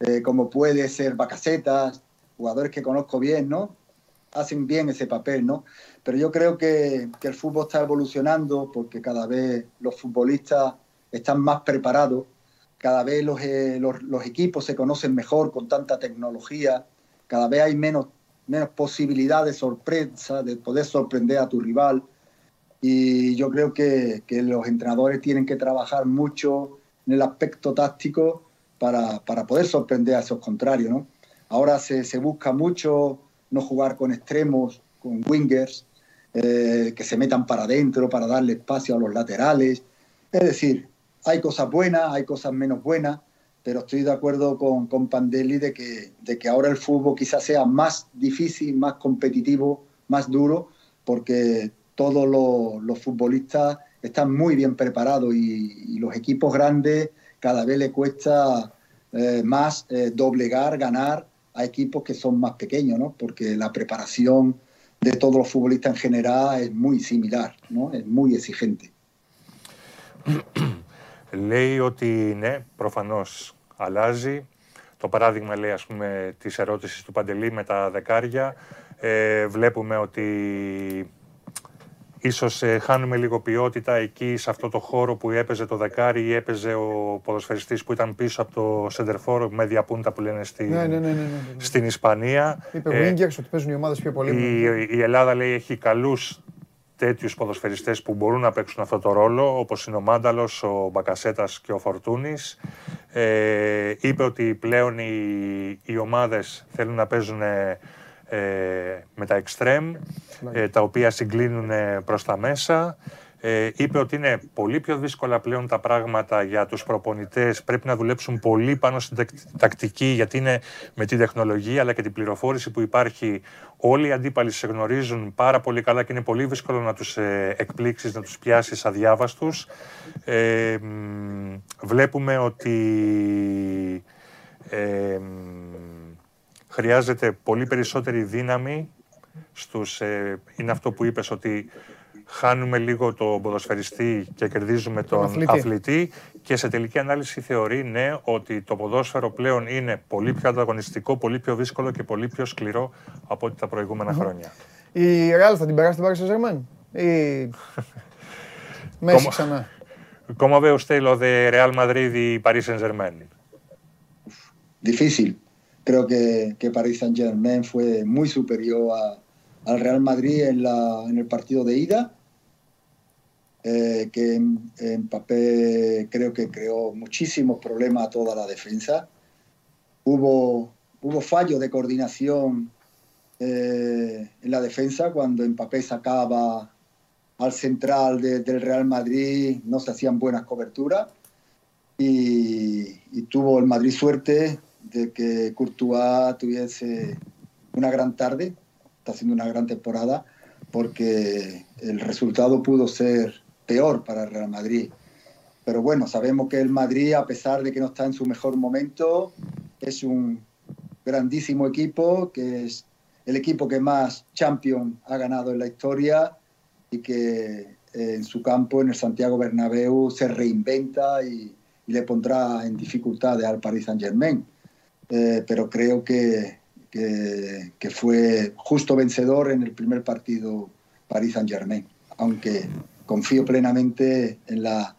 eh, 0.00 0.22
como 0.22 0.50
puede 0.50 0.88
ser 0.88 1.14
Bacacetas, 1.14 2.02
jugadores 2.36 2.70
que 2.70 2.82
conozco 2.82 3.18
bien, 3.20 3.48
¿no? 3.48 3.76
Hacen 4.32 4.66
bien 4.66 4.88
ese 4.88 5.06
papel, 5.06 5.46
¿no? 5.46 5.64
Pero 6.02 6.18
yo 6.18 6.32
creo 6.32 6.58
que, 6.58 7.08
el 7.22 7.34
fútbol 7.34 7.66
está 7.66 7.82
evolucionando 7.82 8.70
porque 8.72 9.00
cada 9.00 9.26
vez 9.26 9.64
los 9.80 10.00
futbolistas 10.00 10.74
están 11.12 11.40
más 11.40 11.60
preparados, 11.60 12.26
cada 12.78 13.04
vez 13.04 13.24
los, 13.24 13.40
eh, 13.40 13.80
equipos 14.24 14.64
se 14.64 14.74
conocen 14.74 15.14
mejor 15.14 15.52
con 15.52 15.68
tanta 15.68 15.98
tecnología, 15.98 16.86
cada 17.26 17.48
vez 17.48 17.62
hay 17.62 17.76
menos 17.76 18.06
menos 18.46 18.68
posibilidad 18.70 19.42
de 19.42 19.54
sorpresa, 19.54 20.42
de 20.42 20.56
poder 20.56 20.84
sorprender 20.84 21.38
a 21.38 21.48
tu 21.48 21.60
rival. 21.60 22.02
Y 22.82 23.34
yo 23.36 23.50
creo 23.50 23.72
que 23.72 24.22
los 24.28 24.66
entrenadores 24.66 25.22
tienen 25.22 25.46
que 25.46 25.56
trabajar 25.56 26.04
mucho 26.04 26.78
en 27.06 27.14
el 27.14 27.22
aspecto 27.22 27.72
táctico 27.72 28.42
para, 28.78 29.24
para 29.24 29.46
poder 29.46 29.66
sorprender 29.66 30.16
a 30.16 30.20
esos 30.20 30.38
contrarios. 30.38 30.90
¿no? 30.90 31.06
Ahora 31.48 31.78
se, 31.78 32.04
se, 32.04 32.18
busca 32.18 32.52
mucho 32.52 33.18
no 33.50 33.60
jugar 33.60 33.96
con 33.96 34.12
extremos, 34.12 34.82
con 35.00 35.22
wingers, 35.26 35.86
eh, 36.34 36.92
que 36.96 37.04
se 37.04 37.16
metan 37.16 37.46
para 37.46 37.64
adentro 37.64 38.08
para 38.08 38.26
darle 38.26 38.54
espacio 38.54 38.96
a 38.96 38.98
los 38.98 39.14
laterales. 39.14 39.82
Es 40.32 40.40
decir, 40.40 40.88
hay 41.24 41.40
cosas 41.40 41.70
buenas, 41.70 42.12
hay 42.12 42.24
cosas 42.24 42.52
menos 42.52 42.82
buenas, 42.82 43.20
pero 43.62 43.80
estoy 43.80 44.02
de 44.02 44.10
acuerdo 44.10 44.58
con, 44.58 44.88
con 44.88 45.08
Pandeli 45.08 45.58
de 45.58 45.72
que, 45.72 46.12
de 46.20 46.38
que 46.38 46.48
ahora 46.48 46.68
el 46.68 46.76
fútbol 46.76 47.14
quizás 47.16 47.44
sea 47.44 47.64
más 47.64 48.08
difícil, 48.12 48.76
más 48.76 48.94
competitivo, 48.94 49.84
más 50.08 50.28
duro, 50.28 50.68
porque 51.04 51.70
todos 51.94 52.28
los, 52.28 52.82
los 52.82 52.98
futbolistas 52.98 53.78
están 54.02 54.34
muy 54.34 54.56
bien 54.56 54.74
preparados 54.74 55.34
y, 55.34 55.94
y, 55.94 55.98
los 55.98 56.14
equipos 56.14 56.52
grandes 56.52 57.10
cada 57.43 57.65
vez 57.65 57.77
le 57.77 57.91
cuesta 57.91 58.71
eh, 59.11 59.41
más 59.43 59.85
eh, 59.89 60.11
doblegar, 60.13 60.77
ganar 60.77 61.25
a 61.53 61.63
equipos 61.63 62.03
que 62.03 62.13
son 62.13 62.39
más 62.39 62.53
pequeños, 62.53 62.99
¿no? 62.99 63.15
porque 63.17 63.55
la 63.55 63.71
preparación 63.71 64.59
de 65.01 65.11
todos 65.11 65.35
los 65.35 65.49
futbolistas 65.49 65.93
en 65.93 65.99
general 65.99 66.61
es 66.61 66.71
muy 66.73 66.99
similar, 66.99 67.55
¿no? 67.69 67.91
es 67.93 68.05
muy 68.05 68.35
exigente. 68.35 68.91
λέει 71.31 71.79
ότι 71.79 72.35
ναι, 72.39 72.65
προφανώς 72.75 73.55
αλλάζει. 73.77 74.45
Το 74.97 75.07
παράδειγμα 75.07 75.55
λέει 75.55 75.71
ας 75.71 75.85
πούμε 75.85 76.35
της 76.39 76.59
ερώτησης 76.59 77.03
του 77.03 77.11
Παντελή 77.11 77.51
με 77.51 77.63
τα 77.63 77.89
δεκάρια. 77.89 78.55
Ε, 78.97 79.47
βλέπουμε 79.47 79.97
ότι 79.97 81.11
ίσως 82.24 82.62
ε, 82.62 82.78
χάνουμε 82.78 83.16
λίγο 83.16 83.40
ποιότητα 83.40 83.94
εκεί 83.94 84.36
σε 84.36 84.50
αυτό 84.50 84.68
το 84.68 84.78
χώρο 84.78 85.16
που 85.16 85.30
έπαιζε 85.30 85.66
το 85.66 85.76
δεκάρι 85.76 86.22
ή 86.22 86.34
έπαιζε 86.34 86.74
ο 86.74 87.20
ποδοσφαιριστής 87.24 87.84
που 87.84 87.92
ήταν 87.92 88.14
πίσω 88.14 88.42
από 88.42 88.52
το 88.54 88.90
σεντερφόρ 88.90 89.48
με 89.50 89.66
διαπούντα 89.66 90.12
που 90.12 90.20
λένε 90.20 90.44
στη, 90.44 90.64
ναι, 90.64 90.86
ναι, 90.86 90.98
ναι, 90.98 91.14
στην 91.56 91.84
Ισπανία. 91.84 92.66
Είπε 92.72 92.88
ο 92.88 92.92
ε, 92.92 93.14
ότι 93.22 93.46
παίζουν 93.50 93.70
οι 93.70 93.74
ομάδες 93.74 94.00
πιο 94.00 94.12
πολύ. 94.12 94.30
Η, 94.30 94.88
η 94.90 95.02
Ελλάδα 95.02 95.34
λέει 95.34 95.52
έχει 95.52 95.76
καλούς 95.76 96.40
τέτοιους 96.96 97.34
ποδοσφαιριστές 97.34 98.02
που 98.02 98.14
μπορούν 98.14 98.40
να 98.40 98.52
παίξουν 98.52 98.82
αυτό 98.82 98.98
το 98.98 99.12
ρόλο, 99.12 99.58
όπως 99.58 99.86
είναι 99.86 99.96
ο 99.96 100.00
Μάνταλος, 100.00 100.62
ο 100.62 100.88
Μπακασέτας 100.92 101.60
και 101.60 101.72
ο 101.72 101.78
Φορτούνης. 101.78 102.60
Ε, 103.12 103.94
είπε 104.00 104.22
ότι 104.22 104.54
πλέον 104.54 104.98
οι, 104.98 105.80
οι 105.84 105.98
ομάδες 105.98 106.66
θέλουν 106.70 106.94
να 106.94 107.06
παίζουν 107.06 107.42
ε, 107.42 107.78
με 109.14 109.26
τα 109.26 109.42
extreme, 109.42 109.92
ε, 110.52 110.68
τα 110.68 110.80
οποία 110.80 111.10
συγκλίνουν 111.10 111.70
προς 112.04 112.24
τα 112.24 112.36
μέσα. 112.36 112.96
Ε, 113.46 113.70
είπε 113.76 113.98
ότι 113.98 114.16
είναι 114.16 114.40
πολύ 114.54 114.80
πιο 114.80 114.98
δύσκολα 114.98 115.40
πλέον 115.40 115.66
τα 115.66 115.78
πράγματα 115.78 116.42
για 116.42 116.66
τους 116.66 116.84
προπονητές. 116.84 117.62
Πρέπει 117.62 117.86
να 117.86 117.96
δουλέψουν 117.96 118.38
πολύ 118.38 118.76
πάνω 118.76 119.00
στην 119.00 119.26
τακτική 119.58 120.04
γιατί 120.04 120.36
είναι 120.36 120.60
με 120.94 121.04
την 121.04 121.18
τεχνολογία 121.18 121.80
αλλά 121.80 121.92
και 121.92 122.02
την 122.02 122.12
πληροφόρηση 122.12 122.70
που 122.70 122.80
υπάρχει. 122.80 123.42
Όλοι 123.76 124.08
οι 124.08 124.12
αντίπαλοι 124.12 124.50
σε 124.50 124.66
γνωρίζουν 124.66 125.34
πάρα 125.34 125.60
πολύ 125.60 125.82
καλά 125.82 126.02
και 126.02 126.12
είναι 126.12 126.22
πολύ 126.22 126.44
δύσκολο 126.44 126.80
να 126.80 126.94
τους 126.94 127.16
ε, 127.16 127.54
εκπλήξεις, 127.58 128.14
να 128.14 128.22
τους 128.22 128.38
πιάσεις 128.38 128.84
αδιάβαστους. 128.86 129.66
Ε, 130.24 130.76
βλέπουμε 131.82 132.38
ότι 132.38 132.74
ε, 134.70 135.18
χρειάζεται 136.74 137.32
πολύ 137.42 137.66
περισσότερη 137.66 138.22
δύναμη 138.22 138.90
στους, 139.52 140.00
ε, 140.00 140.40
είναι 140.56 140.70
αυτό 140.70 140.92
που 140.92 141.04
είπες 141.04 141.30
ότι 141.30 141.70
χάνουμε 142.26 142.78
λίγο 142.78 143.14
τον 143.14 143.42
ποδοσφαιριστή 143.42 144.26
και 144.34 144.48
κερδίζουμε 144.48 145.02
τον 145.02 145.24
αθλητή. 145.24 145.58
αθλητή. 145.58 146.12
Και 146.42 146.56
σε 146.56 146.68
τελική 146.68 146.98
ανάλυση 146.98 147.40
θεωρεί, 147.40 147.84
ναι, 147.84 148.16
ότι 148.22 148.62
το 148.62 148.76
ποδόσφαιρο 148.76 149.30
πλέον 149.30 149.66
είναι 149.66 150.02
πολύ 150.08 150.32
πιο 150.32 150.48
ανταγωνιστικό, 150.48 151.16
πολύ 151.16 151.38
πιο 151.38 151.56
δύσκολο 151.56 151.90
και 151.90 152.02
πολύ 152.02 152.28
πιο 152.28 152.44
σκληρό 152.44 152.90
από 153.26 153.46
ό,τι 153.46 153.56
τα 153.56 153.68
προηγούμενα 153.68 154.12
mm-hmm. 154.12 154.18
χρόνια. 154.18 154.52
Η 154.92 155.30
Real 155.30 155.56
θα 155.56 155.66
την 155.66 155.74
περάσει 155.74 156.00
την 156.00 156.06
Paris 156.06 156.18
Saint-Germain 156.18 156.60
ή 157.00 157.50
Μέση 158.98 159.28
ξανά. 159.28 159.68
¿Cómo 160.38 160.60
ve 160.60 160.72
usted 160.72 161.02
lo 161.02 161.18
de 161.18 161.50
Real 161.50 161.72
Madrid 161.74 162.10
y 162.14 162.38
Paris 162.38 162.64
Saint-Germain? 162.66 163.14
Difícil. 164.90 165.43
Creo 165.84 166.06
que, 166.06 166.56
que 166.58 166.70
Paris 166.70 166.98
Saint-Germain 166.98 167.62
fue 167.62 168.04
muy 168.04 168.28
superior 168.28 168.90
a, 168.98 169.70
al 169.70 169.80
Real 169.80 170.00
Madrid 170.00 170.44
en, 170.44 170.62
la, 170.62 171.04
en 171.08 171.18
el 171.18 171.26
partido 171.26 171.64
de 171.64 171.78
ida 171.78 172.14
eh, 173.66 174.10
que 174.12 174.34
en, 174.34 175.08
papel 175.08 176.06
creo 176.10 176.34
que 176.34 176.50
creó 176.50 176.92
muchísimos 176.92 177.58
problemas 177.60 178.06
a 178.06 178.10
toda 178.10 178.34
la 178.34 178.46
defensa. 178.46 179.08
Hubo, 180.04 180.70
hubo 181.00 181.20
fallos 181.22 181.58
de 181.60 181.70
coordinación 181.70 182.70
eh, 183.40 184.30
en 184.42 184.50
la 184.50 184.60
defensa 184.60 185.12
cuando 185.12 185.48
Mbappé 185.48 185.80
sacaba 185.80 186.70
al 187.38 187.52
central 187.52 188.20
de, 188.20 188.40
del 188.40 188.60
Real 188.60 188.84
Madrid, 188.84 189.60
no 189.64 189.80
se 189.80 189.92
hacían 189.92 190.18
buenas 190.18 190.42
coberturas 190.44 191.08
y, 191.96 193.00
tuvo 193.30 193.58
el 193.58 193.64
Madrid 193.64 193.92
suerte 193.92 194.58
de 194.90 195.12
que 195.12 195.52
Courtois 195.54 196.36
tuviese 196.38 197.16
una 197.72 197.90
gran 197.90 198.16
tarde, 198.16 198.54
está 198.98 199.12
haciendo 199.12 199.34
una 199.34 199.48
gran 199.48 199.66
temporada, 199.66 200.24
porque 200.70 201.64
el 201.80 202.00
resultado 202.00 202.62
pudo 202.62 202.88
ser 202.88 203.42
peor 203.66 204.04
para 204.04 204.24
el 204.24 204.30
Real 204.30 204.48
Madrid. 204.48 204.90
Pero 205.64 205.82
bueno, 205.82 206.06
sabemos 206.06 206.48
que 206.48 206.60
el 206.60 206.68
Madrid, 206.68 207.14
a 207.14 207.26
pesar 207.26 207.62
de 207.62 207.72
que 207.72 207.80
no 207.80 207.86
está 207.86 208.04
en 208.04 208.12
su 208.12 208.26
mejor 208.26 208.56
momento, 208.56 209.32
es 209.80 210.02
un 210.02 210.40
grandísimo 211.04 211.66
equipo, 211.66 212.30
que 212.32 212.64
es 212.64 212.84
el 213.26 213.36
equipo 213.36 213.66
que 213.68 213.80
más 213.80 214.24
Champions 214.34 214.96
ha 215.06 215.16
ganado 215.16 215.52
en 215.52 215.58
la 215.58 215.66
historia 215.66 216.36
y 216.90 216.98
que 216.98 217.60
eh, 217.60 218.14
en 218.16 218.24
su 218.24 218.42
campo, 218.42 218.82
en 218.82 218.88
el 218.88 218.94
Santiago 218.94 219.38
Bernabéu, 219.38 220.10
se 220.10 220.28
reinventa 220.28 221.22
y, 221.22 221.54
y 221.86 221.92
le 221.92 222.02
pondrá 222.02 222.66
en 222.66 222.76
dificultades 222.76 223.46
al 223.46 223.60
Paris 223.60 223.86
Saint-Germain 223.86 224.44
Eh, 225.09 225.43
pero 225.47 225.69
creo 225.69 226.03
que, 226.03 226.59
que, 226.91 227.73
que, 227.79 227.89
fue 227.89 228.53
justo 228.55 228.95
vencedor 228.95 229.51
en 229.51 229.63
el 229.63 229.71
primer 229.71 230.03
partido 230.03 230.69
Paris 231.07 231.33
Saint-Germain, 231.33 231.87
aunque 232.17 232.69
confío 233.05 233.43
plenamente 233.43 234.37
en 234.47 234.63
la 234.63 234.95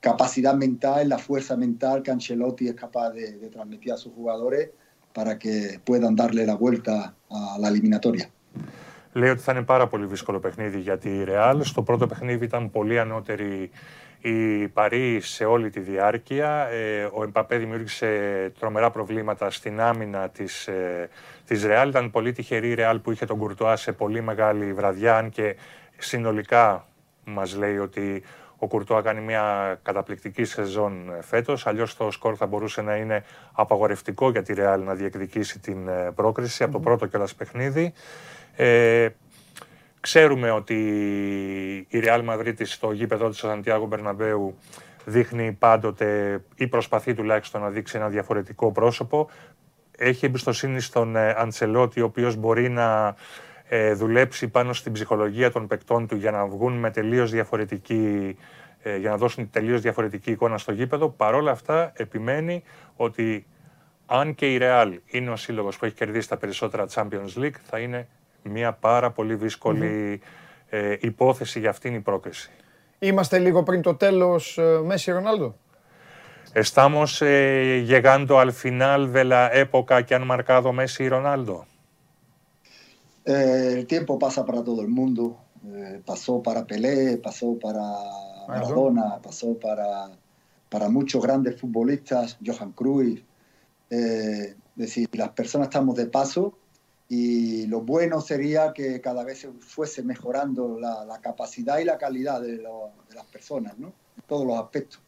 capacidad 0.00 0.54
mental, 0.54 1.02
en 1.02 1.08
la 1.10 1.18
fuerza 1.18 1.56
mental 1.56 2.02
que 2.02 2.10
Ancelotti 2.10 2.68
es 2.68 2.74
capaz 2.74 3.10
de, 3.10 3.38
de 3.38 3.48
transmitir 3.48 3.92
a 3.92 3.96
sus 3.96 4.12
jugadores 4.12 4.70
para 5.12 5.38
que 5.38 5.80
puedan 5.84 6.16
darle 6.16 6.44
la 6.44 6.56
vuelta 6.56 7.14
a 7.30 7.56
la 7.58 7.68
eliminatoria. 7.68 8.28
Λέει 9.16 9.30
ότι 9.30 9.40
θα 9.40 9.52
είναι 9.52 9.62
πάρα 9.62 9.86
πολύ 9.86 10.06
δύσκολο 10.06 10.40
παιχνίδι 10.40 10.78
για 10.78 10.98
τη 10.98 11.24
Ρεάλ. 11.24 11.62
Στο 11.62 11.82
πρώτο 11.82 12.06
παιχνίδι 12.06 12.44
ήταν 12.44 12.70
πολύ 12.70 12.98
ανώτερη 12.98 13.70
η 14.21 14.67
Παρή 14.67 15.19
σε 15.21 15.45
όλη 15.45 15.69
τη 15.69 15.79
διάρκεια. 15.79 16.67
Ε, 16.71 17.09
ο 17.13 17.23
Εμπαπέ 17.23 17.57
δημιούργησε 17.57 18.09
τρομερά 18.59 18.91
προβλήματα 18.91 19.49
στην 19.49 19.81
άμυνα 19.81 20.29
της, 20.29 20.67
ε, 20.67 21.09
της 21.45 21.65
Ρεάλ. 21.65 21.89
Ήταν 21.89 22.11
πολύ 22.11 22.31
τυχερή 22.31 22.69
η 22.69 22.73
Ρεάλ 22.73 22.99
που 22.99 23.11
είχε 23.11 23.25
τον 23.25 23.37
Κουρτουά 23.37 23.75
σε 23.75 23.91
πολύ 23.91 24.21
μεγάλη 24.21 24.73
βραδιά, 24.73 25.17
αν 25.17 25.29
και 25.29 25.55
συνολικά 25.97 26.87
μας 27.23 27.55
λέει 27.55 27.77
ότι 27.77 28.23
ο 28.57 28.67
Κουρτόα 28.67 29.01
κάνει 29.01 29.21
μια 29.21 29.79
καταπληκτική 29.83 30.43
σεζόν 30.43 31.11
φέτος. 31.21 31.67
Αλλιώς 31.67 31.95
το 31.95 32.11
σκορ 32.11 32.35
θα 32.37 32.45
μπορούσε 32.45 32.81
να 32.81 32.95
είναι 32.95 33.23
απαγορευτικό 33.51 34.29
για 34.29 34.41
τη 34.41 34.53
Ρεάλ 34.53 34.83
να 34.83 34.93
διεκδικήσει 34.93 35.59
την 35.59 35.89
πρόκριση 36.15 36.57
mm-hmm. 36.59 36.65
από 36.65 36.73
το 36.73 36.79
πρώτο 36.79 37.05
κιόλας 37.05 37.35
παιχνίδι. 37.35 37.93
Ε, 38.55 39.09
Ξέρουμε 40.01 40.51
ότι 40.51 40.75
η 41.89 42.01
Real 42.03 42.25
Madrid 42.29 42.53
στο 42.63 42.91
γήπεδο 42.91 43.29
της 43.29 43.37
Σαντιάγο 43.37 43.85
Μπερναμπέου 43.85 44.57
δείχνει 45.05 45.51
πάντοτε 45.51 46.41
ή 46.55 46.67
προσπαθεί 46.67 47.13
τουλάχιστον 47.13 47.61
να 47.61 47.69
δείξει 47.69 47.97
ένα 47.97 48.09
διαφορετικό 48.09 48.71
πρόσωπο. 48.71 49.29
Έχει 49.97 50.25
εμπιστοσύνη 50.25 50.79
στον 50.79 51.15
ε, 51.15 51.29
Αντσελότη, 51.37 52.01
ο 52.01 52.05
οποίος 52.05 52.35
μπορεί 52.35 52.69
να 52.69 53.15
ε, 53.67 53.93
δουλέψει 53.93 54.47
πάνω 54.47 54.73
στην 54.73 54.91
ψυχολογία 54.91 55.51
των 55.51 55.67
παικτών 55.67 56.07
του 56.07 56.15
για 56.15 56.31
να 56.31 56.45
βγουν 56.45 56.73
με 56.73 56.91
τελείως 56.91 57.31
διαφορετική 57.31 58.37
ε, 58.81 58.97
για 58.97 59.09
να 59.09 59.17
δώσουν 59.17 59.49
τελείως 59.49 59.81
διαφορετική 59.81 60.31
εικόνα 60.31 60.57
στο 60.57 60.71
γήπεδο. 60.71 61.09
Παρ' 61.09 61.33
όλα 61.33 61.51
αυτά 61.51 61.91
επιμένει 61.95 62.63
ότι 62.95 63.45
αν 64.05 64.35
και 64.35 64.53
η 64.53 64.57
Real 64.61 64.93
είναι 65.05 65.29
ο 65.29 65.35
σύλλογος 65.35 65.77
που 65.77 65.85
έχει 65.85 65.95
κερδίσει 65.95 66.29
τα 66.29 66.37
περισσότερα 66.37 66.87
Champions 66.93 67.37
League, 67.37 67.59
θα 67.63 67.79
είναι 67.79 68.07
μια 68.42 68.72
πάρα 68.72 69.10
πολύ 69.10 69.34
δύσκολη 69.34 70.20
ε, 70.68 70.96
υπόθεση 71.00 71.58
για 71.58 71.70
αυτήν 71.70 71.94
η 71.94 72.00
πρόκριση. 72.00 72.50
Είμαστε 72.98 73.38
λίγο 73.38 73.62
πριν 73.62 73.82
το 73.82 73.94
τέλος 73.94 74.58
ε, 74.58 74.80
Μέση 74.84 75.10
Ρονάλντο. 75.12 75.54
Estamos 76.54 77.20
eh, 77.20 77.84
llegando 77.84 78.38
al 78.38 78.52
final 78.52 79.12
de 79.12 79.24
la 79.24 79.52
época 79.52 80.04
que 80.06 80.14
han 80.14 80.24
marcado 80.24 80.72
Messi 80.72 81.02
y 81.04 81.08
Ronaldo. 81.08 81.66
Eh, 83.24 83.72
el 83.78 83.86
tiempo 83.86 84.18
pasa 84.20 84.44
para 84.46 84.62
todo 84.62 84.80
el 84.82 84.88
mundo. 84.88 85.36
Eh, 85.66 86.00
pasó 86.04 86.42
para 86.42 86.64
Pelé, 86.64 87.16
pasó 87.16 87.58
para 87.58 87.82
Maradona, 88.46 89.18
pasó 89.20 89.58
para, 89.58 90.10
para 90.68 90.88
muchos 90.88 91.20
grandes 91.26 91.60
futbolistas, 91.60 92.38
Johan 92.46 92.70
Cruyff. 92.72 93.22
Eh, 93.90 94.54
es 94.54 94.56
decir, 94.76 95.08
las 95.12 95.30
personas 95.30 95.66
estamos 95.68 95.96
de 95.96 96.06
paso 96.06 96.56
y 97.11 97.65
lo 97.65 97.81
bueno 97.81 98.21
sería 98.21 98.71
que 98.71 99.01
cada 99.01 99.23
vez 99.23 99.39
se 99.39 99.51
fuese 99.51 100.03
mejorando 100.03 100.79
la, 100.79 101.19
capacidad 101.21 101.79
y 101.79 101.83
la 101.83 101.97
calidad 101.97 102.39
de, 102.39 102.61
las 102.61 103.25
personas, 103.31 103.77
¿no? 103.79 103.87
En 103.87 104.23
todos 104.27 104.45
los 104.45 104.59
aspectos. 104.59 105.01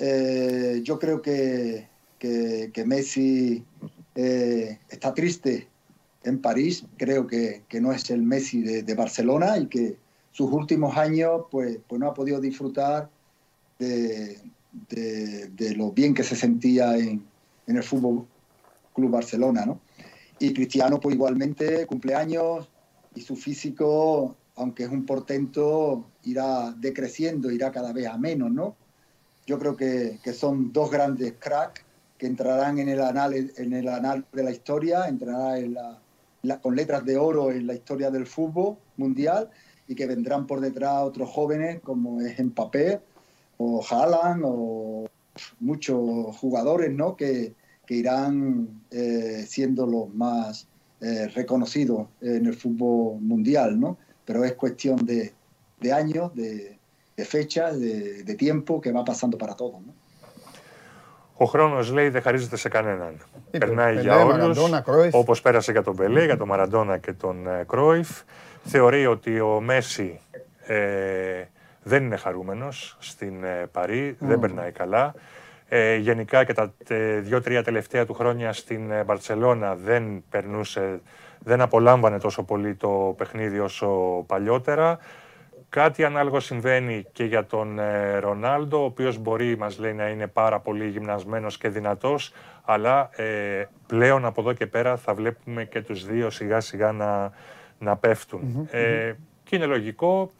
Eh, 0.00 0.80
yo 0.82 0.98
creo 0.98 1.22
que, 1.22 1.88
que, 2.18 2.84
Messi 2.84 3.64
eh, 4.16 4.80
está 4.88 5.14
triste 5.14 5.68
en 6.24 6.40
París, 6.40 6.84
creo 6.96 7.28
que, 7.28 7.62
que 7.68 7.80
no 7.80 7.92
es 7.92 8.10
el 8.10 8.22
Messi 8.22 8.62
de, 8.62 8.82
de 8.82 8.94
Barcelona 8.94 9.56
y 9.56 9.66
que 9.66 9.96
sus 10.32 10.50
últimos 10.50 10.96
años 10.96 11.42
pues, 11.48 11.78
pues 11.86 12.00
no 12.00 12.08
ha 12.08 12.14
podido 12.14 12.40
disfrutar 12.40 13.08
de- 13.78 14.42
de 14.88 15.74
lo 15.76 15.92
bien 15.92 16.14
que 16.14 16.24
se 16.24 16.34
sentía 16.34 16.96
en, 16.96 17.24
en 17.66 17.76
el 17.76 17.82
Fútbol 17.82 18.26
Club 18.92 19.10
Barcelona, 19.10 19.64
¿no? 19.64 19.80
Y 20.44 20.52
Cristiano, 20.52 21.00
pues 21.00 21.14
igualmente, 21.14 21.86
cumpleaños 21.86 22.68
y 23.14 23.22
su 23.22 23.34
físico, 23.34 24.36
aunque 24.56 24.82
es 24.82 24.90
un 24.90 25.06
portento, 25.06 26.10
irá 26.24 26.70
decreciendo, 26.72 27.50
irá 27.50 27.72
cada 27.72 27.94
vez 27.94 28.06
a 28.08 28.18
menos, 28.18 28.52
¿no? 28.52 28.76
Yo 29.46 29.58
creo 29.58 29.74
que, 29.74 30.18
son 30.34 30.70
dos 30.70 30.90
grandes 30.90 31.32
cracks 31.38 31.82
que 32.18 32.26
entrarán 32.26 32.78
en 32.78 32.90
el 32.90 33.00
anal, 33.00 33.52
en 33.56 33.72
el 33.72 33.88
anal 33.88 34.26
de 34.34 34.42
la 34.42 34.50
historia, 34.50 35.08
entrarán 35.08 35.56
en 35.56 35.74
la- 36.42 36.60
con 36.60 36.76
letras 36.76 37.06
de 37.06 37.16
oro 37.16 37.50
en 37.50 37.66
la 37.66 37.72
historia 37.72 38.10
del 38.10 38.26
fútbol 38.26 38.76
mundial 38.98 39.48
y 39.88 39.94
que 39.94 40.06
vendrán 40.06 40.46
por 40.46 40.60
detrás 40.60 41.04
otros 41.04 41.30
jóvenes 41.30 41.80
como 41.80 42.20
es 42.20 42.38
Mbappé 42.38 43.00
o 43.56 43.82
Haaland 43.82 44.42
o 44.44 45.06
muchos 45.60 46.36
jugadores 46.36 46.92
¿no? 46.92 47.16
que, 47.16 47.54
que 47.86 47.94
irán 47.94 48.68
eh, 48.90 49.44
siendo 49.46 49.86
los 49.86 50.12
más 50.14 50.66
eh, 51.00 51.28
reconocidos 51.34 52.06
en 52.20 52.46
el 52.46 52.54
fútbol 52.54 53.20
mundial, 53.20 53.78
¿no? 53.78 53.98
Pero 54.24 54.44
es 54.44 54.52
cuestión 54.54 54.96
de, 55.04 55.32
de 55.80 55.92
años, 55.92 56.34
de, 56.34 56.78
de 57.16 57.24
fechas, 57.24 57.78
de, 57.78 58.22
de 58.22 58.34
tiempo 58.34 58.80
que 58.80 58.90
va 58.92 59.04
pasando 59.04 59.36
para 59.38 59.54
todos, 59.54 59.80
¿no? 59.86 59.92
Ο 61.36 61.44
χρόνο 61.44 61.80
λέει 61.92 62.08
δεν 62.08 62.22
χαρίζεται 62.22 62.56
σε 62.56 62.68
κανέναν. 62.68 63.14
Είπε, 63.50 63.66
Περνάει 63.66 63.88
Πελέ, 63.94 64.00
για 64.00 64.16
όλου. 64.16 64.28
Μαραντόνα, 64.28 64.80
Κρόιφ. 64.80 65.14
Όπω 65.14 65.34
πέρασε 65.42 65.72
για 65.72 65.82
τον 65.82 65.96
Πελέ, 65.96 66.24
για 66.24 66.36
τον 66.36 66.48
Μαραντόνα 66.48 66.98
και 66.98 67.12
τον 67.12 67.46
ε, 67.46 67.64
Κρόιφ. 67.68 68.08
Θεωρεί 68.64 69.06
ότι 69.06 69.40
ο 69.40 69.60
Μέση 69.60 70.20
ε, 70.66 71.44
δεν 71.82 72.04
είναι 72.04 72.16
χαρούμενο 72.16 72.68
στην 72.98 73.44
ε, 73.44 73.66
Παρή, 73.72 74.16
δεν 74.18 74.40
περνάει 74.40 74.70
καλά. 74.70 75.14
Ε, 75.76 75.96
γενικά 75.96 76.44
και 76.44 76.52
τα 76.52 76.74
τε- 76.84 77.20
δύο-τρία 77.22 77.62
τελευταία 77.62 78.06
του 78.06 78.14
χρόνια 78.14 78.52
στην 78.52 78.90
ε, 78.90 79.04
Μπαρτσελώνα 79.04 79.74
δεν 79.74 80.24
περνούσε, 80.30 81.00
δεν 81.38 81.60
απολάμβανε 81.60 82.18
τόσο 82.18 82.42
πολύ 82.42 82.74
το 82.74 83.14
παιχνίδι 83.16 83.58
όσο 83.58 83.88
παλιότερα. 84.26 84.98
Κάτι 85.68 86.04
ανάλογο 86.04 86.40
συμβαίνει 86.40 87.06
και 87.12 87.24
για 87.24 87.44
τον 87.46 87.78
ε, 87.78 88.18
Ρονάλντο, 88.18 88.80
ο 88.80 88.84
οποίος 88.84 89.18
μπορεί, 89.18 89.56
μας 89.56 89.78
λέει, 89.78 89.92
να 89.92 90.08
είναι 90.08 90.26
πάρα 90.26 90.60
πολύ 90.60 90.88
γυμνασμένος 90.88 91.58
και 91.58 91.68
δυνατός, 91.68 92.32
αλλά 92.64 93.10
ε, 93.16 93.64
πλέον 93.86 94.24
από 94.24 94.40
εδώ 94.40 94.52
και 94.52 94.66
πέρα 94.66 94.96
θα 94.96 95.14
βλέπουμε 95.14 95.64
και 95.64 95.80
τους 95.82 96.06
δύο 96.06 96.30
σιγά 96.30 96.60
σιγά 96.60 96.92
να, 96.92 97.32
να 97.78 97.96
πεφτουν 97.96 98.68
Ε, 98.70 99.12
και 99.56 99.60
είναι 99.64 99.72
λογικό, 99.74 100.30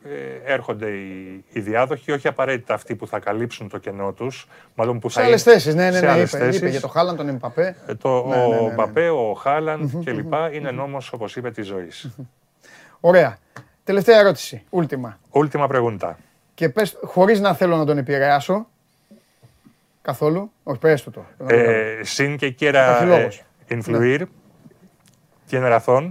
ε, 0.44 0.52
έρχονται 0.52 0.88
οι, 0.90 1.44
οι 1.52 1.60
διάδοχοι, 1.60 2.12
όχι 2.12 2.28
απαραίτητα 2.28 2.74
αυτοί 2.74 2.94
που 2.96 3.06
θα 3.06 3.18
καλύψουν 3.18 3.68
το 3.68 3.78
κενό 3.78 4.12
τους, 4.12 4.46
μάλλον 4.74 4.98
που 4.98 5.08
Σε 5.08 5.20
θα 5.20 5.26
άλλες 5.26 5.44
είναι- 5.44 5.52
θέσεις, 5.54 5.74
ναι, 5.74 5.90
ναι, 5.90 5.96
σε 5.96 6.04
ναι. 6.04 6.10
άλλες 6.10 6.32
Είπε, 6.32 6.44
είπε 6.44 6.52
θέσεις. 6.52 6.70
για 6.70 6.80
το 6.80 6.88
Χάλαν, 6.88 7.16
τον 7.16 7.28
Εμπαπέ. 7.28 7.76
Ε, 7.86 7.94
Το, 7.94 8.24
Ναι, 8.26 8.36
ναι, 8.36 8.46
ναι, 8.46 8.56
ο 8.56 8.66
ναι. 8.68 8.74
Μπαπέ, 8.74 9.08
ο 9.10 9.32
Χάλαν 9.34 10.02
κλπ. 10.04 10.32
είναι 10.52 10.70
νόμος, 10.70 11.12
όπως 11.12 11.36
είπε, 11.36 11.50
της 11.50 11.66
ζωής. 11.66 12.10
Ωραία. 13.00 13.38
Τελευταία 13.84 14.18
ερώτηση. 14.18 14.62
Ούλτιμα. 14.70 15.18
Última 15.30 15.68
pregunta. 15.68 16.10
Και 16.54 16.68
πες, 16.68 16.96
χωρίς 17.04 17.40
να 17.40 17.54
θέλω 17.54 17.76
να 17.76 17.84
τον 17.84 17.98
επηρεάσω, 17.98 18.66
καθόλου, 20.02 20.50
όχι 20.62 20.78
πες 20.78 21.02
του 21.02 21.10
το. 21.10 21.24
Eh, 21.48 22.02
sin 22.16 22.36
que 22.38 22.52
quiera 22.60 22.68
Υπάρχει 22.68 23.02
eh, 23.02 23.06
λόγος. 23.06 23.42
influir, 23.70 24.20
tiene 25.50 25.78
razón. 25.78 26.10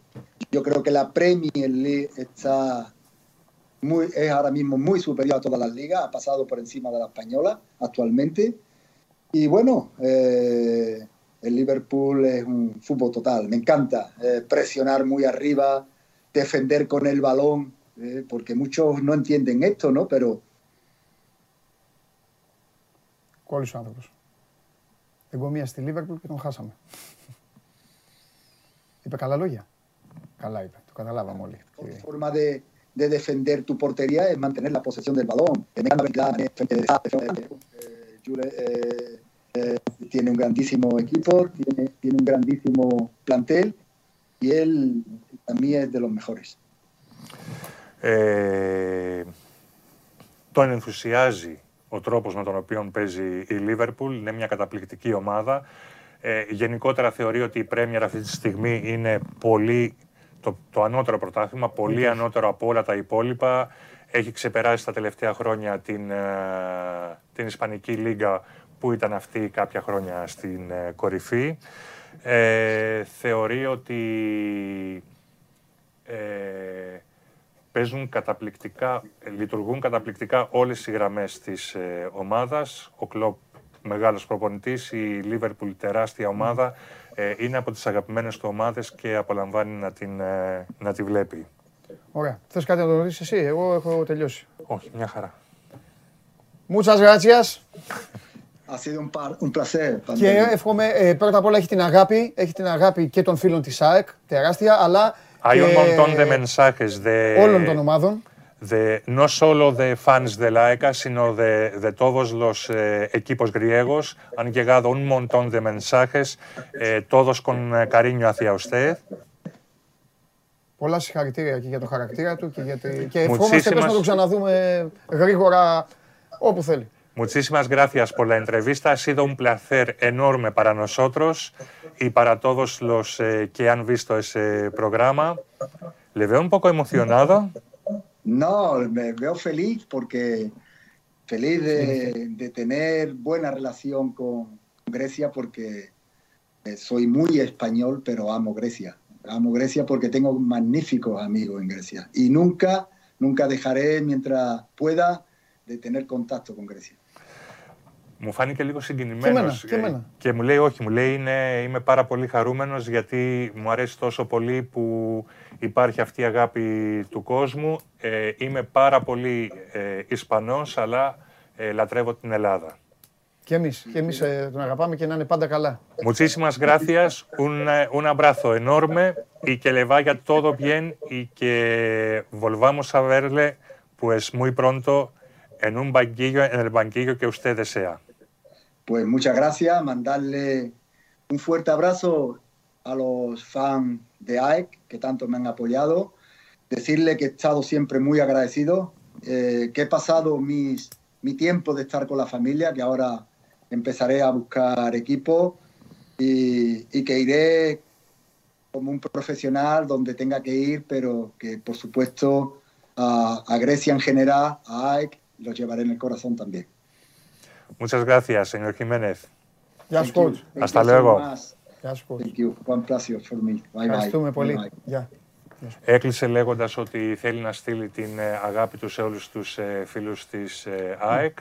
Yo 0.50 0.62
creo 0.62 0.82
que 0.82 0.90
la 0.90 1.12
Premier 1.12 1.70
League 1.70 2.10
está 2.16 2.92
muy, 3.82 4.06
es 4.14 4.30
ahora 4.30 4.50
mismo 4.50 4.78
muy 4.78 5.00
superior 5.00 5.36
a 5.36 5.40
todas 5.40 5.60
las 5.60 5.72
ligas, 5.72 6.04
ha 6.04 6.10
pasado 6.10 6.46
por 6.46 6.58
encima 6.58 6.90
de 6.90 6.98
la 6.98 7.06
española 7.06 7.60
actualmente. 7.80 8.56
Y 9.32 9.46
bueno, 9.46 9.92
eh, 10.00 11.06
el 11.42 11.54
Liverpool 11.54 12.24
es 12.24 12.44
un 12.44 12.80
fútbol 12.80 13.10
total, 13.10 13.48
me 13.48 13.56
encanta 13.56 14.14
eh, 14.22 14.42
presionar 14.48 15.04
muy 15.04 15.24
arriba, 15.24 15.86
defender 16.32 16.88
con 16.88 17.06
el 17.06 17.20
balón, 17.20 17.74
eh, 18.00 18.24
porque 18.28 18.54
muchos 18.54 19.02
no 19.02 19.14
entienden 19.14 19.62
esto, 19.62 19.90
¿no? 19.90 20.06
Pero 20.06 20.42
Κόλλησε 23.46 23.76
ο 23.76 23.78
άνθρωπος. 23.78 24.12
Εγώ 25.30 25.50
μία 25.50 25.66
στη 25.66 25.80
Λίβερπουλ 25.80 26.16
και 26.16 26.26
τον 26.26 26.38
χάσαμε. 26.38 26.76
Είπε 29.02 29.16
καλά 29.16 29.36
λόγια. 29.36 29.66
Το 30.93 31.37
όλοι. 31.41 31.57
Η 31.85 31.99
φόρμα 32.03 32.31
de, 32.31 32.61
de 32.99 33.09
defender 33.09 33.63
tu 33.63 33.77
portería 33.77 34.21
es 34.29 34.37
mantener 34.37 34.71
la 34.71 34.81
posesión 34.81 35.15
del 35.15 35.27
eh, 48.03 49.23
τον 50.51 50.69
ενθουσιάζει 50.69 51.59
ο 51.89 51.99
τρόπος 51.99 52.35
με 52.35 52.43
τον 52.43 52.55
οποίο 52.55 52.89
παίζει 52.93 53.45
η 53.47 53.53
Λίβερπουλ. 53.53 54.15
Είναι 54.15 54.31
μια 54.31 54.47
καταπληκτική 54.47 55.13
ομάδα. 55.13 55.65
Ε, 56.21 56.43
γενικότερα 56.49 57.11
θεωρεί 57.11 57.41
ότι 57.41 57.59
η 57.59 57.63
πρέμια 57.63 58.03
αυτή 58.03 58.19
τη 58.19 58.29
στιγμή 58.29 58.81
είναι 58.85 59.19
πολύ 59.39 59.95
το, 60.41 60.57
το 60.71 60.83
ανώτερο 60.83 61.17
πρωτάθλημα, 61.17 61.69
πολύ 61.69 62.07
ανώτερο 62.07 62.47
από 62.47 62.67
όλα 62.67 62.83
τα 62.83 62.95
υπόλοιπα. 62.95 63.71
Έχει 64.11 64.31
ξεπεράσει 64.31 64.85
τα 64.85 64.93
τελευταία 64.93 65.33
χρόνια 65.33 65.79
την, 65.79 66.11
ε, 66.11 66.17
την 67.33 67.45
Ισπανική 67.45 67.91
Λίγκα 67.91 68.43
που 68.79 68.91
ήταν 68.91 69.13
αυτή 69.13 69.49
κάποια 69.49 69.81
χρόνια 69.81 70.27
στην 70.27 70.71
ε, 70.71 70.93
κορυφή. 70.95 71.57
Ε, 72.23 73.03
θεωρεί 73.03 73.65
ότι 73.65 74.03
ε, 76.03 76.15
παίζουν 77.71 78.09
καταπληκτικά, 78.09 79.03
λειτουργούν 79.37 79.79
καταπληκτικά 79.79 80.47
όλες 80.51 80.87
οι 80.87 80.91
γραμμές 80.91 81.39
της 81.39 81.73
ε, 81.73 82.09
ομάδας. 82.11 82.91
Ο 82.95 83.07
Κλόπ 83.07 83.37
μεγάλος 83.81 84.25
προπονητής, 84.25 84.91
η 84.91 85.21
Λίβερπουλ 85.23 85.71
τεράστια 85.77 86.27
ομάδα, 86.27 86.73
ε, 87.21 87.35
είναι 87.37 87.57
από 87.57 87.71
τις 87.71 87.87
αγαπημένες 87.87 88.37
του 88.37 88.45
ομάδες 88.51 88.91
και 88.95 89.15
απολαμβάνει 89.15 89.71
να, 89.71 89.91
την, 89.91 90.19
ε, 90.19 90.65
να 90.79 90.93
τη 90.93 91.03
βλέπει. 91.03 91.45
Ωραία. 92.11 92.39
Θες 92.47 92.65
κάτι 92.65 92.79
να 92.79 92.85
το 92.85 92.97
ρωτήσεις 92.97 93.19
εσύ, 93.21 93.35
εγώ 93.35 93.73
έχω 93.73 94.03
τελειώσει. 94.03 94.47
Όχι, 94.65 94.91
μια 94.95 95.07
χαρά. 95.07 95.33
Muchas 96.69 96.99
gracias. 97.05 97.45
Ha 98.73 98.77
sido 98.77 98.99
un, 99.05 99.09
par- 99.17 99.35
un 99.39 99.51
placer. 99.51 99.99
Και 100.15 100.31
Pantaleón. 100.47 100.51
εύχομαι, 100.53 100.87
ε, 100.87 101.13
πρώτα 101.13 101.37
απ' 101.37 101.45
όλα 101.45 101.57
έχει 101.57 101.67
την 101.67 101.81
αγάπη, 101.81 102.33
έχει 102.35 102.53
την 102.53 102.67
αγάπη 102.67 103.09
και 103.09 103.21
των 103.21 103.35
φίλων 103.37 103.61
της 103.61 103.81
ΑΕΚ, 103.81 104.07
τεράστια, 104.27 104.77
αλλά 104.81 105.15
Hay 105.43 105.51
un 105.61 105.67
και 105.69 105.75
montón 105.77 106.15
de 106.15 106.25
mensajes 106.25 106.91
de, 107.03 107.39
όλων 107.41 107.65
των 107.65 107.77
ομάδων. 107.77 108.23
de 108.60 109.02
no 109.06 109.28
solo 109.28 109.72
de 109.72 109.96
fans 109.96 110.38
de 110.38 110.50
la 110.50 110.72
ECA, 110.72 110.94
sino 110.94 111.34
de, 111.34 111.52
de 111.84 111.92
todos 111.92 112.32
los 112.32 112.70
eh, 112.70 113.10
equipos 113.12 113.52
griegos. 113.52 114.16
Han 114.38 114.52
llegado 114.52 114.88
un 114.88 115.06
montón 115.06 115.50
de 115.50 115.60
mensajes, 115.60 116.38
eh, 116.80 117.04
todos 117.08 117.42
con 117.42 117.56
eh, 117.74 117.88
cariño 117.88 118.26
hacia 118.28 118.52
usted. 118.54 118.98
Πολλά 120.78 120.98
συγχαρητήρια 120.98 121.58
και 121.58 121.68
για 121.68 121.80
το 121.80 121.86
χαρακτήρα 121.86 122.36
του 122.36 122.50
και, 122.50 122.62
για 122.62 122.76
τη... 122.78 123.06
και 123.06 123.20
ευχόμαστε 123.20 123.56
Muchísimas- 123.56 123.74
πες 123.74 123.84
να 123.84 123.92
το 123.92 124.00
ξαναδούμε 124.00 124.86
γρήγορα 125.10 125.86
όπου 126.38 126.62
θέλει. 126.62 126.88
Muchísimas 127.18 127.66
gracias 127.70 128.12
por 128.12 128.26
la 128.28 128.36
entrevista. 128.36 128.86
Ha 128.92 128.98
sido 128.98 129.24
un 129.24 129.36
placer 129.42 129.96
enorme 130.00 130.52
para 130.52 130.74
nosotros 130.74 131.54
y 131.98 132.10
para 132.10 132.40
todos 132.40 132.82
los 132.82 133.08
eh, 133.20 133.48
que 133.54 133.70
han 133.70 133.86
visto 133.86 134.18
ese 134.18 134.70
programa. 134.80 135.26
Le 136.18 136.26
veo 136.26 136.40
un 136.46 136.50
poco 136.50 136.68
emocionado. 136.68 137.34
No, 138.24 138.78
me 138.96 139.12
veo 139.12 139.34
feliz 139.34 139.86
porque 139.88 140.50
feliz 141.26 141.62
de, 141.62 142.28
de 142.30 142.48
tener 142.50 143.14
buena 143.14 143.50
relación 143.50 144.12
con 144.12 144.58
Grecia 144.86 145.30
porque 145.30 145.90
eh, 146.64 146.76
soy 146.76 147.06
muy 147.06 147.40
español, 147.40 148.02
pero 148.04 148.32
amo 148.32 148.54
Grecia. 148.54 148.96
Amo 149.28 149.52
Grecia 149.52 149.84
porque 149.86 150.08
tengo 150.08 150.32
magníficos 150.38 151.22
amigos 151.22 151.60
en 151.62 151.68
Grecia 151.68 152.08
y 152.14 152.30
nunca, 152.30 152.88
nunca 153.18 153.46
dejaré 153.48 154.00
mientras 154.00 154.62
pueda 154.76 155.24
de 155.66 155.78
tener 155.78 156.06
contacto 156.06 156.54
con 156.54 156.66
Grecia. 156.66 156.96
Μου 158.18 158.32
φάνηκε 158.32 158.62
λίγο 158.62 158.78
Και 158.78 158.84
συγκινημένος 158.84 159.28
εμένα, 159.30 159.52
και 159.68 159.74
ε, 159.74 159.78
εμένα. 159.78 160.10
και 160.18 160.32
μου 160.32 160.42
λέει 160.42 160.56
όχι, 160.56 160.82
μου 160.82 160.88
λέει 160.88 161.14
είναι, 161.14 161.62
είμαι 161.64 161.80
πάρα 161.80 162.04
πολύ 162.06 162.26
χαρούμενος 162.26 162.88
γιατί 162.88 163.52
μου 163.54 163.70
αρέσει 163.70 163.98
τόσο 163.98 164.24
πολύ 164.24 164.62
που 164.62 165.24
υπάρχει 165.60 166.00
αυτή 166.00 166.20
η 166.20 166.24
αγάπη 166.24 167.04
του 167.10 167.22
κόσμου. 167.22 167.78
Ε, 167.98 168.30
είμαι 168.36 168.62
πάρα 168.62 169.00
πολύ 169.00 169.52
ε, 169.72 170.02
Ισπανός 170.08 170.78
αλλά 170.78 171.18
ε, 171.56 171.72
λατρεύω 171.72 172.14
την 172.14 172.32
Ελλάδα. 172.32 172.78
Και 173.44 173.54
εμείς, 173.54 173.86
και 173.92 173.98
εμείς 173.98 174.20
ε, 174.20 174.50
τον 174.52 174.60
αγαπάμε 174.60 174.96
και 174.96 175.06
να 175.06 175.14
είναι 175.14 175.24
πάντα 175.24 175.46
καλά. 175.46 175.80
Muchísimas 176.04 176.58
gracias, 176.58 177.26
un, 177.38 177.68
eh, 177.68 177.88
un 177.98 178.06
abrazo 178.06 178.56
enorme 178.56 179.14
y 179.50 179.58
que 179.62 179.70
le 179.72 179.84
vaya 179.84 180.14
todo 180.32 180.48
bien 180.64 180.96
y 181.16 181.20
que 181.38 182.24
volvamos 182.30 182.94
a 182.98 183.00
verle 183.00 183.46
pues 184.00 184.34
muy 184.34 184.50
pronto 184.50 185.12
en 185.66 185.78
un 185.82 185.92
banquillo, 185.92 186.42
en 186.44 186.60
el 186.66 186.70
banquillo 186.70 187.16
que 187.18 187.26
usted 187.26 187.56
desea. 187.56 187.94
Pues 188.84 189.04
muchas 189.14 189.34
gracias, 189.40 189.74
mandarle 189.92 190.72
un 191.32 191.38
fuerte 191.38 191.70
abrazo 191.70 192.38
a 192.84 192.92
los 192.94 193.44
fans 193.44 194.00
de 194.18 194.34
AEC 194.38 194.68
que 194.91 194.97
tanto 194.97 195.25
me 195.29 195.37
han 195.37 195.47
apoyado, 195.47 196.13
decirle 196.69 197.15
que 197.15 197.25
he 197.25 197.27
estado 197.29 197.63
siempre 197.63 198.01
muy 198.01 198.19
agradecido, 198.19 198.93
eh, 199.25 199.71
que 199.73 199.83
he 199.83 199.85
pasado 199.85 200.37
mis, 200.37 200.89
mi 201.21 201.33
tiempo 201.35 201.73
de 201.73 201.83
estar 201.83 202.07
con 202.07 202.17
la 202.17 202.27
familia, 202.27 202.73
que 202.73 202.81
ahora 202.81 203.25
empezaré 203.69 204.21
a 204.21 204.29
buscar 204.31 204.93
equipo 204.93 205.57
y, 206.17 206.85
y 206.91 207.05
que 207.05 207.19
iré 207.19 207.81
como 208.73 208.91
un 208.91 208.99
profesional 208.99 209.87
donde 209.87 210.13
tenga 210.13 210.43
que 210.43 210.53
ir, 210.53 210.83
pero 210.85 211.31
que 211.39 211.57
por 211.57 211.77
supuesto 211.77 212.61
a, 212.97 213.43
a 213.47 213.57
Grecia 213.57 213.93
en 213.93 214.01
general, 214.01 214.57
a 214.65 214.95
AEC, 214.95 215.17
los 215.39 215.57
llevaré 215.57 215.83
en 215.83 215.91
el 215.91 215.97
corazón 215.97 216.35
también. 216.35 216.67
Muchas 217.79 218.03
gracias, 218.03 218.49
señor 218.49 218.73
Jiménez. 218.75 219.29
Hasta 220.59 220.83
luego. 220.83 221.21
Much. 221.81 221.85
Γεια 221.85 221.93
σου, 221.93 222.05
coach. 222.09 222.21
Thank 222.21 222.37
you. 222.37 222.73
One 222.73 222.81
pleasure 222.89 223.19
for 223.19 223.35
me. 223.35 223.53
Bye 223.73 223.79
bye. 223.79 223.83
Ευχαριστούμε 223.83 224.29
Bye 224.29 224.33
πολύ. 224.33 224.55
bye. 224.63 224.77
Γεια. 224.83 225.09
Έκλεισε 225.85 226.27
λέγοντας 226.27 226.77
ότι 226.77 227.15
θέλει 227.15 227.39
να 227.39 227.51
στείλει 227.51 227.87
την 227.89 228.19
ε, 228.19 228.39
αγάπη 228.43 228.77
τους 228.77 228.93
σε 228.93 229.01
όλους 229.01 229.29
τους 229.29 229.57
ε, 229.57 229.83
φίλους 229.85 230.25
της 230.27 230.65
ε, 230.65 230.97
ΑΕΚ 230.99 231.37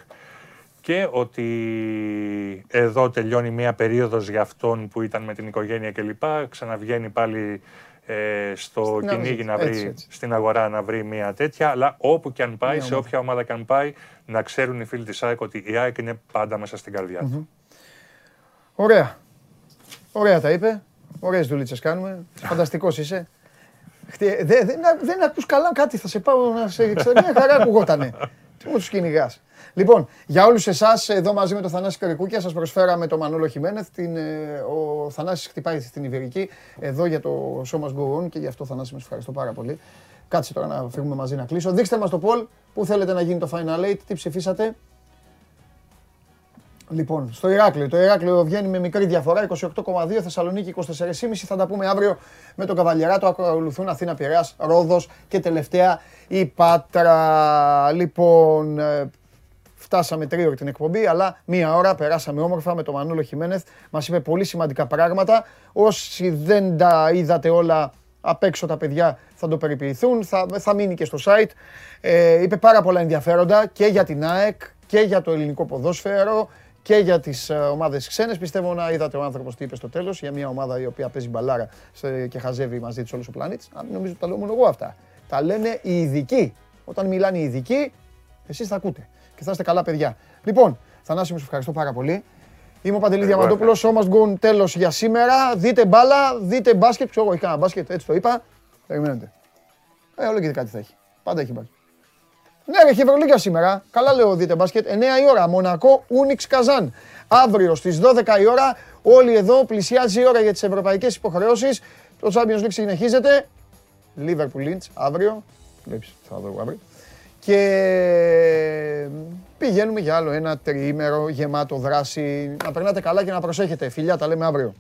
και 0.81 1.09
ότι 1.11 2.65
εδώ 2.69 3.11
τελειώνει 3.11 3.51
μία 3.51 3.75
περίοδος 3.75 4.29
για 4.29 4.41
αυτόν 4.41 4.89
που 4.89 5.03
ήταν 5.03 5.23
με 5.23 5.35
την 5.35 5.47
οικογένεια 5.47 5.93
κλπ. 5.93 6.23
Ξαναβγαίνει 6.49 7.09
πάλι 7.09 7.61
ε, 8.07 8.53
στο 8.57 8.99
Στην 9.03 9.09
κυνήγι 9.09 9.45
να 9.45 9.53
έτσι, 9.53 9.67
βρει, 9.69 9.81
έτσι. 9.89 10.07
στην 10.11 10.33
αγορά 10.33 10.69
να 10.69 10.83
βρει 10.83 11.05
μία 11.05 11.33
τέτοια, 11.35 11.69
αλλά 11.69 11.97
όπου 11.99 12.33
και 12.33 12.43
αν 12.43 12.59
πάει, 12.59 12.77
Μία 12.77 12.85
σε 12.85 12.93
ομάδα. 12.95 13.07
όποια 13.07 13.19
ομάδα 13.19 13.43
και 13.43 13.53
αν 13.53 13.65
πάει, 13.65 13.93
να 14.27 14.43
ξέρουν 14.43 14.81
οι 14.81 14.85
φίλοι 14.85 15.05
της 15.05 15.23
ΑΕΚ 15.23 15.41
ότι 15.41 15.65
η 15.67 15.77
ΑΕΚ 15.77 15.99
είναι 15.99 16.21
πάντα 16.33 16.59
μέσα 16.59 16.77
στην 16.77 16.93
καρδιά 16.93 17.21
του. 17.21 17.49
Ωραία. 18.75 19.17
Ωραία 20.13 20.41
τα 20.41 20.51
είπε. 20.51 20.83
Ωραίες 21.21 21.47
δουλίτσες 21.47 21.79
κάνουμε. 21.81 22.19
Φανταστικός 22.35 22.99
είσαι. 22.99 23.29
Χτε- 24.09 24.45
δε- 24.45 24.65
Δεν 24.65 24.81
δεν 25.03 25.23
ακούς 25.23 25.47
καλά 25.47 25.73
κάτι, 25.73 25.97
θα 25.97 26.09
σε 26.09 26.19
πάω 26.19 26.53
να 26.53 26.69
σε 26.69 26.95
ξέρω. 26.95 27.13
Μια 27.25 27.41
χαρά 27.41 27.55
ακουγότανε. 27.61 28.13
Τι 28.59 28.69
μου 28.69 28.75
τους 28.75 28.89
κυνηγάς. 28.89 29.41
Λοιπόν, 29.75 30.09
για 30.27 30.47
όλους 30.47 30.67
εσάς, 30.67 31.09
εδώ 31.09 31.33
μαζί 31.33 31.55
με 31.55 31.61
τον 31.61 31.71
Θανάση 31.71 31.99
Καρικούκια, 31.99 32.41
σας 32.41 32.53
προσφέραμε 32.53 33.07
το 33.07 33.19
Μανώλο 33.19 33.47
Χιμένεθ. 33.47 33.89
Την, 33.95 34.17
ε, 34.17 34.61
ο 34.61 35.11
Θανάσης 35.11 35.47
χτυπάει 35.47 35.81
στην 35.81 36.05
Ιβερική, 36.05 36.49
εδώ 36.81 37.05
για 37.07 37.21
το 37.21 37.63
Show 37.71 37.81
Must 37.81 37.95
Go 37.97 38.19
On 38.25 38.29
και 38.29 38.39
γι' 38.39 38.47
αυτό 38.47 38.65
Θανάση, 38.65 38.93
με 38.95 38.99
ευχαριστώ 39.03 39.33
πάρα 39.33 39.53
πολύ. 39.53 39.79
Κάτσε 40.29 40.53
τώρα 40.53 40.67
να 40.67 40.89
φύγουμε 40.91 41.15
μαζί 41.15 41.35
να 41.35 41.45
κλείσω. 41.45 41.73
Δείξτε 41.73 41.99
μας 41.99 42.11
το 42.11 42.21
poll, 42.23 42.47
πού 42.75 42.85
θέλετε 42.87 43.13
να 43.13 43.21
γίνει 43.21 43.39
το 43.39 43.49
Final 43.53 43.85
Eight, 43.91 43.99
τι 44.07 44.15
ψηφίσατε. 44.15 44.75
Λοιπόν, 46.93 47.33
στο 47.33 47.49
Ηράκλειο. 47.49 47.89
Το 47.89 48.01
Ηράκλειο 48.01 48.45
βγαίνει 48.45 48.69
με 48.69 48.79
μικρή 48.79 49.07
διαφορά, 49.07 49.47
28,2, 49.49 50.21
Θεσσαλονίκη 50.23 50.75
24,5. 50.77 50.83
Θα 51.35 51.57
τα 51.57 51.67
πούμε 51.67 51.87
αύριο 51.87 52.17
με 52.55 52.65
τον 52.65 52.77
Καβαλιαράτο. 52.77 53.27
Ακολουθούν 53.27 53.89
Αθήνα, 53.89 54.15
Πειραιάς, 54.15 54.55
Ρόδος 54.59 55.09
και 55.29 55.41
τελευταία 55.41 56.01
η 56.29 56.47
Πάτρα. 56.47 57.93
Λοιπόν, 57.93 58.79
ε, 58.79 59.11
φτάσαμε 59.75 60.27
τρίωρη 60.27 60.57
την 60.57 60.69
εκπομπή, 60.69 61.07
αλλά 61.07 61.41
μία 61.45 61.77
ώρα 61.77 61.95
περάσαμε 61.95 62.41
όμορφα 62.41 62.75
με 62.75 62.83
τον 62.83 62.95
Μανούλο 62.95 63.23
Χιμένεθ. 63.23 63.63
Μας 63.91 64.09
είπε 64.09 64.21
πολύ 64.21 64.45
σημαντικά 64.45 64.87
πράγματα. 64.87 65.45
Όσοι 65.73 66.31
δεν 66.31 66.77
τα 66.77 67.11
είδατε 67.15 67.49
όλα 67.49 67.93
απ' 68.21 68.43
έξω 68.43 68.67
τα 68.67 68.77
παιδιά 68.77 69.19
θα 69.35 69.49
το 69.49 69.57
περιποιηθούν, 69.57 70.25
θα, 70.25 70.47
θα 70.59 70.75
μείνει 70.75 70.95
και 70.95 71.05
στο 71.05 71.19
site. 71.25 71.51
Ε, 72.01 72.43
είπε 72.43 72.57
πάρα 72.57 72.83
πολλά 72.83 73.01
ενδιαφέροντα 73.01 73.67
και 73.73 73.87
για 73.87 74.05
την 74.05 74.25
ΑΕΚ 74.25 74.61
και 74.87 74.99
για 74.99 75.23
το 75.23 75.33
ελληνικό 75.33 75.65
ποδόσφαιρο 75.65 76.49
και 76.83 76.97
για 76.97 77.21
τις 77.21 77.51
ομάδες 77.51 78.09
ξένες. 78.09 78.39
Πιστεύω 78.39 78.75
να 78.75 78.91
είδατε 78.91 79.17
ο 79.17 79.23
άνθρωπος 79.23 79.57
τι 79.57 79.65
είπε 79.65 79.77
στο 79.77 79.89
τέλος 79.89 80.21
για 80.21 80.33
μια 80.33 80.49
ομάδα 80.49 80.81
η 80.81 80.87
οποία 80.87 81.09
παίζει 81.09 81.29
μπαλάρα 81.29 81.69
σε- 81.93 82.27
και 82.27 82.39
χαζεύει 82.39 82.79
μαζί 82.81 83.03
της 83.03 83.13
όλος 83.13 83.29
ο 83.29 83.31
πλανήτης. 83.31 83.69
Νομίζω 83.93 84.11
ότι 84.11 84.21
τα 84.21 84.27
λέω 84.27 84.37
μόνο 84.37 84.53
εγώ 84.53 84.67
αυτά. 84.67 84.97
Τα 85.29 85.43
λένε 85.43 85.79
οι 85.83 86.01
ειδικοί. 86.01 86.55
Όταν 86.85 87.07
μιλάνε 87.07 87.39
οι 87.39 87.43
ειδικοί, 87.43 87.93
εσείς 88.47 88.69
θα 88.69 88.77
ακούτε 88.77 89.09
και 89.37 89.45
θα 89.45 89.51
είστε 89.51 89.63
καλά 89.63 89.83
παιδιά. 89.83 90.17
Λοιπόν, 90.45 90.79
Θανάση, 91.03 91.33
μου 91.33 91.39
σε 91.39 91.45
ευχαριστώ 91.45 91.73
πάρα 91.73 91.93
πολύ. 91.93 92.25
Είμαι 92.83 92.97
ο 92.97 92.99
Παντελής 93.01 93.25
Εγώ 93.29 93.37
Διαμαντόπουλος. 93.37 93.85
So 93.87 93.89
must 93.99 94.09
go 94.09 94.29
on 94.33 94.39
τέλος 94.41 94.77
για 94.77 94.91
σήμερα. 94.91 95.57
Δείτε 95.57 95.87
μπάλα, 95.87 96.39
δείτε 96.39 96.75
μπάσκετ. 96.75 97.11
Ξέρω 97.11 97.25
εγώ, 97.25 97.33
έχει 97.35 97.43
κανένα 97.43 97.61
μπάσκετ, 97.61 97.91
έτσι 97.91 98.07
το 98.07 98.15
είπα. 98.15 98.43
Περιμένετε. 98.87 99.33
Ε, 100.17 100.27
όλο 100.27 100.41
και 100.41 100.51
κάτι 100.51 100.71
θα 100.71 100.79
έχει. 100.79 100.95
Πάντα 101.23 101.41
έχει 101.41 101.53
μπάσκετ. 101.53 101.75
Ναι, 102.71 102.83
ρε, 102.83 102.91
έχει 102.91 103.01
Ευρωλίγα 103.01 103.39
σήμερα. 103.39 103.83
Καλά 103.91 104.13
λέω, 104.13 104.35
δείτε 104.35 104.55
μπάσκετ. 104.55 104.87
9 104.87 104.93
η 104.93 105.31
ώρα. 105.31 105.49
Μονακό, 105.49 106.05
Ούνιξ, 106.09 106.47
Καζάν. 106.47 106.95
Αύριο 107.29 107.75
στις 107.75 108.01
12 108.01 108.41
η 108.41 108.47
ώρα. 108.47 108.77
Όλοι 109.03 109.37
εδώ 109.37 109.65
πλησιάζει 109.65 110.21
η 110.21 110.27
ώρα 110.27 110.41
για 110.41 110.53
τις 110.53 110.63
ευρωπαϊκές 110.63 111.17
υποχρεώσεις. 111.17 111.81
Το 112.21 112.31
Champions 112.35 112.65
League 112.65 112.73
συνεχίζεται. 112.73 113.47
Liverpool 114.27 114.69
Lynch 114.69 114.87
αύριο. 114.95 115.43
Βλέπεις, 115.85 116.15
θα 116.29 116.37
δω 116.37 116.49
εγώ 116.49 116.61
αύριο. 116.61 116.79
Και 117.41 119.07
πηγαίνουμε 119.59 120.01
για 120.01 120.17
άλλο 120.17 120.31
ένα 120.31 120.59
τριήμερο 120.59 121.29
γεμάτο 121.29 121.77
δράση. 121.77 122.57
Να 122.65 122.73
περνάτε 122.73 123.01
καλά 123.01 123.25
και 123.25 123.31
να 123.31 123.41
προσέχετε. 123.41 123.89
Φιλιά, 123.89 124.17
τα 124.17 124.27
λέμε 124.27 124.47
αύριο. 124.47 124.75